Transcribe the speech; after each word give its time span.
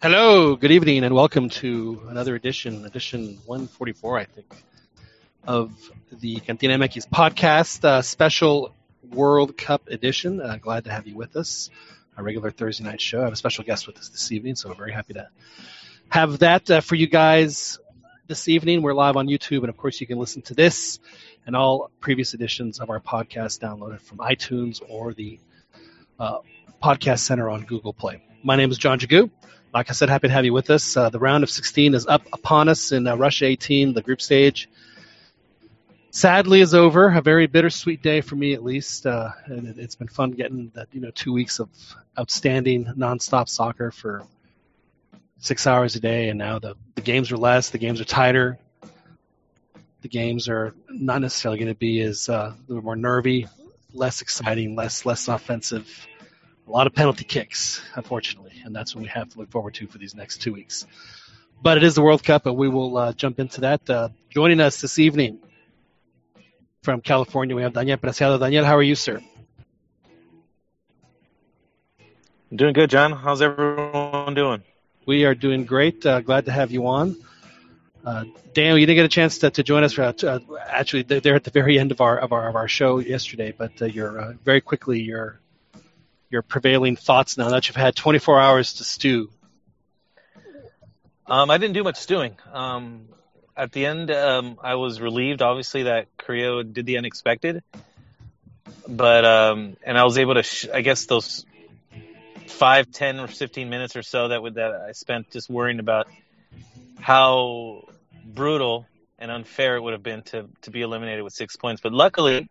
Hello, 0.00 0.54
good 0.54 0.70
evening, 0.70 1.02
and 1.02 1.12
welcome 1.12 1.48
to 1.48 2.00
another 2.08 2.36
edition, 2.36 2.84
edition 2.84 3.36
144, 3.46 4.18
I 4.18 4.24
think, 4.26 4.46
of 5.42 5.72
the 6.12 6.36
Cantina 6.36 6.78
MX 6.78 7.08
podcast, 7.08 7.84
uh, 7.84 8.00
special 8.00 8.76
World 9.02 9.58
Cup 9.58 9.88
edition. 9.88 10.40
Uh, 10.40 10.56
glad 10.56 10.84
to 10.84 10.92
have 10.92 11.08
you 11.08 11.16
with 11.16 11.34
us, 11.34 11.68
Our 12.16 12.22
regular 12.22 12.52
Thursday 12.52 12.84
night 12.84 13.00
show. 13.00 13.22
I 13.22 13.24
have 13.24 13.32
a 13.32 13.36
special 13.36 13.64
guest 13.64 13.88
with 13.88 13.98
us 13.98 14.08
this 14.08 14.30
evening, 14.30 14.54
so 14.54 14.68
we're 14.68 14.76
very 14.76 14.92
happy 14.92 15.14
to 15.14 15.28
have 16.10 16.38
that 16.38 16.70
uh, 16.70 16.80
for 16.80 16.94
you 16.94 17.08
guys 17.08 17.80
this 18.28 18.46
evening. 18.46 18.82
We're 18.82 18.94
live 18.94 19.16
on 19.16 19.26
YouTube, 19.26 19.62
and 19.62 19.68
of 19.68 19.76
course, 19.76 20.00
you 20.00 20.06
can 20.06 20.20
listen 20.20 20.42
to 20.42 20.54
this 20.54 21.00
and 21.44 21.56
all 21.56 21.90
previous 21.98 22.34
editions 22.34 22.78
of 22.78 22.88
our 22.88 23.00
podcast 23.00 23.58
downloaded 23.58 24.00
from 24.02 24.18
iTunes 24.18 24.80
or 24.88 25.12
the 25.12 25.40
uh, 26.20 26.38
Podcast 26.80 27.18
Center 27.18 27.50
on 27.50 27.62
Google 27.64 27.92
Play. 27.92 28.22
My 28.44 28.54
name 28.54 28.70
is 28.70 28.78
John 28.78 29.00
Jagu. 29.00 29.28
Like 29.72 29.90
I 29.90 29.92
said, 29.92 30.08
happy 30.08 30.28
to 30.28 30.32
have 30.32 30.46
you 30.46 30.52
with 30.52 30.70
us. 30.70 30.96
Uh, 30.96 31.10
the 31.10 31.18
round 31.18 31.44
of 31.44 31.50
16 31.50 31.94
is 31.94 32.06
up 32.06 32.22
upon 32.32 32.68
us 32.68 32.90
in 32.90 33.06
uh, 33.06 33.16
Russia 33.16 33.44
18, 33.44 33.92
the 33.92 34.00
group 34.00 34.22
stage. 34.22 34.68
Sadly, 36.10 36.62
is 36.62 36.72
over. 36.72 37.08
A 37.14 37.20
very 37.20 37.46
bittersweet 37.46 38.02
day 38.02 38.22
for 38.22 38.34
me, 38.34 38.54
at 38.54 38.64
least. 38.64 39.06
Uh, 39.06 39.30
and 39.44 39.68
it, 39.68 39.76
has 39.76 39.94
been 39.94 40.08
fun 40.08 40.30
getting 40.30 40.72
that 40.74 40.88
you 40.92 41.02
know 41.02 41.10
two 41.10 41.34
weeks 41.34 41.60
of 41.60 41.68
outstanding 42.18 42.86
nonstop 42.96 43.48
soccer 43.48 43.90
for 43.90 44.24
six 45.38 45.66
hours 45.66 45.96
a 45.96 46.00
day, 46.00 46.30
and 46.30 46.38
now 46.38 46.58
the 46.58 46.74
the 46.94 47.02
games 47.02 47.30
are 47.30 47.36
less, 47.36 47.68
the 47.68 47.78
games 47.78 48.00
are 48.00 48.06
tighter, 48.06 48.58
the 50.00 50.08
games 50.08 50.48
are 50.48 50.74
not 50.88 51.20
necessarily 51.20 51.58
going 51.58 51.72
to 51.72 51.78
be 51.78 52.00
as 52.00 52.30
uh, 52.30 52.54
a 52.56 52.56
little 52.68 52.82
more 52.82 52.96
nervy, 52.96 53.46
less 53.92 54.22
exciting, 54.22 54.74
less 54.76 55.04
less 55.04 55.28
offensive 55.28 56.08
a 56.68 56.70
lot 56.70 56.86
of 56.86 56.94
penalty 56.94 57.24
kicks, 57.24 57.80
unfortunately, 57.94 58.52
and 58.64 58.76
that's 58.76 58.94
what 58.94 59.02
we 59.02 59.08
have 59.08 59.30
to 59.30 59.38
look 59.38 59.50
forward 59.50 59.74
to 59.74 59.86
for 59.86 59.96
these 59.96 60.14
next 60.14 60.42
two 60.42 60.52
weeks. 60.52 60.86
But 61.62 61.78
it 61.78 61.82
is 61.82 61.94
the 61.94 62.02
World 62.02 62.22
Cup, 62.22 62.44
and 62.46 62.56
we 62.56 62.68
will 62.68 62.96
uh, 62.96 63.12
jump 63.14 63.40
into 63.40 63.62
that. 63.62 63.88
Uh, 63.88 64.10
joining 64.28 64.60
us 64.60 64.80
this 64.80 64.98
evening 64.98 65.38
from 66.82 67.00
California, 67.00 67.56
we 67.56 67.62
have 67.62 67.72
Daniel 67.72 67.96
Preciado. 67.96 68.38
Daniel, 68.38 68.64
how 68.64 68.76
are 68.76 68.82
you, 68.82 68.94
sir? 68.94 69.20
Doing 72.54 72.74
good, 72.74 72.90
John. 72.90 73.12
How's 73.12 73.42
everyone 73.42 74.34
doing? 74.34 74.62
We 75.06 75.24
are 75.24 75.34
doing 75.34 75.64
great. 75.64 76.04
Uh, 76.04 76.20
glad 76.20 76.44
to 76.46 76.52
have 76.52 76.70
you 76.70 76.86
on. 76.86 77.16
Uh, 78.04 78.24
Daniel, 78.52 78.78
you 78.78 78.86
didn't 78.86 78.96
get 78.96 79.04
a 79.06 79.08
chance 79.08 79.38
to, 79.38 79.50
to 79.50 79.62
join 79.62 79.84
us. 79.84 79.98
Uh, 79.98 80.12
to, 80.12 80.32
uh, 80.32 80.40
actually, 80.66 81.02
they're 81.02 81.34
at 81.34 81.44
the 81.44 81.50
very 81.50 81.78
end 81.78 81.92
of 81.92 82.00
our 82.00 82.18
of 82.18 82.32
our 82.32 82.48
of 82.48 82.56
our 82.56 82.68
show 82.68 82.98
yesterday, 82.98 83.54
but 83.56 83.72
uh, 83.82 83.86
you're 83.86 84.20
uh, 84.20 84.32
very 84.44 84.60
quickly 84.60 85.00
you're 85.00 85.40
your 86.30 86.42
prevailing 86.42 86.96
thoughts 86.96 87.38
now 87.38 87.48
that 87.50 87.68
you've 87.68 87.76
had 87.76 87.96
24 87.96 88.40
hours 88.40 88.74
to 88.74 88.84
stew? 88.84 89.30
Um, 91.26 91.50
I 91.50 91.58
didn't 91.58 91.74
do 91.74 91.84
much 91.84 91.96
stewing. 91.96 92.36
Um, 92.52 93.08
at 93.56 93.72
the 93.72 93.86
end, 93.86 94.10
um, 94.10 94.58
I 94.62 94.76
was 94.76 95.00
relieved, 95.00 95.42
obviously, 95.42 95.84
that 95.84 96.06
Carrillo 96.16 96.62
did 96.62 96.86
the 96.86 96.96
unexpected. 96.98 97.62
But 98.86 99.24
um, 99.24 99.76
and 99.84 99.98
I 99.98 100.04
was 100.04 100.16
able 100.16 100.34
to, 100.34 100.42
sh- 100.42 100.68
I 100.72 100.80
guess, 100.80 101.04
those 101.06 101.44
five, 102.46 102.90
ten, 102.90 103.20
or 103.20 103.26
fifteen 103.26 103.68
minutes 103.68 103.96
or 103.96 104.02
so 104.02 104.28
that 104.28 104.42
would, 104.42 104.54
that 104.54 104.72
I 104.72 104.92
spent 104.92 105.30
just 105.30 105.50
worrying 105.50 105.78
about 105.78 106.08
how 106.98 107.88
brutal 108.24 108.86
and 109.18 109.30
unfair 109.30 109.76
it 109.76 109.82
would 109.82 109.92
have 109.92 110.02
been 110.02 110.22
to 110.22 110.48
to 110.62 110.70
be 110.70 110.80
eliminated 110.80 111.22
with 111.22 111.34
six 111.34 111.56
points. 111.56 111.82
But 111.82 111.92
luckily, 111.92 112.48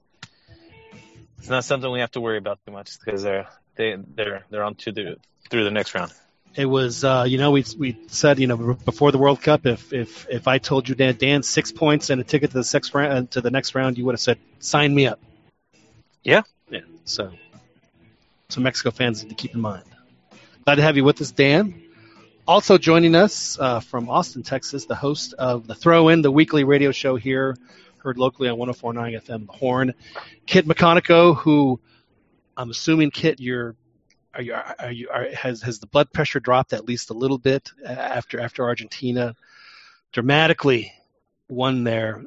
it's 1.40 1.50
not 1.50 1.64
something 1.64 1.92
we 1.92 2.02
have 2.02 2.12
to 2.12 2.22
worry 2.22 2.38
about 2.38 2.60
too 2.66 2.72
much 2.72 3.00
because 3.00 3.24
they're 3.24 3.48
they 3.78 3.96
they're 4.16 4.44
they're 4.50 4.64
on 4.64 4.76
to 4.76 4.92
the 4.92 5.18
through 5.50 5.64
the 5.64 5.72
next 5.72 5.96
round. 5.96 6.12
It 6.56 6.66
was, 6.66 7.04
uh, 7.04 7.26
you 7.28 7.38
know, 7.38 7.52
we 7.52 7.64
we 7.78 7.98
said, 8.08 8.40
you 8.40 8.48
know, 8.48 8.58
before 8.74 9.12
the 9.12 9.20
World 9.20 9.42
Cup, 9.42 9.66
if 9.66 9.94
if 9.94 10.28
if 10.28 10.48
I 10.48 10.58
told 10.58 10.90
you 10.90 10.96
Dan, 10.96 11.16
Dan 11.16 11.44
six 11.44 11.72
points 11.72 12.10
and 12.10 12.20
a 12.20 12.24
ticket 12.24 12.50
to 12.52 12.58
the 12.58 12.64
sixth 12.64 12.96
round 12.96 13.12
uh, 13.12 13.32
to 13.32 13.42
the 13.42 13.52
next 13.52 13.76
round, 13.76 13.98
you 13.98 14.06
would 14.06 14.14
have 14.14 14.20
said, 14.20 14.40
sign 14.60 14.94
me 14.94 15.06
up. 15.06 15.20
Yeah, 16.24 16.42
yeah. 16.70 16.82
So, 17.06 17.32
so 18.50 18.62
Mexico 18.62 18.90
fans 18.90 19.22
need 19.22 19.30
to 19.30 19.36
keep 19.36 19.54
in 19.54 19.62
mind. 19.62 19.84
Glad 20.66 20.76
to 20.76 20.82
have 20.82 20.98
you 20.98 21.04
with 21.04 21.22
us, 21.22 21.32
Dan. 21.32 21.84
Also 22.48 22.78
joining 22.78 23.14
us 23.14 23.60
uh, 23.60 23.82
from 23.82 24.10
Austin, 24.10 24.42
Texas, 24.42 24.86
the 24.86 24.96
host 24.96 25.34
of 25.34 25.68
the 25.68 25.76
Throw 25.76 26.10
In, 26.10 26.22
the 26.22 26.32
weekly 26.32 26.64
radio 26.64 26.92
show 26.92 27.18
here, 27.18 27.56
heard 28.00 28.18
locally 28.18 28.50
on 28.50 28.58
104.9 28.58 29.22
FM, 29.22 29.46
The 29.48 29.54
Horn, 29.54 29.94
Kit 30.46 30.66
McConnico, 30.66 31.36
who 31.36 31.80
I'm 32.58 32.72
assuming, 32.72 33.12
Kit, 33.12 33.40
you're 33.40 33.76
are 34.34 34.42
you 34.42 34.54
are 34.54 34.92
you 34.92 35.10
are, 35.10 35.30
has 35.34 35.62
has 35.62 35.80
the 35.80 35.88
blood 35.88 36.12
pressure 36.12 36.40
dropped 36.40 36.74
at 36.74 36.86
least 36.86 37.12
a 37.12 37.14
little 37.14 37.38
bit 37.38 37.72
after 37.86 38.40
after 38.40 38.64
Argentina 38.64 39.36
dramatically 40.12 40.92
won 41.48 41.84
their 41.84 42.24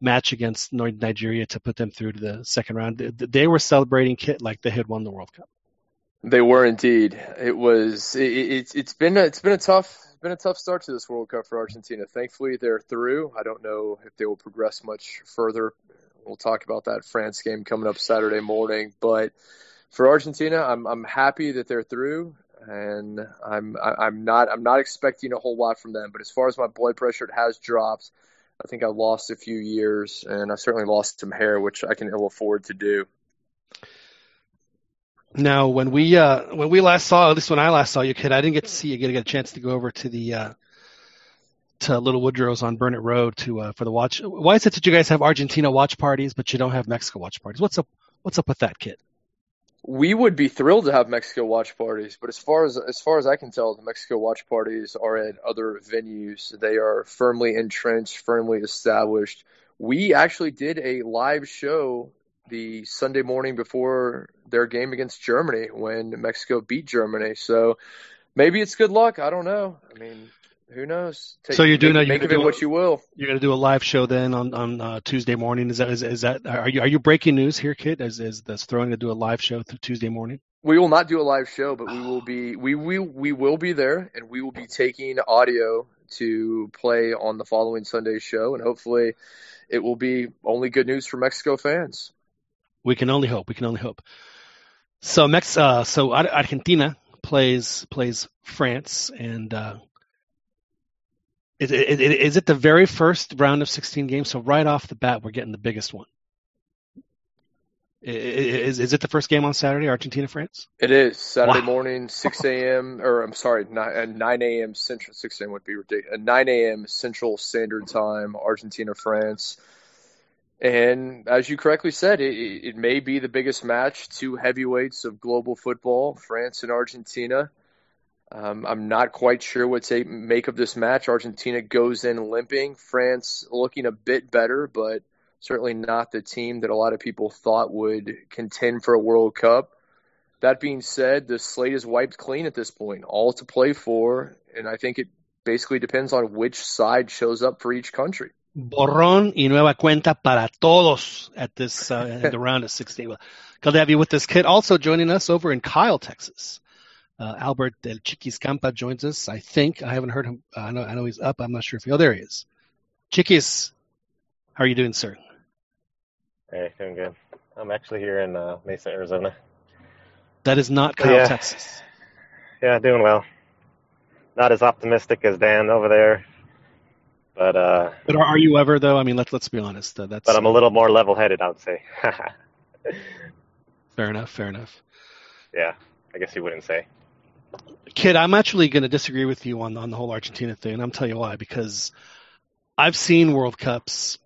match 0.00 0.32
against 0.32 0.72
Nigeria 0.72 1.46
to 1.46 1.60
put 1.60 1.76
them 1.76 1.90
through 1.90 2.12
to 2.12 2.20
the 2.20 2.44
second 2.44 2.76
round. 2.76 2.98
They 2.98 3.46
were 3.46 3.58
celebrating 3.58 4.16
Kit 4.16 4.40
like 4.40 4.62
they 4.62 4.70
had 4.70 4.86
won 4.86 5.02
the 5.02 5.10
World 5.10 5.32
Cup. 5.32 5.48
They 6.22 6.40
were 6.40 6.64
indeed. 6.64 7.20
It 7.38 7.56
was. 7.56 8.14
It, 8.14 8.32
it, 8.32 8.72
it's 8.74 8.94
been. 8.94 9.16
A, 9.16 9.24
it's 9.24 9.40
been 9.40 9.52
a 9.52 9.58
tough. 9.58 9.98
Been 10.22 10.32
a 10.32 10.36
tough 10.36 10.56
start 10.56 10.82
to 10.84 10.92
this 10.92 11.06
World 11.06 11.28
Cup 11.28 11.46
for 11.46 11.58
Argentina. 11.58 12.06
Thankfully, 12.06 12.56
they're 12.56 12.80
through. 12.80 13.32
I 13.38 13.42
don't 13.42 13.62
know 13.62 13.98
if 14.06 14.16
they 14.16 14.24
will 14.24 14.36
progress 14.36 14.82
much 14.82 15.20
further. 15.26 15.72
We'll 16.24 16.36
talk 16.36 16.64
about 16.64 16.84
that 16.84 17.04
France 17.04 17.42
game 17.42 17.64
coming 17.64 17.86
up 17.86 17.98
Saturday 17.98 18.40
morning, 18.40 18.94
but 19.00 19.32
for 19.90 20.08
Argentina, 20.08 20.56
I'm 20.62 20.86
I'm 20.86 21.04
happy 21.04 21.52
that 21.52 21.68
they're 21.68 21.82
through, 21.82 22.34
and 22.66 23.20
I'm 23.44 23.76
I'm 23.80 24.24
not 24.24 24.50
I'm 24.50 24.62
not 24.62 24.80
expecting 24.80 25.32
a 25.32 25.38
whole 25.38 25.56
lot 25.56 25.78
from 25.78 25.92
them. 25.92 26.10
But 26.10 26.20
as 26.20 26.30
far 26.30 26.48
as 26.48 26.58
my 26.58 26.66
blood 26.66 26.96
pressure, 26.96 27.24
it 27.24 27.34
has 27.34 27.58
dropped. 27.58 28.10
I 28.64 28.68
think 28.68 28.82
I 28.82 28.86
lost 28.86 29.30
a 29.30 29.36
few 29.36 29.56
years, 29.56 30.24
and 30.28 30.50
I 30.50 30.54
certainly 30.56 30.86
lost 30.86 31.20
some 31.20 31.30
hair, 31.30 31.60
which 31.60 31.84
I 31.84 31.94
can 31.94 32.08
ill 32.08 32.26
afford 32.26 32.64
to 32.64 32.74
do. 32.74 33.06
Now, 35.36 35.68
when 35.68 35.90
we 35.90 36.16
uh, 36.16 36.54
when 36.54 36.70
we 36.70 36.80
last 36.80 37.06
saw, 37.06 37.30
at 37.30 37.36
least 37.36 37.50
when 37.50 37.58
I 37.58 37.70
last 37.70 37.92
saw 37.92 38.02
you, 38.02 38.14
Kit, 38.14 38.32
I 38.32 38.40
didn't 38.40 38.54
get 38.54 38.64
to 38.64 38.70
see 38.70 38.88
you 38.88 38.98
get, 38.98 39.14
a 39.14 39.24
chance 39.24 39.52
to 39.52 39.60
go 39.60 39.70
over 39.70 39.90
to 39.90 40.08
the 40.08 40.34
uh, 40.34 40.54
to 41.84 41.98
Little 41.98 42.22
Woodrow's 42.22 42.62
on 42.62 42.76
Burnett 42.76 43.02
Road 43.02 43.36
to 43.38 43.60
uh, 43.60 43.72
for 43.72 43.84
the 43.84 43.92
watch. 43.92 44.20
Why 44.20 44.56
is 44.56 44.66
it 44.66 44.74
that 44.74 44.86
you 44.86 44.92
guys 44.92 45.08
have 45.08 45.22
Argentina 45.22 45.70
watch 45.70 45.98
parties, 45.98 46.34
but 46.34 46.52
you 46.52 46.58
don't 46.58 46.72
have 46.72 46.88
Mexico 46.88 47.20
watch 47.20 47.42
parties? 47.42 47.60
What's 47.60 47.78
up? 47.78 47.88
What's 48.22 48.38
up 48.38 48.48
with 48.48 48.58
that, 48.58 48.78
Kit? 48.78 48.98
we 49.86 50.14
would 50.14 50.34
be 50.34 50.48
thrilled 50.48 50.86
to 50.86 50.92
have 50.92 51.10
Mexico 51.10 51.44
watch 51.44 51.76
parties, 51.76 52.16
but 52.18 52.28
as 52.30 52.38
far 52.38 52.64
as 52.64 52.78
as 52.78 53.00
far 53.00 53.18
as 53.18 53.26
I 53.26 53.36
can 53.36 53.50
tell, 53.50 53.74
the 53.74 53.82
Mexico 53.82 54.16
watch 54.16 54.48
parties 54.48 54.96
are 54.96 55.16
at 55.16 55.38
other 55.46 55.80
venues. 55.86 56.58
They 56.58 56.76
are 56.76 57.04
firmly 57.06 57.54
entrenched, 57.54 58.18
firmly 58.18 58.60
established. 58.60 59.44
We 59.78 60.14
actually 60.14 60.52
did 60.52 60.78
a 60.78 61.02
live 61.02 61.48
show 61.48 62.12
the 62.48 62.86
Sunday 62.86 63.22
morning 63.22 63.56
before 63.56 64.30
their 64.48 64.66
game 64.66 64.92
against 64.94 65.22
Germany 65.22 65.68
when 65.70 66.18
Mexico 66.20 66.62
beat 66.62 66.86
Germany. 66.86 67.34
So 67.34 67.76
maybe 68.34 68.62
it's 68.62 68.76
good 68.76 68.90
luck. 68.90 69.18
I 69.18 69.28
don't 69.28 69.44
know. 69.44 69.78
I 69.94 69.98
mean, 69.98 70.30
who 70.72 70.86
knows? 70.86 71.36
Take, 71.44 71.56
so 71.56 71.62
you're 71.62 71.78
doing 71.78 71.94
make, 71.94 72.06
a, 72.06 72.08
make 72.08 72.22
of 72.22 72.32
it 72.32 72.38
what 72.38 72.60
you 72.60 72.70
will. 72.70 73.02
You're 73.14 73.28
going 73.28 73.38
to 73.38 73.46
do 73.46 73.52
a 73.52 73.54
live 73.54 73.84
show 73.84 74.06
then 74.06 74.34
on 74.34 74.54
on 74.54 74.80
uh, 74.80 75.00
Tuesday 75.04 75.34
morning. 75.34 75.70
Is 75.70 75.78
that 75.78 75.90
is, 75.90 76.02
is 76.02 76.20
that 76.22 76.46
are 76.46 76.68
you 76.68 76.80
are 76.80 76.86
you 76.86 76.98
breaking 76.98 77.36
news 77.36 77.58
here, 77.58 77.74
Kit? 77.74 78.00
Is 78.00 78.20
is 78.20 78.42
this 78.42 78.64
throwing 78.64 78.90
to 78.90 78.96
do 78.96 79.10
a 79.10 79.12
live 79.12 79.42
show 79.42 79.62
through 79.62 79.78
Tuesday 79.78 80.08
morning? 80.08 80.40
We 80.62 80.78
will 80.78 80.88
not 80.88 81.08
do 81.08 81.20
a 81.20 81.22
live 81.22 81.48
show, 81.50 81.76
but 81.76 81.90
we 81.90 82.00
will 82.00 82.20
be 82.24 82.56
we 82.56 82.74
we 82.74 82.98
we 82.98 83.32
will 83.32 83.58
be 83.58 83.72
there, 83.72 84.10
and 84.14 84.28
we 84.28 84.40
will 84.40 84.52
be 84.52 84.66
taking 84.66 85.18
audio 85.26 85.86
to 86.12 86.70
play 86.78 87.12
on 87.12 87.38
the 87.38 87.44
following 87.44 87.84
Sunday 87.84 88.18
show, 88.18 88.54
and 88.54 88.62
hopefully, 88.62 89.14
it 89.68 89.80
will 89.80 89.96
be 89.96 90.28
only 90.44 90.70
good 90.70 90.86
news 90.86 91.06
for 91.06 91.16
Mexico 91.18 91.56
fans. 91.56 92.12
We 92.82 92.96
can 92.96 93.10
only 93.10 93.28
hope. 93.28 93.48
We 93.48 93.54
can 93.54 93.66
only 93.66 93.80
hope. 93.80 94.02
So 95.00 95.28
Mex, 95.28 95.56
uh, 95.56 95.84
so 95.84 96.14
Argentina 96.14 96.96
plays 97.22 97.86
plays 97.90 98.28
France, 98.42 99.10
and 99.16 99.52
uh, 99.52 99.76
is 101.60 101.70
it, 101.70 102.00
is 102.00 102.36
it 102.36 102.46
the 102.46 102.54
very 102.54 102.86
first 102.86 103.34
round 103.36 103.62
of 103.62 103.68
16 103.68 104.06
games? 104.06 104.28
So 104.28 104.40
right 104.40 104.66
off 104.66 104.88
the 104.88 104.94
bat, 104.94 105.22
we're 105.22 105.30
getting 105.30 105.52
the 105.52 105.58
biggest 105.58 105.94
one. 105.94 106.06
Is 108.04 108.80
is 108.80 108.92
it 108.92 109.00
the 109.00 109.08
first 109.08 109.30
game 109.30 109.46
on 109.46 109.54
Saturday, 109.54 109.88
Argentina 109.88 110.28
France? 110.28 110.68
It 110.78 110.90
is 110.90 111.16
Saturday 111.16 111.60
wow. 111.60 111.64
morning, 111.64 112.10
6 112.10 112.44
a.m. 112.44 113.00
or 113.02 113.22
I'm 113.22 113.32
sorry, 113.32 113.64
uh, 113.64 114.04
9, 114.04 114.18
9 114.18 114.42
a.m. 114.42 114.74
Central. 114.74 115.14
6 115.14 115.40
a.m. 115.40 115.52
would 115.52 115.64
be 115.64 115.74
ridiculous. 115.74 116.12
Uh, 116.12 116.22
9 116.22 116.48
a.m. 116.50 116.86
Central 116.86 117.38
Standard 117.38 117.86
Time, 117.86 118.36
Argentina 118.36 118.94
France. 118.94 119.56
And 120.60 121.26
as 121.28 121.48
you 121.48 121.56
correctly 121.56 121.92
said, 121.92 122.20
it, 122.20 122.34
it 122.34 122.76
may 122.76 123.00
be 123.00 123.20
the 123.20 123.28
biggest 123.28 123.64
match. 123.64 124.10
Two 124.10 124.36
heavyweights 124.36 125.06
of 125.06 125.18
global 125.18 125.56
football, 125.56 126.14
France 126.14 126.62
and 126.62 126.70
Argentina. 126.70 127.50
Um, 128.34 128.66
I'm 128.66 128.88
not 128.88 129.12
quite 129.12 129.44
sure 129.44 129.66
what 129.66 129.84
to 129.84 130.04
make 130.04 130.48
of 130.48 130.56
this 130.56 130.74
match. 130.74 131.08
Argentina 131.08 131.62
goes 131.62 132.04
in 132.04 132.30
limping. 132.30 132.74
France 132.74 133.46
looking 133.48 133.86
a 133.86 133.92
bit 133.92 134.28
better, 134.28 134.66
but 134.66 135.02
certainly 135.38 135.72
not 135.72 136.10
the 136.10 136.20
team 136.20 136.60
that 136.60 136.70
a 136.70 136.74
lot 136.74 136.94
of 136.94 136.98
people 136.98 137.30
thought 137.30 137.72
would 137.72 138.12
contend 138.30 138.82
for 138.82 138.94
a 138.94 138.98
World 138.98 139.36
Cup. 139.36 139.70
that 140.40 140.58
being 140.58 140.80
said, 140.80 141.28
the 141.28 141.38
slate 141.38 141.74
is 141.74 141.86
wiped 141.86 142.18
clean 142.18 142.44
at 142.46 142.54
this 142.54 142.70
point, 142.72 143.04
all 143.04 143.32
to 143.32 143.44
play 143.44 143.72
for, 143.72 144.36
and 144.56 144.68
I 144.68 144.76
think 144.76 144.98
it 144.98 145.08
basically 145.44 145.78
depends 145.78 146.12
on 146.12 146.32
which 146.32 146.56
side 146.56 147.10
shows 147.10 147.42
up 147.42 147.62
for 147.62 147.72
each 147.72 147.92
country. 147.92 148.30
Borrón 148.56 149.32
y 149.36 149.48
nueva 149.48 149.74
cuenta 149.74 150.14
para 150.14 150.48
todos 150.60 151.30
at 151.36 151.54
this 151.56 151.90
uh, 151.90 152.28
the 152.30 152.38
round 152.48 152.64
of 152.64 152.70
16. 152.70 153.08
Well, 153.08 153.20
glad 153.60 153.72
to 153.72 153.78
have 153.78 153.90
you 153.90 153.98
with 153.98 154.10
this 154.10 154.26
Kit. 154.26 154.44
Also 154.44 154.76
joining 154.76 155.10
us 155.10 155.30
over 155.30 155.52
in 155.52 155.60
Kyle, 155.60 155.98
Texas. 155.98 156.60
Uh, 157.18 157.34
Albert 157.38 157.74
Del 157.82 157.98
Chiquis 158.02 158.38
Campa 158.38 158.74
joins 158.74 159.04
us. 159.04 159.28
I 159.28 159.38
think 159.38 159.82
I 159.82 159.94
haven't 159.94 160.10
heard 160.10 160.26
him. 160.26 160.42
Uh, 160.56 160.60
I 160.60 160.70
know 160.72 160.82
I 160.82 160.94
know 160.94 161.04
he's 161.04 161.20
up. 161.20 161.40
I'm 161.40 161.52
not 161.52 161.62
sure 161.62 161.76
if 161.76 161.84
he. 161.84 161.92
Oh, 161.92 161.96
there 161.96 162.12
he 162.12 162.20
is. 162.20 162.46
Chiquis, 163.12 163.72
how 164.52 164.64
are 164.64 164.66
you 164.66 164.74
doing, 164.74 164.92
sir? 164.92 165.16
Hey, 166.50 166.72
doing 166.78 166.96
good. 166.96 167.14
I'm 167.56 167.70
actually 167.70 168.00
here 168.00 168.20
in 168.20 168.34
uh, 168.34 168.58
Mesa, 168.66 168.90
Arizona. 168.90 169.34
That 170.42 170.58
is 170.58 170.70
not 170.70 170.96
Kyle, 170.96 171.12
yeah. 171.12 171.26
Texas. 171.28 171.82
Yeah, 172.60 172.78
doing 172.80 173.02
well. 173.02 173.24
Not 174.36 174.50
as 174.50 174.62
optimistic 174.62 175.24
as 175.24 175.38
Dan 175.38 175.70
over 175.70 175.88
there, 175.88 176.24
but 177.36 177.54
uh, 177.54 177.92
But 178.06 178.16
are, 178.16 178.24
are 178.24 178.38
you 178.38 178.58
ever 178.58 178.80
though? 178.80 178.98
I 178.98 179.04
mean, 179.04 179.16
let's 179.16 179.32
let's 179.32 179.48
be 179.48 179.60
honest. 179.60 179.98
Uh, 180.00 180.06
that's 180.06 180.26
but 180.26 180.34
I'm 180.34 180.46
a 180.46 180.50
little 180.50 180.70
more 180.70 180.90
level-headed, 180.90 181.40
I 181.40 181.48
would 181.48 181.60
say. 181.60 181.82
fair 183.96 184.10
enough. 184.10 184.30
Fair 184.30 184.48
enough. 184.48 184.82
yeah, 185.52 185.74
I 186.12 186.18
guess 186.18 186.34
you 186.34 186.42
wouldn't 186.42 186.64
say. 186.64 186.86
Kit, 187.94 188.16
I'm 188.16 188.34
actually 188.34 188.68
going 188.68 188.82
to 188.82 188.88
disagree 188.88 189.24
with 189.24 189.46
you 189.46 189.62
on 189.62 189.76
on 189.76 189.90
the 189.90 189.96
whole 189.96 190.10
Argentina 190.10 190.54
thing, 190.54 190.74
and 190.74 190.82
I'm 190.82 190.90
tell 190.90 191.06
you 191.06 191.16
why. 191.16 191.36
Because 191.36 191.92
I've 192.76 192.96
seen 192.96 193.32
World 193.32 193.56
Cups 193.56 194.18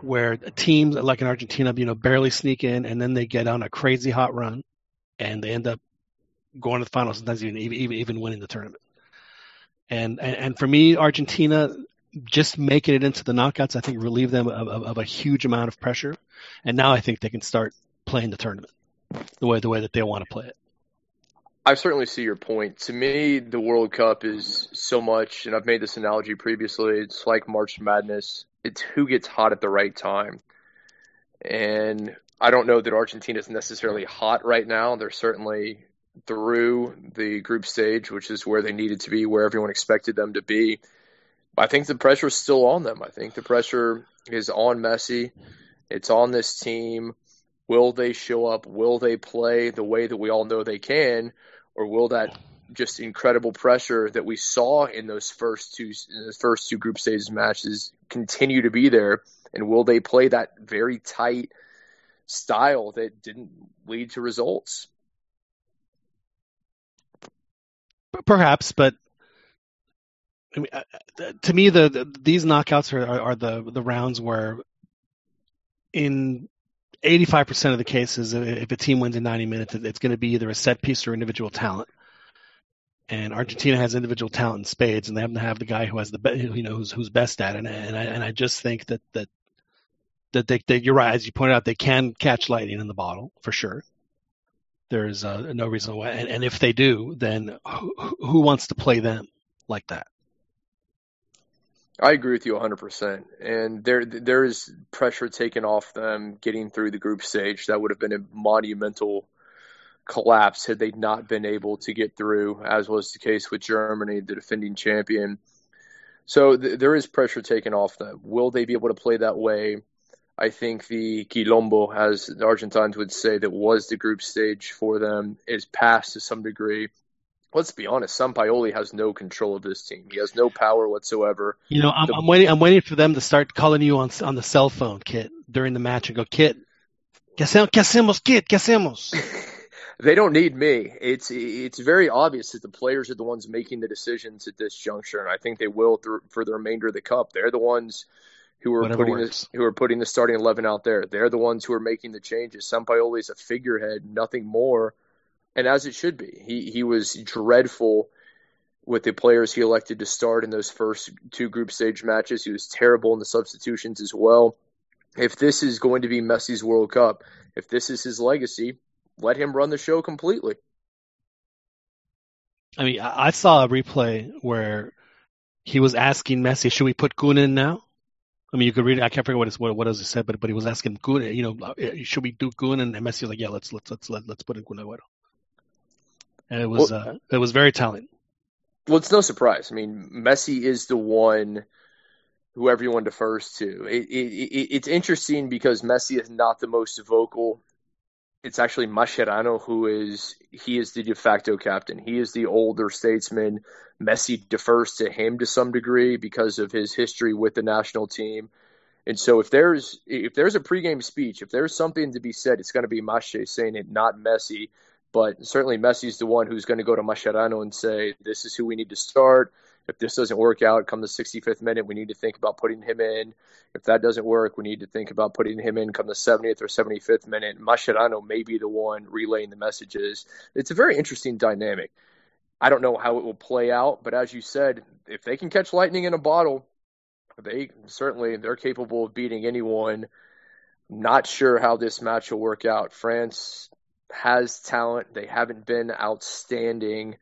where 0.00 0.36
teams 0.36 0.96
like 0.96 1.20
in 1.20 1.26
Argentina, 1.26 1.72
you 1.76 1.86
know, 1.86 1.94
barely 1.94 2.30
sneak 2.30 2.64
in, 2.64 2.86
and 2.86 3.00
then 3.00 3.14
they 3.14 3.26
get 3.26 3.46
on 3.46 3.62
a 3.62 3.68
crazy 3.68 4.10
hot 4.10 4.34
run, 4.34 4.62
and 5.18 5.42
they 5.42 5.50
end 5.50 5.66
up 5.66 5.80
going 6.58 6.80
to 6.80 6.84
the 6.84 6.90
finals, 6.90 7.18
sometimes 7.18 7.44
even 7.44 7.58
even, 7.58 7.92
even 7.96 8.20
winning 8.20 8.40
the 8.40 8.46
tournament. 8.46 8.82
And, 9.88 10.20
and 10.20 10.36
and 10.36 10.58
for 10.58 10.66
me, 10.66 10.96
Argentina 10.96 11.70
just 12.24 12.58
making 12.58 12.94
it 12.94 13.04
into 13.04 13.22
the 13.22 13.32
knockouts, 13.32 13.76
I 13.76 13.80
think, 13.80 14.02
relieve 14.02 14.30
them 14.30 14.48
of, 14.48 14.68
of, 14.68 14.82
of 14.82 14.98
a 14.98 15.04
huge 15.04 15.44
amount 15.44 15.68
of 15.68 15.78
pressure. 15.78 16.14
And 16.64 16.76
now 16.76 16.92
I 16.92 17.00
think 17.00 17.20
they 17.20 17.30
can 17.30 17.40
start 17.40 17.72
playing 18.04 18.30
the 18.30 18.36
tournament 18.36 18.72
the 19.40 19.46
way 19.46 19.60
the 19.60 19.68
way 19.68 19.80
that 19.80 19.92
they 19.92 20.02
want 20.02 20.24
to 20.24 20.32
play 20.32 20.46
it. 20.46 20.56
I 21.64 21.74
certainly 21.74 22.06
see 22.06 22.22
your 22.22 22.36
point. 22.36 22.78
To 22.80 22.92
me, 22.92 23.38
the 23.38 23.60
World 23.60 23.92
Cup 23.92 24.24
is 24.24 24.68
so 24.72 25.00
much, 25.00 25.46
and 25.46 25.54
I've 25.54 25.66
made 25.66 25.82
this 25.82 25.98
analogy 25.98 26.34
previously. 26.34 26.98
It's 26.98 27.26
like 27.26 27.48
March 27.48 27.78
Madness. 27.78 28.46
It's 28.64 28.80
who 28.80 29.06
gets 29.06 29.26
hot 29.26 29.52
at 29.52 29.60
the 29.60 29.68
right 29.68 29.94
time. 29.94 30.40
And 31.42 32.16
I 32.40 32.50
don't 32.50 32.66
know 32.66 32.80
that 32.80 32.92
Argentina 32.92 33.38
is 33.38 33.50
necessarily 33.50 34.04
hot 34.04 34.44
right 34.44 34.66
now. 34.66 34.96
They're 34.96 35.10
certainly 35.10 35.84
through 36.26 36.94
the 37.14 37.40
group 37.40 37.66
stage, 37.66 38.10
which 38.10 38.30
is 38.30 38.46
where 38.46 38.62
they 38.62 38.72
needed 38.72 39.00
to 39.02 39.10
be, 39.10 39.26
where 39.26 39.44
everyone 39.44 39.70
expected 39.70 40.16
them 40.16 40.34
to 40.34 40.42
be. 40.42 40.80
I 41.58 41.66
think 41.66 41.86
the 41.86 41.94
pressure 41.94 42.28
is 42.28 42.34
still 42.34 42.66
on 42.66 42.82
them. 42.84 43.02
I 43.02 43.10
think 43.10 43.34
the 43.34 43.42
pressure 43.42 44.06
is 44.30 44.48
on 44.48 44.78
Messi. 44.78 45.32
It's 45.90 46.08
on 46.08 46.30
this 46.30 46.58
team. 46.58 47.14
Will 47.70 47.92
they 47.92 48.14
show 48.14 48.46
up? 48.46 48.66
Will 48.66 48.98
they 48.98 49.16
play 49.16 49.70
the 49.70 49.84
way 49.84 50.04
that 50.04 50.16
we 50.16 50.28
all 50.28 50.44
know 50.44 50.64
they 50.64 50.80
can? 50.80 51.32
Or 51.76 51.86
will 51.86 52.08
that 52.08 52.36
just 52.72 52.98
incredible 52.98 53.52
pressure 53.52 54.10
that 54.10 54.24
we 54.24 54.34
saw 54.34 54.86
in 54.86 55.06
those 55.06 55.30
first 55.30 55.74
two 55.74 55.92
in 56.08 56.26
the 56.26 56.32
first 56.32 56.68
two 56.68 56.78
group 56.78 56.98
stages 56.98 57.30
matches 57.30 57.92
continue 58.08 58.62
to 58.62 58.72
be 58.72 58.88
there? 58.88 59.22
And 59.54 59.68
will 59.68 59.84
they 59.84 60.00
play 60.00 60.26
that 60.26 60.58
very 60.58 60.98
tight 60.98 61.52
style 62.26 62.90
that 62.96 63.22
didn't 63.22 63.50
lead 63.86 64.10
to 64.12 64.20
results? 64.20 64.88
Perhaps, 68.26 68.72
but 68.72 68.94
I 70.56 70.58
mean, 70.58 70.70
uh, 70.72 70.82
uh, 71.20 71.32
to 71.42 71.54
me, 71.54 71.68
the, 71.68 71.88
the 71.88 72.14
these 72.20 72.44
knockouts 72.44 72.92
are, 72.92 73.06
are 73.06 73.36
the 73.36 73.62
the 73.62 73.80
rounds 73.80 74.20
where, 74.20 74.58
in 75.92 76.48
85% 77.02 77.72
of 77.72 77.78
the 77.78 77.84
cases, 77.84 78.34
if 78.34 78.70
a 78.70 78.76
team 78.76 79.00
wins 79.00 79.16
in 79.16 79.22
90 79.22 79.46
minutes, 79.46 79.74
it's 79.74 79.98
going 79.98 80.12
to 80.12 80.18
be 80.18 80.34
either 80.34 80.50
a 80.50 80.54
set 80.54 80.82
piece 80.82 81.06
or 81.06 81.14
individual 81.14 81.50
talent. 81.50 81.88
And 83.08 83.32
Argentina 83.32 83.76
has 83.76 83.94
individual 83.94 84.28
talent 84.28 84.58
in 84.60 84.64
spades, 84.64 85.08
and 85.08 85.16
they 85.16 85.22
happen 85.22 85.34
to 85.34 85.40
have 85.40 85.58
the 85.58 85.64
guy 85.64 85.86
who 85.86 85.98
has 85.98 86.10
the 86.10 86.18
be- 86.18 86.50
you 86.54 86.62
know 86.62 86.76
who's 86.76 86.92
who's 86.92 87.10
best 87.10 87.40
at 87.40 87.56
it. 87.56 87.58
And, 87.58 87.66
and 87.66 87.96
I 87.96 88.04
and 88.04 88.22
I 88.22 88.30
just 88.30 88.60
think 88.60 88.86
that 88.86 89.00
that 89.14 89.28
that 90.32 90.46
they, 90.46 90.60
they 90.66 90.76
you're 90.76 90.94
right 90.94 91.12
as 91.14 91.26
you 91.26 91.32
pointed 91.32 91.54
out 91.54 91.64
they 91.64 91.74
can 91.74 92.14
catch 92.14 92.48
lightning 92.48 92.78
in 92.78 92.86
the 92.86 92.94
bottle 92.94 93.32
for 93.42 93.50
sure. 93.50 93.82
There's 94.90 95.24
uh, 95.24 95.52
no 95.52 95.66
reason 95.66 95.96
why, 95.96 96.10
and, 96.10 96.28
and 96.28 96.44
if 96.44 96.58
they 96.58 96.72
do, 96.72 97.14
then 97.16 97.58
who, 97.66 98.16
who 98.20 98.40
wants 98.40 98.68
to 98.68 98.74
play 98.74 98.98
them 98.98 99.26
like 99.68 99.86
that? 99.88 100.06
I 102.02 102.12
agree 102.12 102.32
with 102.32 102.46
you 102.46 102.54
100%. 102.54 103.24
And 103.40 103.84
there 103.84 104.04
there 104.04 104.44
is 104.44 104.72
pressure 104.90 105.28
taken 105.28 105.64
off 105.64 105.92
them 105.92 106.38
getting 106.40 106.70
through 106.70 106.92
the 106.92 106.98
group 106.98 107.22
stage. 107.22 107.66
That 107.66 107.80
would 107.80 107.90
have 107.90 107.98
been 107.98 108.12
a 108.12 108.24
monumental 108.32 109.28
collapse 110.06 110.66
had 110.66 110.78
they 110.78 110.90
not 110.90 111.28
been 111.28 111.44
able 111.44 111.76
to 111.78 111.92
get 111.92 112.16
through, 112.16 112.62
as 112.64 112.88
was 112.88 113.12
the 113.12 113.18
case 113.18 113.50
with 113.50 113.60
Germany, 113.60 114.20
the 114.20 114.34
defending 114.34 114.74
champion. 114.74 115.38
So 116.24 116.56
th- 116.56 116.78
there 116.78 116.94
is 116.94 117.06
pressure 117.06 117.42
taken 117.42 117.74
off 117.74 117.98
them. 117.98 118.20
Will 118.22 118.50
they 118.50 118.64
be 118.64 118.72
able 118.72 118.88
to 118.88 118.94
play 118.94 119.18
that 119.18 119.36
way? 119.36 119.82
I 120.38 120.48
think 120.48 120.86
the 120.86 121.26
quilombo, 121.26 121.94
as 121.94 122.26
the 122.26 122.46
Argentines 122.46 122.96
would 122.96 123.12
say, 123.12 123.36
that 123.36 123.52
was 123.52 123.88
the 123.88 123.98
group 123.98 124.22
stage 124.22 124.72
for 124.72 124.98
them 124.98 125.36
is 125.46 125.66
past 125.66 126.14
to 126.14 126.20
some 126.20 126.42
degree 126.42 126.88
let's 127.52 127.72
be 127.72 127.86
honest, 127.86 128.18
Sampaoli 128.18 128.72
has 128.72 128.92
no 128.92 129.12
control 129.12 129.56
of 129.56 129.62
this 129.62 129.82
team. 129.82 130.08
He 130.10 130.18
has 130.18 130.34
no 130.34 130.50
power 130.50 130.88
whatsoever. 130.88 131.56
You 131.68 131.82
know, 131.82 131.90
I'm, 131.90 132.06
the, 132.06 132.14
I'm, 132.14 132.26
waiting. 132.26 132.48
I'm 132.48 132.60
waiting 132.60 132.80
for 132.80 132.96
them 132.96 133.14
to 133.14 133.20
start 133.20 133.54
calling 133.54 133.82
you 133.82 133.98
on 133.98 134.10
on 134.22 134.34
the 134.34 134.42
cell 134.42 134.70
phone, 134.70 135.00
Kit, 135.00 135.30
during 135.50 135.74
the 135.74 135.80
match, 135.80 136.08
and 136.08 136.16
go, 136.16 136.24
Kit, 136.24 136.56
¿qué 137.36 137.44
hacemos, 137.44 138.22
Kit? 138.22 138.48
¿Qué 138.48 138.56
hacemos? 138.56 139.14
they 139.98 140.14
don't 140.14 140.32
need 140.32 140.54
me. 140.54 140.92
It's 141.00 141.30
it's 141.30 141.78
very 141.78 142.08
obvious 142.08 142.52
that 142.52 142.62
the 142.62 142.68
players 142.68 143.10
are 143.10 143.16
the 143.16 143.24
ones 143.24 143.48
making 143.48 143.80
the 143.80 143.88
decisions 143.88 144.48
at 144.48 144.56
this 144.56 144.74
juncture, 144.74 145.18
and 145.18 145.28
I 145.28 145.36
think 145.36 145.58
they 145.58 145.68
will 145.68 145.96
through, 145.96 146.20
for 146.28 146.44
the 146.44 146.52
remainder 146.52 146.88
of 146.88 146.94
the 146.94 147.02
cup. 147.02 147.32
They're 147.32 147.50
the 147.50 147.58
ones 147.58 148.06
who 148.60 148.74
are 148.74 148.82
Whatever 148.82 149.04
putting 149.04 149.16
this, 149.16 149.48
who 149.52 149.64
are 149.64 149.72
putting 149.72 149.98
the 149.98 150.06
starting 150.06 150.36
eleven 150.36 150.66
out 150.66 150.84
there. 150.84 151.04
They're 151.06 151.30
the 151.30 151.38
ones 151.38 151.64
who 151.64 151.72
are 151.72 151.80
making 151.80 152.12
the 152.12 152.20
changes. 152.20 152.70
Sampaoli 152.70 153.20
is 153.20 153.30
a 153.30 153.34
figurehead, 153.34 154.04
nothing 154.04 154.44
more 154.44 154.94
and 155.56 155.66
as 155.66 155.86
it 155.86 155.94
should 155.94 156.16
be. 156.16 156.42
He 156.46 156.70
he 156.70 156.82
was 156.82 157.14
dreadful 157.14 158.08
with 158.84 159.02
the 159.02 159.12
players 159.12 159.52
he 159.52 159.60
elected 159.60 159.98
to 159.98 160.06
start 160.06 160.44
in 160.44 160.50
those 160.50 160.70
first 160.70 161.10
two 161.30 161.48
group 161.48 161.70
stage 161.70 162.02
matches. 162.02 162.44
He 162.44 162.50
was 162.50 162.66
terrible 162.66 163.12
in 163.12 163.18
the 163.18 163.24
substitutions 163.24 164.00
as 164.00 164.14
well. 164.14 164.56
If 165.16 165.36
this 165.36 165.62
is 165.62 165.78
going 165.78 166.02
to 166.02 166.08
be 166.08 166.20
Messi's 166.20 166.64
World 166.64 166.92
Cup, 166.92 167.24
if 167.56 167.68
this 167.68 167.90
is 167.90 168.02
his 168.02 168.20
legacy, 168.20 168.78
let 169.18 169.36
him 169.36 169.52
run 169.52 169.70
the 169.70 169.78
show 169.78 170.02
completely. 170.02 170.54
I 172.78 172.84
mean, 172.84 173.00
I 173.00 173.30
saw 173.30 173.64
a 173.64 173.68
replay 173.68 174.32
where 174.40 174.92
he 175.64 175.80
was 175.80 175.94
asking 175.94 176.42
Messi, 176.42 176.70
"Should 176.70 176.84
we 176.84 176.94
put 176.94 177.16
Kun 177.16 177.38
in 177.38 177.54
now?" 177.54 177.84
I 178.52 178.56
mean, 178.56 178.66
you 178.66 178.72
could 178.72 178.84
read 178.84 178.98
it. 178.98 179.02
I 179.02 179.08
can't 179.08 179.26
forget 179.26 179.38
what 179.38 179.52
what, 179.54 179.76
what 179.76 179.86
else 179.88 179.98
he 179.98 180.04
said, 180.04 180.26
but 180.26 180.40
but 180.40 180.50
he 180.50 180.54
was 180.54 180.66
asking 180.66 180.96
Kun, 180.98 181.22
you 181.22 181.42
know, 181.42 181.74
should 182.04 182.22
we 182.22 182.32
do 182.32 182.50
Kun? 182.52 182.80
And 182.80 182.94
Messi 182.94 183.22
was 183.22 183.30
like, 183.30 183.40
"Yeah, 183.40 183.48
let's 183.48 183.72
let's 183.72 183.90
let's 183.90 184.08
let, 184.08 184.26
let's 184.28 184.44
put 184.44 184.56
in 184.56 184.64
Kun 184.64 184.78
Agüero." 184.78 184.98
And 186.50 186.60
it 186.60 186.66
was 186.66 186.90
well, 186.90 187.08
uh, 187.08 187.14
it 187.30 187.38
was 187.38 187.52
very 187.52 187.72
telling. 187.72 188.08
Well, 188.88 188.98
it's 188.98 189.12
no 189.12 189.20
surprise. 189.20 189.70
I 189.70 189.74
mean, 189.74 190.10
Messi 190.12 190.62
is 190.62 190.86
the 190.86 190.96
one 190.96 191.64
who 192.54 192.68
everyone 192.68 193.04
defers 193.04 193.52
to. 193.52 193.86
It, 193.86 194.08
it, 194.08 194.32
it, 194.32 194.74
it's 194.74 194.88
interesting 194.88 195.48
because 195.48 195.82
Messi 195.82 196.20
is 196.20 196.28
not 196.28 196.58
the 196.58 196.66
most 196.66 197.00
vocal. 197.06 197.62
It's 198.42 198.58
actually 198.58 198.86
Mascherano 198.86 199.60
who 199.60 199.86
is 199.86 200.34
he 200.50 200.78
is 200.78 200.92
the 200.92 201.02
de 201.02 201.14
facto 201.14 201.56
captain. 201.56 201.98
He 201.98 202.18
is 202.18 202.32
the 202.32 202.46
older 202.46 202.90
statesman. 202.90 203.60
Messi 204.02 204.48
defers 204.48 204.94
to 204.94 205.10
him 205.10 205.38
to 205.38 205.46
some 205.46 205.72
degree 205.72 206.16
because 206.16 206.58
of 206.58 206.72
his 206.72 206.94
history 206.94 207.34
with 207.34 207.54
the 207.54 207.62
national 207.62 208.06
team. 208.06 208.48
And 209.06 209.18
so 209.18 209.40
if 209.40 209.50
there's 209.50 210.00
if 210.06 210.34
there's 210.34 210.56
a 210.56 210.60
pregame 210.60 211.02
speech, 211.02 211.42
if 211.42 211.50
there's 211.50 211.76
something 211.76 212.14
to 212.14 212.20
be 212.20 212.32
said, 212.32 212.60
it's 212.60 212.72
going 212.72 212.84
to 212.84 212.88
be 212.88 213.02
Masche 213.02 213.46
saying 213.46 213.76
it, 213.76 213.90
not 213.90 214.16
Messi. 214.16 214.70
But 215.12 215.44
certainly 215.44 215.76
Messi's 215.76 216.18
the 216.18 216.26
one 216.26 216.46
who's 216.46 216.64
going 216.64 216.78
to 216.78 216.84
go 216.84 216.94
to 216.94 217.02
Mascherano 217.02 217.62
and 217.62 217.74
say, 217.74 218.14
this 218.20 218.44
is 218.44 218.54
who 218.54 218.64
we 218.64 218.76
need 218.76 218.90
to 218.90 218.96
start. 218.96 219.52
If 219.88 219.98
this 219.98 220.14
doesn't 220.14 220.36
work 220.36 220.62
out, 220.62 220.86
come 220.86 221.00
the 221.00 221.08
65th 221.08 221.62
minute, 221.62 221.86
we 221.86 221.96
need 221.96 222.08
to 222.08 222.14
think 222.14 222.36
about 222.36 222.58
putting 222.58 222.80
him 222.80 223.00
in. 223.00 223.34
If 223.74 223.84
that 223.84 224.02
doesn't 224.02 224.24
work, 224.24 224.56
we 224.56 224.62
need 224.62 224.80
to 224.80 224.86
think 224.86 225.10
about 225.10 225.34
putting 225.34 225.58
him 225.58 225.78
in 225.78 225.92
come 225.92 226.06
the 226.06 226.12
70th 226.12 226.62
or 226.62 226.66
75th 226.66 227.26
minute. 227.26 227.58
Mascherano 227.60 228.24
may 228.24 228.44
be 228.44 228.58
the 228.58 228.68
one 228.68 229.06
relaying 229.08 229.50
the 229.50 229.56
messages. 229.56 230.26
It's 230.54 230.70
a 230.70 230.74
very 230.74 230.96
interesting 230.96 231.38
dynamic. 231.38 231.90
I 232.60 232.68
don't 232.68 232.82
know 232.82 232.96
how 232.96 233.18
it 233.18 233.24
will 233.24 233.34
play 233.34 233.72
out, 233.72 234.04
but 234.04 234.14
as 234.14 234.32
you 234.32 234.42
said, 234.42 234.84
if 235.08 235.24
they 235.24 235.36
can 235.36 235.50
catch 235.50 235.72
lightning 235.72 236.04
in 236.04 236.14
a 236.14 236.18
bottle, 236.18 236.66
they 237.42 237.70
certainly 237.86 238.36
they're 238.36 238.56
capable 238.56 239.06
of 239.06 239.14
beating 239.14 239.46
anyone. 239.46 240.06
Not 240.88 241.26
sure 241.26 241.58
how 241.58 241.76
this 241.78 242.02
match 242.02 242.30
will 242.30 242.40
work 242.40 242.64
out. 242.64 242.92
France 242.92 243.70
has 244.12 244.60
talent. 244.60 245.14
They 245.14 245.26
haven't 245.26 245.66
been 245.66 245.90
outstanding. 245.90 247.16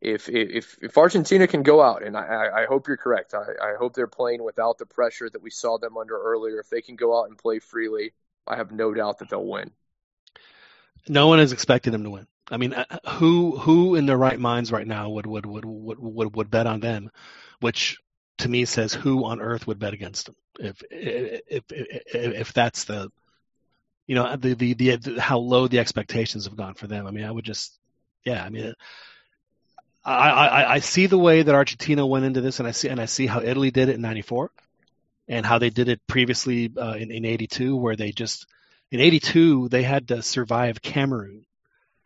If 0.00 0.28
if 0.28 0.78
if 0.80 0.96
Argentina 0.96 1.46
can 1.48 1.62
go 1.62 1.82
out, 1.82 2.04
and 2.04 2.16
I, 2.16 2.62
I 2.62 2.66
hope 2.66 2.86
you're 2.86 2.96
correct, 2.96 3.34
I, 3.34 3.72
I 3.72 3.74
hope 3.78 3.94
they're 3.94 4.06
playing 4.06 4.44
without 4.44 4.78
the 4.78 4.86
pressure 4.86 5.28
that 5.28 5.42
we 5.42 5.50
saw 5.50 5.78
them 5.78 5.96
under 5.96 6.16
earlier. 6.16 6.60
If 6.60 6.70
they 6.70 6.82
can 6.82 6.96
go 6.96 7.18
out 7.18 7.28
and 7.28 7.36
play 7.36 7.58
freely, 7.58 8.12
I 8.46 8.56
have 8.56 8.70
no 8.70 8.94
doubt 8.94 9.18
that 9.18 9.30
they'll 9.30 9.44
win. 9.44 9.72
No 11.08 11.26
one 11.26 11.40
is 11.40 11.52
expecting 11.52 11.92
them 11.92 12.04
to 12.04 12.10
win. 12.10 12.26
I 12.50 12.56
mean, 12.58 12.74
uh, 12.74 12.84
who 13.08 13.58
who 13.58 13.96
in 13.96 14.06
their 14.06 14.16
right 14.16 14.38
minds 14.38 14.70
right 14.70 14.86
now 14.86 15.10
would 15.10 15.26
would 15.26 15.46
would 15.46 15.64
would 15.64 15.98
would, 15.98 16.36
would 16.36 16.50
bet 16.50 16.66
on 16.66 16.80
them? 16.80 17.10
Which 17.60 17.98
to 18.38 18.48
me 18.48 18.64
says 18.64 18.94
who 18.94 19.24
on 19.24 19.40
earth 19.40 19.66
would 19.66 19.78
bet 19.78 19.94
against 19.94 20.26
them 20.26 20.36
if 20.58 20.82
if 20.90 21.64
if, 21.70 22.02
if 22.12 22.52
that's 22.52 22.84
the 22.84 23.10
you 24.08 24.14
know 24.14 24.34
the, 24.36 24.54
the 24.54 24.72
the 24.72 25.20
how 25.20 25.38
low 25.38 25.68
the 25.68 25.78
expectations 25.78 26.46
have 26.46 26.56
gone 26.56 26.74
for 26.74 26.88
them. 26.88 27.06
I 27.06 27.12
mean, 27.12 27.24
I 27.24 27.30
would 27.30 27.44
just 27.44 27.78
yeah. 28.24 28.42
I 28.42 28.48
mean, 28.48 28.72
I, 30.02 30.30
I, 30.30 30.72
I 30.74 30.78
see 30.80 31.06
the 31.06 31.18
way 31.18 31.42
that 31.42 31.54
Argentina 31.54 32.06
went 32.06 32.24
into 32.24 32.40
this, 32.40 32.58
and 32.58 32.66
I 32.66 32.70
see 32.72 32.88
and 32.88 33.00
I 33.00 33.04
see 33.04 33.26
how 33.26 33.42
Italy 33.42 33.70
did 33.70 33.90
it 33.90 33.96
in 33.96 34.00
'94, 34.00 34.50
and 35.28 35.44
how 35.44 35.58
they 35.58 35.68
did 35.68 35.88
it 35.88 36.00
previously 36.06 36.72
uh, 36.74 36.94
in 36.94 37.10
in 37.10 37.26
'82, 37.26 37.76
where 37.76 37.96
they 37.96 38.10
just 38.10 38.46
in 38.90 39.00
'82 39.00 39.68
they 39.68 39.82
had 39.82 40.08
to 40.08 40.22
survive 40.22 40.80
Cameroon, 40.80 41.44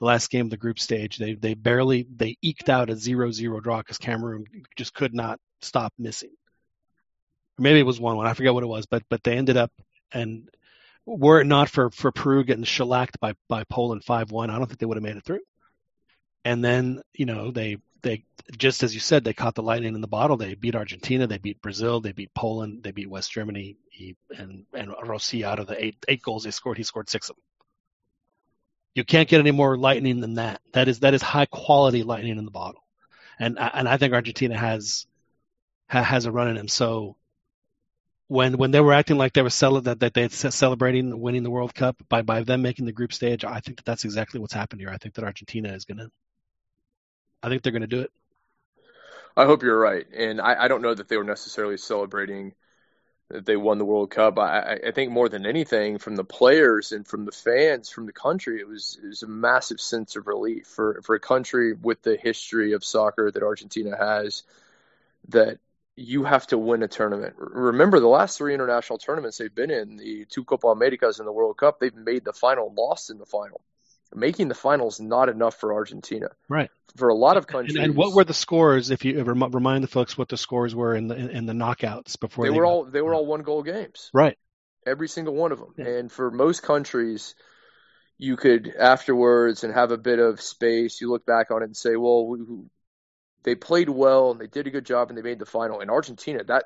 the 0.00 0.04
last 0.04 0.28
game 0.28 0.46
of 0.46 0.50
the 0.50 0.56
group 0.56 0.80
stage. 0.80 1.18
They 1.18 1.34
they 1.34 1.54
barely 1.54 2.08
they 2.16 2.36
eked 2.42 2.68
out 2.68 2.90
a 2.90 2.94
0-0 2.94 3.62
draw 3.62 3.78
because 3.78 3.98
Cameroon 3.98 4.46
just 4.74 4.92
could 4.92 5.14
not 5.14 5.38
stop 5.60 5.92
missing. 6.00 6.32
Maybe 7.58 7.78
it 7.78 7.86
was 7.86 8.00
one 8.00 8.16
one. 8.16 8.26
I 8.26 8.34
forget 8.34 8.54
what 8.54 8.64
it 8.64 8.66
was, 8.66 8.86
but 8.86 9.04
but 9.08 9.22
they 9.22 9.36
ended 9.36 9.56
up 9.56 9.70
and 10.12 10.50
were 11.06 11.40
it 11.40 11.46
not 11.46 11.68
for 11.68 11.90
for 11.90 12.12
Peru 12.12 12.44
getting 12.44 12.64
shellacked 12.64 13.20
by 13.20 13.34
by 13.48 13.64
Poland 13.64 14.04
five 14.04 14.30
one, 14.30 14.50
I 14.50 14.58
don't 14.58 14.66
think 14.66 14.78
they 14.78 14.86
would 14.86 14.96
have 14.96 15.02
made 15.02 15.16
it 15.16 15.24
through. 15.24 15.40
And 16.44 16.64
then 16.64 17.02
you 17.14 17.26
know 17.26 17.50
they 17.50 17.78
they 18.02 18.24
just 18.56 18.82
as 18.82 18.94
you 18.94 19.00
said, 19.00 19.24
they 19.24 19.32
caught 19.32 19.54
the 19.54 19.62
lightning 19.62 19.94
in 19.94 20.00
the 20.00 20.08
bottle. 20.08 20.36
They 20.36 20.54
beat 20.54 20.74
Argentina, 20.74 21.26
they 21.26 21.38
beat 21.38 21.62
Brazil, 21.62 22.00
they 22.00 22.12
beat 22.12 22.34
Poland, 22.34 22.82
they 22.82 22.90
beat 22.90 23.10
West 23.10 23.32
Germany, 23.32 23.76
he, 23.90 24.16
and 24.36 24.64
and 24.72 24.92
Rossi 25.04 25.44
out 25.44 25.58
of 25.58 25.66
the 25.66 25.82
eight 25.82 25.96
eight 26.08 26.22
goals 26.22 26.44
they 26.44 26.50
scored, 26.50 26.78
he 26.78 26.84
scored 26.84 27.08
six 27.08 27.30
of 27.30 27.36
them. 27.36 27.42
You 28.94 29.04
can't 29.04 29.28
get 29.28 29.40
any 29.40 29.52
more 29.52 29.76
lightning 29.76 30.20
than 30.20 30.34
that. 30.34 30.60
That 30.72 30.88
is 30.88 31.00
that 31.00 31.14
is 31.14 31.22
high 31.22 31.46
quality 31.46 32.02
lightning 32.02 32.38
in 32.38 32.44
the 32.44 32.50
bottle, 32.50 32.84
and 33.38 33.58
and 33.58 33.88
I 33.88 33.96
think 33.96 34.12
Argentina 34.12 34.56
has 34.56 35.06
has 35.86 36.26
a 36.26 36.32
run 36.32 36.48
in 36.48 36.56
him. 36.56 36.68
So 36.68 37.16
when 38.32 38.56
when 38.56 38.70
they 38.70 38.80
were 38.80 38.94
acting 38.94 39.18
like 39.18 39.34
they 39.34 39.42
were 39.42 39.50
cel- 39.50 39.82
that, 39.82 40.00
that 40.00 40.14
they 40.14 40.28
celebrating 40.28 41.20
winning 41.20 41.42
the 41.42 41.50
World 41.50 41.74
Cup 41.74 41.96
by 42.08 42.22
by 42.22 42.42
them 42.42 42.62
making 42.62 42.86
the 42.86 42.92
group 42.92 43.12
stage, 43.12 43.44
I 43.44 43.60
think 43.60 43.76
that 43.76 43.84
that's 43.84 44.04
exactly 44.04 44.40
what's 44.40 44.54
happened 44.54 44.80
here. 44.80 44.90
I 44.90 44.96
think 44.96 45.14
that 45.14 45.24
Argentina 45.24 45.72
is 45.72 45.84
gonna 45.84 46.08
I 47.42 47.48
think 47.48 47.62
they're 47.62 47.72
to 47.72 47.86
do 47.86 48.00
it. 48.00 48.10
I 49.36 49.44
hope 49.44 49.62
you're 49.62 49.78
right, 49.78 50.06
and 50.14 50.40
I, 50.40 50.64
I, 50.64 50.68
don't 50.68 50.82
know 50.82 50.94
that 50.94 51.08
they 51.08 51.16
were 51.16 51.24
necessarily 51.24 51.78
celebrating 51.78 52.52
that 53.30 53.46
they 53.46 53.56
won 53.56 53.78
the 53.78 53.84
World 53.84 54.10
Cup. 54.10 54.38
I, 54.38 54.78
I, 54.86 54.90
think 54.90 55.10
more 55.10 55.30
than 55.30 55.46
anything, 55.46 55.96
from 55.96 56.16
the 56.16 56.24
players 56.24 56.92
and 56.92 57.06
from 57.06 57.24
the 57.24 57.32
fans, 57.32 57.88
from 57.88 58.04
the 58.04 58.12
country, 58.12 58.60
it 58.60 58.68
was 58.68 58.98
it 59.02 59.06
was 59.06 59.22
a 59.22 59.26
massive 59.26 59.80
sense 59.80 60.16
of 60.16 60.26
relief 60.26 60.66
for 60.66 61.00
for 61.02 61.14
a 61.14 61.20
country 61.20 61.72
with 61.72 62.02
the 62.02 62.16
history 62.16 62.72
of 62.72 62.84
soccer 62.84 63.30
that 63.30 63.42
Argentina 63.42 63.96
has. 63.96 64.42
That 65.28 65.58
you 65.96 66.24
have 66.24 66.46
to 66.48 66.58
win 66.58 66.82
a 66.82 66.88
tournament. 66.88 67.34
Remember 67.38 68.00
the 68.00 68.08
last 68.08 68.38
three 68.38 68.54
international 68.54 68.98
tournaments 68.98 69.38
they've 69.38 69.54
been 69.54 69.70
in, 69.70 69.96
the 69.96 70.26
two 70.28 70.44
Copa 70.44 70.68
Americas 70.68 71.18
and 71.18 71.28
the 71.28 71.32
World 71.32 71.56
Cup, 71.58 71.80
they've 71.80 71.94
made 71.94 72.24
the 72.24 72.32
final, 72.32 72.72
lost 72.74 73.10
in 73.10 73.18
the 73.18 73.26
final 73.26 73.60
making 74.14 74.48
the 74.48 74.54
finals 74.54 75.00
not 75.00 75.28
enough 75.28 75.56
for 75.56 75.72
Argentina. 75.72 76.28
Right. 76.48 76.70
For 76.96 77.08
a 77.08 77.14
lot 77.14 77.36
of 77.36 77.46
countries. 77.46 77.76
And, 77.76 77.84
and 77.84 77.96
what 77.96 78.14
were 78.14 78.24
the 78.24 78.34
scores? 78.34 78.90
If 78.90 79.04
you 79.04 79.18
ever 79.18 79.32
remind 79.32 79.82
the 79.82 79.88
folks 79.88 80.16
what 80.18 80.28
the 80.28 80.36
scores 80.36 80.74
were 80.74 80.94
in 80.94 81.08
the 81.08 81.16
in, 81.16 81.46
the 81.46 81.54
knockouts 81.54 82.20
before 82.20 82.44
they, 82.44 82.50
they 82.50 82.58
were 82.58 82.66
all 82.66 82.84
they 82.84 83.00
were 83.00 83.14
all 83.14 83.24
one 83.24 83.42
goal 83.42 83.62
games. 83.62 84.10
Right. 84.12 84.36
Every 84.86 85.08
single 85.08 85.34
one 85.34 85.52
of 85.52 85.58
them. 85.58 85.74
Yeah. 85.78 85.86
And 85.86 86.12
for 86.12 86.30
most 86.30 86.62
countries, 86.62 87.34
you 88.18 88.36
could 88.36 88.72
afterwards 88.78 89.64
and 89.64 89.72
have 89.72 89.90
a 89.90 89.98
bit 89.98 90.18
of 90.18 90.40
space. 90.40 91.00
You 91.00 91.10
look 91.10 91.24
back 91.24 91.50
on 91.50 91.62
it 91.62 91.66
and 91.66 91.76
say, 91.76 91.96
well, 91.96 92.26
we, 92.26 92.38
they 93.44 93.54
played 93.54 93.88
well 93.88 94.30
and 94.30 94.40
they 94.40 94.46
did 94.46 94.66
a 94.66 94.70
good 94.70 94.86
job 94.86 95.08
and 95.08 95.18
they 95.18 95.22
made 95.22 95.38
the 95.38 95.46
final. 95.46 95.80
In 95.80 95.90
Argentina, 95.90 96.44
that 96.44 96.64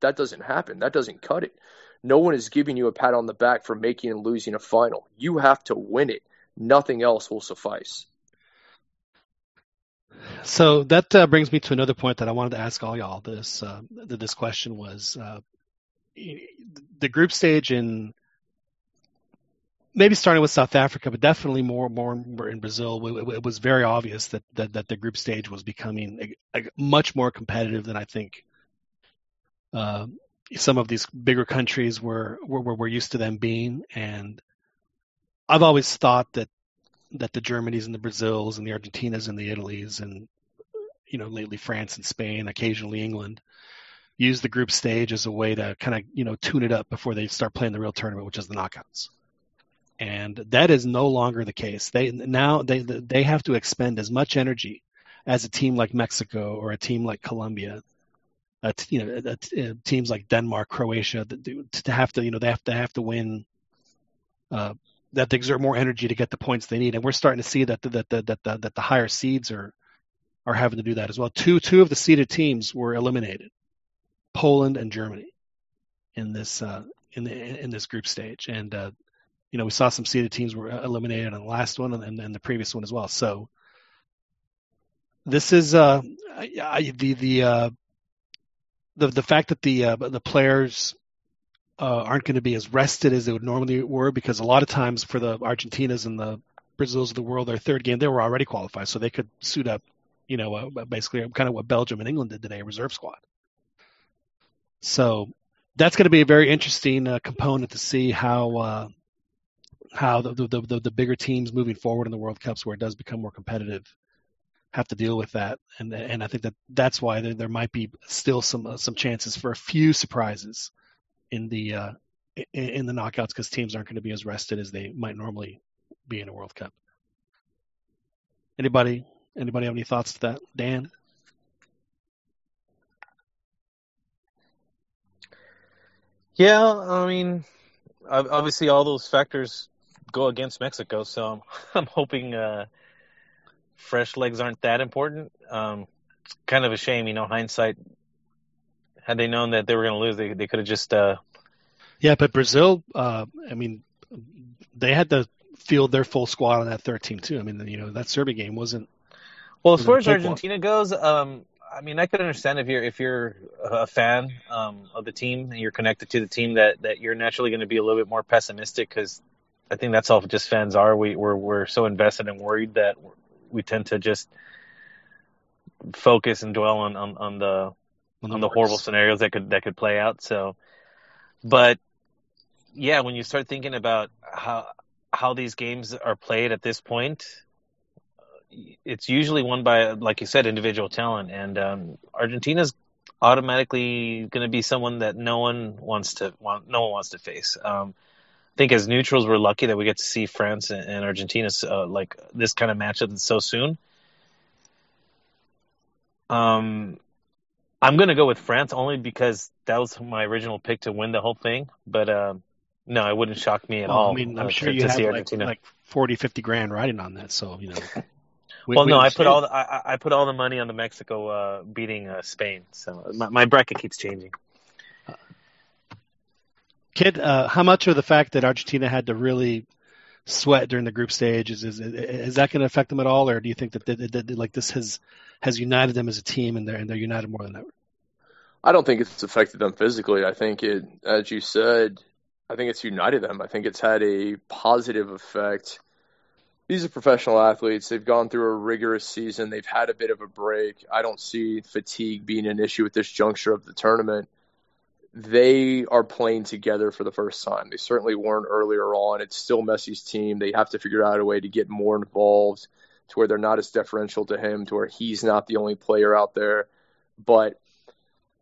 that 0.00 0.16
doesn't 0.16 0.42
happen. 0.42 0.80
That 0.80 0.92
doesn't 0.92 1.22
cut 1.22 1.44
it. 1.44 1.54
No 2.02 2.18
one 2.18 2.34
is 2.34 2.50
giving 2.50 2.76
you 2.76 2.86
a 2.86 2.92
pat 2.92 3.14
on 3.14 3.26
the 3.26 3.34
back 3.34 3.64
for 3.64 3.74
making 3.74 4.10
and 4.10 4.24
losing 4.24 4.54
a 4.54 4.58
final. 4.58 5.08
You 5.16 5.38
have 5.38 5.64
to 5.64 5.74
win 5.74 6.10
it. 6.10 6.22
Nothing 6.56 7.02
else 7.02 7.30
will 7.30 7.40
suffice. 7.40 8.06
So 10.42 10.84
that 10.84 11.14
uh, 11.14 11.26
brings 11.26 11.50
me 11.50 11.60
to 11.60 11.72
another 11.72 11.94
point 11.94 12.18
that 12.18 12.28
I 12.28 12.32
wanted 12.32 12.50
to 12.50 12.60
ask 12.60 12.82
all 12.82 12.96
y'all. 12.96 13.20
This 13.20 13.62
uh, 13.62 13.80
this 13.90 14.34
question 14.34 14.76
was 14.76 15.16
uh, 15.16 15.40
the 16.14 17.08
group 17.08 17.32
stage 17.32 17.72
in 17.72 18.12
maybe 19.94 20.14
starting 20.14 20.42
with 20.42 20.50
South 20.50 20.74
Africa, 20.74 21.10
but 21.10 21.20
definitely 21.20 21.62
more 21.62 21.88
more 21.88 22.12
in 22.48 22.60
Brazil. 22.60 23.18
It, 23.18 23.36
it 23.36 23.42
was 23.42 23.58
very 23.58 23.84
obvious 23.84 24.28
that, 24.28 24.42
that, 24.54 24.72
that 24.72 24.88
the 24.88 24.96
group 24.96 25.16
stage 25.16 25.48
was 25.48 25.62
becoming 25.62 26.34
a, 26.54 26.58
a 26.58 26.62
much 26.76 27.14
more 27.14 27.30
competitive 27.30 27.84
than 27.84 27.96
I 27.96 28.04
think 28.04 28.44
uh, 29.72 30.06
some 30.56 30.78
of 30.78 30.88
these 30.88 31.06
bigger 31.06 31.44
countries 31.44 32.00
were, 32.00 32.38
were 32.46 32.74
were 32.74 32.88
used 32.88 33.12
to 33.12 33.18
them 33.18 33.36
being, 33.38 33.82
and 33.94 34.40
I've 35.48 35.62
always 35.62 35.96
thought 35.96 36.32
that 36.34 36.48
that 37.12 37.32
the 37.32 37.40
Germanys 37.40 37.86
and 37.86 37.94
the 37.94 37.98
Brazils 37.98 38.58
and 38.58 38.66
the 38.66 38.72
Argentinas 38.72 39.28
and 39.28 39.38
the 39.38 39.54
Italys 39.54 40.00
and 40.00 40.28
you 41.06 41.18
know 41.18 41.28
lately 41.28 41.56
France 41.56 41.96
and 41.96 42.04
Spain, 42.04 42.48
occasionally 42.48 43.02
England, 43.02 43.40
use 44.18 44.40
the 44.40 44.48
group 44.48 44.70
stage 44.70 45.12
as 45.12 45.26
a 45.26 45.30
way 45.30 45.54
to 45.54 45.76
kind 45.78 45.96
of 45.96 46.02
you 46.12 46.24
know 46.24 46.36
tune 46.36 46.62
it 46.62 46.72
up 46.72 46.88
before 46.88 47.14
they 47.14 47.26
start 47.26 47.54
playing 47.54 47.72
the 47.72 47.80
real 47.80 47.92
tournament, 47.92 48.26
which 48.26 48.38
is 48.38 48.48
the 48.48 48.54
knockouts. 48.54 49.08
And 49.98 50.36
that 50.48 50.70
is 50.70 50.84
no 50.84 51.08
longer 51.08 51.44
the 51.44 51.52
case. 51.52 51.90
They 51.90 52.10
now 52.10 52.62
they 52.62 52.80
they 52.80 53.22
have 53.22 53.44
to 53.44 53.54
expend 53.54 53.98
as 53.98 54.10
much 54.10 54.36
energy 54.36 54.82
as 55.24 55.44
a 55.44 55.50
team 55.50 55.76
like 55.76 55.94
Mexico 55.94 56.56
or 56.56 56.72
a 56.72 56.76
team 56.76 57.04
like 57.04 57.22
Colombia 57.22 57.82
uh, 58.64 58.72
you 58.88 59.04
know, 59.04 59.22
uh, 59.30 59.74
teams 59.84 60.08
like 60.08 60.26
Denmark, 60.26 60.70
Croatia, 60.70 61.26
to 61.26 61.92
have 61.92 62.12
to, 62.14 62.24
you 62.24 62.30
know, 62.30 62.38
they 62.38 62.48
have 62.48 62.64
to 62.64 62.72
have 62.72 62.92
to 62.94 63.02
win. 63.02 63.44
Uh, 64.50 64.72
that 65.12 65.30
they 65.30 65.36
exert 65.36 65.60
more 65.60 65.76
energy 65.76 66.08
to 66.08 66.14
get 66.14 66.30
the 66.30 66.36
points 66.36 66.66
they 66.66 66.78
need, 66.78 66.94
and 66.94 67.04
we're 67.04 67.12
starting 67.12 67.40
to 67.40 67.48
see 67.48 67.64
that 67.64 67.80
the, 67.82 67.88
that 67.90 68.08
the, 68.08 68.22
that 68.22 68.42
the, 68.42 68.58
that 68.58 68.74
the 68.74 68.80
higher 68.80 69.06
seeds 69.06 69.52
are 69.52 69.72
are 70.46 70.54
having 70.54 70.78
to 70.78 70.82
do 70.82 70.94
that 70.94 71.10
as 71.10 71.18
well. 71.18 71.30
Two 71.30 71.60
two 71.60 71.82
of 71.82 71.88
the 71.88 71.94
seeded 71.94 72.28
teams 72.28 72.74
were 72.74 72.94
eliminated, 72.94 73.50
Poland 74.32 74.76
and 74.76 74.90
Germany, 74.90 75.30
in 76.14 76.32
this 76.32 76.62
uh, 76.62 76.82
in 77.12 77.24
the, 77.24 77.62
in 77.62 77.70
this 77.70 77.86
group 77.86 78.08
stage, 78.08 78.48
and 78.48 78.74
uh, 78.74 78.90
you 79.54 79.58
know 79.58 79.64
we 79.64 79.70
saw 79.70 79.88
some 79.88 80.04
seeded 80.04 80.32
teams 80.32 80.56
were 80.56 80.68
eliminated 80.68 81.32
on 81.32 81.40
the 81.40 81.46
last 81.46 81.78
one 81.78 81.94
and, 81.94 82.34
the 82.34 82.40
previous 82.40 82.74
one 82.74 82.82
as 82.82 82.92
well. 82.92 83.06
So 83.06 83.48
this 85.24 85.52
is 85.52 85.76
uh, 85.76 86.02
I, 86.36 86.92
the 86.92 87.14
the 87.14 87.42
uh, 87.44 87.70
the 88.96 89.06
the 89.06 89.22
fact 89.22 89.50
that 89.50 89.62
the 89.62 89.84
uh, 89.84 89.96
the 89.96 90.18
players 90.18 90.96
uh, 91.78 92.02
aren't 92.02 92.24
going 92.24 92.34
to 92.34 92.42
be 92.42 92.56
as 92.56 92.72
rested 92.72 93.12
as 93.12 93.26
they 93.26 93.32
would 93.32 93.44
normally 93.44 93.80
were 93.84 94.10
because 94.10 94.40
a 94.40 94.44
lot 94.44 94.64
of 94.64 94.68
times 94.68 95.04
for 95.04 95.20
the 95.20 95.38
Argentinas 95.38 96.04
and 96.04 96.18
the 96.18 96.40
Brazils 96.76 97.12
of 97.12 97.14
the 97.14 97.22
world, 97.22 97.46
their 97.46 97.56
third 97.56 97.84
game 97.84 98.00
they 98.00 98.08
were 98.08 98.22
already 98.22 98.44
qualified, 98.44 98.88
so 98.88 98.98
they 98.98 99.08
could 99.08 99.28
suit 99.38 99.68
up, 99.68 99.82
you 100.26 100.36
know, 100.36 100.52
uh, 100.52 100.84
basically 100.84 101.28
kind 101.28 101.48
of 101.48 101.54
what 101.54 101.68
Belgium 101.68 102.00
and 102.00 102.08
England 102.08 102.30
did 102.30 102.42
today, 102.42 102.62
reserve 102.62 102.92
squad. 102.92 103.18
So 104.80 105.28
that's 105.76 105.94
going 105.94 106.06
to 106.06 106.10
be 106.10 106.22
a 106.22 106.26
very 106.26 106.50
interesting 106.50 107.06
uh, 107.06 107.20
component 107.20 107.70
to 107.70 107.78
see 107.78 108.10
how 108.10 108.90
how 109.94 110.20
the, 110.20 110.34
the, 110.34 110.60
the 110.60 110.80
the 110.80 110.90
bigger 110.90 111.14
teams 111.14 111.52
moving 111.52 111.76
forward 111.76 112.06
in 112.06 112.10
the 112.10 112.18
World 112.18 112.40
Cups, 112.40 112.66
where 112.66 112.74
it 112.74 112.80
does 112.80 112.96
become 112.96 113.20
more 113.20 113.30
competitive, 113.30 113.84
have 114.72 114.88
to 114.88 114.96
deal 114.96 115.16
with 115.16 115.30
that, 115.32 115.58
and 115.78 115.94
and 115.94 116.22
I 116.22 116.26
think 116.26 116.42
that 116.42 116.54
that's 116.68 117.00
why 117.00 117.20
there, 117.20 117.34
there 117.34 117.48
might 117.48 117.70
be 117.70 117.90
still 118.06 118.42
some 118.42 118.66
uh, 118.66 118.76
some 118.76 118.94
chances 118.94 119.36
for 119.36 119.52
a 119.52 119.56
few 119.56 119.92
surprises 119.92 120.72
in 121.30 121.48
the 121.48 121.74
uh, 121.74 121.92
in, 122.36 122.68
in 122.70 122.86
the 122.86 122.92
knockouts 122.92 123.28
because 123.28 123.48
teams 123.48 123.76
aren't 123.76 123.88
going 123.88 123.94
to 123.94 124.02
be 124.02 124.10
as 124.10 124.26
rested 124.26 124.58
as 124.58 124.72
they 124.72 124.92
might 124.92 125.16
normally 125.16 125.60
be 126.08 126.20
in 126.20 126.28
a 126.28 126.32
World 126.32 126.54
Cup. 126.54 126.72
Anybody 128.58 129.06
anybody 129.38 129.66
have 129.66 129.74
any 129.74 129.84
thoughts 129.84 130.14
to 130.14 130.20
that, 130.22 130.40
Dan? 130.56 130.90
Yeah, 136.34 136.64
I 136.64 137.06
mean, 137.06 137.44
obviously 138.10 138.68
all 138.68 138.82
those 138.82 139.06
factors 139.06 139.68
go 140.14 140.28
against 140.28 140.60
Mexico, 140.60 141.02
so 141.02 141.26
I'm, 141.26 141.40
I'm 141.74 141.86
hoping 141.86 142.32
uh, 142.32 142.66
fresh 143.76 144.16
legs 144.16 144.40
aren't 144.40 144.62
that 144.62 144.80
important. 144.80 145.32
Um, 145.50 145.86
kind 146.46 146.64
of 146.64 146.72
a 146.72 146.78
shame, 146.78 147.06
you 147.06 147.12
know, 147.12 147.26
hindsight. 147.26 147.76
Had 149.02 149.18
they 149.18 149.26
known 149.26 149.50
that 149.50 149.66
they 149.66 149.76
were 149.76 149.82
going 149.82 149.92
to 149.92 149.98
lose, 149.98 150.16
they 150.16 150.32
they 150.32 150.46
could 150.46 150.60
have 150.60 150.68
just. 150.68 150.94
Uh... 150.94 151.16
Yeah, 152.00 152.14
but 152.14 152.32
Brazil, 152.32 152.82
uh, 152.94 153.26
I 153.50 153.54
mean, 153.54 153.82
they 154.74 154.94
had 154.94 155.10
to 155.10 155.28
field 155.58 155.92
their 155.92 156.04
full 156.04 156.26
squad 156.26 156.60
on 156.60 156.70
that 156.70 156.80
third 156.80 157.02
team 157.02 157.18
too. 157.18 157.38
I 157.38 157.42
mean, 157.42 157.66
you 157.68 157.76
know, 157.76 157.90
that 157.90 158.08
Serbia 158.08 158.34
game 158.34 158.54
wasn't. 158.54 158.88
Well, 159.62 159.74
as 159.74 159.84
far 159.84 159.98
as 159.98 160.06
Wasn't 160.06 160.16
a 160.16 160.18
cakewalk. 160.18 160.30
Argentina 160.30 160.58
goes, 160.58 160.92
um, 160.92 161.44
I 161.74 161.80
mean, 161.80 161.98
I 161.98 162.06
could 162.06 162.20
understand 162.20 162.58
if 162.58 162.68
you're 162.68 162.82
if 162.82 163.00
you're 163.00 163.36
a 163.62 163.86
fan 163.86 164.28
um, 164.50 164.88
of 164.94 165.04
the 165.04 165.12
team 165.12 165.50
and 165.50 165.60
you're 165.60 165.70
connected 165.70 166.10
to 166.10 166.20
the 166.20 166.28
team 166.28 166.54
that 166.54 166.82
that 166.82 167.00
you're 167.00 167.14
naturally 167.14 167.50
going 167.50 167.60
to 167.60 167.66
be 167.66 167.76
a 167.76 167.82
little 167.82 168.00
bit 168.00 168.08
more 168.08 168.22
pessimistic 168.22 168.88
because 168.88 169.20
I 169.70 169.76
think 169.76 169.92
that's 169.92 170.10
all 170.10 170.20
just 170.20 170.48
fans 170.48 170.76
are. 170.76 170.96
We 170.96 171.16
we're 171.16 171.36
we're 171.36 171.66
so 171.66 171.86
invested 171.86 172.28
and 172.28 172.40
worried 172.40 172.74
that 172.74 172.96
we 173.50 173.62
tend 173.62 173.86
to 173.86 173.98
just 173.98 174.28
focus 175.94 176.42
and 176.42 176.54
dwell 176.54 176.78
on 176.78 176.96
on, 176.96 177.16
on 177.16 177.38
the 177.38 177.72
on 178.22 178.40
the 178.40 178.48
horrible 178.48 178.78
scenarios 178.78 179.20
that 179.20 179.32
could 179.32 179.50
that 179.50 179.62
could 179.62 179.76
play 179.76 179.98
out. 179.98 180.22
So, 180.22 180.56
but 181.42 181.78
yeah, 182.74 183.00
when 183.00 183.14
you 183.14 183.22
start 183.22 183.48
thinking 183.48 183.74
about 183.74 184.10
how 184.22 184.66
how 185.12 185.34
these 185.34 185.54
games 185.54 185.94
are 185.94 186.16
played 186.16 186.52
at 186.52 186.62
this 186.62 186.80
point, 186.80 187.24
it's 188.84 189.08
usually 189.08 189.42
won 189.42 189.62
by, 189.62 189.92
like 189.92 190.20
you 190.20 190.26
said, 190.26 190.46
individual 190.46 190.88
talent, 190.88 191.30
and 191.30 191.58
um, 191.58 191.98
Argentina's 192.12 192.74
automatically 193.22 194.26
going 194.30 194.44
to 194.44 194.50
be 194.50 194.62
someone 194.62 194.98
that 194.98 195.16
no 195.16 195.38
one 195.38 195.76
wants 195.78 196.14
to 196.14 196.34
want, 196.38 196.68
no 196.68 196.82
one 196.82 196.90
wants 196.92 197.10
to 197.10 197.18
face. 197.18 197.56
Um, 197.64 197.94
I 198.54 198.56
think 198.56 198.72
as 198.72 198.86
neutrals, 198.86 199.26
we're 199.26 199.36
lucky 199.36 199.66
that 199.66 199.76
we 199.76 199.84
get 199.84 199.96
to 199.98 200.04
see 200.04 200.26
France 200.26 200.70
and, 200.70 200.88
and 200.88 201.04
Argentina 201.04 201.48
uh, 201.64 201.86
like 201.86 202.16
this 202.34 202.52
kind 202.52 202.70
of 202.70 202.76
matchup 202.76 203.18
so 203.18 203.40
soon. 203.40 203.78
Um, 206.30 206.98
I'm 207.82 207.96
going 207.96 208.08
to 208.08 208.14
go 208.14 208.26
with 208.26 208.38
France 208.38 208.72
only 208.72 208.96
because 208.96 209.50
that 209.66 209.78
was 209.78 210.00
my 210.00 210.24
original 210.24 210.58
pick 210.58 210.82
to 210.82 210.92
win 210.92 211.12
the 211.12 211.20
whole 211.20 211.34
thing. 211.34 211.68
But 211.86 212.08
um, 212.08 212.42
no, 212.86 213.08
it 213.08 213.16
wouldn't 213.16 213.38
shock 213.38 213.68
me 213.68 213.82
at 213.82 213.90
Well, 213.90 213.98
all. 213.98 214.12
I 214.12 214.14
mean, 214.14 214.38
I'm 214.38 214.48
uh, 214.48 214.50
sure 214.50 214.68
to, 214.68 214.74
you 214.74 214.82
to 214.82 214.88
have 214.88 214.96
see 214.96 215.06
like, 215.06 215.12
Argentina. 215.12 215.46
like 215.46 215.60
40, 215.82 216.16
50 216.16 216.42
grand 216.42 216.72
riding 216.72 217.00
on 217.00 217.14
that. 217.14 217.32
So 217.32 217.58
you 217.60 217.68
know. 217.68 217.82
we- 218.66 218.76
well, 218.76 218.84
we 218.84 218.92
no, 218.92 218.98
I 218.98 219.10
put 219.10 219.26
all 219.26 219.40
the, 219.42 219.52
I, 219.52 219.62
I- 219.78 219.92
I 219.94 219.96
put 219.96 220.12
all 220.12 220.26
the 220.26 220.32
money 220.32 220.58
on 220.58 220.66
the 220.66 220.72
Mexico 220.72 221.28
uh, 221.28 221.62
beating 221.62 222.08
uh, 222.08 222.22
Spain. 222.22 222.64
So 222.72 223.10
my, 223.14 223.28
my 223.28 223.44
bracket 223.46 223.78
keeps 223.78 223.96
changing. 223.98 224.32
Kit, 226.94 227.18
uh, 227.18 227.48
how 227.48 227.62
much 227.62 227.86
of 227.88 227.96
the 227.96 228.02
fact 228.02 228.32
that 228.32 228.44
Argentina 228.44 228.88
had 228.88 229.06
to 229.06 229.14
really 229.14 229.66
sweat 230.26 230.68
during 230.68 230.84
the 230.84 230.92
group 230.92 231.12
stage 231.12 231.50
is 231.50 231.64
is, 231.64 231.80
is 231.80 232.36
that 232.36 232.50
going 232.50 232.60
to 232.60 232.66
affect 232.66 232.88
them 232.88 233.00
at 233.00 233.06
all, 233.06 233.28
or 233.28 233.40
do 233.40 233.48
you 233.48 233.54
think 233.54 233.72
that, 233.72 233.84
that, 233.86 234.12
that, 234.12 234.38
like 234.38 234.52
this 234.52 234.70
has 234.70 235.00
has 235.40 235.58
united 235.58 235.94
them 235.94 236.08
as 236.08 236.18
a 236.18 236.22
team 236.22 236.56
and 236.56 236.66
they're 236.66 236.76
and 236.76 236.88
they're 236.88 236.96
united 236.96 237.28
more 237.28 237.42
than 237.42 237.56
ever? 237.56 237.68
I 238.62 238.72
don't 238.72 238.86
think 238.86 239.02
it's 239.02 239.22
affected 239.22 239.60
them 239.60 239.74
physically. 239.74 240.24
I 240.24 240.32
think 240.32 240.62
it, 240.62 240.84
as 241.04 241.30
you 241.30 241.40
said, 241.40 241.98
I 242.48 242.56
think 242.56 242.70
it's 242.70 242.82
united 242.82 243.22
them. 243.22 243.42
I 243.42 243.46
think 243.46 243.66
it's 243.66 243.80
had 243.80 244.02
a 244.02 244.36
positive 244.48 245.10
effect. 245.10 245.80
These 246.66 246.84
are 246.84 246.88
professional 246.88 247.38
athletes. 247.38 247.90
They've 247.90 248.02
gone 248.02 248.30
through 248.30 248.50
a 248.50 248.56
rigorous 248.56 249.06
season. 249.06 249.50
They've 249.50 249.66
had 249.66 249.90
a 249.90 249.94
bit 249.94 250.10
of 250.10 250.22
a 250.22 250.26
break. 250.26 250.82
I 250.90 251.02
don't 251.02 251.20
see 251.20 251.60
fatigue 251.60 252.24
being 252.24 252.46
an 252.46 252.58
issue 252.58 252.86
at 252.86 252.94
this 252.94 253.10
juncture 253.10 253.52
of 253.52 253.66
the 253.66 253.74
tournament. 253.74 254.30
They 255.14 255.84
are 255.84 256.02
playing 256.02 256.44
together 256.44 256.90
for 256.90 257.04
the 257.04 257.12
first 257.12 257.44
time. 257.44 257.68
They 257.70 257.76
certainly 257.76 258.16
weren't 258.16 258.46
earlier 258.50 258.92
on. 258.94 259.20
It's 259.20 259.36
still 259.36 259.62
Messi's 259.62 260.02
team. 260.02 260.38
They 260.38 260.52
have 260.54 260.70
to 260.70 260.78
figure 260.80 261.04
out 261.04 261.20
a 261.20 261.24
way 261.24 261.38
to 261.38 261.48
get 261.48 261.68
more 261.68 261.96
involved 261.96 262.66
to 263.08 263.14
where 263.14 263.28
they're 263.28 263.38
not 263.38 263.58
as 263.58 263.70
deferential 263.70 264.26
to 264.26 264.38
him, 264.38 264.66
to 264.66 264.74
where 264.74 264.86
he's 264.86 265.22
not 265.22 265.46
the 265.46 265.56
only 265.56 265.76
player 265.76 266.16
out 266.16 266.34
there. 266.34 266.66
But 267.24 267.60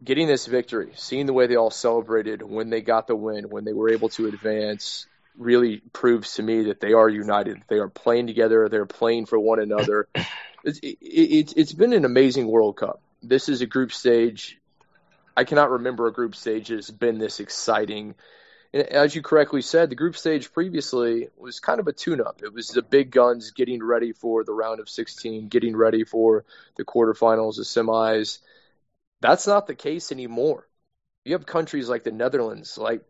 getting 0.03 0.27
this 0.27 0.47
victory, 0.47 0.93
seeing 0.97 1.27
the 1.27 1.33
way 1.33 1.47
they 1.47 1.57
all 1.57 1.71
celebrated 1.71 2.43
when 2.43 2.71
they 2.71 2.81
got 2.81 3.07
the 3.07 3.17
win, 3.17 3.51
when 3.51 3.65
they 3.65 3.73
were 3.73 3.91
able 3.91 4.09
to 4.11 4.27
advance, 4.27 5.07
really 5.37 5.79
proves 5.93 6.35
to 6.35 6.43
me 6.43 6.65
that 6.65 6.81
they 6.81 6.93
are 6.93 7.09
united. 7.09 7.63
They 7.69 7.79
are 7.79 7.89
playing 7.89 8.27
together. 8.27 8.69
They're 8.69 8.87
playing 8.87 9.27
for 9.27 9.39
one 9.39 9.61
another. 9.61 10.09
It's 10.65 10.79
it, 10.79 10.99
it's 11.01 11.53
it's 11.55 11.73
been 11.73 11.93
an 11.93 12.05
amazing 12.05 12.47
World 12.47 12.77
Cup. 12.77 13.03
This 13.21 13.49
is 13.49 13.63
a 13.63 13.67
group 13.67 13.91
stage. 13.91 14.61
I 15.37 15.45
cannot 15.45 15.71
remember 15.71 16.07
a 16.07 16.13
group 16.13 16.35
stage 16.35 16.69
that 16.69 16.77
has 16.77 16.91
been 16.91 17.19
this 17.19 17.41
exciting. 17.41 18.15
And 18.73 18.83
as 18.85 19.15
you 19.15 19.23
correctly 19.23 19.63
said, 19.63 19.91
the 19.91 19.97
group 19.97 20.17
stage 20.17 20.53
previously 20.53 21.29
was 21.37 21.61
kind 21.61 21.81
of 21.81 21.89
a 21.89 21.93
tune-up. 21.93 22.43
It 22.43 22.53
was 22.53 22.69
the 22.69 22.83
big 22.83 23.11
guns 23.11 23.51
getting 23.53 23.83
ready 23.83 24.13
for 24.13 24.45
the 24.45 24.53
round 24.53 24.81
of 24.81 24.89
16, 24.89 25.49
getting 25.49 25.77
ready 25.77 26.05
for 26.05 26.45
the 26.77 26.85
quarterfinals, 26.85 27.57
the 27.57 27.63
semis. 27.63 28.39
That's 29.21 29.47
not 29.47 29.67
the 29.67 29.75
case 29.75 30.13
anymore. 30.13 30.69
You 31.25 31.35
have 31.35 31.47
countries 31.47 31.89
like 31.89 32.03
the 32.03 32.11
Netherlands, 32.11 32.77
like 32.77 33.03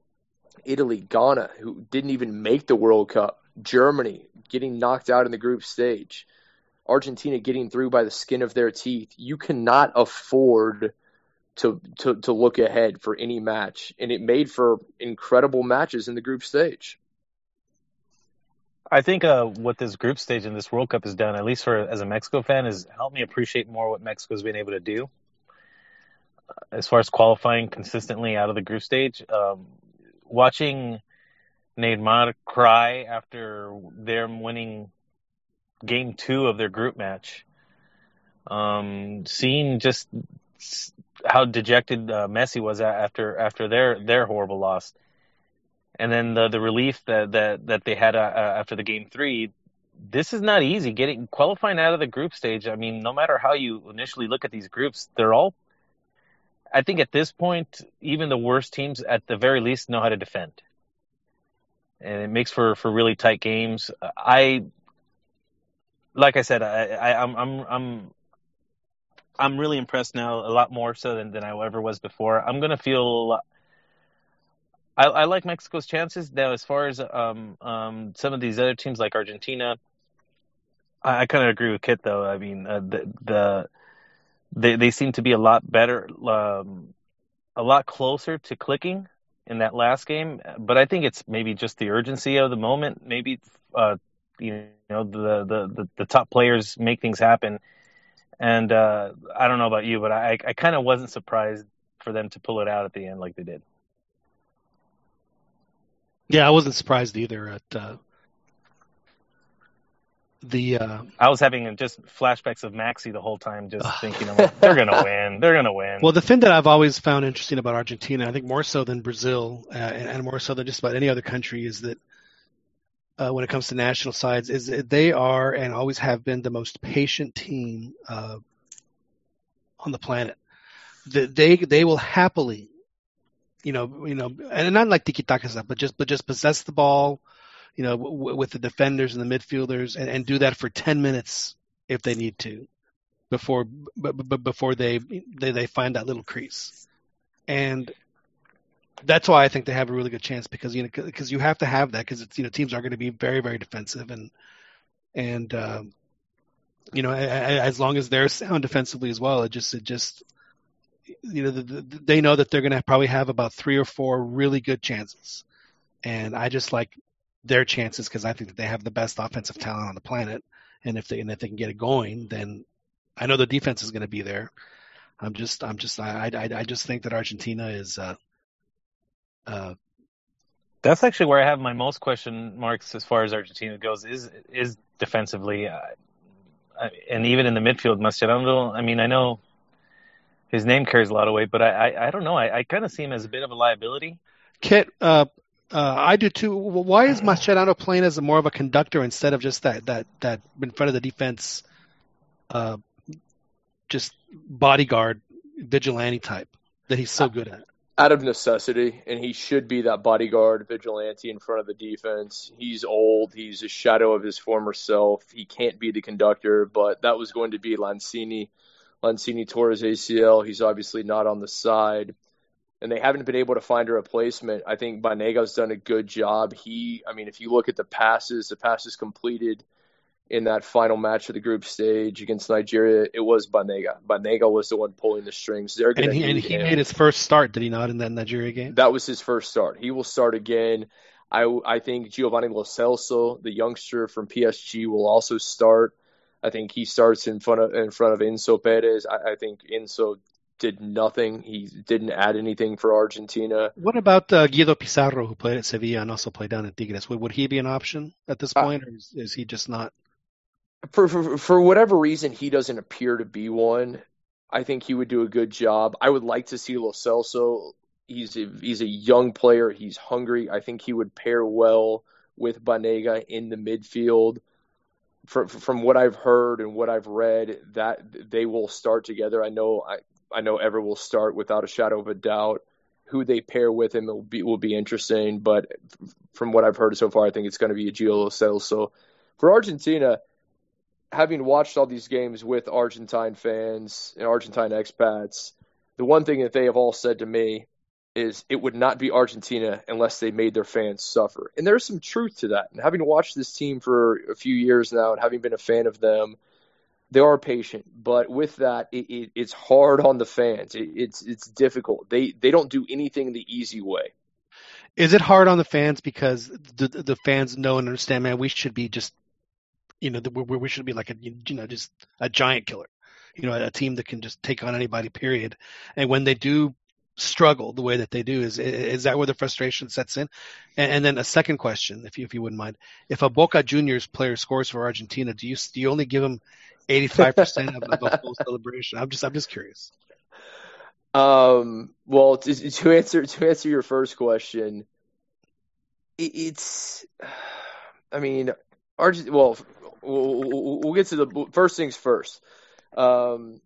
Italy, 0.65 1.01
Ghana, 1.01 1.51
who 1.61 1.87
didn't 1.91 2.11
even 2.11 2.43
make 2.43 2.67
the 2.67 2.77
World 2.77 3.09
Cup, 3.09 3.41
Germany 3.61 4.27
getting 4.49 4.79
knocked 4.79 5.11
out 5.11 5.27
in 5.27 5.33
the 5.33 5.39
group 5.39 5.65
stage, 5.65 6.27
Argentina 6.87 7.39
getting 7.39 7.71
through 7.71 7.91
by 7.91 8.05
the 8.05 8.11
skin 8.11 8.43
of 8.43 8.55
their 8.55 8.71
teeth. 8.71 9.15
You 9.17 9.37
cannot 9.39 9.93
afford 9.95 10.93
to, 11.57 11.81
to, 11.99 12.17
to 12.17 12.33
look 12.33 12.59
ahead 12.59 13.01
for 13.03 13.17
any 13.17 13.41
match. 13.41 13.93
And 13.99 14.11
it 14.11 14.21
made 14.21 14.51
for 14.51 14.79
incredible 14.99 15.63
matches 15.63 16.09
in 16.09 16.15
the 16.15 16.21
group 16.21 16.43
stage. 16.43 16.99
I 18.91 19.01
think 19.01 19.25
uh, 19.25 19.45
what 19.47 19.79
this 19.79 19.97
group 19.97 20.19
stage 20.19 20.45
in 20.45 20.53
this 20.53 20.71
World 20.71 20.91
Cup 20.91 21.05
has 21.05 21.15
done, 21.15 21.35
at 21.35 21.45
least 21.45 21.65
for 21.65 21.79
as 21.79 22.03
a 22.03 22.07
Mexico 22.07 22.43
fan, 22.43 22.67
is 22.67 22.87
helped 22.95 23.15
me 23.15 23.23
appreciate 23.23 23.69
more 23.69 23.89
what 23.89 24.03
Mexico's 24.03 24.43
been 24.43 24.57
able 24.57 24.73
to 24.73 24.81
do. 24.81 25.09
Uh, 26.49 26.77
As 26.77 26.89
far 26.89 26.99
as 26.99 27.09
qualifying 27.09 27.69
consistently 27.69 28.37
out 28.37 28.51
of 28.51 28.55
the 28.55 28.61
group 28.61 28.83
stage, 28.83 29.25
um, 29.33 29.67
watching 30.25 31.01
Neymar 31.79 32.35
cry 32.45 33.05
after 33.05 33.73
them 33.97 34.43
winning 34.43 34.91
game 35.85 36.13
two 36.13 36.47
of 36.47 36.59
their 36.59 36.69
group 36.69 36.97
match, 36.97 37.47
um, 38.47 39.25
seeing 39.25 39.79
just 39.79 40.07
how 41.27 41.45
dejected 41.45 42.11
uh, 42.11 42.29
Messi 42.29 42.61
was 42.61 42.81
after 42.81 43.37
after 43.39 43.69
their 43.69 43.99
their 44.05 44.27
horrible 44.27 44.59
loss, 44.59 44.93
and 45.99 46.11
then 46.11 46.35
the 46.35 46.49
the 46.49 46.61
relief 46.61 47.03
that 47.07 47.33
that 47.33 47.67
that 47.67 47.85
they 47.85 47.95
had 47.95 48.17
uh, 48.17 48.19
uh, 48.35 48.55
after 48.59 48.77
the 48.77 48.83
game 48.83 49.07
three. 49.11 49.53
This 50.11 50.33
is 50.33 50.41
not 50.41 50.63
easy. 50.63 50.93
Getting 50.93 51.29
qualifying 51.29 51.79
out 51.79 51.95
of 51.95 52.01
the 52.01 52.09
group 52.09 52.35
stage. 52.35 52.67
I 52.67 52.75
mean, 52.75 53.03
no 53.03 53.13
matter 53.13 53.39
how 53.39 53.53
you 53.53 53.89
initially 53.91 54.27
look 54.27 54.45
at 54.45 54.51
these 54.51 54.69
groups, 54.69 55.09
they're 55.17 55.33
all. 55.33 55.55
I 56.75 56.83
think 56.83 56.99
at 57.01 57.13
this 57.13 57.31
point, 57.31 57.83
even 58.01 58.29
the 58.29 58.39
worst 58.39 58.73
teams, 58.73 59.01
at 59.03 59.27
the 59.27 59.37
very 59.37 59.61
least, 59.61 59.91
know 59.91 60.01
how 60.01 60.09
to 60.09 60.17
defend, 60.17 60.53
and 62.01 62.23
it 62.23 62.31
makes 62.31 62.51
for 62.51 62.75
for 62.75 62.91
really 62.91 63.15
tight 63.15 63.41
games. 63.41 63.91
I, 64.17 64.65
like 66.15 66.37
I 66.37 66.43
said, 66.43 66.63
I, 66.63 66.87
I 66.87 67.23
I'm 67.23 67.37
I'm 67.37 67.61
I'm 67.61 68.11
I'm 69.39 69.59
really 69.59 69.79
impressed 69.79 70.15
now, 70.15 70.41
a 70.41 70.53
lot 70.53 70.71
more 70.73 70.95
so 70.95 71.15
than, 71.17 71.33
than 71.33 71.45
I 71.45 71.65
ever 71.65 71.81
was 71.81 71.99
before. 71.99 72.41
I'm 72.41 72.61
gonna 72.61 72.77
feel. 72.77 73.39
I, 74.97 75.05
I 75.07 75.25
like 75.25 75.45
Mexico's 75.45 75.87
chances 75.87 76.33
now. 76.33 76.53
As 76.53 76.65
far 76.65 76.87
as 76.89 77.01
um, 77.01 77.57
um, 77.61 78.13
some 78.17 78.33
of 78.33 78.41
these 78.41 78.59
other 78.59 78.75
teams 78.75 78.99
like 78.99 79.15
Argentina, 79.15 79.77
I, 81.03 81.23
I 81.23 81.27
kind 81.27 81.45
of 81.45 81.51
agree 81.51 81.73
with 81.73 81.83
Kit 81.83 82.01
though. 82.03 82.25
I 82.25 82.39
mean, 82.39 82.67
uh, 82.67 82.81
the, 82.81 83.13
the 83.23 83.69
they 84.57 84.77
they 84.77 84.91
seem 84.91 85.13
to 85.13 85.23
be 85.23 85.33
a 85.33 85.39
lot 85.39 85.69
better, 85.71 86.09
um, 86.29 86.95
a 87.57 87.63
lot 87.63 87.87
closer 87.87 88.39
to 88.39 88.57
clicking 88.57 89.09
in 89.47 89.59
that 89.59 89.75
last 89.75 90.07
game. 90.07 90.41
But 90.59 90.79
I 90.79 90.87
think 90.87 91.05
it's 91.05 91.25
maybe 91.27 91.55
just 91.55 91.79
the 91.79 91.91
urgency 91.91 92.37
of 92.37 92.51
the 92.51 92.57
moment. 92.57 93.03
Maybe 93.07 93.41
uh, 93.75 93.97
you 94.39 94.53
know 94.53 94.65
the, 94.69 94.95
the 94.95 95.35
the 95.35 95.89
the 95.99 96.05
top 96.07 96.31
players 96.31 96.79
make 96.79 97.01
things 97.01 97.19
happen. 97.19 97.61
And 98.43 98.73
uh, 98.73 99.13
I 99.39 99.47
don't 99.47 99.59
know 99.59 99.69
about 99.69 99.85
you, 99.85 100.01
but 100.01 100.11
I 100.11 100.37
I 100.45 100.53
kind 100.53 100.75
of 100.75 100.83
wasn't 100.83 101.11
surprised 101.11 101.65
for 102.01 102.13
them 102.13 102.29
to 102.31 102.41
pull 102.41 102.61
it 102.61 102.67
out 102.67 102.85
at 102.85 102.93
the 102.93 103.07
end 103.07 103.21
like 103.21 103.37
they 103.37 103.45
did. 103.45 103.63
Yeah, 106.27 106.45
I 106.45 106.51
wasn't 106.51 106.75
surprised 106.75 107.17
either 107.17 107.49
at 107.49 107.77
uh, 107.77 107.97
the. 110.43 110.79
Uh, 110.79 111.03
I 111.21 111.29
was 111.29 111.39
having 111.39 111.77
just 111.77 112.03
flashbacks 112.19 112.65
of 112.65 112.73
Maxi 112.73 113.13
the 113.13 113.21
whole 113.21 113.39
time, 113.39 113.71
just 113.71 113.87
thinking, 114.01 114.27
like, 114.27 114.59
they're 114.59 114.75
gonna 114.75 115.05
win, 115.05 115.39
they're 115.39 115.55
gonna 115.55 115.73
win. 115.73 116.01
well, 116.03 116.11
the 116.11 116.21
thing 116.21 116.41
that 116.41 116.51
I've 116.51 116.67
always 116.67 116.99
found 116.99 117.25
interesting 117.25 117.61
about 117.61 117.77
Argentina, 117.77 118.29
I 118.29 118.33
think 118.33 118.45
more 118.45 118.65
so 118.65 118.83
than 118.83 119.03
Brazil, 119.03 119.65
uh, 119.73 119.79
and, 119.79 120.09
and 120.09 120.25
more 120.25 120.41
so 120.41 120.55
than 120.55 120.67
just 120.67 120.81
about 120.81 120.97
any 120.97 121.09
other 121.09 121.23
country, 121.23 121.65
is 121.65 121.83
that 121.83 121.97
uh, 123.23 123.33
when 123.33 123.45
it 123.45 123.51
comes 123.51 123.69
to 123.69 123.75
national 123.75 124.13
sides, 124.13 124.51
is 124.51 124.67
they 124.67 125.13
are 125.13 125.53
and 125.53 125.73
always 125.75 125.99
have 125.99 126.25
been 126.25 126.43
the 126.43 126.51
most 126.51 126.81
patient 126.81 127.35
team 127.35 127.95
uh, 128.09 128.39
on 129.79 129.93
the 129.93 129.99
planet. 129.99 130.37
That 131.13 131.35
they 131.35 131.57
they 131.57 131.85
will 131.85 131.97
happily, 131.97 132.69
you 133.65 133.73
know, 133.73 134.07
you 134.07 134.15
know, 134.15 134.31
and 134.51 134.75
not 134.75 134.89
like 134.89 135.05
tiki 135.05 135.23
taka 135.23 135.49
stuff, 135.49 135.67
but 135.67 135.79
just 135.79 135.97
but 135.97 136.09
just 136.09 136.27
possess 136.27 136.63
the 136.63 136.73
ball, 136.73 137.21
you 137.77 137.85
know, 137.85 137.97
w- 137.97 138.37
with 138.37 138.51
the 138.51 138.59
defenders 138.59 139.15
and 139.15 139.23
the 139.31 139.39
midfielders, 139.39 139.97
and, 139.97 140.09
and 140.09 140.27
do 140.27 140.39
that 140.39 140.57
for 140.57 140.69
ten 140.69 141.03
minutes 141.03 141.57
if 141.89 142.03
they 142.03 142.15
need 142.15 142.39
to, 142.39 142.67
before 143.31 143.65
b- 143.65 144.13
b- 144.13 144.37
before 144.37 144.75
they 144.75 144.99
they 145.41 145.53
they 145.53 145.67
find 145.67 145.97
that 145.97 146.07
little 146.07 146.25
crease, 146.25 146.87
and 147.49 147.91
that's 149.05 149.29
why 149.29 149.45
I 149.45 149.49
think 149.49 149.67
they 149.67 149.73
have 149.73 149.91
a 149.91 149.93
really 149.93 150.11
good 150.11 150.23
chance 150.23 150.47
because 150.47 150.75
you 150.75 150.83
know 150.83 150.89
because 150.95 151.31
you 151.31 151.39
have 151.39 151.59
to 151.59 151.67
have 151.67 151.93
that 151.93 152.01
because 152.01 152.21
it's 152.21 152.39
you 152.39 152.45
know 152.45 152.51
teams 152.51 152.75
are 152.75 152.81
going 152.81 152.93
to 152.93 152.97
be 152.97 153.11
very 153.11 153.41
very 153.41 153.59
defensive 153.59 154.11
and 154.11 154.31
and 155.15 155.53
um, 155.55 155.93
you 156.93 157.03
know 157.03 157.13
as 157.13 157.79
long 157.79 157.97
as 157.97 158.09
they're 158.09 158.29
sound 158.29 158.63
defensively 158.63 159.11
as 159.11 159.21
well 159.21 159.43
it 159.43 159.51
just 159.51 159.75
it 159.75 159.85
just 159.85 160.23
you 161.23 161.43
know 161.43 161.51
the, 161.51 161.63
the, 161.63 162.01
they 162.05 162.21
know 162.21 162.37
that 162.37 162.51
they're 162.51 162.61
going 162.61 162.73
to 162.73 162.83
probably 162.83 163.07
have 163.07 163.29
about 163.29 163.53
three 163.53 163.77
or 163.77 163.85
four 163.85 164.23
really 164.23 164.61
good 164.61 164.83
chances 164.83 165.45
and 166.05 166.35
I 166.35 166.49
just 166.49 166.73
like 166.73 166.91
their 167.45 167.65
chances 167.65 168.09
because 168.09 168.25
I 168.25 168.33
think 168.33 168.51
that 168.51 168.57
they 168.57 168.67
have 168.67 168.85
the 168.85 168.91
best 168.91 169.19
offensive 169.19 169.59
talent 169.59 169.89
on 169.89 169.95
the 169.95 170.01
planet 170.01 170.45
and 170.85 170.97
if 170.97 171.09
they 171.09 171.21
and 171.21 171.31
if 171.31 171.39
they 171.39 171.49
can 171.49 171.57
get 171.57 171.71
it 171.71 171.79
going 171.79 172.29
then 172.29 172.65
I 173.17 173.27
know 173.27 173.37
the 173.37 173.47
defense 173.47 173.83
is 173.83 173.91
going 173.91 174.03
to 174.03 174.09
be 174.09 174.23
there. 174.23 174.51
I'm 175.21 175.35
just 175.35 175.63
I'm 175.63 175.77
just 175.77 176.01
I 176.01 176.31
I, 176.33 176.49
I 176.61 176.65
just 176.65 176.87
think 176.87 177.03
that 177.03 177.13
Argentina 177.13 177.69
is. 177.69 177.99
Uh, 177.99 178.17
uh, 179.47 179.75
That's 180.83 181.03
actually 181.05 181.27
where 181.27 181.43
I 181.43 181.47
have 181.47 181.61
my 181.61 181.73
most 181.73 182.01
question 182.01 182.59
marks 182.59 182.95
as 182.95 183.05
far 183.05 183.25
as 183.25 183.33
Argentina 183.33 183.79
goes. 183.79 184.05
Is 184.05 184.31
is 184.53 184.77
defensively, 184.99 185.69
uh, 185.69 185.79
and 187.11 187.27
even 187.27 187.47
in 187.47 187.55
the 187.55 187.61
midfield, 187.61 187.99
Mascherano. 187.99 188.75
I 188.75 188.83
mean, 188.83 189.01
I 189.01 189.07
know 189.07 189.41
his 190.49 190.65
name 190.65 190.85
carries 190.87 191.11
a 191.11 191.15
lot 191.15 191.29
of 191.29 191.35
weight, 191.35 191.51
but 191.51 191.63
I 191.63 191.91
I, 191.91 192.09
I 192.09 192.11
don't 192.11 192.25
know. 192.25 192.37
I, 192.37 192.59
I 192.59 192.63
kind 192.65 192.85
of 192.85 192.91
see 192.93 193.05
him 193.05 193.13
as 193.13 193.25
a 193.25 193.29
bit 193.29 193.43
of 193.43 193.51
a 193.51 193.55
liability. 193.55 194.19
Kit, 194.61 194.89
uh, 195.01 195.27
uh, 195.71 195.95
I 195.99 196.17
do 196.17 196.29
too. 196.31 196.55
Why 196.55 197.07
is 197.07 197.21
Mascherano 197.21 197.77
playing 197.77 198.05
as 198.05 198.19
a 198.19 198.23
more 198.23 198.39
of 198.39 198.47
a 198.47 198.51
conductor 198.51 199.03
instead 199.03 199.35
of 199.35 199.41
just 199.41 199.63
that 199.63 199.87
that 199.87 200.07
that 200.21 200.41
in 200.63 200.71
front 200.71 200.89
of 200.89 200.95
the 200.95 201.01
defense, 201.01 201.63
uh, 202.51 202.77
just 203.89 204.13
bodyguard 204.33 205.21
vigilante 205.59 206.21
type 206.21 206.49
that 206.89 206.99
he's 206.99 207.11
so 207.11 207.29
good 207.29 207.49
at? 207.49 207.65
Out 208.03 208.11
of 208.11 208.23
necessity, 208.23 209.01
and 209.07 209.21
he 209.21 209.33
should 209.33 209.69
be 209.69 209.83
that 209.83 210.03
bodyguard 210.03 210.67
vigilante 210.67 211.31
in 211.31 211.39
front 211.39 211.61
of 211.61 211.67
the 211.69 211.75
defense. 211.75 212.51
He's 212.59 212.83
old. 212.83 213.33
He's 213.33 213.63
a 213.63 213.69
shadow 213.69 214.15
of 214.15 214.25
his 214.25 214.39
former 214.39 214.73
self. 214.73 215.23
He 215.33 215.45
can't 215.45 215.79
be 215.79 215.93
the 215.93 216.03
conductor, 216.03 216.67
but 216.67 217.03
that 217.03 217.17
was 217.17 217.31
going 217.31 217.53
to 217.53 217.61
be 217.61 217.77
Lanzini. 217.77 218.49
Lanzini 219.05 219.49
tore 219.49 219.71
his 219.71 219.83
ACL. 219.83 220.45
He's 220.45 220.61
obviously 220.61 221.05
not 221.05 221.29
on 221.29 221.39
the 221.39 221.47
side, 221.47 222.17
and 222.81 222.91
they 222.91 222.99
haven't 222.99 223.25
been 223.25 223.37
able 223.37 223.55
to 223.55 223.61
find 223.61 223.89
a 223.89 223.93
replacement. 223.93 224.65
I 224.67 224.75
think 224.75 225.01
Banega's 225.01 225.55
done 225.55 225.71
a 225.71 225.77
good 225.77 226.09
job. 226.09 226.55
He, 226.55 227.05
I 227.07 227.13
mean, 227.13 227.29
if 227.29 227.41
you 227.41 227.51
look 227.51 227.69
at 227.69 227.77
the 227.77 227.85
passes, 227.85 228.49
the 228.49 228.57
passes 228.57 228.97
completed– 228.97 229.63
in 230.33 230.45
that 230.45 230.65
final 230.65 230.97
match 230.97 231.29
of 231.29 231.35
the 231.35 231.41
group 231.41 231.63
stage 231.63 232.23
against 232.23 232.49
Nigeria, 232.49 233.07
it 233.13 233.21
was 233.21 233.47
Banega. 233.47 233.99
Banega 234.09 234.51
was 234.51 234.71
the 234.71 234.77
one 234.77 234.93
pulling 234.93 235.25
the 235.25 235.31
strings. 235.31 235.75
They're 235.75 235.93
and 235.95 236.11
he, 236.11 236.25
and 236.25 236.39
he 236.39 236.57
made 236.57 236.79
his 236.79 236.91
first 236.91 237.21
start, 237.21 237.53
did 237.53 237.63
he 237.63 237.69
not, 237.69 237.91
in 237.91 237.99
that 237.99 238.11
Nigeria 238.11 238.51
game? 238.51 238.75
That 238.77 238.93
was 238.93 239.05
his 239.05 239.21
first 239.21 239.51
start. 239.51 239.77
He 239.79 239.91
will 239.91 240.05
start 240.05 240.35
again. 240.35 240.87
I, 241.31 241.45
I 241.67 241.81
think 241.81 242.11
Giovanni 242.11 242.49
Lo 242.49 242.63
Celso, 242.63 243.43
the 243.43 243.53
youngster 243.53 244.09
from 244.09 244.27
PSG, 244.27 244.87
will 244.87 245.07
also 245.07 245.37
start. 245.37 245.95
I 246.43 246.49
think 246.49 246.73
he 246.73 246.87
starts 246.87 247.27
in 247.27 247.39
front 247.39 247.61
of 247.61 247.75
in 247.75 247.91
front 247.91 248.15
of 248.15 248.21
Enzo 248.21 248.61
Perez. 248.61 249.07
I, 249.07 249.33
I 249.33 249.37
think 249.37 249.61
Enzo 249.71 250.17
did 250.59 250.81
nothing. 250.81 251.43
He 251.43 251.69
didn't 251.87 252.11
add 252.11 252.37
anything 252.37 252.77
for 252.79 252.95
Argentina. 252.95 253.71
What 253.75 253.97
about 253.97 254.33
uh, 254.33 254.47
Guido 254.47 254.75
Pizarro, 254.75 255.27
who 255.27 255.35
played 255.35 255.59
at 255.59 255.65
Sevilla 255.65 256.01
and 256.01 256.11
also 256.11 256.31
played 256.31 256.51
down 256.51 256.67
at 256.67 256.77
Tigres? 256.77 257.09
Would, 257.09 257.21
would 257.21 257.33
he 257.33 257.49
be 257.49 257.59
an 257.59 257.67
option 257.67 258.15
at 258.29 258.39
this 258.39 258.53
uh, 258.57 258.63
point, 258.63 258.83
uh, 258.83 258.87
or 258.87 258.97
is, 258.97 259.13
is, 259.15 259.35
he 259.35 259.45
just 259.45 259.69
not? 259.69 259.93
For, 260.91 261.09
for 261.09 261.39
for 261.39 261.61
whatever 261.61 261.97
reason 261.97 262.33
he 262.33 262.51
doesn't 262.51 262.79
appear 262.79 263.17
to 263.17 263.25
be 263.25 263.49
one. 263.49 264.03
I 264.51 264.65
think 264.65 264.83
he 264.83 264.95
would 264.95 265.09
do 265.09 265.23
a 265.23 265.29
good 265.29 265.51
job. 265.51 265.97
I 266.01 266.11
would 266.11 266.25
like 266.25 266.47
to 266.49 266.59
see 266.59 266.77
Lo 266.77 266.93
Celso. 266.93 267.73
He's 268.07 268.37
a, 268.37 268.51
he's 268.61 268.83
a 268.83 268.87
young 268.87 269.33
player. 269.33 269.71
He's 269.71 269.97
hungry. 269.97 270.51
I 270.51 270.61
think 270.61 270.83
he 270.83 270.93
would 270.93 271.15
pair 271.15 271.43
well 271.45 272.05
with 272.37 272.63
Banega 272.63 273.25
in 273.27 273.49
the 273.49 273.57
midfield. 273.57 274.39
For, 275.27 275.47
from 275.47 275.83
what 275.83 275.97
I've 275.97 276.17
heard 276.17 276.61
and 276.61 276.75
what 276.75 276.91
I've 276.91 277.07
read, 277.07 277.61
that 277.75 278.01
they 278.31 278.45
will 278.45 278.69
start 278.69 279.05
together. 279.05 279.43
I 279.43 279.49
know 279.51 279.83
I, 279.89 279.99
I 280.35 280.41
know 280.41 280.57
Ever 280.57 280.81
will 280.81 280.97
start 280.97 281.35
without 281.35 281.65
a 281.65 281.69
shadow 281.69 282.01
of 282.01 282.09
a 282.09 282.15
doubt. 282.15 282.63
Who 283.07 283.25
they 283.25 283.41
pair 283.41 283.71
with 283.71 283.95
him 283.95 284.07
will 284.07 284.23
be 284.23 284.43
will 284.43 284.59
be 284.59 284.75
interesting. 284.75 285.41
But 285.41 285.67
from 286.35 286.53
what 286.53 286.65
I've 286.65 286.77
heard 286.77 286.97
so 286.97 287.09
far, 287.09 287.25
I 287.25 287.31
think 287.31 287.47
it's 287.47 287.59
going 287.59 287.71
to 287.71 287.77
be 287.77 287.89
a 287.89 287.93
Gio 287.93 288.11
Lo 288.11 288.29
Celso. 288.29 288.91
For 289.39 289.53
Argentina, 289.53 290.19
having 291.13 291.45
watched 291.45 291.77
all 291.77 291.87
these 291.87 292.09
games 292.09 292.45
with 292.45 292.69
Argentine 292.69 293.35
fans 293.35 294.15
and 294.17 294.27
Argentine 294.27 294.71
expats, 294.71 295.53
the 295.99 296.05
one 296.05 296.25
thing 296.25 296.43
that 296.43 296.53
they 296.53 296.65
have 296.65 296.77
all 296.77 296.93
said 296.93 297.19
to 297.19 297.27
me 297.27 297.67
is 298.15 298.45
it 298.49 298.61
would 298.61 298.75
not 298.75 298.99
be 298.99 299.11
Argentina 299.11 299.83
unless 299.89 300.21
they 300.21 300.31
made 300.31 300.55
their 300.55 300.65
fans 300.65 301.03
suffer. 301.03 301.51
And 301.57 301.67
there's 301.67 301.85
some 301.85 302.01
truth 302.01 302.39
to 302.41 302.49
that. 302.49 302.69
And 302.73 302.81
having 302.81 303.05
watched 303.05 303.37
this 303.37 303.55
team 303.55 303.81
for 303.81 304.21
a 304.31 304.35
few 304.35 304.55
years 304.55 304.93
now 304.93 305.13
and 305.13 305.21
having 305.21 305.41
been 305.41 305.55
a 305.55 305.59
fan 305.59 305.87
of 305.87 306.01
them, 306.01 306.37
they 307.11 307.21
are 307.21 307.39
patient. 307.39 307.87
But 307.95 308.29
with 308.29 308.57
that, 308.57 308.89
it, 308.93 309.11
it, 309.11 309.31
it's 309.35 309.53
hard 309.53 310.01
on 310.01 310.19
the 310.19 310.27
fans. 310.27 310.75
It, 310.75 310.91
it's 310.95 311.23
it's 311.23 311.47
difficult. 311.47 312.09
They 312.11 312.33
they 312.33 312.51
don't 312.51 312.71
do 312.71 312.87
anything 312.89 313.33
the 313.33 313.47
easy 313.49 313.81
way. 313.81 314.13
Is 314.97 315.15
it 315.15 315.21
hard 315.23 315.49
on 315.49 315.59
the 315.59 315.65
fans 315.65 316.01
because 316.01 316.49
the 316.49 316.89
the 316.89 317.17
fans 317.17 317.57
know 317.57 317.79
and 317.79 317.89
understand, 317.89 318.25
man? 318.25 318.39
We 318.39 318.49
should 318.49 318.75
be 318.75 318.89
just 318.89 319.15
you 320.03 320.11
know, 320.11 320.21
we, 320.33 320.57
we 320.57 320.69
should 320.69 320.85
be 320.85 320.93
like 320.93 321.11
a, 321.11 321.15
you 321.21 321.55
know, 321.55 321.67
just 321.67 321.93
a 322.19 322.29
giant 322.29 322.67
killer, 322.67 322.89
you 323.37 323.49
know, 323.49 323.55
a 323.55 323.71
team 323.71 323.95
that 323.95 324.07
can 324.07 324.21
just 324.21 324.43
take 324.43 324.65
on 324.65 324.75
anybody, 324.75 325.09
period. 325.09 325.57
And 325.97 326.11
when 326.11 326.25
they 326.25 326.35
do 326.35 326.75
struggle 327.17 327.73
the 327.73 327.83
way 327.83 327.99
that 327.99 328.11
they 328.11 328.25
do, 328.25 328.43
is 328.43 328.59
is 328.59 329.05
that 329.05 329.17
where 329.17 329.29
the 329.29 329.35
frustration 329.35 329.89
sets 329.89 330.17
in? 330.17 330.29
And, 330.77 330.93
and 330.93 331.05
then 331.05 331.19
a 331.19 331.25
second 331.25 331.59
question, 331.59 332.05
if 332.05 332.19
you 332.19 332.25
if 332.25 332.35
you 332.35 332.43
wouldn't 332.43 332.59
mind, 332.59 332.77
if 333.09 333.23
a 333.23 333.31
Boca 333.31 333.63
Juniors 333.63 334.09
player 334.09 334.35
scores 334.35 334.69
for 334.69 334.83
Argentina, 334.83 335.33
do 335.35 335.47
you 335.47 335.55
do 335.55 335.81
you 335.81 335.91
only 335.91 336.07
give 336.07 336.25
him 336.25 336.41
eighty 336.89 337.07
five 337.07 337.37
percent 337.37 337.77
of 337.77 337.85
a 338.03 338.19
full 338.23 338.35
celebration? 338.35 338.99
I'm 338.99 339.09
just 339.09 339.25
I'm 339.25 339.33
just 339.33 339.51
curious. 339.51 339.93
Um. 341.15 341.95
Well, 342.07 342.39
to, 342.39 342.71
to 342.71 342.93
answer 342.93 343.25
to 343.25 343.49
answer 343.49 343.69
your 343.69 343.83
first 343.83 344.17
question, 344.17 344.85
it, 346.19 346.33
it's. 346.35 347.07
I 348.15 348.19
mean, 348.19 348.51
Argent. 348.99 349.31
Well, 349.31 349.57
we'll, 350.03 350.81
we'll 350.81 350.95
get 350.95 351.07
to 351.09 351.17
the 351.17 351.47
first 351.53 351.77
things 351.77 351.97
first. 351.97 352.41
Um, 352.97 353.61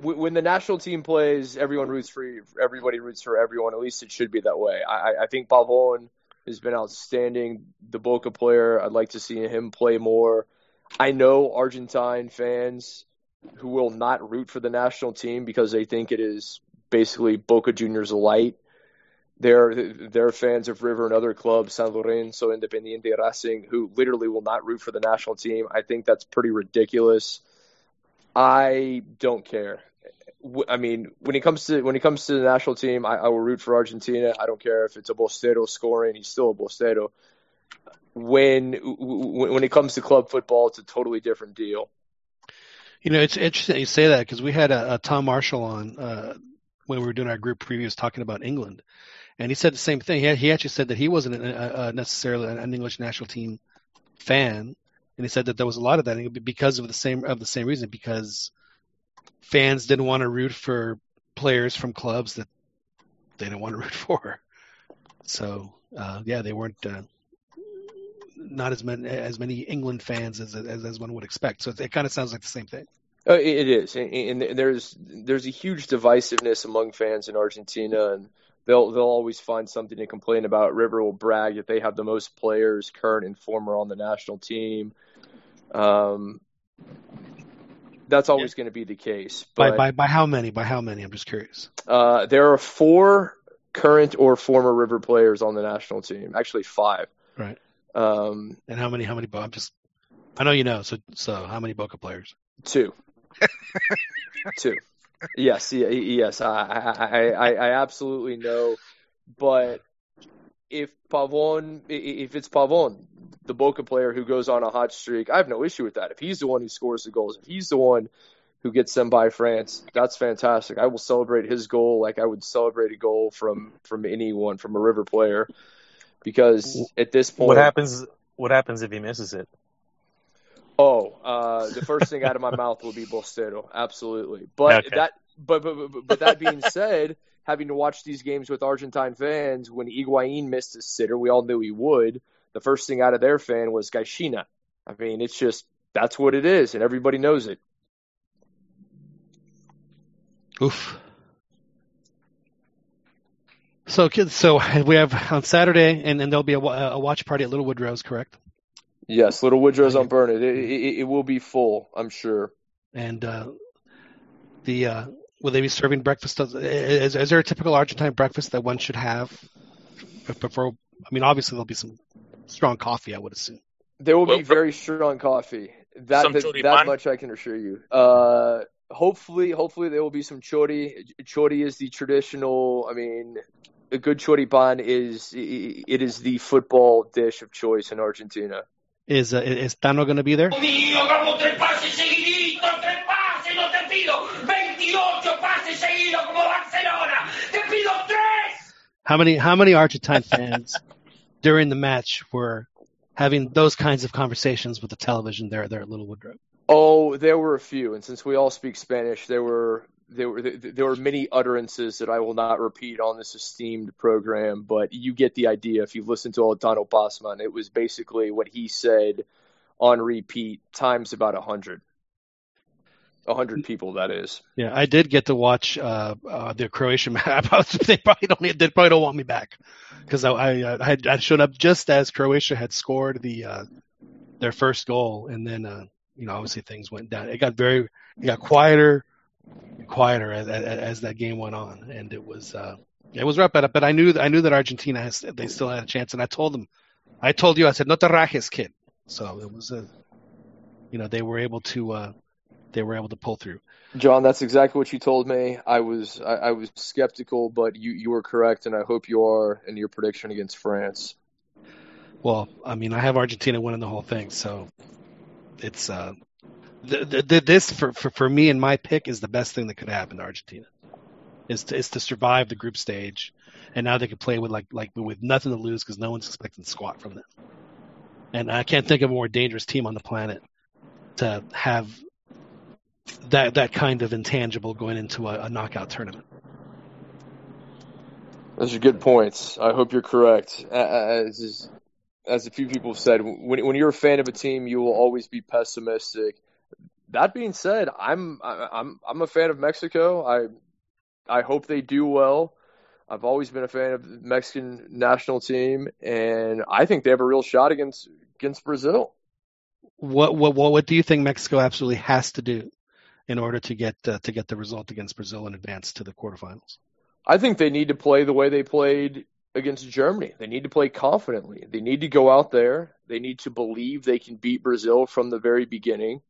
when 0.00 0.34
the 0.34 0.42
national 0.42 0.78
team 0.78 1.02
plays, 1.02 1.56
everyone 1.56 1.88
roots 1.88 2.08
for 2.08 2.24
everybody 2.60 2.98
roots 2.98 3.22
for 3.22 3.38
everyone. 3.38 3.72
At 3.72 3.80
least 3.80 4.02
it 4.02 4.10
should 4.10 4.32
be 4.32 4.40
that 4.40 4.58
way. 4.58 4.80
I, 4.86 5.22
I 5.22 5.26
think 5.28 5.48
Pavon 5.48 6.08
has 6.46 6.58
been 6.58 6.74
outstanding. 6.74 7.66
The 7.88 8.00
Boca 8.00 8.32
player, 8.32 8.80
I'd 8.80 8.92
like 8.92 9.10
to 9.10 9.20
see 9.20 9.36
him 9.36 9.70
play 9.70 9.98
more. 9.98 10.46
I 10.98 11.12
know 11.12 11.54
Argentine 11.54 12.28
fans 12.30 13.04
who 13.56 13.68
will 13.68 13.90
not 13.90 14.28
root 14.28 14.50
for 14.50 14.60
the 14.60 14.70
national 14.70 15.12
team 15.12 15.44
because 15.44 15.72
they 15.72 15.84
think 15.84 16.10
it 16.12 16.20
is 16.20 16.60
basically 16.90 17.36
Boca 17.36 17.72
Juniors 17.72 18.12
light. 18.12 18.56
They're 19.42 20.30
fans 20.30 20.68
of 20.68 20.82
River 20.82 21.04
and 21.04 21.12
other 21.12 21.34
clubs, 21.34 21.74
San 21.74 21.88
Lorenzo, 21.88 22.50
Independiente, 22.50 23.18
Racing, 23.18 23.66
who 23.68 23.90
literally 23.96 24.28
will 24.28 24.42
not 24.42 24.64
root 24.64 24.80
for 24.80 24.92
the 24.92 25.00
national 25.00 25.34
team. 25.34 25.66
I 25.70 25.82
think 25.82 26.04
that's 26.04 26.24
pretty 26.24 26.50
ridiculous. 26.50 27.40
I 28.36 29.02
don't 29.18 29.44
care. 29.44 29.80
I 30.68 30.76
mean, 30.76 31.10
when 31.18 31.34
it 31.34 31.40
comes 31.40 31.66
to 31.66 31.82
when 31.82 31.96
it 31.96 32.00
comes 32.00 32.26
to 32.26 32.34
the 32.34 32.42
national 32.42 32.76
team, 32.76 33.04
I, 33.04 33.16
I 33.16 33.28
will 33.28 33.40
root 33.40 33.60
for 33.60 33.74
Argentina. 33.74 34.32
I 34.38 34.46
don't 34.46 34.62
care 34.62 34.84
if 34.86 34.96
it's 34.96 35.10
a 35.10 35.14
Bostero 35.14 35.68
scoring; 35.68 36.14
he's 36.14 36.28
still 36.28 36.50
a 36.50 36.54
Bostero. 36.54 37.10
When 38.14 38.74
when 38.74 39.64
it 39.64 39.70
comes 39.72 39.94
to 39.94 40.02
club 40.02 40.30
football, 40.30 40.68
it's 40.68 40.78
a 40.78 40.84
totally 40.84 41.20
different 41.20 41.54
deal. 41.54 41.90
You 43.02 43.10
know, 43.10 43.20
it's 43.20 43.36
interesting 43.36 43.80
you 43.80 43.86
say 43.86 44.08
that 44.08 44.20
because 44.20 44.40
we 44.40 44.52
had 44.52 44.70
a, 44.70 44.94
a 44.94 44.98
Tom 44.98 45.24
Marshall 45.24 45.64
on 45.64 45.98
uh, 45.98 46.34
when 46.86 47.00
we 47.00 47.06
were 47.06 47.12
doing 47.12 47.28
our 47.28 47.38
group 47.38 47.58
previews 47.58 47.96
talking 47.96 48.22
about 48.22 48.44
England, 48.44 48.82
and 49.38 49.50
he 49.50 49.54
said 49.54 49.72
the 49.72 49.78
same 49.78 50.00
thing. 50.00 50.20
He, 50.20 50.34
he 50.36 50.52
actually 50.52 50.70
said 50.70 50.88
that 50.88 50.98
he 50.98 51.08
wasn't 51.08 51.36
a, 51.36 51.88
a 51.88 51.92
necessarily 51.92 52.48
an 52.48 52.74
English 52.74 53.00
national 53.00 53.26
team 53.26 53.58
fan, 54.18 54.74
and 55.16 55.24
he 55.24 55.28
said 55.28 55.46
that 55.46 55.56
there 55.56 55.66
was 55.66 55.76
a 55.76 55.80
lot 55.80 55.98
of 55.98 56.04
that 56.06 56.44
because 56.44 56.78
of 56.78 56.88
the 56.88 56.94
same 56.94 57.24
of 57.24 57.38
the 57.38 57.46
same 57.46 57.66
reason 57.66 57.88
because 57.88 58.50
fans 59.40 59.86
didn't 59.86 60.06
want 60.06 60.22
to 60.22 60.28
root 60.28 60.52
for 60.52 60.98
players 61.34 61.74
from 61.74 61.92
clubs 61.92 62.34
that 62.34 62.48
they 63.38 63.46
didn't 63.46 63.60
want 63.60 63.74
to 63.74 63.78
root 63.78 63.94
for. 64.06 64.40
So 65.24 65.74
uh, 65.96 66.22
yeah, 66.24 66.42
they 66.42 66.52
weren't 66.52 66.84
uh, 66.86 67.02
not 68.36 68.72
as 68.72 68.84
many 68.84 69.08
as 69.08 69.38
many 69.38 69.60
England 69.60 70.02
fans 70.02 70.40
as 70.40 70.54
as, 70.54 70.84
as 70.84 71.00
one 71.00 71.14
would 71.14 71.24
expect. 71.24 71.62
So 71.62 71.70
it, 71.70 71.80
it 71.80 71.92
kind 71.92 72.06
of 72.06 72.12
sounds 72.12 72.32
like 72.32 72.42
the 72.42 72.48
same 72.48 72.66
thing. 72.66 72.86
Uh, 73.28 73.34
it 73.34 73.68
is, 73.68 73.94
and, 73.94 74.42
and 74.42 74.58
there's 74.58 74.96
there's 74.98 75.46
a 75.46 75.50
huge 75.50 75.86
divisiveness 75.86 76.64
among 76.64 76.90
fans 76.90 77.28
in 77.28 77.36
Argentina, 77.36 78.14
and 78.14 78.28
they'll 78.66 78.90
they'll 78.90 79.02
always 79.02 79.40
find 79.40 79.68
something 79.68 79.98
to 79.98 80.06
complain 80.06 80.44
about. 80.44 80.74
River 80.74 81.02
will 81.02 81.12
brag 81.12 81.56
that 81.56 81.66
they 81.66 81.80
have 81.80 81.96
the 81.96 82.04
most 82.04 82.36
players, 82.36 82.90
current 82.90 83.26
and 83.26 83.38
former, 83.38 83.76
on 83.76 83.88
the 83.88 83.96
national 83.96 84.38
team. 84.38 84.92
Um, 85.74 86.40
that's 88.08 88.28
always 88.28 88.52
yeah. 88.52 88.56
going 88.56 88.66
to 88.66 88.72
be 88.72 88.84
the 88.84 88.94
case. 88.94 89.46
But, 89.54 89.70
by 89.70 89.76
by 89.76 89.90
by 89.92 90.06
how 90.06 90.26
many? 90.26 90.50
By 90.50 90.64
how 90.64 90.80
many? 90.80 91.02
I'm 91.02 91.10
just 91.10 91.26
curious. 91.26 91.70
Uh, 91.86 92.26
there 92.26 92.52
are 92.52 92.58
four 92.58 93.36
current 93.72 94.16
or 94.18 94.36
former 94.36 94.72
River 94.72 95.00
players 95.00 95.42
on 95.42 95.54
the 95.54 95.62
national 95.62 96.02
team. 96.02 96.34
Actually, 96.36 96.64
five. 96.64 97.06
Right. 97.36 97.58
Um, 97.94 98.56
And 98.68 98.78
how 98.78 98.88
many? 98.88 99.04
How 99.04 99.14
many? 99.14 99.28
I'm 99.32 99.50
just. 99.50 99.72
I 100.36 100.44
know 100.44 100.50
you 100.50 100.64
know. 100.64 100.82
So 100.82 100.98
so 101.14 101.34
how 101.46 101.60
many 101.60 101.74
Boca 101.74 101.98
players? 101.98 102.34
two. 102.64 102.92
two. 104.58 104.76
Yes, 105.36 105.72
yes, 105.72 106.40
I, 106.40 106.46
I, 106.48 107.30
I, 107.30 107.52
I 107.52 107.82
absolutely 107.82 108.36
know. 108.36 108.76
But 109.38 109.82
if 110.70 110.90
Pavon, 111.10 111.82
if 111.88 112.34
it's 112.34 112.48
Pavon, 112.48 112.96
the 113.44 113.54
Boca 113.54 113.82
player 113.82 114.12
who 114.12 114.24
goes 114.24 114.48
on 114.48 114.62
a 114.62 114.70
hot 114.70 114.92
streak, 114.92 115.30
I 115.30 115.38
have 115.38 115.48
no 115.48 115.64
issue 115.64 115.84
with 115.84 115.94
that. 115.94 116.10
If 116.12 116.18
he's 116.18 116.40
the 116.40 116.46
one 116.46 116.62
who 116.62 116.68
scores 116.68 117.04
the 117.04 117.10
goals, 117.10 117.38
if 117.40 117.46
he's 117.46 117.68
the 117.68 117.76
one 117.76 118.08
who 118.62 118.72
gets 118.72 118.94
them 118.94 119.10
by 119.10 119.30
France, 119.30 119.82
that's 119.92 120.16
fantastic. 120.16 120.78
I 120.78 120.86
will 120.86 120.98
celebrate 120.98 121.50
his 121.50 121.66
goal 121.66 122.00
like 122.00 122.18
I 122.18 122.24
would 122.24 122.44
celebrate 122.44 122.92
a 122.92 122.96
goal 122.96 123.30
from 123.30 123.72
from 123.84 124.04
anyone, 124.04 124.58
from 124.58 124.76
a 124.76 124.80
River 124.80 125.04
player, 125.04 125.48
because 126.22 126.90
at 126.96 127.12
this 127.12 127.30
point, 127.30 127.48
What 127.48 127.56
happens? 127.58 128.06
What 128.36 128.50
happens 128.50 128.82
if 128.82 128.92
he 128.92 129.00
misses 129.00 129.34
it? 129.34 129.48
Oh, 130.84 131.12
uh, 131.22 131.70
the 131.70 131.80
first 131.82 132.10
thing 132.10 132.24
out 132.24 132.34
of 132.34 132.42
my 132.42 132.50
mouth 132.50 132.82
will 132.82 132.92
be 132.92 133.06
Bostero, 133.06 133.68
absolutely. 133.72 134.48
But 134.56 134.78
Okay. 134.78 134.88
that, 134.96 135.12
but, 135.38 135.62
but 135.62 135.76
but 135.76 136.06
but 136.08 136.18
that 136.20 136.40
being 136.40 136.60
said, 136.60 137.16
having 137.44 137.68
to 137.68 137.74
watch 137.74 138.02
these 138.02 138.22
games 138.22 138.50
with 138.50 138.64
Argentine 138.64 139.14
fans, 139.14 139.70
when 139.70 139.86
Higuain 139.86 140.48
missed 140.48 140.74
his 140.74 140.86
sitter, 140.86 141.16
we 141.16 141.30
all 141.30 141.44
knew 141.44 141.60
he 141.60 141.70
would. 141.70 142.20
The 142.52 142.60
first 142.60 142.88
thing 142.88 143.00
out 143.00 143.14
of 143.14 143.20
their 143.20 143.38
fan 143.38 143.70
was 143.70 143.90
Gallina. 143.90 144.46
I 144.84 144.94
mean, 144.98 145.20
it's 145.20 145.38
just 145.38 145.64
that's 145.94 146.18
what 146.18 146.34
it 146.34 146.44
is, 146.44 146.74
and 146.74 146.82
everybody 146.82 147.18
knows 147.18 147.46
it. 147.46 147.60
Oof. 150.60 150.98
So 153.86 154.08
kids, 154.08 154.34
so 154.34 154.60
we 154.82 154.96
have 154.96 155.14
on 155.30 155.44
Saturday, 155.44 156.02
and, 156.02 156.20
and 156.20 156.32
there'll 156.32 156.42
be 156.42 156.54
a, 156.54 156.58
a 156.58 156.98
watch 156.98 157.24
party 157.24 157.44
at 157.44 157.50
Little 157.50 157.66
Woodrow's, 157.66 158.02
correct? 158.02 158.36
Yes, 159.08 159.42
Little 159.42 159.60
Woodrow's 159.60 159.96
on 159.96 160.08
Burnett. 160.08 160.42
It, 160.42 160.58
it. 160.58 160.98
it 161.00 161.04
will 161.04 161.22
be 161.22 161.38
full, 161.38 161.90
I'm 161.94 162.08
sure. 162.08 162.52
And 162.94 163.24
uh, 163.24 163.48
the 164.64 164.86
uh, 164.86 165.06
will 165.40 165.50
they 165.50 165.60
be 165.60 165.68
serving 165.68 166.02
breakfast? 166.02 166.40
Is, 166.40 167.16
is 167.16 167.30
there 167.30 167.38
a 167.38 167.44
typical 167.44 167.74
Argentine 167.74 168.12
breakfast 168.12 168.52
that 168.52 168.62
one 168.62 168.78
should 168.78 168.96
have 168.96 169.32
before? 170.40 170.68
I 171.04 171.08
mean, 171.10 171.22
obviously 171.22 171.56
there'll 171.56 171.64
be 171.64 171.74
some 171.74 171.98
strong 172.46 172.76
coffee, 172.76 173.14
I 173.14 173.18
would 173.18 173.32
assume. 173.32 173.60
There 173.98 174.16
will 174.16 174.26
Well, 174.26 174.38
be 174.38 174.44
very 174.44 174.72
strong 174.72 175.18
coffee. 175.18 175.70
That 175.96 176.32
that, 176.32 176.60
that 176.62 176.86
much 176.86 177.06
I 177.06 177.16
can 177.16 177.30
assure 177.30 177.56
you. 177.56 177.80
Uh, 177.90 178.60
hopefully, 178.90 179.50
hopefully 179.50 179.88
there 179.88 180.02
will 180.02 180.10
be 180.10 180.22
some 180.22 180.40
chori. 180.40 181.04
Chori 181.22 181.64
is 181.64 181.76
the 181.76 181.90
traditional. 181.90 182.88
I 182.90 182.94
mean, 182.94 183.36
a 183.90 183.98
good 183.98 184.18
choripan 184.18 184.80
is 184.80 185.34
it 185.36 186.02
is 186.02 186.18
the 186.18 186.38
football 186.38 187.10
dish 187.12 187.42
of 187.42 187.52
choice 187.52 187.92
in 187.92 188.00
Argentina. 188.00 188.62
Is 189.12 189.34
uh, 189.34 189.42
is 189.42 189.74
Tano 189.74 190.06
going 190.06 190.16
to 190.16 190.22
be 190.22 190.36
there? 190.36 190.48
Mío, 190.48 191.06
como 191.06 191.36
tres 191.36 191.58
pases 191.58 191.92
seguiditos, 191.92 192.80
tres 192.80 193.04
pases, 193.06 193.54
no 193.54 193.68
te 193.70 193.84
pido 193.90 194.14
28 194.46 195.38
pases 195.38 195.78
seguidos 195.78 196.24
como 196.24 196.40
Barcelona, 196.40 197.28
te 197.50 197.60
pido 197.68 197.90
tres. 198.06 198.72
How 199.04 199.18
many 199.18 199.36
how 199.36 199.54
many 199.54 199.74
Argentine 199.74 200.22
fans 200.22 200.80
during 201.42 201.68
the 201.68 201.74
match 201.74 202.22
were 202.32 202.68
having 203.12 203.50
those 203.50 203.76
kinds 203.76 204.04
of 204.04 204.12
conversations 204.12 204.80
with 204.80 204.88
the 204.88 204.96
television 204.96 205.50
there 205.50 205.68
there 205.68 205.82
at 205.82 205.90
Little 205.90 206.06
Woodrow? 206.06 206.36
Oh, 206.66 207.18
there 207.18 207.36
were 207.36 207.54
a 207.54 207.60
few, 207.60 207.92
and 207.92 208.02
since 208.02 208.24
we 208.24 208.34
all 208.34 208.48
speak 208.48 208.76
Spanish, 208.76 209.26
there 209.26 209.42
were 209.42 209.84
there 210.08 210.28
were 210.28 210.42
there 210.42 210.84
were 210.84 210.96
many 210.96 211.28
utterances 211.30 211.98
that 211.98 212.08
I 212.08 212.20
will 212.20 212.34
not 212.34 212.60
repeat 212.60 213.00
on 213.00 213.16
this 213.16 213.34
esteemed 213.34 213.96
program, 213.96 214.62
but 214.62 214.92
you 214.92 215.12
get 215.12 215.34
the 215.34 215.48
idea 215.48 215.82
if 215.82 215.94
you've 215.94 216.08
listened 216.08 216.34
to 216.34 216.42
al 216.42 216.56
Tano 216.56 216.88
Pasman. 216.88 217.40
It 217.40 217.52
was 217.52 217.68
basically 217.68 218.30
what 218.30 218.48
he 218.48 218.68
said 218.68 219.24
on 219.78 220.00
repeat 220.00 220.60
times 220.72 221.12
about 221.12 221.34
a 221.34 221.40
hundred. 221.40 221.80
A 223.26 223.34
hundred 223.34 223.62
people, 223.64 223.94
that 223.94 224.10
is. 224.10 224.42
Yeah, 224.56 224.72
I 224.74 224.86
did 224.86 225.08
get 225.08 225.26
to 225.26 225.34
watch 225.34 225.78
uh, 225.78 226.16
uh, 226.28 226.52
the 226.54 226.68
Croatian 226.68 227.12
map. 227.26 227.44
they 227.86 227.96
probably 227.96 228.28
don't 228.28 228.58
they 228.58 228.68
probably 228.68 228.90
don't 228.90 229.02
want 229.02 229.16
me 229.16 229.22
back 229.22 229.58
because 230.04 230.24
I 230.24 230.30
I, 230.32 230.80
I 230.80 230.84
had 230.84 231.06
I 231.06 231.16
showed 231.18 231.40
up 231.40 231.52
just 231.52 231.88
as 231.88 232.10
Croatia 232.10 232.56
had 232.56 232.72
scored 232.72 233.22
the 233.22 233.44
uh, 233.44 233.64
their 234.40 234.52
first 234.52 234.86
goal, 234.86 235.28
and 235.28 235.46
then 235.46 235.64
uh, 235.64 235.84
you 236.16 236.26
know 236.26 236.34
obviously 236.34 236.62
things 236.62 236.90
went 236.90 237.10
down. 237.10 237.28
It 237.28 237.38
got 237.38 237.54
very 237.54 237.88
it 238.20 238.26
got 238.26 238.40
quieter, 238.40 239.04
quieter 239.86 240.32
as, 240.32 240.48
as, 240.48 240.64
as 240.64 241.00
that 241.02 241.16
game 241.16 241.38
went 241.38 241.54
on, 241.54 241.90
and 241.90 242.12
it 242.12 242.24
was 242.24 242.54
uh, 242.54 242.76
it 243.12 243.24
was 243.24 243.38
rough. 243.38 243.52
But 243.52 243.72
but 243.72 243.84
I 243.84 243.92
knew 243.92 244.14
I 244.18 244.28
knew 244.28 244.42
that 244.42 244.52
Argentina 244.52 245.00
has 245.00 245.20
they 245.20 245.46
still 245.46 245.68
had 245.68 245.84
a 245.84 245.86
chance, 245.86 246.12
and 246.12 246.22
I 246.22 246.26
told 246.26 246.52
them, 246.54 246.68
I 247.20 247.32
told 247.32 247.58
you 247.58 247.68
I 247.68 247.72
said 247.72 247.88
no 247.88 247.96
te 247.96 248.06
rajes, 248.08 248.50
Kit. 248.50 248.72
So 249.06 249.40
it 249.40 249.52
was 249.52 249.70
a 249.70 249.86
you 250.90 250.98
know 250.98 251.08
they 251.08 251.22
were 251.22 251.38
able 251.38 251.60
to 251.60 251.92
uh, 251.92 252.12
they 252.72 252.82
were 252.82 252.96
able 252.96 253.08
to 253.10 253.16
pull 253.16 253.36
through. 253.36 253.60
John, 253.96 254.22
that's 254.22 254.40
exactly 254.40 254.78
what 254.78 254.92
you 254.92 254.98
told 254.98 255.28
me. 255.28 255.58
I 255.66 255.80
was 255.80 256.20
I, 256.20 256.34
I 256.34 256.50
was 256.52 256.70
skeptical, 256.76 257.50
but 257.50 257.76
you 257.76 257.92
you 257.92 258.10
were 258.10 258.22
correct, 258.22 258.66
and 258.66 258.74
I 258.74 258.82
hope 258.82 259.08
you 259.08 259.26
are 259.26 259.60
in 259.66 259.76
your 259.76 259.88
prediction 259.88 260.30
against 260.30 260.56
France. 260.56 261.14
Well, 262.22 262.48
I 262.64 262.76
mean, 262.76 262.92
I 262.92 263.00
have 263.00 263.16
Argentina 263.16 263.60
winning 263.60 263.80
the 263.80 263.88
whole 263.88 264.02
thing, 264.02 264.30
so 264.30 264.68
it's 265.58 265.90
uh, 265.90 266.12
th- 266.88 267.10
th- 267.10 267.28
th- 267.28 267.44
this 267.44 267.70
for, 267.70 267.92
for 267.92 268.10
for 268.10 268.28
me 268.28 268.50
and 268.50 268.60
my 268.60 268.76
pick 268.76 269.08
is 269.08 269.20
the 269.20 269.28
best 269.28 269.52
thing 269.54 269.66
that 269.68 269.76
could 269.76 269.88
happen 269.88 270.18
to 270.18 270.22
Argentina, 270.22 270.66
is 271.48 271.64
to 271.64 271.76
is 271.76 271.90
to 271.90 272.00
survive 272.00 272.48
the 272.48 272.56
group 272.56 272.76
stage, 272.76 273.32
and 273.74 273.84
now 273.84 273.98
they 273.98 274.08
can 274.08 274.18
play 274.18 274.38
with 274.38 274.50
like 274.50 274.66
like 274.72 274.90
with 274.96 275.22
nothing 275.22 275.52
to 275.52 275.58
lose 275.58 275.82
because 275.82 275.98
no 275.98 276.10
one's 276.10 276.26
expecting 276.26 276.64
squat 276.64 277.00
from 277.00 277.14
them, 277.14 277.24
and 278.32 278.50
I 278.50 278.62
can't 278.64 278.86
think 278.86 279.02
of 279.02 279.10
a 279.10 279.14
more 279.14 279.28
dangerous 279.28 279.66
team 279.66 279.86
on 279.86 279.94
the 279.94 280.00
planet 280.00 280.42
to 281.16 281.44
have 281.52 281.88
that 283.30 283.54
that 283.54 283.72
kind 283.72 284.02
of 284.02 284.12
intangible 284.12 284.74
going 284.74 284.96
into 284.96 285.28
a, 285.28 285.40
a 285.40 285.48
knockout 285.48 285.90
tournament. 285.90 286.24
Those 288.56 288.74
are 288.74 288.78
good 288.78 289.00
points. 289.00 289.58
I 289.58 289.72
hope 289.72 289.92
you're 289.92 290.02
correct. 290.02 290.64
As 290.70 291.68
as 292.26 292.46
a 292.46 292.50
few 292.50 292.68
people 292.68 292.92
have 292.92 292.98
said, 293.00 293.20
when 293.22 293.64
when 293.66 293.76
you're 293.76 293.88
a 293.88 293.92
fan 293.92 294.20
of 294.20 294.28
a 294.28 294.32
team, 294.32 294.66
you 294.66 294.80
will 294.80 294.92
always 294.92 295.26
be 295.26 295.40
pessimistic. 295.40 296.36
That 297.12 297.34
being 297.34 297.52
said, 297.52 297.88
I'm 297.98 298.40
I'm 298.42 299.00
I'm 299.06 299.22
a 299.22 299.26
fan 299.26 299.50
of 299.50 299.58
Mexico. 299.58 300.24
I 300.26 300.48
I 301.28 301.42
hope 301.42 301.66
they 301.66 301.80
do 301.80 302.06
well. 302.06 302.54
I've 303.08 303.24
always 303.24 303.50
been 303.50 303.64
a 303.64 303.68
fan 303.68 303.92
of 303.92 304.02
the 304.02 304.18
Mexican 304.22 304.86
national 304.90 305.40
team, 305.40 305.88
and 306.00 306.64
I 306.68 306.86
think 306.86 307.04
they 307.04 307.10
have 307.10 307.20
a 307.20 307.24
real 307.24 307.42
shot 307.42 307.70
against 307.70 308.08
against 308.36 308.64
Brazil. 308.64 309.12
What 309.96 310.34
what 310.34 310.54
what, 310.54 310.72
what 310.72 310.86
do 310.86 310.94
you 310.94 311.02
think 311.02 311.22
Mexico 311.22 311.60
absolutely 311.60 311.96
has 311.96 312.32
to 312.32 312.42
do 312.42 312.70
in 313.28 313.38
order 313.38 313.60
to 313.60 313.74
get 313.74 313.96
uh, 314.06 314.18
to 314.20 314.32
get 314.32 314.48
the 314.48 314.56
result 314.56 314.90
against 314.90 315.16
Brazil 315.16 315.46
and 315.46 315.54
advance 315.54 315.92
to 315.94 316.04
the 316.04 316.12
quarterfinals? 316.12 316.78
I 317.26 317.38
think 317.38 317.58
they 317.58 317.70
need 317.70 317.88
to 317.88 317.94
play 317.94 318.24
the 318.24 318.32
way 318.32 318.48
they 318.48 318.62
played 318.62 319.26
against 319.54 319.88
Germany. 319.88 320.32
They 320.38 320.46
need 320.46 320.64
to 320.64 320.70
play 320.70 320.88
confidently. 320.88 321.64
They 321.70 321.80
need 321.80 322.00
to 322.00 322.08
go 322.08 322.30
out 322.30 322.50
there. 322.50 322.94
They 323.06 323.18
need 323.18 323.40
to 323.40 323.50
believe 323.50 324.02
they 324.02 324.18
can 324.18 324.36
beat 324.36 324.62
Brazil 324.62 325.06
from 325.06 325.30
the 325.30 325.38
very 325.38 325.66
beginning. 325.66 326.22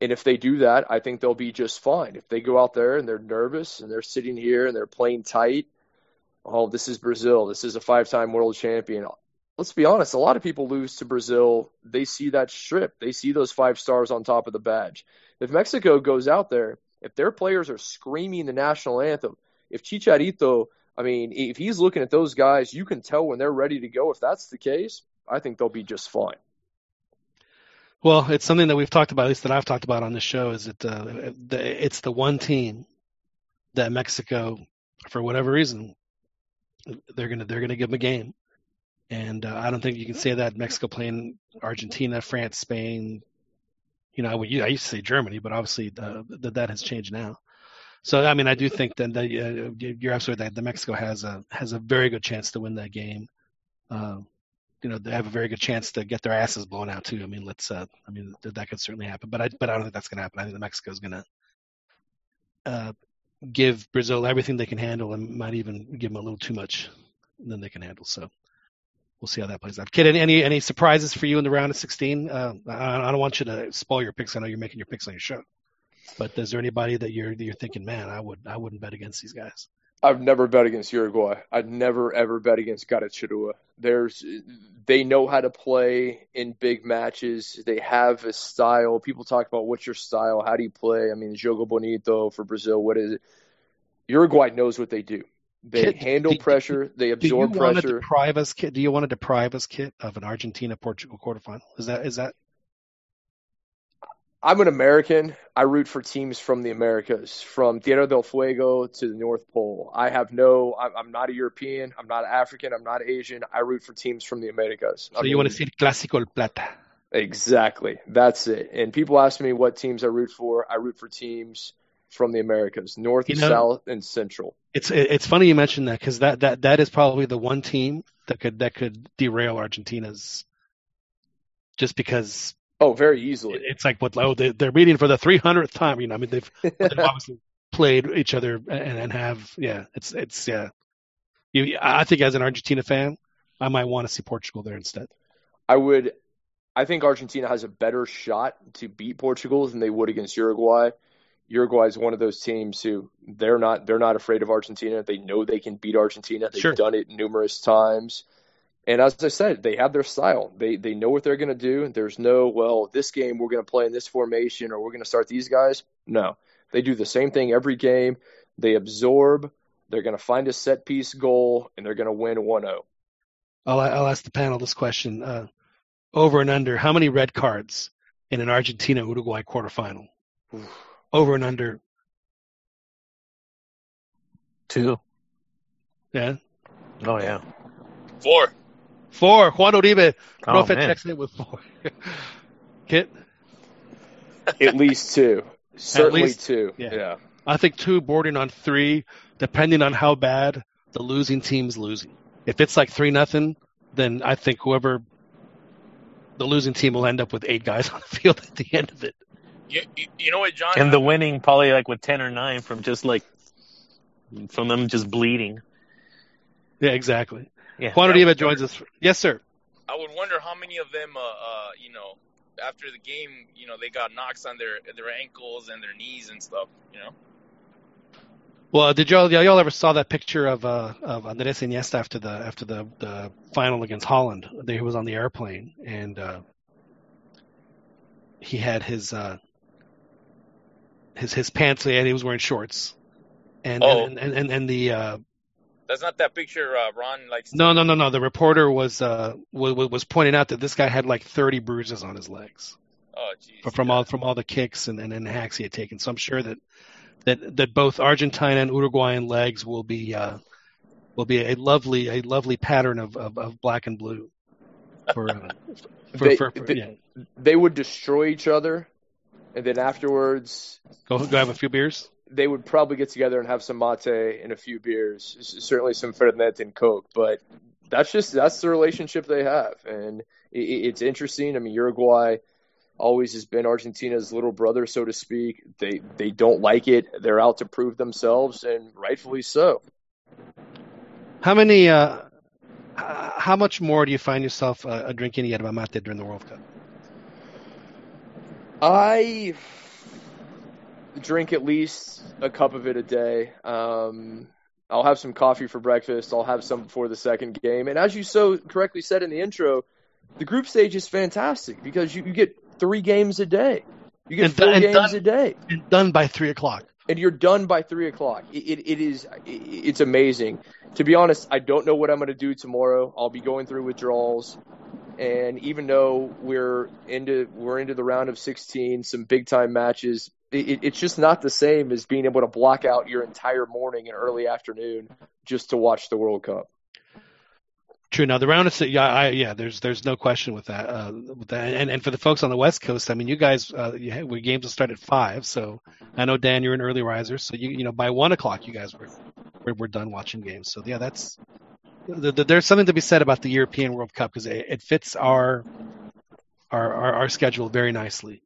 And 0.00 0.12
if 0.12 0.24
they 0.24 0.36
do 0.36 0.58
that, 0.58 0.90
I 0.90 0.98
think 1.00 1.20
they'll 1.20 1.34
be 1.34 1.52
just 1.52 1.80
fine. 1.80 2.16
If 2.16 2.28
they 2.28 2.40
go 2.40 2.58
out 2.58 2.74
there 2.74 2.96
and 2.96 3.08
they're 3.08 3.18
nervous 3.18 3.80
and 3.80 3.90
they're 3.90 4.02
sitting 4.02 4.36
here 4.36 4.66
and 4.66 4.76
they're 4.76 4.86
playing 4.86 5.22
tight, 5.22 5.66
oh, 6.44 6.68
this 6.68 6.88
is 6.88 6.98
Brazil. 6.98 7.46
This 7.46 7.64
is 7.64 7.76
a 7.76 7.80
five 7.80 8.08
time 8.08 8.32
world 8.32 8.54
champion. 8.54 9.06
Let's 9.56 9.72
be 9.72 9.84
honest, 9.84 10.14
a 10.14 10.18
lot 10.18 10.36
of 10.36 10.42
people 10.42 10.66
lose 10.66 10.96
to 10.96 11.04
Brazil. 11.04 11.70
They 11.84 12.04
see 12.04 12.30
that 12.30 12.50
strip, 12.50 12.98
they 12.98 13.12
see 13.12 13.32
those 13.32 13.52
five 13.52 13.78
stars 13.78 14.10
on 14.10 14.24
top 14.24 14.46
of 14.46 14.52
the 14.52 14.58
badge. 14.58 15.06
If 15.38 15.50
Mexico 15.50 16.00
goes 16.00 16.26
out 16.26 16.50
there, 16.50 16.78
if 17.00 17.14
their 17.14 17.30
players 17.30 17.70
are 17.70 17.78
screaming 17.78 18.46
the 18.46 18.52
national 18.52 19.00
anthem, 19.00 19.36
if 19.70 19.82
Chicharito, 19.82 20.66
I 20.98 21.02
mean, 21.02 21.32
if 21.32 21.56
he's 21.56 21.78
looking 21.78 22.02
at 22.02 22.10
those 22.10 22.34
guys, 22.34 22.74
you 22.74 22.84
can 22.84 23.00
tell 23.00 23.26
when 23.26 23.38
they're 23.38 23.52
ready 23.52 23.80
to 23.80 23.88
go. 23.88 24.10
If 24.10 24.20
that's 24.20 24.48
the 24.48 24.58
case, 24.58 25.02
I 25.28 25.38
think 25.38 25.58
they'll 25.58 25.68
be 25.68 25.82
just 25.82 26.10
fine. 26.10 26.36
Well, 28.04 28.30
it's 28.30 28.44
something 28.44 28.68
that 28.68 28.76
we've 28.76 28.90
talked 28.90 29.12
about, 29.12 29.24
at 29.24 29.28
least 29.28 29.44
that 29.44 29.52
I've 29.52 29.64
talked 29.64 29.84
about 29.84 30.02
on 30.02 30.12
this 30.12 30.22
show, 30.22 30.50
is 30.50 30.66
that 30.66 30.84
uh, 30.84 31.32
the, 31.46 31.84
it's 31.84 32.02
the 32.02 32.12
one 32.12 32.38
team 32.38 32.84
that 33.72 33.92
Mexico, 33.92 34.58
for 35.08 35.22
whatever 35.22 35.50
reason, 35.50 35.94
they're 37.16 37.28
gonna 37.28 37.46
they're 37.46 37.62
gonna 37.62 37.76
give 37.76 37.88
them 37.88 37.94
a 37.94 37.98
game, 37.98 38.34
and 39.08 39.46
uh, 39.46 39.56
I 39.56 39.70
don't 39.70 39.80
think 39.80 39.96
you 39.96 40.04
can 40.04 40.16
say 40.16 40.34
that 40.34 40.54
Mexico 40.54 40.86
playing 40.86 41.38
Argentina, 41.62 42.20
France, 42.20 42.58
Spain. 42.58 43.22
You 44.12 44.22
know, 44.22 44.42
I, 44.42 44.66
used 44.66 44.82
to 44.82 44.88
say 44.90 45.00
Germany, 45.00 45.38
but 45.38 45.52
obviously 45.52 45.90
uh, 45.98 46.24
that 46.28 46.54
that 46.54 46.68
has 46.68 46.82
changed 46.82 47.10
now. 47.10 47.38
So 48.02 48.22
I 48.22 48.34
mean, 48.34 48.46
I 48.46 48.54
do 48.54 48.68
think 48.68 48.96
that, 48.96 49.14
that 49.14 49.24
uh, 49.24 49.70
you're 49.78 50.12
absolutely 50.12 50.44
right. 50.44 50.54
That 50.54 50.60
Mexico 50.60 50.92
has 50.92 51.24
a 51.24 51.42
has 51.50 51.72
a 51.72 51.78
very 51.78 52.10
good 52.10 52.22
chance 52.22 52.50
to 52.50 52.60
win 52.60 52.74
that 52.74 52.92
game. 52.92 53.28
Uh, 53.90 54.18
you 54.84 54.90
know, 54.90 54.98
they 54.98 55.12
have 55.12 55.26
a 55.26 55.30
very 55.30 55.48
good 55.48 55.60
chance 55.60 55.92
to 55.92 56.04
get 56.04 56.20
their 56.20 56.34
asses 56.34 56.66
blown 56.66 56.90
out 56.90 57.04
too. 57.04 57.22
I 57.22 57.26
mean, 57.26 57.44
let's. 57.44 57.70
Uh, 57.70 57.86
I 58.06 58.10
mean, 58.10 58.34
that, 58.42 58.54
that 58.56 58.68
could 58.68 58.78
certainly 58.78 59.06
happen, 59.06 59.30
but 59.30 59.40
I 59.40 59.48
but 59.58 59.70
I 59.70 59.72
don't 59.72 59.82
think 59.82 59.94
that's 59.94 60.08
going 60.08 60.18
to 60.18 60.22
happen. 60.22 60.40
I 60.40 60.44
think 60.44 60.58
Mexico 60.58 60.90
is 60.90 61.00
going 61.00 61.12
to 61.12 61.24
uh, 62.66 62.92
give 63.50 63.90
Brazil 63.92 64.26
everything 64.26 64.58
they 64.58 64.66
can 64.66 64.76
handle 64.76 65.14
and 65.14 65.36
might 65.36 65.54
even 65.54 65.96
give 65.98 66.10
them 66.12 66.16
a 66.16 66.20
little 66.20 66.38
too 66.38 66.52
much 66.52 66.90
than 67.38 67.62
they 67.62 67.70
can 67.70 67.80
handle. 67.80 68.04
So 68.04 68.28
we'll 69.20 69.28
see 69.28 69.40
how 69.40 69.46
that 69.46 69.62
plays 69.62 69.78
out. 69.78 69.90
Kit, 69.90 70.04
any 70.04 70.20
any, 70.20 70.44
any 70.44 70.60
surprises 70.60 71.14
for 71.14 71.24
you 71.24 71.38
in 71.38 71.44
the 71.44 71.50
round 71.50 71.70
of 71.70 71.76
16? 71.76 72.28
Uh, 72.28 72.52
I, 72.68 73.08
I 73.08 73.10
don't 73.10 73.20
want 73.20 73.40
you 73.40 73.46
to 73.46 73.72
spoil 73.72 74.02
your 74.02 74.12
picks. 74.12 74.36
I 74.36 74.40
know 74.40 74.46
you're 74.46 74.58
making 74.58 74.78
your 74.78 74.86
picks 74.86 75.08
on 75.08 75.14
your 75.14 75.20
show, 75.20 75.42
but 76.18 76.38
is 76.38 76.50
there 76.50 76.60
anybody 76.60 76.98
that 76.98 77.10
you're 77.10 77.34
that 77.34 77.42
you're 77.42 77.54
thinking, 77.54 77.86
man, 77.86 78.10
I 78.10 78.20
would 78.20 78.40
I 78.46 78.58
wouldn't 78.58 78.82
bet 78.82 78.92
against 78.92 79.22
these 79.22 79.32
guys? 79.32 79.66
I've 80.04 80.20
never 80.20 80.46
bet 80.46 80.66
against 80.66 80.92
Uruguay. 80.92 81.40
I'd 81.50 81.68
never 81.68 82.14
ever 82.14 82.38
bet 82.38 82.58
against 82.58 82.86
garra 82.88 83.08
charrúa. 83.08 83.52
There's 83.78 84.24
they 84.86 85.02
know 85.02 85.26
how 85.26 85.40
to 85.40 85.50
play 85.50 86.28
in 86.34 86.52
big 86.52 86.84
matches. 86.84 87.58
They 87.64 87.80
have 87.80 88.24
a 88.24 88.32
style. 88.32 89.00
People 89.00 89.24
talk 89.24 89.46
about 89.46 89.66
what's 89.66 89.86
your 89.86 89.94
style? 89.94 90.42
How 90.44 90.56
do 90.56 90.62
you 90.62 90.70
play? 90.70 91.10
I 91.10 91.14
mean, 91.14 91.34
jogo 91.34 91.66
bonito 91.66 92.30
for 92.30 92.44
Brazil. 92.44 92.82
What 92.82 92.98
is 92.98 93.12
it? 93.12 93.22
Uruguay 94.06 94.50
knows 94.50 94.78
what 94.78 94.90
they 94.90 95.02
do. 95.02 95.22
They 95.62 95.84
Kit, 95.84 95.96
handle 95.96 96.32
do- 96.32 96.38
pressure. 96.38 96.92
They 96.94 97.10
absorb 97.10 97.20
Do 97.20 97.26
you 97.28 97.44
absorb 97.44 97.74
want 97.74 97.76
to 97.76 97.92
deprive 97.94 98.36
us, 98.36 98.52
Kit? 98.52 98.74
Do 98.74 98.82
you 98.82 98.92
want 98.92 99.04
to 99.04 99.08
deprive 99.08 99.54
us, 99.54 99.66
Kit, 99.66 99.94
of 99.98 100.18
an 100.18 100.24
Argentina 100.24 100.76
Portugal 100.76 101.18
quarterfinal? 101.18 101.62
Is 101.78 101.86
that 101.86 102.06
is 102.06 102.16
that 102.16 102.34
I'm 104.44 104.60
an 104.60 104.68
American. 104.68 105.34
I 105.56 105.62
root 105.62 105.88
for 105.88 106.02
teams 106.02 106.38
from 106.38 106.62
the 106.62 106.70
Americas, 106.70 107.40
from 107.40 107.80
Tierra 107.80 108.06
del 108.06 108.22
Fuego 108.22 108.86
to 108.86 109.08
the 109.08 109.14
North 109.14 109.50
Pole. 109.54 109.90
I 109.94 110.10
have 110.10 110.32
no. 110.32 110.76
I'm, 110.78 110.94
I'm 110.94 111.10
not 111.10 111.30
a 111.30 111.32
European. 111.32 111.94
I'm 111.98 112.06
not 112.06 112.26
African. 112.26 112.74
I'm 112.74 112.84
not 112.84 113.00
Asian. 113.02 113.42
I 113.50 113.60
root 113.60 113.82
for 113.82 113.94
teams 113.94 114.22
from 114.22 114.42
the 114.42 114.50
Americas. 114.50 115.08
so? 115.14 115.20
I 115.20 115.24
you 115.24 115.38
want 115.38 115.50
to 115.50 115.58
mean, 115.58 115.70
see 115.70 115.74
Clásico 115.80 116.20
el 116.20 116.26
Plata? 116.26 116.68
Exactly. 117.10 117.96
That's 118.06 118.46
it. 118.46 118.70
And 118.74 118.92
people 118.92 119.18
ask 119.18 119.40
me 119.40 119.54
what 119.54 119.76
teams 119.76 120.04
I 120.04 120.08
root 120.08 120.30
for. 120.30 120.70
I 120.70 120.74
root 120.74 120.98
for 120.98 121.08
teams 121.08 121.72
from 122.10 122.32
the 122.32 122.40
Americas, 122.40 122.98
North, 122.98 123.30
You 123.30 123.36
know- 123.36 123.48
South, 123.48 123.82
and 123.86 124.04
Central. 124.04 124.54
It's 124.74 124.90
it's 124.90 125.26
funny 125.26 125.46
you 125.46 125.54
mentioned 125.54 125.88
that 125.88 126.00
because 126.00 126.18
that, 126.18 126.40
that 126.40 126.62
that 126.62 126.80
is 126.80 126.90
probably 126.90 127.26
the 127.26 127.38
one 127.38 127.62
team 127.62 128.02
that 128.26 128.40
could 128.40 128.58
that 128.58 128.74
could 128.74 129.08
derail 129.16 129.56
Argentina's. 129.56 130.44
Just 131.76 131.96
because 131.96 132.54
Oh, 132.80 132.92
very 132.92 133.20
easily. 133.22 133.60
it's 133.62 133.84
like 133.84 134.00
what 134.02 134.16
oh 134.16 134.34
they, 134.34 134.50
they're 134.50 134.72
meeting 134.72 134.96
for 134.96 135.08
the 135.08 135.16
300th 135.16 135.70
time, 135.72 136.00
you 136.00 136.06
know. 136.06 136.14
I 136.14 136.18
mean 136.18 136.30
they've, 136.30 136.50
they've 136.62 136.98
obviously 136.98 137.38
played 137.72 138.06
each 138.10 138.34
other 138.34 138.56
and, 138.56 138.98
and 138.98 139.12
have 139.12 139.52
yeah. 139.56 139.84
It's 139.94 140.12
it's 140.12 140.46
yeah. 140.48 140.68
You 141.52 141.78
I 141.80 142.04
think 142.04 142.20
as 142.20 142.34
an 142.34 142.42
Argentina 142.42 142.82
fan, 142.82 143.16
I 143.60 143.68
might 143.68 143.84
want 143.84 144.06
to 144.08 144.12
see 144.12 144.22
Portugal 144.22 144.62
there 144.62 144.76
instead. 144.76 145.06
I 145.68 145.76
would. 145.76 146.12
I 146.76 146.84
think 146.84 147.04
Argentina 147.04 147.46
has 147.46 147.62
a 147.62 147.68
better 147.68 148.04
shot 148.04 148.56
to 148.74 148.88
beat 148.88 149.16
Portugal 149.18 149.68
than 149.68 149.78
they 149.78 149.90
would 149.90 150.08
against 150.08 150.36
Uruguay. 150.36 150.90
Uruguay 151.46 151.86
is 151.86 151.96
one 151.96 152.12
of 152.14 152.18
those 152.18 152.40
teams 152.40 152.82
who 152.82 153.10
they're 153.26 153.58
not 153.58 153.86
they're 153.86 153.98
not 154.00 154.16
afraid 154.16 154.42
of 154.42 154.50
Argentina. 154.50 155.02
They 155.02 155.18
know 155.18 155.44
they 155.44 155.60
can 155.60 155.76
beat 155.76 155.94
Argentina. 155.94 156.50
They've 156.52 156.60
Sure. 156.60 156.74
done 156.74 156.94
it 156.94 157.08
numerous 157.08 157.60
times. 157.60 158.24
And 158.86 159.00
as 159.00 159.22
I 159.22 159.28
said, 159.28 159.62
they 159.62 159.76
have 159.76 159.92
their 159.92 160.02
style. 160.02 160.52
They 160.56 160.76
they 160.76 160.94
know 160.94 161.08
what 161.08 161.22
they're 161.22 161.36
going 161.36 161.48
to 161.48 161.54
do. 161.54 161.88
There's 161.88 162.18
no 162.18 162.48
well, 162.48 162.90
this 162.92 163.10
game 163.10 163.38
we're 163.38 163.48
going 163.48 163.64
to 163.64 163.70
play 163.70 163.86
in 163.86 163.92
this 163.92 164.06
formation 164.08 164.72
or 164.72 164.80
we're 164.80 164.90
going 164.90 165.02
to 165.02 165.08
start 165.08 165.28
these 165.28 165.48
guys. 165.48 165.82
No, 166.06 166.36
they 166.72 166.82
do 166.82 166.94
the 166.94 167.06
same 167.06 167.30
thing 167.30 167.52
every 167.52 167.76
game. 167.76 168.16
They 168.58 168.74
absorb. 168.74 169.50
They're 169.88 170.02
going 170.02 170.16
to 170.16 170.22
find 170.22 170.48
a 170.48 170.52
set 170.52 170.84
piece 170.84 171.14
goal 171.14 171.70
and 171.76 171.84
they're 171.84 171.94
going 171.94 172.06
to 172.06 172.12
win 172.12 172.38
oh. 172.38 172.42
1-0. 172.42 172.78
I'll 173.66 173.80
I'll 173.80 174.06
ask 174.06 174.22
the 174.22 174.30
panel 174.30 174.58
this 174.58 174.74
question: 174.74 175.22
uh, 175.22 175.46
over 176.12 176.40
and 176.40 176.50
under, 176.50 176.76
how 176.76 176.92
many 176.92 177.08
red 177.08 177.32
cards 177.32 177.90
in 178.30 178.40
an 178.40 178.50
Argentina 178.50 179.06
Uruguay 179.06 179.42
quarterfinal? 179.42 180.08
Over 181.12 181.34
and 181.34 181.44
under, 181.44 181.80
Two. 184.68 184.98
yeah, 186.12 186.36
Oh 187.06 187.18
yeah. 187.18 187.40
Four. 188.20 188.52
Four. 189.14 189.50
Juan 189.52 189.72
Uribe, 189.74 190.14
Oh 190.46 190.52
Profe 190.52 190.68
man. 190.76 190.88
checks 190.88 191.04
in 191.04 191.16
with 191.16 191.30
four. 191.30 191.60
Kit, 192.88 193.10
At 194.60 194.76
least 194.76 195.14
two. 195.14 195.42
Certainly 195.76 196.22
least- 196.22 196.46
two. 196.46 196.72
yeah. 196.76 196.94
yeah. 196.94 197.16
I 197.46 197.56
think 197.58 197.76
two 197.76 198.00
bordering 198.00 198.36
on 198.38 198.48
three, 198.48 199.04
depending 199.38 199.82
on 199.82 199.92
how 199.92 200.14
bad 200.14 200.62
the 200.92 201.02
losing 201.02 201.40
team's 201.42 201.76
losing. 201.76 202.16
If 202.46 202.60
it's 202.60 202.76
like 202.76 202.90
three 202.90 203.10
nothing, 203.10 203.56
then 203.94 204.22
I 204.24 204.34
think 204.34 204.60
whoever 204.62 205.02
the 206.38 206.46
losing 206.46 206.72
team 206.72 206.94
will 206.94 207.04
end 207.06 207.20
up 207.20 207.32
with 207.32 207.44
eight 207.46 207.62
guys 207.64 207.90
on 207.94 208.00
the 208.10 208.16
field 208.16 208.38
at 208.40 208.54
the 208.56 208.66
end 208.72 208.90
of 208.92 209.04
it. 209.04 209.14
You, 209.68 209.82
you, 209.96 210.06
you 210.18 210.30
know 210.30 210.38
what, 210.40 210.54
John? 210.54 210.74
And 210.78 210.92
the 210.92 211.00
winning 211.00 211.40
probably 211.40 211.72
like 211.72 211.86
with 211.88 212.00
ten 212.00 212.20
or 212.22 212.30
nine 212.30 212.60
from 212.60 212.82
just 212.82 213.04
like 213.04 213.24
from 214.48 214.68
them 214.68 214.88
just 214.88 215.10
bleeding. 215.10 215.60
Yeah, 216.80 216.90
exactly. 216.90 217.50
Yeah. 217.78 217.92
Juan 217.92 218.16
Yeah, 218.16 218.24
Uribe 218.24 218.36
joins 218.36 218.62
us. 218.62 218.82
Yes, 219.00 219.18
sir. 219.18 219.40
I 219.88 219.96
would 219.96 220.10
wonder 220.14 220.40
how 220.40 220.54
many 220.54 220.78
of 220.78 220.90
them, 220.92 221.16
uh, 221.16 221.20
uh, 221.20 221.70
you 221.78 221.92
know, 221.92 222.16
after 222.62 222.90
the 222.90 222.98
game, 222.98 223.46
you 223.54 223.66
know, 223.66 223.76
they 223.80 223.90
got 223.90 224.14
knocks 224.14 224.46
on 224.46 224.56
their 224.56 224.78
their 224.96 225.10
ankles 225.10 225.68
and 225.68 225.82
their 225.82 225.94
knees 225.94 226.30
and 226.30 226.42
stuff. 226.42 226.68
You 226.92 227.00
know. 227.00 227.10
Well, 228.72 228.92
did 228.92 229.10
y'all 229.10 229.30
y'all 229.30 229.58
ever 229.58 229.70
saw 229.70 229.92
that 229.92 230.08
picture 230.08 230.46
of 230.46 230.64
uh 230.64 230.94
of 231.02 231.26
Andres 231.26 231.60
Iniesta 231.60 231.94
after 231.94 232.18
the 232.18 232.28
after 232.30 232.64
the 232.64 232.88
the 232.98 233.32
final 233.54 233.82
against 233.82 234.04
Holland? 234.04 234.48
He 234.66 234.80
was 234.80 234.96
on 234.96 235.04
the 235.04 235.14
airplane 235.14 235.74
and 235.86 236.18
uh 236.18 236.40
he 238.40 238.56
had 238.56 238.82
his 238.82 239.12
uh 239.12 239.36
his 241.14 241.32
his 241.32 241.50
pants 241.50 241.86
and 241.86 242.06
he 242.06 242.12
was 242.12 242.24
wearing 242.24 242.40
shorts. 242.40 242.94
And 243.62 243.82
Oh. 243.84 244.06
and, 244.06 244.18
and 244.18 244.34
and 244.34 244.50
and 244.50 244.68
the 244.68 244.90
uh 244.92 245.18
That's 245.88 246.02
not 246.02 246.18
that 246.18 246.34
picture 246.34 246.76
uh, 246.76 246.92
Ron 246.96 247.28
likes. 247.28 247.50
to- 247.50 247.56
no 247.56 247.72
no 247.72 247.82
no 247.82 247.94
no 247.94 248.10
the 248.10 248.20
reporter 248.20 248.70
was 248.70 249.02
uh 249.02 249.34
was, 249.52 249.74
was 249.74 250.04
pointing 250.04 250.34
out 250.34 250.48
that 250.48 250.60
this 250.60 250.74
guy 250.74 250.88
had 250.88 251.04
like 251.06 251.22
30 251.24 251.58
bruises 251.60 252.02
on 252.02 252.16
his 252.16 252.28
legs 252.28 252.76
Oh, 253.16 253.32
jeez. 253.40 253.62
from, 253.62 253.72
from 253.72 253.90
all 253.90 254.04
from 254.04 254.22
all 254.22 254.34
the 254.34 254.44
kicks 254.44 254.88
and, 254.88 254.98
and, 254.98 255.12
and 255.12 255.28
hacks 255.28 255.56
he 255.56 255.62
had 255.62 255.72
taken. 255.72 255.98
So 255.98 256.10
I'm 256.10 256.16
sure 256.16 256.42
that 256.42 256.58
that 257.26 257.56
that 257.56 257.74
both 257.74 258.00
Argentine 258.00 258.56
and 258.56 258.70
Uruguayan 258.70 259.26
legs 259.26 259.64
will 259.64 259.82
be 259.84 260.14
uh, 260.14 260.38
will 261.16 261.26
be 261.26 261.44
a 261.44 261.54
lovely 261.54 262.08
a 262.08 262.20
lovely 262.22 262.56
pattern 262.56 262.98
of, 262.98 263.16
of, 263.16 263.38
of 263.38 263.60
black 263.60 263.86
and 263.86 263.98
blue. 263.98 264.30
For, 265.12 265.30
uh, 265.30 265.48
for, 266.16 266.28
They- 266.28 266.36
for, 266.36 266.50
for- 266.50 266.64
they- 266.64 266.74
yeah. 266.74 266.90
They 267.36 267.54
would 267.54 267.74
destroy 267.74 268.26
each 268.26 268.48
other, 268.48 268.88
and 269.54 269.64
then 269.64 269.78
afterwards, 269.78 270.80
Go 271.08 271.18
go 271.18 271.36
have 271.36 271.48
a 271.48 271.54
few 271.54 271.68
beers. 271.68 272.10
They 272.34 272.46
would 272.46 272.64
probably 272.66 272.96
get 272.96 273.10
together 273.10 273.38
and 273.38 273.48
have 273.48 273.62
some 273.62 273.78
mate 273.78 274.06
and 274.06 274.52
a 274.52 274.56
few 274.56 274.80
beers, 274.80 275.36
certainly 275.40 275.94
some 275.94 276.12
Fernet 276.12 276.60
and 276.60 276.74
Coke. 276.74 277.06
But 277.14 277.40
that's 277.90 278.10
just 278.12 278.32
that's 278.32 278.60
the 278.60 278.68
relationship 278.68 279.26
they 279.26 279.44
have, 279.44 279.74
and 279.86 280.22
i 280.54 280.58
i- 280.58 280.82
it's 280.88 281.02
interesting. 281.02 281.56
I 281.56 281.58
mean, 281.60 281.74
Uruguay 281.74 282.36
always 282.98 283.32
has 283.34 283.44
been 283.44 283.66
Argentina's 283.66 284.32
little 284.32 284.52
brother, 284.52 284.86
so 284.86 285.04
to 285.04 285.12
speak. 285.12 285.62
They 285.78 286.00
they 286.16 286.30
don't 286.30 286.60
like 286.60 286.88
it. 286.88 287.06
They're 287.20 287.40
out 287.40 287.58
to 287.58 287.66
prove 287.66 287.96
themselves, 287.96 288.64
and 288.64 288.92
rightfully 288.94 289.42
so. 289.42 289.82
How 291.42 291.54
many? 291.54 291.88
Uh, 291.88 292.22
how 292.96 293.56
much 293.56 293.80
more 293.80 294.06
do 294.06 294.12
you 294.12 294.18
find 294.18 294.42
yourself 294.42 294.86
uh, 294.86 295.12
drinking 295.12 295.46
yerba 295.46 295.72
mate 295.72 296.02
during 296.02 296.18
the 296.18 296.24
World 296.24 296.46
Cup? 296.48 296.60
I 298.80 299.54
drink 301.20 301.52
at 301.52 301.64
least 301.64 302.22
a 302.40 302.50
cup 302.50 302.74
of 302.74 302.86
it 302.86 302.96
a 302.96 303.02
day. 303.02 303.52
Um, 303.62 304.48
I'll 304.90 305.04
have 305.04 305.18
some 305.18 305.32
coffee 305.32 305.66
for 305.66 305.80
breakfast. 305.80 306.32
I'll 306.32 306.44
have 306.44 306.62
some 306.64 306.84
before 306.84 307.08
the 307.08 307.16
second 307.16 307.60
game. 307.60 307.88
And 307.88 307.98
as 307.98 308.14
you 308.14 308.22
so 308.22 308.58
correctly 308.58 309.00
said 309.00 309.22
in 309.22 309.30
the 309.30 309.40
intro, 309.40 309.84
the 310.38 310.44
group 310.44 310.66
stage 310.66 310.94
is 310.94 311.08
fantastic 311.08 311.82
because 311.82 312.14
you, 312.14 312.24
you 312.24 312.32
get 312.32 312.56
three 312.78 313.00
games 313.00 313.40
a 313.40 313.46
day. 313.46 313.84
You 314.28 314.36
get 314.36 314.44
And 314.46 314.54
four 314.56 314.66
done- 314.66 314.80
games 314.82 314.94
done- 314.94 315.14
a 315.14 315.20
day, 315.20 315.56
And 315.68 315.88
done 315.90 316.12
by 316.12 316.26
three 316.26 316.50
o'clock. 316.50 316.84
and 317.08 317.18
you're 317.18 317.30
done 317.30 317.66
by 317.66 317.82
three 317.82 318.08
o'clock. 318.08 318.44
It, 318.52 318.58
it, 318.58 318.90
it 318.90 319.00
is 319.00 319.24
it, 319.46 319.50
it's 319.50 320.00
amazing. 320.00 320.58
To 320.96 321.04
be 321.04 321.14
honest, 321.14 321.48
I 321.50 321.58
don't 321.58 321.84
know 321.86 321.94
what 321.96 322.10
I'm 322.10 322.18
going 322.18 322.28
to 322.28 322.34
do 322.34 322.54
tomorrow. 322.54 323.12
I'll 323.18 323.28
be 323.30 323.40
going 323.40 323.66
through 323.66 323.82
withdrawals, 323.82 324.56
and 325.18 325.58
even 325.58 325.86
though 325.88 326.32
we're 326.40 326.88
into 327.08 327.48
we're 327.52 327.80
into 327.80 327.94
the 327.94 328.04
round 328.04 328.28
of 328.28 328.38
16, 328.38 329.02
some 329.02 329.24
big 329.24 329.46
time 329.46 329.72
matches, 329.72 330.30
it, 330.54 330.68
it, 330.68 330.78
it's 330.82 331.00
just 331.00 331.18
not 331.18 331.42
the 331.42 331.50
same 331.50 331.92
as 331.92 332.06
being 332.06 332.24
able 332.24 332.40
to 332.40 332.46
block 332.46 332.84
out 332.84 333.08
your 333.08 333.22
entire 333.22 333.66
morning 333.66 334.08
and 334.08 334.16
early 334.16 334.46
afternoon 334.46 335.08
just 335.44 335.70
to 335.70 335.76
watch 335.76 336.08
the 336.08 336.16
World 336.16 336.44
Cup. 336.44 336.68
True. 338.10 338.26
Now 338.26 338.38
the 338.38 338.46
round 338.46 338.68
of 338.68 338.80
yeah, 338.80 339.08
I, 339.08 339.28
yeah. 339.30 339.54
There's 339.54 339.80
there's 339.80 340.04
no 340.04 340.14
question 340.14 340.54
with 340.54 340.66
that. 340.66 340.88
Uh, 340.88 341.12
with 341.36 341.48
that, 341.48 341.74
and 341.74 341.90
and 341.90 342.02
for 342.02 342.12
the 342.12 342.18
folks 342.18 342.44
on 342.44 342.50
the 342.50 342.56
West 342.56 342.80
Coast, 342.80 343.10
I 343.10 343.14
mean, 343.14 343.26
you 343.26 343.34
guys, 343.34 343.72
uh, 343.72 343.90
games 343.90 344.62
will 344.62 344.70
start 344.70 344.92
at 344.92 345.00
five. 345.00 345.44
So 345.44 345.80
I 346.16 346.24
know 346.24 346.36
Dan, 346.36 346.62
you're 346.62 346.74
an 346.74 346.80
early 346.80 347.02
riser. 347.02 347.38
So 347.38 347.56
you 347.56 347.70
you 347.70 347.82
know 347.82 347.90
by 347.90 348.10
one 348.10 348.30
o'clock, 348.30 348.68
you 348.68 348.72
guys 348.72 348.94
were 348.94 349.08
were, 349.64 349.74
were 349.74 349.88
done 349.88 350.12
watching 350.12 350.42
games. 350.42 350.70
So 350.70 350.84
yeah, 350.86 350.98
that's 350.98 351.36
the, 352.06 352.30
the, 352.30 352.44
there's 352.44 352.66
something 352.66 352.86
to 352.86 352.92
be 352.92 353.00
said 353.00 353.20
about 353.20 353.42
the 353.42 353.50
European 353.50 353.94
World 353.94 354.14
Cup 354.14 354.30
because 354.30 354.46
it, 354.46 354.66
it 354.68 354.82
fits 354.82 355.16
our, 355.16 355.64
our 356.70 356.94
our 356.94 357.14
our 357.14 357.28
schedule 357.28 357.68
very 357.68 357.90
nicely. 357.90 358.42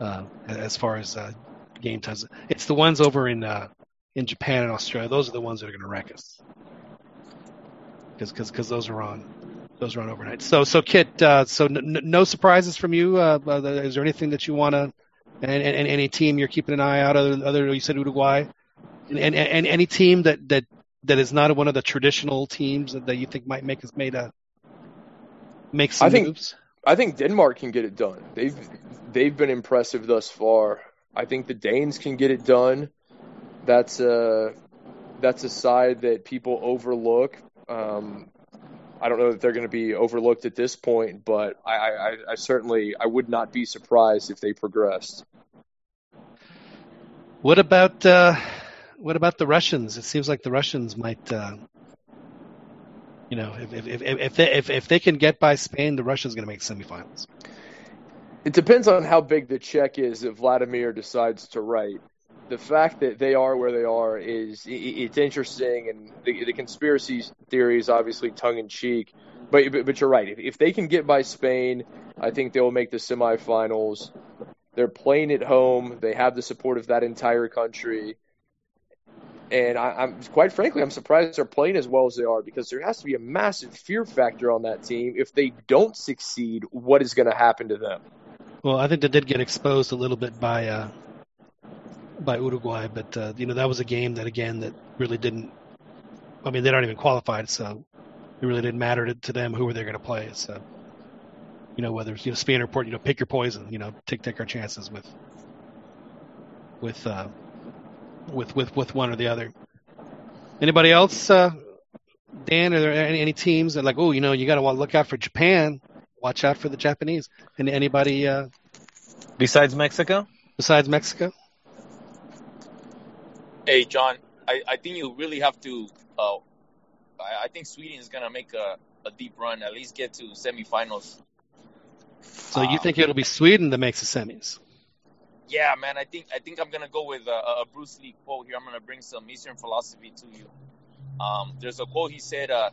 Uh, 0.00 0.24
as 0.48 0.76
far 0.76 0.96
as 0.96 1.16
uh, 1.16 1.32
game 1.80 2.00
times, 2.00 2.26
it's 2.48 2.66
the 2.66 2.74
ones 2.74 3.00
over 3.00 3.28
in 3.28 3.44
uh, 3.44 3.68
in 4.14 4.26
Japan 4.26 4.64
and 4.64 4.72
Australia. 4.72 5.08
Those 5.08 5.28
are 5.28 5.32
the 5.32 5.40
ones 5.40 5.60
that 5.60 5.66
are 5.68 5.72
going 5.72 5.82
to 5.82 5.86
wreck 5.88 6.12
us. 6.12 6.40
Because 8.16 8.50
because 8.50 8.68
those 8.68 8.88
are 8.88 9.00
on 9.02 9.24
those 9.78 9.96
are 9.96 10.00
on 10.00 10.10
overnight. 10.10 10.42
So 10.42 10.64
so 10.64 10.82
Kit, 10.82 11.20
uh, 11.22 11.44
so 11.44 11.66
n- 11.66 11.96
n- 11.96 12.00
no 12.04 12.24
surprises 12.24 12.76
from 12.76 12.92
you. 12.94 13.16
Uh, 13.16 13.38
uh, 13.46 13.62
is 13.62 13.94
there 13.94 14.02
anything 14.02 14.30
that 14.30 14.46
you 14.46 14.54
want 14.54 14.74
to 14.74 14.92
and, 15.40 15.50
and, 15.50 15.64
and 15.64 15.86
any 15.88 16.08
team 16.08 16.38
you're 16.38 16.48
keeping 16.48 16.72
an 16.74 16.80
eye 16.80 17.00
out 17.00 17.16
other 17.16 17.44
other 17.44 17.72
you 17.72 17.80
said 17.80 17.96
Uruguay 17.96 18.44
and, 19.08 19.18
and, 19.18 19.34
and 19.34 19.66
any 19.66 19.86
team 19.86 20.22
that 20.22 20.48
that 20.48 20.64
that 21.04 21.18
is 21.18 21.32
not 21.32 21.54
one 21.56 21.66
of 21.66 21.74
the 21.74 21.82
traditional 21.82 22.46
teams 22.46 22.92
that, 22.92 23.06
that 23.06 23.16
you 23.16 23.26
think 23.26 23.46
might 23.46 23.64
make 23.64 23.82
us 23.84 23.90
made 23.96 24.14
a 24.14 24.32
make 25.72 25.92
some 25.92 26.06
I 26.06 26.10
think- 26.10 26.28
moves. 26.28 26.54
I 26.84 26.96
think 26.96 27.16
Denmark 27.16 27.58
can 27.58 27.70
get 27.70 27.84
it 27.84 27.96
done. 27.96 28.22
They've 28.34 28.56
they've 29.12 29.36
been 29.36 29.50
impressive 29.50 30.06
thus 30.06 30.30
far. 30.30 30.80
I 31.14 31.26
think 31.26 31.46
the 31.46 31.54
Danes 31.54 31.98
can 31.98 32.16
get 32.16 32.30
it 32.30 32.44
done. 32.44 32.90
That's 33.66 34.00
a 34.00 34.54
that's 35.20 35.44
a 35.44 35.48
side 35.48 36.02
that 36.02 36.24
people 36.24 36.58
overlook. 36.62 37.36
Um, 37.68 38.30
I 39.00 39.08
don't 39.08 39.18
know 39.18 39.32
that 39.32 39.40
they're 39.40 39.52
going 39.52 39.66
to 39.66 39.68
be 39.68 39.94
overlooked 39.94 40.44
at 40.44 40.54
this 40.54 40.76
point, 40.76 41.24
but 41.24 41.60
I, 41.66 41.72
I, 41.72 42.16
I 42.30 42.34
certainly 42.36 42.94
I 42.98 43.06
would 43.06 43.28
not 43.28 43.52
be 43.52 43.64
surprised 43.64 44.30
if 44.30 44.40
they 44.40 44.52
progressed. 44.52 45.24
What 47.42 47.58
about 47.58 48.06
uh, 48.06 48.36
what 48.98 49.16
about 49.16 49.38
the 49.38 49.46
Russians? 49.46 49.98
It 49.98 50.04
seems 50.04 50.28
like 50.28 50.42
the 50.42 50.52
Russians 50.52 50.96
might, 50.96 51.32
uh, 51.32 51.56
you 53.32 53.36
know, 53.36 53.54
if 53.58 53.72
if 53.72 53.86
if 53.86 54.02
if 54.02 54.36
they 54.36 54.52
if, 54.52 54.68
if 54.68 54.88
they 54.88 54.98
can 54.98 55.16
get 55.16 55.40
by 55.40 55.54
Spain, 55.54 55.96
the 55.96 56.02
Russians 56.02 56.34
going 56.34 56.46
to 56.46 56.52
make 56.52 56.60
semifinals. 56.60 57.26
It 58.44 58.52
depends 58.52 58.88
on 58.88 59.04
how 59.04 59.22
big 59.22 59.48
the 59.48 59.58
check 59.58 59.98
is 59.98 60.20
that 60.20 60.32
Vladimir 60.32 60.92
decides 60.92 61.48
to 61.48 61.62
write. 61.62 62.02
The 62.50 62.58
fact 62.58 63.00
that 63.00 63.18
they 63.18 63.32
are 63.32 63.56
where 63.56 63.72
they 63.72 63.84
are 63.84 64.18
is 64.18 64.66
it's 64.66 65.16
interesting, 65.16 65.88
and 65.88 66.12
the, 66.26 66.44
the 66.44 66.52
conspiracy 66.52 67.24
theory 67.48 67.78
is 67.78 67.88
obviously 67.88 68.32
tongue 68.32 68.58
in 68.58 68.68
cheek. 68.68 69.14
But, 69.50 69.72
but 69.72 69.86
but 69.86 69.98
you're 69.98 70.10
right. 70.10 70.28
If, 70.28 70.38
if 70.38 70.58
they 70.58 70.72
can 70.72 70.88
get 70.88 71.06
by 71.06 71.22
Spain, 71.22 71.84
I 72.20 72.32
think 72.32 72.52
they 72.52 72.60
will 72.60 72.70
make 72.70 72.90
the 72.90 72.98
semifinals. 72.98 74.10
They're 74.74 74.88
playing 74.88 75.32
at 75.32 75.42
home. 75.42 76.00
They 76.02 76.12
have 76.12 76.34
the 76.34 76.42
support 76.42 76.76
of 76.76 76.88
that 76.88 77.02
entire 77.02 77.48
country. 77.48 78.18
And 79.52 79.76
I, 79.76 79.90
I'm 79.90 80.22
quite 80.32 80.50
frankly, 80.50 80.80
I'm 80.80 80.90
surprised 80.90 81.36
they're 81.36 81.44
playing 81.44 81.76
as 81.76 81.86
well 81.86 82.06
as 82.06 82.16
they 82.16 82.24
are 82.24 82.42
because 82.42 82.70
there 82.70 82.80
has 82.80 83.00
to 83.00 83.04
be 83.04 83.14
a 83.14 83.18
massive 83.18 83.74
fear 83.74 84.06
factor 84.06 84.50
on 84.50 84.62
that 84.62 84.82
team. 84.82 85.12
If 85.16 85.34
they 85.34 85.52
don't 85.68 85.94
succeed, 85.94 86.64
what 86.70 87.02
is 87.02 87.12
going 87.12 87.30
to 87.30 87.36
happen 87.36 87.68
to 87.68 87.76
them? 87.76 88.00
Well, 88.62 88.78
I 88.78 88.88
think 88.88 89.02
they 89.02 89.08
did 89.08 89.26
get 89.26 89.40
exposed 89.40 89.92
a 89.92 89.96
little 89.96 90.16
bit 90.16 90.40
by 90.40 90.68
uh, 90.68 90.88
by 92.20 92.38
Uruguay, 92.38 92.88
but 92.92 93.14
uh, 93.14 93.34
you 93.36 93.44
know 93.44 93.54
that 93.54 93.68
was 93.68 93.80
a 93.80 93.84
game 93.84 94.14
that 94.14 94.26
again 94.26 94.60
that 94.60 94.72
really 94.96 95.18
didn't. 95.18 95.50
I 96.46 96.50
mean, 96.50 96.64
they're 96.64 96.72
not 96.72 96.84
even 96.84 96.96
qualified, 96.96 97.50
so 97.50 97.84
it 98.40 98.46
really 98.46 98.62
didn't 98.62 98.78
matter 98.78 99.04
to, 99.04 99.14
to 99.14 99.32
them 99.34 99.52
who 99.52 99.66
were 99.66 99.74
they 99.74 99.82
going 99.82 99.92
to 99.92 99.98
play. 99.98 100.30
So, 100.32 100.60
you 101.76 101.82
know, 101.82 101.92
whether 101.92 102.14
it's 102.14 102.24
you 102.24 102.32
know 102.32 102.36
Spain 102.36 102.62
or 102.62 102.66
Port, 102.66 102.86
you 102.86 102.92
know, 102.92 102.98
pick 102.98 103.20
your 103.20 103.26
poison. 103.26 103.66
You 103.70 103.78
know, 103.78 103.92
take 104.06 104.22
take 104.22 104.40
our 104.40 104.46
chances 104.46 104.90
with 104.90 105.06
with 106.80 107.06
uh, 107.06 107.28
with 108.28 108.54
with 108.54 108.74
with 108.76 108.94
one 108.94 109.10
or 109.10 109.16
the 109.16 109.28
other. 109.28 109.52
Anybody 110.60 110.92
else? 110.92 111.30
Uh, 111.30 111.50
Dan, 112.44 112.72
are 112.72 112.80
there 112.80 112.92
any, 112.92 113.20
any 113.20 113.32
teams 113.32 113.74
that 113.74 113.84
like, 113.84 113.98
oh, 113.98 114.12
you 114.12 114.20
know, 114.20 114.32
you 114.32 114.46
got 114.46 114.54
to 114.54 114.70
look 114.70 114.94
out 114.94 115.06
for 115.06 115.16
Japan. 115.16 115.80
Watch 116.22 116.44
out 116.44 116.56
for 116.56 116.68
the 116.68 116.76
Japanese. 116.76 117.28
And 117.58 117.68
anybody 117.68 118.26
uh, 118.28 118.46
Besides 119.38 119.74
Mexico, 119.74 120.26
besides 120.56 120.88
Mexico? 120.88 121.32
Hey, 123.66 123.84
John, 123.84 124.16
I, 124.46 124.62
I 124.68 124.76
think 124.76 124.96
you 124.96 125.14
really 125.14 125.40
have 125.40 125.60
to. 125.62 125.88
Uh, 126.18 126.36
I, 127.18 127.44
I 127.44 127.48
think 127.48 127.66
Sweden 127.66 127.98
is 127.98 128.08
gonna 128.08 128.30
make 128.30 128.54
a, 128.54 128.76
a 129.06 129.10
deep 129.10 129.34
run, 129.38 129.62
at 129.62 129.72
least 129.72 129.96
get 129.96 130.14
to 130.14 130.26
semifinals. 130.34 131.20
So 132.20 132.62
you 132.62 132.78
think 132.78 132.98
it'll 132.98 133.14
be 133.14 133.24
Sweden 133.24 133.70
that 133.70 133.78
makes 133.78 134.00
the 134.00 134.06
semis? 134.06 134.60
Yeah, 135.48 135.74
man, 135.80 135.98
I 135.98 136.04
think 136.04 136.26
I 136.34 136.38
think 136.38 136.60
I'm 136.60 136.70
gonna 136.70 136.88
go 136.88 137.04
with 137.06 137.26
a, 137.26 137.62
a 137.62 137.64
Bruce 137.72 137.98
Lee 138.00 138.14
quote 138.24 138.46
here. 138.46 138.56
I'm 138.56 138.64
gonna 138.64 138.80
bring 138.80 139.02
some 139.02 139.28
Eastern 139.30 139.56
philosophy 139.56 140.12
to 140.16 140.26
you. 140.26 140.50
Um, 141.20 141.54
there's 141.60 141.80
a 141.80 141.86
quote 141.86 142.10
he 142.10 142.18
said. 142.20 142.50
Uh, 142.50 142.70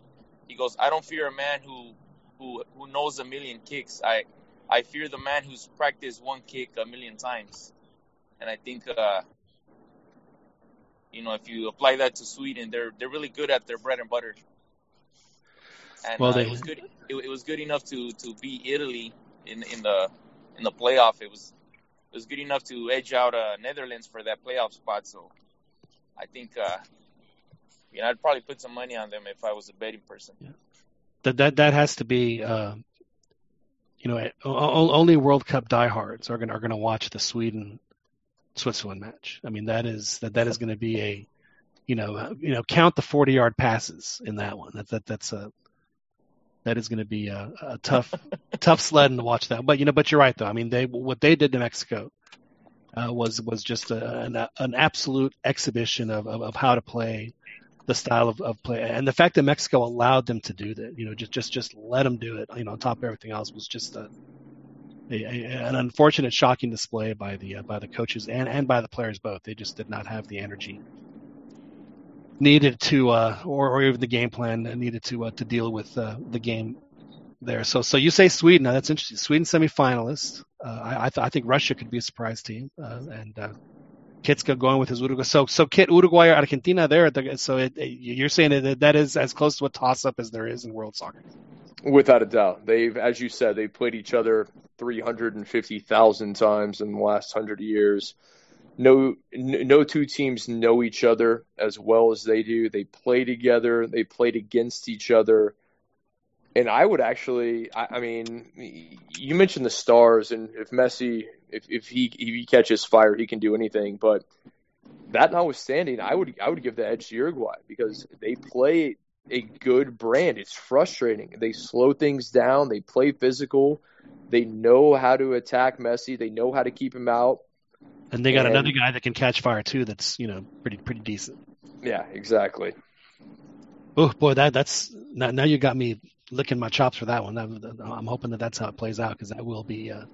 he 0.47 0.55
goes, 0.55 0.75
"I 0.79 0.89
don't 0.89 1.03
fear 1.05 1.27
a 1.27 1.31
man 1.31 1.61
who 1.63 1.93
who 2.37 2.63
who 2.77 2.87
knows 2.87 3.19
a 3.19 3.25
million 3.25 3.59
kicks. 3.65 4.01
I 4.03 4.25
I 4.69 4.83
fear 4.83 5.07
the 5.09 5.17
man 5.17 5.43
who's 5.43 5.67
practiced 5.77 6.23
one 6.23 6.41
kick 6.47 6.71
a 6.81 6.85
million 6.85 7.17
times." 7.17 7.73
And 8.41 8.49
I 8.49 8.57
think, 8.57 8.87
uh, 8.87 9.21
you 11.11 11.23
know, 11.23 11.33
if 11.33 11.47
you 11.49 11.67
apply 11.67 11.97
that 11.97 12.15
to 12.15 12.25
Sweden, 12.25 12.69
they're 12.71 12.91
they're 12.97 13.09
really 13.09 13.29
good 13.29 13.49
at 13.51 13.67
their 13.67 13.77
bread 13.77 13.99
and 13.99 14.09
butter. 14.09 14.35
And 16.09 16.21
Well, 16.21 16.31
uh, 16.31 16.33
they- 16.33 16.43
it 16.43 16.49
was 16.49 16.61
good. 16.61 16.79
It, 17.09 17.15
it 17.15 17.29
was 17.29 17.43
good 17.43 17.59
enough 17.59 17.83
to 17.85 18.11
to 18.11 18.35
beat 18.41 18.65
Italy 18.65 19.13
in 19.45 19.63
in 19.63 19.81
the 19.81 20.09
in 20.57 20.63
the 20.63 20.71
playoff. 20.71 21.21
It 21.21 21.29
was 21.31 21.53
was 22.13 22.25
good 22.25 22.39
enough 22.39 22.63
to 22.65 22.91
edge 22.91 23.13
out 23.13 23.33
uh, 23.33 23.57
Netherlands 23.61 24.07
for 24.07 24.23
that 24.23 24.43
playoff 24.43 24.73
spot. 24.73 25.07
So 25.07 25.31
I 26.17 26.25
think, 26.25 26.57
uh, 26.57 26.77
you 27.91 28.01
know, 28.01 28.09
I'd 28.09 28.21
probably 28.21 28.41
put 28.41 28.61
some 28.61 28.73
money 28.73 28.95
on 28.95 29.09
them 29.09 29.23
if 29.27 29.43
I 29.43 29.53
was 29.53 29.69
a 29.69 29.73
betting 29.73 30.01
person. 30.07 30.35
That 31.23 31.37
that 31.37 31.55
that 31.57 31.73
has 31.73 31.97
to 31.97 32.05
be. 32.05 32.43
Uh, 32.43 32.75
you 34.01 34.09
know, 34.09 34.29
only 34.45 35.17
World 35.17 35.45
Cup 35.45 35.67
diehards 35.67 36.29
are 36.29 36.37
going 36.37 36.49
are 36.51 36.59
going 36.59 36.69
to 36.71 36.77
watch 36.77 37.09
the 37.09 37.19
Sweden 37.19 37.79
Switzerland 38.55 39.01
match. 39.01 39.41
I 39.43 39.49
mean, 39.49 39.65
that 39.65 39.85
is 39.85 40.19
that 40.19 40.35
that 40.35 40.47
is 40.47 40.57
going 40.57 40.69
to 40.69 40.77
be 40.77 41.01
a, 41.01 41.27
you 41.85 41.95
know, 41.95 42.15
uh, 42.15 42.33
you 42.39 42.53
know, 42.53 42.63
count 42.63 42.95
the 42.95 43.01
forty 43.01 43.33
yard 43.33 43.57
passes 43.57 44.21
in 44.23 44.37
that 44.37 44.57
one. 44.57 44.71
That 44.73 44.87
that 44.89 45.05
that's 45.05 45.33
a. 45.33 45.51
That 46.65 46.77
is 46.77 46.89
going 46.89 46.99
to 46.99 47.05
be 47.05 47.29
a, 47.29 47.51
a 47.61 47.77
tough, 47.79 48.13
tough 48.59 48.81
sledding 48.81 49.17
to 49.17 49.23
watch 49.23 49.49
that. 49.49 49.65
But 49.65 49.79
you 49.79 49.85
know, 49.85 49.91
but 49.93 50.11
you're 50.11 50.19
right 50.19 50.35
though. 50.37 50.45
I 50.45 50.53
mean, 50.53 50.69
they 50.69 50.85
what 50.85 51.21
they 51.21 51.35
did 51.35 51.53
to 51.53 51.59
Mexico 51.59 52.11
uh, 52.95 53.13
was 53.13 53.41
was 53.41 53.63
just 53.63 53.91
a, 53.91 54.21
an 54.21 54.35
an 54.59 54.75
absolute 54.75 55.33
exhibition 55.43 56.09
of, 56.11 56.27
of, 56.27 56.41
of 56.41 56.55
how 56.55 56.75
to 56.75 56.81
play 56.81 57.33
the 57.87 57.95
style 57.95 58.29
of, 58.29 58.41
of 58.41 58.61
play, 58.63 58.81
and 58.81 59.07
the 59.07 59.13
fact 59.13 59.35
that 59.35 59.43
Mexico 59.43 59.83
allowed 59.83 60.25
them 60.27 60.41
to 60.41 60.53
do 60.53 60.75
that, 60.75 60.93
you 60.97 61.05
know, 61.05 61.15
just 61.15 61.31
just 61.31 61.51
just 61.53 61.75
let 61.75 62.03
them 62.03 62.17
do 62.17 62.37
it, 62.37 62.49
you 62.55 62.63
know, 62.63 62.71
on 62.73 62.79
top 62.79 62.99
of 63.01 63.07
everything 63.07 63.31
else, 63.31 63.53
was 63.53 63.67
just 63.67 63.95
a, 63.95 64.07
a, 65.11 65.23
a 65.23 65.67
an 65.67 65.75
unfortunate, 65.75 66.33
shocking 66.33 66.69
display 66.71 67.13
by 67.13 67.37
the 67.37 67.57
uh, 67.57 67.63
by 67.67 67.79
the 67.79 67.87
coaches 67.89 68.27
and 68.27 68.49
and 68.49 68.67
by 68.67 68.81
the 68.81 68.89
players 68.89 69.19
both. 69.19 69.41
They 69.43 69.55
just 69.55 69.77
did 69.77 69.89
not 69.89 70.07
have 70.07 70.27
the 70.27 70.39
energy 70.39 70.81
needed 72.39 72.79
to, 72.81 73.09
uh, 73.09 73.39
or 73.45 73.69
or 73.71 73.83
even 73.83 73.99
the 73.99 74.07
game 74.07 74.29
plan 74.29 74.63
needed 74.63 75.03
to 75.05 75.25
uh, 75.25 75.31
to 75.37 75.45
deal 75.45 75.71
with 75.71 75.95
uh, 75.97 76.15
the 76.29 76.39
game 76.39 76.77
there. 77.41 77.63
So 77.63 77.81
so 77.81 77.97
you 77.97 78.11
say 78.11 78.29
Sweden? 78.29 78.63
Now 78.63 78.73
that's 78.73 78.89
interesting. 78.89 79.17
Sweden 79.17 79.45
semifinalist. 79.45 80.43
Uh, 80.63 80.69
I 80.83 81.05
I, 81.05 81.09
th- 81.09 81.25
I 81.25 81.29
think 81.29 81.45
Russia 81.47 81.75
could 81.75 81.89
be 81.89 81.99
a 81.99 82.01
surprise 82.01 82.43
team, 82.43 82.71
uh, 82.81 83.01
and. 83.11 83.37
Uh, 83.39 83.49
Kit's 84.23 84.43
going 84.43 84.79
with 84.79 84.89
his 84.89 84.99
Uruguay. 85.01 85.23
So, 85.23 85.45
so 85.45 85.65
Kit, 85.65 85.89
Uruguay 85.89 86.27
or 86.27 86.35
Argentina 86.35 86.87
there. 86.87 87.09
the- 87.09 87.37
So 87.37 87.57
it, 87.57 87.73
you're 87.77 88.29
saying 88.29 88.51
that 88.51 88.81
that 88.81 88.95
is 88.95 89.15
as 89.15 89.33
close 89.33 89.57
to 89.57 89.65
a 89.65 89.69
toss 89.69 90.05
up 90.05 90.15
as 90.19 90.31
there 90.31 90.47
is 90.47 90.65
in 90.65 90.73
world 90.73 90.95
soccer. 90.95 91.23
Without 91.83 92.21
a 92.21 92.25
doubt, 92.25 92.65
they've, 92.65 92.97
as 92.97 93.19
you 93.19 93.29
said, 93.29 93.55
they've 93.55 93.73
played 93.73 93.95
each 93.95 94.13
other 94.13 94.47
350,000 94.79 96.35
times 96.35 96.81
in 96.81 96.91
the 96.91 96.99
last 96.99 97.33
hundred 97.33 97.61
years. 97.61 98.15
No, 98.79 99.15
no 99.33 99.83
two 99.83 100.05
teams 100.05 100.47
know 100.47 100.81
each 100.83 101.03
other 101.03 101.43
as 101.57 101.77
well 101.77 102.13
as 102.13 102.23
they 102.23 102.43
do. 102.43 102.69
They 102.69 102.85
play 102.85 103.25
together. 103.25 103.85
They 103.87 104.05
played 104.05 104.37
against 104.37 104.87
each 104.87 105.11
other. 105.11 105.53
And 106.55 106.69
I 106.69 106.85
would 106.85 107.01
actually, 107.01 107.73
I, 107.73 107.97
I 107.97 107.99
mean, 107.99 108.97
you 109.17 109.35
mentioned 109.35 109.65
the 109.65 109.69
stars, 109.69 110.31
and 110.31 110.51
if 110.55 110.69
Messi, 110.69 111.25
if, 111.49 111.65
if 111.67 111.89
he 111.89 112.05
if 112.05 112.19
he 112.19 112.45
catches 112.45 112.85
fire, 112.85 113.15
he 113.15 113.27
can 113.27 113.39
do 113.39 113.53
anything. 113.53 113.97
But 113.97 114.23
that 115.11 115.33
notwithstanding, 115.33 115.99
I 115.99 116.15
would 116.15 116.35
I 116.41 116.49
would 116.49 116.63
give 116.63 116.77
the 116.77 116.87
edge 116.87 117.09
to 117.09 117.15
Uruguay 117.15 117.55
because 117.67 118.07
they 118.21 118.35
play 118.35 118.95
a 119.29 119.41
good 119.41 119.97
brand. 119.97 120.37
It's 120.37 120.53
frustrating. 120.53 121.35
They 121.37 121.51
slow 121.51 121.91
things 121.91 122.31
down. 122.31 122.69
They 122.69 122.79
play 122.79 123.11
physical. 123.11 123.81
They 124.29 124.45
know 124.45 124.95
how 124.95 125.17
to 125.17 125.33
attack 125.33 125.79
Messi. 125.79 126.17
They 126.17 126.29
know 126.29 126.53
how 126.53 126.63
to 126.63 126.71
keep 126.71 126.95
him 126.95 127.09
out. 127.09 127.39
And 128.11 128.25
they 128.25 128.33
got 128.33 128.45
And- 128.45 128.55
another 128.55 128.71
guy 128.71 128.91
that 128.91 129.01
can 129.03 129.13
catch 129.13 129.41
fire 129.41 129.63
too. 129.63 129.85
That's 129.85 130.17
you 130.19 130.27
know 130.27 130.45
pretty 130.63 130.77
pretty 130.77 131.01
decent. 131.01 131.37
Yeah, 131.81 132.03
exactly. 132.11 132.73
Oh 133.97 134.11
boy, 134.19 134.33
that 134.35 134.53
that's 134.53 134.93
now, 135.13 135.31
now 135.31 135.43
you 135.43 135.57
got 135.57 135.75
me 135.75 135.99
licking 136.31 136.59
my 136.59 136.69
chops 136.69 136.97
for 136.97 137.05
that 137.05 137.23
one. 137.23 137.35
That, 137.35 137.77
I'm 137.83 138.07
hoping 138.07 138.31
that 138.31 138.39
that's 138.39 138.57
how 138.57 138.67
it 138.69 138.77
plays 138.77 138.99
out 138.99 139.11
because 139.11 139.29
that 139.29 139.45
will 139.45 139.63
be, 139.63 139.91
uh, 139.91 140.05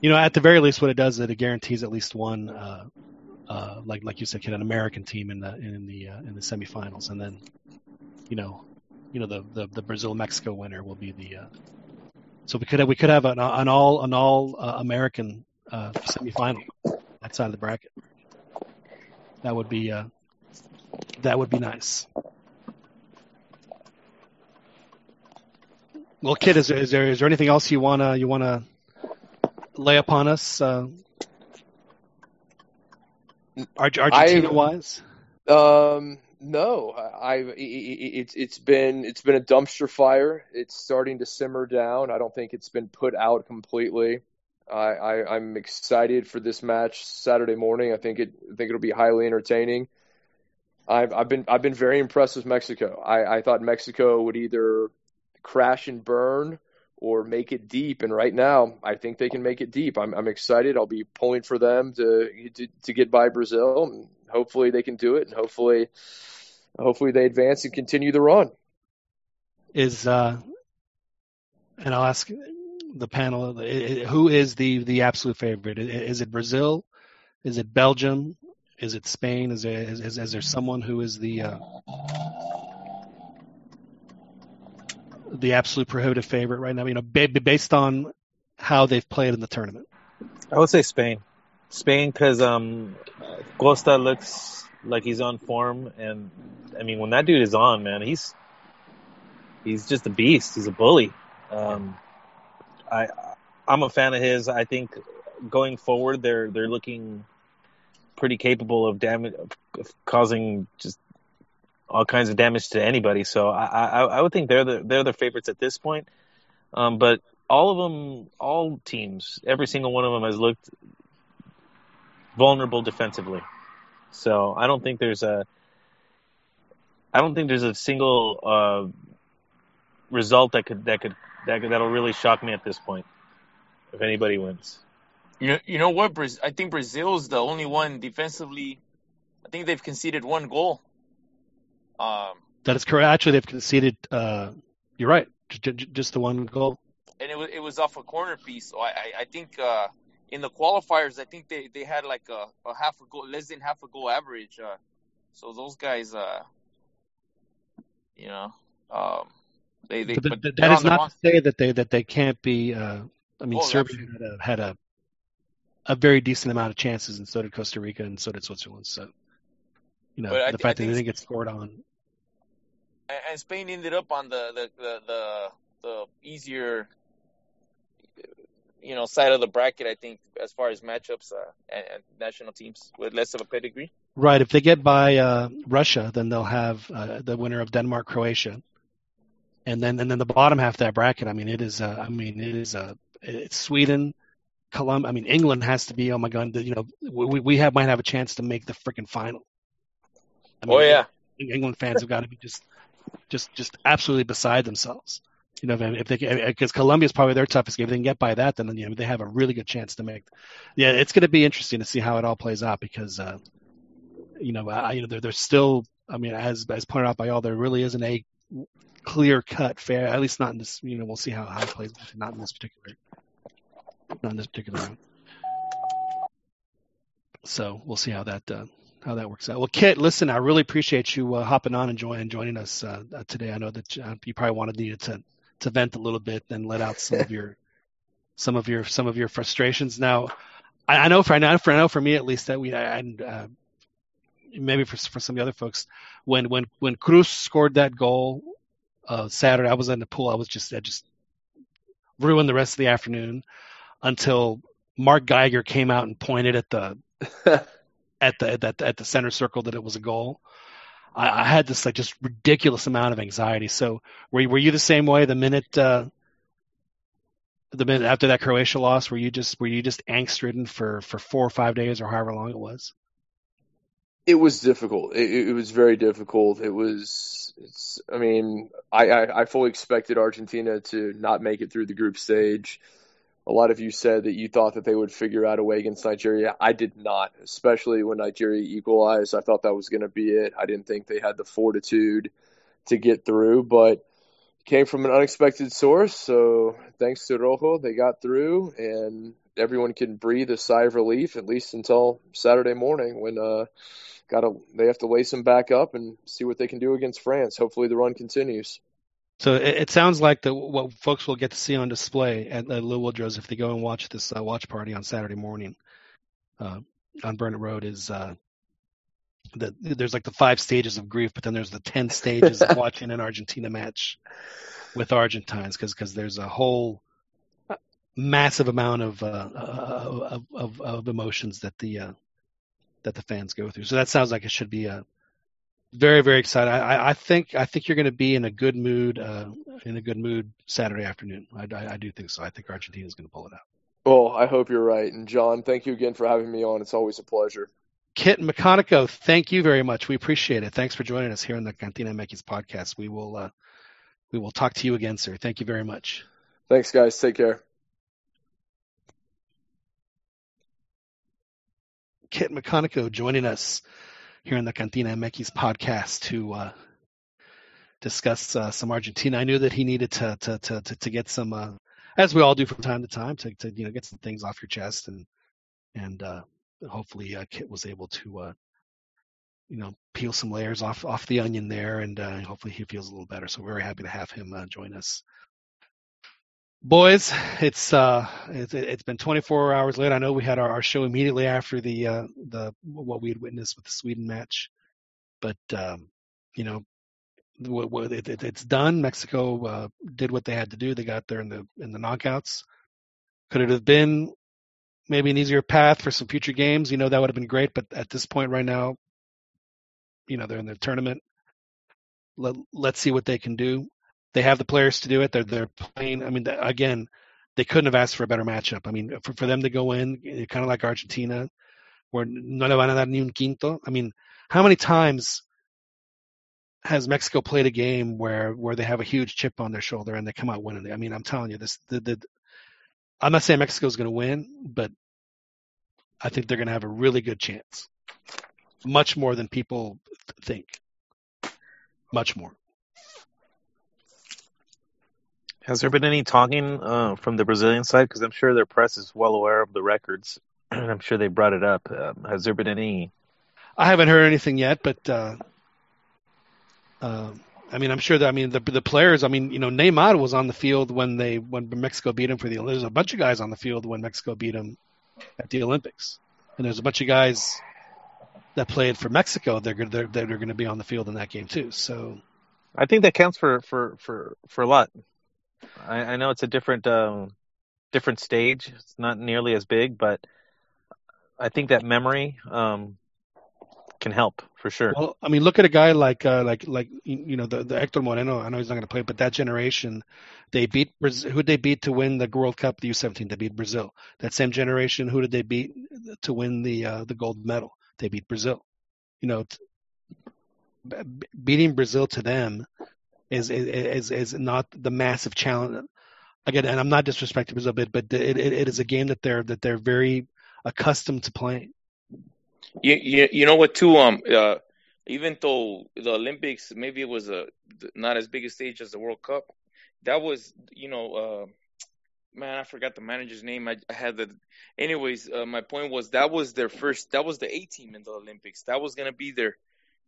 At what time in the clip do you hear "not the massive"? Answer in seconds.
504.34-505.34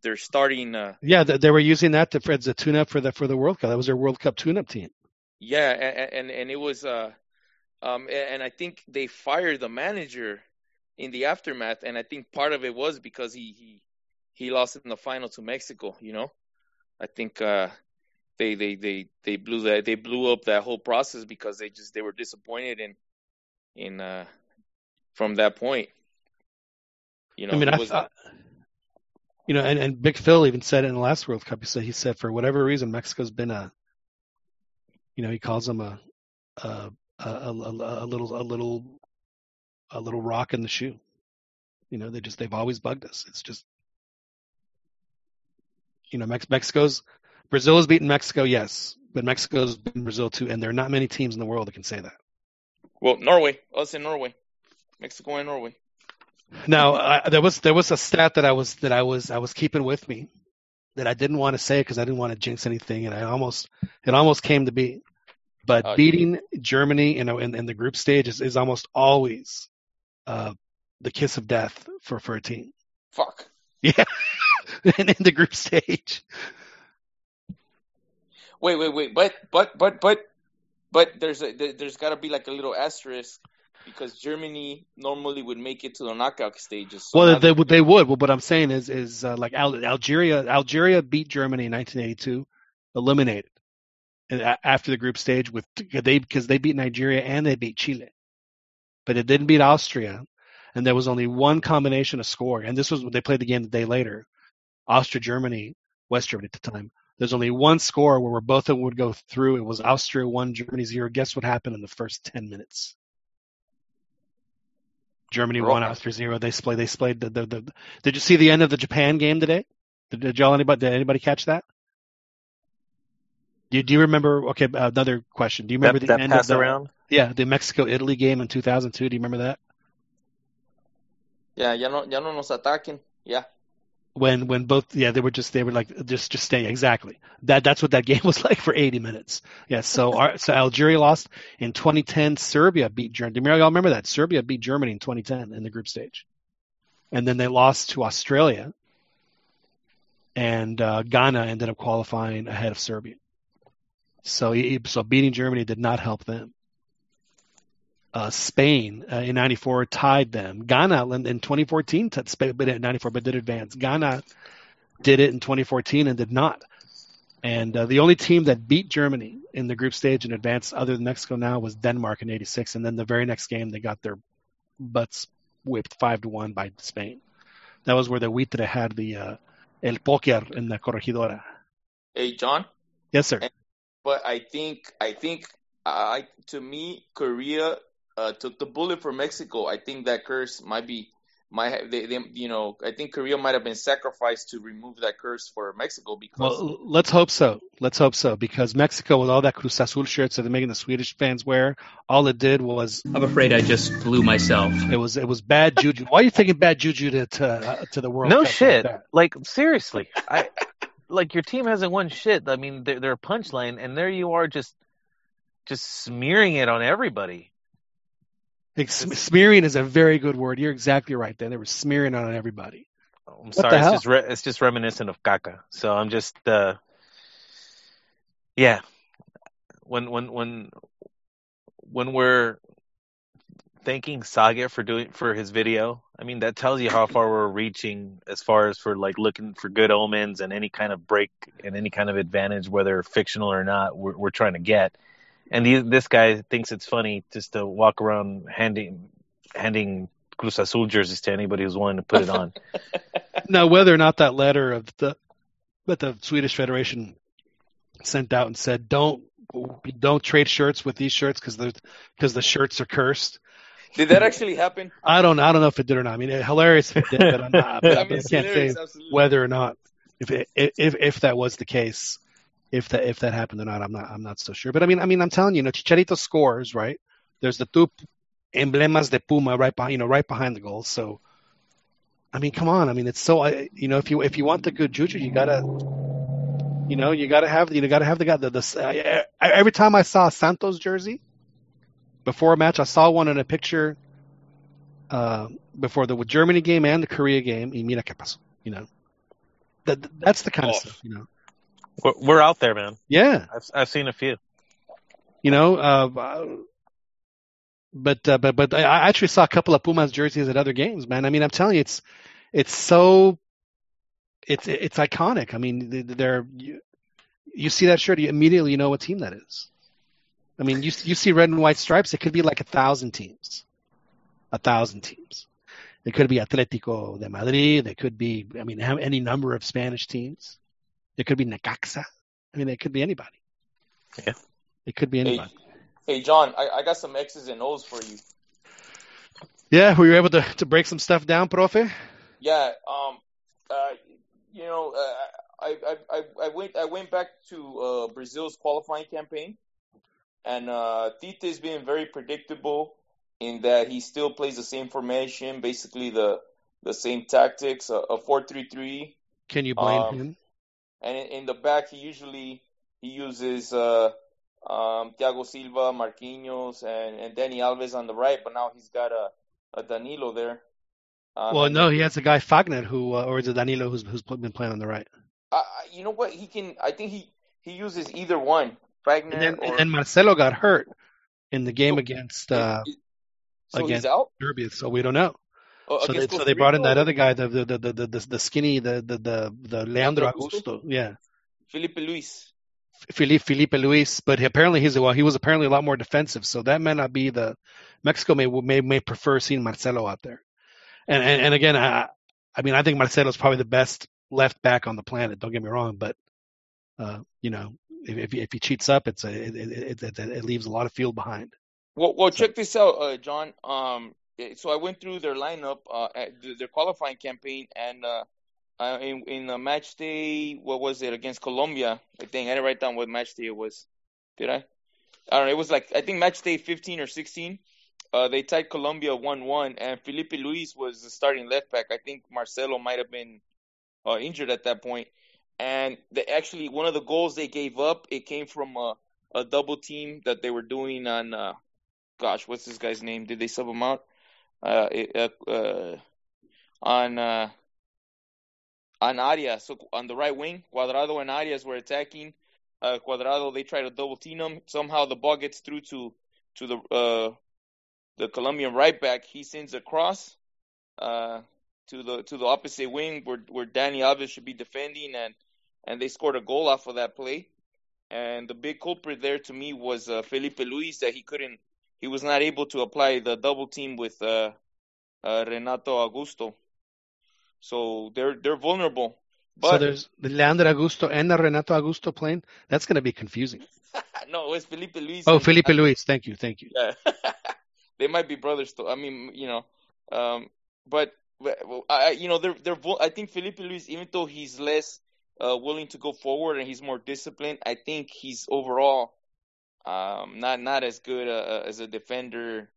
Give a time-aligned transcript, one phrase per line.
[0.03, 0.75] their starting.
[0.75, 3.37] Uh, yeah, they, they were using that to as a tune-up for the for the
[3.37, 3.71] World Cup.
[3.71, 4.91] That was their World Cup tune-up team.
[5.41, 6.85] Yeah, and and, and it was.
[6.85, 7.13] Uh,
[7.83, 10.41] um, and I think they fired the manager
[10.97, 13.83] in the aftermath, and I think part of it was because he he
[14.35, 15.97] he lost in the final to Mexico.
[16.01, 16.33] You know,
[17.01, 17.69] I think uh,
[18.39, 21.93] they they they they blew that they blew up that whole process because they just
[21.95, 22.95] they were disappointed in
[23.75, 24.27] in uh,
[25.15, 25.89] from that point.
[27.37, 28.13] You know, I mean, I thought,
[29.47, 31.61] you know, and, and Big Phil even said it in the last World Cup.
[31.61, 33.73] He said he said for whatever reason Mexico's been a,
[35.17, 36.01] you know, he calls them a
[36.63, 39.01] a a, a, a little a little
[39.91, 40.99] a little rock in the shoe.
[41.91, 43.25] You know, they just they've always bugged us.
[43.29, 43.65] It's just
[46.11, 47.03] you know, Mex- Mexico's
[47.51, 51.09] Brazil has beaten Mexico, yes, but Mexico's beaten Brazil too, and there are not many
[51.09, 52.15] teams in the world that can say that.
[53.01, 54.35] Well, Norway, us in Norway,
[55.01, 55.75] Mexico and Norway.
[56.67, 59.39] Now, I, there was there was a stat that I was that I was I
[59.39, 60.29] was keeping with me
[60.97, 63.23] that I didn't want to say because I didn't want to jinx anything, and I
[63.23, 63.69] almost
[64.05, 65.03] it almost came to be.
[65.65, 69.69] But Oh, beating Germany, you know, in, in the group stage is, is almost always
[70.27, 70.55] uh,
[71.01, 72.73] the kiss of death for for a team.
[73.13, 73.47] Fuck.
[73.83, 74.05] Yeah,
[74.85, 76.23] in, in the group stage.
[78.61, 79.13] Wait, wait, wait.
[79.13, 80.21] But but but but
[80.93, 83.41] but there's a there's got to be like a little asterisk
[83.85, 87.05] because Germany normally would make it to the knockout stages.
[87.11, 87.69] So Well, they would.
[87.69, 88.09] They would.
[88.09, 90.47] Well, what I'm saying is, is uh, like Al- Algeria.
[90.47, 92.47] Algeria beat Germany in 1982,
[92.95, 93.51] eliminated
[94.31, 97.77] and a- after the group stage with they because they beat Nigeria and they beat
[97.77, 98.09] Chile,
[99.07, 100.25] but it didn't beat Austria,
[100.75, 103.63] and there was only one combination of score, and this was they played the game
[103.63, 104.27] the day later,
[104.89, 105.75] Austria Germany,
[106.09, 106.91] West Germany at the time.
[107.19, 109.57] There's only one score where both of them would go through.
[109.57, 111.09] It was Austria one, Germany zero.
[111.11, 112.97] Guess what happened in the first 10 minutes?
[115.33, 115.73] Germany Roll.
[115.73, 116.39] one, Austria zero.
[116.39, 116.79] They splayed.
[116.79, 117.21] They splayed.
[117.21, 117.73] The, the, the,
[118.03, 119.65] did you see the end of the Japan game today?
[120.11, 120.81] Did, did y'all anybody?
[120.81, 121.65] Did anybody catch that?
[123.71, 124.51] Do you, do you remember?
[124.51, 125.67] Okay, uh, another question.
[125.67, 126.91] Do you remember that, the that end pass of the, around.
[127.09, 129.09] Yeah, the Mexico Italy game in 2002.
[129.09, 129.59] Do you remember that?
[131.57, 132.99] yeah, ya no, ya no nos ataquen.
[133.25, 133.45] Yeah.
[134.15, 137.65] When when both yeah they were just they were like just just staying exactly that
[137.65, 139.43] that's what that game was like for 80 minutes.
[139.69, 142.37] Yeah, so our, so Algeria lost in 2010.
[142.37, 143.41] Serbia beat Germany.
[143.41, 144.07] Do y'all remember that?
[144.07, 146.27] Serbia beat Germany in 2010 in the group stage,
[147.11, 148.73] and then they lost to Australia.
[150.35, 153.17] And uh, Ghana ended up qualifying ahead of Serbia.
[154.23, 156.55] So he, so beating Germany did not help them.
[158.15, 160.67] Uh, Spain uh, in '94 tied them.
[160.67, 163.75] Ghana in, in 2014 t- Spain, but in '94 but did advance.
[163.75, 164.23] Ghana
[165.01, 166.63] did it in 2014 and did not.
[167.43, 170.95] And uh, the only team that beat Germany in the group stage and advanced, other
[170.95, 172.75] than Mexico now, was Denmark in '86.
[172.75, 174.19] And then the very next game, they got their
[174.79, 175.27] butts
[175.65, 177.21] whipped five to one by Spain.
[177.85, 179.37] That was where the Buitre had the uh,
[179.83, 181.43] el poker in the corregidora.
[182.15, 182.65] Hey, John.
[183.11, 183.41] Yes, sir.
[184.05, 185.47] But I think I think
[185.85, 187.77] I to me Korea
[188.17, 189.67] uh, took the bullet for Mexico.
[189.67, 191.11] I think that curse might be
[191.53, 194.97] might have, they, they you know I think Korea might have been sacrificed to remove
[195.03, 197.61] that curse for Mexico because Well, let's hope so.
[197.79, 200.75] Let's hope so because Mexico, with all that Cruz Azul shirts that they're making the
[200.75, 201.77] Swedish fans wear,
[202.09, 204.73] all it did was I'm afraid I just blew myself.
[204.91, 206.07] it was it was bad juju.
[206.09, 208.55] Why are you taking bad juju to to, uh, to the World No Cup like
[208.55, 208.83] shit.
[208.85, 209.03] that?
[209.13, 210.49] Like seriously, I
[211.09, 212.49] like your team hasn't won shit.
[212.49, 214.75] I mean, they're, they're a punchline, and there you are, just
[215.67, 217.52] just smearing it on everybody.
[218.87, 220.59] Smearing is a very good word.
[220.59, 221.37] You're exactly right.
[221.37, 222.87] There, they were smearing on everybody.
[223.29, 225.61] I'm the sorry, it's just re- it's just reminiscent of Caca.
[225.71, 226.75] So I'm just uh,
[228.57, 228.81] yeah.
[229.83, 230.71] When when when
[231.81, 232.59] when we're
[233.85, 237.49] thanking Saga for doing for his video, I mean that tells you how far we're
[237.49, 241.31] reaching as far as for like looking for good omens and any kind of break
[241.63, 244.97] and any kind of advantage, whether fictional or not, we're, we're trying to get.
[245.51, 249.09] And the, this guy thinks it's funny just to walk around handing
[249.55, 252.53] handing Cruz Azul jerseys to anybody who's willing to put it on.
[253.49, 255.17] Now, whether or not that letter of the
[255.87, 257.17] that the Swedish Federation
[258.05, 259.25] sent out and said don't
[259.99, 261.57] don't trade shirts with these shirts because
[262.17, 263.41] because the shirts are cursed.
[263.95, 264.93] did that actually happen?
[265.03, 266.15] I don't I don't know if it did or not.
[266.15, 267.83] I mean, it, hilarious if it did, but I'm not.
[267.83, 269.09] But I I, mean, it's can't say absolutely.
[269.11, 269.77] whether or not
[270.21, 272.19] if it, if if that was the case,
[272.73, 274.73] if that if that happened or not, I'm not I'm not so sure.
[274.73, 276.99] But I mean I mean I'm telling you, you know, Chicharito scores right.
[277.41, 277.89] There's the two
[278.55, 280.83] emblemas de Puma right behind you know right behind the goal.
[280.83, 281.21] So
[282.33, 282.89] I mean, come on.
[282.89, 285.19] I mean, it's so I- you know if you if you want the good juju,
[285.19, 285.61] you gotta
[286.89, 289.95] you know you gotta have you gotta have the guy the, the uh, every time
[289.95, 291.21] I saw a Santos jersey
[292.25, 293.97] before a match, I saw one in a picture
[295.11, 295.49] uh,
[295.79, 297.71] before the Germany game and the Korea game.
[297.75, 298.87] Y mira qué pasó, you know.
[299.85, 300.79] That that's the kind of Oh.
[300.79, 301.27] stuff, you know.
[302.03, 302.97] We're, out there, man.
[303.09, 304.37] Yeah, I've I've seen a few.
[305.43, 305.77] you know.
[305.77, 306.47] Uh,
[307.95, 311.07] but uh, but but I actually saw a couple of Pumas jerseys at other games,
[311.07, 311.25] man.
[311.25, 312.01] I mean, I'm telling you, it's
[312.53, 313.39] it's so
[314.47, 315.55] it's it's iconic.
[315.55, 316.81] I mean, they- they're you,
[317.55, 319.69] you see that shirt, you immediately know what team that is.
[320.59, 323.13] I mean, you you see red and white stripes, it could be like a thousand
[323.13, 323.65] teams,
[324.51, 325.47] a thousand teams.
[326.05, 327.87] It could be Atletico de Madrid.
[327.87, 330.59] It could be, I mean, any number of Spanish teams.
[331.17, 332.05] It could be Necaxa.
[332.55, 333.31] I mean, it could be anybody.
[334.27, 334.33] Yeah.
[334.87, 335.55] It could be Hey, anybody.
[336.07, 338.19] hey, John, I, I got some X's and O's for you.
[339.71, 341.91] Yeah, were you able to, to break some stuff down, profe?
[342.41, 343.19] Yeah, um,
[343.71, 343.91] uh,
[344.53, 349.07] you know, uh, I, I, I, I went, I went back to uh, Brazil's qualifying
[349.11, 349.57] campaign,
[350.45, 352.95] and uh, Tite is being very predictable
[353.41, 356.41] in that he still plays the same formation, basically the
[356.85, 359.17] the same tactics, a, a four-three-three,
[359.49, 360.37] Can you blame Um, him?
[361.03, 362.63] And in, in the back he usually
[363.01, 364.07] he uses uh,
[364.69, 369.11] um, Thiago Silva, Marquinhos, and, and Dani Alves on the right, but now he's got
[369.13, 369.29] a,
[369.75, 370.61] a Danilo there.
[371.37, 374.03] Um, Well, no, he has a guy Fagner who, uh, or is it Danilo who's
[374.03, 375.09] who's been playing on the right?
[375.51, 376.31] I, you know what?
[376.31, 376.77] He can.
[376.83, 377.33] I think he
[377.63, 378.77] he uses either one,
[379.07, 379.65] Fagner And then, or.
[379.65, 380.89] and then Marcelo got hurt
[381.51, 382.97] in the game So- against uh, it-
[383.69, 384.31] So against he's out.
[384.41, 385.35] Serbia, so we don't know.
[385.89, 388.27] Oh, So they, so they brought in that other guy, the the the the, the,
[388.29, 390.81] the skinny, the the the, the Leandro Augusto?
[390.85, 391.15] Yeah,
[391.69, 392.53] Filipe Luís.
[393.11, 396.47] Felipe Filipe Luís, but he, apparently he's well, he was apparently a lot more defensive,
[396.47, 397.57] so that may not be the
[398.05, 400.41] Mexico may may may prefer seeing Marcelo out there,
[401.09, 402.09] and and, and again, I
[402.55, 405.39] I mean I think Marcelo's probably the best left back on the planet.
[405.41, 406.17] Don't get me wrong, but
[406.99, 407.75] uh, you know
[408.05, 410.71] if if he, if he cheats up, it's a it, it, it, it leaves a
[410.71, 411.53] lot of field behind.
[411.95, 413.53] Well, well, So check this out, uh, John.
[413.63, 414.15] Um,
[414.57, 416.09] so I went through their lineup, uh,
[416.59, 418.25] their qualifying campaign, and uh,
[418.81, 422.01] uh, in in uh, match day, what was it against Colombia?
[422.21, 423.87] I think I didn't write down what match day it was.
[424.37, 424.65] Did I?
[425.31, 425.53] I don't know.
[425.53, 427.59] It was like I think match day 15 or 16.
[428.13, 431.87] Uh, they tied Colombia 1-1, and Filipe Luís was the starting left back.
[431.91, 433.41] I think Marcelo might have been
[434.07, 435.09] uh, injured at that point.
[435.59, 438.95] And they actually one of the goals they gave up, it came from a,
[439.35, 441.35] a double team that they were doing on.
[441.35, 441.55] Uh,
[442.19, 443.27] gosh, what's this guy's name?
[443.27, 444.05] Did they sub him out?
[444.63, 445.97] Uh, uh, uh,
[446.83, 447.51] on uh,
[449.01, 452.35] on Arias, so on the right wing, Cuadrado and Arias were attacking.
[452.81, 454.61] Uh, Cuadrado, they try to double team him.
[454.67, 456.15] Somehow the ball gets through to
[456.57, 457.35] to the uh,
[458.19, 459.25] the Colombian right back.
[459.25, 460.37] He sends a cross
[460.99, 461.41] uh,
[461.89, 465.35] to the to the opposite wing where where Dani Alves should be defending, and
[465.85, 467.49] and they scored a goal off of that play.
[468.11, 471.59] And the big culprit there to me was Filipe Luís that he couldn't,
[472.03, 474.53] he was not able to apply the double team with uh,
[475.25, 476.55] uh, Renato Augusto.
[477.61, 479.17] So they're they're vulnerable.
[479.63, 482.43] so But there's the Leandro Augusto and the Renato Augusto playing.
[482.69, 483.63] That's going to be confusing.
[484.31, 485.25] no, it's Filipe Luís.
[485.27, 485.69] Oh, Felipe.
[485.69, 486.71] Luis, thank you, thank you.
[486.75, 486.93] Yeah.
[487.99, 488.89] they might be brothers though.
[488.91, 489.65] I mean, you know,
[490.11, 490.51] um,
[490.87, 491.13] but
[491.89, 492.79] I- you know, they're they're.
[493.01, 495.01] I think Filipe Luís, even though he's less
[495.41, 499.15] uh, willing to go forward and he's more disciplined, I think he's overall
[499.87, 502.69] um, not not as good uh, as a defender.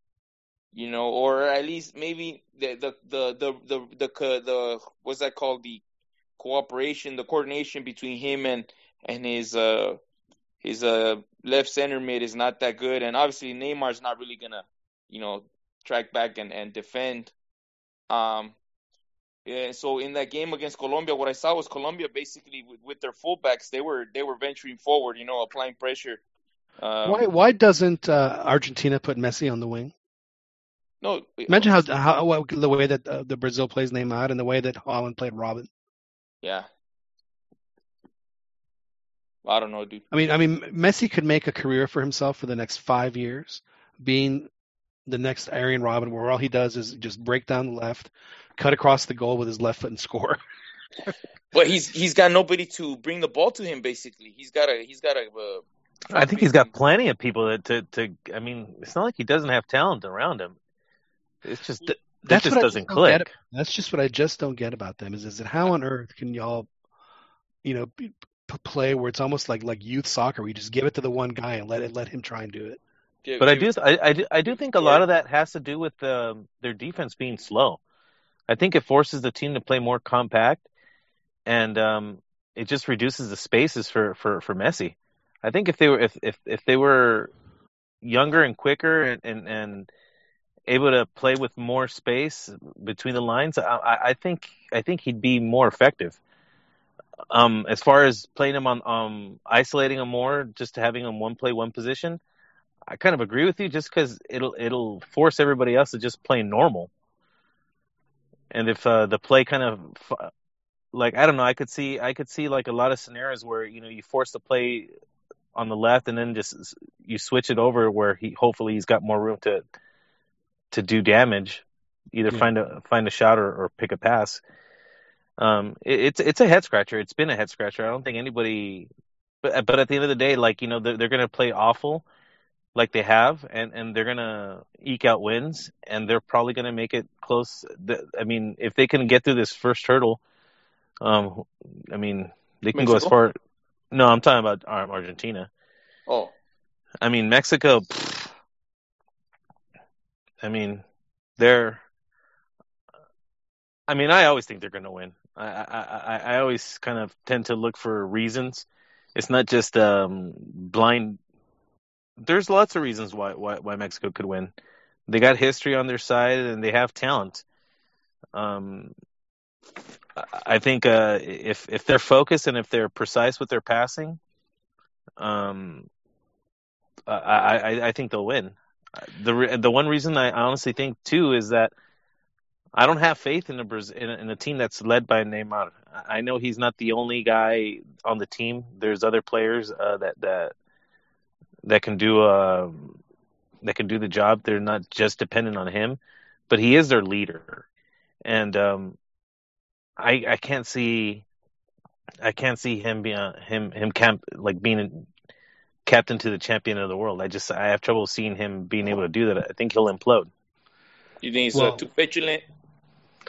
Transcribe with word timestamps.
You 0.74 0.92
know, 0.92 1.10
or 1.10 1.44
at 1.44 1.66
least 1.66 1.96
maybe 1.96 2.44
the 2.60 2.76
the 2.76 2.96
the 3.08 3.34
the 3.36 3.54
the 3.66 3.98
the, 3.98 4.10
co- 4.10 4.42
the 4.42 4.80
what's 5.04 5.20
that 5.20 5.36
called 5.36 5.64
the 5.64 5.82
cooperation, 6.38 7.16
the 7.16 7.24
coordination 7.24 7.84
between 7.84 8.18
him 8.18 8.46
and 8.46 8.66
and 9.06 9.26
his 9.26 9.56
uh 9.56 9.98
his 10.60 10.84
uh 10.84 11.18
left 11.44 11.70
center 11.70 12.00
mid 12.00 12.24
is 12.24 12.36
not 12.36 12.60
that 12.62 12.78
good, 12.78 13.04
and 13.04 13.16
obviously 13.18 13.54
Neymar's 13.54 14.02
not 14.02 14.20
really 14.20 14.36
gonna, 14.38 14.64
you 15.10 15.20
know, 15.22 15.44
track 15.86 16.12
back 16.14 16.38
and 16.38 16.54
and 16.54 16.74
defend. 16.74 17.32
Um, 18.10 18.54
yeah. 19.46 19.72
So 19.72 20.00
in 20.00 20.14
that 20.14 20.32
game 20.32 20.54
against 20.54 20.78
Colombia, 20.78 21.16
what 21.16 21.28
I 21.30 21.34
saw 21.34 21.56
was 21.56 21.68
Colombia 21.68 22.08
basically 22.14 22.64
with, 22.68 22.80
with 22.84 23.02
their 23.02 23.12
fullbacks, 23.12 23.70
they 23.70 23.82
were 23.82 24.06
they 24.14 24.24
were 24.24 24.38
venturing 24.38 24.78
forward, 24.78 25.18
you 25.18 25.26
know, 25.26 25.42
applying 25.42 25.76
pressure. 25.76 26.22
Um, 26.82 27.10
Why 27.12 27.26
why 27.28 27.52
doesn't 27.54 28.10
uh, 28.10 28.44
Argentina 28.46 29.00
put 29.00 29.18
Messi 29.18 29.52
on 29.52 29.60
the 29.60 29.68
wing? 29.68 29.94
no, 31.02 31.22
Imagine 31.38 31.72
how 31.72 31.82
how 31.96 32.26
what, 32.26 32.48
the 32.50 32.70
way 32.70 32.88
that 32.88 33.08
uh, 33.08 33.24
the 33.26 33.38
Brazil 33.38 33.68
plays 33.68 33.92
Neymar 33.92 34.30
and 34.32 34.40
the 34.40 34.46
way 34.46 34.60
that 34.60 34.76
Holland 34.76 35.18
played 35.18 35.34
Robben. 35.34 35.68
yeah. 36.42 36.64
I 39.48 39.60
don't 39.60 39.70
know, 39.72 39.86
dude. 39.86 40.02
I 40.12 40.16
mean, 40.16 40.32
I 40.32 40.38
mean, 40.38 40.58
Messi 40.74 41.10
could 41.10 41.24
make 41.24 41.46
a 41.46 41.52
career 41.52 41.88
for 41.88 42.02
himself 42.02 42.38
for 42.38 42.48
the 42.48 42.56
next 42.56 42.78
five 42.78 43.16
years, 43.16 43.62
being 44.04 44.50
the 45.06 45.20
next 45.20 45.50
Arjen 45.50 45.82
Robben, 45.82 46.10
where 46.10 46.32
all 46.32 46.40
he 46.40 46.48
does 46.50 46.76
is 46.78 46.94
just 46.96 47.24
break 47.24 47.46
down 47.46 47.68
the 47.68 47.80
left, 47.80 48.10
cut 48.58 48.74
across 48.74 49.06
the 49.06 49.14
goal 49.14 49.38
with 49.38 49.48
his 49.48 49.62
left 49.62 49.82
foot 49.82 49.92
and 49.92 50.00
score. 50.08 50.40
But 51.52 51.68
he's 51.68 51.88
he's 51.88 52.16
got 52.16 52.32
nobody 52.32 52.66
to 52.78 52.98
bring 52.98 53.20
the 53.20 53.28
ball 53.28 53.52
to 53.52 53.64
him. 53.64 53.82
Basically, 53.82 54.34
he's 54.36 54.50
got 54.52 54.68
a 54.70 54.84
he's 54.84 55.02
got 55.02 55.16
a. 55.16 55.28
Uh, 55.28 55.62
I 56.14 56.26
think 56.26 56.42
he's 56.42 56.52
got 56.52 56.74
plenty 56.74 57.10
of 57.10 57.18
people 57.18 57.48
that 57.48 57.66
to 57.66 57.82
to. 57.94 58.16
I 58.34 58.40
mean, 58.40 58.76
it's 58.82 58.96
not 58.96 59.04
like 59.04 59.16
he 59.18 59.24
doesn't 59.24 59.50
have 59.50 59.66
talent 59.68 60.06
around 60.06 60.42
him. 60.42 60.56
It's 61.44 61.66
just 61.66 61.86
that 61.88 61.98
That's 62.24 62.44
just 62.44 62.60
doesn't 62.60 62.88
don't 62.88 63.06
get 63.06 63.22
click. 63.22 63.32
That's 63.52 63.72
just 63.72 63.92
what 63.94 64.00
I 64.00 64.08
just 64.08 64.40
don't 64.40 64.56
get 64.56 64.74
about 64.74 64.98
them. 64.98 65.14
Is 65.14 65.26
is 65.26 65.38
that 65.40 65.48
how 65.48 65.74
on 65.74 65.84
earth 65.84 66.16
can 66.16 66.34
y'all, 66.34 66.68
you 67.64 67.74
know, 67.74 67.86
p- 67.88 68.14
p- 68.48 68.58
play 68.64 68.94
where 68.96 69.10
it's 69.10 69.22
almost 69.22 69.50
like 69.50 69.64
like 69.64 69.84
youth 69.84 70.08
soccer, 70.08 70.42
where 70.42 70.50
you 70.50 70.54
just 70.54 70.72
give 70.72 70.86
it 70.86 70.96
to 70.96 71.02
the 71.02 71.12
one 71.12 71.30
guy 71.30 71.56
and 71.56 71.70
let 71.70 71.82
it 71.82 71.94
let 71.94 72.08
him 72.08 72.22
try 72.22 72.44
and 72.44 72.52
do 72.52 72.68
it. 72.68 72.82
give- 73.24 73.40
But 73.40 73.50
I 73.50 73.56
do, 73.56 73.72
I, 73.82 73.98
I 74.10 74.14
do, 74.14 74.26
I 74.32 74.42
do 74.42 74.56
think 74.56 74.76
a 74.76 74.80
lot 74.80 75.02
of 75.02 75.10
that 75.10 75.28
has 75.28 75.52
to 75.54 75.60
do 75.60 75.80
with 75.80 76.02
um, 76.04 76.48
their 76.62 76.74
defense 76.74 77.16
being 77.16 77.38
slow. 77.38 77.80
I 78.48 78.56
think 78.56 78.76
it 78.76 78.84
forces 78.84 79.22
the 79.22 79.32
team 79.32 79.56
to 79.56 79.62
play 79.62 79.80
more 79.80 80.00
compact, 80.00 80.68
and 81.46 81.78
um, 81.78 82.22
it 82.56 82.68
just 82.68 82.88
reduces 82.88 83.30
the 83.30 83.38
spaces 83.38 83.90
for, 83.90 84.14
for, 84.16 84.42
for 84.42 84.56
Messi. 84.56 84.96
I 85.46 85.52
think 85.52 85.70
if 85.70 85.78
they 85.78 85.88
were 85.88 86.00
if, 86.00 86.18
if, 86.24 86.40
if 86.46 86.66
they 86.66 86.76
were 86.76 87.30
younger 88.02 88.42
and 88.42 88.58
quicker 88.58 89.04
and, 89.04 89.22
and, 89.24 89.48
and 89.48 89.90
able 90.68 90.90
to 90.90 91.06
play 91.06 91.36
with 91.36 91.56
more 91.56 91.88
space 91.88 92.50
between 92.84 93.14
the 93.14 93.22
lines, 93.22 93.60
I, 93.60 93.98
I 94.06 94.14
think 94.14 94.50
I 94.74 94.82
think 94.82 95.02
he'd 95.02 95.22
be 95.22 95.40
more 95.40 95.68
effective. 95.68 96.20
Um, 97.30 97.66
as 97.70 97.82
far 97.82 98.06
as 98.06 98.26
playing 98.36 98.56
him 98.56 98.66
on 98.66 98.82
um, 98.86 99.40
isolating 99.46 100.00
him 100.00 100.10
more, 100.10 100.50
just 100.56 100.76
having 100.78 101.06
him 101.06 101.20
one 101.20 101.36
play 101.36 101.54
one 101.54 101.72
position. 101.72 102.20
I 102.88 102.98
kind 102.98 103.14
of 103.14 103.22
agree 103.22 103.46
with 103.46 103.60
you 103.60 103.70
just 103.70 103.90
because 103.90 104.20
it'll 104.28 104.56
it'll 104.58 105.02
force 105.12 105.40
everybody 105.40 105.76
else 105.76 105.92
to 105.92 106.00
just 106.00 106.24
play 106.24 106.42
normal. 106.42 106.90
And 108.50 108.68
if 108.68 108.86
uh, 108.86 109.06
the 109.06 109.20
play 109.20 109.46
kind 109.46 109.64
of 109.64 109.80
like 110.92 111.16
I 111.16 111.28
don't 111.28 111.36
know, 111.36 111.44
I 111.44 111.54
could 111.54 111.70
see 111.70 112.00
I 112.00 112.16
could 112.16 112.30
see 112.30 112.48
like 112.48 112.68
a 112.68 112.72
lot 112.72 112.92
of 112.92 113.00
scenarios 113.00 113.46
where 113.46 113.64
you 113.64 113.82
know 113.82 113.90
you 113.90 114.02
force 114.02 114.32
the 114.32 114.40
play 114.40 114.90
on 115.56 115.70
the 115.70 115.76
left 115.76 116.08
and 116.08 116.18
then 116.18 116.36
just 116.36 116.76
you 117.04 117.18
switch 117.18 117.50
it 117.50 117.58
over 117.60 117.90
where 117.90 118.16
he 118.16 118.36
hopefully 118.38 118.74
he's 118.74 118.86
got 118.86 119.02
more 119.04 119.20
room 119.22 119.38
to 119.42 119.64
to 120.72 120.82
do 120.82 121.02
damage, 121.02 121.64
either 122.12 122.32
Yeah. 122.32 122.38
find 122.40 122.58
a 122.58 122.82
find 122.90 123.08
a 123.08 123.12
shot 123.12 123.40
or, 123.40 123.48
or 123.66 123.70
pick 123.78 123.92
a 123.92 123.98
pass. 123.98 124.42
Um, 125.38 125.76
it, 125.86 126.00
it's 126.00 126.20
it's 126.20 126.42
a 126.42 126.48
head 126.48 126.64
scratcher. 126.64 127.00
It's 127.00 127.14
been 127.14 127.30
a 127.30 127.36
head 127.36 127.50
scratcher. 127.50 127.86
I 127.86 127.90
don't 127.90 128.04
think 128.04 128.18
anybody, 128.18 128.90
but 129.42 129.66
but 129.66 129.80
at 129.80 129.88
the 129.88 129.96
end 129.96 130.04
of 130.04 130.10
the 130.10 130.16
day, 130.16 130.36
like 130.36 130.62
you 130.62 130.68
know 130.68 130.80
they're, 130.80 130.98
they're 130.98 131.10
gonna 131.10 131.28
play 131.28 131.52
awful 131.52 132.06
like 132.74 132.92
they 132.92 133.04
have, 133.04 133.46
and 133.50 133.74
and 133.74 133.96
they're 133.96 134.06
gonna 134.06 134.64
eke 134.82 135.06
out 135.06 135.22
wins, 135.22 135.72
and 135.88 136.10
they're 136.10 136.22
probably 136.22 136.54
gonna 136.54 136.74
make 136.74 136.94
it 136.94 137.08
close. 137.22 137.64
The- 137.84 138.08
I 138.20 138.24
mean, 138.26 138.56
if 138.60 138.74
they 138.74 138.88
can 138.88 139.08
get 139.08 139.24
through 139.24 139.36
this 139.36 139.54
first 139.54 139.88
hurdle, 139.88 140.20
um, 141.02 141.44
I 141.92 141.98
mean, 141.98 142.32
they 142.62 142.74
can 142.74 142.86
go 142.86 142.96
as 142.96 143.06
far. 143.06 143.34
No, 143.96 144.08
I'm 144.08 144.20
talking 144.20 144.40
about 144.40 144.66
um, 144.68 144.92
Argentina. 144.92 145.50
oh, 146.06 146.30
I 147.02 147.08
mean, 147.08 147.30
Mexico. 147.30 147.80
I 150.44 150.50
mean, 150.50 150.84
they're. 151.38 151.80
I 153.88 153.94
mean, 153.94 154.12
I 154.12 154.26
always 154.26 154.46
think 154.46 154.60
they're 154.60 154.70
going 154.70 154.84
to 154.84 154.92
win. 154.92 155.14
I, 155.38 155.46
I 155.46 155.80
I 155.80 156.18
I 156.18 156.40
always 156.40 156.78
kind 156.80 156.98
of 156.98 157.16
tend 157.26 157.46
to 157.46 157.56
look 157.56 157.78
for 157.78 158.06
reasons. 158.06 158.66
It's 159.16 159.30
not 159.30 159.46
just 159.46 159.78
um 159.78 160.34
blind. 160.38 161.20
There's 162.18 162.50
lots 162.50 162.76
of 162.76 162.82
reasons 162.82 163.14
why 163.14 163.32
why 163.32 163.60
why 163.60 163.78
Mexico 163.78 164.12
could 164.12 164.26
win. 164.26 164.52
They 165.08 165.22
got 165.22 165.38
history 165.38 165.74
on 165.74 165.88
their 165.88 166.00
side 166.00 166.40
and 166.40 166.62
they 166.62 166.74
have 166.74 166.94
talent. 166.94 167.46
Um, 168.34 168.94
I- 170.46 170.60
think 170.60 170.86
uh, 170.86 171.20
if 171.22 171.68
if 171.70 171.86
they're 171.86 172.00
focused 172.00 172.48
and 172.48 172.58
if 172.58 172.70
they're 172.70 172.90
precise 172.90 173.40
with 173.40 173.50
their 173.50 173.62
passing, 173.62 174.20
um, 175.18 175.90
I, 177.08 177.58
I 177.58 177.88
I 177.88 177.92
think 177.92 178.12
they'll 178.12 178.26
win. 178.26 178.52
the 179.22 179.58
the 179.62 179.72
one 179.72 179.88
reason 179.88 180.18
I 180.18 180.32
honestly 180.32 180.74
think 180.74 180.98
too 181.04 181.34
is 181.34 181.50
that 181.50 181.74
I 182.74 182.86
don't 182.86 182.98
have 182.98 183.18
faith 183.18 183.50
in 183.50 183.60
a 183.60 183.64
in 183.64 184.10
a, 184.10 184.14
in 184.16 184.30
a 184.30 184.36
team 184.36 184.58
that's 184.58 184.82
led 184.82 185.08
by 185.08 185.24
Neymar. 185.24 185.72
I 185.94 186.18
I 186.18 186.22
know 186.22 186.38
he's 186.38 186.58
not 186.58 186.78
the 186.78 186.94
only 186.94 187.24
guy 187.24 187.80
on 188.04 188.18
the 188.18 188.26
team. 188.28 188.66
There's 188.78 189.04
other 189.04 189.22
players 189.22 189.72
uh, 189.72 189.98
that 189.98 190.20
that 190.22 190.54
that 191.64 191.82
can 191.82 191.98
do 191.98 192.22
uh, 192.22 192.70
that 193.64 193.76
can 193.76 193.88
do 193.88 194.00
the 194.00 194.08
job. 194.08 194.44
They're 194.44 194.60
not 194.60 194.90
just 194.90 195.20
dependent 195.20 195.58
on 195.58 195.68
him, 195.68 196.00
but 196.50 196.60
he 196.60 196.76
is 196.76 196.90
their 196.90 197.04
leader, 197.04 197.68
and 198.24 198.56
um, 198.56 198.98
I 199.98 200.24
I 200.28 200.38
can't 200.38 200.66
see 200.68 201.26
I 202.22 202.32
can't 202.32 202.60
see 202.60 202.80
him 202.80 203.02
being 203.02 203.34
him 203.48 203.72
him 203.72 203.92
camp 203.92 204.24
like 204.34 204.62
being 204.62 205.08
captain 205.86 206.18
to 206.20 206.30
the 206.30 206.38
champion 206.38 206.78
of 206.78 206.90
the 206.90 206.98
world. 206.98 207.22
I 207.22 207.28
just 207.28 207.52
I 207.52 207.68
have 207.68 207.82
trouble 207.82 208.08
seeing 208.08 208.36
him 208.36 208.64
being 208.66 208.88
able 208.88 209.02
to 209.02 209.10
do 209.10 209.28
that. 209.34 209.38
I 209.50 209.54
think 209.54 209.74
he'll 209.74 209.88
implode. 209.88 210.30
You 211.22 211.32
think 211.32 211.44
he's 211.46 211.56
Well- 211.56 211.68
uh, 211.74 211.78
too 211.78 211.88
petulant? 211.88 212.44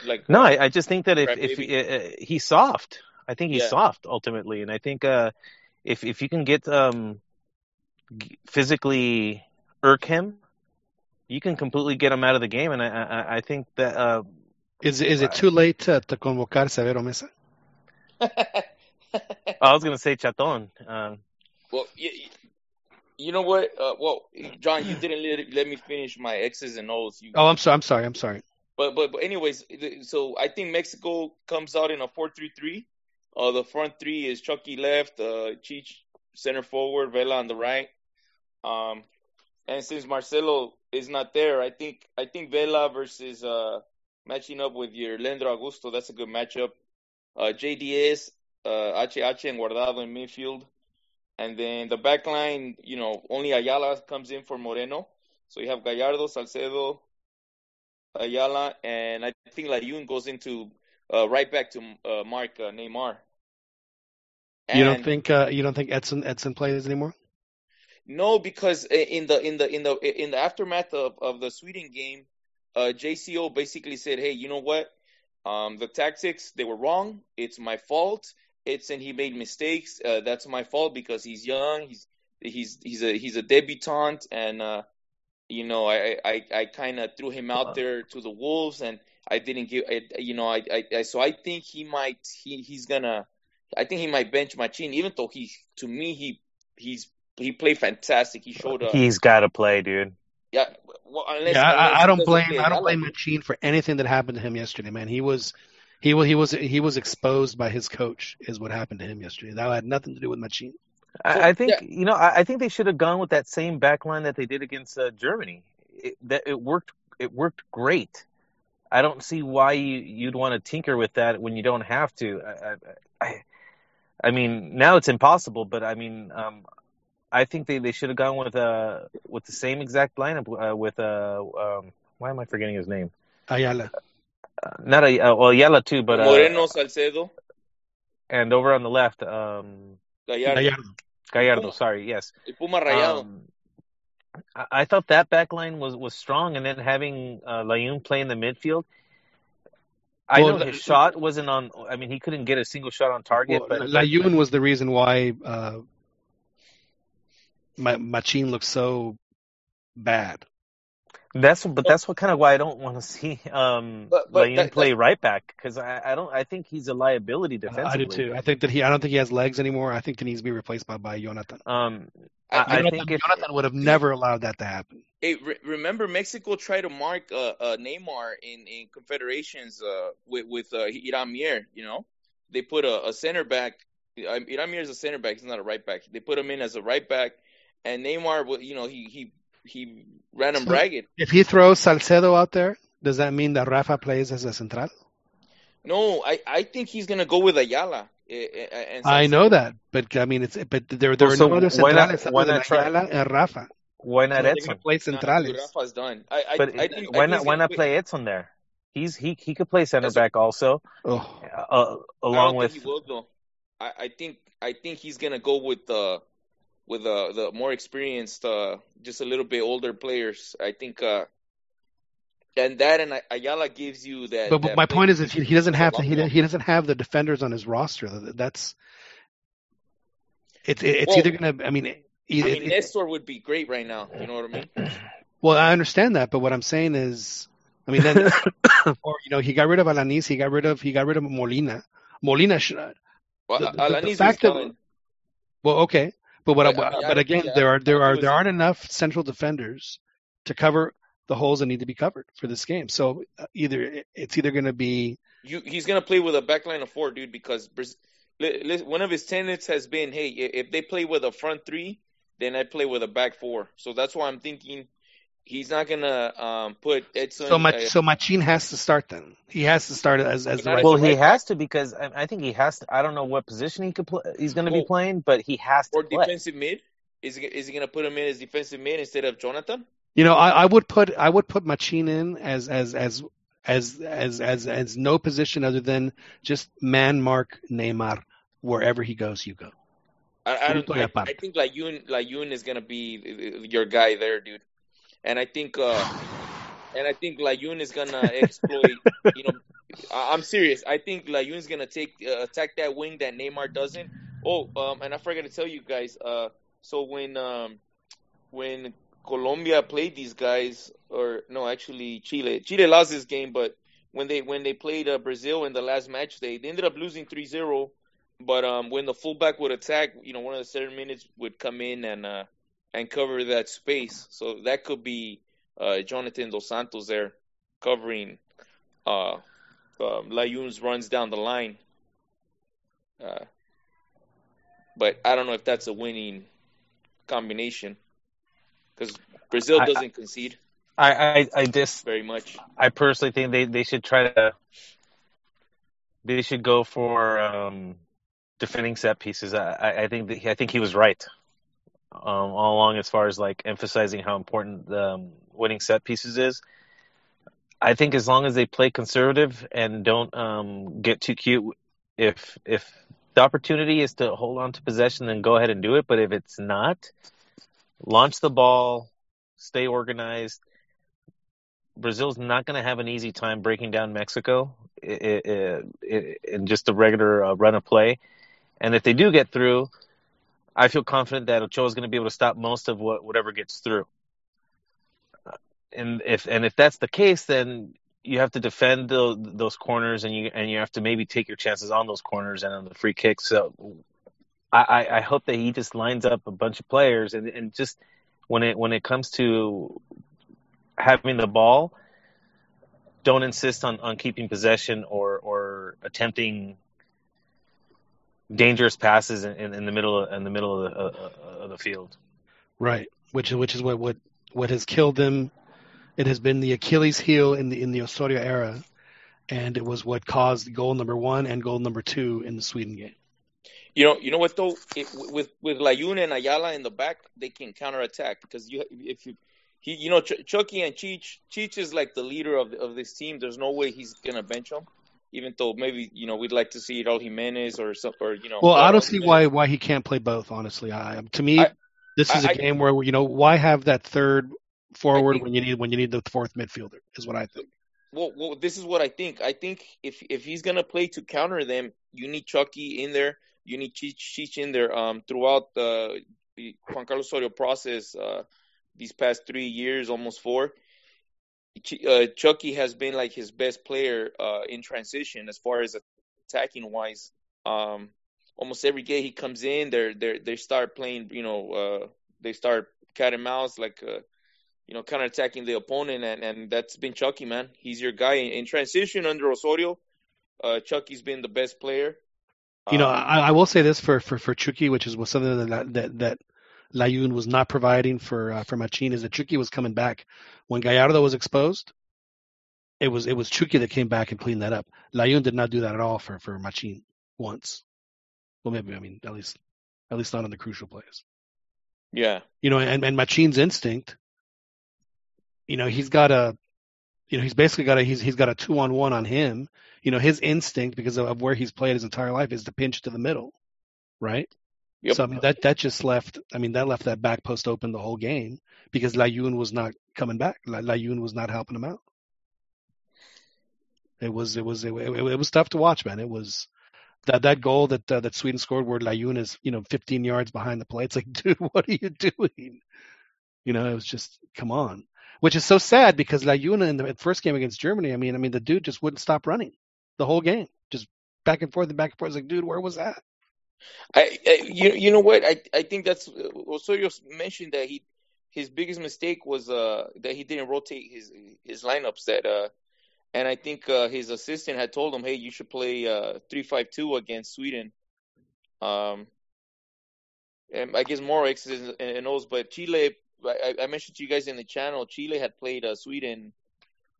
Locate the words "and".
4.61-4.71, 12.71-12.81, 26.77-26.91, 39.67-39.83, 49.45-49.59, 51.37-51.57, 58.83-59.23, 78.89-79.01, 84.31-84.61, 88.81-88.99, 138.29-138.53, 146.57-146.65, 187.85-188.05, 198.97-199.05, 203.09-203.31, 222.55-222.79, 223.01-223.21, 295.23-295.39, 296.93-297.07, 305.01-305.13, 322.05-322.25, 322.93-323.09, 359.71-360.03, 365.69-365.83, 378.79-378.95, 385.91-386.21, 386.47-386.63, 390.23-390.35, 390.53-390.69, 392.63-392.73, 397.33-397.47, 397.47-397.73, 419.49-419.77, 421.45-421.61, 426.23-426.31, 430.81-430.95, 473.33-473.43, 476.23-476.43, 476.43-476.69, 494.31-494.39, 502.79-503.03, 503.03-503.17, 541.61-541.71, 541.89-541.97, 542.11-542.17, 553.33-553.47, 560.73-560.95, 561.99-562.23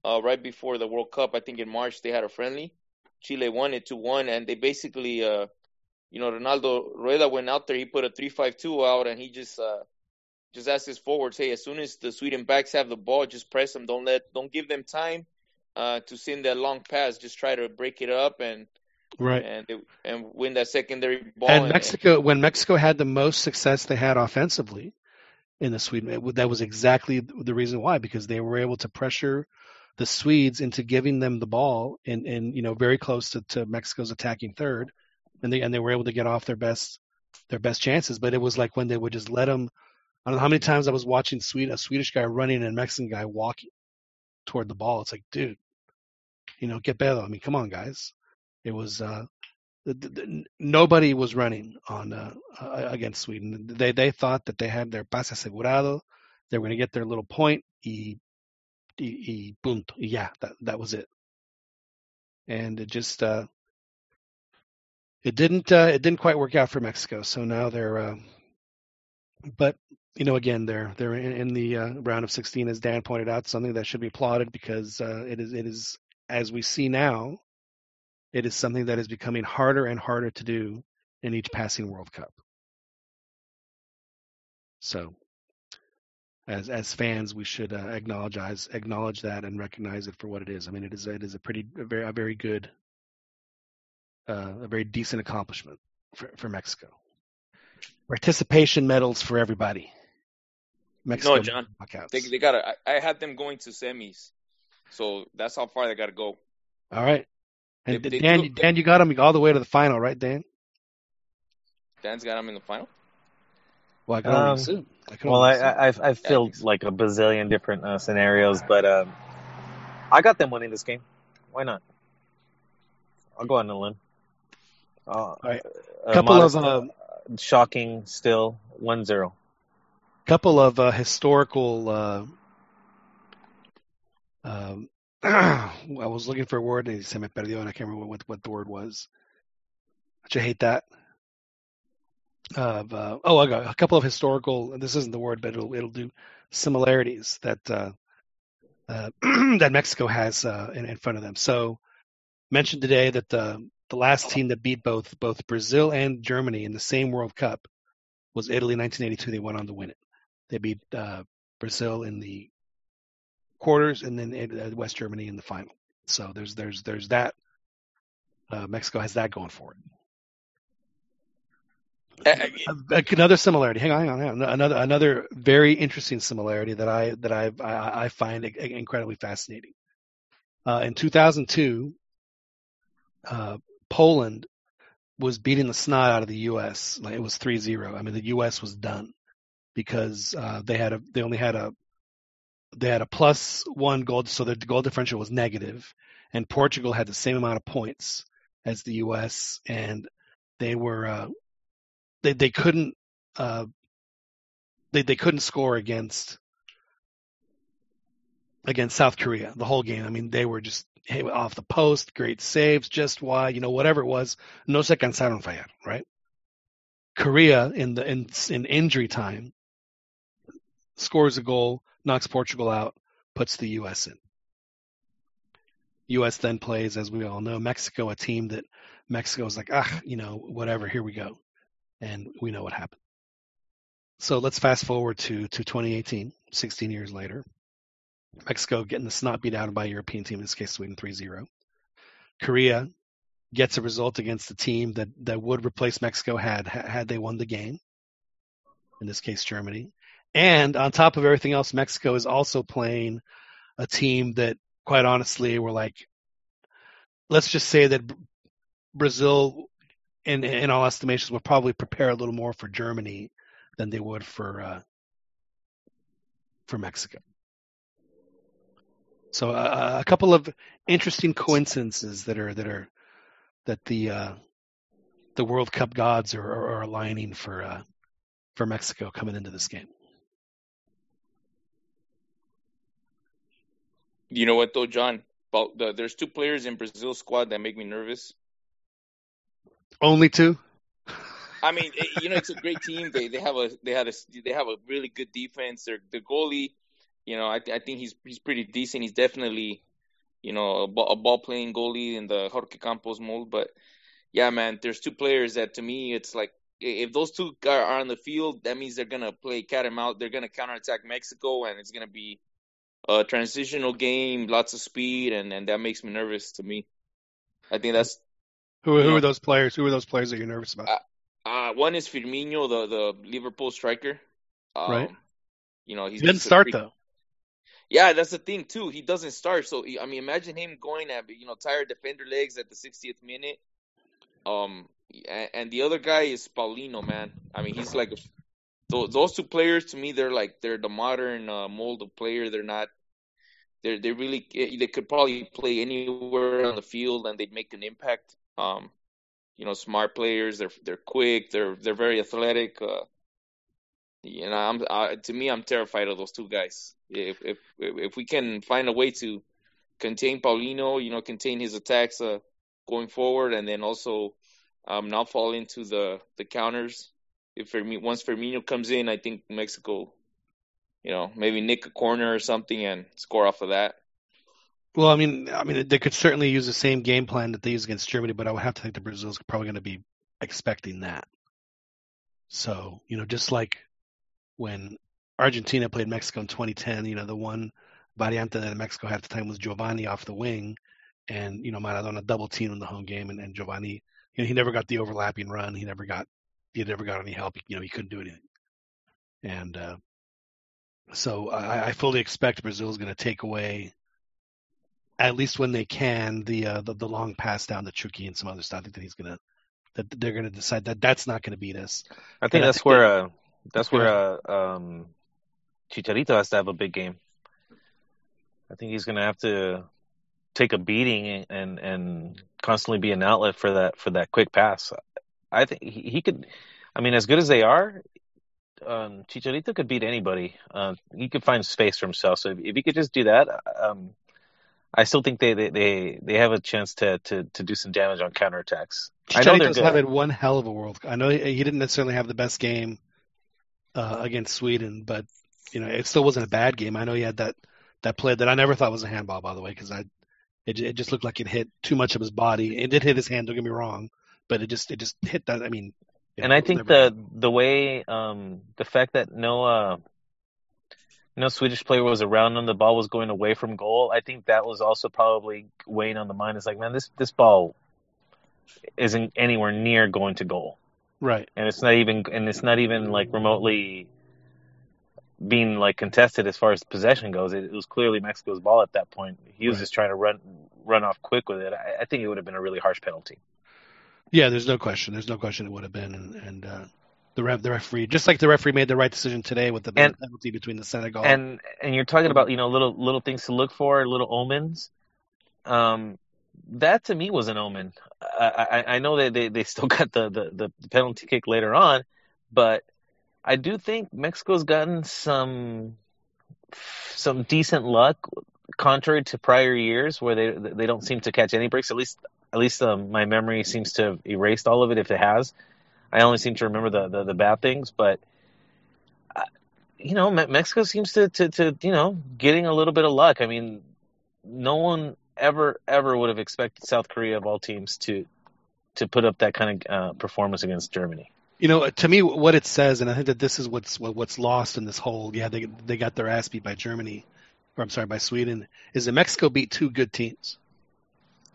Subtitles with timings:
[0.03, 1.35] uh, right before the World Cup.
[1.35, 2.73] I think in March they had a friendly.
[3.21, 5.47] Chile won it to one, and they basically, uh,
[6.11, 7.77] you know, Reinaldo Rueda went out there.
[7.77, 9.79] He put a three-five-two out, and he just uh,
[10.53, 13.51] just asked his forwards, "Hey, as soon as the Sweden backs have the ball, just
[13.51, 13.85] press them.
[13.85, 15.25] Don't let, don't give them time
[15.75, 17.17] uh, to send that long pass.
[17.17, 18.67] Just try to break it up and
[19.19, 19.43] Right.
[19.43, 19.65] and
[20.05, 21.49] and win that secondary ball.
[21.49, 24.93] And Mexico, when Mexico had the most success they had offensively
[25.59, 28.89] in the Sweden, it- that was exactly the reason why, because they were able to
[28.89, 29.47] pressure
[29.97, 33.65] the Swedes into giving them the ball and, and you know very close to, to
[33.65, 34.91] Mexico's attacking third,
[35.43, 36.99] and they and they were able to get off their best
[37.49, 38.19] their best chances.
[38.19, 39.69] But it was like when they would just let them.
[40.25, 42.67] I don't know how many times I was watching Sweden, a Swedish guy running and
[42.67, 43.69] a Mexican guy walking
[44.45, 45.01] toward the ball.
[45.01, 45.57] It's like, dude,
[46.59, 47.21] you know, get better.
[47.21, 48.13] I mean, come on, guys.
[48.63, 49.25] It was uh,
[49.85, 53.67] the, the, nobody was running on uh, uh, against Sweden.
[53.67, 56.01] They they thought that they had their pase asegurado.
[56.49, 57.63] They were going to get their little point.
[57.85, 58.17] Y,
[58.99, 59.93] y, y punto.
[59.97, 61.07] Yeah, that that was it.
[62.49, 63.45] And it just uh,
[65.27, 67.21] it didn't uh, it didn't quite work out for Mexico.
[67.21, 68.15] So now they're uh,
[69.57, 69.75] but
[70.15, 73.27] you know again they're they're in, in the uh, round of 16 as Dan pointed
[73.27, 75.97] out something that should be applauded because uh, it is it is
[76.29, 77.37] as we see now
[78.31, 80.81] it is something that is becoming harder and harder to do
[81.23, 82.31] in each passing World Cup.
[84.79, 85.13] So,
[86.47, 88.37] as as fans, we should uh, acknowledge
[88.73, 90.67] acknowledge that and recognize it for what it is.
[90.67, 92.69] I mean, it is it is a pretty a very a very good,
[94.27, 95.79] uh, a very decent accomplishment
[96.15, 96.87] for for Mexico.
[98.07, 99.91] Participation medals for everybody.
[101.05, 102.09] Mexico no, John, knockouts.
[102.09, 102.67] they they gotta.
[102.67, 104.31] I, I had them going to semis,
[104.91, 106.37] so that's how far they gotta go.
[106.91, 107.25] All right.
[107.85, 110.17] And they Dan, do- Dan, you got them all the way to the final, right,
[110.17, 110.43] Dan?
[112.03, 112.89] Dan's got them in the final.
[114.05, 114.85] Well, I can only Um, assume.
[115.09, 119.13] I Well, I, I, I've, I've filled like a bazillion different uh, scenarios, but um,
[120.11, 121.01] I got them winning this game.
[121.51, 121.81] Why not?
[123.39, 123.95] I'll go on a limb.
[125.07, 125.61] Uh, right.
[126.05, 129.31] a Couple of, modest, um, uh, shocking still 1-0.
[130.25, 131.87] couple of uh, historical.
[131.87, 132.25] Uh,
[134.43, 134.89] um,
[135.23, 138.23] I was looking for a word and se me perdió, and I can't remember what
[138.27, 139.07] what the word was.
[140.23, 140.83] Don't you hate that?
[142.55, 144.77] Of uh, oh, I got a couple of historical.
[144.77, 146.11] This isn't the word, but it'll it'll do
[146.51, 147.91] similarities that uh,
[148.87, 149.09] uh,
[149.59, 151.35] that Mexico has uh, in, in front of them.
[151.35, 151.79] So
[152.51, 156.73] mentioned today that the the last team that beat both both Brazil and Germany in
[156.73, 157.67] the same World Cup
[158.33, 159.31] was Italy in 1982.
[159.31, 159.97] They went on to win it.
[160.49, 161.23] They beat uh,
[161.59, 162.49] Brazil in the
[163.59, 165.73] quarters and then uh, West Germany in the final.
[166.07, 167.33] So there's there's there's that.
[168.49, 169.77] Uh, Mexico has that going for it.
[172.25, 172.47] Uh,
[172.95, 173.79] Uh, Another similarity.
[173.79, 174.41] Hang on, hang on, hang on.
[174.41, 179.73] Another another very interesting similarity that I that I I, I find incredibly fascinating.
[180.65, 181.93] Uh, in 2002,
[183.29, 183.57] uh,
[183.89, 184.45] Poland
[185.19, 186.99] was beating the snot out of the U.S.
[187.01, 187.97] Like it was 3-0.
[187.97, 188.61] I mean, the U.S.
[188.61, 189.13] was done
[189.73, 191.71] because uh, they had a they only had a
[192.75, 195.93] they had a plus one goal, so their goal differential was negative,
[196.33, 198.25] and Portugal had the same amount of points
[198.65, 199.61] as the U.S.
[199.67, 200.07] and
[200.59, 201.27] they were uh,
[202.23, 202.95] they they couldn't
[203.37, 203.65] uh,
[204.93, 206.39] they they couldn't score against
[208.65, 210.05] against South Korea the whole game.
[210.05, 213.71] I mean, they were just hey, off the post, great saves, just why, you know,
[213.71, 214.35] whatever it was.
[214.67, 216.05] No se cansaron fallar, right?
[217.15, 219.53] Korea in the in in injury time
[220.97, 222.93] scores a goal, knocks Portugal out,
[223.35, 224.07] puts the U.S.
[224.07, 224.17] in.
[226.09, 226.37] U.S.
[226.37, 228.65] then plays, as we all know, Mexico, a team that
[229.09, 231.37] Mexico is like, ah, you know, whatever, here we go,
[232.01, 233.01] and we know what happened.
[234.19, 237.43] So let's fast forward to to 2018, 16 years later.
[238.47, 241.45] Mexico getting the snot beat out by a European team, in this case Sweden 3-0.
[242.41, 242.87] Korea
[243.53, 247.37] gets a result against the team that, that would replace Mexico had had they won
[247.37, 247.79] the game.
[249.01, 249.91] In this case, Germany.
[250.33, 253.21] And on top of everything else, Mexico is also playing
[253.77, 255.95] a team that, quite honestly, were like,
[257.29, 258.01] let's just say that
[258.93, 259.65] Brazil,
[260.25, 263.29] in in all estimations, would probably prepare a little more for Germany
[263.77, 264.81] than they would for uh,
[266.67, 267.19] for Mexico.
[269.37, 270.49] So uh, a couple of
[270.87, 272.89] interesting coincidences that are that are
[273.67, 274.31] that the uh,
[275.35, 277.81] the World Cup gods are, are, are aligning for uh,
[278.55, 279.85] for Mexico coming into this game.
[284.31, 285.21] You know what though, John?
[285.53, 288.33] About the, there's two players in Brazil squad that make me nervous.
[290.01, 290.57] Only two.
[291.07, 291.13] I,
[291.61, 293.11] I mean, it, you know, it's a great team.
[293.11, 295.83] They they have a they had a they have a really good defense.
[295.83, 296.71] Their the goalie,
[297.27, 299.03] you know, I I think he's he's pretty decent.
[299.03, 299.83] He's definitely,
[300.41, 303.51] you know, a, ball, a ball playing goalie in the Jorge Campos mold.
[303.51, 303.69] But
[304.31, 308.07] yeah, man, there's two players that to me it's like if those two are on
[308.07, 310.15] the field, that means they're gonna play cat and mouse.
[310.17, 312.39] They're gonna counterattack Mexico, and it's gonna be
[313.09, 316.53] a transitional game, lots of speed, and and that makes me nervous.
[316.53, 316.85] To me,
[317.71, 318.17] I think that's
[318.85, 319.75] Who, who know- are those players?
[319.75, 321.01] Who are those players that you're nervous about?
[321.45, 324.19] uh, one is Firmino, the the Liverpool striker.
[324.75, 325.11] Um, Right.
[325.87, 326.93] You know, he's he didn't start freak- though.
[327.89, 328.89] Yeah, that's the thing too.
[328.89, 332.57] He doesn't start, so I mean, imagine him going at you know tired defender legs
[332.57, 333.59] at the 60th minute.
[334.45, 334.87] Um,
[335.53, 337.31] and, the other guy is Paulinho, man.
[337.53, 338.13] I mean, he's like
[338.89, 340.11] those those two players to me.
[340.11, 342.49] They're like they're the modern uh, mold of player.
[342.49, 342.89] They're not.
[343.83, 347.83] They're they really they could probably play anywhere on the field and they'd make an
[347.83, 348.35] impact.
[348.57, 348.89] Um,
[349.57, 350.57] you know, smart players.
[350.57, 351.51] They're they're quick.
[351.51, 352.81] They're they're very athletic.
[352.81, 353.03] Uh,
[354.23, 356.93] you know, I'm uh, to me, I'm terrified of those two guys.
[357.09, 359.43] If if if we can find a way to
[359.99, 362.39] contain Paulinho, you know, contain his attacks uh,
[362.87, 364.33] going forward, and then also
[364.87, 367.11] um, not fall into the the counters.
[367.55, 370.13] If Firmino, once Firmino comes in, I think Mexico,
[371.03, 373.95] you know, maybe nick a corner or something and score off of that.
[374.95, 377.71] Well, I mean, I mean, they could certainly use the same game plan that they
[377.71, 380.03] use against Germany, but I would have to think that Brazil's probably going to be
[380.41, 381.27] expecting that.
[382.47, 383.77] So, you know, just like
[384.57, 384.97] when
[385.39, 387.71] Argentina played Mexico in 2010, you know, the one
[388.17, 390.75] variante that Mexico had at the time was Giovani off the wing,
[391.29, 394.01] and you know, Maradona double teamed in the home game, and, and Giovani,
[394.35, 395.75] you know, he never got the overlapping run.
[395.75, 396.27] He never got,
[396.73, 397.55] he never got any help.
[397.67, 398.41] You know, he couldn't do anything.
[399.43, 399.97] And uh,
[401.13, 403.93] so I, I fully expect Brazil is going to take away
[405.19, 408.37] at least when they can, the uh, the, the long pass down to Chucky and
[408.37, 408.79] some other stuff.
[408.79, 409.37] I think that he's gonna
[409.95, 412.03] that they're gonna decide that that's not gonna beat us.
[412.41, 413.29] I think And I that's think where uh,
[413.73, 414.37] that's where uh,
[414.75, 415.07] um,
[415.91, 417.17] Chicharito has to have a big game.
[418.71, 419.85] I think he's going to have to
[420.53, 424.91] take a beating and and constantly be an outlet for that for that quick pass.
[425.51, 426.45] I think he, he could.
[426.95, 428.01] I mean, as good as they are,
[428.85, 430.55] um, Chicharito could beat anybody.
[430.71, 432.39] Uh, he could find space for himself.
[432.39, 433.47] So if, if he could just do that,
[433.79, 434.11] um,
[434.93, 437.91] I still think they, they, they, they have a chance to, to, to do some
[437.91, 439.11] damage on counterattacks.
[439.35, 440.99] I know they're Chicharito's having one hell of a World.
[441.01, 441.11] Cup.
[441.11, 442.97] I know he didn't necessarily have the best game
[443.97, 445.25] uh, against Sweden, but
[445.73, 446.95] you know it still wasn't a bad game.
[446.95, 447.55] I know he had that
[448.03, 450.05] that play that I never thought was a handball, by the way, because I
[450.67, 452.77] it, it just looked like it hit too much of his body.
[452.77, 453.47] It did hit his hand.
[453.47, 454.09] Don't get me wrong,
[454.47, 455.63] but it just it just hit that.
[455.63, 455.93] I mean,
[456.37, 459.97] and I think the the way um the fact that no uh
[461.35, 464.45] no Swedish player was around when the ball was going away from goal, I think
[464.45, 466.57] that was also probably weighing on the mind.
[466.57, 467.75] It's like, man, this this ball
[468.95, 470.77] isn't anywhere near going to goal.
[471.21, 471.49] Right.
[471.55, 474.07] And it's not even and it's not even like remotely
[475.45, 477.53] being like contested as far as possession goes.
[477.53, 479.39] It, it was clearly Mexico's ball at that point.
[479.55, 479.81] He was Right.
[479.81, 480.39] just trying to run
[480.85, 481.73] run off quick with it.
[481.73, 483.37] I, I think it would have been a really harsh penalty.
[484.31, 485.13] Yeah, there's no question.
[485.13, 486.85] There's no question it would have been, and, and uh,
[487.35, 489.93] the ref, the referee, just like the referee made the right decision today with the
[489.95, 491.23] And- penalty between the Senegal.
[491.25, 494.89] and and you're talking about you know little little things to look for, little omens.
[495.65, 496.17] Um,
[496.69, 497.93] that to me was an omen.
[498.21, 501.73] I I, I know that they, they still got the, the the penalty kick later
[501.73, 502.03] on,
[502.51, 502.83] but
[503.43, 505.97] I do think Mexico's gotten some
[507.15, 508.17] some decent luck,
[508.75, 511.91] contrary to prior years where they they don't seem to catch any breaks.
[511.91, 512.19] At least
[512.53, 515.53] at least um, my memory seems to have erased all of it if it has.
[516.11, 518.19] I only seem to remember the the, the bad things, but
[519.97, 523.41] you know, Mexico seems to, to, to, you know, getting a little bit of luck.
[523.41, 523.81] I mean,
[524.43, 528.25] no one ever, ever would have expected South Korea of all teams to,
[528.95, 531.31] to put up that kind of uh, performance against Germany.
[531.59, 534.15] You know, to me, what it says, and I think that this is what's what,
[534.15, 535.35] what's lost in this whole.
[535.35, 537.25] Yeah, they they got their ass beat by Germany,
[537.75, 538.67] or I'm sorry, by Sweden.
[538.93, 540.59] Is that Mexico beat two good teams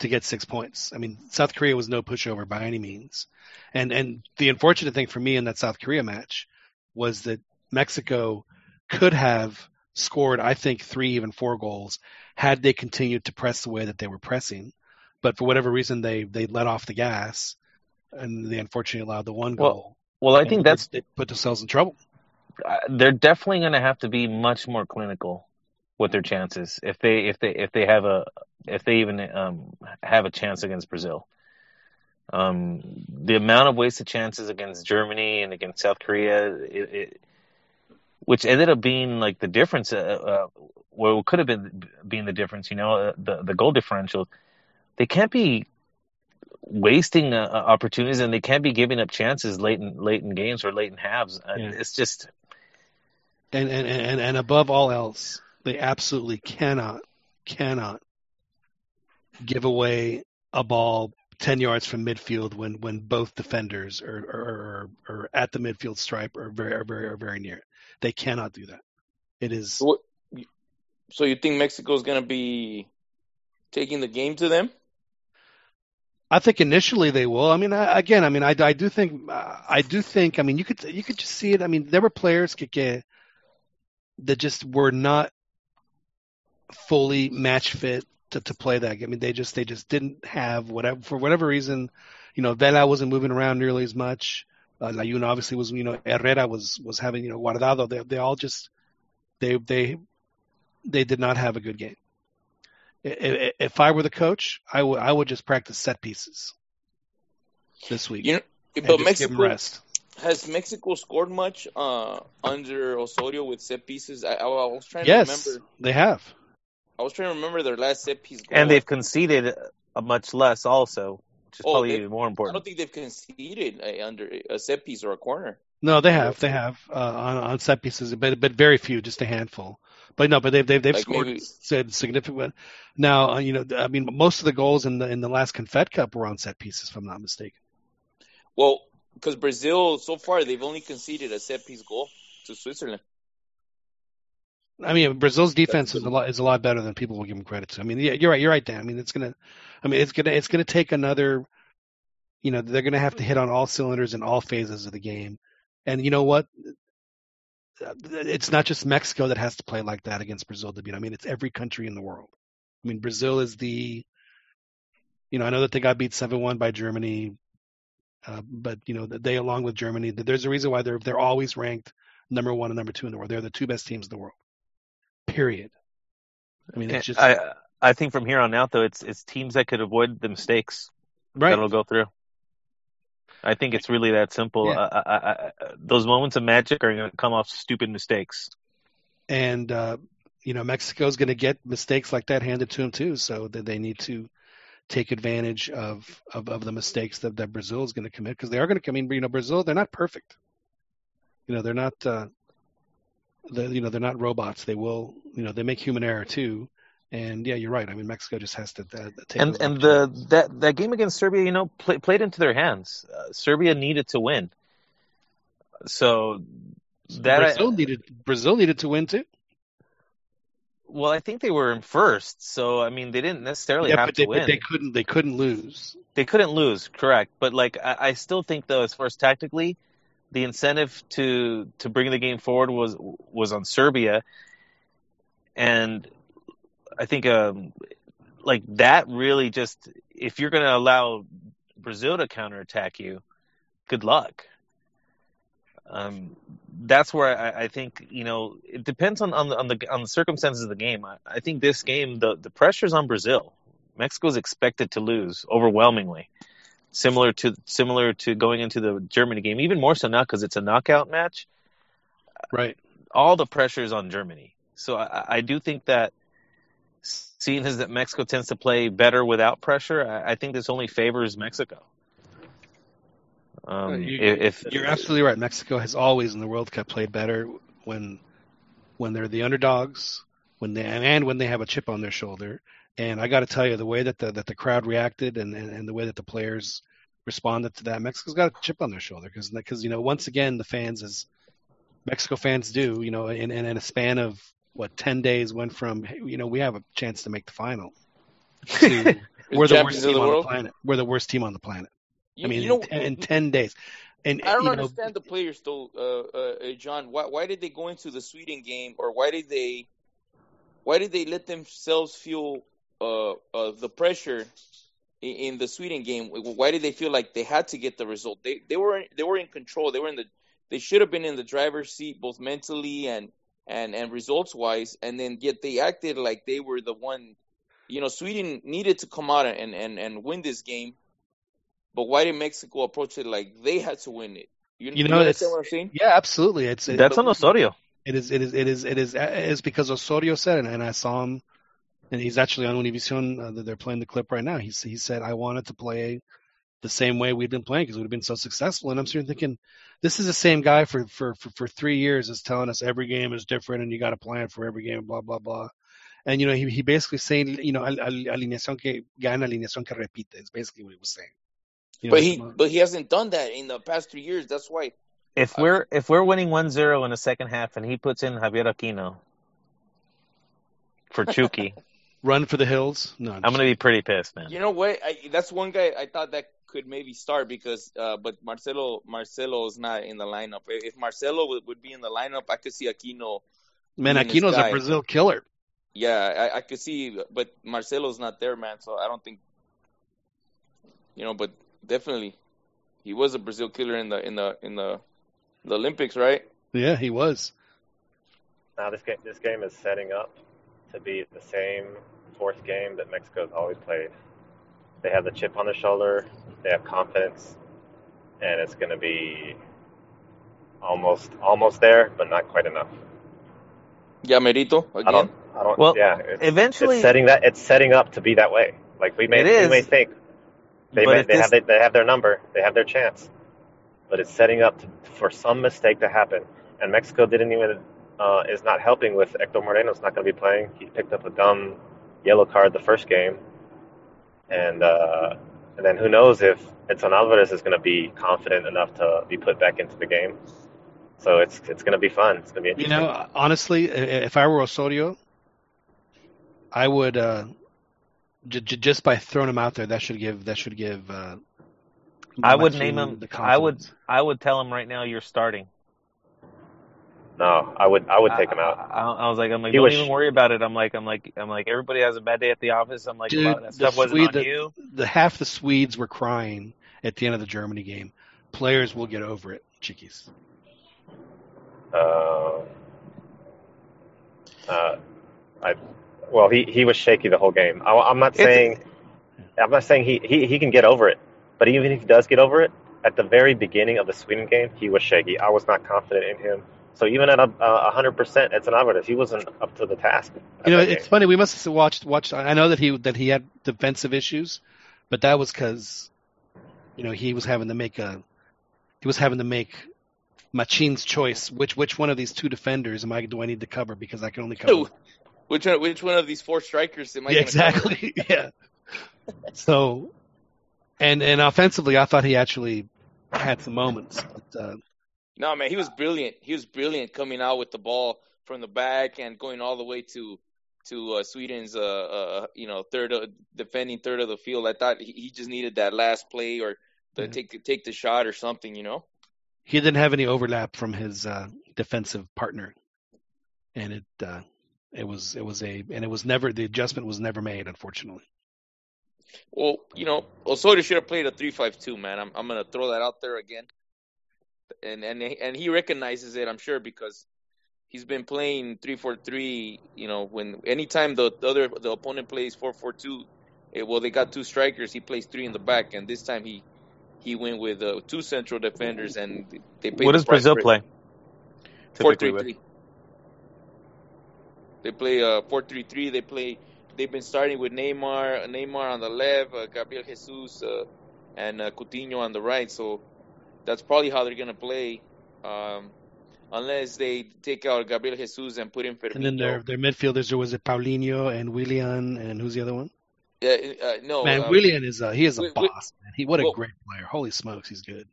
[0.01, 0.93] to get six points?
[0.93, 3.29] I mean, South Korea was no pushover by any means,
[3.73, 6.49] and and the unfortunate thing for me in that South Korea match
[6.97, 7.41] was that
[7.71, 8.45] Mexico
[8.91, 11.98] could have scored, I think, three even four goals
[12.36, 14.73] had they continued to press the way that they were pressing,
[15.23, 17.56] but for whatever reason they they let off the gas,
[18.12, 19.97] and they unfortunately allowed the one Well, goal.
[20.20, 21.97] Well, I think that's, they put themselves in trouble.
[22.89, 25.48] they're definitely going to have to be much more clinical
[25.98, 28.24] with their chances if they, if they, if they have a,
[28.66, 31.27] if they even um, have a chance against Brazil.
[32.32, 37.20] Um, the amount of wasted chances against Germany and against South Korea, it, it,
[38.24, 40.47] which ended up being like the difference, uh, uh,
[40.90, 44.28] well, could have been being the difference, you know, uh, the the goal differential.
[44.97, 45.66] They can't be
[46.62, 50.65] wasting uh, opportunities and they can't be giving up chances late in late in games
[50.65, 51.40] or late in halves.
[51.40, 51.70] Uh, Yeah.
[51.74, 52.28] It's just
[53.53, 57.03] And, and and and above all else, they absolutely cannot
[57.44, 58.03] cannot
[59.44, 65.15] give away a ball ten yards from midfield when when both defenders are are, are,
[65.15, 67.59] are at the midfield stripe or very are very are very near.
[67.59, 67.65] it.
[68.03, 68.81] They cannot do that.
[69.41, 70.01] It is So, what,
[71.11, 72.89] so you think Mexico is gonna be
[73.73, 74.70] taking the game to them?
[76.31, 77.51] I think initially they will.
[77.51, 80.57] I mean, I, again, I mean, I, I do think, I do think, I mean,
[80.57, 81.61] you could, you could just see it.
[81.61, 83.03] I mean, there were players que, que,
[84.24, 85.31] that just were not
[86.89, 88.95] fully match fit to, to play that.
[88.95, 89.09] game.
[89.09, 91.91] I mean, they just, they just didn't have whatever, for whatever reason,
[92.35, 94.47] you know, Vela wasn't moving around nearly as much.
[94.83, 97.89] Uh, Layuna obviously was, you know, Herrera was, was having, you know, Guardado.
[97.89, 98.69] They, they all just,
[99.41, 99.97] they, they,
[100.85, 101.97] they did not have a good game.
[103.05, 103.09] I-
[103.49, 106.55] I- If I were the coach, I would I would just practice set pieces
[107.91, 108.27] this week.
[108.27, 108.41] You know,
[108.77, 109.81] and but just give 'em Mexico rest.
[110.23, 114.25] has Mexico scored much uh, under Osorio with set pieces.
[114.25, 115.67] I, I, I was trying to Yes, remember.
[115.81, 116.23] they have.
[116.99, 118.59] I was trying to remember their last set piece goal.
[118.59, 119.55] and they've conceded
[120.01, 121.23] much less also,
[121.53, 124.59] which is Oh, probably they- even more I don't think they've conceded a, under a
[124.59, 125.59] set piece or a corner.
[125.85, 126.39] No, they have.
[126.39, 129.81] They have uh, on on set pieces, but but very few, just a handful.
[130.15, 132.55] But no, but they've they've, they've Like scored maybe- significant.
[132.97, 135.55] Now uh, you know, I mean, most of the goals in the in the last
[135.55, 137.59] Confed Cup were on set pieces, if I'm not mistaken.
[138.57, 138.81] Well,
[139.15, 142.09] because Brazil so far they've only conceded a set piece goal
[142.47, 143.01] to Switzerland.
[144.85, 147.36] I mean, Brazil's defense is a lot is a lot better than people will give
[147.36, 147.81] them credit to.
[147.81, 148.40] I mean, yeah, you're right.
[148.40, 148.81] You're right, Dan.
[148.81, 149.35] I mean, it's gonna,
[149.82, 151.44] I mean, it's gonna it's gonna take another.
[152.43, 155.01] You know, they're gonna have to hit on all cylinders in all phases of the
[155.01, 155.39] game,
[155.86, 156.47] and you know what?
[157.81, 160.94] It's not just Mexico that has to play like that against Brazil to beat.
[160.94, 162.28] I mean, it's every country in the world.
[162.85, 164.05] I mean, Brazil is the.
[165.31, 167.36] You know, I know that they got beat seven one by Germany,
[168.27, 171.57] uh, but you know they along with Germany, there's a reason why they're they're always
[171.57, 171.93] ranked
[172.31, 173.31] number one and number two in the world.
[173.31, 174.35] They're the two best teams in the world.
[175.35, 175.71] Period.
[176.75, 179.55] I mean, it's just I I think from here on out though, it's it's teams
[179.55, 180.91] that could avoid the mistakes
[181.35, 181.51] right.
[181.51, 182.07] that'll go through.
[183.43, 184.67] I think it's really that simple.
[184.67, 184.79] Yeah.
[184.79, 188.51] Uh, I, I, those moments of magic are going to come off stupid mistakes.
[189.29, 189.97] And uh,
[190.45, 193.17] you know, Mexico's going to get mistakes like that handed to them too.
[193.17, 194.29] So that they need to
[194.89, 198.51] take advantage of of, of the mistakes that, that Brazil is going to commit because
[198.51, 199.11] they are going to come in.
[199.11, 200.37] You know, Brazil they're not perfect.
[201.49, 201.95] You know, they're not.
[202.07, 202.27] Uh,
[203.51, 204.64] the, you know, they're not robots.
[204.64, 205.14] They will.
[205.35, 206.69] You know, they make human error too.
[207.10, 207.89] And yeah, you're right.
[207.89, 211.19] I mean, Mexico just has to uh, take And and the that that game against
[211.19, 213.05] Serbia, you know, play, played into their hands.
[213.14, 214.51] Uh, Serbia needed to win,
[215.86, 216.43] so
[217.20, 219.24] that Brazil needed Brazil needed to win too.
[220.86, 224.09] well, I think they were in first, so I mean, they didn't necessarily yeah, have
[224.09, 224.40] but to they, win.
[224.40, 224.93] but they couldn't.
[224.93, 225.97] They couldn't lose.
[226.14, 227.32] they couldn't lose, correct?
[227.39, 229.77] But like, I, I still think though, as far as tactically,
[230.33, 234.23] the incentive to to bring the game forward was was on Serbia,
[235.55, 236.09] and
[236.99, 237.73] I think um
[238.43, 241.25] like that really just if you're going to allow
[241.77, 243.23] Brazil to counterattack you,
[243.89, 244.47] good luck.
[245.89, 246.37] Um,
[246.81, 250.01] that's where I, I think you know it depends on on the on the, on
[250.01, 251.05] the circumstances of the game.
[251.05, 253.53] I, I think this game the the pressure's on Brazil.
[253.99, 256.31] Mexico's expected to lose overwhelmingly,
[256.93, 259.60] similar to similar to going into the Germany game.
[259.60, 261.48] Even more so now because it's a knockout match.
[262.52, 262.77] Right.
[263.10, 264.55] All the pressure is on Germany.
[264.74, 266.12] So I, I do think that
[267.02, 270.86] seeing as that Mexico tends to play better without pressure, I, I think this only
[270.86, 271.82] favors Mexico.
[273.66, 275.39] Um, You- if You're absolutely right.
[275.39, 277.48] Mexico has always in the World Cup played better
[277.85, 278.19] when
[278.97, 280.23] when they're the underdogs,
[280.59, 282.60] when they and when they have a chip on their shoulder.
[282.98, 285.55] And I got to tell you, the way that the that the crowd reacted and,
[285.55, 286.82] and, and the way that the players
[287.27, 290.27] responded to that, Mexico's got a chip on their shoulder because because you know once
[290.27, 291.27] again the fans as
[292.05, 294.40] Mexico fans do, you know, in, in, in a span of
[294.74, 297.52] what ten days went from hey, you know we have a chance to make the
[297.52, 297.93] final
[298.66, 299.20] to
[299.52, 300.73] we're the worst team the on the planet.
[300.85, 301.90] We're the worst team on the planet.
[302.35, 303.74] You, I mean, you know, in, in ten days.
[304.24, 307.10] And I don't you know, understand the players though, uh, uh, uh, John.
[307.10, 309.89] Why, why did they go into the Sweden game, or why did they,
[310.85, 312.62] why did they let themselves feel
[313.03, 314.47] uh, uh, the pressure
[315.20, 316.29] in, in the Sweden game?
[316.33, 318.39] Why did they feel like they had to get the result?
[318.45, 319.93] They they were they were in control.
[319.93, 320.27] They were in the
[320.70, 323.31] they should have been in the driver's seat both mentally and
[323.66, 327.37] and and results wise, and then yet they acted like they were the one.
[327.89, 330.95] You know, Sweden needed to come out and and and win this game.
[331.95, 334.49] But why did Mexico approach it like they had to win it?
[334.79, 335.91] You, You you know, understand what I'm saying?
[335.93, 336.66] Yeah, absolutely.
[336.66, 337.74] It's it, that's on Osorio.
[338.05, 340.83] it is it is it is it is it is because Osorio said it, and
[340.83, 341.43] I saw him,
[342.12, 343.59] and he's actually on Univision.
[343.59, 344.59] Uh, they're playing the clip right now.
[344.59, 346.20] He he said I wanted to play
[346.82, 348.90] the same way we'd been playing because we'd been so successful.
[348.90, 349.56] And I'm sitting thinking,
[350.02, 353.06] this is the same guy for, for, for, for three years is telling us every
[353.06, 355.68] game is different and you got to plan for every game, blah, blah, blah.
[356.26, 359.86] And, you know, he, he basically saying, you know, al- al- alineación que gana, alineación
[359.86, 361.28] que repite is basically what he was saying.
[362.01, 364.48] You know, But he but he hasn't done that in the past three years.
[364.48, 364.93] That's why.
[365.36, 368.34] If I- we're if we're winning 1-0 in the second half and he puts in
[368.34, 369.16] Javier Aquino
[371.12, 371.74] for Chucky,
[372.23, 373.15] run for the hills.
[373.19, 374.51] No, I'm gonna be pretty pissed, man.
[374.51, 374.99] You know what?
[375.05, 379.66] I, that's one guy I thought that could maybe start because, uh, but Marcelo Marcelo
[379.66, 380.61] is not in the lineup.
[380.69, 383.40] If Marcelo would, would be in the lineup, I could see Aquino.
[383.97, 385.44] man, being this Aquino's a Brazil killer.
[385.94, 388.81] Yeah, I, I could see, but Marcelo's not there, man.
[388.81, 389.40] So I don't think,
[391.15, 391.51] you know, but
[391.86, 392.35] definitely,
[393.05, 395.01] he was a Brazil killer in the in the in the
[395.65, 396.43] the Olympics, right?
[396.73, 397.53] Yeah, he was.
[398.78, 400.31] Now this game this game is setting up
[400.93, 401.86] to be the same
[402.39, 404.10] fourth game that Mexico's always played.
[405.02, 406.27] They have the chip on their shoulder,
[406.62, 407.56] they have confidence,
[408.40, 409.55] and it's going to be
[410.81, 412.89] almost almost there, but not quite enough.
[414.23, 415.31] Yeah, Merito I don't.
[415.59, 415.78] I don't.
[415.78, 417.44] Well, yeah, it's, eventually- it's setting that.
[417.44, 418.74] It's setting up to be that way.
[419.01, 420.10] Like we may, It we may think
[420.93, 423.28] they may, they this- have they, they have their number, they have their chance,
[424.09, 426.44] but it's setting up to, for some mistake to happen.
[426.81, 427.81] And Mexico didn't even
[428.23, 430.70] uh, is not helping with Hector Moreno's not going to be playing.
[430.78, 431.74] He picked up a dumb
[432.24, 433.39] yellow card the first game,
[434.49, 435.35] and uh,
[435.77, 436.59] and then who knows if
[436.89, 440.36] Edson Alvarez is going to be confident enough to be put back into the game.
[441.19, 442.36] So it's it's going to be fun.
[442.39, 445.16] It's going to be You know, honestly, if I were Osorio,
[446.73, 447.44] I would uh,
[448.47, 451.11] j- j- just by throwing him out there, that should give that should give.
[451.11, 451.36] Uh,
[452.43, 453.19] I would name him.
[453.19, 453.78] the I would.
[454.09, 455.66] I would tell him right now you're starting.
[457.39, 458.79] No, I would I would take him out.
[458.79, 460.63] I, I, I was like, I'm like, He don't was- even worry about it.
[460.63, 463.07] I'm like, I'm like, I'm like, everybody has a bad day at the office.
[463.07, 464.73] I'm like, Dude, well, that the stuff wasn't on the- you.
[464.95, 468.13] The half the Swedes were crying at the end of the Germany game.
[468.53, 470.29] Players will get over it, chickies.
[471.93, 472.61] Uh,
[474.69, 474.97] uh,
[475.63, 475.75] I,
[476.31, 477.83] well, he, he was shaky the whole game.
[477.85, 478.85] I, I'm not It's- saying
[479.61, 481.19] I'm not saying he, he, he can get over it,
[481.59, 482.71] but even if he does get over it,
[483.05, 485.39] at the very beginning of the Sweden game, he was shaky.
[485.39, 486.63] I was not confident in him.
[486.94, 489.97] So even at a a hundred percent, it's an Alvarez, he wasn't up to the
[489.97, 490.32] task.
[490.64, 491.10] You know, it's game.
[491.10, 491.27] funny.
[491.27, 492.32] We must have watched watched.
[492.32, 494.60] I know that he that he had defensive issues,
[495.10, 496.10] but that was because,
[496.97, 498.23] you know, he was having to make a
[499.01, 499.74] he was having to make
[500.52, 501.51] Machin's choice.
[501.51, 504.23] Which which one of these two defenders am I do I need to cover because
[504.23, 504.90] I can only cover.
[505.48, 507.93] Which one, which one of these four strikers am I yeah, gonna cover?
[507.93, 508.14] exactly.
[508.28, 508.51] yeah.
[509.55, 510.12] So,
[511.01, 512.89] and and offensively, I thought he actually
[513.32, 514.23] had some moments.
[514.23, 514.77] But, uh,
[515.39, 516.37] No, man, he was brilliant.
[516.43, 519.85] He was brilliant coming out with the ball from the back and going all the
[519.85, 520.39] way to
[520.87, 524.67] to uh, Sweden's uh, uh you know third of, defending third of the field.
[524.67, 526.77] I thought he, he just needed that last play or
[527.17, 527.29] to Yeah.
[527.29, 528.75] take take the shot or something.
[528.75, 529.05] You know.
[529.65, 532.75] he didn't have any overlap from his uh, defensive partner,
[533.75, 534.41] and it uh,
[534.93, 538.25] it was it was a and it was never the adjustment was never made, unfortunately.
[539.51, 541.97] Well, you know, Osorio should have played a three-five-two.
[541.97, 543.65] Man, I'm I'm gonna throw that out there again.
[544.83, 547.27] And and and he recognizes it, I'm sure, because
[547.89, 549.81] he's been playing three-four-three.
[549.95, 553.25] You know, when anytime the, the other the opponent plays four-four-two,
[553.75, 554.93] eh, well, they got two strikers.
[554.93, 556.65] He plays three in the back, and this time he
[557.21, 559.47] he went with uh, two central defenders, and
[559.81, 560.83] they paid What the does Brazil play?
[562.01, 562.57] Four three three.
[564.83, 566.11] They play uh four three three.
[566.11, 566.59] They play.
[566.97, 570.85] They've been starting with Neymar, Neymar on the left, uh, Gabriel Jesus, uh,
[571.37, 572.71] and uh, Coutinho on the right.
[572.71, 573.03] So
[573.64, 575.01] that's probably how they're gonna play,
[575.44, 575.90] um,
[576.52, 579.14] unless they take out Gabriel Jesus and put in Firmino.
[579.16, 582.74] And then their their midfielders there was it Paulinho and Willian and who's the other
[582.74, 582.90] one?
[583.43, 585.93] uh, uh, no, man, uh, Willian is a he is a boss.
[586.02, 587.05] Man, he what a well- great player.
[587.05, 588.06] Holy smokes, he's good.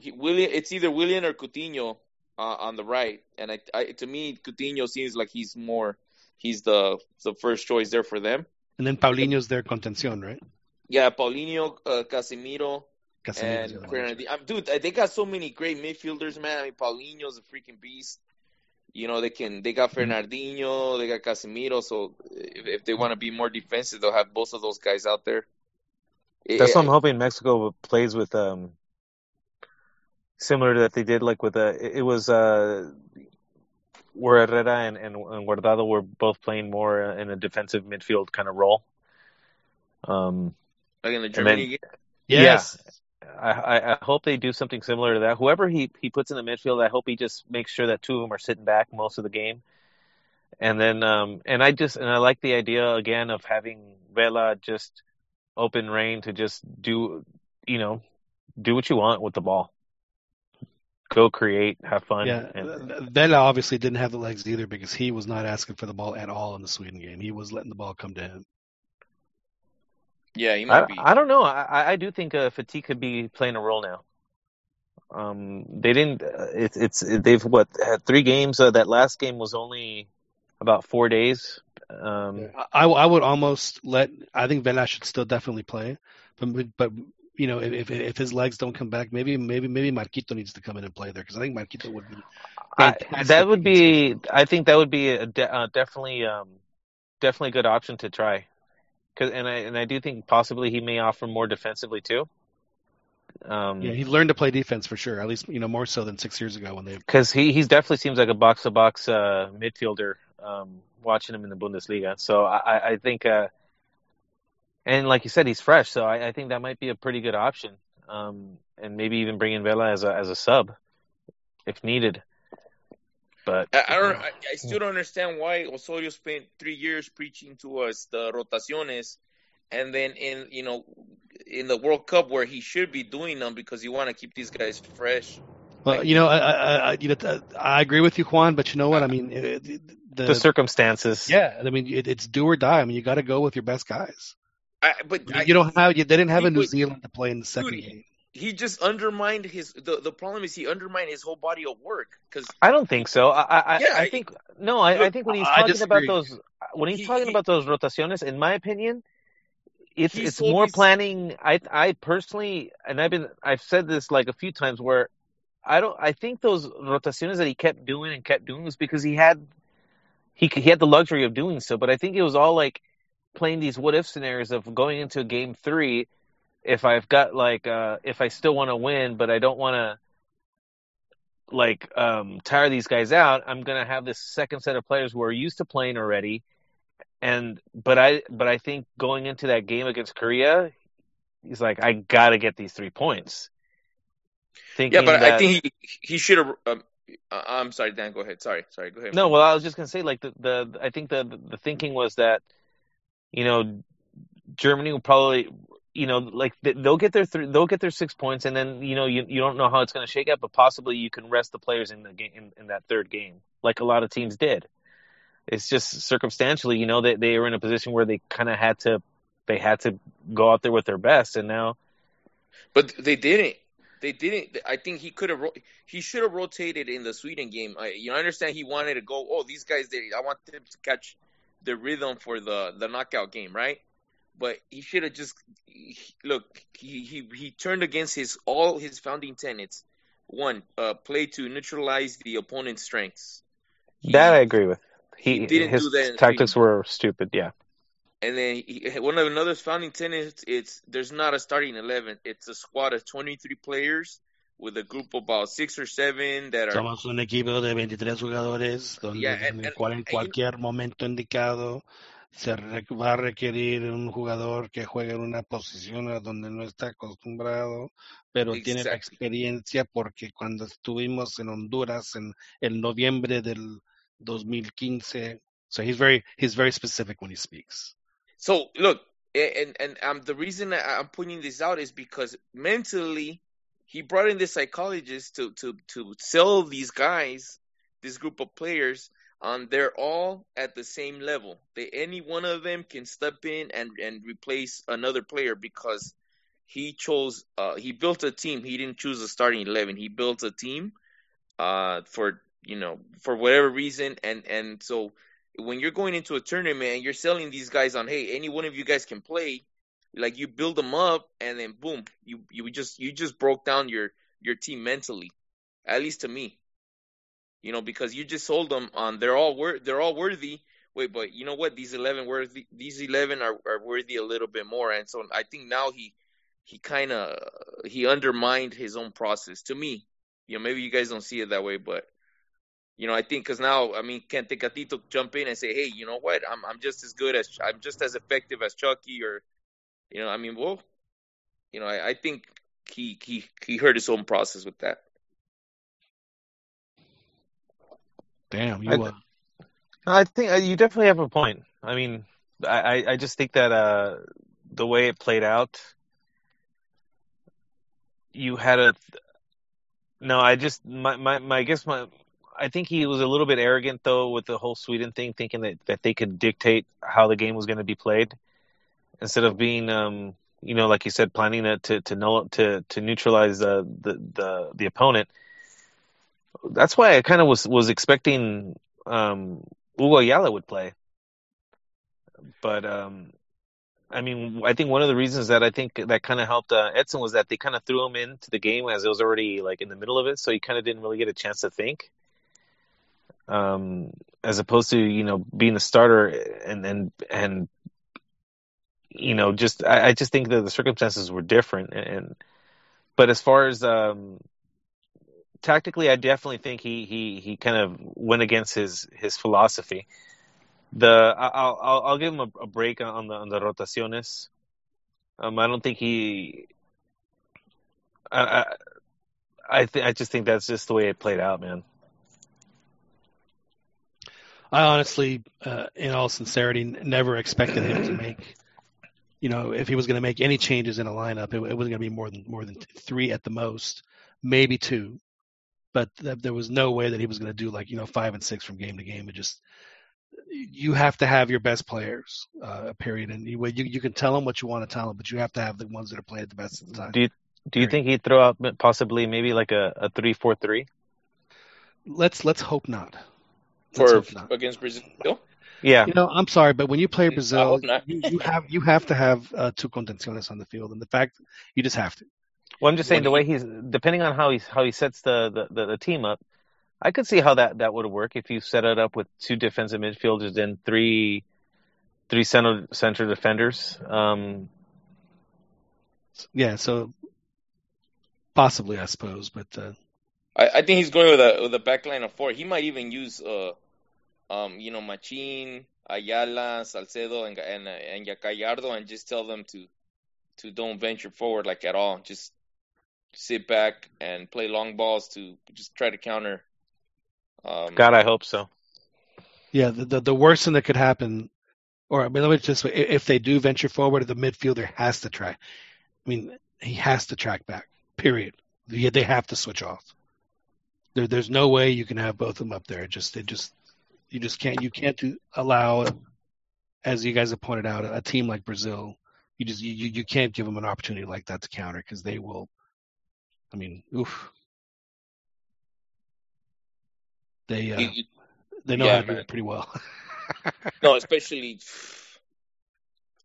[0.00, 0.50] he, Willian.
[0.52, 1.96] It's either Willian or Coutinho
[2.38, 5.98] uh, on the right, and I, I, to me, Coutinho seems like he's more.
[6.38, 8.46] He's the the first choice there for them.
[8.78, 10.40] And then Paulinho's their contención, right?
[10.88, 12.84] Yeah, Paulinho, uh, Casemiro,
[13.24, 14.40] Casemiro's and the other one.
[14.40, 16.58] Um, dude, they got so many great midfielders, man.
[16.58, 18.18] I mean, Paulinho's a freaking beast.
[18.92, 19.62] You know, they can.
[19.62, 20.10] They got Mm-hmm.
[20.12, 21.82] Fernandinho, they got Casemiro.
[21.82, 25.06] So if, if they want to be more defensive, they'll have both of those guys
[25.06, 25.46] out there.
[26.46, 28.34] That's Eh, what I'm hoping Mexico plays with.
[28.34, 28.72] Um,
[30.38, 32.90] similar to that they did like with uh, it it was uh,
[34.12, 38.48] where Herrera and, and, and Guardado were both playing more in a defensive midfield kind
[38.48, 38.84] of role.
[40.04, 40.54] Um,
[41.04, 41.78] like in the then- Germany game.
[42.28, 42.76] Yes.
[43.38, 45.36] I, I, hope they do something similar to that.
[45.36, 48.16] Whoever he, he puts in the midfield, I hope he just makes sure that two
[48.16, 49.62] of them are sitting back most of the game.
[50.60, 54.56] And then, um, and I just, and I like the idea again of having Vela
[54.60, 55.02] just
[55.56, 57.24] open reign to just do,
[57.66, 58.02] you know,
[58.60, 59.72] do what you want with the ball.
[61.10, 62.26] Go create, have fun.
[62.26, 65.86] Yeah, and- Vela obviously didn't have the legs either because he was not asking for
[65.86, 67.20] the ball at all in the Sweden game.
[67.20, 68.44] He was letting the ball come to him.
[70.34, 70.98] Yeah, he might I, be.
[70.98, 71.42] I don't know.
[71.42, 74.02] I, I do think uh, fatigue could be playing a role now.
[75.10, 76.22] Um, they didn't.
[76.22, 78.58] Uh, it, it's they've what had three games.
[78.60, 80.08] Uh, that last game was only
[80.60, 81.60] about four days.
[81.90, 84.10] Um, I, I would almost let.
[84.32, 85.98] I think Vela should still definitely play,
[86.40, 86.92] but but
[87.36, 90.62] you know if if his legs don't come back, maybe maybe maybe Marquito needs to
[90.62, 92.16] come in and play there because I think Marquito would be.
[92.78, 94.16] I, that would be.
[94.30, 96.48] I think that would be a de- uh, definitely um,
[97.20, 98.46] definitely a good option to try.
[99.16, 102.28] Cause, and I and I do think possibly he may offer more defensively too.
[103.44, 105.20] Um, Yeah, he learned to play defense for sure.
[105.20, 106.98] At least you know more so than six years ago when they.
[107.06, 110.14] because he he's definitely seems like a box to box uh midfielder.
[110.42, 113.48] Um, watching him in the Bundesliga, so I I- I think uh,
[114.84, 117.20] and like you said, he's fresh, so I, I think that might be a pretty
[117.20, 117.76] good option.
[118.08, 120.72] Um, and maybe even bring in Vela as a as a sub
[121.66, 122.22] if needed.
[123.44, 124.16] But I, I don't.
[124.16, 129.16] I, I still don't understand why Osorio spent three years preaching to us the rotaciones,
[129.70, 130.84] and then in you know
[131.46, 134.34] in the World Cup where he should be doing them because you want to keep
[134.34, 135.38] these guys fresh.
[135.84, 138.54] Well, you know, I, I, I, you know, I agree with you, Juan.
[138.54, 139.02] But you know what?
[139.02, 139.80] I mean, it, it-
[140.14, 141.30] the, the circumstances.
[141.30, 142.80] yeah, I mean, it, it's do or die.
[142.80, 144.36] I mean, you got to go with your best guys.
[144.82, 145.96] I, but You, I, you don't have.
[145.96, 148.04] You, they didn't have a New would- Zealand to play in the second Dude, game.
[148.34, 149.72] He just undermined his.
[149.72, 153.08] The, the problem is he undermined his whole body of work because I don't think
[153.08, 153.28] so.
[153.30, 154.80] I I, Yeah, I think no.
[154.80, 156.38] I, I think when he's talking about those
[156.74, 159.02] when he's He- talking he- about those rotaciones, in my opinion,
[159.96, 161.36] it's it's more planning.
[161.42, 165.08] I I personally, and I've been I've said this like a few times where
[165.64, 165.96] I don't.
[166.00, 169.46] I think those rotaciones that he kept doing and kept doing was because he had
[170.34, 171.76] he he had the luxury of doing so.
[171.76, 172.80] But I think it was all like
[173.34, 176.06] playing these what if scenarios of going into game three.
[176.62, 179.74] If I've got like uh if I still want to win, but I don't want
[179.74, 179.98] to
[181.54, 185.22] like um tire these guys out, I'm gonna have this second set of players who
[185.22, 186.42] are used to playing already.
[187.20, 190.72] And but I but I think going into that game against Korea,
[191.42, 193.50] he's like, I gotta get these three points.
[194.76, 196.54] Thinking yeah, but that, I think he he should have.
[196.66, 196.82] Um,
[197.30, 198.12] I- I'm sorry, Dan.
[198.12, 198.40] Go ahead.
[198.40, 198.90] Sorry, sorry.
[198.90, 199.14] Go ahead.
[199.14, 201.94] No, well, I was just gonna say, like the the I think the the thinking
[201.94, 202.42] was that,
[203.32, 203.82] you know,
[204.56, 205.48] Germany will probably,
[205.94, 208.94] you know, like they'll get their th- they'll get their six points, and then you
[208.96, 211.52] know you you don't know how it's gonna shake out, but possibly you can rest
[211.52, 214.36] the players in the game in, in that third game, like a lot of teams
[214.36, 214.66] did.
[215.46, 218.58] It's just circumstantially, you know, they they were in a position where they kind of
[218.58, 219.02] had to
[219.46, 219.98] they had to
[220.32, 221.76] go out there with their best, and now
[222.74, 223.56] But they didn't.
[224.00, 224.58] They didn't.
[224.66, 225.40] I think he could have.
[225.86, 227.76] He should have rotated in the Sweden game.
[227.78, 229.26] I, you know, I understand he wanted to go.
[229.30, 229.88] Oh, these guys.
[229.88, 230.10] They.
[230.16, 231.16] I want them to catch
[231.62, 233.78] the rhythm for the the knockout game, right?
[234.38, 235.34] But he should have just
[235.66, 236.44] he, look.
[236.78, 239.84] He, he he turned against his all his founding tenets.
[240.26, 243.42] One, uh, play to neutralize the opponent's strengths.
[244.00, 244.80] He- that I agree with.
[245.18, 247.30] He, he didn't his do that in tactics were stupid.
[247.32, 247.50] Yeah.
[248.22, 252.18] And then he, one of another founding tenets, it's there's not a starting eleven.
[252.24, 254.20] It's a squad of 23 players
[254.58, 256.72] with a group of about six or seven that are.
[256.72, 260.56] Somos un equipo de 23 jugadores donde Yeah, en and- el cual en and- cualquier
[260.58, 261.82] momento indicado
[262.32, 266.88] se va a requerir un jugador que juegue en una posición a donde no está
[266.88, 267.90] acostumbrado,
[268.32, 273.80] pero tiene la experiencia porque cuando estuvimos en Honduras en el noviembre del
[274.18, 277.96] 2015, so he's very he's very specific when he speaks.
[278.38, 279.02] So look,
[279.34, 283.40] and and um, the reason I'm pointing this out is because mentally,
[283.84, 287.58] he brought in this psychologist to to to sell these guys,
[288.00, 289.10] this group of players.
[289.42, 291.58] Um, they're all at the same level.
[291.74, 296.14] They any one of them can step in and and replace another player because
[296.66, 297.44] he chose.
[297.58, 298.64] Uh, he built a team.
[298.64, 299.96] He didn't choose a starting eleven.
[299.96, 300.92] He built a team.
[301.58, 305.12] Uh, for you know for whatever reason, and and so
[305.58, 308.64] when you're going into a tournament and you're selling these guys on, hey, any one
[308.64, 309.64] of you guys can play,
[310.16, 313.88] like you build them up and then boom, you you just you just broke down
[313.88, 315.30] your your team mentally,
[315.86, 316.58] at least to me,
[317.62, 320.60] you know, because you just sold them on they're all wor- they're all worthy.
[320.94, 321.74] Wait, but you know what?
[321.76, 325.42] These eleven worthy these eleven are, are worthy a little bit more, and so I
[325.44, 326.14] think now he
[326.64, 327.38] he kind of
[327.86, 330.06] he undermined his own process to me.
[330.46, 332.04] You know, maybe you guys don't see it that way, but
[332.98, 335.90] you know, I think because now, I mean, can Tecatito jump in and say, "Hey,
[335.94, 336.42] you know what?
[336.48, 339.42] I'm I'm just as good as I'm just as effective as Chucky," or,
[340.10, 340.80] you know, I mean, well,
[341.72, 342.44] you know, I, I think
[342.90, 344.98] he he he hurt his own process with that.
[348.52, 349.12] Damn, you I- uh,
[350.06, 351.62] I think uh, you definitely have a point.
[351.82, 352.24] I mean,
[352.66, 354.16] I, I- just think that uh,
[354.70, 355.80] the way it played out,
[358.32, 358.94] you had a
[360.20, 360.38] no.
[360.38, 362.06] I just my my, my I guess my
[362.58, 365.62] I think he was a little bit arrogant though with the whole Sweden thing, thinking
[365.62, 368.34] that that they could dictate how the game was going to be played
[369.20, 372.82] instead of being um you know like you said planning to to to, null, to,
[372.90, 375.28] to neutralize the, the the the opponent.
[376.70, 378.76] That's why I kind of was was expecting
[379.06, 379.64] um
[379.98, 380.94] Hugo Ayala would play,
[382.60, 383.32] but um
[384.10, 386.70] I mean, I think one of the reasons that I think that kind of helped
[386.70, 389.22] uh, Edson was that they kind of threw him into the game as it was
[389.22, 391.32] already like in the middle of it, so he kind of didn't really get a
[391.32, 392.10] chance to think.
[393.48, 394.10] Um,
[394.44, 397.68] as opposed to you know being a starter and and and
[399.08, 402.34] you know just I, I just think that the circumstances were different and
[403.16, 404.38] but as far as um
[405.62, 410.06] tactically, I definitely think he he he kind of went against his his philosophy
[410.92, 414.48] the I'll I'll, I'll give him a, a, break on the on the rotaciones.
[415.38, 416.68] Um, I don't think he.
[418.30, 418.64] I
[419.68, 421.82] I th- I just think that's just the way it played out, man.
[424.70, 428.56] I honestly, uh, in all sincerity, never expected him to make.
[429.40, 431.60] You know, if he was going to make any changes in a lineup, it, it
[431.60, 434.02] wasn't going to be more than more than three at the most,
[434.42, 435.18] maybe two.
[435.92, 438.06] But th- there was no way that he was going to do like you know
[438.06, 439.28] five and six from game to game.
[439.28, 439.60] It just
[440.50, 443.30] you have to have your best players, uh, period.
[443.30, 445.38] And you, you you can tell them what you want to tell them, but you
[445.38, 447.12] have to have the ones that are playing the best at the time.
[447.12, 447.28] Do you
[447.70, 450.86] do you think he'd throw out possibly maybe like a, a three four three?
[452.06, 453.16] Let's let's hope not.
[453.96, 454.52] Let's For hope not.
[454.52, 455.02] against Brazil.
[455.82, 456.06] Yeah.
[456.06, 459.14] You know, I'm sorry, but when you play Brazil, you, you, have you have to
[459.14, 461.40] have uh, two contenciones on the field, and the fact
[461.74, 462.24] you just have to.
[462.80, 465.22] Well, I'm just saying when the way he's depending on how he's how he sets
[465.22, 466.40] the, the, the team up,
[467.00, 469.56] I could see how that, that would work if you set it up with two
[469.56, 471.44] defensive midfielders and three
[472.28, 473.98] three center center defenders.
[474.08, 474.68] Um,
[476.52, 477.12] yeah, so
[478.54, 479.92] possibly, I suppose, but uh,
[480.56, 482.52] I, I think he's going with a with a back line of four.
[482.52, 483.72] He might even use uh,
[484.48, 489.86] um, you know, Machin, Ayala, Salcedo, and and and Gallardo, and just tell them to
[490.58, 492.18] to don't venture forward like at all.
[492.18, 492.52] Just
[493.34, 496.62] sit back and play long balls to just try to counter
[497.64, 498.68] um, God, I hope so.
[499.70, 501.48] Yeah, the, the, the worst thing that could happen,
[502.08, 505.30] or I mean, let me just if they do venture forward, the midfielder has to
[505.30, 505.58] track.
[506.26, 507.88] I mean, he has to track back.
[508.16, 508.54] Period.
[508.88, 510.04] Yeah, They have to switch off.
[511.14, 513.04] There, there's no way you can have both of them up there.
[513.04, 513.72] It just, it just,
[514.30, 514.82] you just can't.
[514.82, 516.06] You can't do, allow,
[517.04, 519.14] as you guys have pointed out, a team like Brazil.
[519.58, 522.38] You just, you, you can't give them an opportunity like that to counter because they
[522.38, 522.68] will.
[523.72, 524.50] I mean, oof.
[527.68, 528.10] They uh,
[528.84, 529.88] they know yeah, how to do it pretty well.
[531.02, 531.80] no, especially.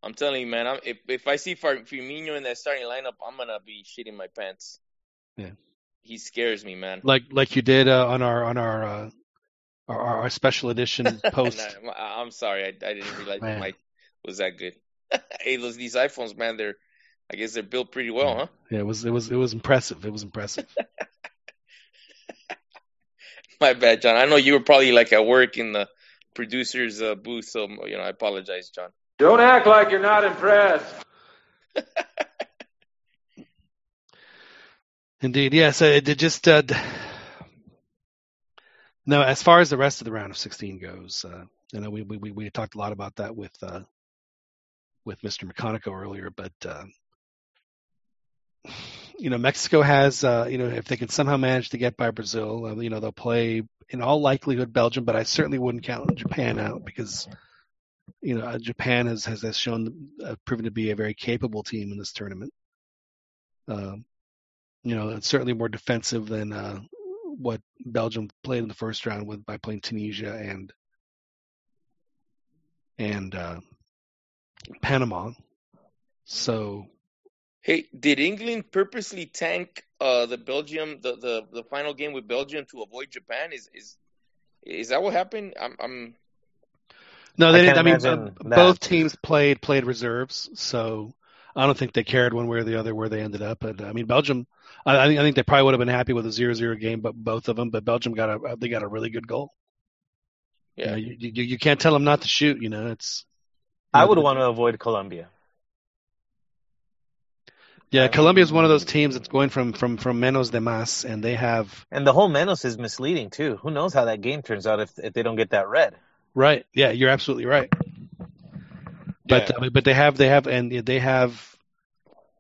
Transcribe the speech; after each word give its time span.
I'm 0.04 0.14
telling 0.14 0.42
you, 0.42 0.48
man. 0.48 0.68
I'm, 0.68 0.80
if 0.84 0.98
if 1.08 1.28
I 1.28 1.38
see 1.38 1.56
Firmino 1.56 2.36
in 2.36 2.44
that 2.44 2.58
starting 2.58 2.86
lineup, 2.86 3.14
I'm 3.26 3.38
gonna 3.38 3.60
be 3.66 3.86
shitting 3.86 4.16
my 4.16 4.28
pants. 4.36 4.80
Yeah, 5.38 5.52
he 6.02 6.18
scares 6.18 6.66
me, 6.66 6.76
man. 6.76 7.02
Like 7.04 7.24
like 7.32 7.56
you 7.56 7.62
did 7.62 7.88
uh, 7.88 8.08
on 8.08 8.22
our 8.22 8.44
on 8.44 8.58
our, 8.58 8.84
uh, 8.84 9.10
our 9.88 10.00
our 10.00 10.30
special 10.30 10.70
edition 10.72 11.22
post. 11.32 11.58
no, 11.84 11.92
I'm 11.92 12.32
sorry, 12.32 12.64
I, 12.64 12.68
I 12.68 12.94
didn't 12.94 13.18
realize 13.18 13.42
man. 13.42 13.60
my 13.60 13.74
was 14.26 14.38
that 14.38 14.58
good. 14.58 14.74
hey, 15.42 15.56
those 15.58 15.78
these 15.78 15.96
iPhones, 15.96 16.38
man, 16.38 16.58
they're 16.58 16.76
I 17.32 17.36
guess 17.36 17.54
they're 17.54 17.64
built 17.64 17.92
pretty 17.92 18.10
well, 18.10 18.28
yeah. 18.28 18.38
huh? 18.38 18.48
Yeah, 18.72 18.80
it 18.80 18.86
was 18.86 19.06
it 19.06 19.12
was 19.12 19.30
it 19.30 19.36
was 19.36 19.54
impressive. 19.54 20.06
It 20.06 20.12
was 20.12 20.24
impressive. 20.24 20.66
My 23.60 23.74
bad, 23.74 24.02
John. 24.02 24.16
I 24.16 24.26
know 24.26 24.36
you 24.36 24.54
were 24.54 24.62
probably 24.62 24.92
like 24.92 25.12
at 25.14 25.26
work 25.26 25.58
in 25.58 25.74
the 25.74 25.90
producer's 26.36 27.02
uh, 27.02 27.16
booth, 27.16 27.46
so 27.46 27.68
you 27.86 27.98
know 27.98 28.04
I 28.04 28.10
apologize, 28.10 28.70
John. 28.70 28.90
Don't 29.18 29.42
act 29.42 29.66
like 29.68 29.90
you're 29.90 30.00
not 30.00 30.24
impressed. 30.24 30.86
Indeed, 35.22 35.56
yes. 35.56 35.62
Yeah, 35.64 35.72
so 35.72 35.86
it, 35.86 36.08
it 36.08 36.20
just 36.20 36.48
uh, 36.48 36.62
no. 39.06 39.24
As 39.24 39.42
far 39.42 39.60
as 39.60 39.72
the 39.72 39.78
rest 39.78 40.02
of 40.02 40.06
the 40.06 40.12
round 40.12 40.30
of 40.30 40.38
16 40.38 40.78
goes, 40.80 41.26
uh, 41.26 41.46
you 41.74 41.80
know, 41.82 41.90
we, 41.90 42.04
we 42.04 42.32
we 42.32 42.50
talked 42.52 42.76
a 42.76 42.78
lot 42.78 42.92
about 42.92 43.16
that 43.16 43.36
with 43.36 43.52
uh, 43.64 43.82
with 45.04 45.20
Mr. 45.22 45.52
McConnico 45.52 45.92
earlier, 45.92 46.30
but 46.30 46.54
uh, 46.64 46.84
you 49.18 49.30
know, 49.30 49.38
Mexico 49.38 49.82
has, 49.82 50.24
uh, 50.24 50.48
you 50.50 50.58
know, 50.58 50.68
if 50.68 50.86
they 50.86 50.98
can 50.98 51.10
somehow 51.10 51.38
manage 51.38 51.70
to 51.70 51.78
get 51.78 51.98
by 51.98 52.12
Brazil, 52.12 52.66
uh, 52.66 52.76
you 52.76 52.90
know, 52.90 53.00
they'll 53.00 53.12
play 53.12 53.64
in 53.90 54.02
all 54.02 54.22
likelihood 54.22 54.72
Belgium, 54.72 55.06
but 55.06 55.16
I 55.16 55.24
certainly 55.24 55.58
wouldn't 55.58 55.84
count 55.84 56.16
Japan 56.16 56.60
out 56.60 56.86
because, 56.86 57.28
you 58.22 58.38
know, 58.38 58.46
uh, 58.46 58.58
Japan 58.60 59.08
has 59.08 59.26
has, 59.26 59.42
has 59.42 59.58
shown 59.58 60.10
uh, 60.24 60.36
proven 60.46 60.66
to 60.66 60.72
be 60.72 60.92
a 60.92 60.96
very 60.96 61.14
capable 61.14 61.64
team 61.64 61.92
in 61.92 61.98
this 61.98 62.12
tournament. 62.12 62.54
Um, 63.68 64.06
you 64.84 64.96
know, 64.96 65.10
it's 65.10 65.28
certainly 65.28 65.54
more 65.54 65.70
defensive 65.70 66.28
than 66.28 66.54
uh, 66.54 66.80
what 67.24 67.62
Belgium 67.86 68.30
played 68.44 68.64
in 68.64 68.68
the 68.68 68.74
first 68.74 69.06
round 69.06 69.28
with 69.28 69.46
by 69.46 69.58
playing 69.58 69.82
Tunisia 69.82 70.34
and 70.34 70.72
and 72.98 73.36
uh, 73.36 73.60
Panama. 74.82 75.32
So 76.26 76.88
Hey, 77.68 77.86
did 78.00 78.18
England 78.22 78.72
purposely 78.72 79.26
tank 79.26 79.84
uh, 80.00 80.26
the 80.26 80.38
Belgium 80.38 81.02
the, 81.02 81.18
the, 81.18 81.48
the 81.52 81.64
final 81.64 81.94
game 81.94 82.14
with 82.14 82.26
Belgium 82.26 82.66
to 82.72 82.82
avoid 82.82 83.12
Japan? 83.12 83.52
Is 83.52 83.70
is 83.74 83.98
is 84.64 84.88
that 84.88 85.04
what 85.04 85.12
happened? 85.12 85.54
I'm, 85.60 85.76
I'm... 85.78 86.16
No, 87.38 87.52
they 87.52 87.60
I 87.60 87.74
didn't. 87.74 87.78
I 87.78 87.82
mean, 87.82 88.06
uh, 88.06 88.56
both 88.56 88.80
teams 88.80 89.18
played 89.18 89.62
played 89.62 89.84
reserves, 89.84 90.50
so 90.54 91.14
I 91.58 91.66
don't 91.66 91.78
think 91.78 91.92
they 91.92 92.06
cared 92.06 92.34
one 92.34 92.48
way 92.48 92.60
or 92.60 92.64
the 92.64 92.80
other 92.80 92.96
where 92.96 93.10
they 93.10 93.20
ended 93.20 93.42
up. 93.42 93.58
But 93.60 93.82
I 93.82 93.92
mean, 93.92 94.06
Belgium, 94.06 94.48
I, 94.86 95.00
I 95.00 95.08
think 95.08 95.20
I 95.20 95.24
think 95.24 95.36
they 95.36 95.44
probably 95.44 95.64
would 95.64 95.74
have 95.74 95.80
been 95.80 95.90
happy 95.90 96.14
with 96.14 96.26
a 96.26 96.30
0-0 96.30 96.80
game, 96.80 97.02
but 97.02 97.16
both 97.16 97.50
of 97.50 97.58
them. 97.58 97.70
But 97.70 97.84
Belgium 97.84 98.14
got 98.14 98.30
a 98.30 98.56
they 98.58 98.70
got 98.70 98.84
a 98.84 98.88
really 98.88 99.10
good 99.10 99.28
goal. 99.28 99.52
Yeah, 100.78 100.96
you, 100.96 101.08
know, 101.08 101.16
you, 101.20 101.32
you, 101.34 101.44
you 101.44 101.58
can't 101.58 101.82
tell 101.82 101.92
them 101.92 102.06
not 102.06 102.22
to 102.22 102.30
shoot. 102.30 102.62
You 102.62 102.70
know, 102.70 102.92
it's. 102.92 103.26
You 103.94 104.00
I 104.00 104.06
would 104.06 104.20
want 104.20 104.40
to 104.40 104.46
avoid 104.46 104.80
Colombia. 104.80 105.28
Yeah, 107.90 108.10
Colombia 108.10 108.44
is 108.44 108.52
one 108.52 108.66
of 108.66 108.70
those 108.70 108.84
teams 108.84 109.16
that's 109.16 109.30
going 109.30 109.50
from 109.50 109.72
from 109.72 109.98
from 109.98 110.20
menos 110.20 110.52
de 110.52 110.60
mas, 110.60 111.06
and 111.06 111.24
they 111.24 111.36
have. 111.36 111.86
And 111.90 112.06
the 112.06 112.12
whole 112.12 112.30
menos 112.30 112.66
is 112.66 112.78
misleading 112.78 113.30
too. 113.30 113.58
Who 113.58 113.72
knows 113.72 113.94
how 113.94 114.06
that 114.06 114.22
game 114.22 114.42
turns 114.42 114.68
out 114.68 114.82
if 114.82 115.00
if 115.00 115.14
they 115.14 115.24
don't 115.24 115.38
get 115.38 115.52
that 115.52 115.70
red? 115.70 115.96
Right. 116.36 116.66
Yeah, 116.74 116.92
you're 116.92 117.10
absolutely 117.10 117.46
right. 117.46 117.72
But 119.26 119.50
yeah. 119.50 119.70
but 119.70 119.86
they 119.86 119.94
have 119.94 120.18
they 120.18 120.28
have 120.28 120.48
and 120.48 120.72
they 120.72 121.00
have, 121.00 121.56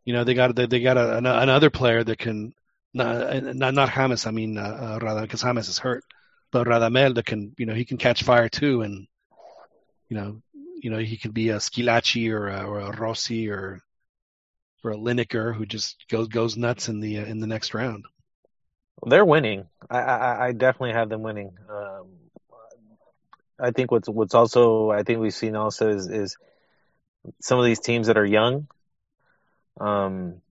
You 0.06 0.14
know, 0.14 0.24
they 0.24 0.34
got 0.34 0.56
they, 0.56 0.66
they 0.66 0.82
got 0.82 0.98
a, 0.98 1.18
an, 1.18 1.26
another 1.26 1.70
player 1.70 2.04
that 2.04 2.18
can 2.18 2.54
not 2.94 3.44
not, 3.56 3.74
not 3.74 3.90
James. 3.90 4.26
I 4.26 4.32
mean, 4.32 4.58
uh, 4.58 5.00
uh, 5.02 5.22
because 5.22 5.44
James 5.44 5.70
is 5.70 5.80
hurt, 5.80 6.04
but 6.52 6.68
Radamel 6.68 7.16
that 7.16 7.26
can 7.26 7.54
you 7.58 7.66
know 7.66 7.74
he 7.74 7.86
can 7.86 7.98
catch 7.98 8.24
fire 8.24 8.50
too, 8.50 8.82
and 8.82 9.08
you 10.10 10.18
know 10.18 10.42
you 10.82 10.90
know 10.90 10.98
he 10.98 11.18
could 11.18 11.34
be 11.34 11.50
a 11.50 11.58
Schillaci 11.58 12.32
or 12.32 12.50
a, 12.50 12.64
or 12.64 12.80
a 12.80 12.98
Rossi 12.98 13.50
or 13.50 13.82
or 14.84 14.92
a 14.92 14.98
Lineker 14.98 15.56
who 15.56 15.66
just 15.66 16.06
goes 16.10 16.28
goes 16.28 16.58
nuts 16.58 16.90
in 16.90 17.00
the 17.00 17.20
uh, 17.20 17.26
in 17.26 17.40
the 17.40 17.48
next 17.48 17.74
round. 17.74 18.06
They're 19.06 19.26
winning. 19.26 19.68
I, 19.90 20.00
I, 20.00 20.48
I 20.48 20.52
definitely 20.54 20.94
have 20.94 21.10
them 21.10 21.22
winning. 21.22 21.52
Um, 21.70 22.08
I 23.60 23.72
think 23.72 23.92
what's 23.92 24.10
what's 24.10 24.36
also 24.36 24.92
I 24.92 25.04
think 25.04 25.20
we've 25.20 25.34
seen 25.34 25.56
also 25.56 25.90
is, 25.90 26.08
is 26.08 26.38
some 27.42 27.60
of 27.60 27.66
these 27.66 27.80
teams 27.80 28.08
that 28.08 28.18
are 28.18 28.26
young. 28.26 28.68
Um, 29.80 30.42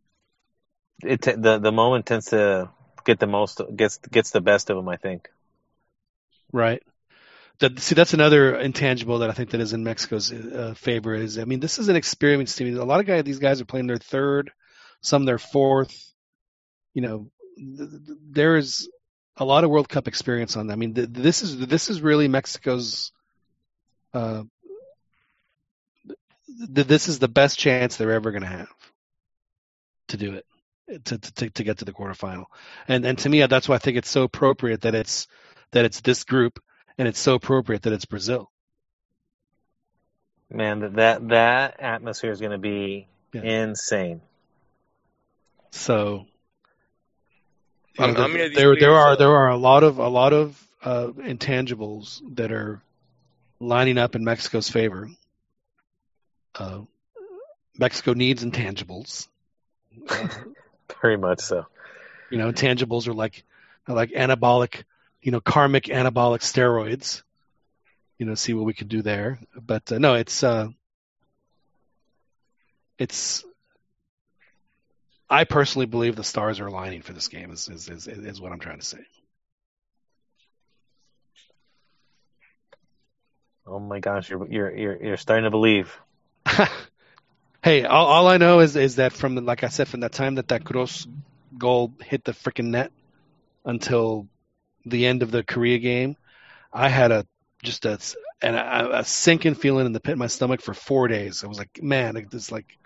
it 1.03 1.23
the 1.23 1.59
the 1.59 1.73
moment 1.73 2.07
tends 2.07 2.27
to 2.27 2.70
get 3.05 3.19
the 3.19 3.27
most 3.27 3.61
gets 3.74 3.98
gets 3.98 4.31
the 4.31 4.40
best 4.40 4.70
of 4.70 4.77
them. 4.77 4.89
I 4.89 4.97
think. 4.97 5.28
Right. 6.53 6.82
That, 7.59 7.78
see, 7.81 7.95
that's 7.95 8.15
another 8.15 8.57
intangible 8.57 9.20
that 9.20 9.31
I 9.31 9.33
think 9.33 9.51
that 9.51 9.61
is 9.61 9.73
in 9.73 9.83
Mexico's 9.83 10.33
uh, 10.33 10.74
favor. 10.77 11.15
Is 11.15 11.39
I 11.39 11.45
mean, 11.45 11.61
this 11.61 11.78
is 11.78 11.89
an 11.89 11.97
experienced 11.97 12.59
team. 12.59 12.78
A 12.78 12.85
lot 12.85 13.01
of 13.01 13.07
guys, 13.07 13.24
these 13.24 13.39
guys 13.39 13.61
are 13.61 13.65
playing 13.65 13.87
their 13.87 13.97
third, 13.97 14.51
some 15.01 15.24
their 15.24 15.39
fourth. 15.39 15.97
You 16.93 17.03
know, 17.03 17.31
th- 17.57 17.91
th- 17.91 18.19
there 18.31 18.57
is 18.57 18.89
a 19.37 19.45
lot 19.45 19.65
of 19.65 19.70
World 19.70 19.89
Cup 19.89 20.09
experience 20.09 20.57
on 20.57 20.66
that. 20.66 20.74
I 20.74 20.77
mean, 20.77 20.95
th- 20.95 21.09
this 21.11 21.43
is 21.43 21.59
this 21.66 21.89
is 21.89 22.01
really 22.01 22.28
Mexico's. 22.28 23.12
Uh, 24.12 24.45
this 26.49 27.09
is 27.09 27.19
the 27.19 27.28
best 27.28 27.59
chance 27.59 27.97
they're 27.97 28.12
ever 28.12 28.31
going 28.31 28.43
to 28.43 28.49
have 28.49 28.69
to 30.09 30.16
do 30.16 30.35
it 30.35 30.47
to, 31.07 31.19
to 31.19 31.51
to 31.51 31.65
get 31.65 31.78
to 31.78 31.85
the 31.85 31.93
quarterfinal. 31.93 32.45
And 32.89 33.05
and 33.05 33.19
to 33.19 33.28
me, 33.28 33.45
that's 33.47 33.69
why 33.69 33.77
I 33.77 33.78
think 33.78 33.97
it's 33.97 34.11
so 34.11 34.23
appropriate 34.23 34.83
that 34.83 34.95
it's 34.95 35.27
that 35.73 35.85
it's 35.85 36.01
this 36.01 36.24
group, 36.24 36.62
and 36.98 37.09
it's 37.09 37.20
so 37.20 37.35
appropriate 37.35 37.82
that 37.82 37.93
it's 37.93 38.05
Brazil. 38.05 38.51
Man, 40.51 40.94
that 40.94 41.28
that 41.28 41.81
atmosphere 41.81 42.31
is 42.31 42.40
going 42.40 42.52
to 42.52 42.59
be 42.59 43.09
yeah. 43.32 43.43
insane. 43.43 44.20
So, 45.73 46.27
you 47.98 48.06
know, 48.06 48.14
the, 48.14 48.51
there 48.55 48.77
there 48.77 48.94
are 48.94 49.16
there 49.16 49.35
are 49.35 49.51
a 49.51 49.56
lot 49.56 49.82
of 49.82 49.98
a 49.98 50.09
lot 50.09 50.32
of 50.32 50.66
uh, 50.82 51.09
intangibles 51.18 52.20
that 52.36 52.52
are 52.52 52.81
lining 53.59 53.98
up 53.98 54.14
in 54.14 54.24
Mexico's 54.24 54.70
favor. 54.70 55.09
Uh, 56.55 56.82
Mexico 57.77 58.12
needs 58.12 58.44
intangibles. 58.44 59.28
Very 61.02 61.18
much 61.18 61.40
so. 61.40 61.66
You 62.31 62.39
know, 62.39 62.52
intangibles 62.52 63.09
are 63.09 63.14
like 63.14 63.44
are 63.89 63.94
like 63.94 64.10
anabolic, 64.10 64.85
you 65.27 65.32
know, 65.32 65.40
karmic 65.40 65.86
anabolic 65.86 66.39
steroids. 66.39 67.24
You 68.16 68.27
know, 68.27 68.36
see 68.36 68.55
what 68.55 68.65
we 68.65 68.74
can 68.74 68.86
do 68.86 69.03
there. 69.03 69.40
But 69.61 69.90
uh, 69.90 69.98
no, 69.98 70.15
it's 70.15 70.44
uh, 70.44 70.69
it's. 72.97 73.44
I 75.28 75.43
personally 75.43 75.86
believe 75.86 76.15
the 76.15 76.23
stars 76.23 76.61
are 76.61 76.69
aligning 76.69 77.03
for 77.03 77.12
this 77.12 77.27
game. 77.27 77.51
Is 77.51 77.69
is 77.69 77.89
is, 77.89 78.07
is 78.07 78.40
what 78.40 78.53
I'm 78.53 78.61
trying 78.61 78.78
to 78.78 78.86
say. 78.86 79.01
Oh 83.66 83.81
my 83.81 83.98
gosh, 83.98 84.31
you're 84.31 84.47
you're 84.48 84.77
you're, 84.77 85.05
you're 85.05 85.16
starting 85.16 85.44
to 85.44 85.51
believe. 85.51 85.93
Hey, 87.65 87.85
all, 87.85 88.07
all, 88.07 88.28
I 88.28 88.36
know 88.36 88.61
is 88.61 88.77
is 88.77 88.97
that 88.97 89.12
from 89.12 89.35
like 89.44 89.65
I 89.65 89.69
said, 89.69 89.89
from 89.89 90.01
that 90.01 90.12
time 90.12 90.36
that 90.36 90.47
that 90.48 90.62
cross 90.62 91.05
goal 91.59 91.93
hit 92.01 92.23
the 92.23 92.31
freaking 92.31 92.66
net 92.66 92.93
until 93.65 94.28
the 94.87 95.07
end 95.07 95.23
of 95.23 95.31
the 95.31 95.43
Korea 95.43 95.79
game, 95.79 96.17
I 96.73 96.89
had 96.89 97.13
a 97.13 97.27
just 97.63 97.85
a 97.85 97.99
and 98.43 98.55
a, 98.55 98.99
a, 98.99 99.05
sinking 99.05 99.55
feeling 99.55 99.87
in 99.87 99.93
the 99.93 100.01
pit 100.01 100.13
of 100.13 100.19
my 100.19 100.27
stomach 100.27 100.61
for 100.61 100.75
four 100.75 101.09
days. 101.09 101.43
I 101.43 101.47
was 101.47 101.59
like, 101.59 101.83
man, 101.83 102.17
it's 102.17 102.53
like. 102.53 102.79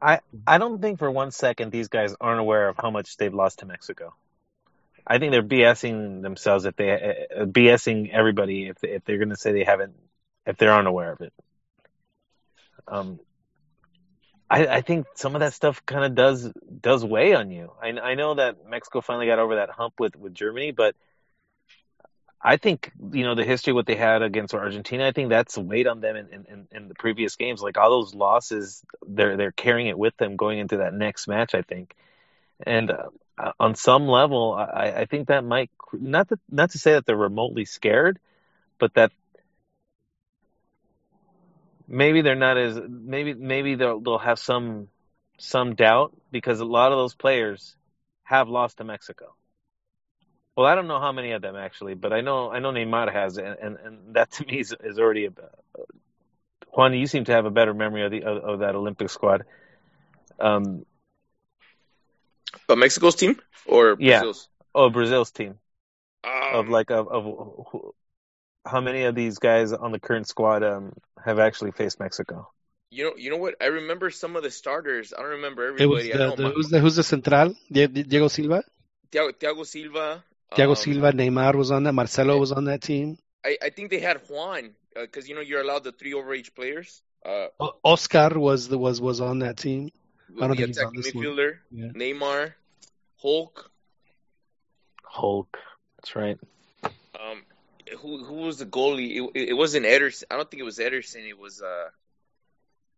I 0.00 0.20
I 0.46 0.58
don't 0.58 0.82
think 0.82 0.98
for 0.98 1.10
one 1.10 1.30
second 1.30 1.70
these 1.70 1.88
guys 1.88 2.14
aren't 2.20 2.40
aware 2.40 2.68
of 2.68 2.76
how 2.76 2.90
much 2.90 3.16
they've 3.16 3.32
lost 3.32 3.60
to 3.60 3.66
Mexico. 3.66 4.14
I 5.06 5.18
think 5.18 5.32
they're 5.32 5.42
BSing 5.42 6.22
themselves 6.22 6.64
if 6.64 6.76
they 6.76 6.90
uh, 6.90 7.44
BSing 7.44 8.10
everybody 8.12 8.66
if 8.66 8.82
if 8.82 9.04
they're 9.04 9.18
going 9.18 9.30
to 9.30 9.36
say 9.36 9.52
they 9.52 9.64
haven't 9.64 9.94
if 10.44 10.56
they're 10.56 10.74
unaware 10.74 11.12
of 11.12 11.20
it. 11.20 11.32
Um, 12.88 13.20
I, 14.50 14.66
I 14.66 14.80
think 14.82 15.06
some 15.14 15.34
of 15.34 15.40
that 15.40 15.54
stuff 15.54 15.86
kind 15.86 16.04
of 16.04 16.14
does 16.14 16.52
does 16.80 17.04
weigh 17.04 17.34
on 17.34 17.50
you. 17.50 17.72
I, 17.80 17.88
I 17.88 18.14
know 18.16 18.34
that 18.34 18.68
Mexico 18.68 19.00
finally 19.00 19.26
got 19.26 19.38
over 19.38 19.56
that 19.56 19.70
hump 19.70 19.94
with 19.98 20.14
with 20.16 20.34
Germany, 20.34 20.72
but 20.72 20.94
I 22.42 22.56
think 22.56 22.90
you 23.12 23.24
know 23.24 23.34
the 23.34 23.44
history 23.44 23.72
what 23.72 23.86
they 23.86 23.94
had 23.94 24.22
against 24.22 24.54
Argentina. 24.54 25.06
I 25.06 25.12
think 25.12 25.28
that's 25.28 25.56
weighed 25.56 25.86
on 25.86 26.00
them 26.00 26.16
in, 26.16 26.44
in, 26.48 26.68
in 26.72 26.88
the 26.88 26.94
previous 26.94 27.36
games. 27.36 27.62
Like 27.62 27.78
all 27.78 27.90
those 27.90 28.14
losses, 28.14 28.82
they're 29.06 29.36
they're 29.36 29.52
carrying 29.52 29.86
it 29.86 29.98
with 29.98 30.16
them 30.16 30.36
going 30.36 30.58
into 30.58 30.78
that 30.78 30.92
next 30.92 31.28
match. 31.28 31.54
I 31.54 31.62
think, 31.62 31.94
and 32.66 32.90
uh, 32.90 33.52
on 33.60 33.76
some 33.76 34.08
level, 34.08 34.54
I, 34.54 34.92
I 34.96 35.04
think 35.04 35.28
that 35.28 35.44
might 35.44 35.70
not 35.92 36.28
to, 36.30 36.38
not 36.50 36.70
to 36.72 36.78
say 36.78 36.92
that 36.92 37.06
they're 37.06 37.16
remotely 37.16 37.64
scared, 37.64 38.18
but 38.78 38.94
that 38.94 39.12
maybe 41.86 42.22
they're 42.22 42.34
not 42.34 42.58
as 42.58 42.80
maybe 42.88 43.34
maybe 43.34 43.76
they'll 43.76 44.00
they'll 44.00 44.18
have 44.18 44.40
some 44.40 44.88
some 45.38 45.76
doubt 45.76 46.12
because 46.32 46.58
a 46.58 46.64
lot 46.64 46.90
of 46.90 46.98
those 46.98 47.14
players 47.14 47.76
have 48.24 48.48
lost 48.48 48.78
to 48.78 48.84
Mexico. 48.84 49.34
Well, 50.56 50.66
I 50.66 50.74
don't 50.74 50.86
know 50.86 51.00
how 51.00 51.12
many 51.12 51.32
of 51.32 51.40
them 51.40 51.56
actually, 51.56 51.94
but 51.94 52.12
I 52.12 52.20
know 52.20 52.50
I 52.50 52.58
know 52.58 52.72
Neymar 52.72 53.12
has, 53.12 53.38
and 53.38 53.56
and, 53.58 53.78
and 53.82 54.14
that 54.14 54.30
to 54.32 54.44
me 54.44 54.60
is, 54.60 54.74
is 54.84 54.98
already 54.98 55.26
a. 55.26 55.30
Juan, 56.74 56.94
you 56.94 57.06
seem 57.06 57.24
to 57.24 57.32
have 57.32 57.46
a 57.46 57.50
better 57.50 57.74
memory 57.74 58.04
of 58.04 58.10
the 58.10 58.24
of, 58.24 58.44
of 58.44 58.58
that 58.60 58.74
Olympic 58.74 59.08
squad. 59.08 59.44
Um, 60.38 60.84
but 62.66 62.76
Mexico's 62.76 63.14
team 63.14 63.40
or 63.66 63.96
Brazil's? 63.96 64.48
Yeah. 64.50 64.82
Oh, 64.82 64.90
Brazil's 64.90 65.30
team. 65.30 65.58
Um, 66.24 66.54
of 66.54 66.68
like 66.68 66.90
of, 66.90 67.08
of 67.08 67.92
how 68.66 68.80
many 68.80 69.04
of 69.04 69.14
these 69.14 69.38
guys 69.38 69.72
on 69.72 69.92
the 69.92 69.98
current 69.98 70.28
squad 70.28 70.62
um, 70.62 70.92
have 71.24 71.38
actually 71.38 71.72
faced 71.72 71.98
Mexico? 71.98 72.50
You 72.90 73.04
know, 73.04 73.12
you 73.16 73.30
know 73.30 73.38
what? 73.38 73.54
I 73.60 73.66
remember 73.66 74.10
some 74.10 74.36
of 74.36 74.42
the 74.42 74.50
starters. 74.50 75.14
I 75.16 75.22
don't 75.22 75.30
remember 75.30 75.66
everybody. 75.66 76.10
It 76.10 76.18
was 76.18 76.36
the, 76.36 76.42
the, 76.42 76.50
who's, 76.50 76.68
the, 76.68 76.80
who's 76.80 76.96
the 76.96 77.02
central? 77.02 77.54
Diego 77.70 78.28
Silva. 78.28 78.64
Thiago, 79.10 79.32
Thiago 79.32 79.66
Silva. 79.66 80.22
Thiago 80.56 80.70
um, 80.70 80.76
Silva. 80.76 81.12
Neymar 81.12 81.54
was 81.54 81.70
on 81.70 81.84
that. 81.84 81.92
Marcelo 81.92 82.38
was 82.38 82.52
on 82.52 82.64
that 82.64 82.82
team. 82.82 83.18
I, 83.44 83.56
I 83.62 83.70
think 83.70 83.90
they 83.90 84.00
had 84.00 84.20
Juan 84.28 84.74
because 84.94 85.24
uh, 85.24 85.28
you 85.28 85.34
know 85.34 85.40
you're 85.40 85.60
allowed 85.60 85.84
the 85.84 85.92
three 85.92 86.12
overage 86.12 86.54
players. 86.54 87.02
Uh, 87.24 87.48
Oscar 87.84 88.38
was 88.38 88.68
the 88.68 88.78
was 88.78 89.00
was 89.00 89.20
on 89.20 89.40
that 89.40 89.56
team. 89.56 89.90
I 90.40 90.46
don't 90.46 90.56
think 90.56 90.68
he's 90.68 90.78
on 90.78 90.96
this 90.96 91.12
midfielder. 91.12 91.58
Yeah. 91.70 91.88
Neymar, 91.88 92.54
Hulk. 93.20 93.70
Hulk. 95.04 95.58
That's 95.96 96.16
right. 96.16 96.38
Um, 96.84 97.42
who 98.00 98.24
who 98.24 98.34
was 98.34 98.58
the 98.58 98.66
goalie? 98.66 99.30
It, 99.34 99.50
it 99.50 99.54
wasn't 99.54 99.86
Ederson. 99.86 100.24
I 100.30 100.36
don't 100.36 100.50
think 100.50 100.60
it 100.60 100.64
was 100.64 100.78
Ederson. 100.78 101.28
It 101.28 101.38
was 101.38 101.62
uh, 101.62 101.90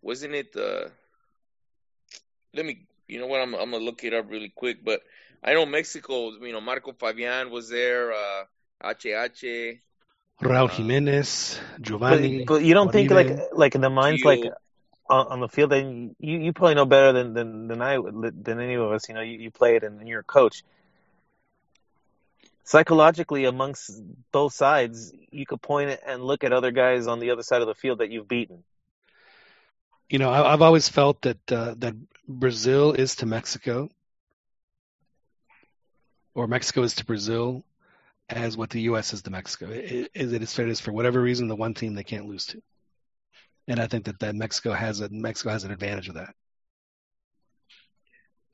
wasn't 0.01 0.35
it 0.35 0.55
uh? 0.57 0.89
Let 2.55 2.67
me. 2.67 2.87
You 3.09 3.21
know 3.21 3.27
what? 3.27 3.41
I'm 3.41 3.55
I'm 3.55 3.71
gonna 3.71 3.85
look 3.85 4.05
it 4.05 4.15
up 4.15 4.31
really 4.31 4.49
quick. 4.49 4.85
But 4.85 5.03
I 5.45 5.53
know 5.53 5.67
Mexico. 5.67 6.31
You 6.31 6.53
know, 6.53 6.61
Marco 6.61 6.93
Fabian 6.93 7.51
was 7.51 7.69
there. 7.69 8.13
Uh, 8.13 8.45
HH. 8.83 9.45
Raul 10.43 10.71
Jimenez, 10.71 11.61
Giovani. 11.81 12.45
But, 12.45 12.55
but 12.55 12.65
you 12.65 12.75
don't 12.75 12.91
think 12.91 13.11
like 13.11 13.39
like 13.53 13.75
in 13.75 13.81
the 13.81 13.91
minds 13.91 14.23
Gio. 14.23 14.27
like 14.27 14.53
on, 15.09 15.27
on, 15.29 15.41
the 15.41 15.49
field, 15.49 15.71
then 15.71 16.17
you 16.19 16.39
you 16.39 16.53
probably 16.53 16.75
know 16.75 16.87
better 16.87 17.13
than 17.13 17.35
than 17.35 17.69
than 17.69 17.83
I 17.83 17.99
than 17.99 18.59
any 18.61 18.75
of 18.75 18.91
us. 18.91 19.09
You 19.09 19.15
know, 19.15 19.21
you, 19.21 19.39
you 19.39 19.51
played 19.51 19.85
and, 19.85 20.01
and 20.01 20.09
you're 20.09 20.21
a 20.21 20.25
coach 20.25 20.65
psychologically 22.65 23.45
amongst 23.45 24.03
both 24.33 24.55
sides, 24.55 25.13
you 25.31 25.47
could 25.47 25.63
point 25.63 26.01
and 26.07 26.25
look 26.25 26.43
at 26.43 26.53
other 26.53 26.71
guys 26.71 27.07
on 27.07 27.21
the 27.21 27.31
other 27.31 27.43
side 27.43 27.61
of 27.61 27.69
the 27.69 27.75
field 27.75 27.99
that 27.99 28.11
you've 28.11 28.27
beaten. 28.27 28.65
You 30.09 30.19
know, 30.19 30.31
I've 30.31 30.63
always 30.63 30.89
felt 30.89 31.23
that 31.23 31.53
uh, 31.53 31.75
that 31.79 31.95
Brazil 32.29 32.93
is 32.93 33.17
to 33.17 33.27
Mexico, 33.27 33.89
or 36.35 36.47
Mexico 36.47 36.83
is 36.83 36.95
to 36.95 37.05
Brazil, 37.05 37.65
as 38.29 38.57
what 38.57 38.71
the 38.71 38.83
U.S. 38.83 39.13
is 39.13 39.23
to 39.23 39.31
Mexico. 39.31 39.71
It, 39.71 40.11
it, 40.15 40.33
it 40.33 40.43
is 40.43 40.53
fair 40.53 40.67
is 40.67 40.81
for 40.81 40.93
whatever 40.93 41.21
reason 41.21 41.49
the 41.49 41.57
one 41.57 41.75
team 41.75 41.95
they 41.95 42.05
can't 42.05 42.27
lose 42.27 42.47
to, 42.47 42.63
and 43.69 43.81
I 43.81 43.87
think 43.87 44.05
that, 44.05 44.21
that 44.21 44.35
Mexico 44.35 44.73
has 44.73 45.01
a 45.01 45.09
Mexico 45.11 45.51
has 45.51 45.65
an 45.65 45.71
advantage 45.71 46.09
of 46.09 46.15
that. 46.15 46.35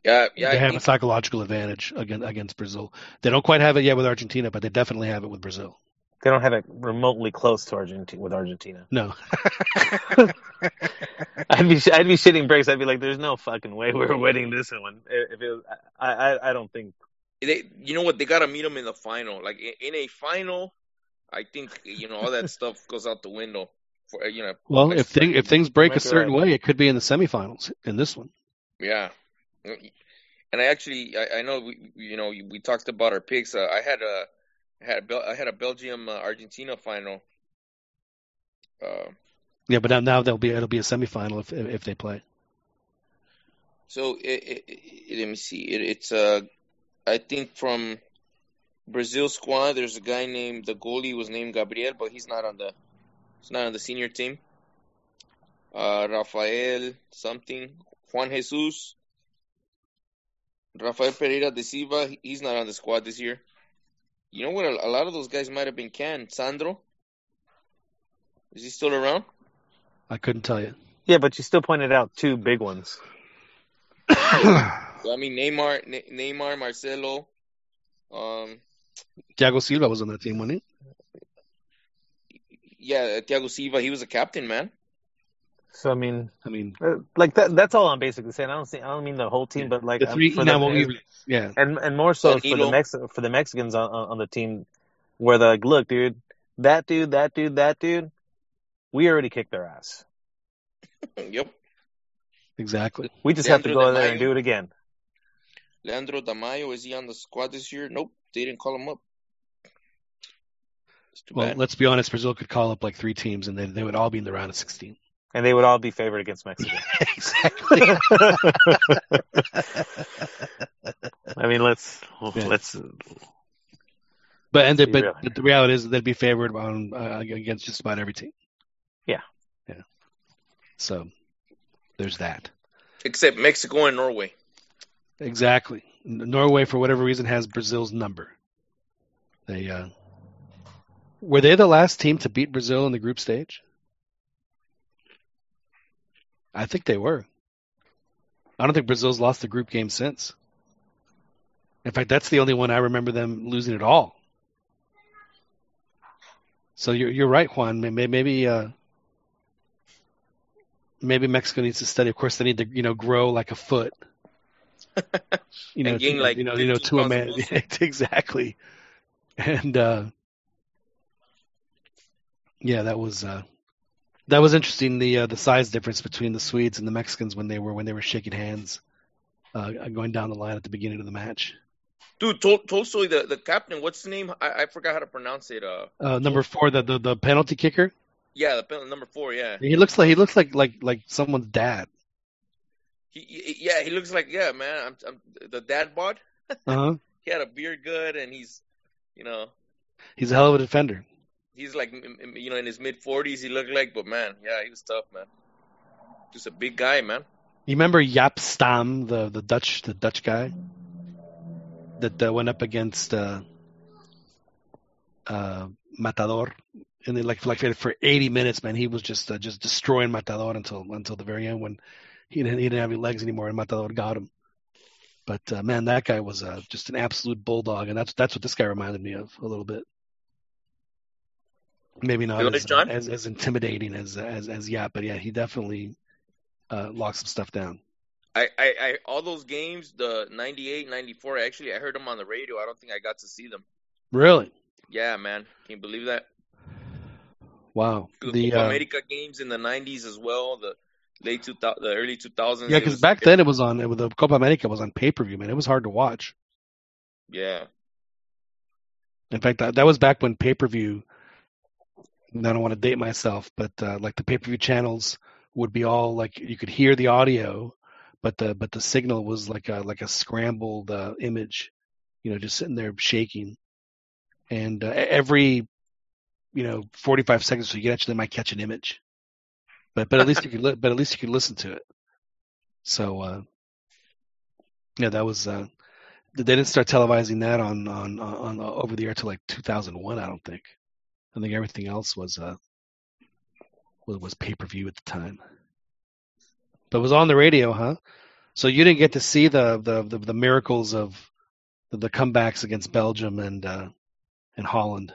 Yeah, 0.04 0.28
yeah. 0.34 0.52
They 0.52 0.58
have 0.58 0.74
a 0.74 0.80
psychological 0.80 1.42
advantage 1.42 1.92
against 1.94 2.26
against 2.26 2.56
Brazil. 2.56 2.92
They 3.22 3.30
don't 3.30 3.44
quite 3.44 3.60
have 3.60 3.76
it 3.76 3.82
yet 3.82 3.96
with 3.96 4.06
Argentina, 4.06 4.50
but 4.50 4.62
they 4.62 4.70
definitely 4.70 5.08
have 5.08 5.24
it 5.24 5.28
with 5.28 5.40
Brazil. 5.40 5.78
They 6.22 6.30
don't 6.30 6.42
have 6.42 6.52
it 6.52 6.64
remotely 6.68 7.30
close 7.30 7.64
to 7.66 7.76
Argentina 7.76 8.20
with 8.20 8.32
Argentina. 8.34 8.86
No. 8.90 9.14
I'd 11.48 11.68
be 11.68 11.80
I'd 11.92 12.06
be 12.06 12.16
shitting 12.16 12.46
bricks. 12.46 12.68
I'd 12.68 12.78
be 12.78 12.84
like, 12.84 13.00
"There's 13.00 13.18
no 13.18 13.36
fucking 13.36 13.74
way 13.74 13.92
we're 13.92 14.16
winning 14.16 14.50
this 14.50 14.70
one." 14.70 15.00
If 15.08 15.40
it 15.40 15.50
was, 15.50 15.62
I 15.98 16.12
I, 16.12 16.50
I 16.50 16.52
don't 16.52 16.70
think. 16.70 16.94
They, 17.40 17.70
you 17.78 17.94
know 17.94 18.02
what? 18.02 18.18
They 18.18 18.24
gotta 18.26 18.46
meet 18.46 18.62
them 18.62 18.76
in 18.76 18.84
the 18.84 18.94
final. 18.94 19.42
Like 19.42 19.58
in, 19.60 19.72
in 19.80 19.94
a 19.94 20.06
final, 20.08 20.74
I 21.32 21.44
think 21.44 21.80
you 21.84 22.08
know 22.08 22.18
all 22.18 22.32
that 22.32 22.48
stuff 22.50 22.86
goes 22.88 23.06
out 23.06 23.22
the 23.22 23.30
window. 23.30 23.70
For 24.08 24.26
you 24.26 24.42
know, 24.42 24.54
Well, 24.68 24.92
if 24.92 25.08
thing, 25.08 25.32
if 25.34 25.46
things 25.46 25.68
break 25.68 25.96
a 25.96 26.00
certain 26.00 26.32
right. 26.32 26.32
way, 26.32 26.52
it 26.54 26.62
could 26.62 26.78
be 26.78 26.88
in 26.88 26.94
the 26.94 27.02
semifinals 27.02 27.72
in 27.84 27.96
this 27.96 28.16
one. 28.16 28.30
Yeah, 28.78 29.10
and 29.64 30.60
I 30.60 30.64
actually 30.66 31.16
I, 31.16 31.38
I 31.38 31.42
know 31.42 31.60
we 31.60 31.92
you 31.96 32.16
know 32.16 32.28
we 32.30 32.60
talked 32.60 32.88
about 32.88 33.12
our 33.12 33.20
picks. 33.20 33.54
Uh, 33.54 33.66
I 33.70 33.80
had 33.80 34.02
a 34.02 34.26
I 34.82 34.84
had 34.86 34.98
a 34.98 35.02
Bel- 35.02 35.24
I 35.28 35.34
had 35.34 35.48
a 35.48 35.52
Belgium 35.52 36.08
uh, 36.08 36.12
Argentina 36.12 36.76
final. 36.76 37.22
Uh, 38.82 39.10
Yeah, 39.68 39.78
but 39.78 39.90
now, 39.90 40.00
now 40.00 40.22
they'll 40.22 40.36
be 40.36 40.50
it'll 40.50 40.68
be 40.68 40.76
a 40.78 40.82
semifinal 40.82 41.40
if 41.40 41.50
if 41.52 41.84
they 41.84 41.94
play. 41.94 42.22
so 43.88 44.16
it, 44.16 44.42
it, 44.52 44.64
it, 44.68 45.18
let 45.18 45.28
me 45.28 45.36
see. 45.36 45.62
It, 45.70 45.80
it's 45.82 46.12
uh 46.12 46.40
I 47.10 47.18
think 47.18 47.56
from 47.56 47.98
Brazil 48.86 49.28
squad. 49.28 49.72
There's 49.72 49.96
a 49.96 50.00
guy 50.00 50.26
named 50.26 50.66
the 50.66 50.74
goalie 50.74 51.16
was 51.16 51.28
named 51.28 51.54
Gabriel, 51.54 51.94
but 51.98 52.12
he's 52.12 52.28
not 52.28 52.44
on 52.44 52.56
the 52.56 52.72
he's 53.40 53.50
not 53.50 53.66
on 53.66 53.72
the 53.72 53.80
senior 53.80 54.08
team. 54.08 54.38
Uh, 55.74 56.06
Rafael 56.08 56.92
something 57.10 57.70
Juan 58.12 58.30
Jesus. 58.30 58.94
Rafael 60.80 61.12
Pereira 61.12 61.50
de 61.50 61.64
Silva, 61.64 62.06
he- 62.06 62.20
he's 62.22 62.42
not 62.42 62.56
on 62.56 62.66
the 62.68 62.72
squad 62.72 63.04
this 63.04 63.18
year. 63.18 63.40
You 64.30 64.44
know 64.44 64.52
what? 64.52 64.66
A, 64.66 64.86
a 64.86 64.90
lot 64.96 65.08
of 65.08 65.12
those 65.12 65.26
guys 65.26 65.50
might 65.50 65.66
have 65.66 65.74
been 65.74 65.90
canned. 65.90 66.30
Sandro, 66.30 66.80
is 68.52 68.62
he 68.62 68.70
still 68.70 68.94
around? 68.94 69.24
I 70.08 70.18
couldn't 70.18 70.42
tell 70.42 70.60
you. 70.60 70.74
Yeah, 71.06 71.18
but 71.18 71.38
you 71.38 71.44
still 71.44 71.62
pointed 71.62 71.92
out 71.92 72.14
two 72.14 72.36
big 72.36 72.60
ones. 72.60 72.98
I 75.08 75.16
mean, 75.16 75.36
Neymar, 75.36 75.86
Ne- 75.86 76.04
Neymar, 76.10 76.58
Marcelo. 76.58 77.28
Um, 78.12 78.58
Thiago 79.36 79.62
Silva 79.62 79.88
was 79.88 80.02
on 80.02 80.08
that 80.08 80.20
team, 80.20 80.38
wasn't 80.38 80.62
he? 80.62 80.62
yeah, 82.80 83.20
Thiago 83.20 83.48
Silva, 83.50 83.80
he 83.80 83.90
was 83.90 84.02
a 84.02 84.06
captain, 84.06 84.48
man. 84.48 84.70
So 85.72 85.90
I 85.90 85.94
mean, 85.94 86.30
I 86.44 86.48
mean, 86.48 86.74
uh, 86.80 86.96
like 87.16 87.34
that. 87.34 87.54
That's 87.54 87.76
all 87.76 87.86
I'm 87.86 88.00
basically 88.00 88.32
saying. 88.32 88.50
I 88.50 88.54
don't 88.54 88.66
see. 88.66 88.80
I 88.80 88.88
don't 88.88 89.04
mean 89.04 89.14
the 89.14 89.30
whole 89.30 89.46
team, 89.46 89.68
but 89.68 89.84
like 89.84 90.00
the 90.00 90.08
three. 90.08 90.30
for 90.32 90.44
Now, 90.44 90.58
the, 90.58 90.96
yeah, 91.28 91.52
and 91.56 91.78
and 91.78 91.96
more 91.96 92.12
so 92.12 92.32
for 92.32 92.40
the 92.40 92.48
Danilo. 92.48 92.70
Mex 92.72 92.90
for 92.90 93.20
the 93.20 93.30
Mexicans 93.30 93.76
on 93.76 93.88
on 93.88 94.10
on 94.10 94.18
the 94.18 94.26
team, 94.26 94.66
where 95.18 95.38
they're 95.38 95.50
like, 95.50 95.64
look, 95.64 95.86
dude, 95.86 96.20
that 96.58 96.86
dude, 96.86 97.12
that 97.12 97.34
dude, 97.34 97.56
that 97.56 97.78
dude, 97.78 98.10
we 98.90 99.08
already 99.08 99.30
kicked 99.30 99.52
their 99.52 99.64
ass. 99.64 100.04
yep. 101.16 101.52
exactly. 102.58 103.10
We 103.22 103.34
just 103.34 103.48
have 103.48 103.62
to 103.62 103.68
Leandro 103.68 103.84
go 103.84 103.92
there 103.92 104.08
Damião. 104.08 104.10
and 104.10 104.20
do 104.20 104.30
it 104.32 104.36
again. 104.38 104.68
Leandro 105.84 106.20
Damião, 106.20 106.72
is 106.74 106.84
he 106.84 106.94
on 106.94 107.06
the 107.06 107.14
squad 107.14 107.52
this 107.52 107.72
year? 107.72 107.88
Nope, 107.88 108.12
they 108.34 108.44
didn't 108.44 108.58
call 108.58 108.74
him 108.76 108.88
up. 108.88 108.98
Well, 111.32 111.48
bad. 111.48 111.58
let's 111.58 111.74
be 111.74 111.86
honest. 111.86 112.10
Brazil 112.10 112.34
could 112.34 112.48
call 112.48 112.70
up 112.70 112.82
like 112.84 112.96
three 112.96 113.14
teams, 113.14 113.48
and 113.48 113.58
they 113.58 113.66
they 113.66 113.82
would 113.82 113.94
all 113.94 114.10
be 114.10 114.18
in 114.18 114.24
the 114.24 114.32
round 114.32 114.50
of 114.50 114.56
sixteen. 114.56 114.96
And 115.34 115.46
they 115.46 115.54
would 115.54 115.64
all 115.64 115.78
be 115.78 115.90
favored 115.92 116.20
against 116.20 116.44
Mexico. 116.44 116.76
exactly. 117.16 117.80
I 121.36 121.46
mean, 121.46 121.62
let's 121.62 122.00
Yeah. 122.34 122.46
let's 122.46 122.76
But 124.52 124.66
and 124.66 124.78
they, 124.78 124.86
but, 124.86 125.02
real. 125.02 125.14
but 125.22 125.34
the 125.34 125.42
reality 125.42 125.74
is 125.74 125.88
they'd 125.88 126.02
be 126.02 126.14
favored 126.14 126.54
on 126.56 126.92
uh, 126.94 127.18
against 127.20 127.64
just 127.64 127.80
about 127.80 127.98
every 128.00 128.12
team. 128.12 128.32
Yeah. 129.06 129.20
Yeah. 129.68 129.82
So 130.78 131.06
there's 131.96 132.18
that. 132.18 132.50
Except 133.04 133.36
Mexico 133.36 133.86
and 133.86 133.96
Norway. 133.96 134.32
Exactly. 135.20 135.84
Norway, 136.04 136.64
for 136.64 136.78
whatever 136.78 137.04
reason, 137.04 137.26
has 137.26 137.46
Brazil's 137.46 137.92
number. 137.92 138.30
They 139.46 139.68
uh, 139.68 139.88
were 141.20 141.40
they 141.40 141.54
the 141.54 141.66
last 141.66 142.00
team 142.00 142.18
to 142.18 142.28
beat 142.28 142.52
Brazil 142.52 142.86
in 142.86 142.92
the 142.92 142.98
group 142.98 143.20
stage. 143.20 143.62
I 146.54 146.66
think 146.66 146.84
they 146.84 146.96
were. 146.96 147.26
I 148.58 148.64
don't 148.64 148.74
think 148.74 148.86
Brazil's 148.86 149.20
lost 149.20 149.42
the 149.42 149.48
group 149.48 149.70
game 149.70 149.90
since. 149.90 150.32
In 151.84 151.92
fact, 151.92 152.08
that's 152.08 152.28
the 152.28 152.40
only 152.40 152.54
one 152.54 152.70
I 152.70 152.78
remember 152.78 153.12
them 153.12 153.48
losing 153.48 153.74
at 153.74 153.82
all. 153.82 154.16
So 156.74 156.92
you're 156.92 157.10
you're 157.10 157.28
right, 157.28 157.54
Juan. 157.54 157.80
Maybe 157.80 158.06
maybe 158.06 158.46
uh, 158.48 158.68
maybe 161.02 161.26
Mexico 161.26 161.62
needs 161.62 161.78
to 161.78 161.86
study. 161.86 162.10
Of 162.10 162.16
course, 162.16 162.36
they 162.36 162.44
need 162.44 162.58
to 162.58 162.66
you 162.66 162.82
know 162.82 162.94
grow 162.94 163.30
like 163.30 163.50
a 163.50 163.54
foot. 163.54 163.92
You 165.74 165.84
know, 165.84 165.98
gain, 165.98 166.16
to, 166.16 166.22
like, 166.22 166.36
you 166.36 166.44
know, 166.44 166.54
you 166.54 166.66
know, 166.66 166.76
to 166.76 167.00
a 167.00 167.08
man. 167.08 167.32
exactly. 167.80 168.56
And 169.36 169.76
uh, 169.76 170.04
yeah, 172.60 172.82
that 172.82 172.98
was 172.98 173.24
uh, 173.24 173.42
that 174.28 174.40
was 174.42 174.54
interesting. 174.54 174.98
The 174.98 175.18
uh, 175.18 175.26
the 175.26 175.36
size 175.36 175.70
difference 175.70 176.02
between 176.02 176.32
the 176.32 176.40
Swedes 176.40 176.78
and 176.78 176.86
the 176.86 176.92
Mexicans 176.92 177.34
when 177.36 177.48
they 177.48 177.58
were 177.58 177.72
when 177.72 177.86
they 177.86 177.92
were 177.92 178.02
shaking 178.02 178.32
hands, 178.32 178.80
uh, 179.54 179.70
going 179.70 180.12
down 180.12 180.30
the 180.30 180.36
line 180.36 180.56
at 180.56 180.62
the 180.62 180.70
beginning 180.70 181.00
of 181.00 181.06
the 181.06 181.12
match. 181.12 181.54
Dude, 182.18 182.40
Tol- 182.42 182.58
Tolstoy, 182.58 183.08
the, 183.08 183.22
the 183.26 183.38
captain, 183.38 183.80
what's 183.80 184.02
the 184.02 184.10
name? 184.10 184.30
I, 184.42 184.50
I 184.62 184.66
forgot 184.66 184.92
how 184.92 184.98
to 184.98 185.06
pronounce 185.06 185.50
it. 185.50 185.64
Uh, 185.64 185.86
Uh, 185.98 186.18
number 186.18 186.42
four, 186.42 186.70
the, 186.70 186.82
the 186.82 186.98
the 186.98 187.16
penalty 187.16 187.56
kicker. 187.56 187.92
yeah, 188.34 188.56
the 188.56 188.62
pen- 188.62 188.90
number 188.90 189.06
four. 189.06 189.32
Yeah, 189.32 189.56
He 189.58 189.76
looks 189.76 189.96
like 189.96 190.08
he 190.08 190.14
looks 190.14 190.36
like 190.36 190.54
like 190.54 190.74
like 190.82 191.00
someone's 191.06 191.46
dad. 191.46 191.88
He, 193.10 193.20
he 193.20 193.56
yeah 193.66 193.82
he 193.82 193.90
looks 193.90 194.12
like 194.12 194.28
yeah 194.30 194.52
man. 194.52 194.86
I'm, 194.86 194.96
I'm 195.06 195.20
the 195.50 195.60
dad 195.60 195.94
bod. 195.94 196.18
Uh 196.66 196.74
huh. 196.74 196.94
He 197.20 197.30
had 197.30 197.42
a 197.42 197.46
beard 197.46 197.84
good, 197.84 198.16
and 198.16 198.32
he's 198.32 198.60
you 199.14 199.22
know 199.24 199.46
He's 200.16 200.32
a 200.32 200.34
hell 200.34 200.48
of 200.48 200.54
a 200.56 200.58
defender. 200.58 201.04
he's 201.54 201.74
like 201.76 201.92
you 201.92 202.50
know 202.50 202.56
in 202.56 202.66
his 202.66 202.80
mid 202.80 202.96
forties. 202.98 203.40
He 203.40 203.48
looked 203.48 203.70
like, 203.70 203.94
but 203.94 204.06
man, 204.06 204.34
yeah, 204.44 204.62
he 204.64 204.70
was 204.70 204.82
tough, 204.82 205.04
man. 205.14 205.26
Just 206.32 206.46
a 206.48 206.50
big 206.50 206.76
guy, 206.76 207.02
man. 207.02 207.24
You 207.66 207.74
remember 207.76 208.02
Jaap 208.02 208.38
Stam, 208.40 209.06
the 209.06 209.28
the 209.28 209.42
Dutch 209.42 209.82
the 209.82 209.94
Dutch 209.94 210.22
guy 210.24 210.52
that 212.00 212.20
uh, 212.22 212.32
went 212.32 212.48
up 212.48 212.62
against 212.62 213.14
uh, 213.14 213.42
uh, 215.26 215.68
Matador, 215.98 216.52
and 217.06 217.16
then 217.16 217.24
like 217.24 217.40
for 217.40 217.48
like 217.50 217.76
for 217.76 217.94
80 218.02 218.28
minutes, 218.30 218.62
man, 218.62 218.74
he 218.74 218.86
was 218.88 219.02
just 219.02 219.30
uh, 219.30 219.38
just 219.38 219.60
destroying 219.60 220.10
Matador 220.10 220.56
until 220.56 220.84
until 220.90 221.16
the 221.16 221.24
very 221.24 221.46
end 221.46 221.60
when 221.60 221.78
he 222.30 222.42
didn't 222.42 222.58
he 222.58 222.64
didn't 222.64 222.80
have 222.80 222.90
any 222.90 223.00
legs 223.00 223.22
anymore, 223.22 223.48
and 223.48 223.56
Matador 223.56 223.88
got 223.88 224.16
him. 224.16 224.30
But 225.26 225.52
uh, 225.52 225.62
man, 225.62 225.84
that 225.86 226.04
guy 226.04 226.20
was 226.20 226.42
uh, 226.42 226.60
just 226.70 226.88
an 226.88 226.96
absolute 226.96 227.44
bulldog, 227.44 227.88
and 227.88 227.98
that's 227.98 228.14
that's 228.14 228.34
what 228.34 228.42
this 228.42 228.54
guy 228.54 228.64
reminded 228.64 229.02
me 229.02 229.14
of 229.14 229.30
a 229.42 229.46
little 229.46 229.64
bit. 229.64 229.84
Maybe 232.02 232.24
not 232.24 232.54
as, 232.54 232.64
John? 232.64 232.88
as 232.88 233.08
as 233.08 233.26
intimidating 233.26 233.94
as 233.94 234.16
as 234.16 234.48
as 234.48 234.68
Jaap, 234.68 234.90
but 234.94 235.04
yeah, 235.04 235.16
he 235.16 235.32
definitely 235.32 235.96
uh, 236.70 236.90
locked 236.92 237.18
some 237.18 237.26
stuff 237.26 237.50
down. 237.50 237.80
I, 238.34 238.48
I, 238.56 238.74
I 238.80 238.98
all 239.04 239.22
those 239.22 239.44
games, 239.44 239.92
the 239.96 240.28
98, 240.30 240.88
94, 240.88 241.38
actually 241.38 241.74
I 241.74 241.78
heard 241.78 241.96
them 241.96 242.06
on 242.06 242.16
the 242.16 242.24
radio. 242.24 242.58
I 242.58 242.64
don't 242.64 242.78
think 242.78 242.92
I 242.92 243.00
got 243.00 243.18
to 243.18 243.28
see 243.28 243.48
them. 243.48 243.64
Really? 244.12 244.52
Yeah, 244.88 245.16
man. 245.16 245.46
Can 245.66 245.76
you 245.76 245.76
believe 245.78 246.06
that? 246.06 246.26
Wow. 247.74 248.08
The, 248.20 248.30
The 248.30 248.52
uh, 248.54 248.66
America 248.66 248.98
games 249.08 249.40
in 249.40 249.48
the 249.48 249.56
90s 249.56 250.04
as 250.06 250.16
well, 250.16 250.56
the 250.56 250.76
late 251.22 251.42
2000, 251.42 251.82
the 251.82 251.94
early 251.94 252.16
2000s. 252.16 252.70
yeah, 252.70 252.78
because 252.78 253.00
back 253.00 253.20
then 253.20 253.40
it 253.40 253.46
was 253.46 253.60
on 253.60 253.88
with 253.88 253.98
the 253.98 254.08
Copa 254.10 254.34
America 254.34 254.68
was 254.68 254.80
on 254.80 254.90
pay 254.92 255.12
per 255.12 255.24
view, 255.24 255.38
man. 255.38 255.50
It 255.50 255.56
was 255.56 255.66
hard 255.66 255.84
to 255.84 255.90
watch. 255.90 256.34
Yeah. 257.30 257.64
In 259.30 259.40
fact, 259.40 259.58
that, 259.58 259.76
that 259.76 259.86
was 259.86 259.98
back 259.98 260.22
when 260.22 260.36
pay 260.36 260.54
per 260.54 260.66
view. 260.66 261.02
I 262.34 262.42
don't 262.42 262.60
want 262.60 262.72
to 262.74 262.80
date 262.80 262.98
myself, 262.98 263.50
but 263.56 263.72
uh, 263.82 263.98
like 263.98 264.16
the 264.16 264.24
pay 264.24 264.38
per 264.38 264.46
view 264.46 264.58
channels 264.58 265.18
would 265.54 265.72
be 265.72 265.84
all 265.84 266.14
like 266.14 266.38
you 266.38 266.56
could 266.56 266.68
hear 266.68 266.94
the 266.94 267.08
audio, 267.08 267.74
but 268.22 268.38
the 268.38 268.54
but 268.54 268.70
the 268.70 268.80
signal 268.80 269.24
was 269.24 269.48
like 269.48 269.68
a 269.68 269.80
like 269.80 270.00
a 270.00 270.08
scrambled 270.08 270.90
uh, 270.90 271.14
image, 271.20 271.72
you 272.22 272.32
know, 272.32 272.38
just 272.38 272.56
sitting 272.56 272.76
there 272.76 272.92
shaking, 272.98 273.56
and 274.48 274.82
uh, 274.84 274.92
every 274.94 275.66
you 276.52 276.62
know 276.64 276.82
45 276.94 277.44
seconds 277.44 277.68
so 277.68 277.78
you 277.78 277.92
actually 277.92 278.14
might 278.14 278.30
catch 278.30 278.52
an 278.52 278.60
image, 278.60 279.00
but 279.94 280.08
but 280.08 280.20
at 280.20 280.26
least 280.26 280.44
you 280.44 280.50
could 280.50 280.62
li- 280.62 280.74
but 280.74 280.90
at 280.90 280.96
least 280.96 281.12
you 281.12 281.18
could 281.18 281.30
listen 281.34 281.56
to 281.56 281.72
it. 281.72 281.82
So 282.82 283.20
uh, 283.20 283.42
yeah, 284.98 285.10
that 285.10 285.24
was. 285.24 285.46
Uh, 285.46 285.66
they 286.36 286.44
didn't 286.44 286.66
start 286.66 286.86
televising 286.86 287.40
that 287.40 287.60
on 287.60 287.88
on 287.88 288.20
on, 288.20 288.60
on 288.60 288.60
over 288.60 288.94
the 288.94 289.06
air 289.06 289.14
till 289.14 289.28
like 289.28 289.40
2001, 289.48 290.18
I 290.18 290.26
don't 290.26 290.44
think. 290.44 290.62
I 291.36 291.40
think 291.40 291.54
everything 291.54 291.88
else 291.88 292.16
was 292.16 292.38
uh 292.38 292.56
was, 294.06 294.18
was 294.18 294.34
pay 294.34 294.54
per 294.54 294.66
view 294.66 294.88
at 294.88 294.94
the 294.94 295.10
time. 295.10 295.38
But 296.90 296.98
it 296.98 297.02
was 297.02 297.12
on 297.12 297.28
the 297.28 297.36
radio, 297.36 297.72
huh? 297.72 297.96
So 298.54 298.68
you 298.68 298.84
didn't 298.84 298.98
get 298.98 299.12
to 299.12 299.20
see 299.20 299.48
the 299.48 299.78
the 299.78 300.02
the, 300.02 300.18
the 300.18 300.34
miracles 300.34 300.94
of 300.94 301.16
the, 301.90 301.98
the 301.98 302.10
comebacks 302.10 302.64
against 302.64 302.92
Belgium 302.92 303.38
and 303.38 303.64
uh 303.66 303.88
and 304.56 304.66
Holland. 304.66 305.12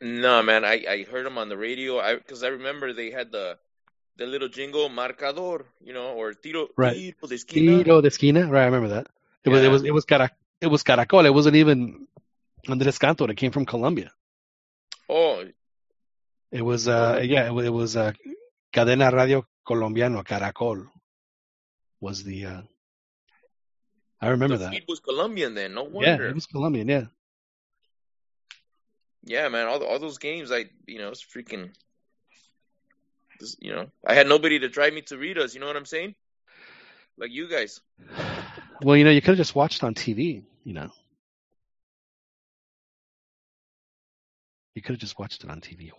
No, 0.00 0.42
man, 0.42 0.64
I, 0.64 0.84
I 0.88 1.02
heard 1.10 1.26
them 1.26 1.36
on 1.36 1.48
the 1.48 1.56
radio. 1.56 1.98
I 2.00 2.16
because 2.16 2.42
I 2.42 2.48
remember 2.48 2.92
they 2.92 3.10
had 3.10 3.30
the 3.30 3.58
the 4.16 4.26
little 4.26 4.48
jingle 4.48 4.88
marcador, 4.88 5.64
you 5.82 5.92
know, 5.92 6.14
or 6.14 6.32
tiro, 6.34 6.68
Right. 6.76 6.94
tiro 6.96 7.26
de 7.28 7.34
esquina. 7.34 7.84
Tiro 7.84 8.00
de 8.00 8.08
esquina, 8.08 8.50
right? 8.50 8.62
I 8.62 8.66
remember 8.66 8.88
that. 8.88 9.06
It 9.44 9.50
was 9.50 9.62
it 9.62 9.68
was 9.70 9.82
it 9.84 9.92
was 9.92 10.04
cara, 10.04 10.30
it 10.60 10.66
was 10.68 10.82
Caracol. 10.82 11.24
It 11.26 11.34
wasn't 11.34 11.56
even 11.56 12.06
Andres 12.68 12.98
Cantor. 12.98 13.30
It 13.30 13.36
came 13.36 13.52
from 13.52 13.66
Colombia. 13.66 14.12
Oh, 15.08 15.44
It 16.52 16.62
was 16.62 16.88
uh 16.88 17.20
yeah, 17.22 17.50
it, 17.50 17.64
it 17.66 17.70
was 17.70 17.96
uh 17.96 18.12
Cadena 18.72 19.12
Radio 19.12 19.46
Colombiano 19.66 20.22
Caracol 20.24 20.86
was 22.00 22.24
the 22.24 22.46
uh 22.46 22.62
I 24.20 24.28
remember 24.28 24.56
the 24.58 24.64
that. 24.64 24.74
It 24.74 24.84
was 24.88 25.00
Colombian 25.00 25.54
then. 25.54 25.74
No 25.74 25.84
wonder. 25.84 26.24
Yeah, 26.24 26.30
it 26.30 26.34
was 26.34 26.46
Colombian, 26.46 26.88
yeah. 26.88 27.06
Yeah, 29.24 29.48
man, 29.48 29.66
all 29.66 29.82
all 29.84 29.98
those 29.98 30.18
games, 30.18 30.50
I 30.50 30.66
you 30.86 30.98
know, 30.98 31.08
it's 31.08 31.24
freaking. 31.24 31.70
You 33.58 33.74
know, 33.74 33.86
I 34.06 34.14
had 34.14 34.28
nobody 34.28 34.58
to 34.58 34.68
drive 34.68 34.92
me 34.92 35.02
to 35.02 35.16
Rita's. 35.16 35.54
You 35.54 35.60
know 35.60 35.66
what 35.66 35.76
I'm 35.76 35.86
saying? 35.86 36.14
Like 37.18 37.30
you 37.30 37.48
guys. 37.48 37.80
Well, 38.82 38.96
you 38.96 39.04
know, 39.04 39.10
you 39.10 39.20
could 39.20 39.30
have 39.30 39.38
just 39.38 39.54
watched 39.54 39.84
on 39.84 39.94
TV, 39.94 40.42
you 40.64 40.74
know. 40.74 40.90
You 44.74 44.82
could 44.82 44.94
have 44.94 45.00
just 45.00 45.18
watched 45.18 45.44
it 45.44 45.50
on 45.50 45.60
TV. 45.60 45.90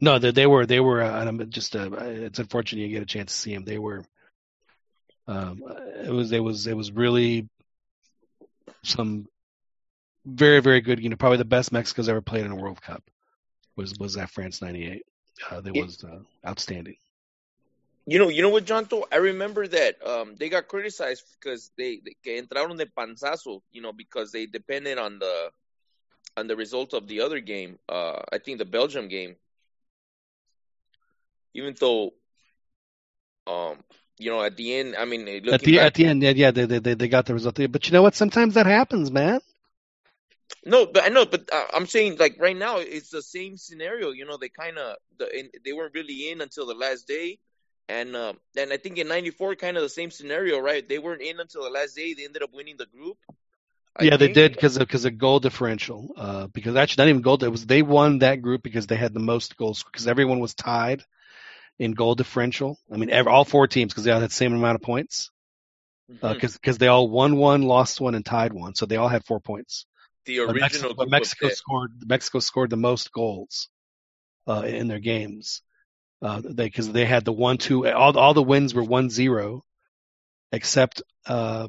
No, 0.00 0.18
they, 0.18 0.30
they 0.30 0.46
were 0.46 0.64
they 0.64 0.80
were 0.80 1.02
uh, 1.02 1.24
I'm 1.24 1.50
just 1.50 1.74
uh, 1.74 1.90
it's 1.92 2.38
unfortunate 2.38 2.82
you 2.82 2.88
get 2.88 3.02
a 3.02 3.06
chance 3.06 3.32
to 3.32 3.38
see 3.38 3.54
them. 3.54 3.64
They 3.64 3.78
were 3.78 4.04
um 5.26 5.62
it 6.04 6.10
was 6.10 6.32
it 6.32 6.42
was 6.42 6.66
it 6.66 6.76
was 6.76 6.92
really 6.92 7.48
some 8.84 9.26
very 10.36 10.60
very 10.60 10.80
good, 10.80 11.00
you 11.00 11.08
know, 11.08 11.16
probably 11.16 11.38
the 11.38 11.44
best 11.44 11.72
Mexico's 11.72 12.08
ever 12.08 12.20
played 12.20 12.44
in 12.44 12.52
a 12.52 12.56
World 12.56 12.80
Cup 12.80 13.02
was 13.76 13.94
was 13.98 14.14
that 14.14 14.30
France 14.30 14.60
98. 14.60 15.04
Uh, 15.50 15.60
that 15.60 15.74
was 15.74 16.02
uh, 16.04 16.18
outstanding. 16.46 16.96
You 18.06 18.18
know, 18.18 18.28
you 18.28 18.42
know 18.42 18.48
what, 18.48 18.64
Jonto? 18.64 19.04
I 19.12 19.16
remember 19.16 19.66
that 19.68 20.04
um, 20.06 20.34
they 20.36 20.48
got 20.48 20.66
criticized 20.66 21.24
because 21.38 21.70
they, 21.76 22.00
they 22.02 22.16
que 22.24 22.42
entraron 22.42 22.78
de 22.78 22.86
panzazo, 22.86 23.60
you 23.70 23.82
know, 23.82 23.92
because 23.92 24.32
they 24.32 24.46
depended 24.46 24.98
on 24.98 25.18
the 25.18 25.50
on 26.36 26.46
the 26.46 26.56
result 26.56 26.94
of 26.94 27.06
the 27.06 27.20
other 27.20 27.40
game. 27.40 27.78
Uh, 27.88 28.20
I 28.32 28.38
think 28.38 28.58
the 28.58 28.64
Belgium 28.64 29.08
game. 29.08 29.36
Even 31.54 31.74
though, 31.78 32.12
um, 33.46 33.76
you 34.18 34.30
know, 34.30 34.42
at 34.42 34.56
the 34.56 34.74
end, 34.74 34.96
I 34.96 35.04
mean, 35.04 35.28
At 35.28 35.60
the 35.60 35.76
back, 35.76 35.86
at 35.86 35.94
the 35.94 36.06
end, 36.06 36.22
yeah, 36.22 36.30
yeah, 36.34 36.50
they 36.50 36.64
they 36.64 36.94
they 36.94 37.08
got 37.08 37.26
the 37.26 37.34
result. 37.34 37.56
But 37.70 37.86
you 37.86 37.92
know 37.92 38.02
what? 38.02 38.14
Sometimes 38.14 38.54
that 38.54 38.66
happens, 38.66 39.10
man. 39.10 39.40
No, 40.64 40.86
but 40.86 41.04
I 41.04 41.08
know, 41.08 41.24
but 41.26 41.48
uh, 41.52 41.66
I'm 41.72 41.86
saying 41.86 42.16
like 42.18 42.36
right 42.38 42.56
now 42.56 42.78
it's 42.78 43.10
the 43.10 43.22
same 43.22 43.56
scenario. 43.56 44.10
You 44.10 44.26
know, 44.26 44.36
they 44.36 44.48
kind 44.48 44.78
of 44.78 44.96
the 45.18 45.48
they 45.64 45.72
weren't 45.72 45.94
really 45.94 46.30
in 46.30 46.40
until 46.40 46.66
the 46.66 46.74
last 46.74 47.06
day, 47.06 47.38
and 47.88 48.14
um, 48.16 48.38
and 48.56 48.72
I 48.72 48.76
think 48.76 48.98
in 48.98 49.08
'94 49.08 49.56
kind 49.56 49.76
of 49.76 49.82
the 49.82 49.88
same 49.88 50.10
scenario, 50.10 50.58
right? 50.58 50.86
They 50.88 50.98
weren't 50.98 51.22
in 51.22 51.40
until 51.40 51.64
the 51.64 51.70
last 51.70 51.96
day. 51.96 52.14
They 52.14 52.24
ended 52.24 52.42
up 52.42 52.50
winning 52.52 52.76
the 52.78 52.86
group. 52.86 53.18
I 53.96 54.04
yeah, 54.04 54.16
they 54.16 54.28
did 54.28 54.52
because 54.52 54.76
of 54.76 54.86
because 54.86 55.04
of 55.04 55.18
goal 55.18 55.40
differential. 55.40 56.12
Uh, 56.16 56.46
because 56.48 56.76
actually, 56.76 57.02
not 57.04 57.10
even 57.10 57.22
goal. 57.22 57.42
It 57.42 57.48
was 57.48 57.66
they 57.66 57.82
won 57.82 58.18
that 58.20 58.42
group 58.42 58.62
because 58.62 58.86
they 58.86 58.96
had 58.96 59.12
the 59.14 59.20
most 59.20 59.56
goals 59.56 59.82
because 59.82 60.06
everyone 60.06 60.40
was 60.40 60.54
tied 60.54 61.04
in 61.78 61.92
goal 61.92 62.14
differential. 62.14 62.78
I 62.92 62.96
mean, 62.96 63.10
every, 63.10 63.32
all 63.32 63.44
four 63.44 63.66
teams 63.66 63.92
because 63.92 64.04
they 64.04 64.12
all 64.12 64.20
had 64.20 64.30
the 64.30 64.34
same 64.34 64.54
amount 64.54 64.76
of 64.76 64.82
points. 64.82 65.30
Mhm. 66.10 66.40
Because 66.40 66.78
they 66.78 66.88
all 66.88 67.08
won 67.08 67.36
one, 67.36 67.62
lost 67.62 68.00
one, 68.00 68.14
and 68.14 68.24
tied 68.24 68.52
one, 68.52 68.74
so 68.74 68.86
they 68.86 68.96
all 68.96 69.08
had 69.08 69.24
four 69.24 69.40
points. 69.40 69.86
The 70.28 70.46
But 70.46 70.56
Mexico, 70.56 70.94
but 70.94 71.10
Mexico 71.10 71.48
scored 71.48 71.92
Mexico 72.06 72.38
scored 72.38 72.70
the 72.70 72.76
most 72.76 73.12
goals 73.12 73.68
uh, 74.46 74.62
in 74.62 74.88
their 74.88 75.00
games. 75.00 75.62
Uh, 76.20 76.40
they 76.44 76.64
because 76.64 76.90
they 76.90 77.04
had 77.04 77.24
the 77.24 77.32
one 77.32 77.58
two 77.58 77.88
all 77.88 78.16
all 78.18 78.34
the 78.34 78.42
wins 78.42 78.74
were 78.74 78.82
one 78.82 79.10
zero, 79.10 79.64
except 80.52 81.02
uh, 81.26 81.68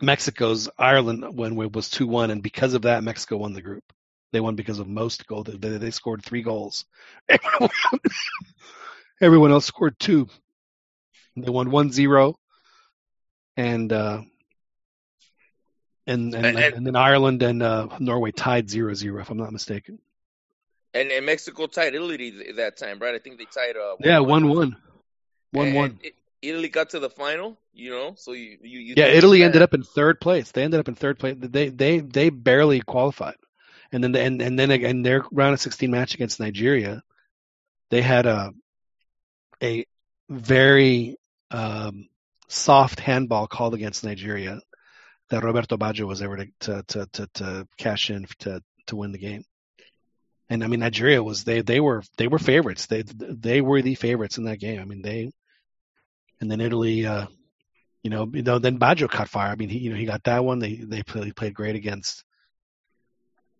Mexico's 0.00 0.68
Ireland 0.78 1.24
win 1.36 1.56
was 1.72 1.88
two 1.88 2.06
one, 2.06 2.30
and 2.30 2.42
because 2.42 2.74
of 2.74 2.82
that, 2.82 3.04
Mexico 3.04 3.38
won 3.38 3.52
the 3.52 3.62
group. 3.62 3.84
They 4.32 4.40
won 4.40 4.56
because 4.56 4.78
of 4.78 4.88
most 4.88 5.26
goals. 5.26 5.46
They, 5.46 5.78
they 5.78 5.90
scored 5.90 6.22
three 6.22 6.42
goals. 6.42 6.84
Everyone 9.20 9.50
else 9.52 9.64
scored 9.64 9.98
two. 9.98 10.28
They 11.36 11.50
won 11.50 11.70
one 11.70 11.92
zero, 11.92 12.36
and 13.56 13.92
uh, 13.92 14.22
and 16.06 16.34
and, 16.34 16.46
And- 16.46 16.58
and- 16.58 16.86
then 16.86 16.96
Ireland 16.96 17.42
and 17.42 17.62
uh, 17.62 17.88
Norway 17.98 18.32
tied 18.32 18.70
zero 18.70 18.94
zero, 18.94 19.20
if 19.20 19.30
I'm 19.30 19.38
not 19.38 19.52
mistaken. 19.52 19.98
And, 20.94 21.10
and 21.10 21.26
Mexico 21.26 21.66
tied 21.66 21.94
Italy 21.94 22.52
that 22.56 22.78
time, 22.78 22.98
right? 22.98 23.14
I 23.14 23.18
think 23.18 23.38
they 23.38 23.44
tied. 23.44 23.76
Uh, 23.76 23.96
Yeah, 24.00 24.20
one 24.20 24.48
one, 24.48 24.76
one 25.52 25.74
one. 25.74 25.98
it- 26.02 26.14
Italy 26.42 26.68
got 26.68 26.90
to 26.90 27.00
the 27.00 27.10
final, 27.10 27.58
you 27.72 27.90
know. 27.90 28.14
So 28.16 28.32
you 28.32 28.58
you, 28.62 28.78
you 28.80 28.94
Yeah, 28.96 29.06
Italy 29.06 29.42
ended 29.42 29.62
up 29.62 29.74
in 29.74 29.82
third 29.82 30.20
place. 30.20 30.52
They 30.52 30.62
ended 30.62 30.78
up 30.78 30.86
in 30.88 30.94
third 30.94 31.18
place. 31.18 31.34
They 31.38 31.70
they 31.70 31.98
they 32.00 32.30
barely 32.30 32.80
qualified, 32.82 33.36
and 33.90 34.04
then 34.04 34.14
and 34.14 34.40
and 34.40 34.58
then 34.58 34.70
in 34.70 35.02
their 35.02 35.24
round 35.32 35.54
of 35.54 35.60
16 35.60 35.90
match 35.90 36.14
against 36.14 36.38
Nigeria, 36.38 37.02
they 37.90 38.00
had 38.02 38.26
a 38.26 38.52
a 39.62 39.86
very 40.28 41.16
um, 41.50 42.08
soft 42.48 43.00
handball 43.00 43.46
called 43.48 43.74
against 43.74 44.04
Nigeria 44.04 44.60
that 45.30 45.42
Roberto 45.44 45.76
Baggio 45.76 46.06
was 46.06 46.22
able 46.22 46.36
to 46.36 46.46
to 46.60 46.82
to 46.88 47.06
to, 47.12 47.26
to 47.34 47.68
cash 47.76 48.10
in 48.10 48.26
to 48.40 48.62
to 48.86 48.96
win 48.96 49.12
the 49.12 49.18
game. 49.18 49.44
And 50.48 50.62
I 50.62 50.68
mean 50.68 50.80
Nigeria 50.80 51.22
was 51.22 51.44
they 51.44 51.62
they 51.62 51.80
were 51.80 52.02
they 52.16 52.28
were 52.28 52.38
favorites. 52.38 52.86
They 52.86 53.02
they 53.02 53.60
were 53.60 53.82
the 53.82 53.94
favorites 53.94 54.38
in 54.38 54.44
that 54.44 54.60
game. 54.60 54.80
I 54.80 54.84
mean 54.84 55.02
they 55.02 55.32
and 56.40 56.50
then 56.50 56.60
Italy 56.60 57.06
uh 57.06 57.26
you 58.06 58.10
know, 58.10 58.30
you 58.32 58.42
know, 58.44 58.60
then 58.60 58.78
Baggio 58.78 59.10
caught 59.10 59.28
fire. 59.28 59.50
I 59.50 59.56
mean, 59.56 59.68
he, 59.68 59.78
you 59.78 59.90
know, 59.90 59.96
he 59.96 60.04
got 60.04 60.22
that 60.24 60.44
one. 60.44 60.60
They 60.60 60.76
they 60.76 61.02
played, 61.02 61.34
played 61.34 61.54
great 61.54 61.74
against 61.74 62.22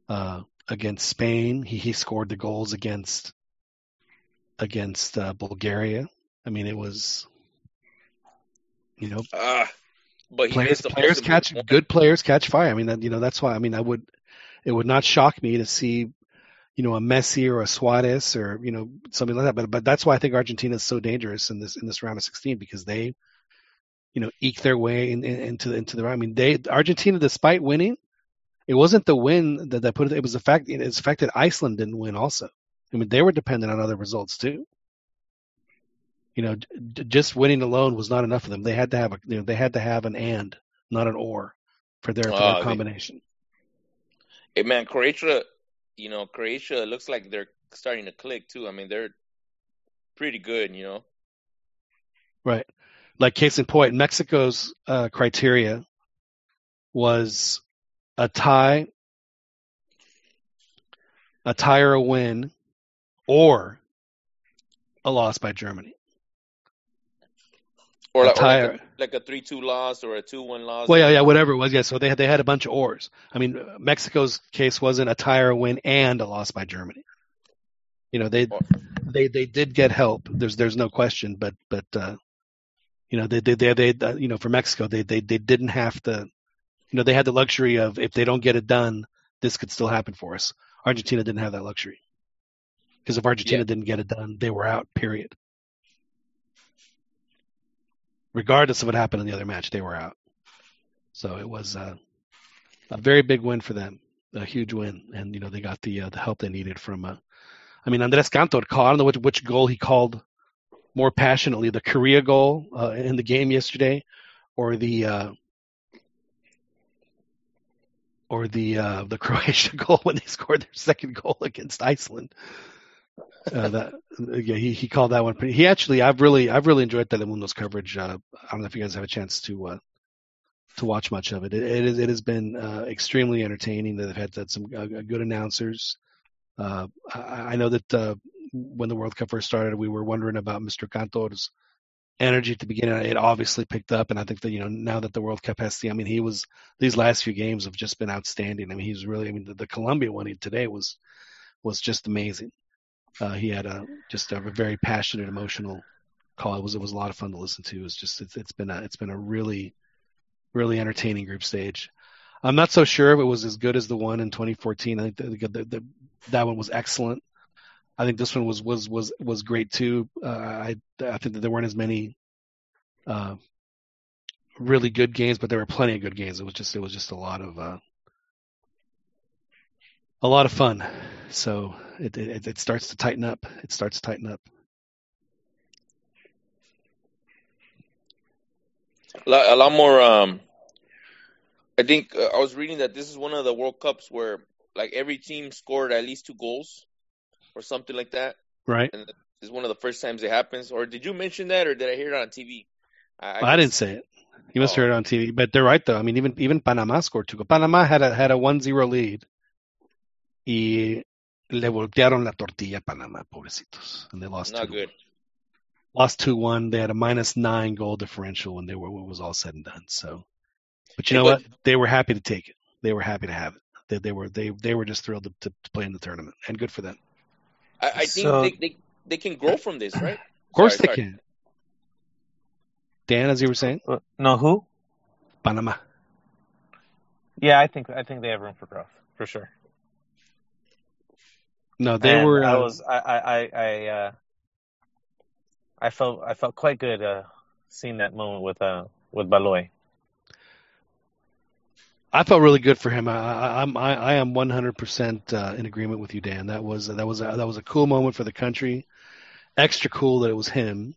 uh, 0.09 0.43
against 0.69 1.09
Spain. 1.09 1.65
He 1.65 1.79
he 1.79 1.93
scored 1.93 2.29
the 2.29 2.37
goals 2.37 2.73
against 2.73 3.33
against 4.61 5.19
uh, 5.19 5.33
Bulgaria. 5.33 6.07
I 6.47 6.51
mean, 6.51 6.69
it 6.69 6.77
was 6.77 7.27
you 8.97 9.09
know, 9.09 9.23
Ah, 9.35 9.69
but 10.31 10.49
he 10.49 10.53
players 10.53 10.81
the 10.81 10.91
players 10.91 11.21
catch 11.21 11.51
important 11.51 11.69
good 11.69 11.89
players 11.89 12.23
catch 12.23 12.49
fire. 12.49 12.71
I 12.71 12.75
mean, 12.75 12.87
that, 12.87 13.03
you 13.03 13.11
know, 13.11 13.21
that's 13.21 13.41
why. 13.41 13.55
I 13.55 13.59
mean, 13.59 13.75
I 13.75 13.81
would 13.81 14.03
it 14.65 14.73
would 14.73 14.87
not 14.87 15.05
shock 15.05 15.43
me 15.43 15.59
to 15.59 15.67
see 15.67 16.11
you 16.77 16.85
know 16.85 16.95
a 16.95 17.01
Messi 17.01 17.49
or 17.49 17.63
a 17.63 17.67
Suarez 17.67 18.37
or 18.37 18.61
you 18.63 18.71
know 18.71 18.91
something 19.11 19.37
like 19.37 19.47
that. 19.47 19.55
But 19.55 19.71
but 19.71 19.85
that's 19.85 20.05
why 20.05 20.15
I 20.15 20.19
think 20.19 20.35
Argentina 20.35 20.77
is 20.77 20.83
so 20.83 21.01
dangerous 21.01 21.51
in 21.51 21.61
this 21.61 21.77
in 21.77 21.87
this 21.87 22.03
round 22.03 22.19
of 22.19 22.25
16 22.25 22.59
because 22.59 22.85
they 22.85 23.15
you 24.15 24.21
know 24.21 24.31
eke 24.41 24.61
their 24.63 24.77
way 24.77 25.13
in, 25.13 25.25
in, 25.25 25.41
into 25.41 25.71
the 25.71 25.77
into 25.77 25.97
the 25.97 26.05
round. 26.05 26.15
I 26.15 26.17
mean, 26.17 26.35
they 26.35 26.59
Argentina, 26.69 27.19
despite 27.19 27.63
winning, 27.63 27.97
it 28.67 28.75
wasn't 28.75 29.07
the 29.07 29.17
win 29.17 29.69
that, 29.71 29.83
that 29.83 29.95
put 29.95 30.13
it. 30.13 30.17
It 30.17 30.23
was 30.23 30.35
the 30.35 30.41
fact 30.41 30.69
it's 30.69 30.97
the 30.99 31.03
fact 31.03 31.21
that 31.21 31.37
Iceland 31.37 31.79
didn't 31.79 31.99
win. 31.99 32.17
Also, 32.17 32.49
I 32.93 32.97
mean, 32.97 33.09
they 33.09 33.23
were 33.23 33.33
dependent 33.33 33.73
on 33.73 33.81
other 33.81 33.97
results 33.97 34.37
too. 34.37 34.67
You 36.37 36.43
know, 36.43 36.55
d- 36.55 37.05
just 37.05 37.35
winning 37.35 37.63
alone 37.63 37.97
was 37.97 38.11
not 38.11 38.23
enough 38.23 38.45
for 38.45 38.51
them. 38.51 38.63
They 38.63 38.75
had 38.75 38.93
to 38.93 38.99
have 38.99 39.13
a 39.13 39.19
you 39.27 39.39
know 39.39 39.43
they 39.43 39.55
had 39.57 39.73
to 39.73 39.81
have 39.81 40.05
an 40.05 40.15
and, 40.15 40.55
not 40.91 41.09
an 41.09 41.17
or, 41.17 41.55
for 42.03 42.13
their, 42.13 42.25
for 42.25 42.35
Ah, 42.35 42.39
their 42.39 42.55
they- 42.57 42.63
combination. 42.63 43.23
Hey 44.55 44.63
man, 44.63 44.85
Croatia, 44.87 45.43
you 45.97 46.09
know, 46.11 46.27
Croatia 46.27 46.85
looks 46.85 47.09
like 47.09 47.31
they're 47.31 47.49
starting 47.75 48.05
to 48.05 48.13
click 48.13 48.49
too. 48.49 48.69
I 48.69 48.71
mean, 48.71 48.89
they're 48.89 49.15
pretty 50.17 50.39
good, 50.39 50.75
you 50.77 50.85
know. 50.85 51.05
Right. 52.45 52.67
Like 53.19 53.35
case 53.35 53.59
in 53.59 53.65
point, 53.65 53.95
Mexico's 53.95 54.75
uh, 54.87 55.09
criteria 55.11 55.85
was 56.93 57.61
a 58.17 58.29
tie, 58.29 58.87
a 61.45 61.53
tie 61.55 61.81
or 61.81 61.93
a 61.95 62.01
win, 62.01 62.51
or 63.27 63.79
a 65.05 65.11
loss 65.11 65.39
by 65.39 65.53
Germany. 65.53 65.96
Or, 68.17 68.25
A 68.25 68.29
like, 68.29 68.41
or 68.41 68.45
like, 68.47 68.81
a, 68.81 68.81
like 68.99 69.15
a 69.15 69.21
three-two 69.21 69.61
loss 69.61 70.03
or 70.03 70.17
a 70.17 70.23
two-one 70.23 70.63
loss. 70.65 70.89
Well, 70.89 70.99
yeah, 70.99 71.11
yeah, 71.11 71.21
whatever 71.21 71.53
it 71.53 71.59
was. 71.59 71.71
Yeah, 71.71 71.83
so 71.83 71.99
they 71.99 72.09
had 72.09 72.17
they 72.17 72.27
had 72.27 72.41
a 72.41 72.45
bunch 72.45 72.65
of 72.65 72.73
ors. 72.73 73.11
I 73.31 73.39
mean, 73.39 73.63
Mexico's 73.79 74.41
case 74.53 74.81
wasn't 74.81 75.11
a 75.11 75.15
tie 75.15 75.41
or 75.41 75.55
win 75.55 75.81
and 75.85 76.19
a 76.23 76.25
loss 76.25 76.51
by 76.51 76.65
Germany. 76.65 77.05
You 78.13 78.21
know, 78.21 78.31
they 78.31 78.49
they 79.05 79.29
they 79.29 79.45
did 79.45 79.75
get 79.75 79.93
help. 79.93 80.31
There's 80.31 80.57
there's 80.57 80.79
no 80.79 80.89
question, 80.89 81.35
but 81.35 81.53
but 81.69 81.85
uh, 81.95 82.17
you 83.11 83.19
know 83.19 83.27
they 83.27 83.41
they 83.41 83.55
they, 83.55 83.75
they 83.75 84.07
uh, 84.07 84.15
you 84.15 84.29
know 84.29 84.39
for 84.39 84.49
Mexico 84.49 84.87
they 84.87 85.03
they 85.03 85.21
they 85.21 85.37
didn't 85.37 85.69
have 85.69 86.03
to. 86.05 86.27
You 86.91 86.97
know, 86.97 87.03
they 87.03 87.13
had 87.13 87.27
the 87.27 87.33
luxury 87.33 87.77
of 87.77 87.99
if 87.99 88.13
they 88.13 88.25
don't 88.25 88.43
get 88.43 88.57
it 88.57 88.67
done, 88.67 89.05
this 89.43 89.59
could 89.59 89.71
still 89.71 89.89
happen 89.89 90.15
for 90.15 90.35
us. 90.35 90.55
Argentina 90.87 91.23
didn't 91.23 91.43
have 91.43 91.53
that 91.53 91.65
luxury 91.65 92.01
because 93.03 93.19
if 93.19 93.27
Argentina 93.27 93.59
Yeah. 93.59 93.65
didn't 93.65 93.85
get 93.85 94.01
it 94.01 94.09
done, 94.09 94.39
they 94.41 94.51
were 94.51 94.67
out. 94.67 94.89
Period. 94.95 95.35
Regardless 98.37 98.83
of 98.83 98.87
what 98.87 98.95
happened 98.95 99.23
in 99.23 99.27
the 99.27 99.33
other 99.33 99.47
match, 99.47 99.71
they 99.71 99.81
were 99.81 99.97
out. 99.97 100.15
So 101.13 101.39
it 101.39 101.49
was 101.49 101.75
uh, 101.75 101.95
a 102.91 102.99
very 102.99 103.23
big 103.23 103.41
win 103.41 103.63
for 103.63 103.73
them. 103.73 103.99
a 104.35 104.45
huge 104.45 104.75
win, 104.75 105.05
and 105.15 105.33
you 105.33 105.41
know 105.41 105.49
they 105.49 105.63
got 105.63 105.81
the 105.81 106.03
uh, 106.03 106.11
the 106.11 106.19
help 106.19 106.41
they 106.41 106.51
needed 106.51 106.79
from. 106.79 107.07
Uh, 107.07 107.17
I 107.87 107.89
mean, 107.89 108.03
Andres 108.03 108.29
Cantor 108.29 108.61
called. 108.61 108.87
I 108.87 108.91
don't 108.91 108.99
know 108.99 109.05
which 109.05 109.17
which 109.17 109.43
goal 109.43 109.67
he 109.67 109.79
called 109.79 110.23
more 110.95 111.11
passionately, 111.11 111.71
the 111.71 111.81
Korea 111.81 112.21
goal 112.21 112.67
uh, 112.77 112.91
in 112.91 113.17
the 113.17 113.23
game 113.23 113.51
yesterday, 113.51 114.05
or 114.55 114.77
the 114.77 115.07
uh, 115.07 115.33
or 118.29 118.49
the 118.49 118.77
uh, 118.77 119.05
the 119.05 119.17
Croatia 119.25 119.77
goal 119.77 120.01
when 120.03 120.17
they 120.17 120.27
scored 120.27 120.61
their 120.61 120.69
second 120.75 121.15
goal 121.15 121.39
against 121.41 121.83
Iceland. 121.83 122.35
Uh, 123.53 123.69
that 123.69 123.95
yeah, 124.19 124.57
he, 124.57 124.73
he 124.73 124.89
called 124.89 125.13
that 125.13 125.25
one. 125.25 125.35
Pretty, 125.35 125.55
he 125.55 125.67
actually, 125.67 126.03
I've 126.03 126.21
really, 126.21 126.51
I've 126.51 126.67
really 126.67 126.83
enjoyed 126.83 127.09
Telemundo's 127.09 127.53
coverage. 127.53 127.97
Uh, 127.97 128.19
I 128.35 128.51
don't 128.51 128.61
know 128.61 128.67
if 128.67 128.75
you 128.75 128.83
guys 128.83 128.95
have 128.95 129.05
a 129.05 129.09
chance 129.09 129.41
to 129.43 129.69
uh, 129.69 129.79
to 130.79 130.85
watch 130.85 131.11
much 131.11 131.33
of 131.33 131.45
it. 131.45 131.55
It, 131.55 131.63
it, 131.63 131.85
is, 131.85 131.99
it 131.99 132.09
has 132.09 132.21
been 132.21 132.57
uh, 132.57 132.85
extremely 132.89 133.43
entertaining. 133.45 133.97
They've 133.97 134.15
had, 134.15 134.35
had 134.35 134.51
some 134.51 134.67
uh, 134.77 134.87
good 134.87 135.21
announcers. 135.21 135.97
Uh, 136.59 136.89
I, 137.13 137.21
I 137.21 137.57
know 137.57 137.69
that 137.69 137.95
uh, 137.95 138.15
when 138.53 138.89
the 138.89 138.97
World 138.97 139.17
Cup 139.17 139.31
first 139.31 139.47
started, 139.47 139.75
we 139.75 139.89
were 139.89 140.05
wondering 140.05 140.37
about 140.37 140.63
Mr. 140.63 140.91
Cantor's 140.91 141.51
energy 142.19 142.53
at 142.53 142.59
the 142.59 142.67
beginning. 142.67 143.05
It 143.05 143.17
obviously 143.17 143.65
picked 143.65 143.93
up, 143.93 144.11
and 144.11 144.19
I 144.19 144.25
think 144.25 144.41
that 144.41 144.51
you 144.51 144.61
know 144.61 144.69
now 144.69 145.01
that 145.01 145.13
the 145.13 145.21
World 145.21 145.43
Cup 145.43 145.61
has 145.61 145.77
seen, 145.77 145.91
I 145.91 145.95
mean, 145.95 146.07
he 146.07 146.21
was 146.21 146.47
these 146.79 146.97
last 146.97 147.23
few 147.23 147.33
games 147.33 147.65
have 147.65 147.75
just 147.75 147.99
been 147.99 148.11
outstanding. 148.11 148.71
I 148.71 148.75
mean, 148.75 148.87
he's 148.87 149.07
really, 149.07 149.29
I 149.29 149.33
mean, 149.33 149.45
the, 149.45 149.55
the 149.55 149.67
Colombia 149.67 150.13
one 150.13 150.33
today 150.41 150.67
was 150.67 150.99
was 151.63 151.81
just 151.81 152.07
amazing. 152.07 152.51
Uh, 153.21 153.33
he 153.33 153.49
had 153.49 153.67
a 153.67 153.87
just 154.11 154.33
a 154.33 154.41
very 154.41 154.77
passionate, 154.77 155.29
emotional 155.29 155.81
call. 156.37 156.57
It 156.57 156.63
was 156.63 156.75
it 156.75 156.81
was 156.81 156.93
a 156.93 156.97
lot 156.97 157.11
of 157.11 157.17
fun 157.17 157.33
to 157.33 157.39
listen 157.39 157.65
to. 157.65 157.85
It's 157.85 157.97
just 157.97 158.21
it's 158.21 158.37
it's 158.37 158.53
been 158.53 158.71
a 158.71 158.83
it's 158.83 158.97
been 158.97 159.11
a 159.11 159.19
really 159.19 159.75
really 160.53 160.81
entertaining 160.81 161.27
group 161.27 161.43
stage. 161.43 161.91
I'm 162.43 162.57
not 162.57 162.71
so 162.71 162.85
sure 162.85 163.13
if 163.13 163.19
it 163.19 163.25
was 163.25 163.45
as 163.45 163.57
good 163.57 163.77
as 163.77 163.89
the 163.89 163.97
one 163.97 164.21
in 164.21 164.31
2014. 164.31 165.01
I 165.01 165.03
think 165.03 165.17
the, 165.17 165.49
the, 165.49 165.65
the, 165.65 165.85
that 166.31 166.47
one 166.47 166.57
was 166.57 166.71
excellent. 166.71 167.23
I 167.99 168.05
think 168.05 168.19
this 168.19 168.35
one 168.35 168.45
was 168.45 168.63
was 168.63 168.89
was 168.89 169.13
was 169.19 169.43
great 169.43 169.71
too. 169.71 170.09
Uh, 170.23 170.29
I 170.29 170.77
I 171.01 171.19
think 171.19 171.35
that 171.35 171.41
there 171.41 171.51
weren't 171.51 171.67
as 171.67 171.77
many 171.77 172.17
uh, 173.07 173.37
really 174.59 174.91
good 174.91 175.15
games, 175.15 175.39
but 175.39 175.49
there 175.49 175.59
were 175.59 175.67
plenty 175.67 175.95
of 175.95 176.03
good 176.03 176.17
games. 176.17 176.41
It 176.41 176.45
was 176.45 176.55
just 176.55 176.77
it 176.77 176.81
was 176.81 176.93
just 176.93 177.11
a 177.11 177.17
lot 177.17 177.41
of 177.41 177.59
uh, 177.59 177.79
a 180.23 180.29
lot 180.29 180.47
of 180.47 180.53
fun. 180.53 180.85
So 181.31 181.75
it, 181.99 182.17
it 182.17 182.47
it 182.47 182.59
starts 182.59 182.89
to 182.89 182.97
tighten 182.97 183.25
up. 183.25 183.47
It 183.63 183.73
starts 183.73 184.01
to 184.01 184.03
tighten 184.03 184.27
up. 184.31 184.41
A 189.27 189.57
lot, 189.57 189.73
more. 189.73 190.01
Um, 190.01 190.41
I 191.79 191.83
think 191.83 192.15
uh, 192.15 192.29
I 192.35 192.39
was 192.39 192.55
reading 192.55 192.79
that 192.79 192.95
this 192.95 193.09
is 193.11 193.17
one 193.17 193.33
of 193.33 193.45
the 193.45 193.55
World 193.55 193.81
Cups 193.81 194.09
where 194.11 194.45
like 194.75 194.93
every 194.93 195.19
team 195.19 195.53
scored 195.53 195.91
at 195.91 196.05
least 196.05 196.27
two 196.27 196.35
goals 196.35 196.85
or 197.55 197.63
something 197.63 197.97
like 197.97 198.11
that. 198.13 198.37
Right. 198.67 198.91
And 198.93 199.11
it's 199.41 199.51
one 199.51 199.65
of 199.65 199.69
the 199.69 199.75
first 199.77 200.03
times 200.03 200.23
it 200.23 200.31
happens. 200.31 200.71
Or 200.71 200.87
did 200.87 201.05
you 201.05 201.15
mention 201.15 201.49
that, 201.49 201.67
or 201.67 201.75
did 201.75 201.89
I 201.89 201.97
hear 201.97 202.15
it 202.15 202.21
on 202.21 202.29
TV? 202.29 202.67
I, 203.19 203.41
I, 203.41 203.53
I 203.53 203.57
didn't 203.57 203.73
say 203.73 203.93
it. 203.93 204.05
You 204.53 204.61
must 204.61 204.75
oh. 204.75 204.83
hear 204.83 204.91
it 204.91 204.95
on 204.95 205.05
TV. 205.05 205.35
But 205.35 205.53
they're 205.53 205.65
right 205.65 205.85
though. 205.85 205.99
I 205.99 206.03
mean, 206.03 206.19
even 206.19 206.35
even 206.39 206.61
Panama 206.61 207.01
scored 207.01 207.29
two. 207.29 207.43
Panama 207.45 207.85
had 207.85 208.03
a 208.03 208.15
had 208.15 208.31
a 208.31 208.39
one 208.39 208.61
zero 208.61 208.87
lead. 208.87 209.25
Y 210.47 211.03
le 211.51 211.69
voltearon 211.69 212.25
la 212.25 212.33
tortilla 212.33 212.79
a 212.79 212.81
Panama, 212.81 213.25
pobrecitos, 213.25 214.09
and 214.13 214.23
they 214.23 214.29
lost. 214.29 214.53
Not 214.53 214.67
two 214.67 214.73
good. 214.73 214.91
Lost 215.95 216.21
two 216.21 216.37
one. 216.37 216.71
They 216.71 216.79
had 216.79 216.91
a 216.91 216.95
minus 216.95 217.37
nine 217.37 217.75
goal 217.75 217.97
differential 217.97 218.55
when 218.55 218.67
they 218.67 218.75
were 218.75 218.91
when 218.91 219.05
it 219.05 219.09
was 219.09 219.21
all 219.21 219.35
said 219.35 219.55
and 219.55 219.65
done. 219.65 219.85
So, 219.89 220.25
but 220.97 221.11
you 221.11 221.17
know 221.17 221.25
what? 221.25 221.43
They 221.65 221.75
were 221.75 221.87
happy 221.87 222.15
to 222.15 222.21
take 222.21 222.49
it. 222.49 222.55
They 222.83 222.93
were 222.93 223.01
happy 223.01 223.27
to 223.27 223.33
have 223.33 223.57
it. 223.57 223.63
They, 223.89 223.99
they 223.99 224.13
were 224.13 224.29
they 224.29 224.51
they 224.51 224.75
were 224.75 224.85
just 224.85 225.05
thrilled 225.05 225.25
to, 225.25 225.35
to, 225.41 225.51
to 225.51 225.71
play 225.73 225.85
in 225.85 225.93
the 225.93 225.99
tournament, 225.99 226.37
and 226.47 226.59
good 226.59 226.71
for 226.71 226.83
them. 226.83 226.97
I, 227.81 227.89
I 227.89 228.07
think 228.07 228.27
so, 228.27 228.43
they, 228.43 228.53
they 228.61 228.77
they 229.07 229.17
can 229.17 229.37
grow 229.37 229.57
from 229.57 229.79
this, 229.79 229.95
right? 229.95 230.15
Of 230.15 230.53
course 230.55 230.77
sorry, 230.77 230.89
they 230.89 230.95
sorry. 230.95 231.09
can. 231.09 231.21
Dan, 233.09 233.31
as 233.31 233.41
you 233.41 233.49
were 233.49 233.55
saying, 233.55 233.81
uh, 233.87 233.99
no, 234.19 234.37
who? 234.37 234.65
Panama. 235.43 235.75
Yeah, 237.41 237.61
I 237.61 237.67
think 237.67 237.91
I 237.91 238.03
think 238.03 238.23
they 238.23 238.29
have 238.29 238.41
room 238.41 238.55
for 238.59 238.67
growth 238.67 238.91
for 239.17 239.27
sure. 239.27 239.51
No, 241.79 241.99
they 241.99 242.17
and 242.19 242.27
were. 242.27 242.45
I 242.45 242.53
uh, 242.53 242.61
was. 242.61 242.83
I. 242.83 242.99
I. 242.99 243.51
I. 243.55 243.87
Uh, 243.87 244.13
I 245.79 245.91
felt. 245.91 246.23
I 246.27 246.35
felt 246.35 246.55
quite 246.55 246.79
good 246.79 247.03
uh, 247.03 247.23
seeing 247.69 247.99
that 247.99 248.15
moment 248.15 248.43
with 248.43 248.61
uh 248.63 248.85
with 249.13 249.29
Baloy. 249.29 249.71
I 252.13 252.25
felt 252.25 252.41
really 252.41 252.61
good 252.61 252.79
for 252.79 252.89
him. 252.89 253.09
I, 253.09 253.61
I'm. 253.61 253.77
I, 253.77 253.95
I 253.95 254.15
am 254.15 254.33
100% 254.33 255.35
uh, 255.35 255.55
in 255.57 255.67
agreement 255.67 256.01
with 256.01 256.15
you, 256.15 256.23
Dan. 256.23 256.47
That 256.47 256.65
was 256.65 256.87
that 256.87 257.07
was 257.07 257.21
a, 257.21 257.35
that 257.37 257.47
was 257.47 257.59
a 257.59 257.63
cool 257.63 257.87
moment 257.87 258.15
for 258.15 258.25
the 258.25 258.33
country. 258.33 258.87
Extra 259.57 259.91
cool 259.91 260.21
that 260.21 260.31
it 260.31 260.37
was 260.37 260.49
him. 260.49 260.95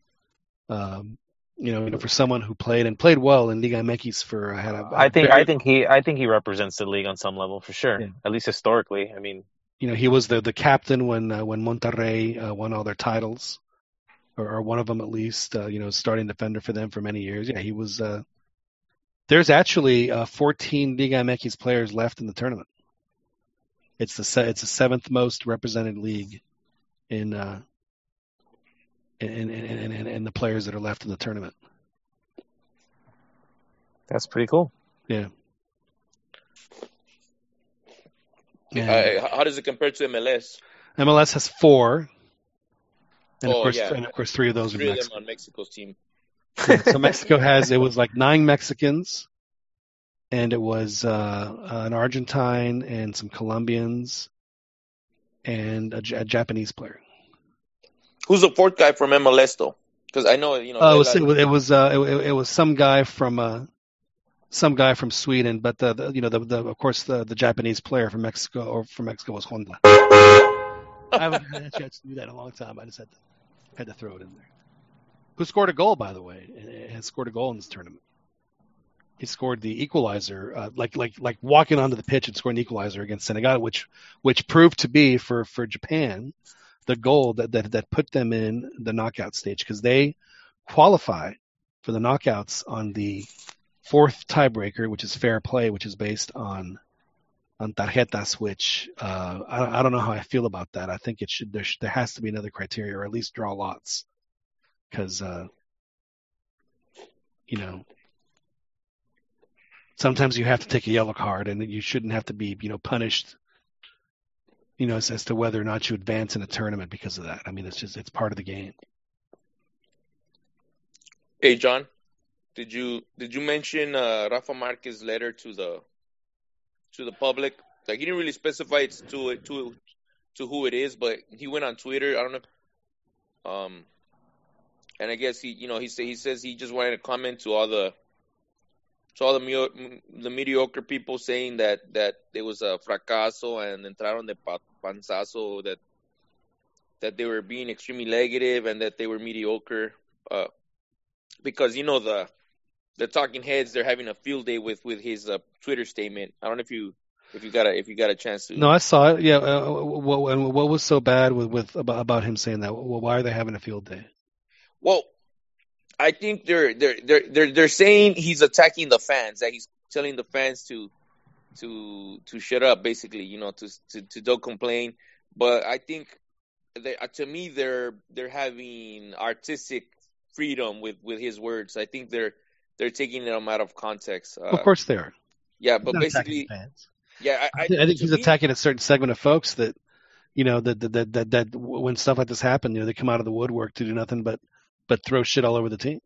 Um, 0.70 1.18
you 1.58 1.74
know, 1.74 1.84
you 1.84 1.90
know, 1.90 1.98
for 1.98 2.08
someone 2.08 2.42
who 2.42 2.56
played 2.56 2.86
and 2.86 2.98
played 2.98 3.18
well 3.18 3.50
in 3.50 3.62
Liga 3.62 3.78
MX 3.78 4.24
for 4.24 4.54
had 4.54 4.76
a, 4.76 4.86
a 4.86 4.96
I 4.96 5.10
think 5.10 5.28
very, 5.28 5.42
I 5.42 5.46
think 5.46 5.62
he 5.62 5.86
I 5.86 6.02
think 6.02 6.18
he 6.18 6.28
represents 6.28 6.78
the 6.78 6.86
league 6.86 7.06
on 7.06 7.18
some 7.18 7.36
level 7.36 7.60
for 7.60 7.74
sure. 7.74 8.00
Yeah. 8.00 8.08
At 8.24 8.32
least 8.32 8.46
historically. 8.46 9.12
I 9.14 9.20
mean, 9.20 9.44
you 9.80 9.88
know, 9.88 9.96
he 9.96 10.08
was 10.08 10.28
the 10.28 10.42
the 10.42 10.54
captain 10.54 11.08
when 11.08 11.32
uh, 11.32 11.46
when 11.46 11.64
Monterrey 11.64 12.50
uh, 12.50 12.54
won 12.54 12.74
all 12.74 12.84
their 12.84 12.96
titles, 12.96 13.60
or, 14.38 14.50
or 14.50 14.62
one 14.62 14.80
of 14.80 14.88
them 14.88 15.02
at 15.02 15.10
least. 15.10 15.56
Uh, 15.56 15.68
you 15.68 15.80
know, 15.80 15.90
starting 15.90 16.28
defender 16.28 16.62
for 16.62 16.74
them 16.74 16.90
for 16.90 17.02
many 17.02 17.22
years. 17.22 17.50
Yeah, 17.50 17.60
he 17.60 17.72
was. 17.72 18.02
Uh, 18.02 18.24
there's 19.30 19.50
actually 19.50 20.12
uh, 20.12 20.26
14 20.26 20.98
Liga 20.98 21.18
MX 21.18 21.58
players 21.60 21.94
left 21.94 22.20
in 22.20 22.28
the 22.28 22.34
tournament. 22.34 22.68
It's 24.00 24.18
the 24.18 24.24
se- 24.24 24.50
it's 24.50 24.62
the 24.62 24.68
seventh 24.68 25.10
most 25.10 25.46
represented 25.46 25.98
league 25.98 26.42
in 27.10 27.34
uh, 27.34 27.62
in, 29.20 29.50
in, 29.50 29.50
in, 29.50 30.08
in 30.08 30.24
the 30.24 30.32
players 30.32 30.66
that 30.66 30.76
are 30.76 30.80
left 30.80 31.04
in 31.04 31.12
the 31.12 31.18
tournament. 31.18 31.54
That's 34.08 34.28
pretty 34.28 34.48
cool. 34.48 34.72
Yeah. 35.08 35.28
Uh, 38.76 39.28
how 39.36 39.44
does 39.44 39.58
it 39.58 39.64
compare 39.64 39.92
to 39.92 40.08
MLS? 40.08 40.58
MLS 40.98 41.34
has 41.34 41.48
four, 41.48 42.10
and 43.42 43.52
oh, 43.52 43.58
of 43.58 43.64
course, 43.64 43.78
yeah. 43.78 43.94
and 43.94 44.06
of 44.06 44.12
course, 44.12 44.32
three 44.32 44.50
of 44.50 44.56
those 44.56 44.74
three 44.74 44.90
are 44.90 44.94
Mexico. 44.94 45.16
on 45.16 45.26
Mexico's 45.26 45.70
team. 45.70 45.96
so 46.58 47.00
Mexico 47.00 47.38
has 47.38 47.72
it 47.72 47.78
was 47.78 47.98
like 47.98 48.16
nine 48.16 48.46
Mexicans, 48.46 49.28
and 50.32 50.54
it 50.54 50.62
was 50.62 51.06
uh, 51.06 51.56
an 51.64 51.94
Argentine 51.94 52.84
and 52.84 53.16
some 53.16 53.30
Colombians, 53.30 54.30
and 55.46 55.94
a, 55.94 56.02
a, 56.16 56.26
Japanese 56.26 56.72
player. 56.72 57.00
Who's 58.28 58.42
the 58.42 58.52
fourth 58.52 58.76
guy 58.78 58.92
from 58.92 59.12
MLS 59.12 59.58
though? 59.58 59.76
Because 60.06 60.26
I 60.26 60.36
know 60.36 60.56
you 60.56 60.74
know. 60.74 60.80
Oh, 60.82 60.92
uh, 60.92 60.96
it 60.96 60.98
was 60.98 61.16
it 61.16 61.24
was, 61.24 61.38
it 61.38 61.48
was, 61.48 61.72
uh, 61.72 61.90
it, 61.94 62.28
it 62.28 62.32
was 62.32 62.50
some 62.50 62.76
guy 62.76 63.04
from 63.04 63.40
uh, 63.40 63.62
some 64.50 64.76
guy 64.76 64.94
from 64.96 65.12
Sweden, 65.12 65.60
but 65.60 65.78
the, 65.78 65.94
the 65.94 66.12
you 66.12 66.22
know 66.22 66.30
the, 66.30 66.40
the 66.40 66.66
of 66.66 66.78
course 66.78 67.04
the, 67.04 67.24
the 67.24 67.36
Japanese 67.36 67.80
player 67.80 68.10
from 68.10 68.22
Mexico 68.22 68.66
or 68.66 68.84
from 68.84 69.06
Mexico 69.06 69.34
was 69.34 69.46
Honda. 69.46 69.80
I 69.84 71.00
haven't 71.12 71.44
had 71.54 71.64
a 71.64 71.72
chance 71.72 72.00
to 72.00 72.08
do 72.08 72.16
that 72.16 72.24
in 72.24 72.30
a 72.30 72.36
long 72.36 72.52
time. 72.52 72.80
I 72.80 72.86
just 72.86 72.98
had 72.98 73.12
to 73.12 73.18
had 73.76 73.88
to 73.88 73.94
throw 73.94 74.16
it 74.16 74.22
in 74.22 74.34
there. 74.34 74.50
Who 75.36 75.46
scored 75.46 75.70
a 75.70 75.74
goal, 75.74 75.96
by 75.96 76.14
the 76.14 76.22
way, 76.22 76.90
has 76.92 77.06
scored 77.06 77.28
a 77.28 77.32
goal 77.32 77.52
in 77.52 77.58
this 77.58 77.68
tournament. 77.68 78.02
He 79.20 79.26
scored 79.26 79.62
the 79.62 79.84
equalizer, 79.84 80.54
uh, 80.56 80.70
like 80.76 80.96
like 80.96 81.14
like 81.20 81.38
walking 81.42 81.80
onto 81.80 81.96
the 81.96 82.04
pitch 82.04 82.28
and 82.28 82.36
scoring 82.36 82.56
the 82.56 82.62
equalizer 82.62 83.02
against 83.02 83.26
Senegal, 83.26 83.60
which 83.60 83.88
which 84.22 84.48
proved 84.48 84.80
to 84.80 84.90
be 84.90 85.18
for 85.18 85.46
for 85.46 85.68
Japan 85.68 86.34
the 86.88 86.96
goal 86.96 87.34
that 87.34 87.52
that, 87.52 87.72
that 87.72 87.90
put 87.92 88.12
them 88.12 88.34
in 88.34 88.72
the 88.80 88.94
knockout 88.94 89.36
stage 89.36 89.60
because 89.60 89.82
they 89.82 90.16
qualify 90.68 91.34
for 91.84 91.92
the 91.92 92.00
knockouts 92.00 92.64
on 92.68 92.94
the 92.94 93.26
fourth 93.90 94.28
tiebreaker, 94.28 94.88
which 94.88 95.04
is 95.04 95.16
fair 95.16 95.42
play, 95.42 95.72
which 95.72 95.86
is 95.86 95.96
based 95.96 96.32
on 96.36 96.80
on 97.60 97.74
tarjetas, 97.74 98.34
which 98.34 98.88
uh, 99.02 99.40
I, 99.48 99.80
I, 99.80 99.84
don't 99.84 99.92
know 99.92 100.00
how 100.00 100.14
I 100.14 100.22
feel 100.22 100.46
about 100.46 100.70
that. 100.74 100.90
I 100.90 100.96
think 100.96 101.22
it 101.22 101.30
should 101.30 101.52
there, 101.52 101.64
should, 101.66 101.82
there 101.82 101.90
has 101.90 102.14
to 102.14 102.22
be 102.22 102.30
another 102.30 102.52
criteria, 102.52 102.98
or 102.98 103.04
at 103.04 103.12
least 103.12 103.34
draw 103.34 103.52
lots, 103.52 104.06
because 104.90 105.22
uh, 105.22 105.48
you 107.48 107.58
know 107.58 107.84
sometimes 109.98 110.38
you 110.38 110.46
have 110.46 110.62
to 110.62 110.68
take 110.68 110.88
a 110.88 110.92
yellow 110.92 111.14
card, 111.14 111.48
and 111.48 111.70
you 111.70 111.82
shouldn't 111.82 112.14
have 112.14 112.26
to 112.26 112.34
be 112.34 112.58
you 112.62 112.70
know 112.70 112.78
punished. 112.78 113.36
You 114.78 114.88
know, 114.88 114.96
as, 114.96 115.12
as 115.12 115.26
to 115.26 115.36
whether 115.36 115.60
or 115.60 115.66
not 115.66 115.90
you 115.90 115.96
advance 115.96 116.38
in 116.38 116.42
a 116.42 116.48
tournament 116.48 116.90
because 116.90 117.18
of 117.18 117.26
that. 117.26 117.42
I 117.46 117.52
mean, 117.52 117.66
it's 117.66 117.76
just 117.76 117.98
it's 117.98 118.10
part 118.10 118.32
of 118.32 118.38
the 118.38 118.44
game. 118.44 118.72
Hey, 121.42 121.58
John. 121.58 121.86
Did 122.60 122.74
you 122.74 123.06
did 123.18 123.34
you 123.34 123.40
mention 123.40 123.96
uh, 123.96 124.28
Rafa 124.30 124.54
Marquez's 124.54 125.02
letter 125.02 125.32
to 125.32 125.54
the 125.54 125.80
to 126.98 127.06
the 127.06 127.14
public? 127.14 127.54
Like 127.88 128.00
he 128.00 128.06
didn't 128.06 128.20
really 128.20 128.34
specify 128.34 128.88
to 128.88 129.30
it 129.30 129.46
to 129.46 129.74
to 130.36 130.46
who 130.46 130.66
it 130.66 130.74
is, 130.74 130.98
but 130.98 131.20
he 131.30 131.48
went 131.48 131.64
on 131.64 131.78
Twitter. 131.78 132.20
I 132.20 132.22
don't 132.22 132.34
know. 132.34 133.50
Um, 133.50 133.86
and 135.00 135.10
I 135.10 135.16
guess 135.16 135.40
he 135.40 135.52
you 135.54 135.70
know 135.70 135.80
he 135.80 135.88
say 135.88 136.06
he 136.06 136.16
says 136.16 136.44
he 136.44 136.56
just 136.56 136.74
wanted 136.74 136.92
to 136.92 136.98
comment 136.98 137.40
to 137.46 137.54
all 137.54 137.70
the 137.70 137.94
So 139.16 139.26
all 139.26 139.40
the 139.40 140.02
the 140.28 140.30
mediocre 140.30 140.82
people 140.82 141.18
saying 141.18 141.58
that 141.58 141.94
that 141.94 142.16
it 142.34 142.42
was 142.42 142.62
a 142.62 142.78
fracaso 142.86 143.60
and 143.64 143.86
entraron 143.86 144.28
de 144.28 144.36
pa- 144.36 144.60
panzazo 144.84 145.64
that 145.64 145.80
that 147.00 147.16
they 147.16 147.26
were 147.26 147.42
being 147.42 147.70
extremely 147.70 148.04
negative 148.04 148.66
and 148.66 148.82
that 148.82 148.98
they 148.98 149.08
were 149.08 149.20
mediocre. 149.20 149.94
Uh, 150.30 150.48
because 151.42 151.78
you 151.78 151.84
know 151.84 152.00
the 152.00 152.28
the 153.00 153.08
talking 153.08 153.42
heads 153.42 153.72
they're 153.74 153.84
having 153.84 154.08
a 154.08 154.14
field 154.14 154.46
day 154.46 154.60
with 154.60 154.84
with 154.86 155.02
his 155.02 155.28
uh, 155.28 155.40
Twitter 155.64 155.86
statement. 155.86 156.34
I 156.42 156.48
don't 156.48 156.58
know 156.58 156.62
if 156.62 156.72
you 156.72 156.94
if 157.34 157.44
you 157.44 157.50
got 157.50 157.66
a 157.66 157.76
if 157.76 157.88
you 157.88 157.96
got 157.96 158.10
a 158.10 158.16
chance 158.16 158.48
to. 158.48 158.58
No, 158.58 158.70
I 158.70 158.78
saw 158.78 159.16
it. 159.16 159.22
Yeah. 159.22 159.38
Uh, 159.38 159.72
what, 159.72 160.34
and 160.34 160.54
what 160.54 160.70
was 160.70 160.84
so 160.84 161.00
bad 161.00 161.32
with, 161.32 161.48
with 161.48 161.76
about, 161.76 162.00
about 162.00 162.24
him 162.24 162.36
saying 162.36 162.60
that? 162.60 162.76
Well, 162.76 163.02
why 163.02 163.18
are 163.18 163.24
they 163.24 163.32
having 163.32 163.56
a 163.56 163.60
field 163.60 163.86
day? 163.86 164.06
Well, 164.82 165.04
I 166.00 166.12
think 166.12 166.46
they're 166.46 166.74
they're 166.74 166.98
they're 167.04 167.24
they're 167.30 167.52
they're 167.52 167.68
saying 167.68 168.16
he's 168.16 168.42
attacking 168.42 168.90
the 168.90 169.00
fans. 169.00 169.40
That 169.40 169.52
he's 169.52 169.68
telling 169.92 170.16
the 170.16 170.26
fans 170.26 170.66
to 170.66 170.92
to 171.60 172.20
to 172.26 172.40
shut 172.40 172.64
up, 172.64 172.84
basically. 172.84 173.24
You 173.24 173.40
know, 173.40 173.52
to 173.52 173.70
to 173.92 174.02
to 174.02 174.22
don't 174.22 174.44
complain. 174.44 174.94
But 175.36 175.66
I 175.66 175.78
think 175.78 176.08
they, 176.78 176.98
uh, 176.98 177.08
to 177.14 177.26
me 177.26 177.48
they're 177.48 177.96
they're 178.10 178.30
having 178.30 179.14
artistic 179.16 179.88
freedom 180.34 180.82
with 180.82 180.98
with 181.02 181.20
his 181.20 181.40
words. 181.40 181.78
I 181.78 181.86
think 181.86 182.10
they're 182.10 182.34
they're 182.80 182.90
taking 182.90 183.26
them 183.26 183.48
out 183.48 183.62
of 183.62 183.76
context. 183.76 184.40
Uh, 184.42 184.46
of 184.46 184.64
course 184.64 184.86
they 184.86 184.96
are. 184.96 185.14
Yeah, 185.60 185.78
but 185.78 185.94
not 185.94 186.02
basically, 186.02 186.48
yeah, 187.22 187.50
I, 187.54 187.64
I, 187.64 187.68
think, 187.68 187.80
I 187.82 187.86
think 187.86 188.00
he's 188.00 188.12
me- 188.12 188.22
attacking 188.22 188.50
a 188.50 188.56
certain 188.56 188.80
segment 188.80 189.12
of 189.12 189.20
folks 189.20 189.56
that, 189.56 189.76
you 190.34 190.46
know, 190.46 190.62
that 190.62 190.80
that, 190.80 190.94
that 190.94 191.14
that 191.14 191.32
that 191.32 191.56
when 191.56 191.98
stuff 191.98 192.18
like 192.18 192.28
this 192.28 192.42
happen, 192.42 192.74
you 192.74 192.80
know, 192.80 192.86
they 192.86 192.94
come 192.94 193.10
out 193.10 193.20
of 193.20 193.26
the 193.26 193.32
woodwork 193.32 193.74
to 193.76 193.84
do 193.84 193.94
nothing 193.94 194.24
but 194.24 194.40
but 194.88 195.06
throw 195.06 195.22
shit 195.22 195.44
all 195.44 195.56
over 195.56 195.68
the 195.68 195.78
team. 195.78 196.00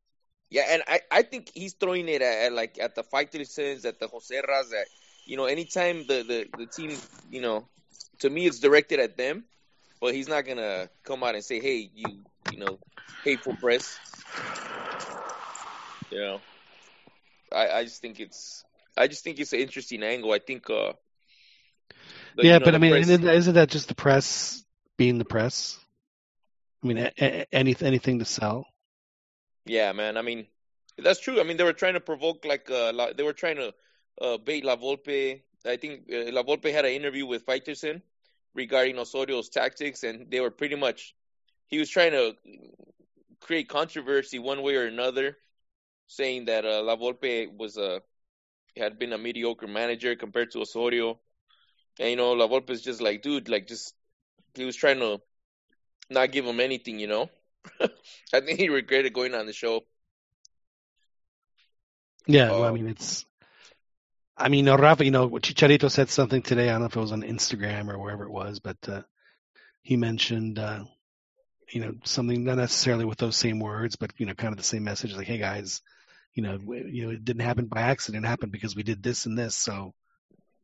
Yeah, 0.49 0.63
and 0.69 0.83
I, 0.87 1.01
I 1.11 1.21
think 1.21 1.51
he's 1.53 1.73
throwing 1.73 2.09
it 2.09 2.21
at, 2.21 2.45
at 2.45 2.53
like 2.53 2.79
at 2.81 2.95
the 2.95 3.03
Faitelsens, 3.03 3.85
at 3.85 3.99
the 3.99 4.07
Joserras, 4.07 4.73
at 4.73 4.87
you 5.25 5.37
know, 5.37 5.45
anytime 5.45 6.05
the, 6.07 6.23
the, 6.23 6.47
the 6.57 6.65
team, 6.65 6.97
you 7.31 7.41
know, 7.41 7.67
to 8.19 8.29
me 8.29 8.47
it's 8.47 8.59
directed 8.59 8.99
at 8.99 9.15
them, 9.15 9.45
but 10.01 10.15
he's 10.15 10.27
not 10.27 10.45
gonna 10.45 10.89
come 11.03 11.23
out 11.23 11.35
and 11.35 11.43
say, 11.43 11.59
hey, 11.59 11.91
you 11.93 12.23
you 12.51 12.57
know, 12.57 12.79
hateful 13.23 13.55
press. 13.55 13.99
You 16.09 16.19
know, 16.19 16.41
I 17.53 17.79
I 17.79 17.83
just 17.83 18.01
think 18.01 18.19
it's 18.19 18.63
I 18.97 19.07
just 19.07 19.23
think 19.23 19.39
it's 19.39 19.53
an 19.53 19.59
interesting 19.59 20.03
angle. 20.03 20.31
I 20.31 20.39
think 20.39 20.69
uh. 20.69 20.93
the- 22.35 22.45
yeah, 22.45 22.53
you 22.53 22.59
know, 22.59 22.65
but 22.65 22.75
I 22.75 22.77
mean, 22.77 22.91
press- 22.91 23.09
isn't 23.09 23.53
that 23.55 23.69
just 23.69 23.87
the 23.87 23.95
press 23.95 24.63
being 24.97 25.17
the 25.17 25.25
press? 25.25 25.77
I 26.83 26.87
mean, 26.87 26.97
a, 26.97 27.11
a, 27.21 27.45
any, 27.51 27.75
anything 27.79 28.19
to 28.19 28.25
sell. 28.25 28.65
Yeah, 29.65 29.93
man. 29.93 30.17
I 30.17 30.21
mean, 30.21 30.47
that's 30.97 31.19
true. 31.19 31.39
I 31.39 31.43
mean, 31.43 31.57
they 31.57 31.63
were 31.63 31.73
trying 31.73 31.93
to 31.93 32.01
provoke, 32.01 32.43
like, 32.45 32.69
uh, 32.69 32.91
La- 32.93 33.13
they 33.13 33.23
were 33.23 33.33
trying 33.33 33.55
to 33.55 33.73
uh, 34.21 34.37
bait 34.37 34.65
La 34.65 34.75
Volpe. 34.75 35.41
I 35.65 35.77
think 35.77 36.11
uh, 36.11 36.31
La 36.31 36.43
Volpe 36.43 36.73
had 36.73 36.85
an 36.85 36.91
interview 36.91 37.25
with 37.25 37.45
Faitelson 37.45 38.01
regarding 38.53 38.97
Osorio's 38.97 39.49
tactics, 39.49 40.03
and 40.03 40.29
they 40.29 40.41
were 40.41 40.51
pretty 40.51 40.75
much, 40.75 41.15
he 41.67 41.79
was 41.79 41.89
trying 41.89 42.11
to 42.11 42.35
create 43.39 43.69
controversy 43.69 44.39
one 44.39 44.61
way 44.61 44.75
or 44.75 44.85
another, 44.85 45.37
saying 46.15 46.45
that 46.45 46.65
uh, 46.65 46.83
La 46.83 46.95
Volpe 46.97 47.49
was 47.57 47.77
a, 47.77 48.01
had 48.77 48.99
been 48.99 49.13
a 49.13 49.17
mediocre 49.17 49.67
manager 49.67 50.15
compared 50.15 50.51
to 50.51 50.61
Osorio. 50.61 51.19
And, 51.99 52.11
you 52.11 52.15
know, 52.17 52.33
La 52.33 52.47
Volpe's 52.47 52.81
just 52.81 53.01
like, 53.01 53.21
dude, 53.21 53.49
like, 53.49 53.67
just, 53.67 53.95
he 54.55 54.65
was 54.65 54.75
trying 54.75 54.99
to 54.99 55.21
not 56.09 56.31
give 56.31 56.45
him 56.45 56.59
anything, 56.59 56.99
you 56.99 57.07
know? 57.07 57.29
I 58.33 58.41
think 58.41 58.59
he 58.59 58.69
regretted 58.69 59.13
going 59.13 59.35
on 59.35 59.45
the 59.47 59.53
show. 59.53 59.83
Yeah, 62.27 62.51
well, 62.51 62.65
I 62.65 62.71
Um, 62.71 62.73
mean, 62.73 62.87
it's. 62.87 63.25
I 64.37 64.49
mean, 64.49 64.65
no, 64.65 64.75
Rafa, 64.75 65.05
you 65.05 65.11
know, 65.11 65.29
Chicharito 65.29 65.91
said 65.91 66.09
something 66.09 66.41
today. 66.41 66.69
I 66.69 66.73
don't 66.73 66.81
know 66.81 66.87
if 66.87 66.95
it 66.95 66.99
was 66.99 67.11
on 67.11 67.21
Instagram 67.21 67.89
or 67.89 67.99
wherever 67.99 68.23
it 68.23 68.31
was, 68.31 68.59
but 68.59 68.77
uh, 68.87 69.03
he 69.83 69.97
mentioned, 69.97 70.59
uh, 70.59 70.85
you 71.71 71.81
know, 71.81 71.95
something 72.05 72.43
not 72.43 72.57
necessarily 72.57 73.05
with 73.05 73.19
those 73.19 73.37
same 73.37 73.59
words, 73.59 73.95
but 73.97 74.11
you 74.17 74.25
know, 74.25 74.33
kind 74.35 74.53
of 74.53 74.57
the 74.57 74.63
same 74.63 74.83
message. 74.83 75.15
Like, 75.15 75.27
hey 75.27 75.37
guys, 75.37 75.81
you 76.33 76.43
know, 76.43 76.59
you 76.67 77.05
know, 77.05 77.09
it 77.11 77.23
didn't 77.23 77.41
happen 77.43 77.65
by 77.65 77.81
accident. 77.81 78.25
It 78.25 78.27
happened 78.27 78.51
because 78.51 78.75
we 78.75 78.83
did 78.83 79.03
this 79.03 79.25
and 79.25 79.37
this. 79.37 79.55
So 79.55 79.93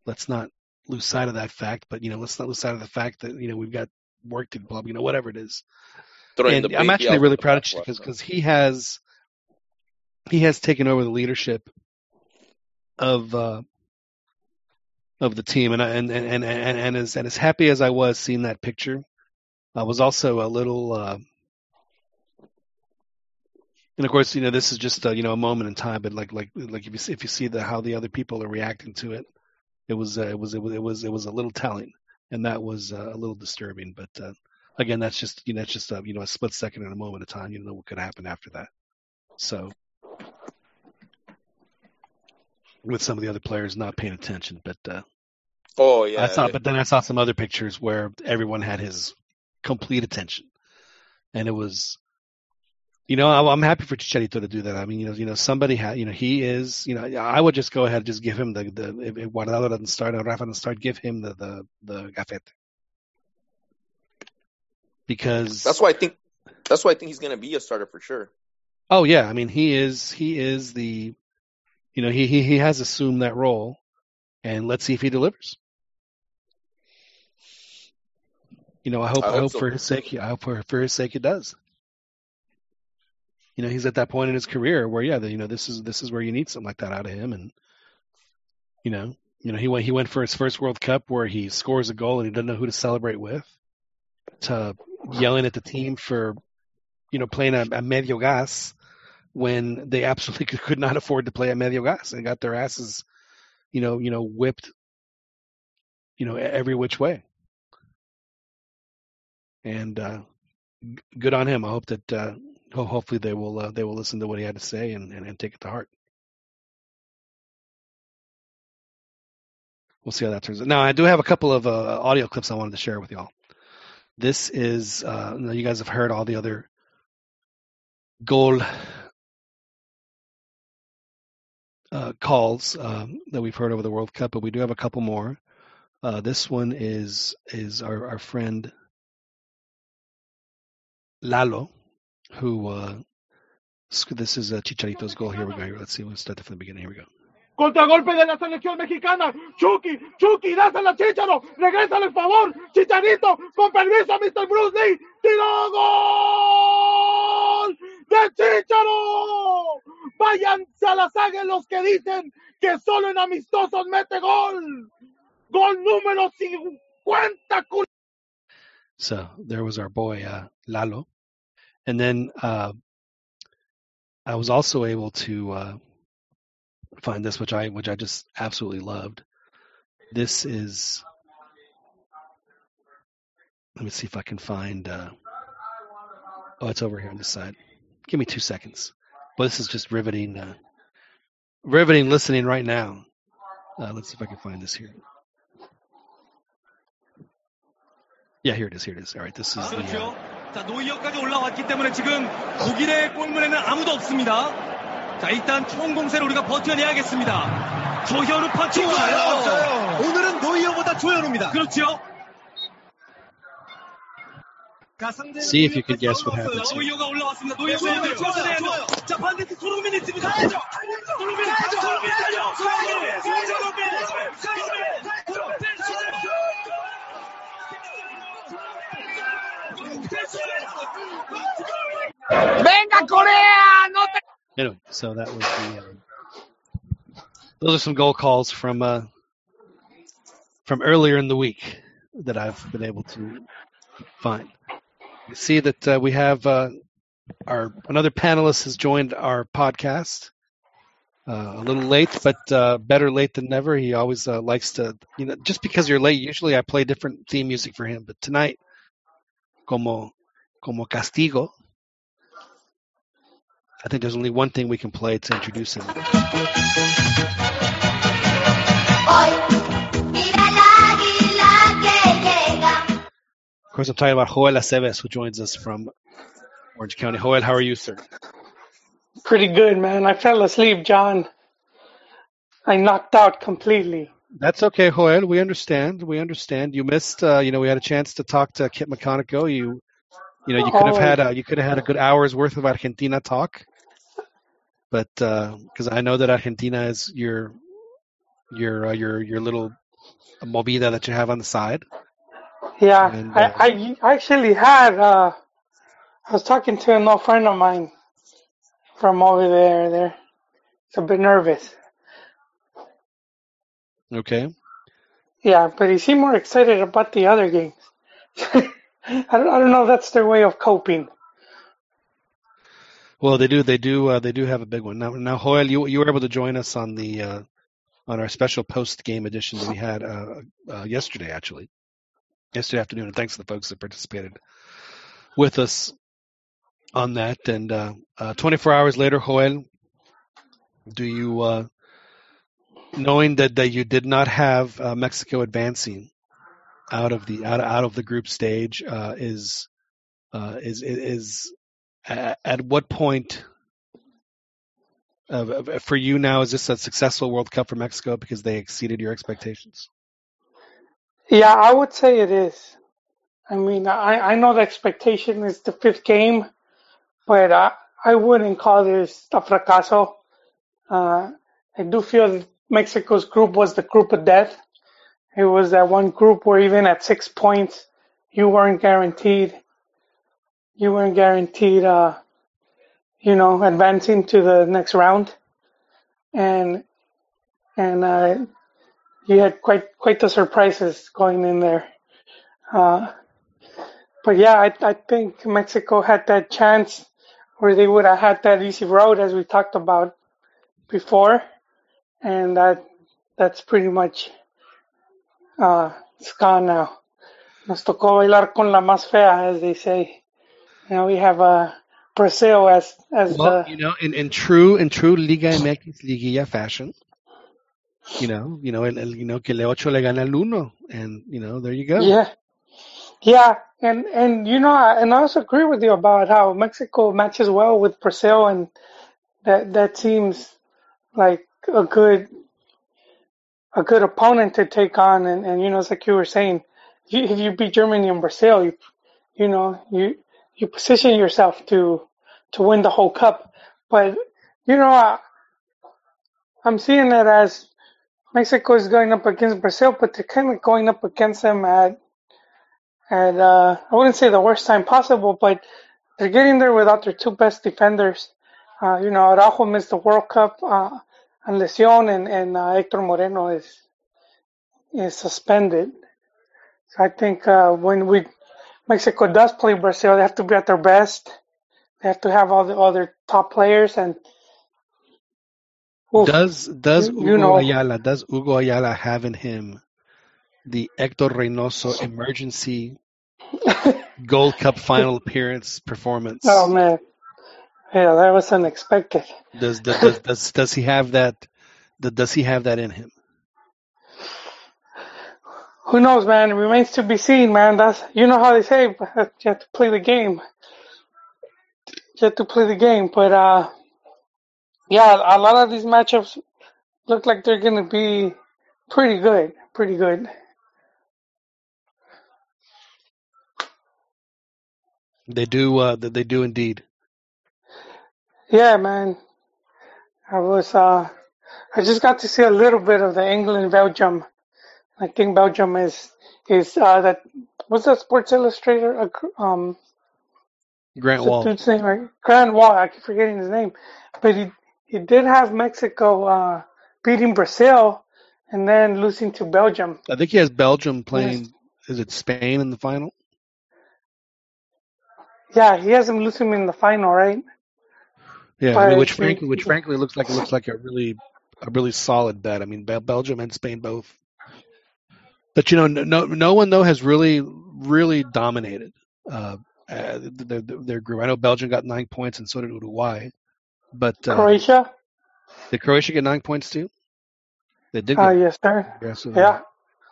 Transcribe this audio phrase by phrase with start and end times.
[0.06, 0.50] let's not
[0.88, 1.86] lose sight of that fact.
[1.90, 3.90] But you know, let's not lose sight of the fact that you know we've got
[4.28, 4.82] work to do.
[4.86, 5.64] You know, whatever it is.
[6.36, 7.80] Throwing and I'm actually really proud of bathwater.
[7.82, 9.00] because because he has
[10.30, 11.70] he has taken over the leadership
[12.98, 13.62] of uh,
[15.20, 17.82] of the team, and I- and and and and, and as and as happy as
[17.82, 19.04] I was seeing that picture,
[19.76, 20.94] I was also a little.
[20.94, 21.18] Uh,
[24.00, 26.02] and of course, you know, this is just uh, you know a moment in time,
[26.02, 28.42] but like like like if you see, if you see the how the other people
[28.42, 29.26] are reacting to it,
[29.90, 31.92] it was uh, it was it was it was it was a little telling,
[32.32, 33.94] and that was uh, a little disturbing.
[33.94, 34.32] But uh,
[34.78, 36.96] again, that's just you know that's just a you know a split second and a
[36.96, 37.52] moment of time.
[37.52, 38.70] You don't know what could happen after that.
[39.38, 39.70] So
[42.84, 45.02] with some of the other players not paying attention, but uh,
[45.78, 46.52] Oh yeah, I saw, yeah.
[46.52, 49.16] but then I saw some other pictures where everyone had his
[49.64, 50.46] complete attention,
[51.34, 51.98] and it was,
[53.10, 54.78] you know, I, I'm happy for Chicharito to do that.
[54.78, 57.42] I mean, you know, you know, somebody had, you know, he is, you know, I
[57.42, 60.24] would just go ahead and just give him the the if, Guardado doesn't start and
[60.24, 62.54] Rafa doesn't start, give him the the the gafete
[65.08, 66.16] because That's why I think.
[66.70, 68.32] That's why I think he's gonna be a starter for sure.
[68.92, 71.16] Oh yeah, I mean he is he is the
[71.96, 73.78] you know he he he has assumed that role
[74.44, 75.58] and let's see if he delivers.
[78.84, 79.60] You know, I hope I I, hope hope so.
[79.60, 81.56] for his sake I hope for for his sake it does.
[83.60, 85.68] You know, he's at that point in his career where yeah, the, you know, this
[85.68, 87.52] is this is where you need something like that out of him and
[88.86, 91.50] you know, you know, he went he went for his first World Cup where he
[91.50, 93.46] scores a goal and he doesn't know who to celebrate with
[94.44, 94.78] to
[95.12, 96.36] yelling at the team for
[97.12, 98.74] you know, playing a, a medio gas
[99.34, 103.04] when they absolutely could, not afford to play a medio gas and got their asses,
[103.74, 104.72] you know, you know, whipped,
[106.18, 107.24] you know, every which way.
[109.66, 110.22] And uh,
[111.18, 111.66] good on him.
[111.66, 112.36] I hope that uh,
[112.74, 115.12] ho- hopefully they will uh, they will listen to what he had to say and,
[115.14, 115.90] and, and take it to heart.
[120.04, 120.68] We'll see how that turns out.
[120.68, 123.12] Now, I do have a couple of uh, audio clips I wanted to share with
[123.12, 123.30] y'all.
[124.18, 126.70] This is, uh, you guys have heard all the other
[128.24, 128.62] goal
[131.92, 134.76] uh, calls um, that we've heard over the World Cup, but we do have a
[134.76, 135.40] couple more.
[136.02, 138.72] Uh, this one is is our, our friend
[141.22, 141.72] Lalo,
[142.32, 142.96] who uh,
[144.12, 145.30] this is uh, Chicharito's goal.
[145.32, 145.64] Here we go.
[145.64, 146.04] Here, let's see.
[146.04, 146.82] We'll start from the beginning.
[146.82, 147.06] Here we go.
[147.58, 149.34] Contragolpe de la selección mexicana.
[149.58, 151.42] Chucky, Chucky, dásela Chicharo.
[151.58, 152.54] Regrésale el favor.
[152.74, 154.48] Chicharito, con permiso, Mr.
[154.48, 154.98] Bruce Lee.
[155.22, 156.90] ¡Tiro gol!
[158.10, 159.82] de Chicharo.
[160.18, 162.32] Váyanse a los que dicen
[162.62, 164.90] que solo en amistosos mete gol.
[165.50, 167.66] Gol número 50.
[168.98, 171.08] So there was our boy uh, Lalo,
[171.90, 172.72] and then uh,
[174.24, 175.74] I was also able to uh,
[177.02, 179.24] find this, which I which I just absolutely loved.
[180.14, 181.04] This is.
[183.76, 184.88] Let me see if I can find.
[184.88, 185.10] Uh,
[186.62, 187.56] oh, it's over here on this side.
[188.08, 188.94] Give me two seconds.
[189.36, 190.54] But this is just riveting, uh,
[191.64, 193.04] riveting listening right now.
[193.80, 194.94] Uh, let's see if I can find this here.
[198.44, 198.84] Yeah, here it is.
[198.84, 199.16] Here it is.
[199.16, 200.39] All right, this is the.
[200.54, 202.28] 자, 노이어까지 올라왔기 때문에 지금
[202.58, 204.50] 독일의 골문에는 아무도 없습니다.
[205.20, 208.06] 자, 일단 총 공세를 우리가 버텨내야겠습니다.
[208.08, 210.00] 조현우 파치 좋아요.
[210.02, 211.52] 오늘은 노이어보다 조현우입니다.
[211.52, 212.00] 그렇죠.
[215.38, 216.74] See if you could guess what happened.
[216.76, 217.56] 노이어가 올라왔습니다.
[217.58, 218.58] 노이어가 오늘 좋아요.
[218.58, 218.86] 좋아요.
[219.06, 220.30] 자, 반대쪽 소로민이 있습니다.
[220.30, 220.60] 가야죠.
[221.20, 223.88] 소로민, 소로민, 소로민, 소로민, 소로민, 소로민, 소로민, 소로민,
[224.42, 224.84] 소로민,
[225.28, 225.69] 소로민,
[232.32, 234.20] Venga, Corea, no te
[234.58, 235.78] Anyway, so that was the.
[235.80, 236.02] Um,
[237.60, 239.02] those are some goal calls from uh,
[240.66, 241.82] from earlier in the week
[242.26, 243.46] that I've been able to
[244.20, 244.50] find.
[245.30, 246.70] You see that uh, we have uh,
[247.48, 250.30] our another panelist has joined our podcast.
[251.28, 253.78] Uh, a little late, but uh, better late than never.
[253.78, 256.20] He always uh, likes to, you know, just because you're late.
[256.20, 258.58] Usually, I play different theme music for him, but tonight,
[259.68, 260.12] como
[260.62, 261.50] como castigo,
[263.84, 265.84] I think there's only one thing we can play to introduce him.
[273.66, 275.90] Of course, I'm talking about Joel Aceves, who joins us from
[276.78, 277.20] Orange County.
[277.20, 277.96] Joel, how are you, sir?
[279.24, 280.06] Pretty good, man.
[280.06, 281.28] I fell asleep, John.
[282.66, 284.12] I knocked out completely.
[284.38, 285.26] That's okay, Joel.
[285.26, 286.04] We understand.
[286.04, 286.76] We understand.
[286.76, 287.24] You missed.
[287.24, 289.52] Uh, you know, we had a chance to talk to Kit McConnico.
[289.52, 289.80] You,
[290.46, 290.98] you know, you could have Oh.
[290.98, 293.66] had a, you could have had a good hour's worth of Argentina talk,
[294.92, 297.54] but because I know that Argentina is your
[298.52, 299.72] your uh, your your little
[300.44, 301.84] movida that you have on the side.
[302.82, 305.34] Yeah, And, uh, I, I actually had, uh,
[306.28, 307.92] I was talking to an old friend of mine
[309.00, 309.90] from over there.
[309.92, 310.16] There,
[310.90, 311.76] it's a bit nervous.
[314.14, 314.50] Okay.
[315.44, 317.74] Yeah, but he seemed more excited about the other games.
[319.10, 321.08] I don't, I don't know if that's their way of coping.
[323.20, 323.64] Well, they do.
[323.64, 324.08] They do.
[324.08, 325.12] Uh, they do have a big one now.
[325.12, 327.42] Now, Joel, you you were able to join us on the uh,
[328.08, 330.36] on our special post game edition that we had uh,
[330.72, 331.70] uh, yesterday, actually,
[332.54, 333.08] yesterday afternoon.
[333.08, 334.38] And thanks to the folks that participated
[335.36, 335.92] with us
[336.94, 337.40] on that.
[337.48, 339.66] And uh, uh, 24 hours later, Joel,
[340.88, 341.70] do you
[342.96, 346.10] knowing that that you did not have Mexico advancing
[346.92, 349.68] out of the out out of the group stage uh, is
[350.34, 351.54] uh, is is
[352.08, 353.44] at, at what point
[355.30, 359.00] of- for you now is this a successful World Cup for Mexico because they exceeded
[359.02, 359.90] your expectations?
[361.30, 362.76] Yeah, I would say it is.
[363.50, 366.46] I mean, I, I know the expectation is the fifth game,
[367.28, 367.74] but I,
[368.06, 370.14] I wouldn't call this a fracaso.
[370.90, 371.32] Uh,
[371.78, 374.56] I do feel Mexico's group was the group of death.
[375.38, 377.88] It was that one group where even at six points,
[378.32, 379.60] you weren't guaranteed,
[380.76, 382.18] you weren't guaranteed, uh,
[383.20, 385.34] you know, advancing to the next round.
[386.34, 386.84] And,
[387.78, 388.46] and, uh,
[389.28, 391.88] you had quite, quite the surprises going in there.
[392.72, 393.12] Uh,
[394.24, 397.06] but yeah, I, I think Mexico had that chance
[397.58, 400.16] where they would have had that easy road as we talked about
[400.90, 401.44] before,
[402.22, 402.86] and that
[403.38, 404.32] that's pretty much
[405.60, 407.00] uh, it's gone now.
[407.68, 410.24] Nos tocó bailar con la más fea, as they say.
[410.90, 411.72] Now we have uh,
[412.16, 416.48] Brazil as as Well, the you know, in, in true in true Liga MX Liguilla
[416.48, 416.94] fashion,
[418.20, 420.74] you know, you know, el, el- you know que le ocho le gana el uno,
[420.90, 422.12] and you know, there you go.
[422.12, 422.30] Yeah,
[423.24, 427.12] yeah, and and you know, I- and I also agree with you about how Mexico
[427.14, 428.70] matches well with Brazil, and
[429.46, 430.50] that that seems
[431.16, 432.30] like a good
[433.76, 435.26] a good opponent to take on.
[435.26, 436.64] And and you know, it's like you were saying,
[437.08, 438.74] you, if you beat Germany and Brazil, you
[439.36, 440.18] you know you
[440.56, 442.02] you position yourself to
[442.54, 443.54] to win the whole cup.
[443.90, 444.16] But
[444.66, 445.20] you know, I,
[446.66, 447.68] I'm seeing it as
[448.34, 452.00] Mexico is going up against Brazil, but they're kind of going up against them at
[453.10, 455.64] at uh, I wouldn't say the worst time possible, but
[456.18, 458.30] they're getting there without their two best defenders.
[458.82, 461.00] Uh, you know, Araujo missed the World Cup uh,
[461.50, 463.68] on lesión, and and uh, Hector Moreno is
[464.94, 465.90] is suspended.
[466.90, 468.26] So I think uh, when we
[468.88, 471.30] Mexico does play Brazil, they have to be at their best.
[472.02, 474.16] They have to have all the other top players and.
[476.16, 479.80] Oof, Does does you- Hugo you know- Ayala does Hugo Ayala have in him
[480.66, 482.98] the Hector Reynoso emergency
[484.26, 486.44] Gold Cup final appearance performance?
[486.48, 486.98] oh man,
[487.94, 489.24] yeah, that was unexpected.
[489.58, 491.48] Does does does, does, does he have that?
[492.00, 493.12] Does he have that in him?
[495.88, 496.52] Who knows, man?
[496.52, 497.78] It remains to be seen, man.
[497.78, 500.42] That's you know how they say you have to play the game.
[502.16, 503.70] You have to play the game, but uh,
[504.90, 506.38] yeah, a lot of these matchups
[507.08, 508.34] look like they're gonna be
[508.90, 510.28] pretty good, pretty good.
[515.28, 515.78] They do.
[515.78, 516.84] Uh, they do indeed.
[518.50, 519.18] Yeah, man.
[520.32, 521.10] I was uh,
[521.76, 524.26] I just got to see a little bit of the England Belgium.
[525.00, 526.12] I think Belgium is
[526.50, 527.22] is uh that
[527.68, 529.78] what's that Sports Illustrator uh, um
[531.00, 531.44] Grant Wahl.
[531.44, 532.10] dude's name, right?
[532.24, 532.72] Grant Wahl.
[532.72, 533.74] I keep forgetting his name,
[534.22, 534.52] but he
[534.86, 536.62] he did have Mexico uh,
[537.04, 538.04] beating Brazil
[538.52, 540.00] and then losing to Belgium.
[540.10, 541.54] I think he has Belgium playing.
[541.88, 543.14] Is it Spain in the final?
[545.56, 547.40] Yeah, he has them losing in the final, right?
[548.60, 551.16] Yeah, I mean, which frankly, which frankly looks like looks like a really,
[551.62, 552.62] a really solid bet.
[552.62, 554.14] I mean, Belgium and Spain both.
[555.56, 558.92] But you know, no, no, one though has really, really dominated
[559.30, 559.58] uh,
[559.90, 561.22] uh, their, their group.
[561.22, 563.30] I know Belgium got nine points, and so did Uruguay.
[563.94, 564.92] But uh, Croatia.
[565.72, 566.90] did Croatia get nine points too?
[567.94, 568.18] They did.
[568.18, 568.94] Get Uh, yes, sir.
[569.02, 569.62] yeah, so Yeah.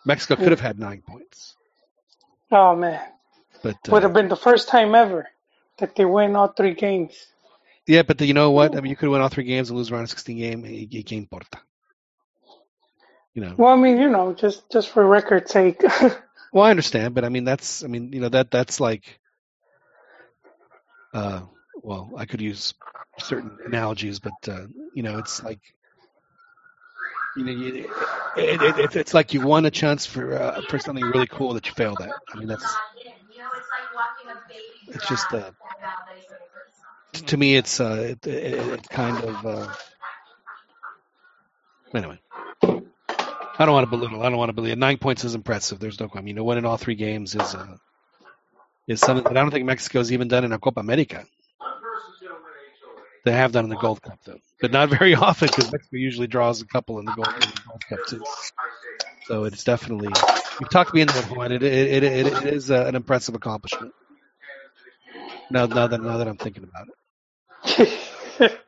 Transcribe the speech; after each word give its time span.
Mexico 0.06 0.36
could 0.36 0.52
have 0.52 0.62
had 0.62 0.80
nine 0.80 1.04
points, 1.06 1.56
Oh 2.50 2.76
man, 2.76 3.02
but 3.62 3.76
would 3.90 4.04
uh, 4.04 4.08
have 4.08 4.14
been 4.14 4.30
the 4.30 4.38
first 4.38 4.70
time 4.70 4.96
ever 4.96 5.28
that 5.80 5.96
they 5.96 6.06
win 6.06 6.36
all 6.36 6.48
three 6.48 6.74
games. 6.74 7.28
Yeah. 7.88 8.04
But 8.04 8.18
the, 8.18 8.26
you 8.26 8.34
know 8.34 8.52
what? 8.52 8.76
I 8.76 8.82
mean, 8.82 8.90
you 8.90 8.96
could 8.96 9.10
win 9.10 9.22
all 9.22 9.30
three 9.30 9.44
games 9.46 9.70
and 9.70 9.78
lose 9.78 9.92
around 9.92 10.04
a 10.04 10.08
16 10.08 10.38
game. 10.38 10.62
Y, 10.64 10.88
y 10.92 11.04
que 11.04 11.18
importa? 11.18 11.60
You 13.34 13.44
know. 13.44 13.56
Well, 13.58 13.74
I 13.74 13.76
mean, 13.76 14.00
you 14.00 14.10
know, 14.10 14.34
just 14.34 14.70
just 14.72 14.90
for 14.90 15.06
record's 15.06 15.52
sake. 15.52 15.82
Well, 16.52 16.66
I 16.66 16.72
understand, 16.72 17.14
but 17.14 17.24
I 17.26 17.30
mean 17.30 17.44
that's 17.44 17.84
I 17.84 17.88
mean 17.88 18.14
you 18.14 18.22
know 18.22 18.30
that 18.30 18.52
that's 18.52 18.80
like 18.80 19.20
uh 21.14 21.42
well 21.76 22.12
I 22.18 22.26
could 22.26 22.42
use 22.42 22.74
certain 23.20 23.58
analogies, 23.66 24.20
but 24.20 24.34
uh, 24.48 24.68
you 24.94 25.04
know 25.04 25.18
it's 25.20 25.44
like 25.44 25.60
you 27.36 27.46
know 27.46 27.52
you, 27.52 27.90
it, 28.38 28.62
it, 28.62 28.80
it's 28.80 28.96
it's 28.96 29.14
like 29.14 29.34
you 29.34 29.42
won 29.42 29.66
a 29.66 29.72
chance 29.72 30.06
for 30.06 30.34
uh, 30.34 30.62
for 30.70 30.80
something 30.80 31.06
really 31.06 31.28
cool 31.28 31.54
that 31.54 31.68
you 31.68 31.74
failed 31.74 32.02
at. 32.02 32.14
I 32.34 32.40
mean 32.40 32.48
that's 32.48 32.76
it's 34.88 35.08
just 35.08 35.34
uh, 35.34 35.52
t- 35.52 35.54
to 37.14 37.38
me 37.38 37.56
it's 37.56 37.80
uh 37.80 38.16
it, 38.24 38.28
it, 38.28 38.54
it's 38.54 38.88
kind 38.90 39.18
of 39.18 39.46
uh, 39.46 39.68
anyway. 41.94 42.20
I 43.60 43.66
don't 43.66 43.74
want 43.74 43.90
to 43.90 43.98
belittle. 43.98 44.22
I 44.22 44.30
don't 44.30 44.38
want 44.38 44.50
to 44.50 44.54
belittle. 44.54 44.78
Nine 44.78 44.98
points 44.98 45.24
is 45.24 45.34
impressive. 45.34 45.80
There's 45.80 46.00
no. 46.00 46.08
question. 46.08 46.30
I 46.30 46.34
mean, 46.34 46.44
winning 46.44 46.66
all 46.66 46.78
three 46.78 46.96
games 46.96 47.34
is 47.34 47.56
uh, 47.56 47.78
is 48.88 49.02
something 49.02 49.24
that 49.24 49.32
I 49.36 49.42
don't 49.42 49.52
think 49.52 49.66
Mexico's 49.66 50.12
even 50.12 50.28
done 50.28 50.44
in 50.46 50.52
a 50.52 50.60
Copa 50.60 50.80
America. 50.80 51.26
They 53.26 53.32
have 53.34 53.52
done 53.52 53.66
in 53.66 53.70
the 53.70 53.78
Gold 53.78 54.02
Cup 54.02 54.20
though, 54.26 54.40
but 54.62 54.72
not 54.72 54.90
very 54.90 55.16
often 55.28 55.48
because 55.48 55.72
Mexico 55.72 55.98
usually 55.98 56.28
draws 56.28 56.62
a 56.62 56.68
couple 56.68 57.00
in 57.00 57.06
the 57.06 57.14
Gold, 57.14 57.28
in 57.34 57.42
the 57.42 57.62
Gold 57.68 57.84
Cup 57.90 58.00
too. 58.08 58.24
So 59.26 59.44
it's 59.46 59.64
definitely 59.64 60.10
you've 60.60 60.70
talked 60.70 60.94
me 60.94 61.02
into 61.02 61.18
it, 61.18 61.26
Juan. 61.26 61.52
It 61.52 61.64
it 61.64 61.74
it, 61.74 62.04
it, 62.04 62.28
it 62.28 62.54
is 62.54 62.72
uh, 62.72 62.86
an 62.86 62.96
impressive 62.96 63.36
accomplishment. 63.36 63.94
Now, 65.50 65.66
now 65.66 65.88
that 65.88 66.02
now 66.02 66.18
that 66.18 66.28
I'm 66.28 66.38
thinking 66.38 66.64
about 66.64 66.88
it, 67.80 68.60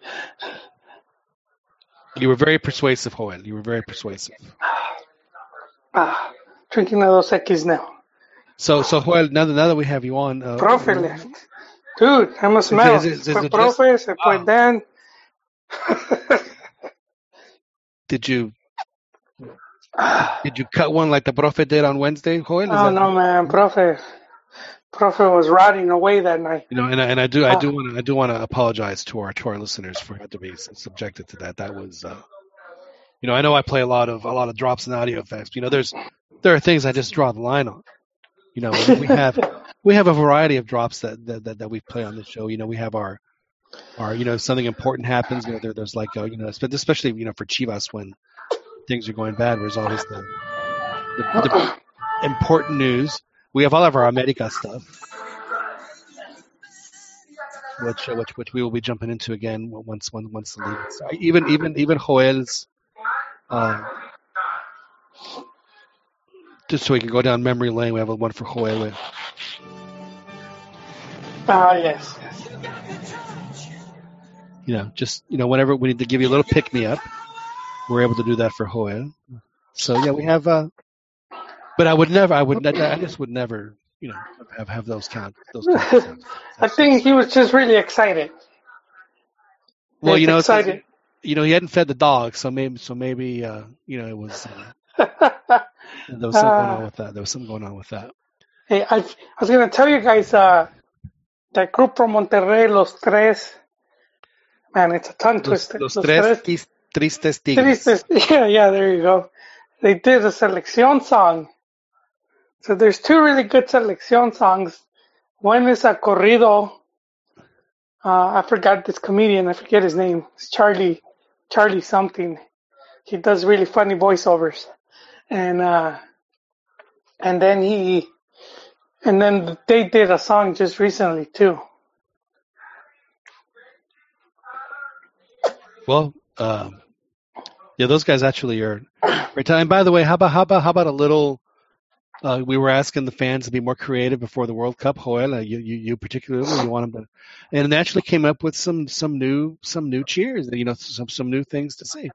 you 2.17 2.29
were 2.29 2.35
very 2.35 2.59
persuasive, 2.59 3.15
Joel. 3.15 3.41
You 3.45 3.55
were 3.55 3.61
very 3.61 3.83
persuasive. 3.83 4.35
ah, 5.93 6.31
drinking 6.71 7.01
a 7.03 7.07
Dos 7.07 7.31
X 7.33 7.65
now. 7.65 7.89
So, 8.57 8.81
so 8.83 9.01
Joel, 9.01 9.29
now 9.29 9.45
that 9.45 9.53
now 9.53 9.67
that 9.67 9.75
we 9.75 9.85
have 9.85 10.05
you 10.05 10.17
on, 10.17 10.43
uh, 10.43 10.57
Profe 10.57 11.01
left. 11.01 11.47
Dude, 11.97 12.33
I 12.41 12.47
must 12.47 12.69
smell. 12.69 12.95
Is 12.95 13.05
it- 13.05 13.11
is 13.13 13.27
it- 13.27 13.31
is 13.31 13.35
Fue 13.35 13.43
it 13.45 13.51
profe, 13.51 13.99
se 13.99 14.15
fue 14.23 14.37
Wow. 14.37 14.43
Dan. 14.45 14.81
did 18.07 18.27
you 18.27 18.53
did 20.43 20.57
you 20.59 20.65
cut 20.65 20.93
one 20.93 21.09
like 21.11 21.25
the 21.25 21.33
Profe 21.33 21.67
did 21.67 21.83
on 21.85 21.99
Wednesday, 21.99 22.39
Joel? 22.41 22.61
Is 22.61 22.69
Oh 22.69 22.85
that- 22.85 22.93
no, 22.93 23.11
man, 23.11 23.47
profe, 23.47 23.99
profe 24.93 25.35
was 25.35 25.47
rotting 25.47 25.89
away 25.89 26.21
that 26.21 26.41
night. 26.41 26.67
You 26.69 26.77
know, 26.77 26.85
and 26.85 27.01
I, 27.01 27.05
and 27.05 27.19
I 27.19 27.27
do 27.27 27.45
I 27.45 27.55
Oh. 27.55 27.59
do 27.59 27.71
want 27.71 27.97
I 27.97 28.01
do 28.01 28.15
want 28.15 28.31
to 28.31 28.41
apologize 28.41 29.03
to 29.05 29.19
our 29.19 29.33
to 29.33 29.49
our 29.49 29.57
listeners 29.59 29.99
for 29.99 30.13
having 30.15 30.29
to 30.29 30.39
be 30.39 30.55
subjected 30.55 31.27
to 31.29 31.37
that. 31.37 31.57
That 31.57 31.75
was, 31.75 32.03
uh, 32.03 32.21
you 33.21 33.27
know, 33.27 33.33
I 33.33 33.41
know 33.41 33.53
I 33.53 33.61
play 33.61 33.81
a 33.81 33.87
lot 33.87 34.09
of 34.09 34.25
a 34.25 34.31
lot 34.31 34.49
of 34.49 34.55
drops 34.55 34.87
and 34.87 34.95
audio 34.95 35.19
effects. 35.19 35.55
You 35.55 35.61
know, 35.61 35.69
there's 35.69 35.93
there 36.41 36.53
are 36.55 36.59
things 36.59 36.85
I 36.85 36.91
just 36.91 37.13
draw 37.13 37.31
the 37.31 37.41
line 37.41 37.67
on. 37.67 37.83
You 38.55 38.61
know, 38.63 38.71
we 38.71 39.07
have 39.07 39.37
we 39.83 39.95
have 39.95 40.07
a 40.07 40.13
variety 40.13 40.57
of 40.57 40.65
drops 40.65 41.01
that 41.01 41.25
that, 41.27 41.59
that, 41.59 41.69
we 41.69 41.81
play 41.81 42.03
on 42.03 42.15
this 42.15 42.27
show. 42.27 42.47
You 42.47 42.57
know, 42.57 42.67
we 42.67 42.77
have 42.77 42.95
our 42.95 43.19
our 43.97 44.15
you 44.15 44.25
know 44.25 44.37
something 44.37 44.65
important 44.65 45.07
happens. 45.07 45.45
You 45.45 45.53
know, 45.53 45.59
there, 45.61 45.73
there's 45.73 45.95
like 45.95 46.09
uh, 46.17 46.25
you 46.25 46.37
know, 46.37 46.47
especially 46.47 47.13
you 47.13 47.25
know 47.25 47.33
for 47.37 47.45
Chivas 47.45 47.93
when 47.93 48.13
things 48.87 49.07
are 49.07 49.13
going 49.13 49.35
bad, 49.35 49.59
there's 49.59 49.77
always 49.77 50.03
the 50.05 50.23
the, 51.17 51.23
the 51.41 51.73
important 52.23 52.77
news. 52.77 53.21
We 53.53 53.63
have 53.63 53.73
all 53.73 53.83
of 53.85 53.95
our 53.95 54.07
America 54.07 54.49
stuff, 54.51 54.83
which 57.79 58.09
uh, 58.09 58.15
which 58.15 58.31
which 58.37 58.53
we 58.53 58.63
will 58.63 58.71
be 58.71 58.81
jumping 58.81 59.11
into 59.11 59.33
again 59.33 59.69
once 59.71 60.11
once 60.13 60.27
once 60.31 60.55
the 60.55 60.63
league. 60.63 60.91
So 60.91 61.07
even 61.19 61.47
even 61.49 61.77
even 61.79 61.99
Joel's, 61.99 62.67
uh, 63.49 63.83
just 66.69 66.85
so 66.85 66.93
we 66.93 66.99
can 67.01 67.09
go 67.09 67.21
down 67.21 67.43
memory 67.43 67.69
lane. 67.71 67.93
We 67.93 67.99
have 68.01 68.09
a 68.09 68.15
one 68.15 68.31
for 68.31 68.45
Joel. 68.45 68.93
Ah, 71.47 71.73
yes, 71.75 72.17
yes. 72.21 72.49
You 74.65 74.75
know, 74.75 74.91
just 74.95 75.23
you 75.29 75.37
know, 75.37 75.47
whenever 75.47 75.75
we 75.75 75.89
need 75.89 75.99
to 75.99 76.05
give 76.05 76.21
you 76.21 76.27
a 76.27 76.31
little 76.31 76.45
pick 76.45 76.73
me 76.73 76.85
up, 76.85 76.99
we're 77.89 78.03
able 78.03 78.15
to 78.15 78.23
do 78.23 78.37
that 78.37 78.53
for 78.53 78.67
Joel. 78.67 79.11
So 79.73 79.97
yeah, 79.97 80.11
we 80.11 80.23
have. 80.25 80.47
uh 80.47 80.69
But 81.79 81.87
I 81.87 81.93
would 81.93 82.09
never. 82.11 82.33
I 82.33 82.43
would. 82.43 82.67
I 82.67 82.99
just 82.99 83.19
would 83.19 83.29
never. 83.29 83.77
You 84.01 84.09
know, 84.09 84.19
have 84.57 84.67
have 84.67 84.85
those 84.85 85.07
count. 85.07 85.33
Those. 85.53 85.65
I 86.59 86.67
think 86.67 87.03
he 87.03 87.13
was 87.13 87.31
just 87.33 87.53
really 87.53 87.77
excited. 87.77 88.31
Well, 90.01 90.17
you 90.17 90.27
know, 90.27 90.39
excited. 90.39 90.83
you 91.23 91.35
know, 91.35 91.43
he 91.43 91.51
hadn't 91.51 91.69
fed 91.69 91.87
the 91.87 91.93
dog, 91.95 92.35
so 92.35 92.51
maybe, 92.51 92.79
so 92.79 92.95
maybe, 92.95 93.45
uh, 93.45 93.63
you 93.85 94.01
know, 94.01 94.07
it 94.09 94.17
was 94.17 94.45
uh, 94.45 94.71
there 96.09 96.27
was 96.27 96.35
something 96.35 96.51
going 96.51 96.67
on 96.75 96.81
Ah. 96.81 96.83
with 96.83 96.95
that. 96.97 97.13
There 97.13 97.21
was 97.21 97.29
something 97.31 97.47
going 97.47 97.63
on 97.63 97.75
with 97.75 97.87
that. 97.95 98.11
Hey, 98.67 98.83
I, 98.83 98.97
I 98.97 99.05
was 99.39 99.49
gonna 99.49 99.69
tell 99.69 99.87
you 99.87 100.01
guys 100.01 100.33
uh, 100.33 100.67
that 101.53 101.71
group 101.71 101.95
from 101.95 102.11
Monterrey, 102.11 102.69
Los 102.69 102.99
Tres. 102.99 103.53
Man, 104.75 104.91
it's 104.91 105.09
a 105.09 105.13
tongue 105.13 105.37
Los, 105.37 105.67
twister. 105.67 105.79
los 105.79 105.93
tres 105.93 106.41
tis- 106.43 106.67
tristes 106.93 107.39
tigres. 107.41 107.85
Tristes. 107.85 108.03
Yeah, 108.29 108.47
yeah, 108.47 108.69
there 108.69 108.93
you 108.93 109.01
go. 109.01 109.29
They 109.81 109.93
did 109.95 110.25
a 110.25 110.31
selección 110.31 111.01
song. 111.03 111.47
So 112.63 112.75
there's 112.75 112.99
two 112.99 113.21
really 113.21 113.43
good 113.43 113.67
selección 113.67 114.35
songs. 114.35 114.79
One 115.39 115.67
is 115.69 115.85
a 115.85 115.95
corrido 115.95 116.71
Uh, 118.03 118.39
I 118.39 118.43
forgot 118.47 118.85
this 118.85 118.99
comedian. 118.99 119.47
I 119.47 119.53
forget 119.53 119.83
his 119.83 119.95
name. 119.95 120.25
It's 120.35 120.49
Charlie, 120.49 121.01
Charlie 121.51 121.81
something. 121.81 122.39
He 123.05 123.17
does 123.17 123.45
really 123.45 123.65
funny 123.65 123.95
voiceovers, 123.95 124.65
and 125.29 125.61
uh, 125.61 125.97
and 127.19 127.41
then 127.41 127.63
he, 127.63 128.07
and 129.05 129.21
then 129.21 129.57
they 129.67 129.89
did 129.89 130.11
a 130.11 130.19
song 130.19 130.55
just 130.55 130.79
recently 130.79 131.25
too. 131.25 131.59
Well, 135.87 136.13
um, 136.37 136.81
yeah, 137.77 137.87
those 137.87 138.05
guys 138.05 138.23
actually 138.23 138.61
are 138.61 138.81
time. 139.45 139.61
And 139.61 139.69
by 139.69 139.83
the 139.83 139.91
way, 139.91 140.03
how 140.03 140.15
about 140.15 140.31
how 140.31 140.43
about 140.43 140.63
how 140.63 140.71
about 140.71 140.87
a 140.87 140.91
little? 140.91 141.41
Uh, 142.21 142.41
we 142.45 142.57
were 142.57 142.69
asking 142.69 143.05
the 143.05 143.11
fans 143.11 143.45
to 143.45 143.51
be 143.51 143.61
more 143.61 143.75
creative 143.75 144.19
before 144.19 144.45
the 144.45 144.53
World 144.53 144.77
Cup. 144.77 144.97
Joel, 145.01 145.35
uh, 145.35 145.39
you, 145.39 145.59
you 145.59 145.75
you 145.77 145.97
particularly, 145.97 146.49
you 146.63 146.69
want 146.69 146.91
them 146.91 147.03
to, 147.03 147.09
and 147.57 147.71
they 147.71 147.77
actually 147.77 148.01
came 148.01 148.25
up 148.25 148.43
with 148.43 148.55
some 148.55 148.87
some 148.87 149.17
new 149.19 149.57
some 149.61 149.89
new 149.89 150.03
cheers. 150.03 150.49
You 150.51 150.65
know, 150.65 150.73
some 150.73 151.07
some 151.07 151.29
new 151.29 151.43
things 151.43 151.77
to 151.77 151.85
say. 151.85 152.09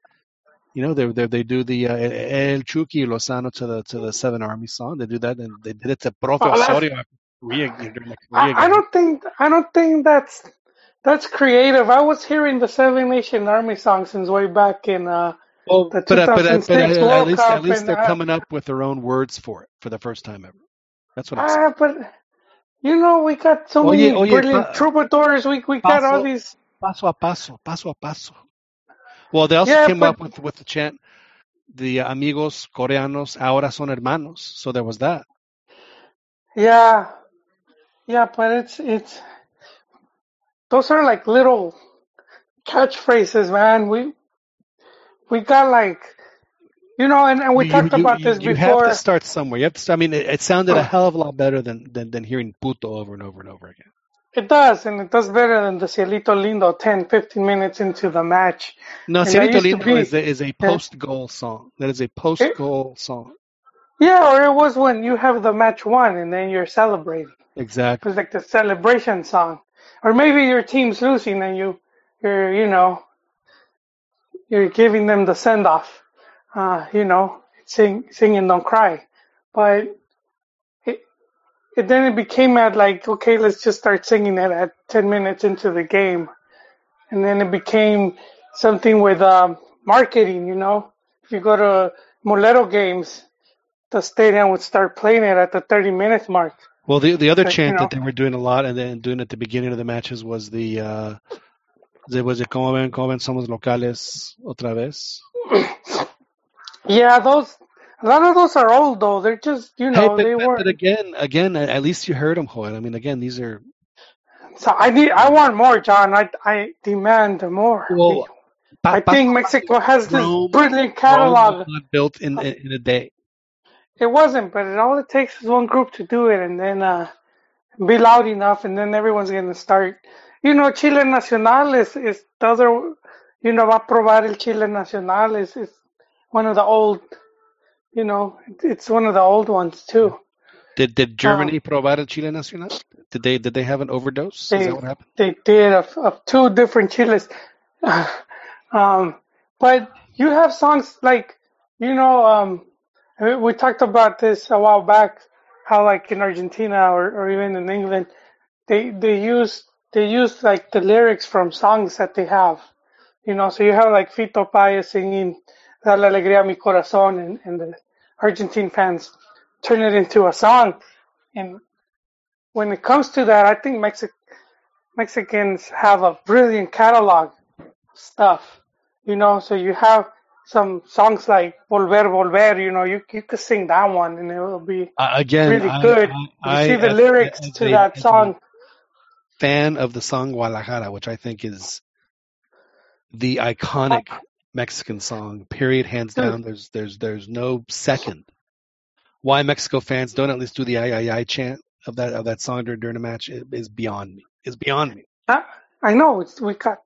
You 0.74 0.82
know, 0.82 0.92
they 0.92 1.06
they 1.06 1.26
they 1.26 1.42
do 1.42 1.64
the 1.64 1.88
uh, 1.88 1.96
El 1.96 2.62
Chucky 2.62 3.06
Lozano 3.06 3.50
to 3.52 3.66
the 3.66 3.82
to 3.84 3.98
the 4.00 4.12
Seven 4.12 4.42
Army 4.42 4.66
song. 4.66 4.98
They 4.98 5.06
do 5.06 5.18
that, 5.20 5.38
and 5.38 5.62
they 5.62 5.72
did 5.72 5.90
it 5.90 6.00
to 6.00 6.10
Profe 6.12 6.40
that's- 6.40 6.68
Osorio 6.68 6.96
after 6.96 7.16
Korea, 7.40 7.68
during 7.68 8.10
the 8.10 8.16
Korea 8.28 8.54
I, 8.54 8.64
I 8.64 8.68
don't 8.68 8.92
think 8.92 9.24
I 9.38 9.48
don't 9.48 9.72
think 9.72 10.04
that's 10.04 10.42
that's 11.02 11.26
creative. 11.26 11.90
I 11.90 12.00
was 12.02 12.24
hearing 12.24 12.58
the 12.58 12.68
Seven 12.68 13.08
Nation 13.08 13.48
Army 13.48 13.76
song 13.76 14.06
since 14.06 14.28
way 14.28 14.46
back 14.46 14.88
in 14.88 15.06
uh, 15.08 15.34
Well, 15.66 15.90
the 15.90 16.02
but 16.06 16.18
uh, 16.18 16.28
but, 16.34 16.46
uh, 16.46 16.58
but 16.70 16.80
uh, 16.80 16.84
at 17.10 17.24
least 17.24 17.50
at 17.50 17.62
least 17.62 17.86
they're 17.86 17.96
uh, 17.96 18.10
coming 18.10 18.30
up 18.30 18.44
with 18.52 18.66
their 18.66 18.82
own 18.82 19.02
words 19.02 19.38
for 19.38 19.64
it 19.64 19.70
for 19.82 19.90
the 19.90 19.98
first 19.98 20.24
time 20.24 20.44
ever. 20.44 20.58
That's 21.16 21.30
what 21.30 21.40
I'm 21.40 21.48
saying. 21.48 21.66
Ah, 21.66 21.74
but 21.78 21.96
you 22.82 22.96
know, 22.96 23.24
we 23.24 23.36
got 23.36 23.70
so 23.70 23.84
Oye, 23.84 23.84
many 23.84 24.14
oye, 24.14 24.40
brilliant 24.40 24.72
pa- 24.72 24.74
troubadours. 24.74 25.46
We 25.46 25.64
we 25.68 25.80
got 25.80 26.04
all 26.04 26.20
Paso, 26.20 26.24
these. 26.24 26.56
paso 26.82 27.08
a 27.08 27.14
paso, 27.14 27.58
paso 27.64 27.90
a 27.90 27.94
paso. 27.94 28.34
Well, 29.32 29.48
they 29.48 29.56
also 29.56 29.78
Yeah, 29.78 29.88
came 29.88 30.02
but 30.02 30.16
up 30.16 30.20
with 30.20 30.38
with 30.40 30.56
the 30.56 30.64
chant, 30.64 31.00
the 31.74 32.00
amigos 32.00 32.68
coreanos 32.74 33.36
ahora 33.40 33.72
son 33.72 33.88
hermanos. 33.90 34.42
So 34.42 34.72
there 34.72 34.84
was 34.84 34.98
that. 34.98 35.26
yeah, 36.56 37.12
yeah, 38.06 38.26
but 38.36 38.52
it's 38.52 38.80
it's 38.80 39.20
those 40.70 40.90
are 40.90 41.04
like 41.04 41.26
little 41.26 41.74
catchphrases, 42.68 43.50
man. 43.52 43.88
We 43.88 44.12
we 45.30 45.40
got 45.40 45.70
like 45.70 46.02
you 46.98 47.08
know, 47.08 47.26
and, 47.26 47.40
and 47.42 47.56
we 47.56 47.64
You 47.64 47.66
talked 47.66 47.92
you 47.92 48.04
about 48.04 48.22
you, 48.22 48.24
this 48.24 48.38
you 48.38 48.54
have 48.54 48.78
before. 48.78 48.84
to 48.84 48.92
start 48.92 49.24
somewhere. 49.24 49.58
You 49.58 49.64
have 49.64 49.74
to. 49.74 49.80
Start, 49.80 49.98
I 49.98 50.00
mean, 50.00 50.12
it, 50.14 50.26
it 50.26 50.42
sounded 50.42 50.76
a 50.76 50.82
hell 50.82 51.08
of 51.08 51.14
a 51.14 51.18
lot 51.18 51.36
better 51.36 51.62
than 51.62 51.92
than, 51.92 52.10
than 52.10 52.24
hearing 52.24 52.54
puto 52.60 52.94
over 52.94 53.14
and 53.14 53.22
over 53.22 53.40
and 53.40 53.50
over 53.50 53.68
again. 53.68 53.92
It 54.34 54.48
does, 54.48 54.86
and 54.86 55.00
it 55.00 55.10
does 55.10 55.28
better 55.28 55.62
than 55.64 55.78
the 55.78 55.86
Cielito 55.86 56.34
Lindo 56.36 56.78
10, 56.78 57.02
15 57.02 57.46
minutes 57.46 57.80
into 57.80 58.10
the 58.10 58.24
match. 58.24 58.74
No, 59.08 59.22
And 59.24 59.36
Cielito 59.36 59.60
Lindo 59.62 59.84
be, 59.84 60.00
is 60.00 60.14
a, 60.14 60.24
is 60.24 60.42
a 60.42 60.52
post 60.54 60.98
goal 60.98 61.28
song. 61.28 61.72
That 61.78 61.90
is 61.90 62.00
a 62.02 62.08
post 62.08 62.52
goal 62.54 62.96
song. 62.98 63.34
yeah, 64.00 64.32
or 64.34 64.44
it 64.44 64.54
was 64.54 64.76
when 64.76 65.04
you 65.04 65.16
have 65.16 65.42
the 65.42 65.52
match 65.52 65.86
won 65.86 66.16
and 66.16 66.32
then 66.32 66.50
you're 66.50 66.66
celebrating. 66.66 67.32
It 67.32 67.56
Exactly. 67.56 68.08
was 68.08 68.16
like 68.16 68.32
the 68.32 68.40
celebration 68.40 69.24
song, 69.24 69.60
or 70.04 70.14
maybe 70.14 70.44
your 70.44 70.62
team's 70.62 71.02
losing 71.02 71.42
and 71.42 71.56
you, 71.56 71.80
you're, 72.22 72.54
you 72.54 72.68
know, 72.68 73.02
you're 74.54 74.68
giving 74.68 75.06
them 75.06 75.24
the 75.24 75.34
send 75.34 75.66
off. 75.66 76.00
Uh, 76.54 76.86
you 76.92 77.04
know, 77.04 77.42
sing, 77.66 78.04
singing 78.12 78.46
"Don't 78.46 78.64
Cry," 78.64 79.04
but 79.52 79.98
it, 80.84 81.00
it 81.76 81.88
then 81.88 82.12
it 82.12 82.14
became 82.14 82.56
at 82.56 82.76
like, 82.76 83.08
okay, 83.08 83.36
let's 83.36 83.60
just 83.64 83.80
start 83.80 84.06
singing 84.06 84.38
it 84.38 84.52
at 84.52 84.70
10 84.88 85.10
minutes 85.10 85.42
into 85.42 85.72
the 85.72 85.82
game. 85.82 86.28
And 87.10 87.24
then 87.24 87.40
it 87.40 87.50
became 87.50 88.16
something 88.54 89.00
with 89.00 89.20
um, 89.20 89.58
marketing, 89.84 90.46
you 90.46 90.54
know. 90.54 90.92
If 91.24 91.32
you 91.32 91.40
go 91.40 91.56
to 91.56 91.92
Molero 92.24 92.70
games, 92.70 93.24
the 93.90 94.00
stadium 94.00 94.50
would 94.50 94.62
start 94.62 94.94
playing 94.94 95.24
it 95.24 95.36
at 95.36 95.50
the 95.50 95.60
30 95.60 95.90
minute 95.90 96.28
mark. 96.28 96.54
Well, 96.86 97.00
the 97.00 97.16
the 97.16 97.30
other 97.30 97.42
Like, 97.42 97.52
you 97.52 97.56
chant 97.56 97.76
know, 97.76 97.82
that 97.82 97.90
they 97.90 97.98
were 97.98 98.12
doing 98.12 98.34
a 98.34 98.38
lot 98.38 98.64
and 98.64 98.78
then 98.78 99.00
doing 99.00 99.20
at 99.20 99.28
the 99.28 99.36
beginning 99.36 99.72
of 99.72 99.78
the 99.78 99.84
matches 99.84 100.22
was 100.22 100.50
the 100.50 100.80
uh, 100.80 101.14
was 102.08 102.40
it 102.40 102.48
como 102.50 102.72
ven, 102.72 102.90
como 102.90 103.08
ven 103.08 103.18
somos 103.20 103.48
locales 103.48 104.34
otra 104.44 104.74
vez. 104.74 105.22
yeah, 106.88 107.20
those, 107.20 107.56
a 108.02 108.08
lot 108.08 108.22
of 108.22 108.34
those 108.34 108.56
are 108.56 108.72
old 108.72 109.00
though. 109.00 109.20
They're 109.22 109.38
just, 109.38 109.72
you 109.78 109.90
Hey, 109.92 110.08
know, 110.08 110.16
but, 110.16 110.24
they 110.24 110.34
but, 110.36 110.44
were, 110.46 110.56
but 110.56 110.68
again, 110.68 111.14
again, 111.16 111.56
at 111.56 111.82
least 111.82 112.08
you 112.08 112.14
heard 112.14 112.38
them, 112.38 112.48
Joel. 112.48 112.76
I 112.76 112.80
mean, 112.80 112.94
again, 112.94 113.20
these 113.20 113.40
are 113.40 113.62
so 114.58 114.74
I 114.78 114.90
need, 114.90 115.10
I 115.12 115.30
want 115.30 115.56
more, 115.56 115.80
John. 115.80 116.14
I, 116.14 116.30
I 116.44 116.74
demand 116.84 117.42
more. 117.50 117.88
well. 117.88 118.28
I 118.84 119.00
think 119.00 119.32
Mexico 119.32 119.80
has 119.80 120.08
this 120.08 120.20
Rome, 120.24 120.50
brilliant 120.52 120.96
catalog. 120.96 121.66
not 121.66 121.90
built 121.92 122.20
in 122.20 122.38
in 122.40 122.72
a 122.72 122.78
day. 122.78 123.12
It 124.00 124.06
wasn't, 124.06 124.52
but 124.52 124.66
it, 124.66 124.78
all 124.78 124.98
it 124.98 125.08
takes 125.08 125.42
is 125.42 125.48
one 125.48 125.66
group 125.66 125.92
to 125.94 126.04
do 126.04 126.28
it 126.28 126.40
and 126.40 126.60
then 126.60 126.82
uh, 126.82 127.08
be 127.86 127.98
loud 127.98 128.26
enough, 128.28 128.64
and 128.64 128.76
then 128.78 128.94
everyone's 128.94 129.30
going 129.30 129.48
to 129.48 129.54
start. 129.54 129.98
You 130.44 130.52
know, 130.52 130.70
Chile 130.72 131.04
Nacional 131.04 131.72
is, 131.72 131.96
is 131.96 132.22
the 132.38 132.48
other, 132.48 132.68
you 133.40 133.52
know, 133.52 133.64
va 133.64 133.76
a 133.76 133.80
probar 133.80 134.28
el 134.28 134.34
Chile 134.34 134.66
Nacional 134.66 135.36
is, 135.36 135.56
is 135.56 135.70
one 136.30 136.44
of 136.44 136.54
the 136.54 136.62
old, 136.62 137.00
you 137.94 138.04
know, 138.04 138.38
it's 138.62 138.90
one 138.90 139.06
of 139.06 139.14
the 139.14 139.22
old 139.22 139.48
ones 139.48 139.84
too. 139.84 140.18
Did 140.76 140.94
did 140.94 141.10
Um, 141.10 141.16
Germany 141.16 141.60
provar 141.60 141.98
el 141.98 142.04
Chile 142.04 142.30
Nacional? 142.30 142.68
Did 143.10 143.22
they 143.22 143.38
did 143.38 143.54
they 143.54 143.62
have 143.62 143.80
an 143.80 143.88
overdose? 143.88 144.42
Is 144.42 144.48
they 144.50 144.66
that 144.66 144.74
what 144.74 144.84
happened? 144.84 145.08
they 145.16 145.34
did 145.46 145.72
of, 145.72 145.96
of 145.96 146.22
two 146.26 146.50
different 146.50 146.90
Chiles. 146.92 147.26
um, 148.72 149.14
but 149.58 149.90
you 150.14 150.28
have 150.28 150.52
songs 150.52 150.98
like, 151.00 151.38
you 151.78 151.94
know, 151.94 152.26
um, 152.26 152.66
we 153.18 153.34
we 153.36 153.52
talked 153.54 153.80
about 153.80 154.18
this 154.18 154.50
a 154.50 154.58
while 154.58 154.82
back, 154.82 155.20
how 155.64 155.84
like 155.84 156.12
in 156.12 156.20
Argentina 156.20 156.92
or, 156.92 157.04
or 157.18 157.30
even 157.30 157.56
in 157.56 157.70
England, 157.70 158.08
they 158.68 158.90
they 158.90 159.22
use 159.22 159.64
they 159.94 160.08
use 160.10 160.44
like 160.44 160.72
the 160.72 160.82
lyrics 160.82 161.26
from 161.26 161.52
songs 161.52 161.98
that 161.98 162.14
they 162.16 162.26
have. 162.26 162.60
You 163.26 163.34
know, 163.36 163.50
so 163.50 163.64
you 163.64 163.72
have 163.72 163.92
like 163.92 164.12
Fito 164.14 164.50
Páez 164.52 164.86
singing 164.86 165.40
"Dale 165.84 166.06
alegría 166.10 166.42
a 166.42 166.44
mi 166.44 166.56
corazón," 166.56 167.20
and, 167.24 167.40
and 167.44 167.60
the 167.60 167.74
Argentine 168.22 168.70
fans 168.70 169.12
turn 169.64 169.82
it 169.82 169.94
into 169.94 170.28
a 170.28 170.34
song. 170.34 170.74
And 171.36 171.60
when 172.54 172.72
it 172.72 172.82
comes 172.82 173.10
to 173.10 173.26
that, 173.26 173.46
I 173.46 173.54
think 173.56 173.80
Mexico 173.80 174.14
Mexicans 174.96 175.68
have 175.70 176.02
a 176.04 176.18
brilliant 176.26 176.72
catalog 176.72 177.30
of 177.60 177.66
stuff, 177.94 178.60
you 179.04 179.16
know. 179.16 179.40
So 179.40 179.56
you 179.56 179.74
have 179.74 180.10
some 180.46 180.82
songs 180.86 181.28
like 181.28 181.56
"Volver, 181.70 182.06
Volver." 182.06 182.62
You 182.62 182.72
know, 182.72 182.84
you 182.84 183.02
you 183.12 183.22
could 183.22 183.40
sing 183.40 183.68
that 183.68 183.86
one, 183.90 184.18
and 184.18 184.30
it 184.30 184.40
will 184.40 184.60
be 184.60 184.90
Uh, 184.98 185.12
again, 185.16 185.50
really 185.50 185.70
I, 185.70 185.82
good. 185.82 186.10
I, 186.10 186.50
You 186.50 186.56
I 186.56 186.66
see 186.66 186.76
the 186.76 186.90
lyrics 186.90 187.40
to 187.40 187.66
a 187.66 187.70
that 187.70 187.98
song. 187.98 188.36
Fan 189.40 189.76
of 189.76 189.92
the 189.92 190.00
song 190.00 190.32
Guadalajara, 190.32 190.90
which 190.90 191.08
I 191.08 191.16
think 191.16 191.44
is 191.44 191.82
the 193.12 193.36
iconic 193.36 194.08
oh. 194.10 194.18
Mexican 194.52 195.00
song. 195.00 195.44
Period, 195.46 195.86
hands 195.86 196.14
down. 196.14 196.42
There's 196.42 196.70
there's 196.70 196.98
there's 196.98 197.28
no 197.28 197.64
second. 197.68 198.24
Why 199.22 199.42
Mexico 199.42 199.80
fans 199.80 200.12
don't 200.12 200.30
at 200.30 200.38
least 200.38 200.56
do 200.56 200.64
the 200.64 200.78
"ay 200.78 200.92
ay 200.92 201.10
ay" 201.10 201.24
chant 201.24 201.60
of 201.86 201.96
that 201.96 202.12
of 202.12 202.26
that 202.26 202.40
song 202.40 202.64
during, 202.64 202.80
during 202.80 202.96
a 202.96 203.00
match 203.00 203.28
is, 203.28 203.68
beyond 203.68 204.14
me. 204.14 204.24
Is 204.44 204.56
beyond 204.56 204.94
me. 204.94 205.04
I, 205.28 205.42
I 205.82 205.94
know 205.94 206.20
it's 206.20 206.40
we 206.40 206.54
got 206.54 206.78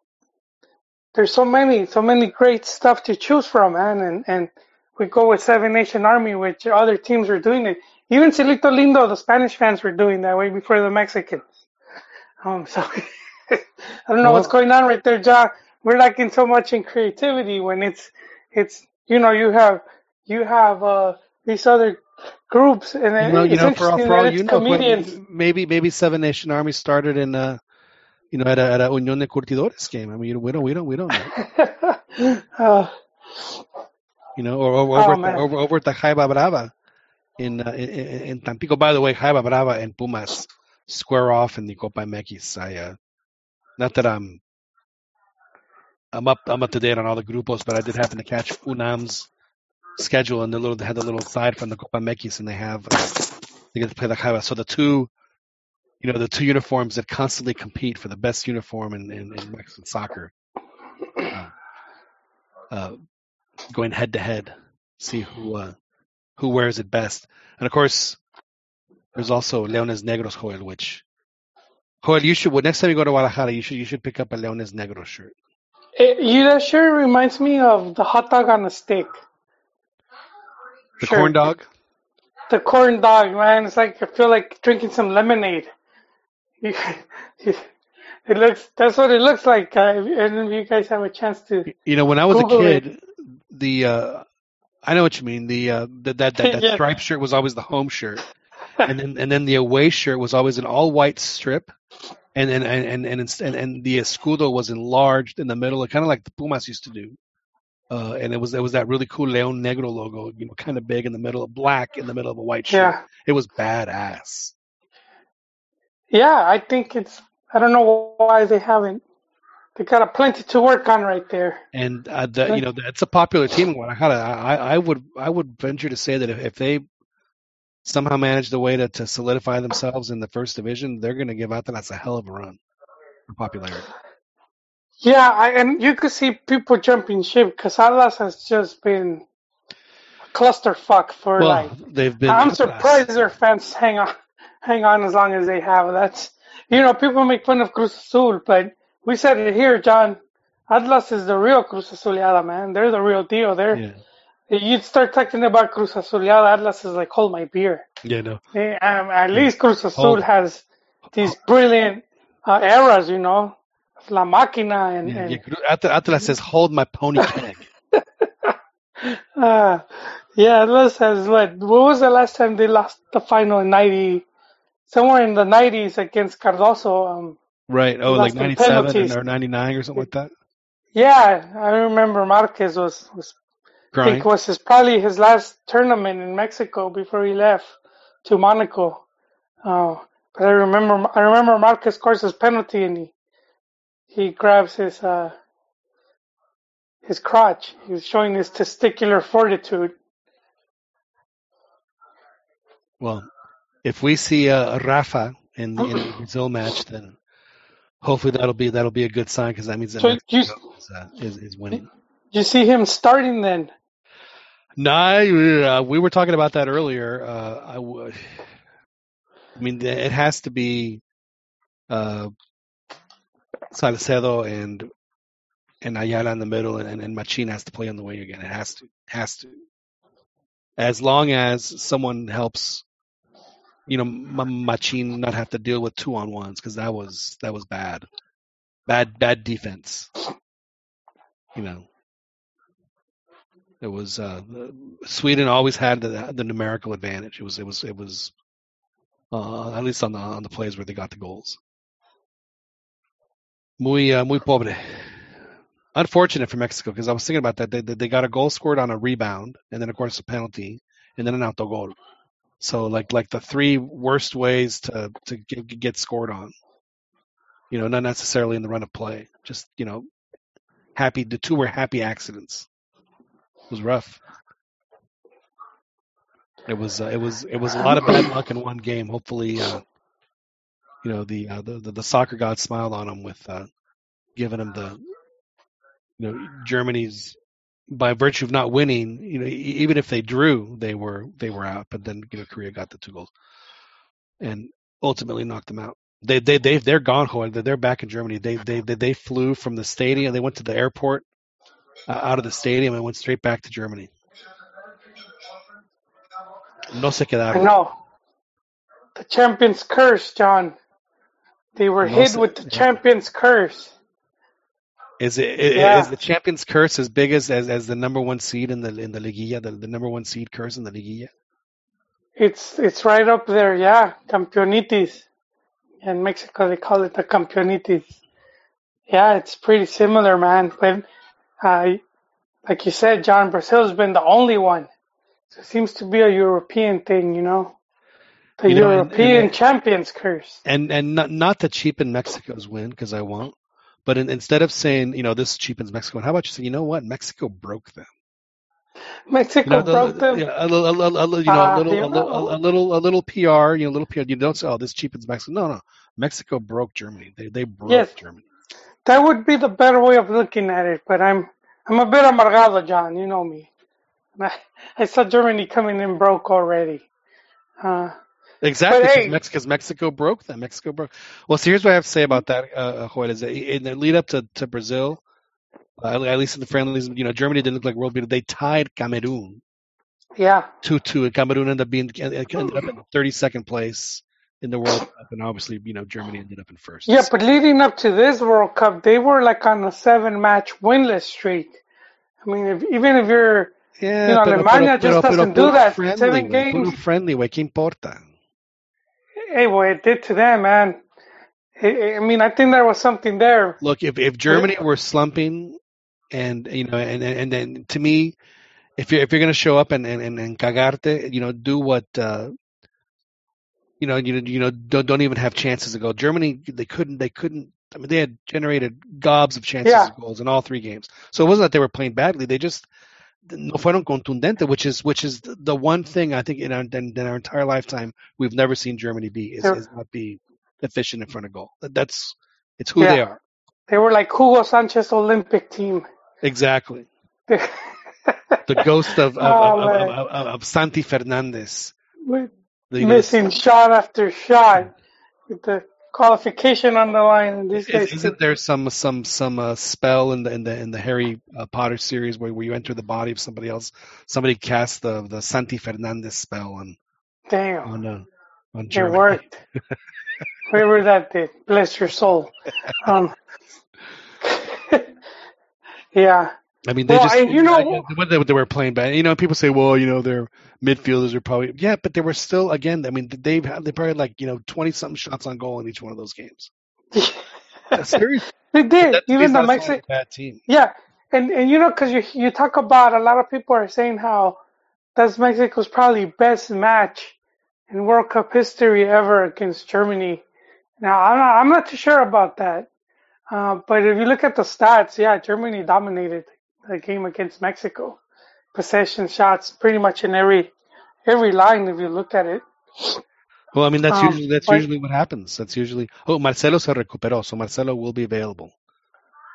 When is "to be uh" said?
220.42-222.28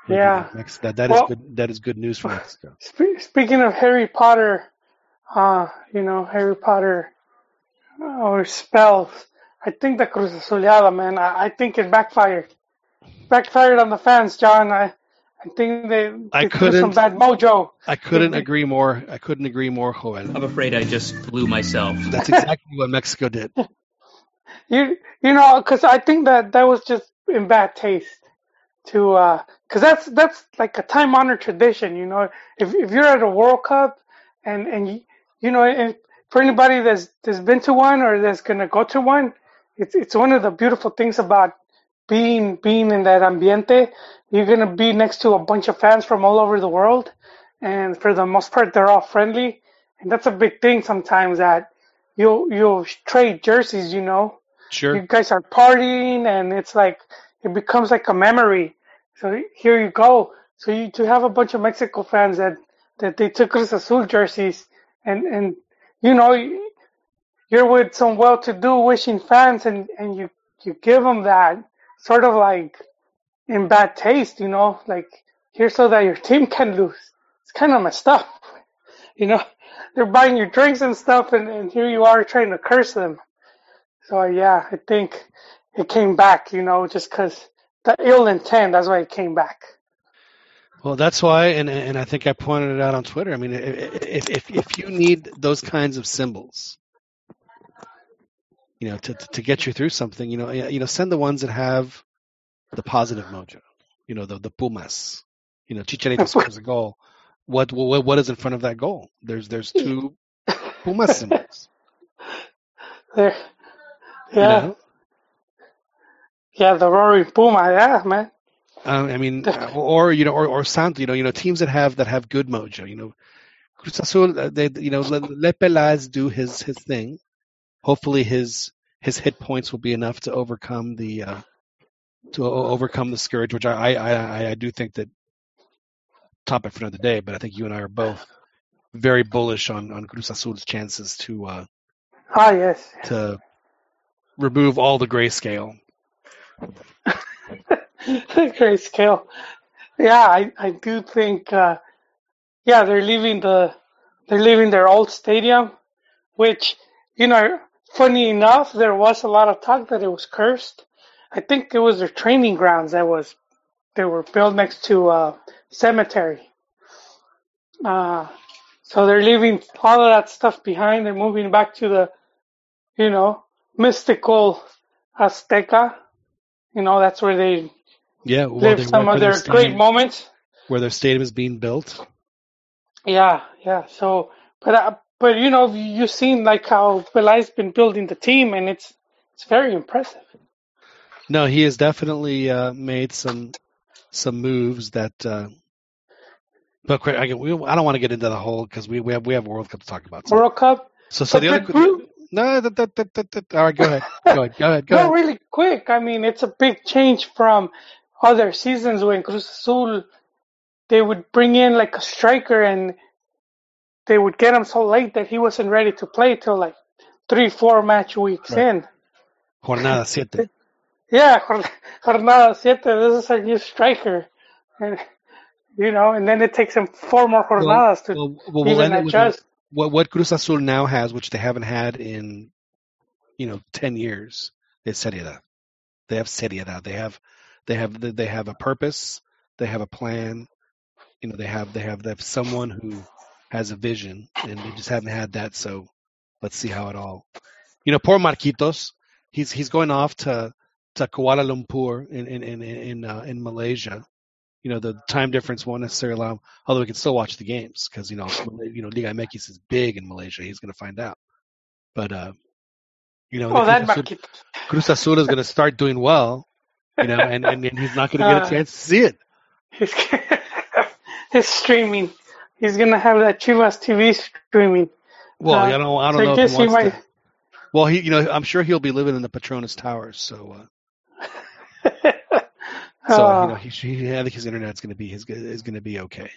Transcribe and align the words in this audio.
He'll 0.08 0.18
Yeah. 0.18 0.50
that 0.82 0.96
that 0.98 1.10
is 1.12 1.16
Well- 1.16 1.28
good. 1.28 1.56
That 1.56 1.70
is 1.72 1.80
good 1.80 1.98
news 1.98 2.20
for 2.20 2.28
Mexico. 2.40 2.76
Spe- 2.80 3.20
speaking 3.20 3.62
of 3.62 3.74
Harry 3.74 4.08
Potter, 4.08 4.64
uh, 5.34 5.68
you 5.94 6.04
know, 6.04 6.26
Harry 6.26 6.56
Potter 6.56 7.10
uh, 8.02 8.06
or 8.30 8.46
spells, 8.46 9.10
I 9.66 9.72
think 9.72 9.98
the 9.98 10.06
Cruz 10.08 10.32
Azuleada, 10.32 10.94
man, 10.94 11.18
I, 11.18 11.46
I 11.46 11.50
think 11.50 11.78
it 11.78 11.90
backfired. 11.90 12.54
Backfired 13.30 13.80
on 13.80 13.90
the 13.90 13.98
fans, 13.98 14.36
John. 14.38 14.72
I, 14.72 14.94
I 15.46 15.50
think 15.50 15.90
they, 15.90 16.08
I 16.32 16.44
they 16.44 16.50
threw 16.50 16.72
some 16.72 16.92
couldn't- 16.92 16.96
bad 16.96 17.16
mojo. 17.16 17.72
I 17.88 17.96
couldn't 17.96 18.34
agree 18.34 18.66
more. 18.66 19.04
I 19.10 19.18
couldn't 19.18 19.46
agree 19.46 19.70
more, 19.70 19.94
Joel. 19.94 20.18
I'm 20.18 20.44
afraid 20.44 20.74
I 20.74 20.84
just 20.84 21.30
blew 21.30 21.48
myself. 21.48 21.98
That's 22.12 22.30
exactly 22.36 22.78
what 22.78 22.90
Mexico 22.90 23.30
did. 23.30 23.52
You, 24.70 24.98
you 25.22 25.34
know, 25.34 25.62
because 25.62 25.84
I 25.84 26.00
think 26.00 26.26
that 26.26 26.52
that 26.54 26.64
was 26.64 26.84
just 26.84 27.12
in 27.28 27.48
bad 27.48 27.76
taste 27.76 28.08
to, 28.88 29.14
uh, 29.14 29.44
because 29.68 29.82
that's 29.82 30.06
that's 30.08 30.46
like 30.58 30.78
a 30.78 30.84
time 30.84 31.16
honored 31.16 31.42
tradition. 31.42 31.96
You 31.96 32.06
know, 32.06 32.30
if 32.58 32.74
if 32.74 32.92
you're 32.92 33.06
at 33.06 33.22
a 33.22 33.30
World 33.30 33.64
Cup 33.64 34.00
and 34.44 34.68
and 34.68 34.88
you, 34.88 35.02
you 35.42 35.52
know, 35.52 35.64
and 35.64 35.96
for 36.30 36.42
anybody 36.42 36.82
that's 36.82 37.10
that's 37.24 37.40
been 37.40 37.60
to 37.62 37.74
one 37.74 38.02
or 38.02 38.22
that's 38.22 38.42
gonna 38.42 38.68
go 38.68 38.84
to 38.86 39.02
one, 39.02 39.34
it's 39.78 39.96
it's 39.96 40.16
one 40.16 40.32
of 40.32 40.42
the 40.44 40.52
beautiful 40.52 40.92
things 40.92 41.20
about 41.20 41.54
being 42.08 42.58
being 42.58 42.92
in 42.92 43.04
that 43.04 43.22
ambiente. 43.22 43.92
You're 44.32 44.46
gonna 44.46 44.76
be 44.76 44.94
next 44.94 45.20
to 45.22 45.32
a 45.34 45.40
bunch 45.40 45.68
of 45.68 45.80
fans 45.80 46.06
from 46.06 46.26
all 46.26 46.40
over 46.40 46.60
the 46.60 46.70
world, 46.70 47.12
and 47.62 48.00
for 48.00 48.14
the 48.14 48.26
most 48.26 48.52
part, 48.52 48.74
they're 48.74 48.90
all 48.90 49.02
friendly, 49.02 49.62
and 50.00 50.12
that's 50.12 50.26
a 50.28 50.32
big 50.32 50.62
thing 50.62 50.82
sometimes 50.84 51.38
that 51.40 51.70
you'll 52.18 52.52
you'll 52.52 52.86
trade 53.06 53.44
jerseys. 53.44 53.94
You 53.94 54.02
know, 54.02 54.40
Sure. 54.70 54.96
you 54.96 55.04
guys 55.08 55.32
are 55.32 55.42
partying 55.42 56.26
and 56.28 56.52
it's 56.54 56.76
like 56.76 57.00
it 57.44 57.54
becomes 57.54 57.92
like 57.92 58.08
a 58.08 58.14
memory 58.14 58.76
so 59.18 59.42
here 59.56 59.80
you 59.84 59.92
go 59.92 60.34
so 60.58 60.72
you 60.72 60.90
to 60.92 61.06
have 61.06 61.24
a 61.24 61.30
bunch 61.30 61.54
of 61.54 61.62
mexico 61.62 62.04
fans 62.04 62.38
that 62.38 62.56
that 63.00 63.18
they 63.18 63.30
took 63.30 63.52
cruz 63.52 63.72
azul 63.74 64.06
jerseys 64.06 64.66
and 65.06 65.26
and 65.28 65.56
you 66.02 66.14
know 66.16 66.34
you're 67.50 67.68
with 67.70 67.94
some 67.94 68.18
well-to-do 68.18 68.76
wishing 68.80 69.20
fans 69.20 69.66
and 69.68 69.90
and 70.00 70.16
you 70.18 70.30
you 70.64 70.76
give 70.82 71.04
them 71.04 71.24
that 71.24 71.64
sort 72.04 72.24
of 72.24 72.36
like 72.36 72.78
in 73.48 73.68
bad 73.68 73.96
taste 73.96 74.40
you 74.40 74.48
know 74.48 74.80
like 74.88 75.10
here 75.52 75.70
so 75.70 75.88
that 75.90 76.04
your 76.04 76.16
team 76.16 76.48
can 76.48 76.76
lose 76.76 76.96
it's 77.44 77.52
kind 77.52 77.74
of 77.74 77.82
messed 77.82 78.08
up 78.08 78.28
you 79.16 79.26
know 79.28 79.42
they're 79.96 80.06
buying 80.06 80.38
your 80.38 80.48
drinks 80.48 80.82
and 80.82 80.96
stuff 80.96 81.34
and, 81.34 81.48
and 81.48 81.72
here 81.72 81.90
you 81.90 82.04
are 82.04 82.24
trying 82.24 82.52
to 82.52 82.58
curse 82.58 82.94
them 82.94 83.18
so 84.06 84.24
yeah, 84.24 84.66
I 84.72 84.78
think 84.78 85.24
it 85.76 85.88
came 85.88 86.16
back, 86.16 86.52
you 86.52 86.62
know, 86.62 86.88
just 86.88 87.10
because 87.10 87.50
the 87.86 87.96
ill 88.00 88.28
intent. 88.28 88.74
That's 88.74 88.88
why 88.88 89.00
it 89.00 89.10
came 89.10 89.34
back. 89.34 89.62
Well, 90.84 90.98
that's 90.98 91.24
why, 91.24 91.48
and 91.48 91.70
and 91.70 91.98
I 91.98 92.04
think 92.04 92.28
I 92.28 92.34
pointed 92.34 92.76
it 92.76 92.82
out 92.82 92.96
on 92.96 93.04
Twitter. 93.04 93.34
I 93.34 93.38
mean, 93.38 93.54
if 93.54 94.30
if 94.30 94.52
if 94.52 94.78
you 94.78 94.90
need 94.90 95.30
those 95.38 95.62
kinds 95.62 95.96
of 95.96 96.06
symbols, 96.06 96.78
you 98.84 98.90
know, 98.92 98.98
to 98.98 99.14
to 99.34 99.42
get 99.42 99.66
you 99.66 99.74
through 99.74 99.90
something, 99.90 100.30
you 100.30 100.38
know, 100.38 100.52
you 100.52 100.80
know, 100.80 100.86
send 100.86 101.12
the 101.12 101.18
ones 101.18 101.42
that 101.42 101.52
have 101.52 102.04
the 102.74 102.84
positive 102.84 103.28
mojo. 103.28 103.62
You 104.08 104.16
know, 104.16 104.26
the 104.26 104.40
the 104.40 104.52
Pumas. 104.52 105.24
You 105.68 105.76
know, 105.78 105.84
Chicharito 105.84 106.28
scores 106.34 106.58
a 106.58 106.62
goal. 106.62 106.98
What 107.46 107.72
what 107.72 108.06
what 108.06 108.20
is 108.20 108.30
in 108.30 108.36
front 108.36 108.56
of 108.56 108.62
that 108.62 108.78
goal? 108.78 109.10
There's 109.22 109.48
there's 109.50 109.74
two 109.74 110.16
Pumas 110.84 111.14
symbols. 111.20 111.70
There, 113.16 113.36
You 114.40 114.48
yeah, 114.48 114.48
know? 114.48 114.78
yeah, 116.54 116.74
the 116.76 116.90
roaring 116.90 117.32
puma. 117.32 117.72
Yeah, 117.72 118.02
man. 118.06 118.32
Um, 118.86 119.08
I 119.08 119.18
mean, 119.18 119.46
or 119.74 120.12
you 120.14 120.26
know, 120.26 120.32
or 120.34 120.48
or 120.48 120.64
Santo, 120.64 121.02
you 121.02 121.08
know, 121.08 121.14
you 121.14 121.24
know, 121.24 121.32
teams 121.32 121.60
that 121.60 121.70
have 121.70 121.98
that 121.98 122.08
have 122.08 122.30
good 122.30 122.48
mojo. 122.48 122.88
You 122.90 122.96
know, 122.96 123.14
Cruz 123.78 124.00
Azul, 124.00 124.40
uh, 124.40 124.50
they, 124.50 124.70
you 124.76 124.92
know, 124.92 125.02
let, 125.02 125.30
let 125.30 125.60
Peláez 125.60 126.10
do 126.12 126.30
his 126.30 126.62
his 126.62 126.78
thing. 126.78 127.20
Hopefully, 127.84 128.24
his 128.24 128.72
his 129.02 129.18
hit 129.18 129.40
points 129.40 129.72
will 129.72 129.80
be 129.80 129.94
enough 129.94 130.22
to 130.22 130.34
overcome 130.34 130.96
the 130.96 131.24
uh, 131.24 131.42
to 132.34 132.46
overcome 132.46 133.12
the 133.12 133.18
scourge, 133.18 133.54
which 133.54 133.66
I 133.66 133.94
I, 133.94 134.12
I 134.14 134.50
I 134.52 134.56
do 134.56 134.72
think 134.72 134.94
that 134.94 135.10
topic 136.46 136.74
for 136.74 136.80
another 136.80 136.98
day. 136.98 137.20
But 137.20 137.36
I 137.36 137.38
think 137.38 137.58
you 137.58 137.66
and 137.66 137.74
I 137.74 137.80
are 137.82 137.88
both 137.88 138.26
very 138.94 139.24
bullish 139.24 139.70
on 139.70 139.92
on 139.92 140.06
Cruz 140.06 140.30
Azul's 140.30 140.66
chances 140.66 141.18
to 141.18 141.46
uh, 141.46 141.66
Ah, 142.36 142.52
yes. 142.52 142.92
to 143.06 143.40
remove 144.38 144.80
all 144.80 144.98
the 144.98 145.08
grayscale. 145.08 145.78
Grayscale. 148.08 149.26
Yeah, 150.00 150.26
I, 150.26 150.52
I 150.58 150.72
do 150.72 151.02
think, 151.02 151.54
uh, 151.54 151.78
yeah, 152.66 152.84
they're 152.84 153.02
leaving 153.04 153.40
the, 153.42 153.76
they're 154.28 154.42
leaving 154.42 154.72
their 154.72 154.88
old 154.88 155.12
stadium, 155.12 155.72
which, 156.34 156.76
you 157.16 157.28
know, 157.28 157.60
funny 157.94 158.30
enough, 158.30 158.74
there 158.74 158.96
was 158.96 159.24
a 159.24 159.30
lot 159.30 159.50
of 159.50 159.62
talk 159.62 159.90
that 159.90 160.04
it 160.04 160.10
was 160.12 160.26
cursed. 160.28 160.86
I 161.32 161.42
think 161.42 161.74
it 161.76 161.80
was 161.80 162.00
their 162.00 162.10
training 162.10 162.56
grounds 162.56 162.94
that 162.94 163.08
was, 163.08 163.36
they 163.96 164.06
were 164.06 164.24
built 164.24 164.56
next 164.56 164.86
to 164.86 165.10
a 165.12 165.40
cemetery. 165.72 166.42
Uh, 167.86 168.28
so 168.84 169.06
they're 169.08 169.24
leaving 169.24 169.62
all 169.82 170.02
of 170.02 170.12
that 170.14 170.30
stuff 170.30 170.64
behind. 170.64 171.06
They're 171.06 171.16
moving 171.16 171.52
back 171.52 171.76
to 171.76 171.90
the, 171.90 172.12
you 172.98 173.10
know, 173.10 173.44
mystical 173.78 174.64
Azteca. 175.20 175.96
You 176.76 176.84
know, 176.84 177.00
that's 177.00 177.22
where 177.22 177.38
they 177.38 177.72
Yeah, 178.26 178.48
well, 178.48 178.62
live 178.62 178.76
they 178.76 178.86
some 178.86 179.10
of 179.10 179.20
their 179.20 179.40
their 179.40 179.40
great 179.40 179.74
moments. 179.76 180.30
where 180.68 180.80
their 180.82 180.92
stadium 180.92 181.22
is 181.24 181.32
being 181.32 181.60
built. 181.60 182.06
Yeah, 183.06 183.42
yeah. 183.66 183.86
So, 183.88 184.32
but 184.62 184.76
uh, 184.76 184.96
but 185.24 185.38
you 185.38 185.50
know, 185.50 185.74
you've 185.74 186.12
seen 186.12 186.44
like 186.44 186.68
how 186.68 187.06
Peláez's 187.16 187.50
been 187.50 187.72
building 187.72 188.08
the 188.08 188.16
team, 188.16 188.54
and 188.54 188.68
it's 188.68 188.94
it's 189.36 189.46
very 189.46 189.74
impressive. 189.74 190.22
No, 191.30 191.46
he 191.46 191.62
has 191.62 191.78
definitely 191.78 192.52
uh, 192.52 192.74
made 192.74 193.14
some 193.14 193.54
some 194.12 194.42
moves 194.42 194.92
that. 194.92 195.14
Uh, 195.26 195.48
but 196.84 197.08
I, 197.08 197.34
we, 197.34 197.54
I 197.54 197.76
don't 197.76 197.86
want 197.86 197.96
to 197.96 198.00
get 198.00 198.12
into 198.12 198.28
the 198.28 198.36
whole 198.36 198.66
because 198.66 198.90
we, 198.90 199.00
we 199.00 199.14
have 199.14 199.26
we 199.26 199.36
have 199.36 199.48
World 199.48 199.70
Cup 199.70 199.80
to 199.80 199.86
talk 199.86 200.06
about. 200.06 200.28
So, 200.28 200.36
World 200.36 200.58
Cup. 200.58 200.92
so, 201.10 201.24
so 201.24 201.38
But 201.38 201.42
the 201.42 201.48
other 201.48 201.60
group- 201.62 202.10
no, 202.34 202.60
that, 202.60 202.76
that, 202.76 202.96
that, 202.96 203.32
that, 203.32 203.56
all 203.56 203.64
right, 203.64 203.76
go 203.76 203.86
ahead, 203.86 204.04
go 204.26 204.32
ahead, 204.44 204.56
go 204.58 204.70
ahead, 204.72 204.88
go 204.88 204.96
No, 204.98 205.12
really 205.14 205.40
quick. 205.52 205.90
I 205.90 206.00
mean, 206.00 206.26
it's 206.26 206.44
a 206.44 206.54
big 206.60 206.84
change 206.84 207.28
from 207.28 207.70
other 208.22 208.52
seasons 208.52 209.06
when 209.06 209.24
Cruz 209.24 209.50
Azul 209.50 210.04
they 210.90 211.02
would 211.02 211.32
bring 211.32 211.56
in 211.56 211.76
like 211.76 211.96
a 211.96 212.02
striker 212.02 212.62
and 212.62 212.96
they 214.08 214.18
would 214.18 214.38
get 214.38 214.54
him 214.54 214.66
so 214.66 214.86
late 214.86 215.14
that 215.16 215.28
he 215.28 215.38
wasn't 215.38 215.70
ready 215.70 215.92
to 215.94 216.08
play 216.08 216.36
till 216.36 216.58
like 216.58 216.76
three, 217.30 217.50
four 217.50 217.82
match 217.84 218.18
weeks 218.18 218.52
Right. 218.52 218.68
in. 218.70 218.88
Jornada 219.64 220.06
siete. 220.06 220.50
Yeah, 221.12 221.40
Jornada 222.04 222.56
siete, 222.56 222.84
this 222.84 223.24
is 223.26 223.30
a 223.30 223.38
new 223.40 223.58
striker. 223.60 224.26
And, 224.80 224.98
you 225.78 225.92
know, 225.92 226.12
and 226.12 226.28
then 226.28 226.42
it 226.42 226.54
takes 226.54 226.76
him 226.76 226.88
four 226.88 227.28
more 227.28 227.44
jornadas 227.48 228.04
to 228.06 228.14
Well, 228.14 228.30
well, 228.48 228.66
we'll 228.66 228.82
even 228.82 228.94
adjust. 228.94 229.44
what 229.72 229.92
what 229.92 230.10
Cruz 230.10 230.32
Azul 230.32 230.58
now 230.60 230.86
has, 230.88 231.14
which 231.14 231.30
they 231.30 231.38
haven't 231.38 231.64
had 231.64 231.98
in, 231.98 232.52
you 233.38 233.48
know, 233.48 233.62
ten 233.74 233.96
years, 233.96 234.52
is 234.86 234.98
seriedad. 234.98 235.40
They 236.10 236.18
have 236.18 236.28
seriedad. 236.28 236.84
They 236.84 236.94
have, 236.94 237.20
they 237.68 237.76
have, 237.76 238.00
they 238.16 238.26
have 238.26 238.48
a 238.48 238.54
purpose. 238.56 239.22
They 239.58 239.68
have 239.68 239.82
a 239.82 239.88
plan. 239.88 240.48
You 241.22 241.30
know, 241.30 241.36
they 241.38 241.46
have, 241.48 241.74
they 241.74 241.80
have, 241.82 242.04
they 242.04 242.10
have 242.10 242.22
someone 242.22 242.70
who 242.70 243.04
has 243.54 243.72
a 243.72 243.76
vision, 243.78 244.28
and 244.44 244.60
we 244.66 244.72
just 244.72 244.90
haven't 244.90 245.12
had 245.12 245.34
that. 245.34 245.56
So, 245.56 245.88
let's 246.42 246.58
see 246.58 246.70
how 246.70 246.90
it 246.90 246.96
all. 246.96 247.26
You 247.86 247.94
know, 247.94 248.00
poor 248.00 248.20
Marquitos. 248.20 248.92
He's 249.32 249.52
he's 249.52 249.70
going 249.70 249.92
off 249.92 250.16
to 250.18 250.52
to 250.96 251.08
Kuala 251.08 251.46
Lumpur 251.46 252.08
in 252.10 252.28
in 252.28 252.44
in 252.44 252.62
in, 252.64 253.06
uh, 253.06 253.22
in 253.26 253.44
Malaysia. 253.44 254.04
You 254.64 254.72
know, 254.72 254.80
the 254.80 254.96
time 255.08 255.32
difference 255.32 255.66
won't 255.66 255.82
necessarily 255.82 256.18
allow. 256.20 256.32
Him, 256.34 256.40
Although 256.68 256.82
we 256.82 256.86
can 256.88 256.96
still 256.96 257.16
watch 257.16 257.38
the 257.38 257.46
games 257.46 257.88
because 257.90 258.10
you 258.10 258.18
know, 258.18 258.28
you 258.74 258.82
know, 258.82 258.90
Liga 258.90 259.14
MX 259.14 259.50
is 259.50 259.60
big 259.70 259.98
in 259.98 260.08
Malaysia. 260.08 260.42
He's 260.44 260.60
going 260.60 260.72
to 260.72 260.78
find 260.78 261.00
out. 261.00 261.18
But 261.96 262.12
uh, 262.12 262.34
you 263.32 263.40
know, 263.40 263.52
Oh, 263.56 263.66
Cruz, 263.66 263.90
Azul, 263.90 264.18
Cruz 264.68 264.90
Azul 264.90 265.20
is 265.20 265.28
going 265.28 265.38
to 265.38 265.44
start 265.44 265.78
doing 265.78 266.00
well. 266.00 266.48
You 266.98 267.08
know, 267.08 267.20
and, 267.20 267.46
and, 267.46 267.66
and 267.66 267.80
he's 267.80 267.96
not 267.96 268.12
going 268.12 268.22
to 268.22 268.30
get 268.30 268.44
a 268.44 268.46
Uh, 268.46 268.50
chance 268.50 268.72
to 268.72 268.78
see 268.78 269.00
it. 269.00 269.18
He's, 269.72 269.94
he's 271.32 271.48
streaming. 271.48 272.12
He's 272.64 272.78
gonna 272.78 272.98
have 272.98 273.20
that 273.20 273.42
Chivas 273.42 273.78
TV 273.84 274.16
streaming. 274.16 274.90
Well, 275.40 275.56
Uh, 275.56 275.64
I 275.66 275.72
don't, 275.72 275.82
I 276.02 276.12
don't 276.12 276.14
so 276.14 276.22
I 276.22 276.26
know 276.26 276.32
if 276.32 276.38
guess 276.38 276.56
he 276.56 276.64
he 276.64 276.70
might. 276.70 276.84
to. 276.92 277.04
Well, 277.74 277.86
he, 277.88 278.00
you 278.00 278.10
know, 278.12 278.32
I'm 278.32 278.44
sure 278.44 278.64
he'll 278.64 278.80
be 278.80 278.92
living 278.92 279.18
in 279.18 279.22
the 279.22 279.28
Petronas 279.30 279.76
Towers. 279.76 280.18
So, 280.22 280.56
uh, 281.84 281.90
so 283.10 283.26
Uh, 283.26 283.42
you 283.42 283.48
know, 283.50 283.56
he, 283.56 283.70
he, 283.70 284.12
I 284.18 284.22
think 284.24 284.34
his 284.34 284.46
internet's 284.46 284.80
going 284.80 284.92
to 284.92 284.96
be 284.96 285.10
his 285.10 285.26
is 285.26 285.62
going 285.62 285.74
to 285.76 285.82
be 285.82 286.00
okay. 286.00 286.30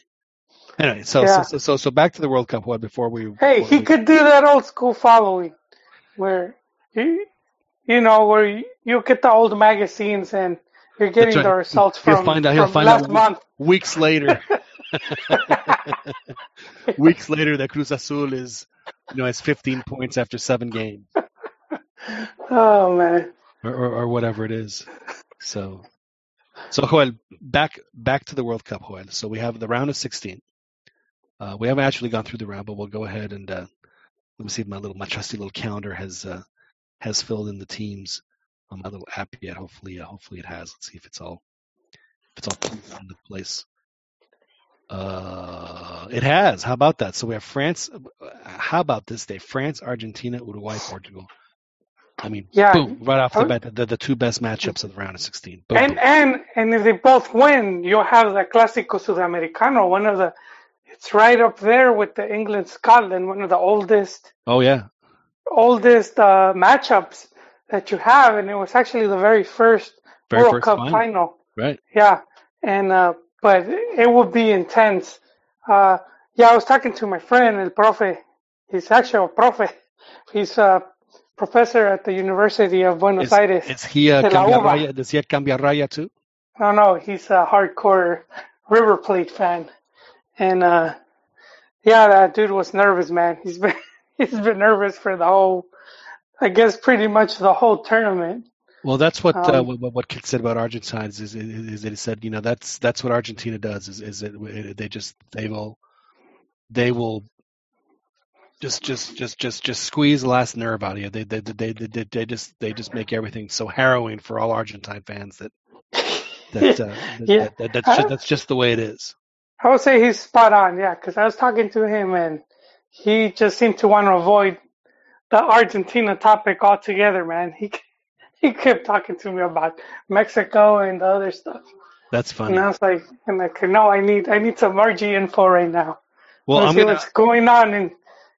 Anyway, 0.80 1.04
so, 1.04 1.22
Yeah. 1.22 1.42
so 1.42 1.50
so 1.52 1.58
so 1.58 1.76
so 1.76 1.90
back 1.92 2.14
to 2.14 2.20
the 2.20 2.28
World 2.28 2.48
Cup. 2.48 2.66
What 2.66 2.80
before 2.80 3.08
we? 3.08 3.32
Hey, 3.38 3.60
before 3.60 3.68
he 3.68 3.76
we- 3.78 3.82
could 3.84 4.04
do 4.04 4.16
that 4.18 4.42
old 4.44 4.64
school 4.64 4.94
following, 4.94 5.54
where 6.16 6.56
you, 6.92 7.24
you 7.86 8.00
know, 8.00 8.26
where 8.26 8.48
you, 8.48 8.64
you 8.84 9.00
get 9.06 9.22
the 9.22 9.30
old 9.30 9.56
magazines 9.56 10.34
and 10.34 10.56
you're 10.98 11.10
getting 11.10 11.36
right. 11.36 11.44
the 11.44 11.54
results 11.54 12.02
He'll 12.04 12.16
from, 12.16 12.24
find 12.24 12.44
out- 12.46 12.54
he'll 12.54 12.66
find 12.66 12.86
last 12.86 13.04
out 13.04 13.10
month. 13.10 13.38
weeks 13.58 13.96
later. 13.96 14.40
weeks 16.96 17.28
later, 17.30 17.56
that 17.58 17.70
Cruz 17.70 17.90
Azul 17.92 18.32
is, 18.34 18.66
you 19.12 19.18
know, 19.18 19.26
has 19.26 19.40
15 19.40 19.84
points 19.84 20.18
after 20.18 20.38
seven 20.38 20.70
games, 20.70 21.06
Oh 22.50 22.96
man, 22.96 23.32
or, 23.64 23.72
or, 23.74 23.92
or 24.02 24.08
whatever 24.08 24.44
it 24.44 24.52
is. 24.52 24.86
So, 25.40 25.84
so 26.70 26.86
Joel, 26.86 27.12
back 27.40 27.78
back 27.94 28.26
to 28.26 28.36
the 28.36 28.44
World 28.44 28.64
Cup, 28.64 28.82
Joel. 28.88 29.06
So 29.10 29.28
we 29.28 29.40
have 29.40 29.58
the 29.60 29.68
round 29.68 29.90
of 29.90 29.96
16. 29.96 30.40
Uh, 31.40 31.56
we 31.58 31.68
haven't 31.68 31.84
actually 31.84 32.10
gone 32.10 32.24
through 32.24 32.38
the 32.38 32.46
round, 32.46 32.66
but 32.66 32.74
we'll 32.74 32.86
go 32.88 33.04
ahead 33.04 33.32
and 33.32 33.50
uh, 33.50 33.66
let 34.38 34.44
me 34.44 34.48
see 34.50 34.62
if 34.62 34.68
my 34.68 34.78
little 34.78 34.96
my 34.96 35.06
trusty 35.06 35.36
little 35.36 35.50
calendar 35.50 35.94
has 35.94 36.24
uh, 36.26 36.42
has 37.00 37.22
filled 37.22 37.48
in 37.48 37.58
the 37.58 37.66
teams 37.66 38.22
on 38.70 38.80
my 38.82 38.90
little 38.90 39.08
app 39.16 39.36
yet. 39.40 39.56
Hopefully, 39.56 40.00
uh, 40.00 40.04
hopefully 40.06 40.40
it 40.40 40.46
has. 40.46 40.72
Let's 40.74 40.88
see 40.88 40.98
if 40.98 41.06
it's 41.06 41.20
all 41.20 41.42
if 42.36 42.38
it's 42.38 42.48
all 42.48 42.56
put 42.60 43.02
into 43.02 43.16
place. 43.26 43.64
Uh, 44.90 46.08
it 46.10 46.22
has. 46.22 46.62
How 46.62 46.74
about 46.74 46.98
that? 46.98 47.14
So 47.14 47.26
we 47.26 47.34
have 47.34 47.44
France. 47.44 47.90
How 48.44 48.80
about 48.80 49.06
this 49.06 49.26
day? 49.26 49.38
France, 49.38 49.82
Argentina, 49.82 50.38
Uruguay, 50.38 50.78
Portugal. 50.80 51.26
I 52.22 52.28
mean, 52.30 52.48
Yeah. 52.52 52.72
boom, 52.72 52.98
right 53.02 53.20
off 53.20 53.36
the 53.36 53.46
bat, 53.46 53.74
the, 53.74 53.86
the 53.86 53.96
two 53.98 54.16
best 54.16 54.42
matchups 54.42 54.84
of 54.84 54.92
the 54.94 54.98
round 55.00 55.16
of 55.16 55.20
16. 55.22 55.64
Boom, 55.68 55.84
and 55.84 55.86
boom. 55.86 56.00
and 56.00 56.40
and 56.56 56.74
if 56.74 56.84
they 56.84 56.92
both 56.92 57.34
win, 57.34 57.84
you'll 57.84 58.04
have 58.04 58.34
the 58.34 58.44
Clásico 58.44 59.00
Sudamericano, 59.00 59.88
one 59.88 60.06
of 60.06 60.18
the. 60.18 60.34
It's 60.86 61.14
right 61.14 61.40
up 61.40 61.58
there 61.60 61.92
with 61.92 62.14
the 62.16 62.32
England 62.34 62.68
Scotland, 62.68 63.28
one 63.28 63.42
of 63.42 63.50
the 63.50 63.58
oldest 63.58 64.32
Oh 64.46 64.60
yeah, 64.60 64.88
oldest 65.50 66.18
uh, 66.20 66.52
matchups 66.56 67.28
that 67.70 67.90
you 67.90 67.98
have, 67.98 68.36
and 68.38 68.50
it 68.50 68.54
was 68.56 68.74
actually 68.74 69.06
the 69.06 69.18
very 69.18 69.44
first 69.44 69.94
very 70.30 70.42
World 70.42 70.44
first 70.44 70.64
Cup 70.64 70.78
final. 70.78 70.90
final. 70.90 71.38
Right. 71.56 71.80
Yeah, 71.94 72.22
and 72.62 72.92
uh, 72.92 73.14
but 73.42 73.66
it 73.68 74.10
would 74.10 74.32
be 74.32 74.50
intense. 74.50 75.18
Uh, 75.68 75.98
yeah, 76.34 76.48
I 76.48 76.54
was 76.54 76.64
talking 76.64 76.92
to 76.94 77.06
my 77.06 77.18
friend, 77.18 77.56
El 77.58 77.70
Profe. 77.70 78.18
He's 78.70 78.90
actually 78.90 79.24
a 79.24 79.28
profe. 79.28 79.72
He's 80.32 80.58
a 80.58 80.82
professor 81.36 81.86
at 81.86 82.04
the 82.04 82.12
University 82.12 82.82
of 82.82 82.98
Buenos 82.98 83.26
Is, 83.26 83.32
Aires. 83.32 83.64
is 83.66 83.84
he 83.84 84.10
a 84.10 84.22
cambia 84.22 84.58
raya? 84.58 84.94
Does 84.94 85.10
he 85.10 85.16
have 85.18 85.28
cambia 85.28 85.58
raya 85.58 85.88
too? 85.88 86.10
No, 86.58 86.72
no, 86.72 86.94
he's 86.94 87.26
a 87.30 87.46
hardcore 87.48 88.22
River 88.68 88.96
Plate 88.96 89.30
fan, 89.30 89.70
and 90.38 90.62
uh, 90.62 90.94
yeah, 91.84 92.08
that 92.08 92.34
dude 92.34 92.50
was 92.50 92.74
nervous, 92.74 93.10
man. 93.10 93.38
He's 93.42 93.58
been 93.58 93.74
he's 94.18 94.30
been 94.30 94.58
nervous 94.58 94.96
for 94.98 95.16
the 95.16 95.26
whole, 95.26 95.66
I 96.40 96.48
guess, 96.48 96.76
pretty 96.76 97.06
much 97.06 97.38
the 97.38 97.52
whole 97.52 97.84
tournament. 97.84 98.46
Well, 98.86 98.98
that's 98.98 99.24
what 99.24 99.36
uh, 99.48 99.60
Um, 99.60 99.66
what, 99.66 99.94
what 99.94 100.08
Kit 100.08 100.26
said 100.26 100.40
about 100.40 100.58
Argentines 100.58 101.20
is, 101.20 101.34
is 101.34 101.44
is 101.74 101.82
that 101.82 101.90
he 101.90 101.96
said 101.96 102.24
you 102.24 102.30
know 102.30 102.40
that's 102.40 102.78
that's 102.78 103.04
what 103.04 103.12
Argentina 103.12 103.58
does 103.58 103.88
is 103.88 104.00
is 104.00 104.22
it 104.22 104.76
they 104.76 104.88
just 104.88 105.16
they 105.32 105.48
will 105.48 105.76
they 106.70 106.92
will 106.92 107.24
just 108.62 108.84
just 108.84 109.16
just 109.16 109.38
just 109.40 109.64
just 109.64 109.82
squeeze 109.82 110.22
the 110.22 110.28
last 110.28 110.56
nerve 110.56 110.84
out 110.84 110.98
of 110.98 110.98
you. 111.02 111.10
They 111.10 111.24
they 111.24 111.40
they 111.40 111.72
they, 111.72 111.86
they, 111.88 112.04
they 112.04 112.26
just 112.26 112.54
they 112.60 112.72
just 112.74 112.94
make 112.94 113.12
everything 113.12 113.48
so 113.50 113.68
harrowing 113.68 114.20
for 114.20 114.38
all 114.38 114.52
Argentine 114.52 115.02
fans 115.04 115.38
that 115.38 115.52
that, 116.52 116.80
uh, 116.80 116.86
that, 117.18 117.28
Yeah. 117.28 117.38
that, 117.38 117.58
that 117.58 117.72
that's 117.72 117.96
just, 117.96 118.08
that's 118.08 118.26
just 118.26 118.48
the 118.48 118.56
way 118.56 118.72
it 118.72 118.78
is. 118.78 119.16
I 119.62 119.70
would 119.70 119.80
say 119.80 120.04
he's 120.04 120.20
spot 120.20 120.52
on, 120.52 120.78
yeah, 120.78 120.94
because 120.94 121.16
I 121.16 121.24
was 121.24 121.36
talking 121.36 121.70
to 121.70 121.88
him 121.88 122.14
and 122.14 122.42
he 122.90 123.32
just 123.32 123.58
seemed 123.58 123.78
to 123.78 123.88
want 123.88 124.06
to 124.06 124.12
avoid 124.12 124.58
the 125.30 125.42
Argentina 125.42 126.16
topic 126.16 126.62
altogether, 126.62 127.24
man. 127.24 127.54
He 127.58 127.72
he 128.40 128.52
kept 128.52 128.86
talking 128.86 129.18
to 129.20 129.32
me 129.32 129.42
about 129.42 129.80
Mexico 130.08 130.78
and 130.78 131.00
the 131.00 131.06
other 131.06 131.32
stuff, 131.32 131.62
That's 132.10 132.32
funny. 132.32 132.56
and. 132.56 132.64
I 132.64 132.68
was 132.68 132.82
like, 132.82 133.04
I'm 133.28 133.38
like, 133.38 133.62
no, 133.62 133.90
I 133.90 134.00
need 134.00 134.28
I 134.28 134.38
need 134.38 134.58
some 134.58 134.74
RG 134.74 135.02
info 135.02 135.46
right 135.46 135.70
now. 135.70 136.00
Well, 136.46 136.60
Let's 136.60 136.70
I'm 136.70 136.74
see 136.74 136.80
gonna 136.80 136.94
what's 136.94 137.10
going 137.12 137.48
on 137.48 137.74
in 137.74 137.92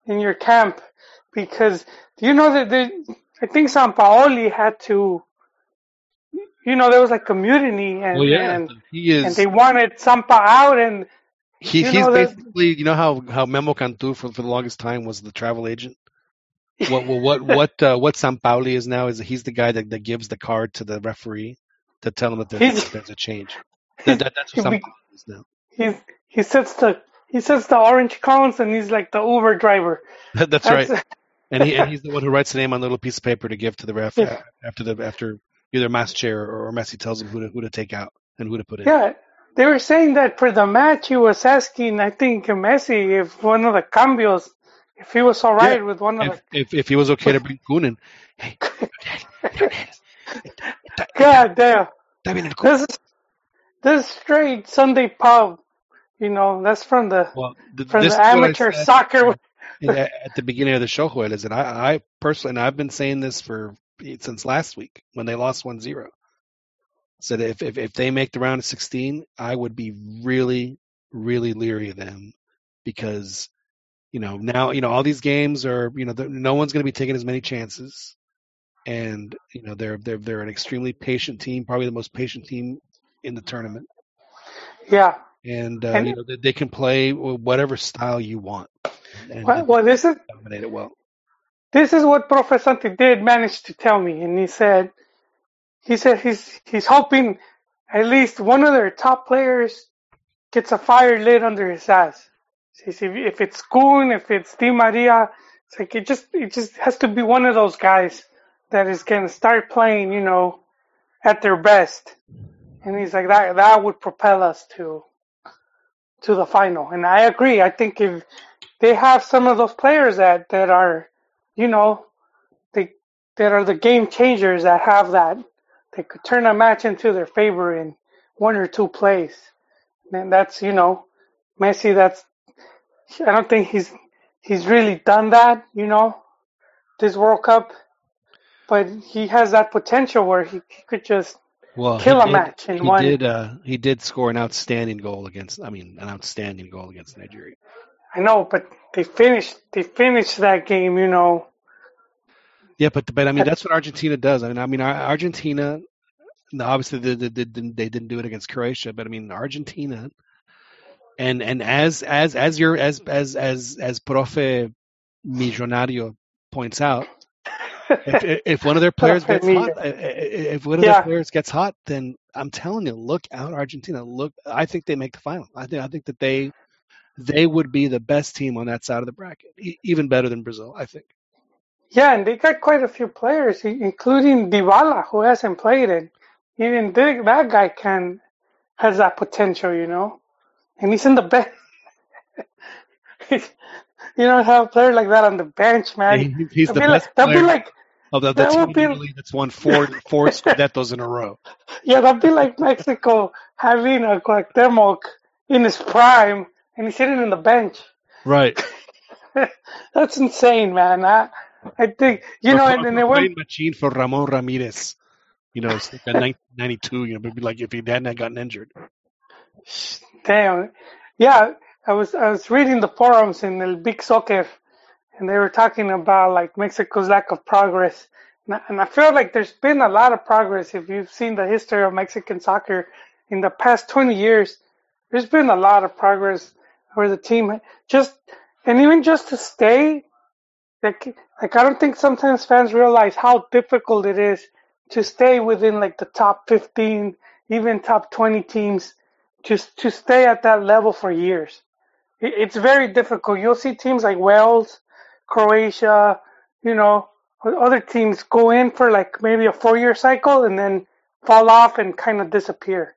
in 0.06 0.20
your 0.20 0.34
camp 0.34 0.80
because 1.34 1.84
do 2.18 2.26
you 2.26 2.34
know 2.34 2.52
that 2.54 2.70
the 2.70 3.16
I 3.42 3.46
think 3.46 3.70
Sampaoli 3.70 4.52
had 4.52 4.80
to, 4.82 5.22
you 6.66 6.76
know, 6.76 6.90
there 6.90 7.00
was 7.00 7.10
like 7.10 7.28
a 7.30 7.34
mutiny 7.34 8.02
and 8.02 8.18
well 8.18 8.28
yeah 8.28 8.56
and 8.56 8.70
he 8.90 9.16
and 9.22 9.36
is 9.36 9.36
they 9.36 9.46
wanted 9.46 9.98
Sampa 9.98 10.32
out 10.40 10.78
and 10.78 11.06
He, 11.60 11.84
he's 11.84 11.92
know 11.94 12.12
basically, 12.12 12.74
you 12.78 12.84
know 12.84 12.94
how 12.94 13.20
how 13.28 13.46
Memo 13.46 13.74
Cantu 13.74 14.14
for, 14.14 14.32
for 14.32 14.42
the 14.42 14.48
longest 14.48 14.80
time 14.80 15.04
was 15.04 15.22
the 15.22 15.32
travel 15.32 15.68
agent. 15.68 15.96
What 16.88 17.06
what 17.06 17.20
what 17.20 17.42
what 17.42 17.82
uh, 17.82 17.96
what 17.96 18.14
Sampaoli 18.14 18.74
is 18.74 18.86
now 18.86 19.08
is 19.08 19.18
he's 19.18 19.42
the 19.42 19.52
guy 19.52 19.72
that, 19.72 19.90
that 19.90 20.02
gives 20.04 20.28
the 20.28 20.36
card 20.36 20.74
to 20.74 20.84
the 20.84 21.00
referee 21.00 21.56
to 22.02 22.10
tell 22.12 22.32
him 22.32 22.38
that 22.38 22.48
there's, 22.50 22.90
there's 22.90 23.10
a 23.10 23.16
change. 23.16 23.56
That, 24.06 24.20
that, 24.20 24.32
that's 24.36 24.54
what 24.54 24.72
he 24.72 24.78
Sampaoli 24.78 24.92
is 25.12 25.24
now. 25.26 25.42
He's 25.70 25.94
he 26.28 26.42
sets 26.44 26.74
the 26.74 27.02
he 27.28 27.40
sets 27.40 27.66
the 27.66 27.76
orange 27.76 28.20
cones 28.20 28.60
and 28.60 28.72
he's 28.72 28.92
like 28.92 29.10
the 29.10 29.20
Uber 29.20 29.56
driver. 29.56 30.00
That's, 30.34 30.64
That's- 30.64 30.88
right. 30.88 31.02
And 31.50 31.62
he 31.64 31.76
and 31.76 31.88
he's 31.90 32.02
the 32.02 32.10
one 32.12 32.22
who 32.22 32.28
writes 32.28 32.52
the 32.52 32.58
name 32.58 32.74
on 32.74 32.80
the 32.80 32.84
little 32.84 32.98
piece 32.98 33.16
of 33.16 33.22
paper 33.24 33.48
to 33.48 33.56
give 33.56 33.74
to 33.78 33.86
the 33.86 33.94
ref 33.94 34.18
Yeah. 34.18 34.42
after 34.62 34.84
the 34.84 35.02
after 35.02 35.38
either 35.72 35.88
Masche 35.88 36.30
or, 36.30 36.68
or 36.68 36.72
Messi 36.72 36.98
tells 36.98 37.22
him 37.22 37.28
who 37.28 37.40
to 37.40 37.48
who 37.48 37.62
to 37.62 37.70
take 37.70 37.94
out 37.94 38.12
and 38.38 38.48
who 38.50 38.58
to 38.58 38.64
put 38.64 38.80
in. 38.80 38.86
Yeah, 38.86 39.14
they 39.56 39.64
were 39.64 39.78
saying 39.78 40.14
that 40.14 40.38
for 40.38 40.52
the 40.52 40.66
match 40.66 41.08
he 41.08 41.16
was 41.16 41.44
asking, 41.46 42.00
I 42.00 42.10
think 42.10 42.46
Messi, 42.46 43.20
if 43.20 43.42
one 43.42 43.64
of 43.64 43.72
the 43.72 43.80
cambios, 43.82 44.48
if 44.98 45.12
he 45.12 45.22
was 45.22 45.44
all 45.44 45.54
right 45.54 45.84
with 45.84 46.00
one 46.00 46.20
of 46.20 46.34
If, 46.34 46.42
if 46.52 46.74
if 46.74 46.88
he 46.88 46.96
was 46.96 47.10
okay 47.12 47.32
to 47.32 47.40
bring 47.40 47.60
Kun 47.66 47.84
in, 47.84 47.96
hey. 48.38 48.58
God 51.16 51.54
damn, 51.56 51.88
está 52.24 52.34
bien 52.34 52.46
el 52.46 52.54
Kun. 52.54 52.70
this 52.70 52.82
is 52.82 52.98
this 53.82 54.04
is 54.04 54.10
straight 54.12 54.68
Sunday 54.68 55.08
pub. 55.08 55.60
You 56.20 56.30
know, 56.30 56.62
that's 56.62 56.84
from 56.84 57.08
the 57.10 57.30
Well, 57.34 57.54
th- 57.76 57.88
from 57.88 58.08
the 58.08 58.14
is 58.14 58.18
what 58.30 58.44
I 58.44 58.52
amateur 58.52 58.72
said 58.72 58.86
soccer. 58.86 59.36
at 59.82 60.34
the 60.34 60.42
beginning 60.42 60.74
of 60.74 60.80
the 60.80 60.88
show, 60.88 61.08
Joel, 61.08 61.32
is 61.32 61.42
that 61.42 61.52
I, 61.52 61.94
I 61.94 62.00
personally, 62.20 62.52
and 62.52 62.60
I've 62.60 62.76
been 62.76 62.90
saying 62.90 63.20
this 63.20 63.40
for 63.40 63.76
eh, 64.04 64.16
since 64.20 64.44
last 64.44 64.76
week 64.76 65.02
when 65.14 65.26
they 65.26 65.36
lost 65.36 65.64
1-0, 65.64 66.06
said 67.20 67.40
if, 67.40 67.62
if 67.62 67.78
if 67.78 67.92
they 67.94 68.10
make 68.10 68.32
the 68.32 68.40
round 68.40 68.60
of 68.60 68.64
16, 68.64 69.24
I 69.38 69.54
would 69.54 69.76
be 69.76 69.94
really, 70.24 70.78
really 71.12 71.52
leery 71.52 71.90
of 71.90 71.96
them 71.96 72.32
because 72.84 73.48
you 74.12 74.20
know 74.20 74.36
now 74.38 74.70
you 74.72 74.80
know 74.80 74.90
all 74.90 75.02
these 75.02 75.20
games 75.20 75.66
are 75.66 75.92
you 75.96 76.04
know 76.06 76.12
no 76.28 76.54
one's 76.54 76.72
going 76.72 76.80
to 76.82 76.84
be 76.84 76.92
taking 76.92 77.16
as 77.16 77.24
many 77.24 77.40
chances, 77.40 78.16
and 78.86 79.36
you 79.54 79.62
know 79.62 79.74
they're 79.74 79.98
they're 79.98 80.18
they're 80.18 80.42
an 80.42 80.48
extremely 80.50 80.92
patient 80.92 81.40
team, 81.40 81.64
probably 81.64 81.86
the 81.86 81.92
most 81.92 82.12
patient 82.14 82.46
team 82.46 82.78
in 83.24 83.34
the 83.34 83.42
tournament 83.42 83.86
Yeah. 84.90 85.16
and, 85.44 85.84
uh, 85.84 85.88
And- 85.88 86.08
you 86.08 86.16
know 86.16 86.24
they, 86.26 86.36
they 86.36 86.52
can 86.52 86.68
play 86.68 87.12
whatever 87.12 87.76
style 87.76 88.20
you 88.20 88.38
want 88.38 88.70
and, 89.30 89.44
Well, 89.44 89.64
well, 89.66 89.84
this 89.84 90.04
is 90.04 90.16
dominate 90.28 90.62
it 90.64 90.70
well. 90.70 90.92
this 91.72 91.92
is 91.92 92.04
what 92.04 92.28
professor 92.28 92.62
Santi 92.64 92.90
did 92.90 93.22
manage 93.22 93.62
to 93.64 93.74
tell 93.74 94.00
me, 94.00 94.22
and 94.22 94.38
he 94.38 94.46
said 94.46 94.90
he 95.84 95.96
said 95.96 96.20
he's 96.20 96.60
he's 96.66 96.86
hoping 96.86 97.38
at 97.92 98.06
least 98.06 98.40
one 98.40 98.64
of 98.64 98.72
their 98.74 98.90
top 98.90 99.26
players 99.28 99.86
gets 100.52 100.72
a 100.72 100.78
fire 100.78 101.18
lit 101.20 101.44
under 101.44 101.70
his 101.70 101.88
ass. 101.88 102.27
If 102.86 103.40
it's 103.40 103.62
Kun, 103.62 104.12
if 104.12 104.30
it's 104.30 104.56
Di 104.56 104.70
Maria, 104.70 105.30
it's 105.66 105.78
like 105.78 105.94
it 105.94 106.06
just 106.06 106.26
it 106.32 106.52
just 106.52 106.76
has 106.76 106.98
to 106.98 107.08
be 107.08 107.22
one 107.22 107.46
of 107.46 107.54
those 107.54 107.76
guys 107.76 108.24
that 108.70 108.86
is 108.86 109.02
gonna 109.02 109.28
start 109.28 109.70
playing, 109.70 110.12
you 110.12 110.20
know, 110.20 110.60
at 111.24 111.42
their 111.42 111.56
best. 111.56 112.14
And 112.84 112.98
he's 112.98 113.14
like 113.14 113.28
that 113.28 113.56
that 113.56 113.84
would 113.84 114.00
propel 114.00 114.42
us 114.42 114.66
to 114.76 115.04
to 116.22 116.34
the 116.34 116.46
final. 116.46 116.90
And 116.90 117.06
I 117.06 117.22
agree. 117.22 117.62
I 117.62 117.70
think 117.70 118.00
if 118.00 118.24
they 118.80 118.94
have 118.94 119.22
some 119.24 119.46
of 119.46 119.58
those 119.58 119.74
players 119.74 120.16
that 120.16 120.48
that 120.50 120.70
are 120.70 121.08
you 121.56 121.68
know, 121.68 122.06
they 122.74 122.92
that 123.36 123.52
are 123.52 123.64
the 123.64 123.74
game 123.74 124.08
changers 124.08 124.62
that 124.64 124.82
have 124.82 125.12
that. 125.12 125.38
They 125.96 126.04
could 126.04 126.22
turn 126.24 126.46
a 126.46 126.54
match 126.54 126.84
into 126.84 127.12
their 127.12 127.26
favor 127.26 127.76
in 127.76 127.96
one 128.36 128.56
or 128.56 128.66
two 128.68 128.88
plays. 128.88 129.36
And 130.12 130.32
that's 130.32 130.62
you 130.62 130.72
know, 130.72 131.04
Messi. 131.60 131.94
That's 131.94 132.24
I 133.20 133.32
don't 133.32 133.48
think 133.48 133.68
he's 133.68 133.92
he's 134.40 134.66
really 134.66 134.96
done 134.96 135.30
that. 135.30 135.66
You 135.74 135.86
know, 135.86 136.22
this 137.00 137.16
World 137.16 137.42
Cup, 137.44 137.72
but 138.68 138.88
he 138.90 139.26
has 139.28 139.52
that 139.52 139.72
potential 139.72 140.26
where 140.26 140.44
he, 140.44 140.60
he 140.68 140.82
could 140.88 141.04
just 141.04 141.38
Well, 141.74 141.98
kill 141.98 142.20
a 142.20 142.26
did, 142.26 142.28
match 142.28 142.68
in 142.68 142.84
he 142.84 142.90
one. 142.90 143.10
did. 143.10 143.22
Uh, 143.22 143.54
he 143.64 143.78
did 143.78 144.02
score 144.02 144.28
an 144.30 144.36
outstanding 144.36 144.98
goal 144.98 145.26
against. 145.26 145.62
I 145.62 145.70
mean, 145.70 145.96
an 145.98 146.08
outstanding 146.08 146.68
goal 146.70 146.90
against 146.90 147.16
Nigeria. 147.16 147.54
I 148.14 148.20
know, 148.20 148.44
but 148.44 148.66
they 148.94 149.02
finished 149.04 149.56
they 149.72 149.82
finished 149.82 150.36
that 150.38 150.66
game. 150.66 150.98
You 150.98 151.08
know, 151.08 151.48
Yeah, 152.78 152.90
but 152.90 153.12
but 153.14 153.28
I 153.28 153.32
mean 153.32 153.44
that's 153.44 153.64
what 153.64 153.72
Argentina 153.72 154.16
does. 154.16 154.42
I 154.42 154.48
mean, 154.48 154.58
I 154.58 154.66
mean 154.66 154.80
Argentina. 154.80 155.80
Obviously, 156.60 157.00
they, 157.00 157.14
they, 157.16 157.28
they 157.28 157.44
they 157.44 157.88
didn't 157.88 158.08
do 158.08 158.18
it 158.20 158.26
against 158.26 158.48
Croatia, 158.48 158.92
but 158.92 159.06
I 159.06 159.10
mean 159.10 159.30
Argentina. 159.32 160.10
And 161.18 161.42
and 161.42 161.62
as 161.62 162.02
as 162.02 162.36
as 162.36 162.58
your 162.58 162.76
as 162.76 163.00
as 163.06 163.36
as 163.36 163.78
as 163.80 164.00
Profe 164.00 164.72
Millonario 165.26 166.16
points 166.52 166.80
out, 166.80 167.08
if, 168.04 168.24
if 168.46 168.64
one 168.64 168.76
of 168.76 168.82
their 168.82 168.92
players 168.92 169.24
gets 169.26 169.48
hot, 169.48 169.72
eh, 169.78 169.88
eh, 169.88 169.92
eh, 169.92 170.54
if 170.54 170.66
one 170.66 170.80
of 170.80 170.84
Yeah. 170.84 170.86
their 170.86 170.94
players 170.96 171.30
gets 171.30 171.50
hot, 171.50 171.74
then 171.86 172.16
I'm 172.34 172.50
telling 172.50 172.86
you, 172.86 172.94
look 172.94 173.22
out, 173.32 173.54
Argentina. 173.54 174.04
Look, 174.04 174.34
I 174.46 174.66
think 174.66 174.86
they 174.86 174.96
make 174.96 175.12
the 175.14 175.20
final. 175.20 175.48
I 175.56 175.66
think 175.66 175.82
I 175.82 175.88
think 175.88 176.06
that 176.06 176.18
they 176.20 176.52
they 177.18 177.46
would 177.46 177.72
be 177.72 177.88
the 177.88 178.00
best 178.00 178.36
team 178.36 178.58
on 178.58 178.66
that 178.66 178.84
side 178.84 179.00
of 179.00 179.06
the 179.06 179.12
bracket, 179.12 179.50
even 179.84 180.08
better 180.08 180.28
than 180.28 180.42
Brazil. 180.44 180.74
I 180.76 180.86
think. 180.86 181.06
Yeah, 181.90 182.14
and 182.14 182.26
they 182.26 182.36
got 182.36 182.60
quite 182.60 182.82
a 182.84 182.88
few 182.88 183.08
players, 183.08 183.64
including 183.64 184.50
Dybala, 184.50 185.06
who 185.08 185.22
hasn't 185.22 185.58
played 185.58 185.90
it. 185.90 186.10
Even 186.58 186.92
that 186.94 187.50
guy 187.50 187.68
can 187.70 188.20
has 188.76 188.98
that 188.98 189.16
potential, 189.16 189.74
you 189.74 189.86
know. 189.86 190.17
And 190.78 190.92
he's 190.92 191.04
in 191.06 191.14
the 191.14 191.22
bench. 191.22 191.48
you 193.30 193.40
don't 194.16 194.44
have 194.44 194.64
a 194.66 194.68
player 194.68 194.92
like 194.92 195.08
that 195.08 195.24
on 195.24 195.36
the 195.36 195.44
bench, 195.44 195.96
man. 195.96 196.20
He- 196.20 196.46
he's 196.52 196.68
That'd 196.68 196.82
the 196.82 196.86
be 196.86 196.92
best 196.92 197.06
like, 197.06 197.14
that'd 197.16 197.32
be 197.34 197.38
player. 197.40 197.46
like, 197.46 197.68
Of 198.12 198.22
the, 198.22 198.32
the 198.32 198.42
that 198.44 198.66
would 198.66 198.74
be- 198.74 198.82
Italy 198.82 199.12
that's 199.14 199.32
won 199.32 199.50
four 199.50 199.86
four 200.08 200.26
Scudettos 200.38 200.92
in 200.92 201.00
a 201.00 201.08
row. 201.08 201.38
yeah, 201.84 202.00
that'd 202.00 202.22
be 202.22 202.30
like 202.30 202.58
Mexico 202.58 203.32
having 203.56 204.04
a 204.04 204.20
Cuauhtemoc 204.20 204.98
in 205.48 205.64
his 205.64 205.76
prime, 205.76 206.46
and 206.76 206.86
he's 206.86 206.96
sitting 206.96 207.18
in 207.22 207.30
the 207.30 207.36
bench. 207.36 207.78
Right. 208.24 208.58
That's 209.94 210.16
insane, 210.16 210.74
man. 210.74 211.04
I, 211.04 211.28
I 211.78 211.86
think 211.88 212.22
you 212.40 212.54
know, 212.54 212.66
and 212.66 212.84
then 212.84 212.94
they 212.96 213.04
went. 213.04 213.36
machine 213.36 213.72
for 213.74 213.90
Ramon 213.90 214.26
Ramirez. 214.26 214.96
You 215.54 215.62
know, 215.62 215.70
it's 215.76 215.92
like 215.92 216.06
1992. 216.06 217.04
You 217.04 217.18
know, 217.18 217.28
it'd 217.28 217.42
like 217.42 217.60
if 217.60 217.72
he 217.72 217.82
hadn't 217.86 218.16
gotten 218.16 218.36
injured. 218.38 218.72
Damn. 220.28 220.72
Yeah, 221.18 221.54
I 221.88 221.94
was 221.94 222.14
I 222.16 222.30
was 222.32 222.50
reading 222.50 222.80
the 222.80 222.88
forums 222.88 223.44
in 223.44 223.62
El 223.62 223.76
Big 223.76 224.02
Soccer, 224.02 224.48
and 225.18 225.28
they 225.28 225.38
were 225.38 225.50
talking 225.50 225.90
about 225.92 226.34
like 226.34 226.58
Mexico's 226.58 227.08
lack 227.10 227.32
of 227.32 227.46
progress, 227.46 228.08
and 228.46 228.56
I, 228.56 228.62
and 228.70 228.82
I 228.82 228.86
feel 228.86 229.14
like 229.14 229.34
there's 229.34 229.52
been 229.52 229.82
a 229.82 229.90
lot 229.90 230.14
of 230.14 230.26
progress. 230.26 230.74
If 230.74 230.88
you've 230.90 231.10
seen 231.12 231.36
the 231.36 231.46
history 231.46 231.84
of 231.84 231.94
Mexican 231.94 232.40
soccer 232.40 232.88
in 233.30 233.42
the 233.42 233.50
past 233.50 233.90
20 233.90 234.14
years, 234.16 234.58
there's 235.12 235.26
been 235.26 235.50
a 235.50 235.56
lot 235.56 235.84
of 235.84 235.96
progress 235.98 236.54
where 236.94 237.10
the 237.10 237.18
team 237.18 237.60
just 237.88 238.14
and 238.66 238.80
even 238.82 239.04
just 239.04 239.30
to 239.30 239.38
stay, 239.38 240.04
like 240.82 241.16
like 241.42 241.56
I 241.56 241.64
don't 241.64 241.80
think 241.80 241.96
sometimes 241.96 242.44
fans 242.46 242.74
realize 242.74 243.16
how 243.16 243.46
difficult 243.52 244.06
it 244.06 244.18
is 244.18 244.44
to 244.92 245.04
stay 245.04 245.40
within 245.40 245.80
like 245.80 245.98
the 245.98 246.06
top 246.06 246.44
15, 246.48 247.16
even 247.50 247.80
top 247.80 248.10
20 248.12 248.42
teams 248.44 248.94
just 249.48 249.78
to 249.78 249.90
stay 249.90 250.26
at 250.26 250.44
that 250.44 250.64
level 250.64 250.92
for 250.94 251.12
years. 251.12 251.62
It's 252.20 252.56
very 252.56 252.88
difficult. 252.88 253.40
You'll 253.40 253.56
see 253.56 253.74
teams 253.76 254.04
like 254.04 254.18
Wales, 254.18 254.80
Croatia, 255.28 256.20
you 256.64 256.74
know, 256.76 257.10
other 257.44 257.80
teams 257.80 258.24
go 258.24 258.50
in 258.50 258.72
for 258.72 258.90
like 258.92 259.22
maybe 259.22 259.46
a 259.46 259.52
four 259.54 259.78
year 259.78 259.94
cycle 259.94 260.44
and 260.44 260.58
then 260.58 260.86
fall 261.26 261.50
off 261.50 261.78
and 261.78 261.96
kind 261.96 262.20
of 262.20 262.30
disappear. 262.30 262.96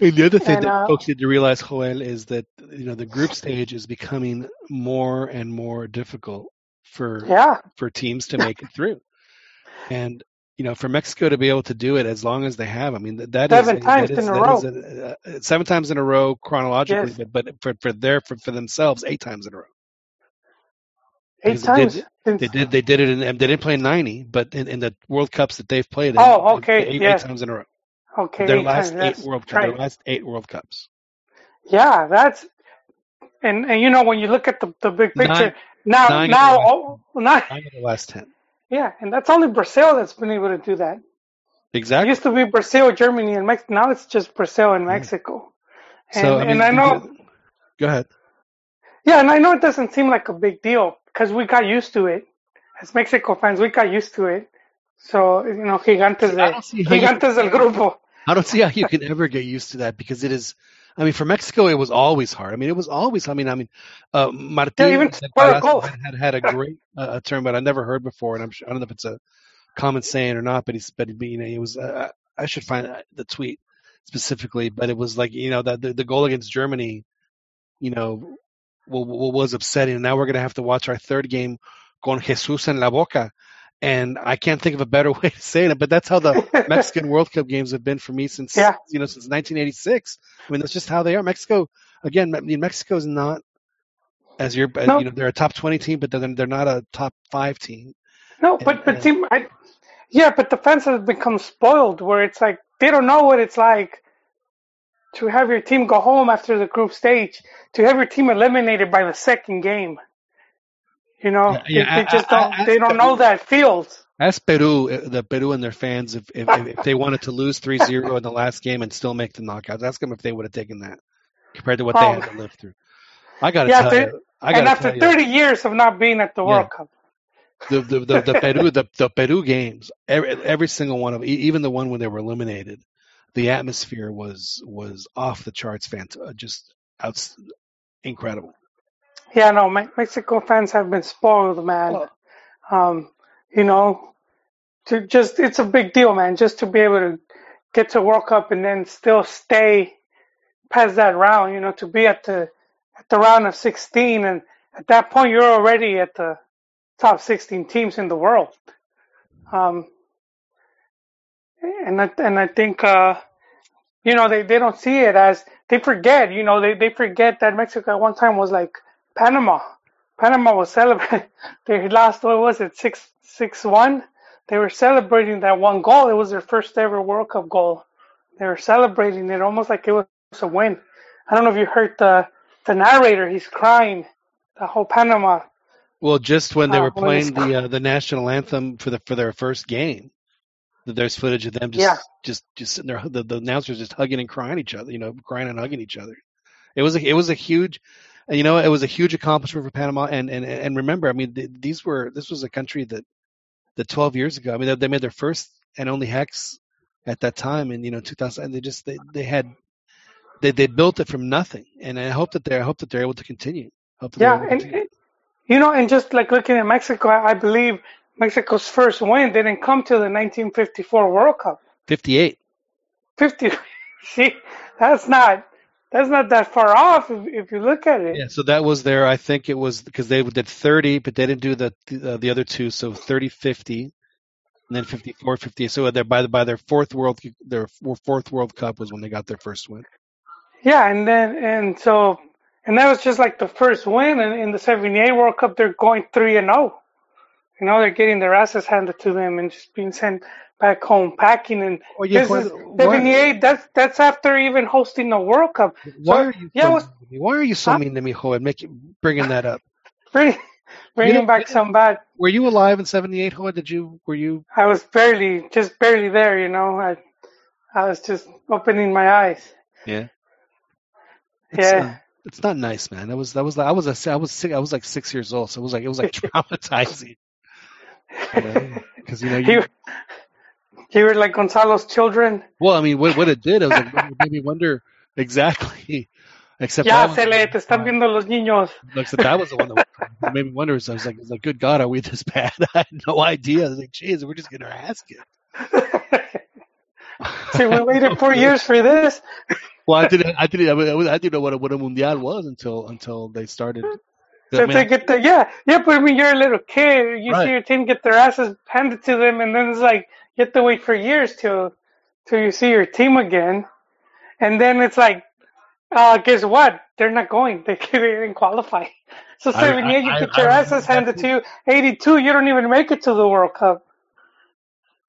And 0.00 0.16
the 0.16 0.26
other 0.26 0.40
thing 0.40 0.60
And, 0.60 0.64
that 0.64 0.74
uh, 0.74 0.86
folks 0.86 1.08
need 1.08 1.18
to 1.20 1.28
realize, 1.28 1.62
Joel, 1.62 2.02
is 2.02 2.26
that 2.26 2.46
you 2.72 2.84
know 2.86 2.94
the 2.96 3.06
group 3.06 3.34
stage 3.34 3.72
is 3.74 3.86
becoming 3.86 4.48
more 4.70 5.26
and 5.26 5.52
more 5.52 5.86
difficult 5.88 6.48
for 6.84 7.28
Yeah. 7.28 7.58
for 7.76 7.90
teams 7.90 8.28
to 8.28 8.38
make 8.38 8.62
it 8.62 8.70
through. 8.74 9.00
And 9.90 10.22
you 10.58 10.64
know, 10.64 10.74
for 10.74 10.88
Mexico 10.88 11.28
to 11.28 11.38
be 11.38 11.48
able 11.48 11.62
to 11.64 11.74
do 11.74 11.96
it 11.96 12.06
as 12.06 12.24
long 12.24 12.44
as 12.44 12.56
they 12.56 12.66
have, 12.66 12.94
I 12.94 12.98
mean, 12.98 13.16
that, 13.16 13.32
that 13.32 13.52
is 13.52 13.58
Seven 13.66 13.76
a- 13.78 13.80
times 13.80 14.08
that 14.10 14.18
is- 14.18 14.28
in 14.28 14.34
a 14.34 14.40
row. 14.40 14.60
a- 14.62 15.36
uh, 15.36 15.40
seven 15.40 15.66
times 15.66 15.90
in 15.90 15.98
a 15.98 16.02
row 16.02 16.36
chronologically, 16.36 17.08
Yes. 17.16 17.28
but 17.32 17.44
but 17.44 17.54
for 17.62 17.74
for 17.80 17.92
their 17.92 18.20
for, 18.20 18.36
for 18.36 18.50
themselves, 18.50 19.02
eight 19.06 19.20
times 19.20 19.46
in 19.46 19.54
a 19.54 19.56
row. 19.56 19.62
Eight 21.44 21.52
Because 21.54 21.62
they 21.62 21.66
times. 21.66 21.94
did- 21.94 22.06
since- 22.24 22.40
They 22.40 22.48
did 22.48 22.70
they 22.70 22.82
did 22.82 23.00
it 23.00 23.08
in 23.08 23.18
they 23.18 23.32
didn't 23.46 23.60
play 23.62 23.74
in 23.74 23.82
ninety, 23.82 24.22
but 24.22 24.54
in, 24.54 24.68
in 24.68 24.78
the 24.80 24.94
World 25.08 25.32
Cups 25.32 25.56
that 25.56 25.68
they've 25.68 25.88
played, 25.90 26.14
in, 26.14 26.20
Oh, 26.20 26.56
okay, 26.58 26.86
eight, 26.86 27.00
yeah. 27.02 27.14
eight 27.16 27.20
times 27.20 27.42
in 27.42 27.48
a 27.48 27.54
row. 27.54 27.64
okay. 28.18 28.46
their 28.46 28.62
last 28.62 28.92
times. 28.92 29.18
eight 29.20 29.26
World 29.26 29.50
right. 29.52 29.68
their 29.68 29.76
last 29.76 30.00
eight 30.06 30.24
World 30.24 30.46
Cups. 30.46 30.88
Yeah, 31.64 32.06
that's 32.08 32.46
and 33.42 33.68
and 33.68 33.80
you 33.80 33.90
know 33.90 34.04
when 34.04 34.18
you 34.20 34.28
look 34.28 34.46
at 34.46 34.60
the 34.60 34.72
the 34.82 34.90
big 34.90 35.16
Nine- 35.16 35.26
picture 35.28 35.54
now 35.84 36.06
nine 36.08 36.30
now 36.30 36.52
the 36.52 36.58
last- 36.58 36.68
oh, 36.70 37.00
nine, 37.16 37.42
Nine 37.50 37.62
of 37.66 37.72
the 37.72 37.80
last 37.80 38.08
ten. 38.10 38.26
Yeah, 38.72 38.92
and 39.00 39.12
that's 39.12 39.28
only 39.30 39.48
Brazil 39.48 39.96
that's 39.96 40.14
been 40.14 40.30
able 40.32 40.48
to 40.48 40.58
do 40.58 40.76
that. 40.76 40.96
It 41.74 41.78
Exactly. 41.78 42.08
used 42.08 42.22
to 42.24 42.32
be 42.32 42.44
Brazil, 42.44 42.92
Germany, 42.92 43.34
and 43.34 43.46
Mexico. 43.46 43.74
Now 43.74 43.90
it's 43.92 44.06
just 44.06 44.34
Brazil 44.34 44.72
and 44.72 44.86
Mexico. 44.86 45.52
And, 46.14 46.22
So, 46.22 46.38
I 46.38 46.44
mean, 46.44 46.50
and 46.52 46.62
I 46.62 46.70
know, 46.70 46.92
Go 47.78 47.86
ahead. 47.86 48.06
Yeah, 49.04 49.20
and 49.20 49.30
I 49.30 49.38
know 49.38 49.52
it 49.52 49.60
doesn't 49.62 49.92
seem 49.92 50.08
like 50.08 50.28
a 50.28 50.32
big 50.32 50.62
deal 50.62 50.96
because 51.06 51.32
we 51.32 51.44
got 51.46 51.64
used 51.66 51.92
to 51.94 52.06
it. 52.06 52.26
As 52.80 52.94
Mexico 52.94 53.34
fans, 53.34 53.60
we 53.60 53.68
got 53.68 53.90
used 53.92 54.14
to 54.16 54.26
it. 54.26 54.48
So, 54.98 55.44
you 55.46 55.64
know, 55.68 55.78
gigantes, 55.78 56.30
See, 56.30 56.38
I 56.40 56.46
de, 56.46 56.52
don't 56.52 56.64
see 56.64 56.82
how 56.84 56.94
you- 56.94 57.00
gigantes 57.02 57.34
del 57.36 57.50
grupo. 57.50 57.96
I 58.26 58.34
don't 58.34 58.46
see 58.46 58.60
how 58.60 58.70
you 58.70 58.86
can 58.86 59.02
ever 59.02 59.26
get 59.28 59.44
used 59.44 59.72
to 59.72 59.78
that 59.78 59.96
because 59.96 60.22
it 60.24 60.32
is. 60.32 60.54
I 60.96 61.04
mean, 61.04 61.12
for 61.12 61.24
Mexico, 61.24 61.68
it 61.68 61.78
was 61.78 61.90
always 61.90 62.32
hard. 62.32 62.52
I 62.52 62.56
mean, 62.56 62.68
it 62.68 62.76
was 62.76 62.88
always. 62.88 63.28
I 63.28 63.34
mean, 63.34 63.48
I 63.48 63.54
mean, 63.54 63.68
uh, 64.12 64.30
Martin 64.30 64.92
even 64.92 65.08
de 65.08 65.14
square 65.14 65.60
Palacio 65.60 65.60
goals. 65.60 65.84
had, 66.04 66.14
had 66.14 66.34
a 66.34 66.40
great 66.40 66.76
uh, 66.96 67.20
term, 67.20 67.44
but 67.44 67.56
I 67.56 67.60
never 67.60 67.84
heard 67.84 68.02
before, 68.02 68.34
and 68.34 68.42
I'm 68.42 68.50
sure, 68.50 68.68
I 68.68 68.72
don't 68.72 68.80
know 68.80 68.84
if 68.84 68.90
it's 68.90 69.04
a 69.04 69.18
common 69.76 70.02
saying 70.02 70.36
or 70.36 70.42
not. 70.42 70.64
But 70.64 70.74
he's, 70.74 70.90
but 70.90 71.08
you 71.08 71.38
know, 71.38 71.46
it 71.46 71.58
was. 71.58 71.76
Uh, 71.76 72.08
I 72.36 72.46
should 72.46 72.64
find 72.64 73.02
the 73.14 73.24
tweet 73.24 73.60
specifically, 74.04 74.68
but 74.68 74.90
it 74.90 74.96
was 74.96 75.16
like 75.16 75.32
you 75.32 75.50
know 75.50 75.62
that 75.62 75.80
the, 75.80 75.94
the 75.94 76.04
goal 76.04 76.26
against 76.26 76.52
Germany, 76.52 77.04
you 77.80 77.90
know, 77.90 78.36
was 78.86 79.54
upsetting. 79.54 79.94
And 79.94 80.02
now 80.02 80.16
we're 80.16 80.26
gonna 80.26 80.40
have 80.40 80.54
to 80.54 80.62
watch 80.62 80.88
our 80.88 80.98
third 80.98 81.28
game 81.28 81.58
con 82.04 82.20
Jesus 82.20 82.68
en 82.68 82.80
la 82.80 82.90
boca. 82.90 83.30
And 83.82 84.18
I 84.22 84.36
can't 84.36 84.62
think 84.62 84.76
of 84.76 84.82
a 84.82 84.86
better 84.86 85.12
way 85.22 85.30
to 85.30 85.42
say 85.42 85.66
it, 85.66 85.78
but 85.80 85.90
that's 85.90 86.08
how 86.08 86.20
the 86.20 86.38
Mexican 86.66 87.08
World 87.08 87.32
Cup 87.32 87.48
games 87.48 87.72
have 87.72 87.84
been 87.84 87.98
for 88.00 88.14
me 88.14 88.28
since 88.28 88.56
Yeah. 88.56 88.76
you 88.88 89.00
know 89.00 89.06
since 89.06 89.26
1986. 89.28 90.18
I 90.48 90.52
mean, 90.52 90.60
that's 90.62 90.74
just 90.74 90.90
how 90.90 91.04
they 91.04 91.16
are. 91.16 91.24
Mexico, 91.24 91.68
again, 92.04 92.34
I 92.36 92.40
mean, 92.42 92.60
Mexico 92.60 92.96
is 92.96 93.06
not 93.06 93.42
as 94.38 94.56
you're, 94.56 94.70
No. 94.86 94.98
you 94.98 95.04
know, 95.06 95.12
they're 95.14 95.28
a 95.28 95.32
top 95.34 95.54
20 95.54 95.78
team, 95.78 96.00
but 96.00 96.10
they're 96.12 96.34
they're 96.34 96.48
not 96.48 96.68
a 96.68 96.84
top 96.92 97.14
five 97.32 97.58
team. 97.58 97.94
No, 98.42 98.58
but 98.58 98.84
but 98.84 99.02
see, 99.02 99.22
I, 99.30 99.48
yeah, 100.10 100.32
but 100.36 100.50
the 100.50 100.58
fans 100.58 100.86
have 100.86 101.06
become 101.06 101.38
spoiled 101.38 102.00
where 102.02 102.24
it's 102.24 102.40
like 102.40 102.60
they 102.80 102.90
don't 102.90 103.06
know 103.06 103.24
what 103.24 103.40
it's 103.40 103.58
like 103.58 104.02
to 105.16 105.28
have 105.28 105.50
your 105.50 105.60
team 105.62 105.86
go 105.86 106.00
home 106.00 106.30
after 106.30 106.58
the 106.58 106.66
group 106.66 106.92
stage, 106.92 107.40
to 107.74 107.84
have 107.84 107.96
your 107.96 108.06
team 108.06 108.30
eliminated 108.30 108.90
by 108.90 109.04
the 109.04 109.14
second 109.14 109.62
game. 109.62 109.98
You 111.22 111.30
know, 111.30 111.62
Yeah, 111.68 111.96
they, 111.96 112.02
they 112.04 112.10
just 112.10 112.32
I- 112.32 112.36
I- 112.36 112.40
don't. 112.42 112.60
I- 112.60 112.64
they 112.66 112.78
don't 112.78 112.96
know 112.96 113.16
that 113.16 113.40
feels. 113.46 114.04
Ask 114.20 114.44
Peru, 114.46 114.90
uh, 114.90 115.08
the 115.08 115.22
Peru 115.24 115.52
and 115.52 115.62
their 115.62 115.72
fans, 115.72 116.14
if 116.14 116.24
if, 116.34 116.48
if 116.48 116.82
they 116.84 116.94
wanted 116.94 117.22
to 117.22 117.32
lose 117.32 117.60
3-0 117.60 118.16
in 118.16 118.22
the 118.22 118.30
last 118.30 118.62
game 118.62 118.82
and 118.82 118.92
still 118.92 119.14
make 119.14 119.32
the 119.32 119.42
knockouts. 119.42 119.82
Ask 119.82 120.00
them 120.00 120.12
if 120.12 120.22
they 120.22 120.32
would 120.32 120.44
have 120.44 120.52
taken 120.52 120.80
that 120.80 120.98
compared 121.54 121.78
to 121.78 121.84
what 121.84 121.96
they 121.96 122.06
Oh. 122.06 122.12
had 122.14 122.24
to 122.24 122.32
live 122.32 122.52
through. 122.60 122.74
I 123.40 123.50
got 123.50 123.64
to 123.64 123.70
Yeah, 123.70 123.80
tell 123.82 123.90
they- 123.90 124.00
you, 124.02 124.20
and 124.42 124.68
after 124.68 124.92
to 124.92 124.98
tell 125.00 125.10
you, 125.10 125.18
30 125.18 125.24
years 125.24 125.64
of 125.64 125.72
not 125.72 125.98
being 125.98 126.20
at 126.20 126.34
the 126.34 126.42
Yeah. 126.42 126.48
World 126.48 126.70
Cup, 126.70 126.88
the 127.70 127.80
the 127.82 128.00
the, 128.00 128.20
the 128.22 128.34
Peru 128.34 128.70
the, 128.70 128.88
the 128.98 129.08
Peru 129.10 129.44
games, 129.44 129.90
every, 130.08 130.30
every 130.30 130.68
single 130.68 130.98
one 130.98 131.14
of 131.14 131.24
even 131.24 131.62
the 131.62 131.70
one 131.70 131.90
when 131.90 132.00
they 132.00 132.06
were 132.08 132.18
eliminated, 132.18 132.80
the 133.34 133.50
atmosphere 133.50 134.10
was 134.10 134.62
was 134.64 135.06
off 135.16 135.44
the 135.44 135.52
charts, 135.52 135.88
fant- 135.88 136.20
uh, 136.20 136.32
just 136.34 136.74
outs- 137.00 137.36
incredible. 138.04 138.52
Yeah, 139.34 139.50
no, 139.52 139.70
Me- 139.70 139.88
Mexico 139.96 140.40
fans 140.40 140.72
have 140.72 140.90
been 140.90 141.02
spoiled, 141.04 141.64
man. 141.64 142.02
Um, 142.70 143.10
you 143.54 143.64
know, 143.64 144.14
to 144.86 145.06
just 145.06 145.40
it's 145.40 145.58
a 145.60 145.64
big 145.64 145.92
deal, 145.92 146.14
man. 146.14 146.36
Just 146.36 146.60
to 146.60 146.66
be 146.66 146.80
able 146.80 147.00
to 147.00 147.20
get 147.74 147.90
to 147.90 148.02
World 148.02 148.26
Cup 148.26 148.52
and 148.52 148.64
then 148.64 148.86
still 148.86 149.24
stay 149.24 149.94
past 150.70 150.96
that 150.96 151.16
round, 151.16 151.54
you 151.54 151.60
know, 151.60 151.72
to 151.72 151.86
be 151.86 152.06
at 152.06 152.24
the 152.24 152.48
at 152.98 153.08
the 153.10 153.18
round 153.18 153.46
of 153.46 153.54
16, 153.56 154.24
and 154.24 154.42
at 154.76 154.86
that 154.88 155.10
point 155.10 155.30
you're 155.30 155.42
already 155.44 155.98
at 155.98 156.14
the 156.14 156.38
top 157.00 157.20
16 157.20 157.68
teams 157.68 157.98
in 157.98 158.08
the 158.08 158.16
world. 158.16 158.50
Um, 159.52 159.88
and 161.62 162.00
I, 162.02 162.10
and 162.18 162.38
I 162.38 162.48
think 162.48 162.84
uh, 162.84 163.20
you 164.04 164.14
know 164.14 164.28
they, 164.28 164.42
they 164.42 164.58
don't 164.58 164.78
see 164.78 164.98
it 165.00 165.16
as 165.16 165.44
they 165.68 165.78
forget. 165.80 166.32
You 166.32 166.44
know, 166.44 166.60
they 166.60 166.74
they 166.74 166.90
forget 166.90 167.40
that 167.40 167.56
Mexico 167.56 167.92
at 167.92 168.00
one 168.00 168.14
time 168.14 168.36
was 168.36 168.50
like 168.52 168.78
Panama. 169.16 169.60
Panama 170.20 170.54
was 170.54 170.70
celebrating. 170.70 171.26
They 171.66 171.88
lost. 171.88 172.22
What 172.22 172.38
was 172.40 172.60
it? 172.60 172.76
Six 172.76 173.08
six 173.22 173.64
one. 173.64 174.04
They 174.48 174.58
were 174.58 174.70
celebrating 174.70 175.40
that 175.40 175.58
one 175.58 175.82
goal. 175.82 176.08
It 176.08 176.14
was 176.14 176.30
their 176.30 176.40
first 176.40 176.76
ever 176.78 177.00
World 177.00 177.28
Cup 177.30 177.48
goal. 177.48 177.84
They 178.38 178.46
were 178.46 178.56
celebrating 178.56 179.30
it 179.30 179.40
almost 179.42 179.70
like 179.70 179.86
it 179.88 179.92
was 179.92 180.06
a 180.40 180.46
win. 180.46 180.78
I 181.28 181.34
don't 181.34 181.44
know 181.44 181.50
if 181.50 181.56
you 181.56 181.66
heard 181.66 181.94
the 181.98 182.28
the 182.66 182.74
narrator. 182.74 183.28
He's 183.28 183.46
crying. 183.46 184.04
The 184.58 184.66
whole 184.66 184.84
Panama. 184.84 185.40
Well, 186.00 186.18
just 186.18 186.54
when 186.56 186.70
they 186.70 186.78
Uh, 186.78 186.82
were 186.82 186.88
it's- 186.88 187.02
playing 187.02 187.34
the 187.34 187.64
uh, 187.64 187.68
the 187.68 187.80
national 187.80 188.28
anthem 188.28 188.76
for 188.76 188.90
the 188.90 189.00
for 189.06 189.14
their 189.14 189.32
first 189.32 189.66
game, 189.66 190.10
there's 190.86 191.16
footage 191.16 191.46
of 191.46 191.52
them 191.54 191.70
just 191.70 191.82
Yeah. 191.82 191.96
just 192.24 192.44
just 192.56 192.74
sitting 192.74 192.88
there. 192.88 193.02
The, 193.04 193.22
the 193.22 193.36
announcers 193.36 193.78
just 193.78 193.92
hugging 193.94 194.20
and 194.20 194.28
crying 194.28 194.58
each 194.58 194.74
other, 194.74 194.90
you 194.92 194.98
know, 194.98 195.14
crying 195.24 195.48
and 195.48 195.58
hugging 195.58 195.80
each 195.80 195.96
other. 195.96 196.16
It 196.76 196.82
was 196.82 196.96
a, 196.96 197.00
it 197.06 197.12
was 197.12 197.30
a 197.30 197.34
huge, 197.34 197.80
you 198.28 198.42
know, 198.42 198.58
it 198.58 198.68
was 198.68 198.82
a 198.82 198.86
huge 198.86 199.14
accomplishment 199.14 199.66
for 199.66 199.70
Panama. 199.70 200.06
And 200.06 200.30
and 200.30 200.44
and 200.44 200.76
remember, 200.76 201.08
I 201.08 201.12
mean, 201.12 201.34
th- 201.34 201.50
these 201.58 201.84
were 201.84 202.10
this 202.14 202.30
was 202.30 202.42
a 202.42 202.50
country 202.50 202.84
that 202.84 203.04
that 203.76 203.88
12 203.88 204.16
years 204.16 204.36
ago. 204.36 204.54
I 204.54 204.58
mean, 204.58 204.68
they, 204.68 204.74
they 204.74 204.88
made 204.88 205.00
their 205.00 205.10
first 205.10 205.50
and 205.78 205.88
only 205.88 206.06
hex 206.06 206.58
at 207.06 207.20
that 207.20 207.36
time, 207.36 207.72
in 207.72 207.84
you 207.84 207.90
know 207.90 208.00
2000. 208.00 208.44
And 208.44 208.54
they 208.54 208.60
just 208.60 208.86
they 208.86 208.98
they 209.12 209.24
had 209.24 209.52
they 210.40 210.50
they 210.50 210.66
built 210.66 211.00
it 211.00 211.08
from 211.08 211.28
nothing. 211.28 211.64
And 211.80 211.98
I 211.98 212.10
hope 212.10 212.32
that 212.32 212.44
they 212.44 212.56
I 212.56 212.62
hope 212.62 212.78
that 212.78 212.90
they're 212.90 213.02
able 213.02 213.14
to 213.14 213.24
continue. 213.24 213.70
Yeah, 214.16 214.38
to 214.38 214.50
and 214.50 214.88
you 215.46 215.58
know, 215.58 215.72
and 215.72 215.88
just 215.88 216.12
like 216.12 216.30
looking 216.32 216.56
at 216.56 216.66
Mexico, 216.66 217.08
I 217.08 217.30
I 217.30 217.34
believe 217.34 217.80
Mexico's 218.18 218.68
first 218.68 219.00
win 219.00 219.32
didn't 219.32 219.62
come 219.62 219.82
to 219.84 219.94
the 219.94 220.10
1954 220.10 221.12
World 221.12 221.38
Cup. 221.38 221.62
58. 221.86 222.38
50. 223.16 223.50
See, 224.04 224.34
that's 224.78 225.08
not 225.08 225.46
that's 225.92 226.08
not 226.08 226.30
that 226.30 226.52
far 226.52 226.74
off 226.74 227.10
if, 227.10 227.26
if 227.26 227.52
you 227.52 227.60
look 227.60 227.86
at 227.86 228.00
it. 228.00 228.16
Yeah, 228.16 228.28
so 228.28 228.42
that 228.44 228.64
was 228.64 228.82
there. 228.82 229.06
I 229.06 229.18
think 229.18 229.48
it 229.48 229.54
was 229.54 229.82
because 229.82 230.08
they 230.08 230.22
did 230.22 230.48
30, 230.48 231.00
but 231.00 231.14
they 231.14 231.26
didn't 231.26 231.42
do 231.42 231.54
the 231.54 231.74
the, 231.86 232.14
uh, 232.14 232.16
the 232.16 232.30
other 232.30 232.44
two. 232.44 232.70
So 232.70 232.94
30, 232.94 233.28
50, 233.28 233.82
and 233.82 233.92
then 234.70 234.84
54, 234.84 235.36
50. 235.36 235.68
So 235.68 235.90
they're 235.90 236.04
by 236.04 236.22
the, 236.22 236.28
by 236.28 236.44
their 236.44 236.56
fourth 236.56 236.94
world 236.94 237.20
their 237.46 237.68
fourth 238.04 238.32
World 238.32 238.56
Cup 238.56 238.78
was 238.78 238.90
when 238.90 239.02
they 239.02 239.10
got 239.10 239.26
their 239.26 239.36
first 239.36 239.68
win. 239.68 239.84
Yeah, 240.62 240.88
and 240.88 241.06
then 241.06 241.36
and 241.36 241.78
so 241.78 242.18
and 242.64 242.78
that 242.78 242.88
was 242.88 243.02
just 243.02 243.18
like 243.18 243.38
the 243.38 243.48
first 243.48 243.86
win, 243.86 244.18
and 244.20 244.40
in 244.40 244.52
the 244.52 244.58
'78 244.58 245.12
World 245.12 245.36
Cup 245.36 245.56
they're 245.56 245.74
going 245.74 246.06
three 246.12 246.38
and 246.38 246.46
zero. 246.46 246.78
You 247.60 247.66
know, 247.66 247.80
they're 247.80 247.90
getting 247.90 248.18
their 248.18 248.34
asses 248.34 248.66
handed 248.66 248.98
to 249.00 249.12
them 249.12 249.38
and 249.38 249.52
just 249.52 249.72
being 249.74 249.92
sent 249.92 250.22
back 250.62 250.82
home 250.82 251.12
packing. 251.18 251.60
And 251.62 251.80
yeah, 252.04 252.24
this 252.24 252.30
is 252.46 252.52
why- 252.52 252.84
'78. 252.86 253.40
That's 253.42 253.68
that's 253.74 254.00
after 254.00 254.38
even 254.38 254.64
hosting 254.64 255.10
the 255.10 255.20
World 255.20 255.52
Cup. 255.54 255.76
Why 255.98 256.16
So, 256.16 256.22
are 256.22 256.32
you 256.40 256.50
yeah, 256.54 256.62
so 256.68 256.70
was 256.72 256.84
mean? 257.10 257.20
Why 257.20 257.32
are 257.36 257.42
you 257.42 257.54
so 257.54 257.72
Huh? 257.72 257.78
mean 257.78 257.94
to 257.96 258.00
me, 258.00 258.12
Ho, 258.12 258.32
and 258.32 258.44
making 258.44 258.94
bringing 259.02 259.28
that 259.28 259.44
up? 259.44 259.60
bringing 260.12 260.38
bringing 260.96 261.14
know- 261.16 261.26
back 261.26 261.48
some 261.48 261.72
bad. 261.72 261.98
Were 262.16 262.28
you 262.28 262.46
alive 262.48 262.78
in 262.80 262.86
'78, 262.86 263.32
Ho? 263.34 263.50
Did 263.50 263.68
you? 263.68 264.00
Were 264.06 264.14
you? 264.14 264.44
I 264.56 264.66
was 264.66 264.82
barely, 264.84 265.48
just 265.52 265.78
barely 265.78 266.08
there. 266.08 266.38
You 266.38 266.48
know, 266.48 266.78
I 266.80 266.96
I 267.74 267.88
was 267.88 268.00
just 268.00 268.26
opening 268.48 268.92
my 268.92 269.10
eyes. 269.10 269.42
Yeah. 269.86 270.08
It's, 271.50 271.58
Yeah. 271.72 271.84
uh, 271.84 271.94
it's 272.24 272.42
not 272.42 272.56
nice, 272.56 272.90
man. 272.92 273.08
That 273.08 273.16
was 273.16 273.32
that 273.34 273.44
was 273.44 273.58
I 273.58 273.72
was 273.72 273.86
a, 274.06 274.10
I 274.12 274.16
was 274.16 274.30
sick, 274.30 274.52
I 274.52 274.60
was 274.60 274.72
like 274.72 274.84
six 274.84 275.12
years 275.12 275.32
old, 275.34 275.50
so 275.50 275.60
it 275.60 275.64
was 275.64 275.72
like 275.72 275.82
it 275.82 275.88
was 275.88 275.98
like 275.98 276.12
traumatizing. 276.22 277.16
Because 278.96 279.22
you 279.22 279.30
know, 279.30 279.38
you, 279.38 279.64
You 280.92 281.04
were 281.04 281.14
like 281.14 281.32
Gonzalo's 281.32 281.86
children. 281.86 282.42
well, 282.60 282.74
I 282.74 282.80
mean, 282.80 282.98
what 282.98 283.16
what 283.16 283.28
it 283.28 283.40
did, 283.40 283.62
it 283.62 283.68
was 283.68 283.78
like 283.78 283.94
it 283.94 284.14
made 284.20 284.32
me 284.32 284.40
wonder 284.40 284.82
exactly. 285.16 286.08
Except 286.60 286.86
Ya 286.86 287.06
that 287.06 287.16
se 287.16 287.26
was, 287.26 287.34
le, 287.34 287.46
te 287.48 287.58
están 287.58 287.80
uh, 287.80 287.84
viendo 287.84 288.12
los 288.12 288.26
niños. 288.26 288.70
except 288.94 289.22
that 289.22 289.38
was 289.38 289.50
the 289.50 289.56
one 289.56 289.68
that 289.74 289.88
made 290.34 290.46
me 290.46 290.52
wonder. 290.52 290.78
So 290.78 290.92
I 290.92 290.94
was 290.94 291.06
like, 291.06 291.16
I 291.16 291.18
was 291.18 291.30
like, 291.30 291.42
good 291.42 291.58
God, 291.58 291.80
are 291.80 291.88
we 291.88 292.00
this 292.00 292.22
bad? 292.22 292.52
I 292.74 292.78
had 292.78 292.86
no 293.06 293.18
idea. 293.18 293.66
I 293.66 293.68
was 293.70 293.78
like, 293.78 293.90
geez, 293.90 294.24
we're 294.24 294.34
just 294.34 294.50
getting 294.50 294.66
our 294.66 294.72
ass 294.72 295.02
kicked. 295.02 295.26
so 297.54 297.68
we 297.68 297.80
waited 297.80 298.18
four 298.18 298.34
years 298.34 298.62
for 298.62 298.80
this. 298.80 299.20
Well, 299.86 299.98
I 299.98 300.06
didn't, 300.06 300.36
I 300.38 300.46
didn't, 300.46 300.68
I, 300.68 300.74
mean, 300.74 301.08
I 301.08 301.18
didn't 301.18 301.32
know 301.32 301.40
what 301.40 301.52
a, 301.54 301.58
what 301.58 301.72
a 301.72 301.78
mundial 301.78 302.20
was 302.20 302.46
until 302.46 302.86
until 302.86 303.28
they 303.28 303.46
started. 303.46 303.84
I 304.54 304.60
So 304.60 304.66
they 304.66 304.84
get 304.86 305.06
the 305.06 305.20
yeah, 305.20 305.50
yeah. 305.66 305.82
But 305.84 305.96
I 305.96 306.00
mean, 306.00 306.16
you're 306.16 306.32
a 306.32 306.36
little 306.36 306.58
kid. 306.60 307.22
You 307.24 307.34
Right. 307.34 307.36
see 307.36 307.50
your 307.50 307.62
team 307.62 307.86
get 307.86 308.02
their 308.02 308.14
asses 308.14 308.56
handed 308.68 309.04
to 309.04 309.16
them, 309.16 309.40
and 309.42 309.54
then 309.54 309.70
it's 309.70 309.80
like 309.80 310.08
you 310.36 310.44
have 310.44 310.54
to 310.54 310.62
wait 310.62 310.82
for 310.84 310.94
years 310.94 311.36
till 311.36 311.74
till 312.28 312.40
you 312.40 312.52
see 312.52 312.70
your 312.70 312.86
team 312.86 313.16
again, 313.18 313.66
and 314.40 314.60
then 314.60 314.82
it's 314.82 314.98
like, 314.98 315.24
uh, 315.94 316.18
guess 316.18 316.44
what? 316.44 316.80
They're 316.98 317.10
not 317.12 317.30
going. 317.30 317.64
They, 317.66 317.76
they 317.92 317.98
didn't 318.00 318.34
qualify. 318.34 318.86
So 319.40 319.52
I- 319.52 319.60
seven 319.60 319.88
I- 319.88 319.90
years, 319.90 320.04
you 320.04 320.14
I- 320.14 320.18
get 320.18 320.36
I 320.36 320.42
your 320.42 320.48
asses 320.48 320.86
handed 320.86 321.18
to 321.18 321.28
you. 321.28 321.42
Eighty-two, 321.68 322.18
you 322.18 322.32
don't 322.32 322.48
even 322.48 322.70
make 322.70 322.90
it 322.92 323.02
to 323.04 323.14
the 323.14 323.28
World 323.28 323.54
Cup. 323.54 323.86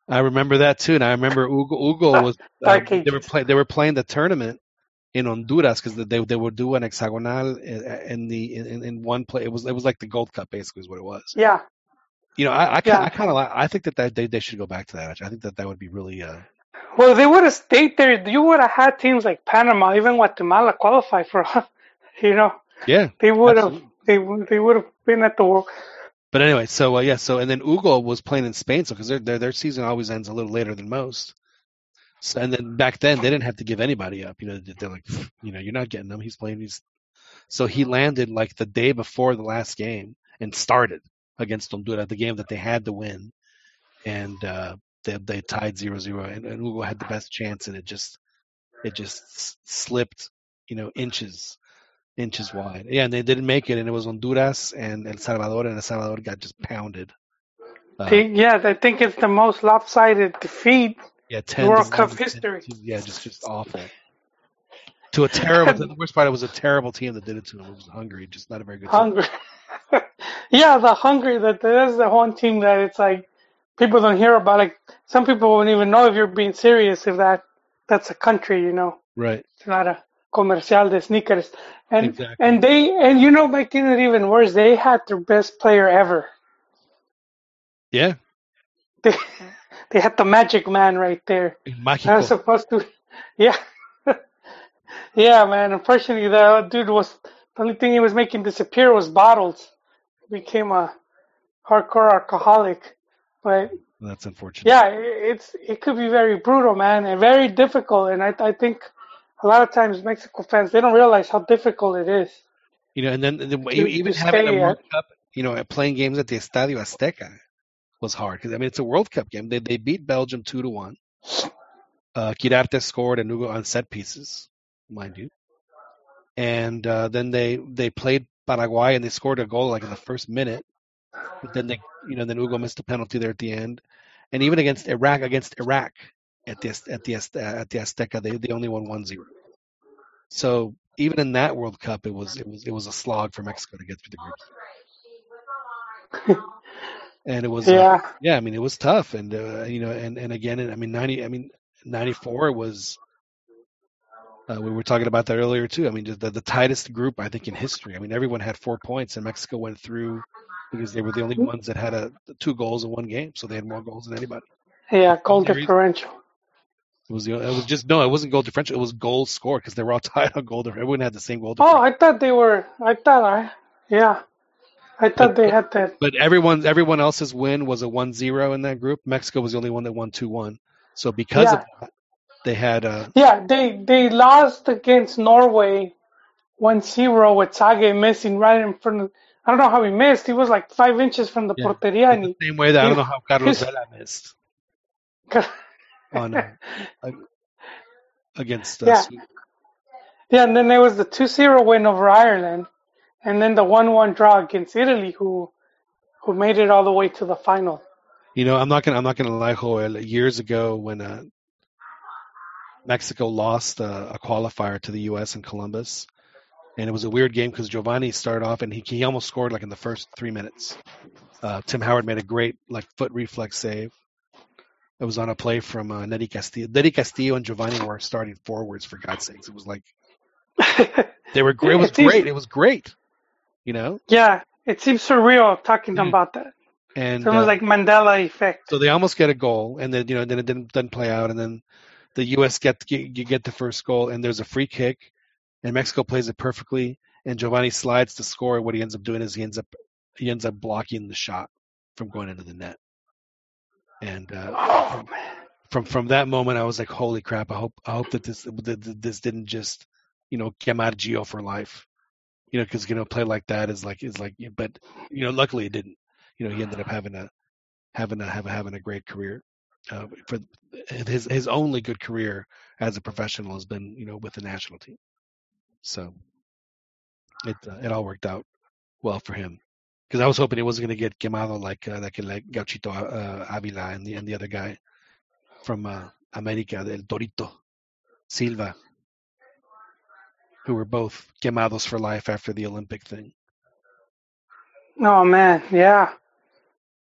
I 0.09 0.19
remember 0.19 0.59
that 0.59 0.79
too, 0.79 0.95
and 0.95 1.03
I 1.03 1.11
remember 1.11 1.47
Hugo, 1.47 1.77
Hugo 1.77 2.19
was 2.21 2.37
Dark 2.65 2.89
they 3.05 3.11
were 3.11 3.21
playing 3.21 3.47
they 3.47 3.55
were 3.55 3.65
playing 3.65 3.95
the 3.95 4.03
tournament 4.03 4.59
in 5.13 5.25
Honduras 5.25 5.81
because 5.81 5.95
they 5.95 6.19
they 6.23 6.35
would 6.35 6.55
do 6.55 6.75
an 6.75 6.83
hexagonal 6.83 7.57
in, 7.57 7.83
in 7.85 8.27
the 8.27 8.55
in, 8.55 8.83
in 8.83 9.03
one 9.03 9.25
play. 9.25 9.43
It 9.43 9.51
was 9.51 9.65
it 9.65 9.73
was 9.73 9.85
like 9.85 9.99
the 9.99 10.07
Gold 10.07 10.33
Cup 10.33 10.49
basically 10.51 10.81
is 10.81 10.89
what 10.89 10.99
it 10.99 11.03
was. 11.03 11.23
Yeah, 11.35 11.61
You 12.37 12.45
know, 12.45 12.51
I 12.51 12.77
I, 12.77 12.81
Yeah. 12.85 13.01
I 13.01 13.09
kind 13.09 13.29
of 13.29 13.35
like 13.35 13.51
I 13.53 13.67
think 13.67 13.83
that, 13.85 13.95
that 13.97 14.15
they 14.15 14.27
they 14.27 14.39
should 14.39 14.59
go 14.59 14.67
back 14.67 14.87
to 14.87 14.97
that. 14.97 15.11
Actually, 15.11 15.27
I 15.27 15.29
think 15.31 15.41
that 15.43 15.55
that 15.57 15.67
would 15.67 15.79
be 15.79 15.89
really 15.89 16.23
uh 16.23 16.41
Well, 16.97 17.15
they 17.15 17.25
would 17.27 17.43
have 17.43 17.53
stayed 17.53 17.97
there. 17.97 18.27
You 18.29 18.41
would 18.43 18.59
have 18.59 18.71
had 18.71 18.99
teams 18.99 19.25
like 19.25 19.45
Panama, 19.45 19.95
even 19.95 20.15
Guatemala 20.15 20.73
qualify 20.73 21.23
for, 21.23 21.45
you 22.21 22.35
know. 22.35 22.53
Yeah, 22.87 23.09
they 23.19 23.31
would 23.31 23.57
have 23.57 23.81
they 24.05 24.17
they 24.49 24.59
would 24.59 24.75
have 24.77 24.85
been 25.05 25.23
at 25.23 25.37
the 25.37 25.45
World. 25.45 25.67
But 26.31 26.41
anyway, 26.41 26.65
so 26.65 26.97
uh, 26.97 27.01
yeah, 27.01 27.17
so 27.17 27.39
and 27.39 27.49
then 27.49 27.61
Hugo 27.61 27.99
was 27.99 28.21
playing 28.21 28.45
in 28.45 28.53
Spain, 28.53 28.85
so 28.85 28.95
because 28.95 29.07
their, 29.07 29.19
their 29.19 29.39
their 29.39 29.51
season 29.51 29.83
always 29.85 30.09
ends 30.11 30.27
a 30.29 30.33
little 30.33 30.51
later 30.51 30.75
than 30.75 30.89
most. 30.89 31.35
So, 32.23 32.39
and 32.39 32.53
then 32.53 32.77
back 32.77 32.99
then 32.99 33.17
they 33.17 33.29
didn't 33.29 33.43
have 33.43 33.57
to 33.57 33.65
give 33.65 33.81
anybody 33.81 34.23
up. 34.23 34.37
You 34.41 34.47
know, 34.47 34.59
they're 34.79 34.89
like, 34.89 35.03
you 35.41 35.51
know, 35.51 35.59
you're 35.59 35.73
not 35.73 35.89
getting 35.89 36.09
him. 36.09 36.21
He's 36.21 36.37
playing. 36.37 36.61
He's 36.61 36.81
so 37.49 37.65
he 37.65 37.83
landed 37.83 38.29
like 38.29 38.55
the 38.55 38.65
day 38.65 38.93
before 38.93 39.35
the 39.35 39.43
last 39.43 39.75
game 39.75 40.15
and 40.39 40.55
started 40.55 41.01
against 41.37 41.71
Honduras, 41.71 42.07
the 42.07 42.15
game 42.15 42.37
that 42.37 42.47
they 42.47 42.55
had 42.55 42.85
to 42.85 42.93
win, 42.93 43.33
and 44.05 44.41
uh, 44.41 44.77
they 45.03 45.17
they 45.17 45.41
tied 45.41 45.75
0-0, 45.75 46.33
and, 46.33 46.45
and 46.45 46.61
Hugo 46.61 46.81
had 46.81 46.97
the 46.97 47.05
best 47.05 47.29
chance, 47.29 47.67
and 47.67 47.75
it 47.75 47.83
just 47.83 48.17
it 48.85 48.95
just 48.95 49.57
slipped, 49.69 50.29
you 50.69 50.77
know, 50.77 50.91
inches 50.95 51.57
inches 52.15 52.53
wide. 52.53 52.85
Yeah, 52.89 53.03
and 53.03 53.11
they 53.11 53.21
didn't 53.21 53.45
make 53.45 53.69
it, 53.69 53.77
and 53.77 53.89
it 53.89 53.91
was 53.91 54.05
Honduras 54.05 54.71
and 54.71 55.05
El 55.09 55.17
Salvador, 55.17 55.65
and 55.65 55.75
El 55.75 55.81
Salvador 55.81 56.23
got 56.23 56.39
just 56.39 56.57
pounded. 56.61 57.11
Uh, 57.99 58.15
yeah, 58.15 58.61
I 58.63 58.75
think 58.75 59.01
it's 59.01 59.17
the 59.17 59.27
most 59.27 59.61
lopsided 59.61 60.39
defeat 60.39 60.97
yeah, 61.29 61.41
ten 61.41 61.67
World 61.67 61.91
Cup 61.91 62.17
history. 62.17 62.61
10 62.61 62.79
yeah, 62.81 62.99
just 62.99 63.23
just 63.23 63.43
awful. 63.45 63.81
To 65.13 65.23
a 65.23 65.27
terrible. 65.29 65.73
the 65.73 65.93
worst 65.95 66.13
part, 66.13 66.27
it 66.27 66.31
was 66.31 66.43
a 66.43 66.47
terrible 66.47 66.91
team 66.91 67.13
that 67.13 67.25
did 67.25 67.37
it 67.37 67.45
to 67.47 67.57
them. 67.57 67.67
It 67.67 67.75
was 67.75 67.87
Hungary, 67.87 68.27
just 68.27 68.49
not 68.49 68.61
a 68.61 68.63
very 68.63 68.77
good 68.77 68.89
team. 68.89 68.99
Hungry. 68.99 69.25
yeah, 70.51 70.77
the 70.77 70.93
hungry 70.93 71.37
that 71.39 71.61
that's 71.61 71.97
the 71.97 72.09
one 72.09 72.35
team 72.35 72.59
that 72.61 72.79
it's 72.79 72.99
like 72.99 73.29
people 73.77 74.01
don't 74.01 74.17
hear 74.17 74.35
about. 74.35 74.59
Like 74.59 74.77
some 75.05 75.25
people 75.25 75.49
won't 75.49 75.69
even 75.69 75.89
know 75.89 76.07
if 76.07 76.15
you're 76.15 76.27
being 76.27 76.53
serious 76.53 77.07
if 77.07 77.17
that 77.17 77.43
that's 77.87 78.09
a 78.09 78.15
country, 78.15 78.61
you 78.61 78.73
know. 78.73 78.99
Right. 79.15 79.45
It's 79.57 79.67
not 79.67 79.87
a 79.87 80.03
comercial 80.33 80.89
de 80.89 81.01
sneakers. 81.01 81.51
And 81.91 82.07
Exactly. 82.07 82.35
and 82.39 82.61
they 82.61 82.91
and 82.91 83.21
you 83.21 83.31
know 83.31 83.47
making 83.47 83.85
it 83.85 83.99
even 83.99 84.27
worse, 84.27 84.53
they 84.53 84.75
had 84.75 85.01
their 85.07 85.19
best 85.19 85.59
player 85.59 85.87
ever. 85.87 86.27
Yeah. 87.91 88.15
They 89.03 89.13
they 89.91 89.99
had 89.99 90.17
the 90.17 90.25
magic 90.25 90.67
man 90.67 90.97
right 90.97 91.21
there. 91.25 91.57
That 92.03 92.17
was 92.17 92.27
supposed 92.27 92.69
to 92.69 92.85
yeah. 93.37 93.55
yeah, 95.15 95.45
man. 95.45 95.73
Unfortunately 95.73 96.27
the 96.29 96.67
dude 96.69 96.89
was 96.89 97.13
the 97.55 97.61
only 97.61 97.75
thing 97.75 97.93
he 97.93 97.99
was 97.99 98.13
making 98.13 98.43
disappear 98.43 98.93
was 98.93 99.09
bottles. 99.09 99.69
He 100.27 100.39
became 100.39 100.71
a 100.71 100.93
hardcore 101.67 102.11
alcoholic. 102.13 102.81
But 103.43 103.71
That's 103.99 104.25
unfortunate. 104.25 104.69
yeah, 104.69 104.87
it's 104.87 105.55
it 105.67 105.81
could 105.81 105.97
be 105.97 106.07
very 106.09 106.37
brutal, 106.37 106.75
man, 106.75 107.05
and 107.05 107.19
very 107.19 107.47
difficult. 107.47 108.11
And 108.11 108.23
I 108.23 108.33
I 108.39 108.51
think 108.53 108.81
a 109.43 109.47
lot 109.47 109.61
of 109.61 109.71
times 109.71 110.03
Mexico 110.03 110.43
fans 110.43 110.71
they 110.71 110.81
don't 110.81 110.93
realize 110.93 111.29
how 111.29 111.39
difficult 111.39 111.97
it 111.97 112.09
is. 112.09 112.29
You 112.95 113.03
know, 113.03 113.11
and 113.11 113.23
then 113.23 113.37
the, 113.37 113.57
To- 113.57 113.87
even 113.87 114.13
having 114.13 114.47
a 114.47 114.53
World 114.53 114.77
Cup, 114.91 115.05
you 115.33 115.43
know, 115.43 115.61
playing 115.63 115.95
games 115.95 116.17
at 116.19 116.27
the 116.27 116.37
Estadio 116.37 116.77
Azteca 116.77 117.31
was 118.03 118.13
hard 118.13 118.39
because 118.39 118.53
I 118.53 118.57
mean 118.59 118.67
it's 118.67 118.79
a 118.79 118.83
World 118.83 119.09
Cup 119.09 119.29
game. 119.31 119.49
They 119.49 119.59
they 119.59 119.77
beat 119.77 120.05
Belgium 120.05 120.43
two 120.43 120.61
to 120.61 120.69
one. 120.69 120.95
Uh, 122.13 122.33
Quirarte 122.39 122.79
scored 122.81 123.19
and 123.19 123.31
Hugo 123.31 123.47
on 123.47 123.63
set 123.63 123.89
pieces, 123.89 124.49
mind 124.89 125.17
you. 125.17 125.29
And 126.37 126.85
uh, 126.85 127.07
then 127.07 127.31
they 127.31 127.55
they 127.55 127.89
played 127.89 128.27
Paraguay 128.45 128.95
and 128.95 129.03
they 129.03 129.09
scored 129.09 129.39
a 129.39 129.47
goal 129.47 129.69
like 129.69 129.83
in 129.83 129.89
the 129.89 129.95
first 129.95 130.29
minute. 130.29 130.63
But 131.41 131.53
then 131.53 131.67
they, 131.67 131.79
you 132.07 132.15
know, 132.15 132.25
then 132.25 132.37
Hugo 132.37 132.57
missed 132.57 132.79
a 132.79 132.83
penalty 132.83 133.17
there 133.17 133.31
at 133.31 133.37
the 133.39 133.51
end. 133.51 133.81
And 134.31 134.43
even 134.43 134.59
against 134.59 134.87
Iraq, 134.87 135.21
against 135.21 135.59
Iraq 135.59 135.93
at 136.45 136.61
the 136.61 136.69
at 136.69 137.03
the 137.03 137.15
at 137.15 137.69
the 137.69 137.79
Azteca, 137.79 138.21
they 138.21 138.37
they 138.37 138.53
only 138.53 138.67
won 138.67 138.85
1-0. 138.87 139.17
So 140.29 140.75
even 140.97 141.19
in 141.19 141.31
that 141.33 141.55
World 141.55 141.79
Cup, 141.79 142.05
it 142.05 142.13
was 142.13 142.37
it 142.37 142.47
was 142.47 142.65
it 142.65 142.71
was 142.71 142.87
a 142.87 142.91
slog 142.91 143.33
for 143.33 143.43
Mexico 143.43 143.77
to 143.77 143.85
get 143.85 143.97
through 143.99 144.11
the 144.11 144.17
groups. 146.27 146.43
And 147.25 147.45
it 147.45 147.49
was 147.49 147.67
uh, 147.67 147.71
Yeah, 147.71 148.01
yeah, 148.21 148.37
I 148.37 148.39
mean, 148.41 148.53
it 148.53 148.61
was 148.61 148.77
tough, 148.77 149.13
and 149.13 149.33
uh, 149.33 149.63
you 149.63 149.79
know, 149.79 149.91
and 149.91 150.17
and 150.17 150.33
again, 150.33 150.59
I 150.71 150.75
mean, 150.75 150.91
ninety, 150.91 151.23
I 151.23 151.27
mean, 151.27 151.49
ninety 151.85 152.13
four 152.13 152.51
was. 152.51 152.97
Uh, 154.49 154.59
we 154.59 154.71
were 154.71 154.83
talking 154.83 155.07
about 155.07 155.27
that 155.27 155.37
earlier 155.37 155.69
too. 155.69 155.87
I 155.87 155.91
mean, 155.91 156.03
just 156.03 156.19
the, 156.19 156.29
the 156.29 156.41
tightest 156.41 156.91
group 156.91 157.17
I 157.17 157.29
think 157.29 157.47
in 157.47 157.55
history. 157.55 157.95
I 157.95 157.99
mean, 157.99 158.11
everyone 158.11 158.41
had 158.41 158.57
four 158.57 158.77
points, 158.77 159.15
and 159.15 159.23
Mexico 159.23 159.57
went 159.57 159.79
through 159.79 160.21
because 160.71 160.91
they 160.91 161.01
were 161.01 161.13
the 161.13 161.21
only 161.21 161.37
ones 161.37 161.67
that 161.67 161.77
had 161.77 161.93
a 161.93 162.11
two 162.39 162.53
goals 162.55 162.83
in 162.83 162.89
one 162.89 163.07
game, 163.07 163.31
so 163.35 163.47
they 163.47 163.55
had 163.55 163.65
more 163.65 163.81
goals 163.81 164.05
than 164.05 164.17
anybody. 164.17 164.45
yeah, 164.91 165.17
goal 165.23 165.43
differential. 165.43 166.11
It 167.09 167.13
was 167.13 167.25
the, 167.25 167.33
it 167.33 167.55
was 167.55 167.65
just 167.65 167.87
no, 167.87 168.01
it 168.01 168.09
wasn't 168.09 168.31
goal 168.31 168.41
differential. 168.41 168.75
It 168.75 168.79
was 168.79 168.93
goals 168.93 169.29
score 169.29 169.59
because 169.59 169.75
they 169.75 169.83
were 169.83 169.93
all 169.93 169.99
tied 170.01 170.33
on 170.35 170.45
goal 170.45 170.63
differential. 170.63 170.83
Everyone 170.83 170.99
had 171.01 171.13
the 171.13 171.19
same 171.19 171.39
goal 171.39 171.55
Oh. 171.59 171.77
I 171.77 171.93
thought 171.93 172.19
they 172.19 172.31
were. 172.31 172.65
I 172.81 172.95
thought 172.95 173.23
I. 173.23 173.51
Yeah, 173.89 174.23
I 174.99 175.09
thought 175.09 175.35
they 175.35 175.49
had 175.49 175.71
that. 175.73 175.97
But 175.99 176.15
everyone 176.15 176.65
everyone 176.65 177.01
else's 177.01 177.33
win 177.33 177.65
was 177.65 177.83
a 177.83 177.87
1-0 177.87 178.55
in 178.55 178.63
that 178.63 178.81
group. 178.81 179.01
Mexico 179.05 179.41
was 179.41 179.53
the 179.53 179.59
only 179.59 179.71
one 179.71 179.83
that 179.85 179.93
won 179.93 180.11
2-1. 180.11 180.57
So 180.95 181.11
because 181.11 181.51
Yeah. 181.51 181.53
of 181.53 181.61
that, 181.81 181.91
they 182.45 182.55
had 182.55 182.85
uh, 182.85 183.09
Yeah, 183.15 183.45
they 183.47 183.77
they 183.77 184.09
lost 184.09 184.69
against 184.69 185.17
Norway 185.19 185.93
1-0 186.61 187.35
with 187.37 187.51
Zague 187.51 187.99
missing 187.99 188.37
right 188.39 188.61
in 188.61 188.75
front 188.75 189.01
of. 189.01 189.11
I 189.45 189.51
don't 189.51 189.59
know 189.59 189.69
how 189.69 189.83
he 189.83 189.91
missed. 189.91 190.27
He 190.27 190.33
was 190.33 190.49
like 190.49 190.71
five 190.71 190.99
inches 191.01 191.29
from 191.29 191.47
the 191.47 191.55
Yeah. 191.57 191.65
porteria, 191.65 192.13
and 192.13 192.23
the 192.23 192.31
same 192.41 192.57
way 192.57 192.71
that 192.73 192.85
I 192.85 192.87
don't 192.89 192.97
know 192.97 193.03
how 193.03 193.21
Carlos 193.27 193.57
Vela 193.59 193.85
missed 193.97 194.35
he, 195.33 195.39
on 196.13 196.37
uh, 197.03 197.11
against 198.37 198.83
uh, 198.83 198.91
Yeah. 198.91 199.05
Yeah, 200.29 200.43
and 200.43 200.57
then 200.57 200.67
there 200.67 200.81
was 200.81 200.97
the 200.97 201.05
2-0 201.05 201.65
win 201.65 201.85
over 201.87 202.09
Ireland, 202.09 202.67
and 203.23 203.41
then 203.41 203.55
the 203.55 203.63
1-1 203.63 204.15
draw 204.15 204.43
against 204.43 204.75
Italy, 204.75 205.11
who 205.11 205.51
who 206.23 206.33
made 206.33 206.57
it 206.57 206.69
all 206.69 206.83
the 206.83 206.91
way 206.91 207.09
to 207.09 207.25
the 207.25 207.35
final. 207.35 207.81
You 208.35 208.45
know, 208.45 208.55
I'm 208.55 208.69
not 208.69 208.83
gonna 208.83 208.97
I'm 208.97 209.03
not 209.03 209.15
gonna 209.15 209.37
lie, 209.37 209.55
Joel. 209.55 209.99
Years 209.99 210.39
ago, 210.39 210.75
when 210.75 211.01
uh, 211.01 211.23
Mexico 212.85 213.27
lost 213.27 213.79
uh, 213.79 214.11
a 214.11 214.19
qualifier 214.19 214.79
to 214.81 214.91
the 214.91 215.01
U.S. 215.01 215.35
in 215.35 215.41
Columbus, 215.41 216.07
and 216.77 216.89
it 216.89 216.91
was 216.91 217.03
a 217.03 217.09
weird 217.09 217.33
game 217.33 217.51
because 217.51 217.69
Giovanni 217.69 218.11
started 218.11 218.45
off 218.45 218.61
and 218.61 218.73
he 218.73 218.83
he 218.85 219.03
almost 219.03 219.27
scored 219.27 219.51
like 219.51 219.63
in 219.63 219.69
the 219.69 219.75
first 219.75 220.07
three 220.17 220.31
minutes. 220.31 220.77
Uh, 221.41 221.61
Tim 221.65 221.81
Howard 221.81 222.05
made 222.05 222.17
a 222.17 222.23
great 222.23 222.55
like 222.69 222.85
foot 222.97 223.11
reflex 223.11 223.57
save. 223.57 223.91
It 224.99 225.05
was 225.05 225.17
on 225.17 225.29
a 225.29 225.35
play 225.35 225.59
from 225.59 225.91
uh, 225.91 226.05
Nery 226.05 226.29
Castillo. 226.29 226.67
Nery 226.67 226.93
Castillo 226.93 227.35
and 227.35 227.45
Giovanni 227.45 227.85
were 227.85 227.99
starting 227.99 228.35
forwards 228.45 228.85
for 228.85 228.97
God's 228.97 229.25
sakes. 229.25 229.49
It 229.49 229.53
was 229.53 229.67
like 229.67 229.83
they 231.33 231.43
were 231.43 231.53
great. 231.53 231.73
It 231.73 231.77
was 231.77 231.91
great. 231.91 232.27
It 232.27 232.35
was 232.35 232.45
great. 232.45 232.95
You 233.65 233.73
know, 233.73 233.99
yeah, 234.09 234.43
it 234.65 234.81
seems 234.81 235.01
surreal 235.01 235.61
talking 235.63 235.97
Yeah. 235.97 236.09
about 236.09 236.33
that. 236.33 236.47
and 236.95 237.23
It's 237.23 237.27
almost 237.27 237.47
uh, 237.47 237.47
like 237.47 237.61
Mandela 237.61 238.23
effect. 238.25 238.69
So 238.69 238.77
they 238.79 238.89
almost 238.89 239.17
get 239.17 239.29
a 239.29 239.33
goal, 239.35 239.77
and 239.79 239.93
then 239.93 240.07
you 240.07 240.15
know 240.15 240.25
then 240.25 240.39
it 240.39 240.45
didn't 240.45 240.71
didn't 240.73 240.91
play 240.91 241.09
out, 241.09 241.29
and 241.31 241.39
then 241.39 241.61
the 242.15 242.25
U.S. 242.37 242.59
get 242.59 242.89
you 242.91 243.07
get 243.25 243.43
the 243.43 243.51
first 243.51 243.83
goal, 243.85 244.09
and 244.09 244.23
there's 244.23 244.39
a 244.39 244.45
free 244.45 244.67
kick, 244.67 245.11
and 245.63 245.73
Mexico 245.73 246.03
plays 246.03 246.29
it 246.29 246.37
perfectly, 246.37 246.99
and 247.25 247.39
Giovanni 247.39 247.69
slides 247.69 248.15
to 248.15 248.23
score. 248.23 248.61
What 248.61 248.75
he 248.75 248.81
ends 248.81 248.95
up 248.95 249.03
doing 249.03 249.21
is 249.21 249.35
he 249.35 249.43
ends 249.43 249.57
up 249.57 249.67
he 250.17 250.29
ends 250.29 250.45
up 250.45 250.55
blocking 250.55 251.07
the 251.07 251.15
shot 251.15 251.49
from 251.97 252.09
going 252.09 252.29
into 252.29 252.43
the 252.43 252.53
net, 252.53 252.77
and 254.01 254.31
uh, 254.31 254.53
Oh 254.53 255.03
man. 255.11 255.35
from 255.69 255.85
from 255.85 256.07
that 256.07 256.27
moment, 256.27 256.57
I 256.57 256.63
was 256.63 256.79
like, 256.79 256.89
holy 256.89 257.21
crap! 257.21 257.51
I 257.51 257.55
hope 257.55 257.73
I 257.85 257.91
hope 257.93 258.11
that 258.11 258.23
this 258.23 258.43
that 258.43 258.81
this 259.01 259.19
didn't 259.21 259.47
just 259.47 259.85
you 260.29 260.37
know 260.37 260.51
quemar 260.59 260.95
Gio 260.95 261.25
for 261.25 261.41
life, 261.41 261.85
you 262.53 262.59
know, 262.59 262.65
because 262.65 262.87
you 262.87 262.95
know 262.95 263.03
play 263.03 263.23
like 263.23 263.47
that 263.47 263.71
is 263.71 263.83
like 263.83 264.03
is 264.03 264.19
like, 264.19 264.35
but 264.55 264.77
you 265.09 265.25
know, 265.25 265.31
luckily 265.31 265.65
it 265.65 265.73
didn't. 265.73 265.97
You 266.37 266.47
know, 266.47 266.55
he 266.55 266.61
ended 266.61 266.79
up 266.79 266.87
having 266.87 267.15
a 267.15 267.27
having 267.95 268.21
a 268.21 268.25
having 268.25 268.75
a 268.75 268.79
great 268.79 269.05
career. 269.07 269.43
Uh, 269.91 270.05
for 270.29 270.37
his 270.87 271.25
his 271.25 271.47
only 271.47 271.81
good 271.81 271.99
career 271.99 272.47
as 272.79 272.95
a 272.95 273.01
professional 273.01 273.55
has 273.55 273.65
been 273.65 273.95
you 273.97 274.05
know 274.05 274.17
with 274.17 274.33
the 274.33 274.41
national 274.41 274.77
team. 274.77 274.95
So 275.81 276.13
it 277.47 277.57
uh, 277.67 277.79
it 277.81 277.91
all 277.91 278.05
worked 278.05 278.27
out 278.27 278.45
well 279.01 279.19
for 279.19 279.33
him 279.33 279.59
because 280.07 280.21
I 280.21 280.27
was 280.27 280.37
hoping 280.37 280.57
he 280.57 280.63
wasn't 280.63 280.87
going 280.87 280.97
to 280.97 281.03
get 281.03 281.19
quemado 281.19 281.59
like 281.59 281.87
uh, 281.87 281.99
like 281.99 282.23
like 282.23 282.45
Gauchito 282.51 282.91
uh, 282.93 283.47
Avila 283.49 283.89
and 283.89 284.05
the 284.05 284.13
and 284.13 284.27
the 284.27 284.35
other 284.35 284.47
guy 284.47 284.77
from 285.63 285.87
uh, 285.87 286.07
America, 286.33 286.77
El 286.77 287.03
Torito 287.09 287.51
Silva, 288.27 288.75
who 290.65 290.75
were 290.75 290.85
both 290.85 291.27
quemados 291.41 291.87
for 291.87 291.99
life 291.99 292.29
after 292.29 292.53
the 292.53 292.65
Olympic 292.65 293.03
thing. 293.03 293.33
Oh 295.01 295.23
man, 295.23 295.63
yeah. 295.71 296.13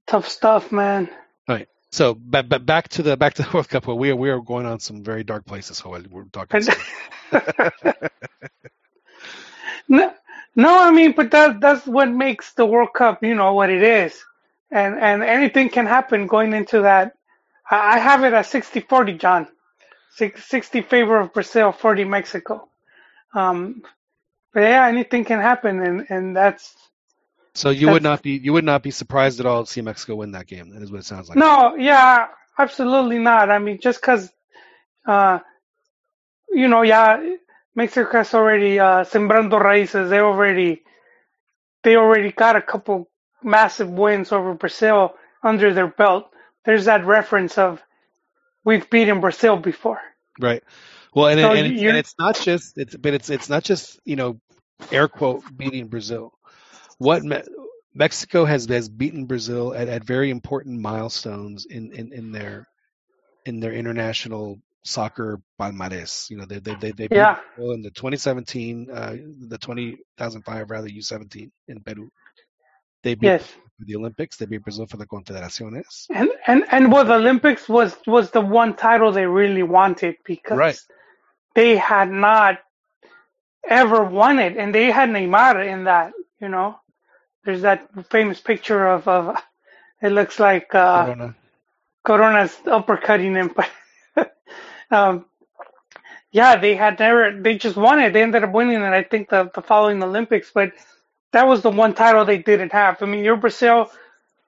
Tough 0.07 0.29
stuff, 0.29 0.73
man. 0.73 1.09
All 1.49 1.57
right. 1.57 1.69
So, 1.93 2.15
but, 2.15 2.49
but 2.49 2.67
back 2.67 2.89
to 2.91 3.03
the 3.03 3.17
back 3.17 3.35
to 3.35 3.43
the 3.43 3.51
World 3.55 3.69
Cup. 3.69 3.87
Well, 3.87 3.99
we 3.99 4.11
are 4.11 4.17
we 4.17 4.31
are 4.31 4.41
going 4.41 4.67
on 4.67 4.81
some 4.81 5.03
very 5.05 5.25
dark 5.25 5.47
places. 5.47 5.81
Joel. 5.81 6.03
We're 6.11 6.25
talking. 6.25 6.63
no, 9.89 10.13
no, 10.57 10.83
I 10.83 10.91
mean, 10.91 11.13
but 11.13 11.31
that 11.31 11.61
that's 11.61 11.87
what 11.87 12.11
makes 12.11 12.53
the 12.55 12.67
World 12.67 12.93
Cup, 12.95 13.23
you 13.23 13.35
know, 13.35 13.55
what 13.55 13.71
it 13.71 13.83
is. 13.83 14.23
And 14.71 14.99
and 14.99 15.23
anything 15.23 15.69
can 15.69 15.87
happen 15.87 16.27
going 16.27 16.53
into 16.53 16.83
that. 16.83 17.15
I, 17.71 17.97
I 17.97 17.99
have 17.99 18.25
it 18.25 18.33
at 18.33 18.47
60-40, 18.47 19.19
John. 19.19 19.49
60 20.17 20.83
favor 20.83 21.19
of 21.19 21.33
Brazil, 21.33 21.73
40 21.73 22.05
Mexico. 22.05 22.69
Um, 23.35 23.83
but 24.53 24.61
yeah, 24.61 24.87
anything 24.87 25.25
can 25.25 25.41
happen, 25.41 25.81
and 25.81 26.07
and 26.09 26.37
that's 26.37 26.75
So 27.55 27.71
you 27.71 27.89
would 27.91 28.03
not 28.03 28.23
be 28.23 28.33
you 28.33 28.53
would 28.53 28.65
not 28.65 28.83
be 28.83 28.91
surprised 28.91 29.41
at 29.41 29.47
all 29.47 29.65
to 29.65 29.71
see 29.71 29.83
Mexico 29.83 30.17
win 30.17 30.33
that 30.33 30.47
game. 30.47 30.71
That 30.71 30.83
is 30.83 30.91
what 30.91 31.01
it 31.01 31.07
sounds 31.07 31.29
like. 31.29 31.39
no, 31.39 31.77
yeah, 31.77 32.29
absolutely 32.59 33.19
not. 33.19 33.51
I 33.51 33.59
mean, 33.59 33.81
just 33.81 34.01
because, 34.01 34.33
uh, 35.07 35.41
you 36.51 36.69
know, 36.69 36.83
yeah, 36.83 37.35
Mexico 37.75 38.19
has 38.19 38.35
already 38.35 38.79
uh, 38.79 39.05
sembrando 39.05 39.61
raíces. 39.61 40.11
They 40.11 40.21
already 40.21 40.83
they 41.83 41.97
already 41.97 42.33
got 42.33 42.57
a 42.57 42.63
couple 42.63 43.11
massive 43.43 43.91
wins 43.91 44.33
over 44.33 44.55
Brazil 44.55 45.15
under 45.43 45.75
their 45.75 45.89
belt. 45.89 46.31
There's 46.65 46.87
that 46.87 47.05
reference 47.05 47.59
of 47.59 47.83
we've 48.65 48.89
beaten 48.89 49.21
Brazil 49.21 49.57
before. 49.57 50.01
Right. 50.41 50.63
Well, 51.15 51.29
and, 51.29 51.41
So 51.41 51.53
and, 51.53 51.67
it's, 51.67 51.83
and 51.83 51.97
it's 51.97 52.15
not 52.19 52.37
just 52.37 52.79
it's 52.79 52.97
but 52.97 53.15
it's 53.15 53.31
it's 53.31 53.49
not 53.49 53.65
just 53.65 54.01
you 54.05 54.17
know 54.17 54.41
air 54.91 55.09
quote 55.09 55.43
beating 55.57 55.89
Brazil. 55.89 56.33
What 56.99 57.23
Me- 57.25 57.43
Mexico 57.95 58.45
has 58.45 58.67
has 58.67 58.89
beaten 58.89 59.27
Brazil 59.27 59.75
at, 59.75 59.89
at 59.89 60.05
very 60.05 60.31
important 60.31 60.81
milestones 60.81 61.67
in, 61.67 61.93
in, 61.93 62.13
in 62.13 62.33
their 62.33 62.67
in 63.47 63.61
their 63.61 63.73
international 63.73 64.59
soccer 64.85 65.41
palmares. 65.61 66.31
You 66.31 66.39
know 66.39 66.45
they 66.47 66.59
they 66.59 66.75
they, 66.75 66.93
they 66.93 67.09
beat 67.09 67.17
Yeah. 67.17 67.39
Brazil 67.57 67.73
in 67.75 67.83
the 67.83 67.91
2017 67.91 68.91
uh, 68.91 69.17
the 69.49 69.59
2005 69.59 70.71
rather 70.71 70.89
U17 70.89 71.51
in 71.69 71.81
Peru. 71.81 72.11
They 73.03 73.15
beat 73.15 73.29
Yes. 73.29 73.43
For 73.79 73.85
the 73.87 73.97
Olympics. 73.97 74.37
They 74.37 74.47
beat 74.47 74.63
Brazil 74.63 74.87
for 74.87 74.97
the 74.97 75.07
Confederaciones. 75.07 76.07
And 76.11 76.31
and 76.47 76.65
and 76.71 76.93
with 76.93 77.11
Olympics 77.11 77.69
was 77.69 77.97
was 78.07 78.31
the 78.31 78.41
one 78.41 78.75
title 78.77 79.13
they 79.13 79.27
really 79.27 79.63
wanted 79.63 80.17
because 80.25 80.59
Right. 80.59 80.79
They 81.55 81.77
had 81.77 82.11
not 82.11 82.61
ever 83.69 84.05
won 84.05 84.39
it, 84.39 84.57
and 84.57 84.75
they 84.75 84.91
had 84.91 85.11
Neymar 85.11 85.67
in 85.67 85.85
that. 85.85 86.13
You 86.41 86.49
know, 86.49 86.79
there's 87.45 87.63
that 87.63 87.89
famous 88.11 88.41
picture 88.41 88.87
of 88.89 89.09
of 89.09 89.37
it 90.03 90.11
looks 90.13 90.41
like 90.41 90.75
uh, 90.75 91.07
Corona. 91.07 91.35
Corona's 92.05 92.57
uppercutting 92.67 93.37
him, 93.37 93.55
but 94.17 94.37
um, 94.91 95.27
yeah, 96.33 96.57
they 96.57 96.77
had 96.77 96.99
never. 97.01 97.41
They 97.41 97.57
just 97.59 97.77
won 97.77 98.01
it. 98.01 98.13
They 98.13 98.23
ended 98.23 98.45
up 98.45 98.53
winning 98.53 98.83
it. 98.83 98.95
I 98.95 99.03
think 99.05 99.31
the 99.31 99.51
the 99.55 99.63
following 99.63 100.03
Olympics, 100.03 100.51
but 100.55 100.73
that 101.33 101.47
was 101.47 101.63
the 101.63 101.71
one 101.71 101.95
title 101.95 102.25
they 102.25 102.39
didn't 102.39 102.73
have. 102.73 103.03
I 103.03 103.07
mean, 103.07 103.25
you're 103.25 103.37
Brazil. 103.37 103.91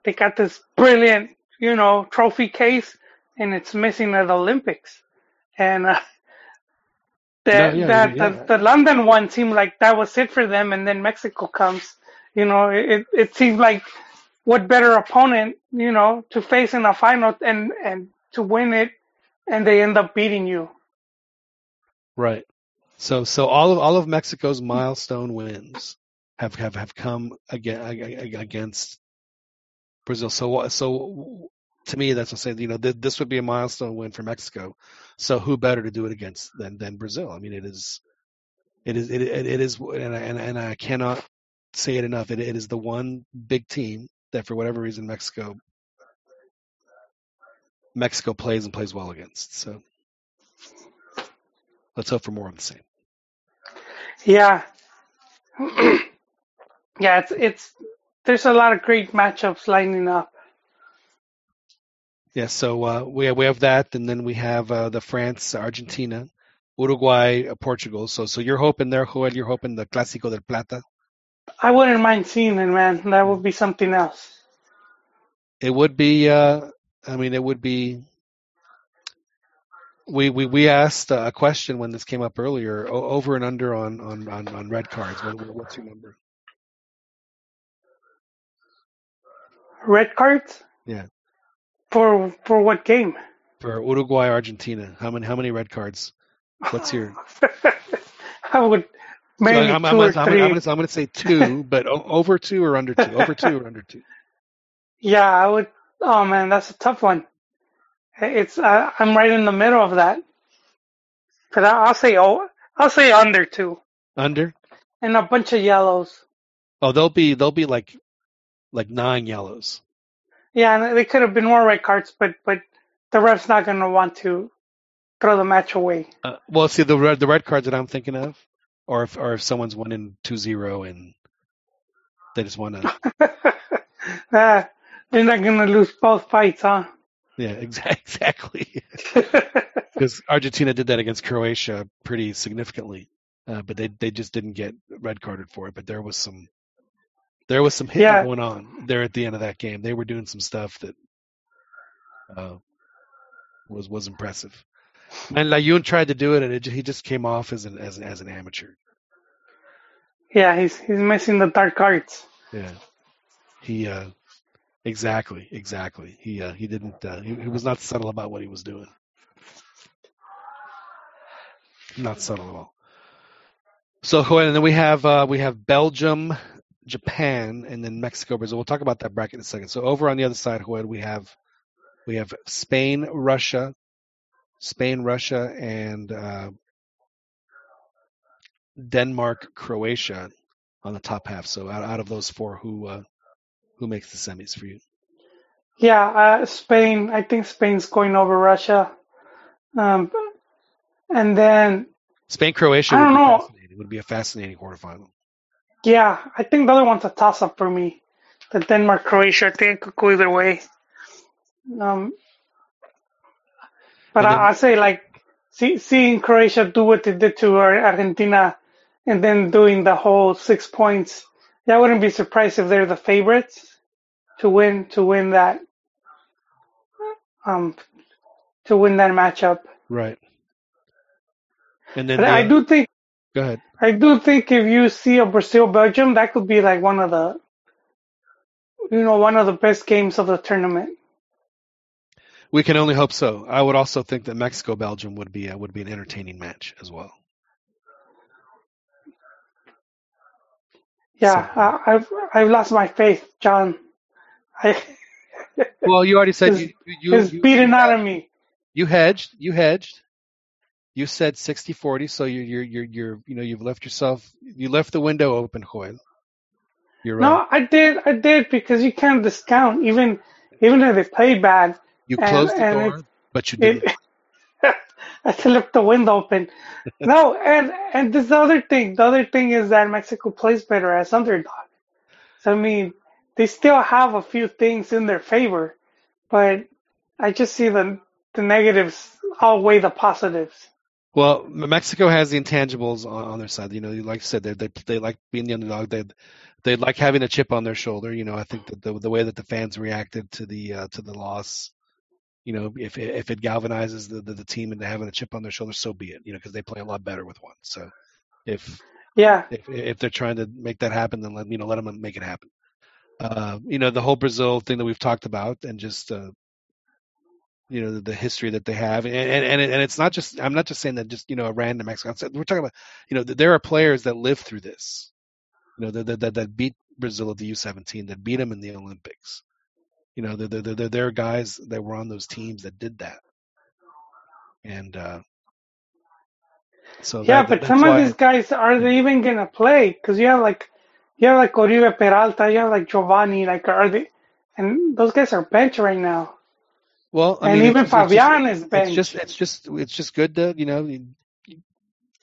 They 0.05 0.13
got 0.13 0.37
this 0.37 0.61
brilliant, 0.77 1.31
you 1.61 1.77
know, 1.77 2.07
trophy 2.11 2.49
case, 2.49 2.97
and 3.39 3.55
it's 3.55 3.75
missing 3.75 4.15
at 4.15 4.29
the 4.29 4.35
Olympics. 4.35 5.03
And 5.59 5.87
uh, 5.87 6.01
the, 7.47 7.53
No, 7.53 7.71
yeah, 7.71 7.93
that 7.93 8.17
yeah. 8.17 8.47
The, 8.49 8.59
the 8.59 8.59
London 8.59 9.07
one 9.07 9.31
seemed 9.31 9.55
like 9.55 9.81
that 9.81 9.99
was 9.99 10.19
it 10.19 10.33
for 10.33 10.47
them, 10.47 10.75
and 10.75 10.89
then 10.89 11.03
Mexico 11.03 11.49
comes. 11.49 11.97
You 12.35 12.47
know, 12.47 12.71
it 12.71 13.07
it 13.15 13.37
seemed 13.37 13.61
like 13.61 13.85
what 14.45 14.69
better 14.69 14.93
opponent, 14.95 15.57
you 15.73 15.93
know, 15.93 16.25
to 16.33 16.43
face 16.43 16.75
in 16.75 16.87
a 16.87 16.95
final 16.95 17.35
and 17.43 17.73
and 17.85 18.09
to 18.35 18.43
win 18.43 18.75
it, 18.75 18.93
and 19.49 19.67
they 19.67 19.83
end 19.83 19.99
up 19.99 20.15
beating 20.15 20.47
you. 20.49 20.71
Right. 22.17 22.45
So 22.99 23.25
so 23.25 23.47
all 23.49 23.73
of 23.73 23.79
all 23.79 23.97
of 23.97 24.09
Mexico's 24.09 24.63
milestone 24.63 25.35
wins 25.35 25.97
have 26.39 26.55
have, 26.57 26.77
have 26.77 26.95
come 26.95 27.35
again 27.51 27.81
against 27.83 28.99
Brazil. 30.07 30.31
So 30.31 30.49
what- 30.49 30.73
so 30.73 31.51
to 31.87 31.97
me 31.99 32.13
that's 32.13 32.31
what 32.33 32.39
I'm 32.41 32.43
saying. 32.43 32.59
You 32.61 32.69
know, 32.69 32.79
th- 32.79 32.97
this 32.99 33.19
would 33.21 33.29
be 33.29 33.39
a 33.39 33.43
milestone 33.43 33.97
win 33.97 34.13
for 34.13 34.23
Mexico. 34.23 34.77
So 35.19 35.39
who 35.39 35.57
better 35.57 35.83
to 35.83 35.91
do 35.91 36.07
it 36.07 36.13
against 36.13 36.51
than 36.59 36.79
than 36.79 36.97
Brazil? 36.97 37.31
I 37.31 37.39
mean, 37.39 37.53
it 37.53 37.65
is 37.65 38.01
it 38.85 38.97
is 38.97 39.11
it 39.11 39.23
it, 39.23 39.47
is 39.61 39.79
and 39.81 40.15
I, 40.17 40.21
and 40.21 40.39
and 40.41 40.59
I 40.59 40.75
cannot 40.77 41.25
say 41.75 41.97
it 41.97 42.05
enough. 42.05 42.31
It 42.31 42.41
it 42.41 42.57
is 42.57 42.69
the 42.69 42.79
one 42.79 43.25
big 43.49 43.69
team 43.69 44.09
that 44.33 44.47
for 44.47 44.55
whatever 44.57 44.81
reason 44.81 45.07
Mexico 45.07 45.57
Mexico 47.95 48.35
plays 48.35 48.65
and 48.65 48.75
plays 48.75 48.95
well 48.95 49.11
against. 49.11 49.57
So 49.57 49.83
let's 51.97 52.11
hope 52.11 52.23
for 52.25 52.33
more 52.33 52.49
of 52.49 52.57
the 52.57 52.63
same. 52.63 52.83
Yeah, 54.25 54.63
yeah. 57.01 57.19
It's 57.21 57.33
it's 57.33 57.73
there's 58.25 58.47
a 58.47 58.53
lot 58.55 58.73
of 58.75 58.83
great 58.83 59.13
matchups 59.13 59.69
lining 59.69 60.09
up. 60.09 60.31
Yeah, 62.37 62.49
so 62.49 62.85
uh, 62.85 63.05
we 63.05 63.27
have, 63.27 63.39
we 63.39 63.47
have 63.47 63.61
that, 63.61 63.97
and 63.97 64.09
then 64.09 64.25
we 64.25 64.35
have 64.37 64.73
uh, 64.73 64.91
the 64.91 65.03
France, 65.03 65.57
Argentina, 65.57 66.29
Uruguay, 66.79 67.49
uh, 67.49 67.57
Portugal. 67.57 68.09
So 68.09 68.27
so 68.27 68.43
you're 68.43 68.59
hoping 68.59 68.91
there, 68.91 69.07
Joel. 69.07 69.35
You're 69.35 69.47
hoping 69.47 69.77
the 69.77 69.87
Clásico 69.87 70.31
del 70.31 70.41
Plata. 70.49 70.83
I 71.63 71.73
wouldn't 71.73 72.01
mind 72.01 72.27
seeing 72.29 72.59
it, 72.59 72.67
man. 72.67 73.11
That 73.11 73.29
would 73.29 73.43
be 73.43 73.53
something 73.53 73.95
else. 73.95 74.35
It 75.61 75.71
would 75.71 75.97
be. 75.97 76.31
Uh, 76.31 76.71
I 77.09 77.17
mean, 77.17 77.35
it 77.35 77.45
would 77.45 77.63
be. 77.63 78.05
We 80.09 80.31
we 80.31 80.47
we 80.47 80.69
asked 80.71 81.13
a 81.13 81.33
question 81.33 81.79
when 81.79 81.93
this 81.93 82.05
came 82.05 82.23
up 82.23 82.39
earlier. 82.39 82.89
O- 82.89 83.11
over 83.11 83.37
and 83.37 83.45
under 83.45 83.75
on 83.75 84.01
on 84.01 84.29
on, 84.29 84.49
on 84.49 84.71
red 84.71 84.91
cards. 84.91 85.25
What- 85.25 85.41
what's 85.57 85.77
your 85.79 85.87
number? 85.87 86.17
Red 89.87 90.17
cards 90.17 90.63
Yeah, 90.87 91.07
for 91.91 92.35
for 92.45 92.61
what 92.61 92.85
game? 92.85 93.15
for 93.61 93.83
Uruguay, 93.83 94.29
Argentina. 94.29 94.95
How 94.99 95.11
many 95.11 95.27
how 95.27 95.37
many 95.37 95.51
red 95.51 95.71
cards? 95.71 96.13
What's 96.71 96.93
your? 96.93 97.15
I 98.53 98.61
would 98.61 98.83
So 98.83 98.89
maybe 99.41 99.71
I'm, 99.73 99.85
I'm, 99.85 99.91
2 99.93 99.97
gonna, 99.97 100.03
or 100.03 100.07
I'm, 100.09 100.13
gonna, 100.15 100.31
3 100.31 100.43
I'm, 100.43 100.49
gonna, 100.49 100.71
I'm 100.71 100.77
gonna 100.77 100.89
say 100.89 101.07
two, 101.07 101.63
but 101.69 101.87
over 101.87 102.39
two 102.39 102.65
or 102.65 102.77
under 102.77 102.95
two? 102.95 103.15
Over 103.21 103.35
two 103.35 103.59
or 103.59 103.67
under 103.67 103.83
two? 103.83 104.03
Yeah, 105.01 105.29
I 105.29 105.47
would. 105.47 105.69
Oh 106.01 106.25
man, 106.25 106.49
that's 106.49 106.71
a 106.71 106.75
tough 106.79 107.03
one. 107.03 107.27
It's 108.21 108.57
uh, 108.59 108.91
I'm 108.99 109.17
right 109.17 109.31
in 109.31 109.45
the 109.45 109.53
middle 109.53 109.81
of 109.83 109.97
that. 109.97 110.21
But 111.55 111.65
I- 111.65 111.87
I'll 111.87 111.95
say 111.95 112.17
oh, 112.19 112.47
I'll 112.77 112.91
say 112.91 113.13
under 113.13 113.45
two, 113.45 113.79
Under? 114.17 114.55
and 115.03 115.17
a 115.17 115.23
bunch 115.23 115.53
of 115.53 115.63
yellows. 115.63 116.19
Oh, 116.83 116.93
they'll 116.93 117.11
be 117.11 117.35
they'll 117.35 117.51
be 117.51 117.67
like 117.67 117.97
like 118.73 118.91
nine 118.91 119.27
yellows. 119.27 119.83
Yeah, 120.57 120.89
and 120.89 120.99
they 120.99 121.07
could 121.07 121.23
have 121.23 121.35
been 121.35 121.47
more 121.47 121.65
red 121.67 121.85
cards, 121.85 122.15
but 122.19 122.37
but 122.47 122.63
the 123.13 123.21
ref's 123.21 123.49
not 123.49 123.67
gonna 123.67 123.91
want 123.91 124.17
to 124.19 124.51
throw 125.21 125.37
the 125.39 125.45
match 125.45 125.75
away. 125.77 126.09
Uh, 126.25 126.39
well, 126.49 126.69
see 126.69 126.85
the 126.85 126.99
red 126.99 127.21
the 127.21 127.29
red 127.29 127.45
cards 127.45 127.67
that 127.67 127.75
I'm 127.75 127.89
thinking 127.89 128.17
of, 128.17 128.39
or 128.89 129.05
if 129.05 129.19
or 129.19 129.35
if 129.35 129.43
someone's 129.43 129.77
winning 129.77 130.17
2-0 130.25 130.91
and 130.91 131.15
they 132.37 132.45
just 132.45 132.59
want 132.59 132.77
to. 132.77 132.97
They're 135.13 135.25
not 135.25 135.43
gonna 135.45 135.67
lose 135.67 135.93
both 136.03 136.31
fights, 136.31 136.63
huh? 136.63 136.87
yeah, 137.39 137.51
exactly. 137.53 138.83
Because 139.95 140.23
Argentina 140.29 140.75
did 140.75 140.89
that 140.89 140.99
against 141.01 141.25
Croatia 141.25 141.89
pretty 142.05 142.35
significantly, 142.35 143.09
uh, 143.49 143.63
but 143.63 143.79
they 143.79 143.89
they 143.89 144.11
just 144.11 144.33
didn't 144.35 144.55
get 144.55 144.75
red 144.91 145.23
carded 145.23 145.51
for 145.51 145.69
it. 145.69 145.75
But 145.75 145.87
there 145.87 146.03
was 146.03 146.17
some 146.19 146.49
there 147.49 147.63
was 147.63 147.75
some 147.75 147.89
hitting 147.89 148.03
Yeah. 148.03 148.19
going 148.19 148.41
on 148.41 148.87
there 148.87 149.03
at 149.03 149.13
the 149.13 149.27
end 149.27 149.35
of 149.35 149.41
that 149.43 149.59
game. 149.59 149.83
They 149.83 149.95
were 149.95 150.05
doing 150.05 150.27
some 150.27 150.41
stuff 150.41 150.79
that 150.81 150.97
uh, 152.37 152.57
was 153.69 153.89
was 153.89 154.09
impressive. 154.09 154.55
And 155.35 155.51
Layun 155.51 155.85
tried 155.85 156.09
to 156.09 156.15
do 156.15 156.35
it, 156.35 156.43
and 156.43 156.53
it, 156.53 156.67
he 156.67 156.83
just 156.83 157.05
came 157.05 157.27
off 157.27 157.53
as 157.53 157.65
an 157.67 157.79
as 157.79 157.99
as 157.99 158.21
an 158.21 158.29
amateur. 158.29 158.71
yeah, 160.35 160.59
he's 160.61 160.79
he's 160.79 160.99
missing 160.99 161.39
the 161.39 161.49
dark 161.49 161.81
arts. 161.81 162.27
Yeah, 162.53 162.73
he 163.63 163.89
uh, 163.89 164.07
exactly 164.85 165.49
exactly. 165.53 166.17
He 166.21 166.43
uh, 166.43 166.53
he 166.53 166.67
didn't 166.69 167.05
uh, 167.05 167.21
he, 167.21 167.35
he 167.37 167.49
was 167.49 167.65
not 167.65 167.81
subtle 167.81 168.11
about 168.11 168.31
what 168.31 168.43
he 168.43 168.49
was 168.49 168.63
doing. 168.65 168.89
Not 171.97 172.21
subtle 172.21 172.49
at 172.49 172.55
all. 172.57 172.75
So 174.03 174.23
and 174.39 174.55
then 174.55 174.63
we 174.63 174.73
have 174.73 175.05
uh, 175.05 175.27
we 175.29 175.39
have 175.41 175.67
Belgium, 175.67 176.35
Japan, 176.87 177.65
and 177.69 177.85
then 177.85 178.01
Mexico, 178.01 178.39
Brazil. 178.39 178.59
We'll 178.59 178.65
talk 178.65 178.81
about 178.81 179.01
that 179.01 179.15
bracket 179.15 179.35
in 179.35 179.41
a 179.41 179.45
second. 179.45 179.69
So 179.69 179.83
over 179.83 180.09
on 180.09 180.17
the 180.17 180.25
other 180.25 180.35
side, 180.35 180.63
Joel, 180.65 180.87
we 180.87 181.01
have 181.01 181.29
we 182.07 182.17
have 182.17 182.33
Spain, 182.47 183.03
Russia, 183.03 183.75
Spain, 184.61 185.03
Russia, 185.03 185.53
and 185.59 186.13
uh, 186.13 186.51
Denmark, 188.89 189.49
Croatia 189.55 190.31
on 190.85 190.95
the 190.95 191.01
top 191.01 191.27
half. 191.27 191.47
So 191.47 191.69
out, 191.69 191.83
out 191.83 192.01
of 192.01 192.09
those 192.09 192.31
four, 192.31 192.57
who 192.59 192.87
uh, 192.87 193.03
who 193.79 193.87
makes 193.89 194.11
the 194.11 194.19
semis 194.19 194.59
for 194.59 194.67
you? 194.67 194.79
Yeah, 195.79 196.07
uh, 196.07 196.47
Spain. 196.47 197.11
I 197.11 197.23
think 197.23 197.47
Spain's 197.47 197.87
going 197.87 198.17
over 198.17 198.37
Russia. 198.37 198.93
Um, 199.77 200.11
and 201.15 201.37
then 201.37 201.87
Spain, 202.29 202.55
Croatia 202.55 202.97
I 202.97 203.05
don't 203.05 203.15
be 203.15 203.15
know. 203.15 203.49
It 203.71 203.79
would 203.79 203.89
be 203.91 203.99
a 203.99 204.03
fascinating 204.03 204.57
quarterfinal. 204.57 205.09
Yeah, 205.87 206.19
I 206.37 206.45
think 206.45 206.67
the 206.67 206.75
other 206.75 206.85
one's 206.85 207.07
a 207.07 207.11
toss 207.11 207.43
up 207.43 207.59
for 207.59 207.71
me. 207.71 208.03
The 208.53 208.61
Denmark 208.61 209.05
Croatia, 209.05 209.49
I 209.49 209.51
think 209.53 209.75
it 209.77 209.83
could 209.83 209.97
go 209.97 210.11
either 210.13 210.31
way. 210.31 210.63
Um, 211.81 212.13
but 214.15 214.27
I, 214.27 214.49
I 214.49 214.53
say 214.55 214.77
like 214.77 215.03
see, 215.53 215.79
seeing 215.79 216.21
Croatia 216.21 216.67
do 216.67 216.85
what 216.85 217.05
they 217.05 217.15
did 217.15 217.39
to 217.39 217.57
Argentina 217.59 218.57
and 219.07 219.25
then 219.25 219.51
doing 219.51 219.85
the 219.85 219.97
whole 219.97 220.35
six 220.35 220.67
points. 220.67 221.25
Yeah, 221.67 221.77
I 221.77 221.79
wouldn't 221.79 222.03
be 222.03 222.11
surprised 222.11 222.59
if 222.59 222.69
they're 222.69 222.87
the 222.87 222.97
favorites 222.97 223.67
to 224.41 224.51
win 224.51 224.87
to 224.91 225.05
win 225.05 225.31
that 225.31 225.61
um 227.47 227.77
to 228.67 228.77
win 228.77 228.99
that 228.99 229.13
matchup. 229.13 229.61
Right. 229.89 230.19
And 231.97 232.11
then 232.11 232.19
But 232.19 232.27
I 232.27 232.49
do 232.49 232.65
think 232.65 232.89
go 233.35 233.43
ahead. 233.43 233.63
I 233.81 233.93
do 233.93 234.21
think 234.21 234.53
if 234.53 234.67
you 234.67 234.89
see 234.89 235.19
a 235.19 235.27
Brazil 235.27 235.67
Belgium, 235.69 236.15
that 236.15 236.33
could 236.33 236.47
be 236.49 236.61
like 236.63 236.83
one 236.83 237.01
of 237.01 237.11
the 237.11 237.41
you 238.91 239.03
know 239.03 239.19
one 239.19 239.37
of 239.37 239.47
the 239.47 239.53
best 239.53 239.87
games 239.87 240.19
of 240.19 240.27
the 240.29 240.39
tournament. 240.39 240.99
We 242.53 242.63
can 242.63 242.77
only 242.77 242.95
hope 242.95 243.13
so. 243.13 243.47
I 243.49 243.61
would 243.63 243.77
also 243.77 244.03
think 244.03 244.25
that 244.25 244.37
Mexico 244.37 244.77
Belgium 244.77 245.17
would 245.17 245.33
be 245.33 245.49
a, 245.49 245.59
would 245.59 245.73
be 245.75 245.83
an 245.83 245.89
entertaining 245.89 246.39
match 246.39 246.75
as 246.81 246.91
well. 246.91 247.13
Yeah, 251.21 251.49
I, 251.57 251.95
I've 251.95 252.09
I've 252.35 252.51
lost 252.51 252.73
my 252.73 252.89
faith, 252.89 253.25
John. 253.41 253.77
I 254.63 254.83
Well, 255.85 256.05
you 256.05 256.17
already 256.17 256.33
said 256.33 256.55
It's- 256.55 256.61
you 256.61 256.75
you, 256.87 257.19
it's 257.19 257.31
you, 257.31 257.43
beating 257.43 257.73
out 257.73 257.93
of 257.95 258.01
me. 258.05 258.31
you 258.75 258.87
hedged. 258.87 259.35
You 259.39 259.53
hedged. 259.53 260.01
You 260.97 261.05
said 261.05 261.35
60-40, 261.35 262.09
so 262.09 262.25
you're 262.25 262.43
you're 262.43 262.63
you're 262.63 262.85
you're 262.85 263.21
you 263.27 263.35
know 263.37 263.43
you've 263.43 263.61
left 263.61 263.85
yourself 263.85 264.27
you 264.41 264.71
left 264.71 264.93
the 264.93 265.01
window 265.01 265.35
open, 265.37 265.63
Joel. 265.71 265.99
You're 267.05 267.17
right. 267.17 267.29
No, 267.29 267.47
I 267.51 267.61
did, 267.67 267.99
I 268.07 268.13
did 268.13 268.49
because 268.49 268.83
you 268.83 268.95
can't 268.95 269.23
discount 269.23 269.85
even 269.85 270.19
even 270.63 270.81
if 270.81 270.95
they 270.95 271.05
play 271.05 271.39
bad. 271.39 271.79
you 272.07 272.17
and- 272.19 272.31
closed 272.31 272.57
the 272.57 272.73
door, 272.73 273.03
but 273.35 273.53
you 273.53 273.59
didn't. 273.59 273.93
I 275.27 275.33
still 275.33 275.53
left 275.53 275.75
the 275.75 275.83
window 275.83 276.15
open. 276.15 276.49
no, 277.01 277.35
and 277.35 277.75
and 277.93 278.11
this 278.11 278.31
other 278.31 278.63
thing, 278.63 278.95
the 278.95 279.05
other 279.05 279.27
thing 279.27 279.51
is 279.51 279.69
that 279.69 279.91
Mexico 279.91 280.31
plays 280.31 280.65
better 280.65 280.91
as 280.97 281.13
underdog. 281.13 281.69
So 282.41 282.53
I 282.53 282.55
mean, 282.55 282.95
they 283.37 283.47
still 283.47 283.83
have 283.83 284.15
a 284.15 284.23
few 284.23 284.49
things 284.49 284.95
in 284.95 285.05
their 285.05 285.21
favor, 285.21 285.77
but 286.31 286.65
I 287.19 287.33
just 287.33 287.55
see 287.55 287.69
the 287.69 288.01
the 288.33 288.43
negatives 288.43 289.15
outweigh 289.43 289.81
the 289.81 289.91
positives. 289.91 290.57
Well, 291.17 291.47
Mexico 291.51 292.09
has 292.09 292.31
the 292.31 292.41
intangibles 292.41 293.07
on, 293.07 293.25
on 293.27 293.41
their 293.41 293.49
side. 293.49 293.75
You 293.75 293.83
know, 293.83 293.93
like 293.93 294.21
I 294.23 294.25
said, 294.25 294.45
they 294.45 294.55
they 294.55 294.69
they 294.87 295.01
like 295.01 295.19
being 295.33 295.47
the 295.47 295.55
underdog. 295.55 295.91
They 295.91 296.05
they 296.65 296.77
like 296.77 296.99
having 296.99 297.25
a 297.25 297.29
chip 297.29 297.53
on 297.53 297.65
their 297.65 297.77
shoulder. 297.77 298.15
You 298.15 298.25
know, 298.25 298.37
I 298.37 298.45
think 298.45 298.69
that 298.69 298.83
the 298.83 298.95
the 299.01 299.11
way 299.11 299.25
that 299.25 299.37
the 299.37 299.45
fans 299.45 299.79
reacted 299.79 300.33
to 300.35 300.47
the 300.47 300.75
uh, 300.75 300.89
to 300.93 301.03
the 301.03 301.15
loss, 301.15 301.73
you 302.45 302.55
know, 302.55 302.73
if 302.77 302.99
it, 302.99 303.17
if 303.17 303.31
it 303.31 303.43
galvanizes 303.43 304.09
the, 304.11 304.23
the 304.23 304.35
the 304.35 304.47
team 304.47 304.73
into 304.73 304.87
having 304.87 305.09
a 305.09 305.13
chip 305.13 305.35
on 305.35 305.43
their 305.43 305.53
shoulder, 305.53 305.75
so 305.75 305.95
be 305.95 306.13
it. 306.13 306.23
You 306.25 306.35
know, 306.35 306.39
because 306.41 306.53
they 306.53 306.63
play 306.63 306.83
a 306.83 306.87
lot 306.87 307.05
better 307.05 307.27
with 307.27 307.43
one. 307.43 307.57
So 307.63 307.91
if 308.47 308.83
Yeah, 309.17 309.45
if 309.51 309.69
if 309.69 309.99
they're 309.99 310.11
trying 310.11 310.37
to 310.37 310.49
make 310.55 310.81
that 310.81 310.93
happen, 310.93 311.21
then 311.23 311.35
let 311.35 311.49
you 311.51 311.59
know 311.59 311.67
let 311.67 311.83
them 311.83 312.01
make 312.01 312.17
it 312.19 312.25
happen. 312.25 312.51
Uh, 313.21 313.61
you 313.67 313.79
know, 313.79 313.91
the 313.91 314.03
whole 314.03 314.17
Brazil 314.17 314.61
thing 314.61 314.79
that 314.79 314.85
we've 314.87 314.99
talked 314.99 315.27
about, 315.27 315.59
and 315.65 315.81
just 315.81 316.13
uh, 316.13 316.31
you 317.69 317.81
know 317.81 317.93
the, 317.93 318.01
the 318.01 318.15
history 318.15 318.51
that 318.51 318.65
they 318.65 318.73
have, 318.73 319.07
and 319.07 319.15
and 319.15 319.61
and, 319.61 319.83
it's 319.83 319.99
not 319.99 320.13
just 320.13 320.41
I'm 320.41 320.55
not 320.55 320.67
just 320.67 320.81
saying 320.81 320.97
that 320.97 321.09
just 321.09 321.29
you 321.29 321.37
know 321.37 321.47
a 321.47 321.53
random 321.53 321.87
Mexican. 321.87 322.33
We're 322.33 322.45
talking 322.45 322.61
about 322.61 322.75
you 323.11 323.17
know 323.17 323.25
there 323.25 323.55
are 323.55 323.59
players 323.59 324.05
that 324.05 324.17
live 324.17 324.39
through 324.39 324.61
this, 324.61 325.11
you 325.79 325.85
know 325.85 325.91
that 325.91 326.21
that, 326.21 326.35
that, 326.35 326.57
beat 326.57 326.75
Brazil 326.99 327.31
at 327.31 327.39
the 327.39 327.51
U17, 327.51 328.09
that 328.09 328.23
beat 328.23 328.37
them 328.37 328.53
in 328.53 328.61
the 328.61 328.77
Olympics. 328.77 329.43
You 330.15 330.23
know, 330.23 330.37
there 330.37 330.49
there 330.49 330.75
there 330.75 330.89
there 330.89 331.07
are 331.09 331.13
guys 331.13 331.61
that 331.69 331.83
were 331.83 331.97
on 331.97 332.09
those 332.09 332.27
teams 332.27 332.63
that 332.63 332.79
did 332.79 332.99
that, 332.99 333.19
and 334.65 334.97
uh, 334.97 335.21
so 337.03 337.23
yeah, 337.23 337.43
that, 337.43 337.49
but 337.49 337.67
some 337.67 337.81
why, 337.81 337.99
of 337.99 338.05
these 338.05 338.15
guys 338.15 338.53
are 338.53 338.79
they 338.79 338.99
even 338.99 339.23
gonna 339.23 339.47
play? 339.47 339.91
Because 339.91 340.19
you 340.19 340.27
have 340.27 340.41
like 340.41 340.71
you 341.17 341.29
have 341.29 341.39
like 341.39 341.53
Oribe 341.59 341.99
Peralta, 341.99 342.51
you 342.51 342.59
have 342.59 342.71
like 342.71 342.89
Giovanni, 342.89 343.45
like 343.45 343.69
are 343.69 343.89
they? 343.89 344.11
And 344.57 344.97
those 344.97 345.13
guys 345.13 345.33
are 345.33 345.43
bench 345.43 345.79
right 345.79 345.99
now. 345.99 346.36
Well, 347.17 347.39
I 347.41 347.49
and 347.53 347.61
mean, 347.61 347.71
even 347.71 347.85
it's, 347.87 347.95
it's 347.95 348.13
just- 348.13 348.29
Fabian 348.29 348.47
is 348.51 348.63
It's 348.71 348.95
just, 348.95 349.15
it's 349.15 349.35
just, 349.35 349.69
it's 349.69 349.93
just 349.93 350.13
good 350.15 350.35
to, 350.35 350.55
you 350.55 350.67
know. 350.67 350.87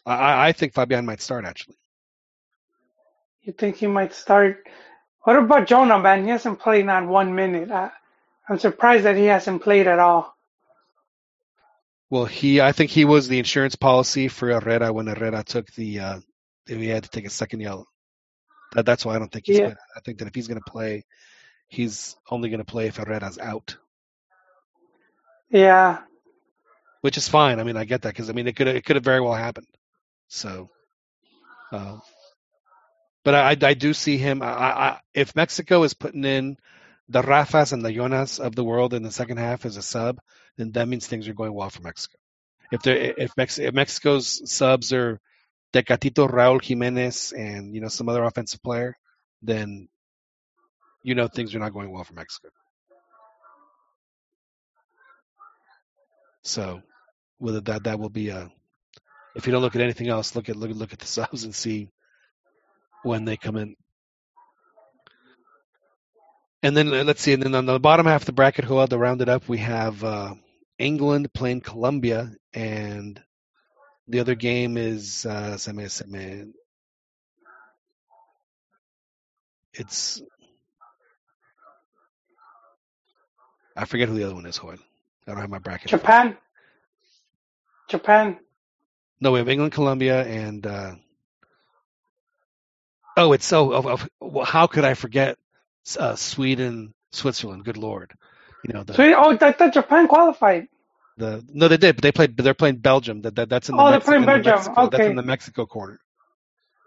I, 0.06 0.50
I 0.50 0.52
think 0.52 0.76
Fabian 0.76 1.04
might 1.08 1.20
start 1.20 1.46
actually. 1.46 1.78
You 3.42 3.54
think 3.54 3.78
he 3.78 3.88
might 3.88 4.14
start? 4.14 4.68
What 5.24 5.36
about 5.36 5.66
Jonah, 5.66 5.98
man? 5.98 6.26
He 6.26 6.30
hasn't 6.30 6.60
played 6.60 6.86
not 6.86 7.08
one 7.08 7.34
minute. 7.34 7.72
I, 7.72 7.90
I'm 8.48 8.60
surprised 8.60 9.06
that 9.06 9.16
he 9.16 9.24
hasn't 9.26 9.64
played 9.64 9.88
at 9.88 9.98
all. 9.98 10.32
Well, 12.12 12.26
he, 12.26 12.62
I 12.62 12.72
think 12.72 12.92
he 12.92 13.04
was 13.06 13.28
the 13.28 13.40
insurance 13.40 13.76
policy 13.76 14.28
for 14.28 14.50
Herrera 14.50 14.94
when 14.94 15.08
Herrera 15.08 15.44
took 15.44 15.72
the, 15.74 16.00
uh, 16.02 16.20
he 16.68 16.88
had 16.88 17.06
to 17.06 17.10
take 17.10 17.26
a 17.26 17.32
second 17.32 17.62
yellow. 17.62 17.88
That, 18.74 18.86
that's 18.86 19.04
why 19.04 19.16
I 19.16 19.20
don't 19.20 19.32
think 19.32 19.48
he's 19.48 19.58
Yeah. 19.58 19.64
gonna. 19.70 19.78
I 19.98 20.02
think 20.02 20.20
that 20.20 20.28
if 20.28 20.36
he's 20.36 20.48
going 20.48 20.62
to 20.64 20.72
play, 20.72 21.04
he's 21.68 22.16
only 22.30 22.50
going 22.50 22.60
to 22.60 22.72
play 22.72 22.86
if 22.86 22.98
Herrera's 22.98 23.40
out, 23.40 23.78
Yeah, 25.54 26.00
which 27.02 27.18
is 27.18 27.30
fine. 27.30 27.60
I 27.60 27.64
mean, 27.64 27.78
I 27.78 27.86
get 27.86 28.04
that 28.04 28.10
because 28.10 28.30
I 28.30 28.34
mean, 28.34 28.48
it 28.48 28.56
could, 28.56 28.68
it 28.68 28.86
could 28.86 28.98
have 28.98 29.06
very 29.06 29.22
well 29.22 29.34
happened. 29.34 29.68
So, 30.30 30.70
uh, 31.72 31.98
but 33.26 33.36
I, 33.36 33.58
I 33.70 33.74
do 33.76 33.94
see 33.94 34.18
him. 34.18 34.42
I, 34.42 34.48
I, 34.48 35.00
if 35.14 35.36
Mexico 35.36 35.84
is 35.84 35.94
putting 35.94 36.26
in 36.26 36.58
the 37.10 37.22
Rafas 37.22 37.74
and 37.74 37.84
the 37.86 37.94
Jonas 37.94 38.40
of 38.40 38.56
the 38.56 38.64
world 38.64 38.94
in 38.94 39.04
the 39.04 39.12
second 39.12 39.38
half 39.38 39.66
as 39.66 39.78
a 39.78 39.82
sub, 39.82 40.20
then 40.58 40.72
that 40.74 40.88
means 40.88 41.08
things 41.08 41.28
are 41.28 41.34
going 41.34 41.54
well 41.54 41.70
for 41.70 41.82
Mexico. 41.82 42.18
If 42.72 42.84
they 42.84 43.14
if, 43.18 43.38
Mex, 43.38 43.60
if 43.60 43.74
Mexico's 43.74 44.52
subs 44.52 44.94
are 44.94 45.20
Tecatito, 45.74 46.30
Raúl 46.30 46.64
Jimenez, 46.64 47.34
and 47.34 47.76
you 47.76 47.82
know 47.82 47.90
some 47.90 48.10
other 48.10 48.24
offensive 48.24 48.64
player, 48.64 48.98
then 49.42 49.90
you 51.04 51.16
know 51.16 51.28
things 51.28 51.54
are 51.54 51.60
not 51.60 51.74
going 51.74 51.92
well 51.92 52.06
for 52.06 52.14
Mexico. 52.16 52.50
So, 56.44 56.82
whether 57.40 57.62
that 57.62 57.86
that 57.86 58.00
will 58.00 58.10
be 58.10 58.30
a 58.30 58.52
if 59.36 59.48
you 59.48 59.54
don't 59.54 59.62
look 59.62 59.76
at 59.76 59.82
anything 59.82 60.10
else, 60.10 60.36
look 60.36 60.50
at 60.50 60.56
look 60.56 60.72
look 60.76 60.94
at 60.94 61.00
the 61.00 61.08
subs 61.08 61.44
and 61.44 61.56
see 61.56 61.90
when 63.04 63.26
they 63.26 63.38
come 63.38 63.58
in. 63.58 63.76
And 66.62 66.78
then 66.78 66.90
let's 66.92 67.22
see. 67.22 67.34
And 67.34 67.44
then 67.44 67.56
on 67.56 67.66
the 67.66 67.80
bottom 67.80 68.06
half 68.06 68.22
of 68.22 68.26
the 68.26 68.32
bracket, 68.34 68.66
who 68.66 68.86
to 68.88 68.98
round 68.98 69.22
it 69.22 69.30
up, 69.30 69.50
we 69.50 69.58
have 69.60 70.04
uh, 70.04 70.36
England 70.80 71.34
playing 71.34 71.62
Colombia, 71.62 72.32
and 72.54 73.22
the 74.08 74.22
other 74.22 74.36
game 74.36 74.78
is 74.78 75.26
uh, 75.26 75.58
it's 79.74 80.22
I 83.76 83.86
forget 83.86 84.10
who 84.10 84.16
the 84.16 84.26
other 84.26 84.36
one 84.36 84.46
is. 84.46 84.58
Joel. 84.58 84.93
I 85.28 85.32
don't 85.32 85.42
have 85.42 85.50
my 85.50 85.60
bracket. 85.60 85.90
Japan. 85.90 86.38
Japan. 87.90 88.38
No, 89.20 89.32
we 89.32 89.40
have 89.40 89.48
England, 89.50 89.72
Colombia, 89.72 90.24
and 90.24 90.66
uh, 90.66 90.96
oh, 93.16 93.32
it's 93.34 93.46
so. 93.46 93.74
Oh, 93.74 93.98
oh, 94.22 94.44
how 94.44 94.68
could 94.68 94.84
I 94.84 94.96
forget 94.96 95.38
uh, 95.98 96.16
Sweden, 96.16 96.94
Switzerland? 97.12 97.64
Good 97.64 97.78
lord, 97.78 98.12
you 98.66 98.74
know 98.74 98.84
the 98.84 98.94
So, 98.94 99.14
oh, 99.16 99.38
I 99.40 99.52
thought 99.52 99.74
Japan 99.74 100.08
qualified. 100.08 100.68
the 101.18 101.46
no, 101.48 101.68
they 101.70 101.78
did, 101.78 101.96
but 101.96 102.04
they 102.04 102.12
played. 102.12 102.36
But 102.36 102.44
they're 102.44 102.54
playing 102.54 102.78
Belgium. 102.78 103.22
That, 103.22 103.36
that 103.36 103.50
that's 103.50 103.70
in 103.70 103.78
the 103.78 103.82
Oh, 103.82 103.92
they're 103.92 104.02
playing 104.02 104.26
Belgium. 104.26 104.56
Mexico, 104.56 104.90
That's 104.90 105.06
in 105.06 105.16
the 105.16 105.24
Mexico 105.24 105.66
corner. 105.66 106.00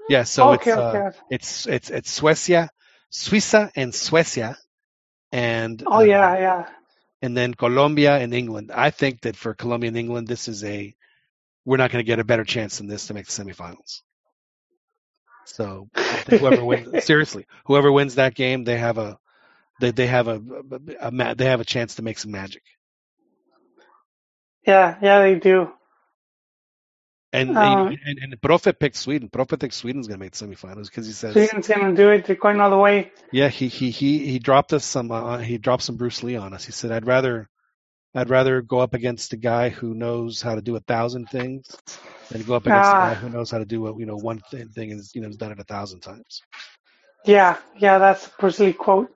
Yeah, 0.09 0.25
so 0.25 0.53
okay, 0.53 0.71
it's 0.71 0.79
okay. 0.79 0.99
uh, 0.99 1.11
it's 1.31 1.67
it's 1.67 1.91
it's 1.91 2.21
Suecia, 2.21 2.69
Suiza, 3.11 3.71
and 3.75 3.93
Suecia, 3.93 4.57
and 5.33 5.83
oh 5.87 5.97
uh, 5.97 6.01
yeah, 6.01 6.39
yeah. 6.39 6.67
And 7.23 7.37
then 7.37 7.55
Colombia 7.55 8.17
and 8.17 8.35
England. 8.35 8.71
I 8.73 8.91
think 8.91 9.23
that 9.23 9.37
for 9.37 9.55
Colombia 9.55 9.89
and 9.89 9.97
England, 9.97 10.29
this 10.29 10.49
is 10.49 10.65
a 10.65 10.95
we're 11.65 11.79
not 11.79 11.91
going 11.91 12.05
to 12.05 12.07
get 12.07 12.21
a 12.21 12.25
better 12.25 12.45
chance 12.45 12.79
than 12.79 12.87
this 12.87 13.09
to 13.09 13.15
make 13.15 13.27
the 13.27 13.33
semifinals. 13.33 14.03
So 15.45 15.89
whoever 16.29 16.65
wins, 16.65 17.05
seriously, 17.05 17.47
whoever 17.67 17.91
wins 17.91 18.17
that 18.17 18.35
game, 18.35 18.65
they 18.65 18.79
have 18.79 18.99
a 18.99 19.19
they 19.81 19.91
they 19.91 20.07
have 20.07 20.29
a, 20.29 20.43
a, 21.01 21.09
a 21.09 21.35
they 21.35 21.47
have 21.47 21.61
a 21.61 21.65
chance 21.65 21.97
to 21.97 22.03
make 22.03 22.19
some 22.19 22.33
magic. 22.33 22.63
Yeah, 24.67 24.97
yeah, 25.01 25.21
they 25.21 25.37
do. 25.37 25.71
And 27.37 27.57
Uh, 27.57 27.91
and, 28.05 28.19
and 28.23 28.41
Profe 28.41 28.79
picked 28.79 28.97
Sweden. 28.97 29.29
Profe 29.29 29.59
thinks 29.61 29.77
Sweden's 29.77 30.07
going 30.09 30.19
to 30.19 30.25
make 30.25 30.33
the 30.33 30.47
semifinals 30.47 30.87
because 30.87 31.07
he 31.07 31.13
says, 31.13 31.33
Sweden's 31.35 31.69
gonna 31.69 31.95
do 31.95 32.11
it. 32.11 32.25
They're 32.25 32.37
going 32.37 32.61
all 32.61 32.71
the 32.71 32.77
way. 32.79 33.13
yeah, 33.31 33.49
he 33.49 33.69
he 33.69 33.91
he 33.91 34.27
he 34.27 34.39
dropped 34.39 34.73
us 34.73 34.85
some 34.85 35.11
uh, 35.11 35.39
he 35.39 35.59
dropped 35.59 35.83
some 35.83 35.97
Bruce 35.97 36.23
Lee 36.23 36.37
on 36.37 36.55
us. 36.55 36.65
He 36.65 36.73
said, 36.73 36.93
I'd 36.93 37.07
rather 37.07 37.49
I'd 38.15 38.31
rather 38.31 38.63
go 38.63 38.79
up 38.79 38.95
against 38.95 39.33
a 39.35 39.37
guy 39.37 39.69
who 39.69 39.95
knows 39.95 40.41
how 40.41 40.55
to 40.55 40.63
do 40.63 40.77
a 40.77 40.81
thousand 40.81 41.27
things 41.29 41.67
than 42.31 42.43
go 42.43 42.55
up 42.55 42.65
against 42.67 42.91
a 42.91 42.95
Ah. 42.97 43.09
guy 43.11 43.15
who 43.15 43.29
knows 43.29 43.51
how 43.51 43.59
to 43.59 43.67
do 43.67 43.83
what 43.83 43.99
you 43.99 44.07
know 44.07 44.17
one 44.17 44.41
thing, 44.51 44.69
thing 44.69 44.91
is 44.91 45.15
you 45.15 45.21
know 45.21 45.29
has 45.29 45.37
done 45.37 45.53
it 45.53 45.61
a 45.61 45.65
thousand 45.65 46.01
times. 46.01 46.43
Yeah, 47.27 47.59
yeah, 47.77 47.99
that's 47.99 48.27
a 48.27 48.31
Bruce 48.39 48.61
Lee 48.61 48.73
quote. 48.73 49.13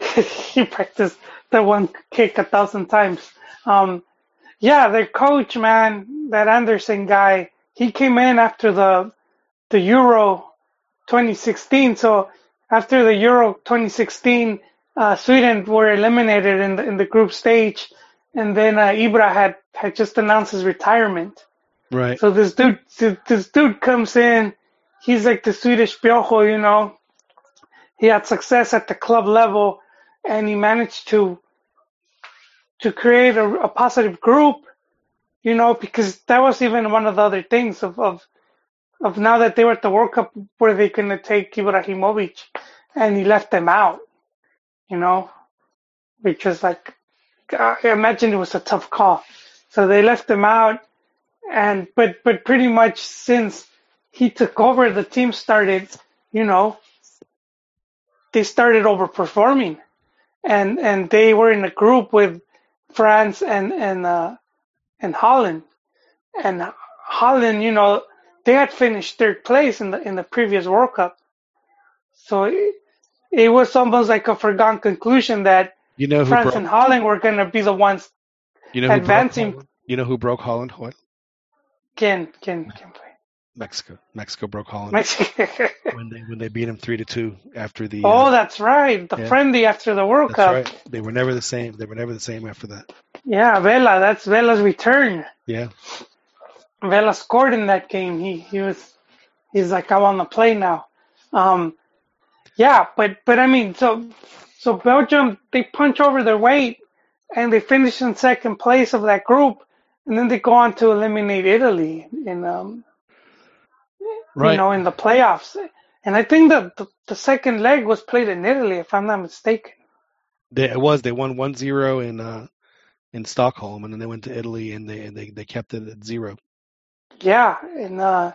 he 0.54 0.64
practiced 0.64 1.18
the 1.50 1.62
one 1.62 1.88
kick 2.10 2.38
a 2.38 2.44
thousand 2.44 2.86
times. 2.86 3.20
Um, 3.66 4.02
yeah, 4.60 4.88
their 4.88 5.06
coach, 5.06 5.56
man, 5.56 6.30
that 6.30 6.48
Andersson 6.48 7.06
guy, 7.06 7.50
he 7.78 7.92
came 7.92 8.18
in 8.18 8.40
after 8.40 8.72
the 8.72 9.12
the 9.70 9.78
Euro 9.78 10.44
2016. 11.06 11.94
So 11.94 12.28
after 12.68 13.04
the 13.04 13.14
Euro 13.14 13.54
2016, 13.54 14.58
uh, 14.96 15.14
Sweden 15.14 15.64
were 15.64 15.92
eliminated 15.92 16.60
in 16.60 16.74
the 16.74 16.84
in 16.84 16.96
the 16.96 17.06
group 17.06 17.32
stage, 17.32 17.88
and 18.34 18.56
then 18.56 18.78
uh, 18.78 18.88
Ibra 18.88 19.32
had 19.32 19.56
had 19.74 19.94
just 19.94 20.18
announced 20.18 20.50
his 20.50 20.64
retirement. 20.64 21.46
Right. 21.92 22.18
So 22.18 22.32
this 22.32 22.54
dude, 22.54 22.80
this 22.98 23.48
dude 23.48 23.80
comes 23.80 24.16
in. 24.16 24.54
He's 25.04 25.24
like 25.24 25.44
the 25.44 25.52
Swedish 25.52 26.00
Piojo, 26.00 26.50
you 26.50 26.58
know. 26.58 26.98
He 27.96 28.08
had 28.08 28.26
success 28.26 28.74
at 28.74 28.88
the 28.88 28.96
club 28.96 29.26
level, 29.26 29.78
and 30.28 30.48
he 30.48 30.56
managed 30.56 31.08
to 31.10 31.38
to 32.80 32.92
create 32.92 33.36
a, 33.36 33.46
a 33.66 33.68
positive 33.68 34.20
group, 34.20 34.56
you 35.48 35.56
know, 35.56 35.74
because 35.74 36.18
that 36.28 36.40
was 36.40 36.62
even 36.62 36.92
one 36.92 37.06
of 37.06 37.16
the 37.16 37.22
other 37.22 37.42
things 37.42 37.82
of 37.82 37.98
of, 38.00 38.26
of 39.02 39.18
now 39.18 39.38
that 39.38 39.56
they 39.56 39.64
were 39.64 39.72
at 39.72 39.82
the 39.82 39.90
World 39.90 40.12
Cup, 40.12 40.32
were 40.60 40.74
they 40.74 40.90
going 40.90 41.10
to 41.10 41.18
take 41.18 41.54
Ibrahimovic, 41.54 42.38
and 42.94 43.16
he 43.16 43.24
left 43.24 43.50
them 43.52 43.68
out, 43.68 44.00
you 44.90 44.98
know, 44.98 45.30
which 46.22 46.44
was 46.46 46.62
like, 46.62 46.94
I 47.52 47.76
imagine 47.84 48.32
it 48.32 48.36
was 48.36 48.54
a 48.56 48.60
tough 48.60 48.90
call. 48.90 49.24
So 49.70 49.86
they 49.88 50.02
left 50.02 50.30
him 50.30 50.44
out, 50.44 50.80
and 51.52 51.88
but 51.96 52.24
but 52.24 52.44
pretty 52.44 52.68
much 52.68 53.00
since 53.00 53.66
he 54.12 54.30
took 54.30 54.60
over, 54.60 54.90
the 54.90 55.04
team 55.04 55.32
started, 55.32 55.88
you 56.32 56.44
know, 56.44 56.78
they 58.32 58.44
started 58.44 58.84
overperforming, 58.84 59.78
and 60.44 60.78
and 60.80 61.10
they 61.10 61.34
were 61.34 61.52
in 61.52 61.64
a 61.64 61.70
group 61.70 62.12
with 62.12 62.42
France 62.92 63.42
and 63.42 63.72
and 63.72 64.06
uh, 64.06 64.36
and 65.00 65.14
Holland, 65.14 65.62
and 66.42 66.72
Holland, 67.04 67.62
you 67.62 67.72
know, 67.72 68.04
they 68.44 68.54
had 68.54 68.72
finished 68.72 69.18
third 69.18 69.44
place 69.44 69.80
in 69.80 69.90
the 69.90 70.00
in 70.08 70.16
the 70.16 70.22
previous 70.24 70.66
World 70.66 70.94
Cup, 70.94 71.18
so 72.14 72.44
it, 72.44 72.74
it 73.32 73.48
was 73.50 73.74
almost 73.76 74.08
like 74.08 74.28
a 74.28 74.36
foregone 74.36 74.78
conclusion 74.78 75.44
that 75.44 75.74
You 75.96 76.06
know 76.08 76.24
France 76.24 76.44
broke? 76.46 76.56
and 76.56 76.66
Holland 76.66 77.04
were 77.04 77.18
going 77.18 77.36
to 77.38 77.46
be 77.46 77.60
the 77.62 77.72
ones 77.72 78.10
You 78.72 78.82
know 78.82 78.88
broke 78.88 78.98
advancing. 79.02 79.62
You 79.86 79.96
know 79.96 80.04
who 80.04 80.18
broke 80.18 80.40
Holland? 80.40 80.72
What? 80.72 80.94
Ken, 81.96 82.28
Ken, 82.40 82.66
play 82.66 83.07
Mexico. 83.58 83.98
Mexico 84.14 84.46
broke 84.46 84.68
Holland 84.68 84.92
Mexico. 84.92 85.68
when 85.92 86.08
they 86.08 86.20
when 86.20 86.38
they 86.38 86.48
beat 86.48 86.68
him 86.68 86.76
three 86.76 86.96
to 86.96 87.04
two 87.04 87.36
after 87.56 87.88
the. 87.88 88.04
oh, 88.04 88.26
uh, 88.26 88.30
that's 88.30 88.60
right. 88.60 89.08
The 89.08 89.16
yeah. 89.16 89.28
friendly 89.28 89.66
after 89.66 89.94
the 89.94 90.06
World 90.06 90.30
that's 90.30 90.36
Cup. 90.36 90.54
right. 90.54 90.82
They 90.88 91.00
were 91.00 91.12
never 91.12 91.34
the 91.34 91.42
same. 91.42 91.72
They 91.72 91.86
were 91.86 91.96
never 91.96 92.14
the 92.14 92.20
same 92.20 92.46
after 92.48 92.68
that. 92.68 92.92
Yeah, 93.24 93.58
Vela. 93.58 93.98
That's 93.98 94.24
Vela's 94.24 94.60
return. 94.60 95.24
Yeah. 95.46 95.68
Vela 96.82 97.12
scored 97.14 97.52
in 97.52 97.66
that 97.66 97.88
game. 97.88 98.20
He 98.20 98.38
he 98.38 98.60
was 98.60 98.94
he's 99.52 99.72
like 99.72 99.90
I 99.90 99.98
want 99.98 100.18
to 100.20 100.24
play 100.24 100.54
now. 100.54 100.86
Um, 101.32 101.74
yeah, 102.56 102.86
but 102.96 103.18
but 103.26 103.40
I 103.40 103.46
mean, 103.46 103.74
so 103.74 104.08
so 104.58 104.74
Belgium 104.74 105.38
they 105.52 105.64
punch 105.64 106.00
over 106.00 106.22
their 106.22 106.38
weight 106.38 106.78
and 107.34 107.52
they 107.52 107.60
finish 107.60 108.00
in 108.02 108.14
second 108.14 108.56
place 108.56 108.94
of 108.94 109.02
that 109.02 109.24
group, 109.24 109.64
and 110.06 110.16
then 110.16 110.28
they 110.28 110.38
go 110.38 110.52
on 110.52 110.74
to 110.74 110.92
eliminate 110.92 111.44
Italy 111.44 112.06
in 112.24 112.44
um 112.44 112.84
Right. 114.38 114.52
you 114.52 114.56
know 114.56 114.72
in 114.72 114.84
the 114.84 114.92
playoffs. 114.92 115.56
And 116.04 116.16
I 116.16 116.22
think 116.22 116.50
that 116.50 116.76
the, 116.76 116.86
the 117.06 117.16
second 117.16 117.60
leg 117.60 117.84
was 117.84 118.00
played 118.00 118.28
in 118.28 118.44
Italy, 118.44 118.76
if 118.76 118.94
I'm 118.94 119.06
not 119.06 119.20
mistaken. 119.20 119.72
They, 120.52 120.70
it 120.70 120.80
was. 120.80 121.02
They 121.02 121.12
won 121.12 121.34
1-0 121.34 122.08
in 122.08 122.20
uh 122.20 122.46
in 123.12 123.24
Stockholm, 123.24 123.84
and 123.84 123.92
then 123.92 124.00
they 124.00 124.06
went 124.06 124.24
to 124.24 124.36
Italy, 124.36 124.72
and 124.72 124.88
they 124.88 125.08
they 125.08 125.30
they 125.30 125.44
kept 125.44 125.74
it 125.74 125.88
at 125.88 126.04
zero. 126.04 126.36
Yeah, 127.20 127.56
and 127.76 128.00
uh, 128.00 128.32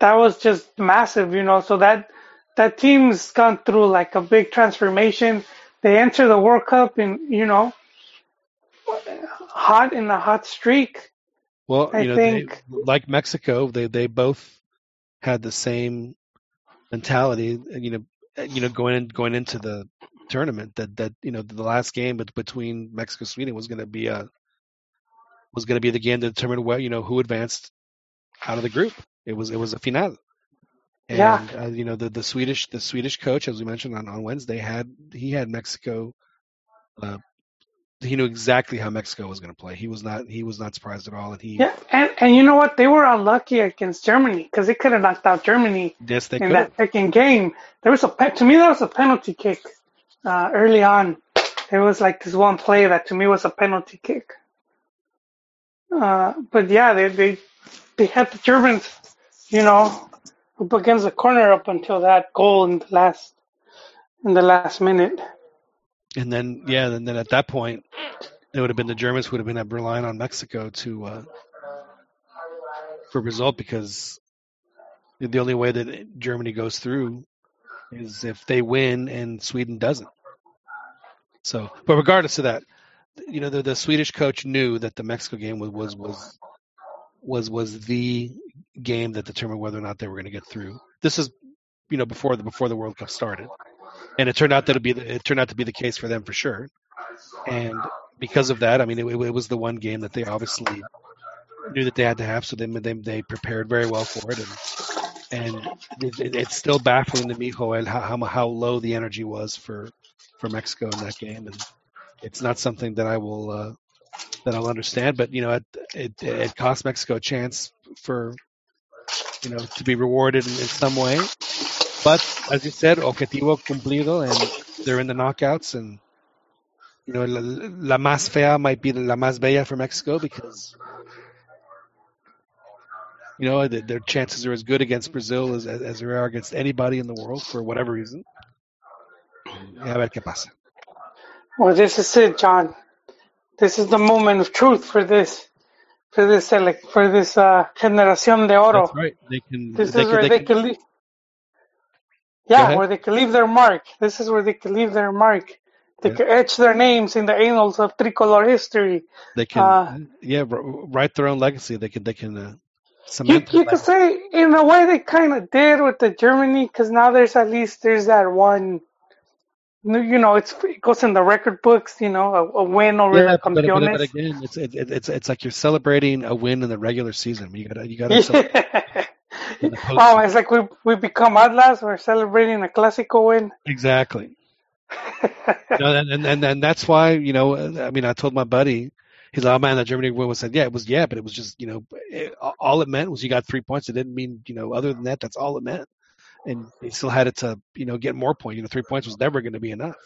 that 0.00 0.14
was 0.14 0.38
just 0.38 0.78
massive, 0.78 1.34
you 1.34 1.42
know. 1.42 1.60
So 1.60 1.76
that 1.78 2.10
that 2.56 2.78
team's 2.78 3.32
gone 3.32 3.58
through 3.58 3.86
like 3.86 4.14
a 4.14 4.20
big 4.20 4.50
transformation. 4.52 5.44
They 5.82 5.98
enter 5.98 6.28
the 6.28 6.38
World 6.38 6.66
Cup 6.66 6.98
in, 6.98 7.30
you 7.30 7.46
know, 7.46 7.72
hot 9.48 9.92
in 9.92 10.10
a 10.10 10.18
hot 10.18 10.46
streak. 10.46 11.10
Well, 11.66 11.90
I 11.92 12.00
you 12.00 12.08
know, 12.08 12.16
think- 12.16 12.62
they, 12.68 12.76
like 12.84 13.08
Mexico, 13.08 13.70
they 13.70 13.86
they 13.86 14.06
both 14.06 14.60
had 15.24 15.42
the 15.42 15.52
same 15.52 16.16
mentality. 16.92 17.58
You 17.70 17.90
know, 17.90 18.04
you 18.44 18.60
know, 18.62 18.68
going 18.68 18.96
in, 18.96 19.08
going 19.08 19.34
into 19.34 19.58
the 19.58 19.88
tournament 20.30 20.76
that 20.76 20.96
that 20.96 21.12
you 21.22 21.32
know 21.32 21.42
the 21.42 21.62
last 21.62 21.94
game 21.94 22.18
between 22.34 22.90
Mexico 22.94 23.22
and 23.22 23.28
Sweden 23.28 23.54
was 23.54 23.68
going 23.68 23.78
to 23.80 23.86
be 23.86 24.08
a 24.08 24.28
was 25.54 25.64
going 25.66 25.76
to 25.76 25.80
be 25.80 25.90
the 25.90 26.00
game 26.00 26.20
to 26.20 26.28
determine 26.30 26.64
what 26.64 26.82
you 26.82 26.90
know 26.90 27.02
who 27.02 27.20
advanced 27.20 27.72
out 28.46 28.58
of 28.58 28.62
the 28.62 28.70
group. 28.70 28.94
It 29.26 29.34
was 29.34 29.50
it 29.50 29.56
was 29.56 29.74
a 29.74 29.80
finale. 29.80 30.16
And 31.08 31.52
Yeah. 31.52 31.58
uh, 31.58 31.66
you 31.68 31.84
know 31.84 31.96
the 31.96 32.10
the 32.10 32.22
Swedish 32.22 32.68
the 32.68 32.80
Swedish 32.80 33.18
coach, 33.18 33.48
as 33.48 33.58
we 33.60 33.66
mentioned 33.66 33.96
on, 33.96 34.08
on 34.08 34.22
Wednesday, 34.22 34.58
had 34.58 34.88
he 35.12 35.32
had 35.32 35.50
Mexico. 35.50 36.12
Uh, 37.02 37.18
he 38.04 38.16
knew 38.16 38.24
exactly 38.24 38.78
how 38.78 38.90
Mexico 38.90 39.26
was 39.26 39.40
going 39.40 39.52
to 39.52 39.56
play. 39.56 39.74
He 39.74 39.88
was 39.88 40.02
not 40.02 40.28
he 40.28 40.42
was 40.42 40.58
not 40.60 40.74
surprised 40.74 41.08
at 41.08 41.14
all, 41.14 41.32
and 41.32 41.40
he 41.40 41.56
Yeah, 41.56 41.74
and 41.90 42.10
and 42.18 42.36
you 42.36 42.42
know 42.42 42.54
what? 42.54 42.76
They 42.76 42.86
were 42.86 43.04
unlucky 43.04 43.60
against 43.60 44.04
Germany 44.04 44.44
because 44.44 44.66
they 44.66 44.74
could 44.74 44.92
have 44.92 45.00
knocked 45.02 45.26
out 45.26 45.44
Germany 45.44 45.96
yes 46.06 46.28
they 46.28 46.36
in 46.36 46.42
could. 46.44 46.52
that 46.52 46.76
second 46.76 47.10
game. 47.12 47.52
There 47.82 47.92
was 47.92 48.04
a 48.04 48.08
to 48.08 48.44
me 48.44 48.56
that 48.56 48.68
was 48.68 48.82
a 48.82 48.86
penalty 48.86 49.34
kick 49.34 49.62
uh, 50.24 50.50
early 50.52 50.82
on. 50.82 51.16
There 51.70 51.82
was 51.82 52.00
like 52.00 52.22
this 52.22 52.34
one 52.34 52.58
play 52.58 52.86
that 52.86 53.06
to 53.08 53.14
me 53.14 53.26
was 53.26 53.44
a 53.44 53.50
penalty 53.50 53.98
kick. 54.02 54.32
Uh, 55.94 56.34
but 56.50 56.68
yeah, 56.70 56.92
they 56.94 57.08
they 57.08 57.38
they 57.96 58.06
had 58.06 58.30
the 58.32 58.38
Germans, 58.38 58.88
you 59.48 59.62
know, 59.62 60.10
up 60.60 60.72
against 60.72 61.04
the 61.04 61.10
corner 61.10 61.52
up 61.52 61.68
until 61.68 62.00
that 62.00 62.32
goal 62.32 62.64
in 62.64 62.78
the 62.80 62.86
last 62.90 63.34
in 64.24 64.34
the 64.34 64.42
last 64.42 64.80
minute. 64.80 65.20
And 66.16 66.32
then, 66.32 66.64
yeah, 66.66 66.88
and 66.88 67.06
then 67.06 67.16
at 67.16 67.30
that 67.30 67.48
point, 67.48 67.84
it 68.54 68.60
would 68.60 68.70
have 68.70 68.76
been 68.76 68.86
the 68.86 68.94
Germans 68.94 69.26
who 69.26 69.36
would 69.36 69.46
have 69.46 69.54
been 69.54 69.68
relying 69.68 70.04
on 70.04 70.16
Mexico 70.16 70.70
to 70.70 71.04
uh, 71.04 71.22
for 73.10 73.20
result 73.20 73.56
because 73.56 74.20
the 75.20 75.38
only 75.38 75.54
way 75.54 75.72
that 75.72 76.18
Germany 76.18 76.52
goes 76.52 76.78
through 76.78 77.24
is 77.92 78.24
if 78.24 78.44
they 78.46 78.62
win 78.62 79.08
and 79.08 79.42
Sweden 79.42 79.78
doesn't. 79.78 80.08
So, 81.42 81.70
but 81.86 81.96
regardless 81.96 82.38
of 82.38 82.44
that, 82.44 82.62
you 83.28 83.40
know, 83.40 83.50
the, 83.50 83.62
the 83.62 83.76
Swedish 83.76 84.10
coach 84.10 84.44
knew 84.44 84.78
that 84.78 84.96
the 84.96 85.02
Mexico 85.02 85.36
game 85.36 85.58
was 85.58 85.70
was 85.70 85.96
was 85.96 86.38
was 87.20 87.50
was 87.50 87.80
the 87.86 88.30
game 88.80 89.12
that 89.12 89.24
determined 89.24 89.60
whether 89.60 89.78
or 89.78 89.82
not 89.82 89.98
they 89.98 90.08
were 90.08 90.14
going 90.14 90.24
to 90.24 90.30
get 90.30 90.46
through. 90.46 90.78
This 91.00 91.18
is, 91.18 91.30
you 91.90 91.96
know, 91.96 92.06
before 92.06 92.36
the 92.36 92.42
before 92.42 92.68
the 92.68 92.76
World 92.76 92.96
Cup 92.96 93.10
started, 93.10 93.48
and 94.18 94.28
it 94.28 94.36
turned 94.36 94.52
out 94.52 94.66
that 94.66 94.76
it 94.76 94.82
be 94.82 94.92
the, 94.92 95.14
it 95.14 95.24
turned 95.24 95.40
out 95.40 95.48
to 95.48 95.56
be 95.56 95.64
the 95.64 95.72
case 95.72 95.96
for 95.96 96.08
them 96.08 96.22
for 96.22 96.32
sure. 96.32 96.68
And 97.46 97.74
because 98.18 98.50
of 98.50 98.60
that, 98.60 98.80
I 98.80 98.84
mean, 98.86 98.98
it, 98.98 99.06
it 99.06 99.30
was 99.34 99.48
the 99.48 99.56
one 99.56 99.76
game 99.76 100.00
that 100.00 100.12
they 100.12 100.24
obviously 100.24 100.82
knew 101.72 101.84
that 101.84 101.94
they 101.94 102.04
had 102.04 102.18
to 102.18 102.24
have, 102.24 102.44
so 102.44 102.56
they 102.56 102.66
they, 102.66 102.92
they 102.94 103.22
prepared 103.22 103.68
very 103.68 103.86
well 103.86 104.04
for 104.04 104.30
it, 104.30 104.38
and 104.38 105.54
and 105.56 105.66
it, 106.02 106.20
it, 106.20 106.36
it's 106.36 106.56
still 106.56 106.78
baffling 106.78 107.28
to 107.28 107.38
me, 107.38 107.50
Joel, 107.50 107.84
how, 107.84 108.00
how 108.00 108.16
how 108.24 108.46
low 108.46 108.80
the 108.80 108.94
energy 108.94 109.24
was 109.24 109.56
for 109.56 109.88
for 110.38 110.48
Mexico 110.48 110.86
in 110.86 111.04
that 111.04 111.18
game, 111.18 111.46
and 111.46 111.56
it's 112.22 112.42
not 112.42 112.58
something 112.58 112.94
that 112.94 113.06
I 113.06 113.18
will 113.18 113.50
uh, 113.50 113.72
that 114.44 114.54
I'll 114.54 114.68
understand. 114.68 115.16
But 115.16 115.32
you 115.32 115.42
know, 115.42 115.52
it, 115.52 115.64
it 115.94 116.22
it 116.22 116.56
cost 116.56 116.84
Mexico 116.84 117.16
a 117.16 117.20
chance 117.20 117.72
for 118.02 118.34
you 119.42 119.50
know 119.50 119.58
to 119.58 119.84
be 119.84 119.94
rewarded 119.94 120.46
in, 120.46 120.52
in 120.52 120.58
some 120.58 120.96
way. 120.96 121.18
But 122.04 122.20
as 122.52 122.64
you 122.66 122.70
said, 122.70 122.98
objetivo 122.98 123.58
cumplido, 123.64 124.22
and 124.28 124.86
they're 124.86 125.00
in 125.00 125.06
the 125.06 125.14
knockouts, 125.14 125.74
and 125.74 125.98
you 127.06 127.14
know, 127.14 127.24
la, 127.24 127.40
la 127.40 127.96
más 127.96 128.28
fea 128.28 128.58
might 128.58 128.82
be 128.82 128.92
la 128.92 129.16
más 129.16 129.40
bella 129.40 129.64
for 129.64 129.76
Mexico 129.76 130.18
because 130.18 130.76
you 133.38 133.48
know 133.48 133.66
the, 133.68 133.80
their 133.80 134.00
chances 134.00 134.44
are 134.44 134.52
as 134.52 134.62
good 134.64 134.82
against 134.82 135.12
Brazil 135.12 135.54
as, 135.54 135.66
as 135.66 135.80
as 135.80 136.00
they 136.00 136.06
are 136.06 136.26
against 136.26 136.54
anybody 136.54 136.98
in 136.98 137.06
the 137.06 137.14
world 137.14 137.42
for 137.42 137.62
whatever 137.62 137.92
reason. 137.92 138.22
A 139.80 139.94
ver 139.94 140.08
qué 140.08 140.22
pasa. 140.22 140.50
Well, 141.58 141.74
this 141.74 141.98
is 141.98 142.16
it, 142.16 142.36
John. 142.38 142.74
This 143.58 143.78
is 143.78 143.86
the 143.86 143.98
moment 143.98 144.40
of 144.40 144.52
truth 144.52 144.84
for 144.84 145.04
this, 145.04 145.46
for 146.10 146.26
this, 146.26 146.48
select, 146.48 146.86
for 146.88 147.08
this 147.08 147.38
uh, 147.38 147.66
generación 147.78 148.48
de 148.48 148.58
oro. 148.58 148.86
That's 148.86 148.96
right. 148.96 149.16
They 149.30 149.40
can. 149.40 149.72
This 149.72 149.92
they 149.92 150.02
is 150.02 150.06
can, 150.06 150.12
where 150.12 150.22
they 150.22 150.28
they 150.28 150.44
can, 150.44 150.62
can 150.62 150.76
Yeah, 152.46 152.76
where 152.76 152.86
they 152.86 152.98
can 152.98 153.14
leave 153.14 153.32
their 153.32 153.46
mark. 153.46 153.84
This 154.00 154.20
is 154.20 154.28
where 154.28 154.42
they 154.42 154.54
can 154.54 154.74
leave 154.74 154.92
their 154.92 155.12
mark. 155.12 155.58
They 156.02 156.10
Yeah. 156.10 156.16
can 156.16 156.28
etch 156.28 156.56
their 156.56 156.74
names 156.74 157.16
in 157.16 157.24
the 157.26 157.34
annals 157.34 157.78
of 157.78 157.96
tricolor 157.96 158.46
history. 158.46 159.04
they 159.36 159.46
can. 159.46 159.62
Uh, 159.62 159.98
yeah, 160.20 160.44
write 160.48 161.14
their 161.14 161.28
own 161.28 161.38
legacy. 161.38 161.76
They 161.76 161.88
can. 161.88 162.04
They 162.04 162.12
can 162.14 162.36
uh, 162.36 162.54
You, 163.24 163.42
you 163.52 163.64
could 163.64 163.78
say, 163.78 164.20
in 164.32 164.54
a 164.54 164.64
way, 164.64 164.86
they 164.86 164.98
kind 164.98 165.32
of 165.32 165.50
did 165.50 165.80
with 165.80 165.98
the 165.98 166.10
Germany, 166.10 166.66
because 166.66 166.90
now 166.90 167.12
there's 167.12 167.36
at 167.36 167.48
least 167.48 167.82
there's 167.82 168.06
that 168.06 168.30
one. 168.30 168.80
You 169.84 170.18
know, 170.18 170.36
it's 170.36 170.54
it 170.64 170.80
goes 170.80 171.02
in 171.02 171.12
the 171.12 171.22
record 171.22 171.60
books. 171.62 172.00
You 172.00 172.08
know, 172.08 172.34
a, 172.34 172.42
a 172.60 172.64
win 172.64 173.00
over 173.00 173.16
Yeah, 173.18 173.36
but, 173.42 173.54
but, 173.54 173.90
but, 173.92 174.00
again, 174.00 174.40
it's 174.42 174.56
it, 174.56 174.74
it, 174.74 174.90
it's 174.90 175.08
it's 175.08 175.28
like 175.28 175.44
you're 175.44 175.50
celebrating 175.50 176.24
a 176.24 176.34
win 176.34 176.62
in 176.62 176.70
the 176.70 176.78
regular 176.78 177.12
season. 177.12 177.54
You 177.54 177.68
gotta 177.68 177.88
you 177.88 177.98
gotta. 177.98 178.22
Yeah. 178.94 179.06
In 179.60 179.70
the 179.70 179.76
post- 179.76 179.98
Oh, 180.00 180.18
it's 180.20 180.34
like 180.34 180.50
we 180.50 180.60
we 180.84 180.96
become 180.96 181.36
Atlas. 181.36 181.82
We're 181.82 181.96
celebrating 181.98 182.62
a 182.62 182.68
Clásico 182.68 183.28
win. 183.28 183.52
exactly. 183.66 184.36
And, 185.70 186.10
and 186.12 186.26
and 186.26 186.44
and 186.44 186.62
that's 186.62 186.86
why 186.86 187.12
you 187.12 187.32
know. 187.32 187.56
I 187.56 187.90
mean, 187.90 188.04
I 188.04 188.12
told 188.12 188.32
my 188.32 188.44
buddy, 188.44 188.92
he's 189.32 189.44
like, 189.44 189.56
"Oh 189.56 189.58
man, 189.58 189.76
that 189.76 189.86
Germany 189.86 190.10
win 190.12 190.28
was 190.28 190.38
said, 190.38 190.54
yeah, 190.54 190.62
it 190.64 190.72
was 190.72 190.88
yeah, 190.88 191.06
but 191.06 191.18
it 191.18 191.24
was 191.24 191.32
just 191.32 191.60
you 191.60 191.66
know, 191.66 191.84
it, 192.10 192.32
all 192.60 192.80
it 192.82 192.88
meant 192.88 193.10
was 193.10 193.22
you 193.22 193.28
got 193.28 193.44
three 193.44 193.60
points. 193.60 193.88
It 193.88 193.94
didn't 193.94 194.14
mean 194.14 194.42
you 194.46 194.54
know, 194.54 194.72
other 194.72 194.92
than 194.92 195.04
that, 195.04 195.18
that's 195.20 195.36
all 195.36 195.56
it 195.58 195.64
meant. 195.64 195.88
And 196.46 196.66
they 196.80 196.90
still 196.90 197.08
had 197.10 197.26
it 197.26 197.36
to 197.38 197.58
you 197.74 197.86
know 197.86 197.98
get 197.98 198.14
more 198.14 198.34
points. 198.34 198.56
You 198.56 198.62
know, 198.62 198.68
three 198.68 198.82
points 198.88 199.06
was 199.06 199.18
never 199.18 199.40
going 199.40 199.54
to 199.54 199.60
be 199.60 199.72
enough. 199.72 199.96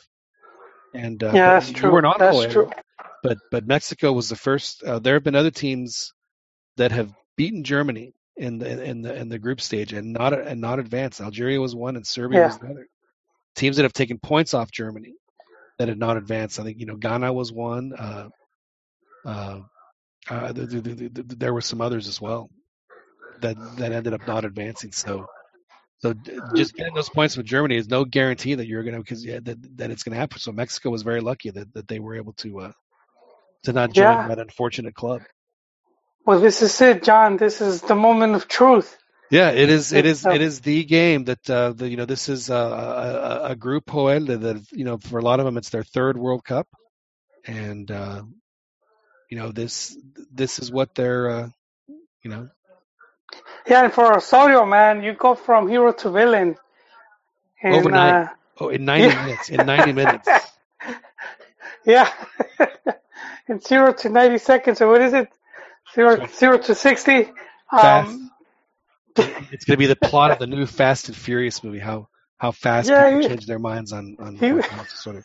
And 0.95 1.23
uh, 1.23 1.33
yeah, 1.35 1.55
that's 1.55 1.71
true. 1.71 1.93
weren't 1.93 2.07
That's 2.19 2.37
Puebla, 2.37 2.49
true. 2.53 2.71
but 3.23 3.39
but 3.51 3.67
Mexico 3.67 4.13
was 4.13 4.29
the 4.31 4.37
first. 4.37 4.83
Uh, 4.83 5.01
there 5.01 5.15
have 5.15 5.25
been 5.25 5.35
other 5.37 5.51
teams 5.51 6.15
that 6.77 6.93
have 6.93 7.13
beaten 7.37 7.63
Germany 7.65 8.15
in 8.39 8.59
the 8.59 8.85
in 8.85 9.03
the 9.03 9.15
in 9.15 9.29
the 9.29 9.39
group 9.39 9.61
stage 9.61 9.93
and 9.93 10.13
not 10.13 10.33
and 10.35 10.61
not 10.61 10.79
advanced. 10.79 11.21
Algeria 11.21 11.61
was 11.61 11.75
one, 11.75 11.97
and 11.97 12.07
Serbia 12.07 12.41
Yeah. 12.41 12.47
was 12.47 12.59
the 12.59 12.69
other. 12.69 12.87
Teams 13.57 13.77
that 13.77 13.85
have 13.85 13.93
taken 13.93 14.19
points 14.19 14.55
off 14.55 14.71
Germany 14.71 15.15
that 15.79 15.89
had 15.89 15.99
not 15.99 16.17
advanced. 16.17 16.61
I 16.61 16.65
think 16.65 16.79
you 16.81 16.87
know 16.87 16.97
Ghana 16.97 17.33
was 17.33 17.53
one. 17.53 17.93
Uh, 17.95 18.29
uh, 19.27 19.61
uh, 20.31 20.53
th- 20.53 20.71
th- 20.71 20.85
th- 20.85 20.99
th- 20.99 21.27
there 21.39 21.55
were 21.55 21.61
some 21.63 21.81
others 21.81 22.09
as 22.09 22.21
well 22.21 22.51
that 23.41 23.57
that 23.79 23.93
ended 23.93 24.15
up 24.15 24.27
not 24.27 24.45
advancing. 24.45 24.93
So. 24.93 25.27
So 26.01 26.15
just 26.55 26.75
getting 26.75 26.95
those 26.95 27.09
points 27.09 27.37
with 27.37 27.47
Germany 27.47 27.77
is 27.77 27.89
no 27.89 28.05
guarantee 28.05 28.55
that 28.55 28.69
you're 28.69 28.85
gonna 28.85 28.99
because 28.99 29.25
yeah, 29.25 29.41
that 29.43 29.79
that 29.79 29.91
it's 29.91 30.05
gonna 30.05 30.17
happen. 30.17 30.39
So 30.39 30.53
Mexico 30.53 30.91
was 30.91 31.03
very 31.03 31.21
lucky 31.21 31.51
that, 31.51 31.75
that 31.75 31.89
they 31.89 31.99
were 31.99 32.15
able 32.17 32.35
to 32.35 32.61
uh, 32.61 32.73
to 33.65 33.73
not 33.73 33.93
join 33.93 34.05
Yeah. 34.19 34.29
that 34.29 34.39
unfortunate 34.39 34.95
club. 34.95 35.23
Well, 36.29 36.41
this 36.41 36.61
is 36.61 36.79
it, 36.83 37.05
John. 37.05 37.39
This 37.39 37.63
is 37.63 37.81
the 37.81 37.95
moment 37.95 38.35
of 38.35 38.47
truth. 38.49 38.99
Yeah, 39.31 39.49
it 39.49 39.71
is. 39.71 39.95
It 39.95 40.05
is. 40.05 40.27
It 40.27 40.43
is 40.43 40.61
the 40.61 40.85
game 40.85 41.25
that 41.25 41.49
uh, 41.49 41.73
the, 41.73 41.89
you 41.89 41.97
know. 41.97 42.05
This 42.05 42.29
is 42.29 42.51
uh, 42.51 43.43
a, 43.47 43.53
a, 43.53 43.57
group 43.57 43.87
Joel 43.87 44.27
that, 44.27 44.71
you 44.71 44.85
know 44.85 44.99
for 44.99 45.19
a 45.19 45.23
lot 45.23 45.41
of 45.41 45.47
them 45.47 45.57
it's 45.57 45.71
their 45.71 45.85
third 45.85 46.19
World 46.19 46.45
Cup, 46.45 46.69
and 47.47 47.91
uh, 47.91 48.21
you 49.31 49.39
know 49.39 49.53
this 49.53 49.97
this 50.31 50.59
is 50.59 50.71
what 50.71 50.95
they're 50.95 51.31
uh, 51.31 51.49
you 52.23 52.31
know 52.31 52.51
Yeah, 53.67 53.85
and 53.85 53.93
for 53.95 54.15
Osorio, 54.15 54.67
man, 54.67 55.03
you 55.03 55.15
go 55.15 55.35
from 55.35 55.67
hero 55.67 55.93
to 55.93 56.11
villain. 56.11 56.57
And, 57.63 57.75
Overnight. 57.75 58.15
Uh, 58.15 58.29
oh 58.61 58.69
in 58.69 58.85
ninety 58.85 59.09
Yeah. 59.09 59.25
minutes 59.25 59.49
in 59.49 59.65
ninety 59.65 59.93
minutes 59.93 60.29
yeah. 61.87 62.13
in 63.49 63.61
zero 63.61 63.95
to 63.95 64.11
90 64.11 64.37
seconds, 64.37 64.83
or 64.83 64.89
what 64.89 65.01
is 65.01 65.15
it? 65.15 65.29
Zero, 65.95 66.27
zero 66.27 66.59
to 66.59 66.75
60. 66.75 67.31
Um, 67.73 68.31
it's 69.17 69.65
going 69.65 69.75
to 69.75 69.77
be 69.77 69.87
the 69.87 69.97
plot 69.97 70.31
of 70.31 70.39
the 70.39 70.47
new 70.47 70.67
Fast 70.67 71.09
and 71.09 71.17
Furious 71.17 71.65
movie. 71.65 71.79
How 71.81 72.09
how 72.37 72.53
fast 72.53 72.89
Yeah, 72.89 73.05
people 73.09 73.23
he- 73.23 73.29
change 73.29 73.47
their 73.47 73.59
minds 73.59 73.93
on 73.93 74.17
on, 74.21 74.37
he- 74.37 74.51
on 74.53 74.87
sort 74.89 75.17
of 75.17 75.25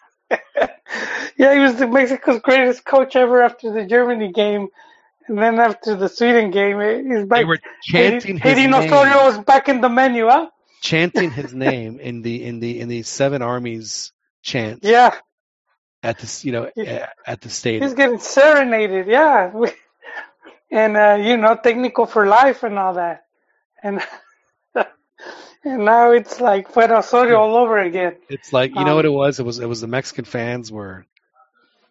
yeah, 1.38 1.53
he 1.53 1.59
was 1.59 1.75
the 1.75 1.88
Mexico's 1.88 2.40
greatest 2.42 2.85
coach 2.85 3.16
ever 3.16 3.42
after 3.43 3.72
the 3.72 3.85
Germany 3.85 4.32
game. 4.32 4.67
And 5.27 5.38
then 5.38 5.58
after 5.59 5.95
the 5.95 6.09
Sweden 6.09 6.51
game, 6.51 6.80
he's 7.09 7.25
back. 7.25 7.40
They 7.40 7.45
were 7.45 7.59
chanting 7.83 8.38
his 8.38 8.58
Haydn 8.58 8.72
name. 8.72 8.92
Osorio 8.93 9.25
was 9.25 9.40
back 9.40 9.69
in 9.69 9.80
the 9.82 9.90
menu, 9.90 10.27
huh? 10.27 10.50
chanting 10.82 11.32
his 11.32 11.53
name 11.53 12.00
in 12.00 12.22
the 12.24 12.43
in 12.43 12.59
the 12.59 12.80
in 12.82 12.90
the 12.90 13.03
seven 13.03 13.42
armies 13.42 14.11
chant 14.42 14.80
Yeah, 14.83 15.16
at 16.03 16.19
this 16.19 16.43
you 16.43 16.51
know 16.51 16.69
at 17.25 17.40
the 17.42 17.50
stadium. 17.50 17.83
he's 17.83 17.93
getting 17.93 18.19
serenaded. 18.19 19.08
Yeah, 19.08 19.51
and 20.73 20.97
uh, 20.97 21.17
you 21.21 21.37
know, 21.37 21.55
technical 21.55 22.05
for 22.05 22.25
life 22.25 22.63
and 22.63 22.77
all 22.79 22.95
that. 22.95 23.25
And 23.83 24.01
and 24.75 25.85
now 25.85 26.11
it's 26.11 26.41
like 26.41 26.71
Fuera 26.73 26.99
Osorio 26.99 27.37
all 27.39 27.55
over 27.57 27.77
again. 27.77 28.15
It's 28.29 28.51
like 28.51 28.71
you 28.75 28.83
know 28.83 28.91
Um, 28.91 28.95
what 28.97 29.05
it 29.05 29.13
was. 29.13 29.39
It 29.39 29.45
was 29.45 29.59
it 29.59 29.67
was 29.69 29.81
the 29.81 29.87
Mexican 29.87 30.25
fans 30.25 30.71
were 30.71 31.05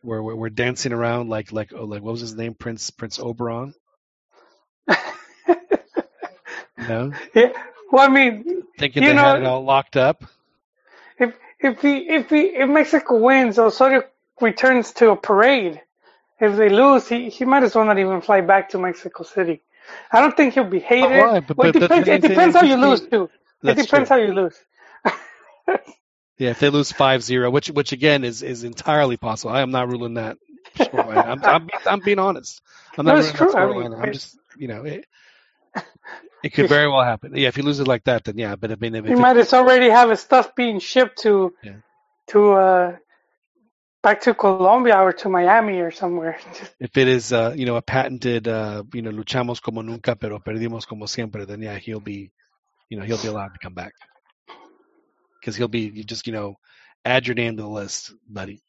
were 0.03 0.23
were, 0.23 0.37
were 0.37 0.51
dancing 0.51 0.93
around 0.93 1.29
like 1.31 1.53
like 1.53 1.73
oh, 1.73 1.85
like 1.85 2.03
what 2.03 2.11
was 2.13 2.21
his 2.21 2.35
name 2.35 2.55
Prince 2.55 2.91
Prince 2.91 3.19
Oberyn. 3.19 3.73
no 6.79 7.13
Yeah. 7.35 7.53
Well, 7.91 8.09
I 8.09 8.13
mean, 8.13 8.63
thinking 8.79 9.03
You 9.03 9.11
they 9.11 9.15
know- 9.17 9.23
had 9.23 9.43
it 9.43 9.47
all 9.47 9.65
locked 9.65 9.97
up. 9.97 10.25
if 11.19 11.35
if 11.61 11.81
he 11.83 12.09
if 12.09 12.31
he 12.31 12.41
if 12.57 12.69
Mexico 12.69 13.19
wins, 13.19 13.59
Osorio 13.59 14.03
returns 14.41 14.93
to 14.95 15.11
a 15.11 15.17
parade. 15.17 15.81
If 16.43 16.57
they 16.57 16.69
lose, 16.69 17.09
he, 17.09 17.31
he 17.31 17.45
might 17.45 17.63
as 17.63 17.75
well 17.77 17.85
not 17.85 17.99
even 17.99 18.21
fly 18.21 18.41
back 18.41 18.71
to 18.71 18.79
Mexico 18.79 19.23
City. 19.23 19.63
I 20.11 20.21
don't 20.21 20.37
think 20.37 20.55
he'll 20.55 20.65
be 20.65 20.81
hated. 20.81 21.21
why? 21.21 21.41
But- 21.41 21.57
well, 21.57 21.69
it 21.69 21.79
depends. 21.79 22.09
It 22.09 22.21
depends 22.23 22.57
how 22.57 22.65
you 22.65 22.77
lose 22.77 23.01
too. 23.01 23.31
It 23.63 23.77
depends 23.77 24.09
true. 24.09 24.17
how 24.17 24.17
you 24.17 24.33
lose. 24.35 24.57
Yeah, 26.39 26.51
if 26.51 26.59
they 26.59 26.71
lose 26.71 26.91
5-0, 26.93 27.53
which 27.53 27.69
which 27.71 27.93
again 27.93 28.25
is 28.25 28.43
is 28.43 28.65
entirely 28.65 29.17
possible. 29.17 29.53
I 29.55 29.61
am 29.61 29.71
not 29.71 29.89
ruling 29.89 30.15
that. 30.15 30.39
I'm 30.81 31.45
I'm, 31.45 31.67
being- 31.67 31.87
I'm 31.87 32.01
being 32.01 32.19
honest. 32.19 32.61
I'm 32.99 33.07
not 33.07 33.13
No, 33.19 33.21
ruling 33.21 33.33
that 33.33 33.37
true. 33.39 33.55
I 33.55 33.89
mean, 33.89 33.95
I'm 33.95 34.13
just 34.13 34.37
you 34.57 34.67
know 34.67 34.83
it, 34.85 35.05
it 36.43 36.51
could 36.53 36.69
very 36.69 36.89
well 36.89 37.05
happen. 37.05 37.37
Yeah, 37.37 37.49
if 37.49 37.55
he 37.57 37.63
loses 37.63 37.87
like 37.87 38.05
that, 38.05 38.25
then 38.25 38.39
yeah. 38.39 38.57
But 38.57 38.73
I 38.73 38.75
mean, 38.75 38.95
if, 38.97 39.05
He 39.05 39.13
if 39.13 39.19
might 39.19 39.37
as 39.37 39.53
already 39.55 39.89
have 39.91 40.11
his 40.11 40.21
stuff 40.21 40.55
being 40.57 40.81
shipped 40.81 41.19
to 41.23 41.55
Yeah. 41.63 41.77
to 42.29 42.53
uh 42.53 42.97
back 44.03 44.21
to 44.23 44.35
Colombia 44.35 44.99
or 44.99 45.13
to 45.13 45.29
Miami 45.29 45.81
or 45.81 45.91
somewhere. 45.91 46.39
If 46.81 46.97
it 46.97 47.09
is 47.09 47.33
uh, 47.33 47.55
you 47.57 47.67
know 47.67 47.77
a 47.77 47.83
patented 47.83 48.49
uh, 48.49 48.83
you 48.93 49.03
know 49.03 49.11
luchamos 49.11 49.61
como 49.61 49.83
nunca 49.83 50.17
pero 50.17 50.39
perdimos 50.41 50.87
como 50.87 51.07
siempre, 51.07 51.47
then 51.47 51.63
yeah, 51.63 51.79
he'll 51.79 52.01
be 52.01 52.31
you 52.89 52.99
know 52.99 53.05
he'll 53.05 53.23
be 53.23 53.29
allowed 53.29 53.53
to 53.55 53.59
come 53.63 53.75
back 53.75 53.93
because 55.41 55.57
he'll 55.57 55.69
be 55.69 55.91
you 55.95 56.05
just 56.05 56.27
you 56.27 56.33
know 56.33 56.57
add 57.05 57.27
your 57.27 57.35
name 57.35 57.57
to 57.57 57.63
the 57.63 57.69
list, 57.69 58.13
buddy. 58.29 58.63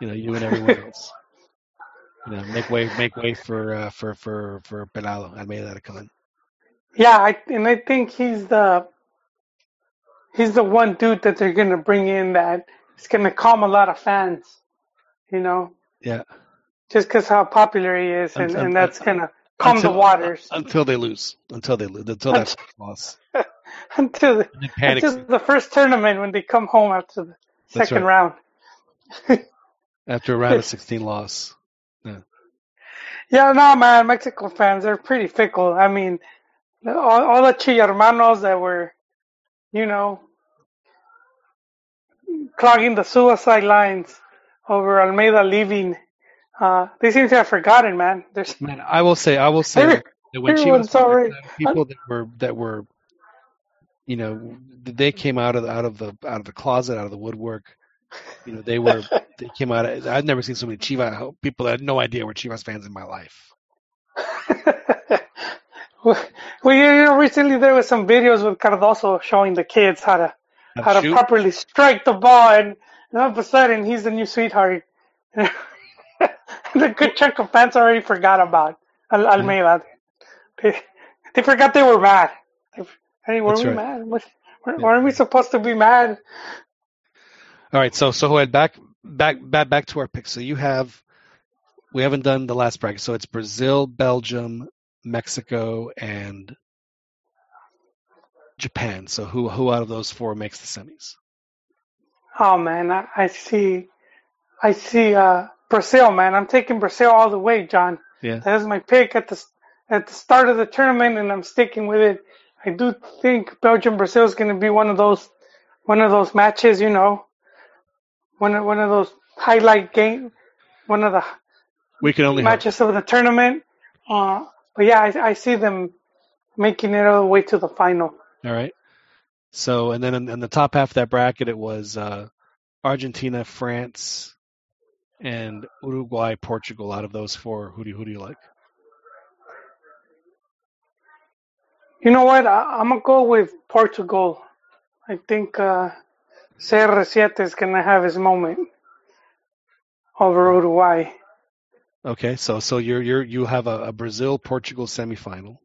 You 0.00 0.08
know 0.08 0.14
you 0.14 0.34
and 0.34 0.44
everyone 0.44 0.78
else. 0.86 1.12
You 2.26 2.36
know, 2.36 2.44
make 2.44 2.70
way 2.70 2.90
make 2.98 3.16
way 3.16 3.34
for 3.34 3.74
uh, 3.74 3.90
for 3.90 4.14
for 4.14 4.60
for 4.64 4.86
Pelado 4.86 5.36
Almeyda 5.36 5.74
to 5.74 5.80
come 5.80 5.98
in. 5.98 6.08
Yeah, 6.96 7.18
I, 7.18 7.36
and 7.48 7.66
I 7.66 7.76
think 7.76 8.10
he's 8.10 8.46
the 8.46 8.86
he's 10.34 10.54
the 10.54 10.64
one 10.64 10.94
dude 10.94 11.22
that 11.22 11.36
they're 11.36 11.52
gonna 11.52 11.76
bring 11.76 12.08
in 12.08 12.32
that 12.34 12.66
is 12.98 13.08
gonna 13.08 13.30
calm 13.30 13.62
a 13.62 13.68
lot 13.68 13.88
of 13.88 13.98
fans. 13.98 14.44
You 15.30 15.40
know, 15.40 15.74
Yeah, 16.00 16.22
just 16.90 17.08
because 17.08 17.28
how 17.28 17.44
popular 17.44 17.96
he 18.00 18.08
is, 18.08 18.34
and, 18.36 18.44
Until- 18.50 18.64
and 18.64 18.74
that's 18.76 18.98
gonna 18.98 19.30
calm 19.58 19.76
until- 19.76 19.92
the 19.92 19.98
waters 19.98 20.48
uh, 20.50 20.56
until 20.56 20.84
they 20.84 20.96
lose, 20.96 21.36
until 21.50 21.76
they 21.76 21.86
lose, 21.86 22.08
until 22.08 22.32
that 22.32 22.56
loss. 22.78 23.16
until 23.96 24.38
the, 24.38 24.48
And 24.54 24.62
then 24.62 24.70
panic. 24.76 25.04
until 25.04 25.24
the 25.26 25.38
first 25.38 25.72
tournament 25.72 26.18
when 26.20 26.32
they 26.32 26.42
come 26.42 26.66
home 26.66 26.92
after 26.92 27.24
the 27.24 27.36
That's 27.74 27.90
second 27.90 28.04
right. 28.04 28.32
round. 29.28 29.44
after 30.06 30.34
a 30.34 30.36
round 30.38 30.54
of 30.56 30.64
16 30.64 31.00
loss. 31.02 31.54
Yeah, 33.30 33.52
no, 33.52 33.76
man, 33.76 34.06
Mexico 34.06 34.48
fans 34.48 34.86
are 34.86 34.96
pretty 34.96 35.26
fickle. 35.26 35.74
I 35.74 35.88
mean, 35.88 36.18
all, 36.86 36.96
all 37.22 37.42
the 37.42 37.52
Chillermanos 37.52 38.40
that 38.40 38.58
were, 38.58 38.94
you 39.70 39.84
know, 39.84 40.20
clogging 42.56 42.94
the 42.94 43.02
suicide 43.02 43.64
lines 43.64 44.20
over 44.68 45.00
Almeyda 45.00 45.44
leaving, 45.44 45.96
uh, 46.60 46.88
they 47.00 47.10
seem 47.10 47.28
to 47.28 47.36
have 47.36 47.48
forgotten, 47.48 47.96
man. 47.96 48.24
There's, 48.34 48.60
Man, 48.60 48.82
I 48.86 49.02
will 49.02 49.16
say, 49.16 49.36
I 49.36 49.48
will 49.48 49.62
say 49.62 49.86
that 49.86 50.04
when 50.40 50.56
Chivas 50.56 50.94
already- 50.94 51.34
people 51.56 51.84
that 51.86 51.96
were 52.08 52.28
that 52.38 52.56
were, 52.56 52.86
you 54.06 54.16
know, 54.16 54.56
they 54.82 55.12
came 55.12 55.38
out 55.38 55.56
of 55.56 55.62
the, 55.64 55.70
out 55.70 55.84
of 55.84 55.98
the 55.98 56.16
out 56.26 56.40
of 56.40 56.44
the 56.44 56.52
closet, 56.52 56.98
out 56.98 57.04
of 57.04 57.10
the 57.10 57.18
woodwork. 57.18 57.76
You 58.46 58.54
know, 58.54 58.62
they 58.62 58.78
were 58.78 59.02
they 59.38 59.48
came 59.56 59.70
out. 59.72 59.86
Of, 59.86 60.06
I've 60.06 60.24
never 60.24 60.42
seen 60.42 60.54
so 60.54 60.66
many 60.66 60.78
Chivas 60.78 61.34
people 61.42 61.66
that 61.66 61.72
had 61.72 61.82
no 61.82 62.00
idea 62.00 62.26
were 62.26 62.34
Chivas 62.34 62.64
fans 62.64 62.86
in 62.86 62.92
my 62.92 63.04
life. 63.04 63.52
well, 66.04 66.16
you 66.64 67.04
know, 67.04 67.16
recently 67.16 67.58
there 67.58 67.74
was 67.74 67.86
some 67.86 68.06
videos 68.06 68.48
with 68.48 68.58
Cardozo 68.58 69.20
showing 69.20 69.54
the 69.54 69.64
kids 69.64 70.02
how 70.02 70.16
to 70.16 70.34
How 70.76 70.82
how 70.82 70.92
to 70.94 71.02
to 71.02 71.12
properly 71.12 71.50
strike 71.50 72.04
the 72.04 72.12
ball, 72.12 72.50
and, 72.50 72.76
and 73.10 73.20
all 73.20 73.30
of 73.30 73.38
a 73.38 73.42
sudden 73.42 73.84
he's 73.84 74.04
the 74.04 74.10
new 74.10 74.26
sweetheart. 74.26 74.84
the 75.34 76.88
good 76.96 77.16
chunk 77.16 77.38
of 77.38 77.50
fans 77.50 77.76
already 77.76 78.00
forgot 78.00 78.40
about 78.40 78.78
Al- 79.12 79.26
Almeyda. 79.26 79.82
They, 80.62 80.80
they 81.34 81.42
forgot 81.42 81.74
they 81.74 81.82
were 81.82 82.00
mad. 82.00 82.30
Hey, 83.26 83.40
were 83.40 83.50
That's 83.52 83.62
we 83.62 83.68
right. 83.68 83.76
mad? 83.76 84.04
What, 84.06 84.24
weren't 84.64 84.80
weren't 84.80 85.04
we 85.04 85.10
supposed 85.12 85.50
to 85.52 85.58
be 85.58 85.74
mad? 85.74 86.18
All 87.72 87.80
right, 87.80 87.94
so 87.94 88.10
so 88.10 88.28
Joel, 88.28 88.46
back 88.46 88.76
back 89.04 89.36
back 89.42 89.68
back 89.68 89.86
to 89.86 90.00
our 90.00 90.08
picks. 90.08 90.32
So 90.32 90.40
you 90.40 90.56
have 90.56 91.02
we 91.92 92.02
haven't 92.02 92.24
done 92.24 92.46
the 92.46 92.54
last 92.54 92.80
bracket, 92.80 93.00
so 93.00 93.14
it's 93.14 93.26
Brazil, 93.26 93.86
Belgium, 93.86 94.68
Mexico, 95.04 95.90
and 95.96 96.54
Japan. 98.58 99.06
So 99.06 99.24
who 99.24 99.48
who 99.48 99.72
out 99.72 99.82
of 99.82 99.88
those 99.88 100.10
four 100.10 100.34
makes 100.34 100.60
the 100.60 100.66
semis? 100.66 101.14
Oh 102.38 102.58
man, 102.58 102.90
I, 102.92 103.06
I 103.16 103.26
see, 103.28 103.88
I 104.62 104.72
see 104.72 105.14
uh, 105.14 105.46
Brazil, 105.70 106.10
man. 106.12 106.34
I'm 106.34 106.46
taking 106.46 106.78
Brazil 106.78 107.10
all 107.10 107.30
the 107.30 107.38
way, 107.38 107.66
John. 107.66 107.98
Yeah. 108.22 108.38
that 108.38 108.60
is 108.60 108.66
my 108.66 108.80
pick 108.80 109.14
at 109.16 109.28
the 109.28 109.42
at 109.90 110.06
the 110.06 110.12
start 110.12 110.48
of 110.48 110.56
the 110.56 110.66
tournament, 110.66 111.18
and 111.18 111.32
I'm 111.32 111.42
sticking 111.42 111.86
with 111.86 112.00
it. 112.00 112.20
I 112.64 112.70
do 112.70 112.94
think 113.22 113.60
Belgium 113.60 113.96
Brazil 113.96 114.24
is 114.24 114.34
going 114.34 114.52
to 114.54 114.60
be 114.60 114.70
one 114.70 114.88
of 114.90 114.96
those 114.96 115.28
one 115.84 116.00
of 116.00 116.10
those 116.10 116.34
matches. 116.34 116.80
You 116.80 116.90
know, 116.90 117.24
one 118.38 118.54
of 118.54 118.64
one 118.64 118.78
of 118.80 118.90
those 118.90 119.12
highlight 119.36 119.92
game, 119.92 120.32
one 120.86 121.02
of 121.04 121.12
the 121.12 121.24
We 122.02 122.12
can 122.12 122.24
only 122.24 122.42
hope. 122.42 122.50
matches 122.50 122.80
of 122.80 122.94
the 122.94 123.00
tournament. 123.02 123.62
Uh, 124.08 124.44
but 124.76 124.84
yeah, 124.86 125.00
I, 125.00 125.28
I 125.30 125.32
see 125.34 125.54
them 125.56 125.90
making 126.56 126.94
it 126.94 127.06
all 127.06 127.20
the 127.22 127.26
way 127.26 127.42
to 127.42 127.58
the 127.58 127.68
final. 127.68 128.14
All 128.44 128.52
right. 128.52 128.72
So, 129.52 129.92
and 129.92 130.02
then 130.02 130.14
in, 130.14 130.28
in 130.28 130.40
the 130.40 130.48
top 130.48 130.74
half 130.74 130.90
of 130.90 130.94
that 130.94 131.10
bracket, 131.10 131.48
it 131.48 131.58
was 131.58 131.96
uh, 131.96 132.28
Argentina, 132.84 133.44
France, 133.44 134.34
and 135.20 135.66
Uruguay, 135.82 136.36
Portugal. 136.36 136.92
Out 136.92 137.04
of 137.04 137.12
those 137.12 137.34
four, 137.34 137.70
who 137.70 137.84
do 137.84 137.90
you, 137.90 137.96
who 137.96 138.04
do 138.04 138.10
you 138.10 138.20
like? 138.20 138.36
You 142.02 142.12
know 142.12 142.24
what? 142.24 142.46
I, 142.46 142.78
I'm 142.78 142.90
gonna 142.90 143.00
go 143.00 143.22
with 143.24 143.52
Portugal. 143.68 144.40
I 145.08 145.18
think 145.28 145.58
uh, 145.58 145.90
CR7 146.60 147.40
is 147.40 147.54
gonna 147.54 147.82
have 147.82 148.04
his 148.04 148.16
moment 148.16 148.68
over 150.20 150.52
Uruguay. 150.52 151.10
Okay, 152.04 152.36
so 152.36 152.60
so 152.60 152.78
you're 152.78 153.02
you're 153.02 153.22
you 153.22 153.44
have 153.46 153.66
a, 153.66 153.84
a 153.84 153.92
Brazil 153.92 154.38
Portugal 154.38 154.86
semifinal 154.86 155.58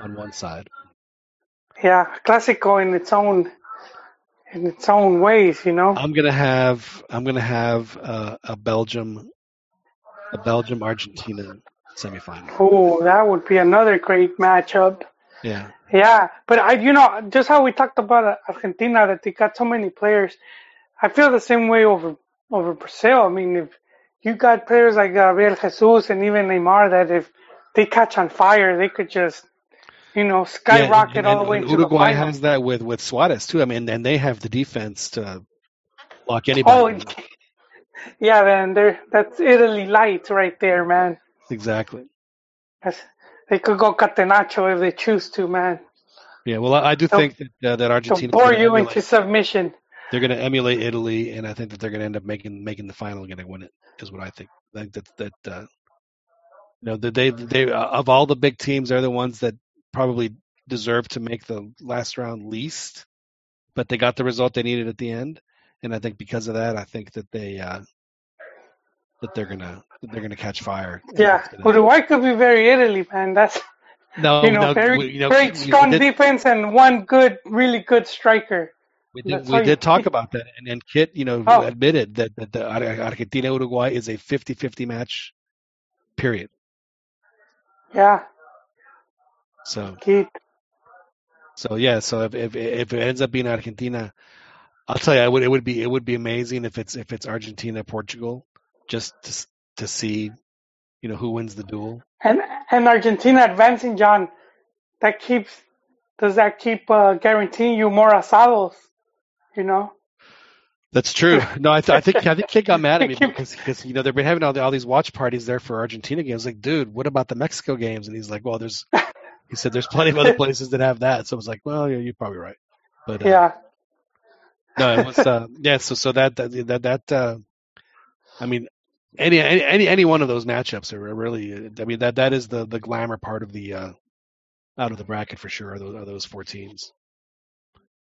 on 0.00 0.14
one 0.14 0.32
side. 0.32 0.68
Yeah, 1.84 2.06
Clásico 2.26 2.82
in 2.82 2.94
its 2.94 3.12
own 3.12 3.52
in 4.54 4.66
its 4.66 4.88
own 4.88 5.20
ways, 5.20 5.64
you 5.66 5.72
know. 5.72 5.94
I'm 5.94 6.14
gonna 6.14 6.32
have 6.32 7.04
I'm 7.10 7.24
gonna 7.24 7.40
have 7.42 7.98
uh, 8.02 8.38
a 8.42 8.56
Belgium 8.56 9.30
a 10.32 10.38
Belgium 10.38 10.82
Argentina 10.82 11.56
semifinal. 11.96 12.56
Oh, 12.58 13.02
that 13.04 13.28
would 13.28 13.46
be 13.46 13.58
another 13.58 13.98
great 13.98 14.38
matchup. 14.38 15.02
Yeah, 15.42 15.72
Yeah, 15.92 16.28
but 16.46 16.58
I, 16.58 16.72
you 16.74 16.92
know, 16.94 17.22
just 17.28 17.48
how 17.48 17.62
we 17.62 17.72
talked 17.72 17.98
about 17.98 18.38
Argentina 18.48 19.06
that 19.06 19.22
they 19.22 19.32
got 19.32 19.56
so 19.56 19.64
many 19.64 19.90
players, 19.90 20.36
I 21.02 21.08
feel 21.08 21.30
the 21.30 21.40
same 21.40 21.68
way 21.68 21.84
over 21.84 22.16
over 22.50 22.74
Brazil. 22.74 23.22
I 23.22 23.28
mean, 23.28 23.56
if 23.56 23.68
you 24.22 24.34
got 24.34 24.66
players 24.66 24.96
like 24.96 25.12
Gabriel 25.12 25.54
Jesus 25.56 26.10
and 26.10 26.24
even 26.24 26.46
Neymar 26.46 26.90
that 26.90 27.10
if 27.10 27.30
they 27.74 27.86
catch 27.86 28.16
on 28.18 28.28
fire, 28.30 28.78
they 28.78 28.88
could 28.88 29.10
just, 29.10 29.44
you 30.14 30.24
know, 30.24 30.40
yeah, 30.40 30.44
skyrocket 30.44 31.18
and, 31.18 31.26
all 31.26 31.44
the 31.44 31.50
way 31.50 31.58
and 31.58 31.66
into 31.66 31.78
Uruguay 31.78 32.12
the 32.12 32.18
has 32.18 32.40
that 32.42 32.62
with 32.62 32.82
with 32.82 33.00
Suarez 33.00 33.46
too. 33.46 33.62
I 33.62 33.64
mean, 33.64 33.88
and 33.88 34.04
they 34.04 34.16
have 34.16 34.40
the 34.40 34.48
defense 34.48 35.10
to 35.10 35.44
block 36.26 36.48
anybody. 36.48 37.04
Oh, 37.06 37.22
yeah, 38.20 38.42
man, 38.42 38.74
they're 38.74 39.00
that's 39.10 39.40
Italy 39.40 39.86
light 39.86 40.30
right 40.30 40.58
there, 40.60 40.84
man. 40.84 41.18
Exactly. 41.50 42.04
That's, 42.82 43.00
they 43.48 43.58
could 43.58 43.78
go 43.78 43.94
Catenaccio 43.94 44.74
if 44.74 44.80
they 44.80 44.92
choose 44.92 45.30
to, 45.30 45.48
man. 45.48 45.80
Yeah. 46.46 46.58
Well, 46.58 46.74
I, 46.74 46.90
I 46.90 46.94
do 46.94 47.06
They'll, 47.06 47.20
think 47.20 47.38
that 47.38 47.72
uh, 47.72 47.76
that 47.76 47.90
Argentina 47.90 48.30
bore 48.30 48.44
going 48.44 48.56
to 48.56 48.62
you 48.62 48.76
into 48.76 49.02
submission. 49.02 49.74
They're 50.10 50.20
going 50.20 50.30
to 50.30 50.40
emulate 50.40 50.80
Italy, 50.80 51.32
and 51.32 51.46
I 51.46 51.54
think 51.54 51.70
that 51.70 51.80
they're 51.80 51.90
going 51.90 52.00
to 52.00 52.06
end 52.06 52.16
up 52.16 52.24
making 52.24 52.62
making 52.62 52.86
the 52.86 52.92
final, 52.92 53.26
going 53.26 53.38
to 53.38 53.46
win 53.46 53.62
it. 53.62 53.72
Is 54.00 54.12
what 54.12 54.22
I 54.22 54.30
think. 54.30 54.50
I 54.74 54.80
think 54.80 54.92
that 54.92 55.16
that 55.16 55.52
uh, 55.52 55.66
you 56.82 56.86
know 56.90 56.96
that 56.96 57.14
they 57.14 57.30
they 57.30 57.70
uh, 57.70 57.84
of 57.84 58.08
all 58.08 58.26
the 58.26 58.36
big 58.36 58.58
teams, 58.58 58.90
they're 58.90 59.00
the 59.00 59.10
ones 59.10 59.40
that 59.40 59.54
probably 59.94 60.34
deserve 60.68 61.08
to 61.08 61.20
make 61.20 61.46
the 61.46 61.72
last 61.80 62.18
round 62.18 62.46
least, 62.46 63.06
but 63.74 63.88
they 63.88 63.96
got 63.96 64.16
the 64.16 64.24
result 64.24 64.54
they 64.54 64.62
needed 64.62 64.88
at 64.88 64.98
the 64.98 65.10
end, 65.10 65.40
and 65.82 65.94
I 65.94 65.98
think 66.00 66.18
because 66.18 66.48
of 66.48 66.54
that, 66.54 66.76
I 66.76 66.84
think 66.84 67.12
that 67.12 67.30
they 67.30 67.58
uh, 67.58 67.80
that 69.22 69.34
they're 69.34 69.46
gonna 69.46 69.82
that 70.02 70.10
they're 70.10 70.22
gonna 70.22 70.36
catch 70.36 70.62
fire. 70.62 71.02
Yeah, 71.16 71.46
Uruguay 71.64 72.02
could 72.02 72.22
be 72.22 72.34
very 72.34 72.68
Italy, 72.68 73.06
man. 73.12 73.34
That's 73.34 73.60
no 74.18 74.44
you 74.44 74.52
know 74.52 74.60
no 74.68 74.74
very 74.74 74.98
we, 74.98 75.06
you 75.12 75.20
know 75.20 75.30
strong 75.54 75.90
did 75.90 76.00
defense 76.00 76.44
and 76.44 76.74
one 76.74 77.04
good, 77.04 77.38
really 77.46 77.80
good 77.80 78.06
striker. 78.06 78.72
we 79.14 79.22
did 79.22 79.48
we 79.48 79.60
did 79.62 79.80
talk 79.80 80.06
about 80.12 80.32
that, 80.32 80.46
and, 80.58 80.68
and 80.68 80.86
Kit 80.86 81.12
you 81.14 81.24
know 81.24 81.42
Oh, 81.46 81.62
admitted 81.62 82.16
that 82.16 82.34
that 82.36 82.52
the 82.52 82.68
Argentina 82.68 83.52
Uruguay 83.52 83.90
is 83.90 84.08
a 84.08 84.14
50-50 84.14 84.86
match. 84.86 85.32
Period. 86.16 86.48
yeah, 87.94 88.22
So 89.64 89.96
Keith. 90.00 90.28
so 91.56 91.76
yeah. 91.76 92.00
So 92.00 92.22
if 92.22 92.34
if 92.34 92.56
if 92.56 92.92
it 92.92 93.00
ends 93.00 93.20
up 93.20 93.30
being 93.30 93.46
Argentina, 93.46 94.12
I'll 94.86 94.96
tell 94.96 95.14
you, 95.14 95.22
it 95.22 95.32
would 95.32 95.42
it 95.42 95.50
would 95.50 95.64
be 95.64 95.82
it 95.82 95.90
would 95.90 96.04
be 96.04 96.14
amazing 96.14 96.64
if 96.64 96.78
it's 96.78 96.96
if 96.96 97.12
it's 97.12 97.26
Argentina 97.26 97.82
Portugal, 97.84 98.46
just 98.88 99.14
to 99.22 99.46
to 99.78 99.86
see 99.88 100.30
you 101.00 101.08
know 101.08 101.16
who 101.16 101.30
wins 101.30 101.54
the 101.54 101.64
duel. 101.64 102.02
And 102.22 102.40
and 102.70 102.86
Argentina 102.86 103.44
advancing, 103.44 103.96
John. 103.96 104.28
That 105.00 105.20
keeps 105.20 105.50
does 106.18 106.36
that 106.36 106.58
keep 106.58 106.90
uh, 106.90 107.14
guaranteeing 107.14 107.78
you 107.78 107.90
more 107.90 108.10
asados? 108.12 108.74
You 109.56 109.64
know. 109.64 109.92
That's 110.92 111.12
true. 111.12 111.42
No, 111.58 111.72
I, 111.72 111.80
th- 111.80 111.96
I 111.96 112.00
think 112.00 112.26
I 112.26 112.34
think 112.34 112.48
Kit 112.48 112.64
got 112.66 112.80
mad 112.80 113.02
at 113.02 113.08
me 113.08 113.16
because 113.18 113.54
because 113.54 113.84
you 113.84 113.94
know 113.94 114.02
they've 114.02 114.14
been 114.14 114.24
having 114.24 114.42
all, 114.42 114.52
the, 114.52 114.62
all 114.62 114.70
these 114.70 114.86
watch 114.86 115.12
parties 115.12 115.44
there 115.44 115.60
for 115.60 115.80
Argentina 115.80 116.22
games. 116.22 116.46
Like, 116.46 116.60
dude, 116.60 116.94
what 116.94 117.06
about 117.06 117.28
the 117.28 117.34
Mexico 117.34 117.76
games? 117.76 118.06
And 118.06 118.16
he's 118.16 118.30
like, 118.30 118.44
well, 118.44 118.58
there's 118.58 118.86
he 119.48 119.56
said 119.56 119.72
there's 119.72 119.88
plenty 119.88 120.10
of 120.10 120.18
other 120.18 120.32
places 120.32 120.70
that 120.70 120.80
have 120.80 121.00
that. 121.00 121.26
So 121.26 121.36
I 121.36 121.38
was 121.38 121.48
like, 121.48 121.62
well, 121.64 121.90
yeah, 121.90 121.98
you're 121.98 122.14
probably 122.14 122.38
right. 122.38 122.56
But 123.06 123.22
uh, 123.22 123.32
yeah. 123.32 123.54
no, 124.78 124.94
it 124.94 125.02
was 125.02 125.24
uh, 125.26 125.46
yeah. 125.60 125.78
So 125.78 125.94
so 125.94 126.12
that 126.12 126.36
that 126.36 126.52
that, 126.68 126.82
that 126.82 127.12
uh, 127.12 127.38
I 128.40 128.46
mean, 128.46 128.68
any 129.18 129.40
any 129.40 129.62
any 129.64 129.88
any 129.88 130.04
one 130.04 130.22
of 130.22 130.28
those 130.28 130.46
matchups 130.46 130.92
are 130.92 131.14
really. 131.14 131.54
I 131.80 131.84
mean 131.84 132.00
that 132.00 132.16
that 132.16 132.32
is 132.32 132.48
the 132.48 132.66
the 132.66 132.80
glamour 132.80 133.18
part 133.18 133.42
of 133.42 133.52
the 133.52 133.74
uh, 133.74 133.92
out 134.78 134.92
of 134.92 134.98
the 134.98 135.04
bracket 135.04 135.38
for 135.38 135.48
sure. 135.48 135.72
Are 135.74 135.78
those, 135.78 135.94
are 135.96 136.04
those 136.06 136.24
four 136.26 136.44
teams. 136.44 136.92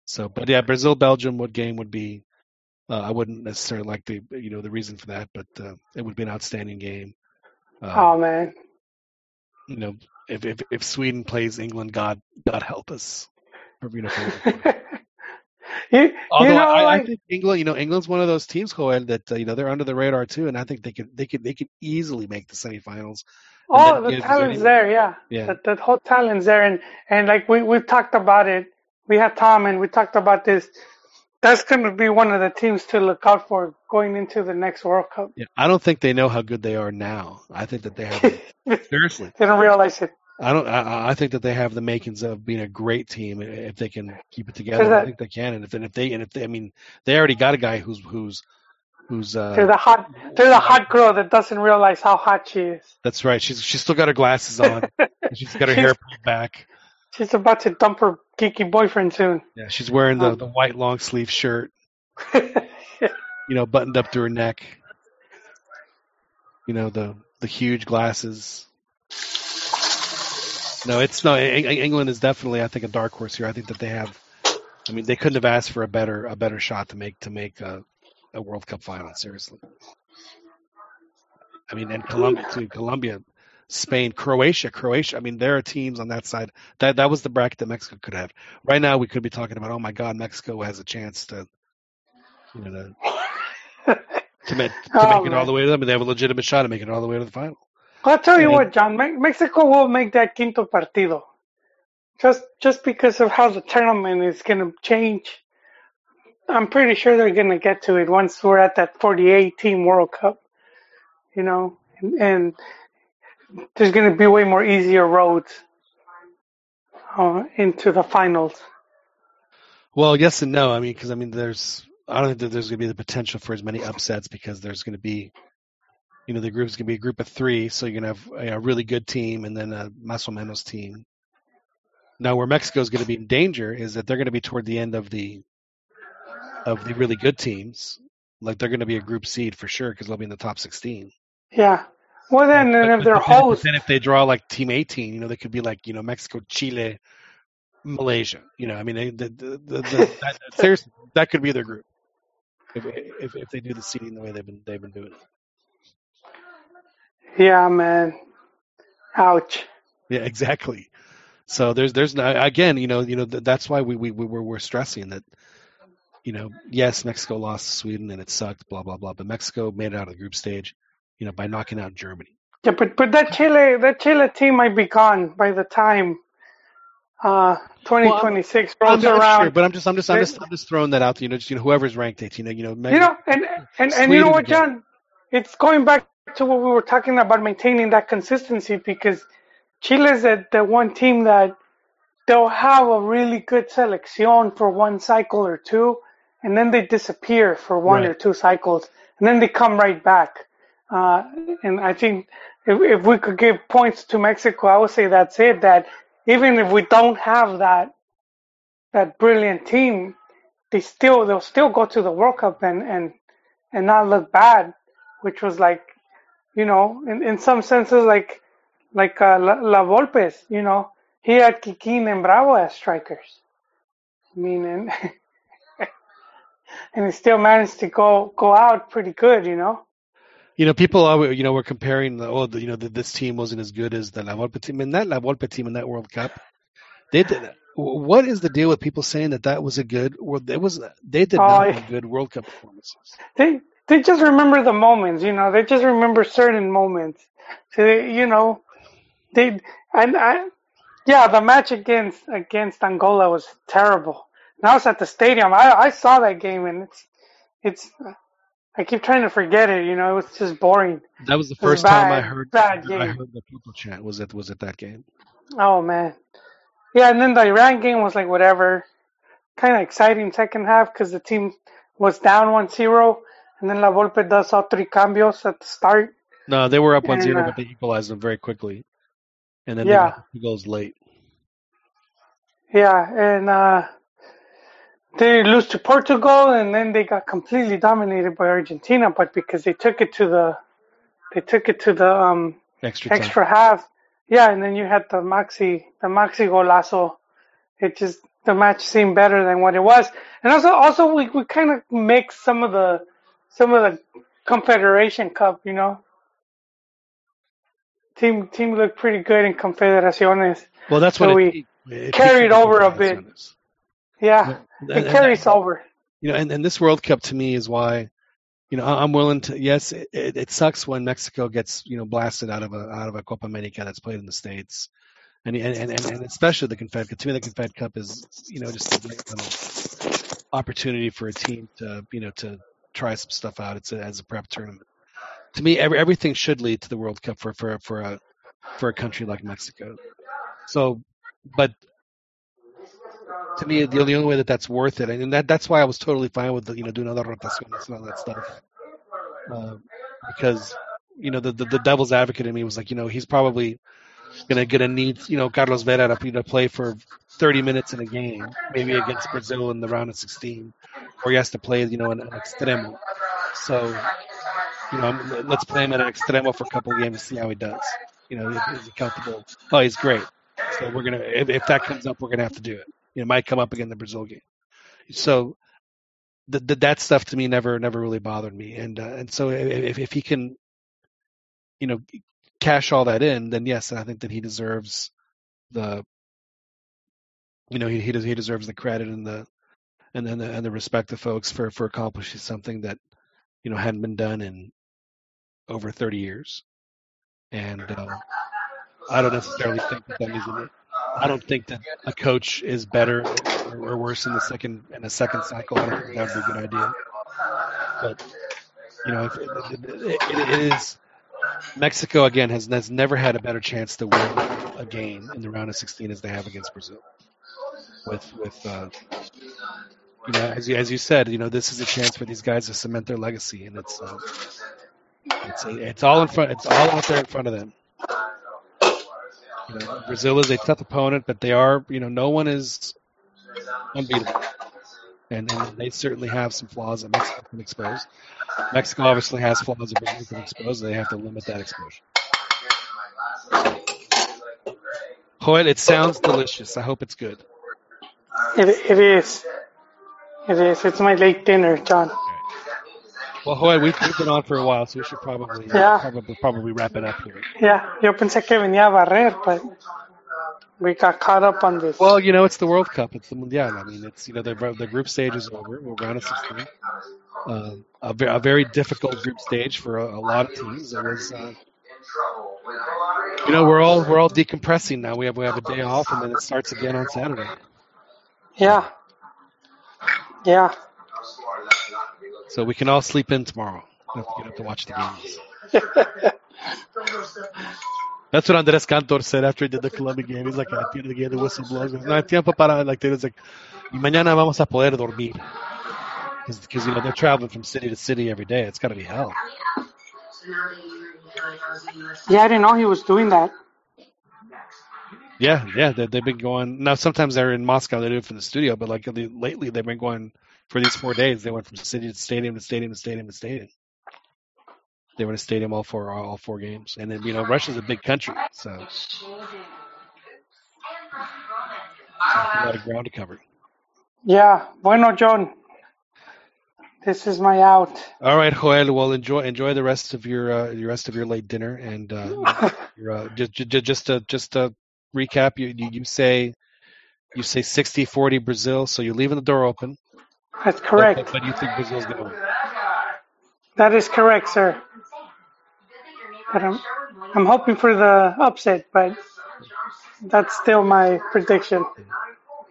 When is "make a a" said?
77.30-78.42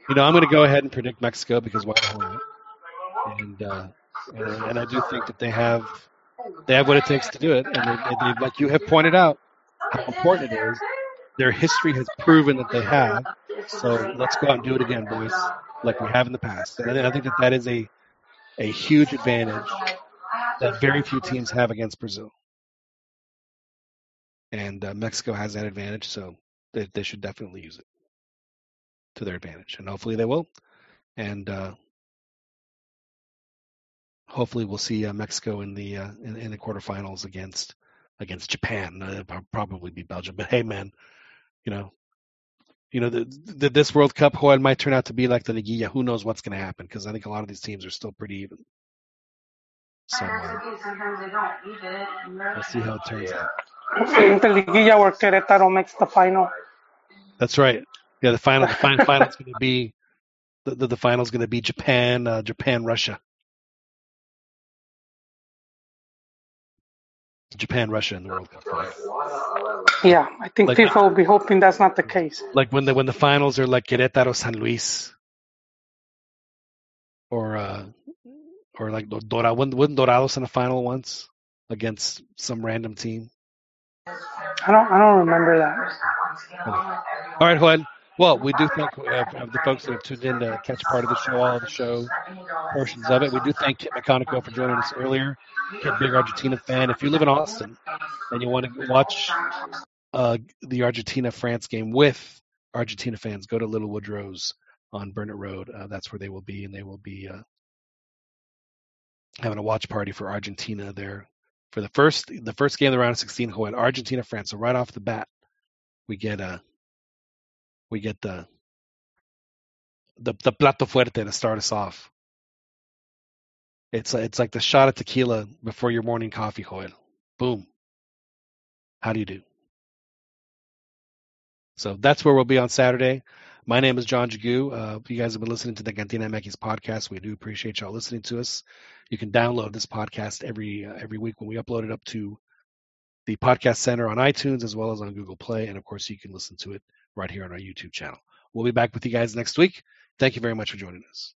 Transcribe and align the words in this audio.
You 0.08 0.14
know, 0.14 0.24
I'm 0.24 0.32
going 0.32 0.44
to 0.44 0.50
go 0.50 0.64
ahead 0.64 0.84
and 0.84 0.92
predict 0.92 1.20
Mexico 1.20 1.60
because 1.60 1.84
why 1.84 1.94
the 2.00 2.06
hell 2.06 2.18
not? 2.20 2.40
And, 3.38 3.62
uh, 3.62 3.86
and 4.34 4.48
and 4.64 4.78
I 4.78 4.84
do 4.84 5.02
think 5.10 5.26
that 5.26 5.38
they 5.38 5.50
have 5.50 5.86
they 6.66 6.74
have 6.74 6.88
what 6.88 6.96
it 6.96 7.04
takes 7.06 7.28
to 7.30 7.38
do 7.38 7.52
it, 7.52 7.66
and 7.66 7.74
they, 7.74 7.96
they, 8.20 8.40
like 8.40 8.58
you 8.60 8.68
have 8.68 8.86
pointed 8.86 9.14
out 9.14 9.38
how 9.92 10.04
important 10.04 10.52
it 10.52 10.56
is. 10.56 10.78
Their 11.38 11.50
history 11.50 11.92
has 11.94 12.06
proven 12.18 12.56
that 12.58 12.70
they 12.70 12.82
have. 12.82 13.24
So 13.68 14.14
let's 14.16 14.36
go 14.36 14.48
out 14.48 14.56
and 14.56 14.64
do 14.64 14.74
it 14.74 14.82
again, 14.82 15.04
boys, 15.06 15.32
like 15.84 16.00
we 16.00 16.08
have 16.08 16.26
in 16.26 16.32
the 16.32 16.38
past. 16.38 16.78
And 16.80 16.98
I 16.98 17.10
think 17.10 17.24
that 17.24 17.36
that 17.38 17.52
is 17.52 17.66
a 17.68 17.88
a 18.58 18.70
huge 18.70 19.12
advantage 19.12 19.68
that 20.60 20.80
very 20.80 21.02
few 21.02 21.20
teams 21.20 21.50
have 21.50 21.70
against 21.70 21.98
Brazil. 21.98 22.32
And 24.52 24.84
uh, 24.84 24.94
Mexico 24.94 25.32
has 25.32 25.54
that 25.54 25.64
advantage, 25.64 26.06
so 26.06 26.36
they, 26.74 26.88
they 26.92 27.02
should 27.02 27.22
definitely 27.22 27.62
use 27.62 27.78
it 27.78 27.86
to 29.16 29.24
their 29.24 29.36
advantage, 29.36 29.76
and 29.78 29.88
hopefully 29.88 30.16
they 30.16 30.26
will. 30.26 30.48
And 31.16 31.48
uh, 31.48 31.74
hopefully 34.28 34.64
we'll 34.64 34.78
see 34.78 35.06
uh, 35.06 35.12
Mexico 35.12 35.62
in 35.62 35.74
the 35.74 35.96
uh, 35.98 36.10
in, 36.22 36.36
in 36.36 36.50
the 36.50 36.58
quarterfinals 36.58 37.24
against 37.24 37.74
against 38.20 38.50
Japan. 38.50 39.02
Uh, 39.02 39.40
probably 39.52 39.90
be 39.90 40.02
Belgium, 40.02 40.36
but 40.36 40.46
hey, 40.46 40.62
man, 40.62 40.92
you 41.64 41.70
know, 41.70 41.92
you 42.92 43.00
know, 43.00 43.08
the, 43.08 43.24
the, 43.46 43.70
this 43.70 43.94
World 43.94 44.14
Cup 44.14 44.38
Joel 44.38 44.58
might 44.58 44.78
turn 44.78 44.92
out 44.92 45.06
to 45.06 45.14
be 45.14 45.26
like 45.26 45.44
the 45.44 45.54
Liguilla. 45.54 45.90
Who 45.90 46.02
knows 46.02 46.24
what's 46.24 46.42
going 46.42 46.56
to 46.56 46.62
happen? 46.62 46.86
Because 46.86 47.06
I 47.06 47.12
think 47.12 47.24
a 47.24 47.30
lot 47.30 47.42
of 47.42 47.48
these 47.48 47.60
teams 47.60 47.86
are 47.86 47.90
still 47.90 48.12
pretty 48.12 48.42
even. 48.42 48.58
So 50.08 50.26
uh, 50.26 50.58
we'll 50.62 50.76
see 52.64 52.80
how 52.80 52.96
it 52.96 53.00
turns 53.08 53.32
out. 53.32 53.48
the 54.42 54.48
Liguilla 54.48 55.00
where 55.00 55.12
Querétaro 55.12 55.72
makes 55.72 55.94
the 55.94 56.04
final. 56.04 56.50
That's 57.38 57.56
right. 57.56 57.82
Yeah, 58.20 58.32
the 58.32 58.38
final 58.38 58.68
the 58.68 58.74
final 58.74 59.04
final's 59.06 59.36
going 59.36 59.52
to 59.52 59.58
be 59.58 59.94
the, 60.66 60.74
the 60.74 60.86
the 60.88 60.96
final's 60.96 61.30
going 61.30 61.40
to 61.40 61.48
be 61.48 61.62
Japan 61.62 62.26
uh, 62.26 62.42
Japan 62.42 62.84
Russia. 62.84 63.18
Japan 67.56 67.90
Russia 67.90 68.16
in 68.16 68.22
the 68.24 68.28
World 68.30 68.50
Cup 68.50 68.64
final. 68.64 69.84
Yeah, 70.04 70.26
I 70.40 70.48
think 70.48 70.68
Like- 70.68 70.78
FIFA 70.78 71.02
will 71.02 71.16
be 71.16 71.24
hoping 71.24 71.60
that's 71.60 71.78
not 71.78 71.96
the 71.96 72.02
case. 72.02 72.42
Like 72.54 72.72
when 72.72 72.84
the 72.84 72.94
when 72.94 73.06
the 73.06 73.12
finals 73.12 73.58
are 73.58 73.66
like 73.66 73.86
Querétaro 73.86 74.34
San 74.34 74.54
Luis 74.54 75.14
or 77.30 77.56
uh 77.56 77.84
or 78.78 78.90
like 78.90 79.08
Dora 79.08 79.54
wasn't 79.54 79.96
Dorados 79.96 80.36
in 80.36 80.42
the 80.42 80.48
final 80.48 80.82
once 80.82 81.28
against 81.70 82.22
some 82.36 82.64
random 82.64 82.94
team. 82.94 83.30
I 84.06 84.70
don't 84.72 84.90
I 84.90 84.98
don't 84.98 85.18
remember 85.20 85.58
that. 85.58 85.76
All 87.40 87.46
right, 87.46 87.60
Juan. 87.60 87.86
Well, 88.22 88.38
we 88.38 88.52
do 88.52 88.68
thank 88.76 88.96
uh, 88.96 89.46
the 89.46 89.58
folks 89.64 89.84
that 89.84 89.94
have 89.94 90.02
tuned 90.04 90.24
in 90.24 90.38
to 90.38 90.56
catch 90.64 90.80
part 90.82 91.02
of 91.02 91.10
the 91.10 91.16
show, 91.16 91.38
all 91.38 91.56
of 91.56 91.60
the 91.60 91.68
show 91.68 92.06
portions 92.72 93.10
of 93.10 93.24
it. 93.24 93.32
We 93.32 93.40
do 93.40 93.52
thank 93.52 93.78
Kit 93.78 93.90
McConnico 93.96 94.44
for 94.44 94.52
joining 94.52 94.76
us 94.76 94.92
earlier. 94.96 95.36
Kit, 95.82 95.92
big 95.98 96.14
Argentina 96.14 96.56
fan. 96.56 96.90
If 96.90 97.02
you 97.02 97.10
live 97.10 97.22
in 97.22 97.26
Austin 97.26 97.76
and 98.30 98.40
you 98.40 98.48
want 98.48 98.66
to 98.66 98.86
watch 98.86 99.28
uh, 100.14 100.38
the 100.60 100.84
Argentina 100.84 101.32
France 101.32 101.66
game 101.66 101.90
with 101.90 102.40
Argentina 102.74 103.16
fans, 103.16 103.48
go 103.48 103.58
to 103.58 103.66
Little 103.66 103.90
Woodrow's 103.90 104.54
on 104.92 105.10
Burnett 105.10 105.34
Road. 105.34 105.68
Uh, 105.68 105.88
that's 105.88 106.12
where 106.12 106.20
they 106.20 106.28
will 106.28 106.42
be, 106.42 106.64
and 106.64 106.72
they 106.72 106.84
will 106.84 106.98
be 106.98 107.28
uh, 107.28 107.42
having 109.40 109.58
a 109.58 109.62
watch 109.62 109.88
party 109.88 110.12
for 110.12 110.30
Argentina 110.30 110.92
there 110.92 111.28
for 111.72 111.80
the 111.80 111.88
first 111.88 112.30
the 112.44 112.52
first 112.52 112.78
game 112.78 112.86
of 112.86 112.92
the 112.92 113.00
round 113.00 113.10
of 113.10 113.18
16. 113.18 113.50
Juan, 113.50 113.74
Argentina 113.74 114.22
France. 114.22 114.50
So 114.50 114.58
right 114.58 114.76
off 114.76 114.92
the 114.92 115.00
bat, 115.00 115.26
we 116.06 116.16
get 116.16 116.40
a 116.40 116.62
we 117.92 118.00
get 118.00 118.20
the 118.22 118.46
the 120.18 120.34
the 120.42 120.52
plato 120.52 120.86
fuerte 120.86 121.12
to 121.24 121.30
start 121.30 121.58
us 121.58 121.72
off. 121.72 122.10
It's 123.92 124.14
it's 124.14 124.38
like 124.38 124.50
the 124.50 124.60
shot 124.60 124.88
of 124.88 124.94
tequila 124.94 125.46
before 125.62 125.90
your 125.90 126.02
morning 126.02 126.30
coffee, 126.30 126.64
Joel. 126.64 126.88
Boom. 127.38 127.66
How 129.00 129.12
do 129.12 129.20
you 129.20 129.26
do? 129.26 129.42
So 131.76 131.96
that's 132.00 132.24
where 132.24 132.34
we'll 132.34 132.44
be 132.44 132.58
on 132.58 132.70
Saturday. 132.70 133.22
My 133.66 133.80
name 133.80 133.98
is 133.98 134.06
John 134.06 134.30
Jagu. 134.30 134.72
Uh, 134.72 135.00
you 135.08 135.18
guys 135.18 135.34
have 135.34 135.40
been 135.40 135.50
listening 135.50 135.74
to 135.74 135.82
the 135.82 135.92
Cantina 135.92 136.28
MX 136.30 136.56
podcast. 136.56 137.10
We 137.10 137.20
do 137.20 137.32
appreciate 137.34 137.80
y'all 137.80 137.92
listening 137.92 138.22
to 138.22 138.40
us. 138.40 138.62
You 139.10 139.18
can 139.18 139.30
download 139.30 139.72
this 139.72 139.86
podcast 139.86 140.44
every 140.44 140.86
uh, 140.86 140.94
every 140.94 141.18
week 141.18 141.40
when 141.40 141.48
we 141.48 141.56
upload 141.56 141.84
it 141.84 141.92
up 141.92 142.02
to 142.06 142.38
the 143.26 143.36
podcast 143.36 143.76
center 143.76 144.08
on 144.08 144.16
iTunes 144.16 144.64
as 144.64 144.74
well 144.74 144.92
as 144.92 145.02
on 145.02 145.12
Google 145.12 145.36
Play, 145.36 145.66
and 145.66 145.76
of 145.76 145.84
course 145.84 146.08
you 146.08 146.18
can 146.18 146.32
listen 146.32 146.56
to 146.58 146.72
it 146.72 146.82
right 147.16 147.30
here 147.30 147.44
on 147.44 147.52
our 147.52 147.58
YouTube 147.58 147.92
channel. 147.92 148.18
We'll 148.52 148.64
be 148.64 148.70
back 148.70 148.94
with 148.94 149.04
you 149.04 149.12
guys 149.12 149.34
next 149.34 149.58
week. 149.58 149.82
Thank 150.18 150.36
you 150.36 150.42
very 150.42 150.54
much 150.54 150.70
for 150.70 150.76
joining 150.76 151.02
us. 151.10 151.34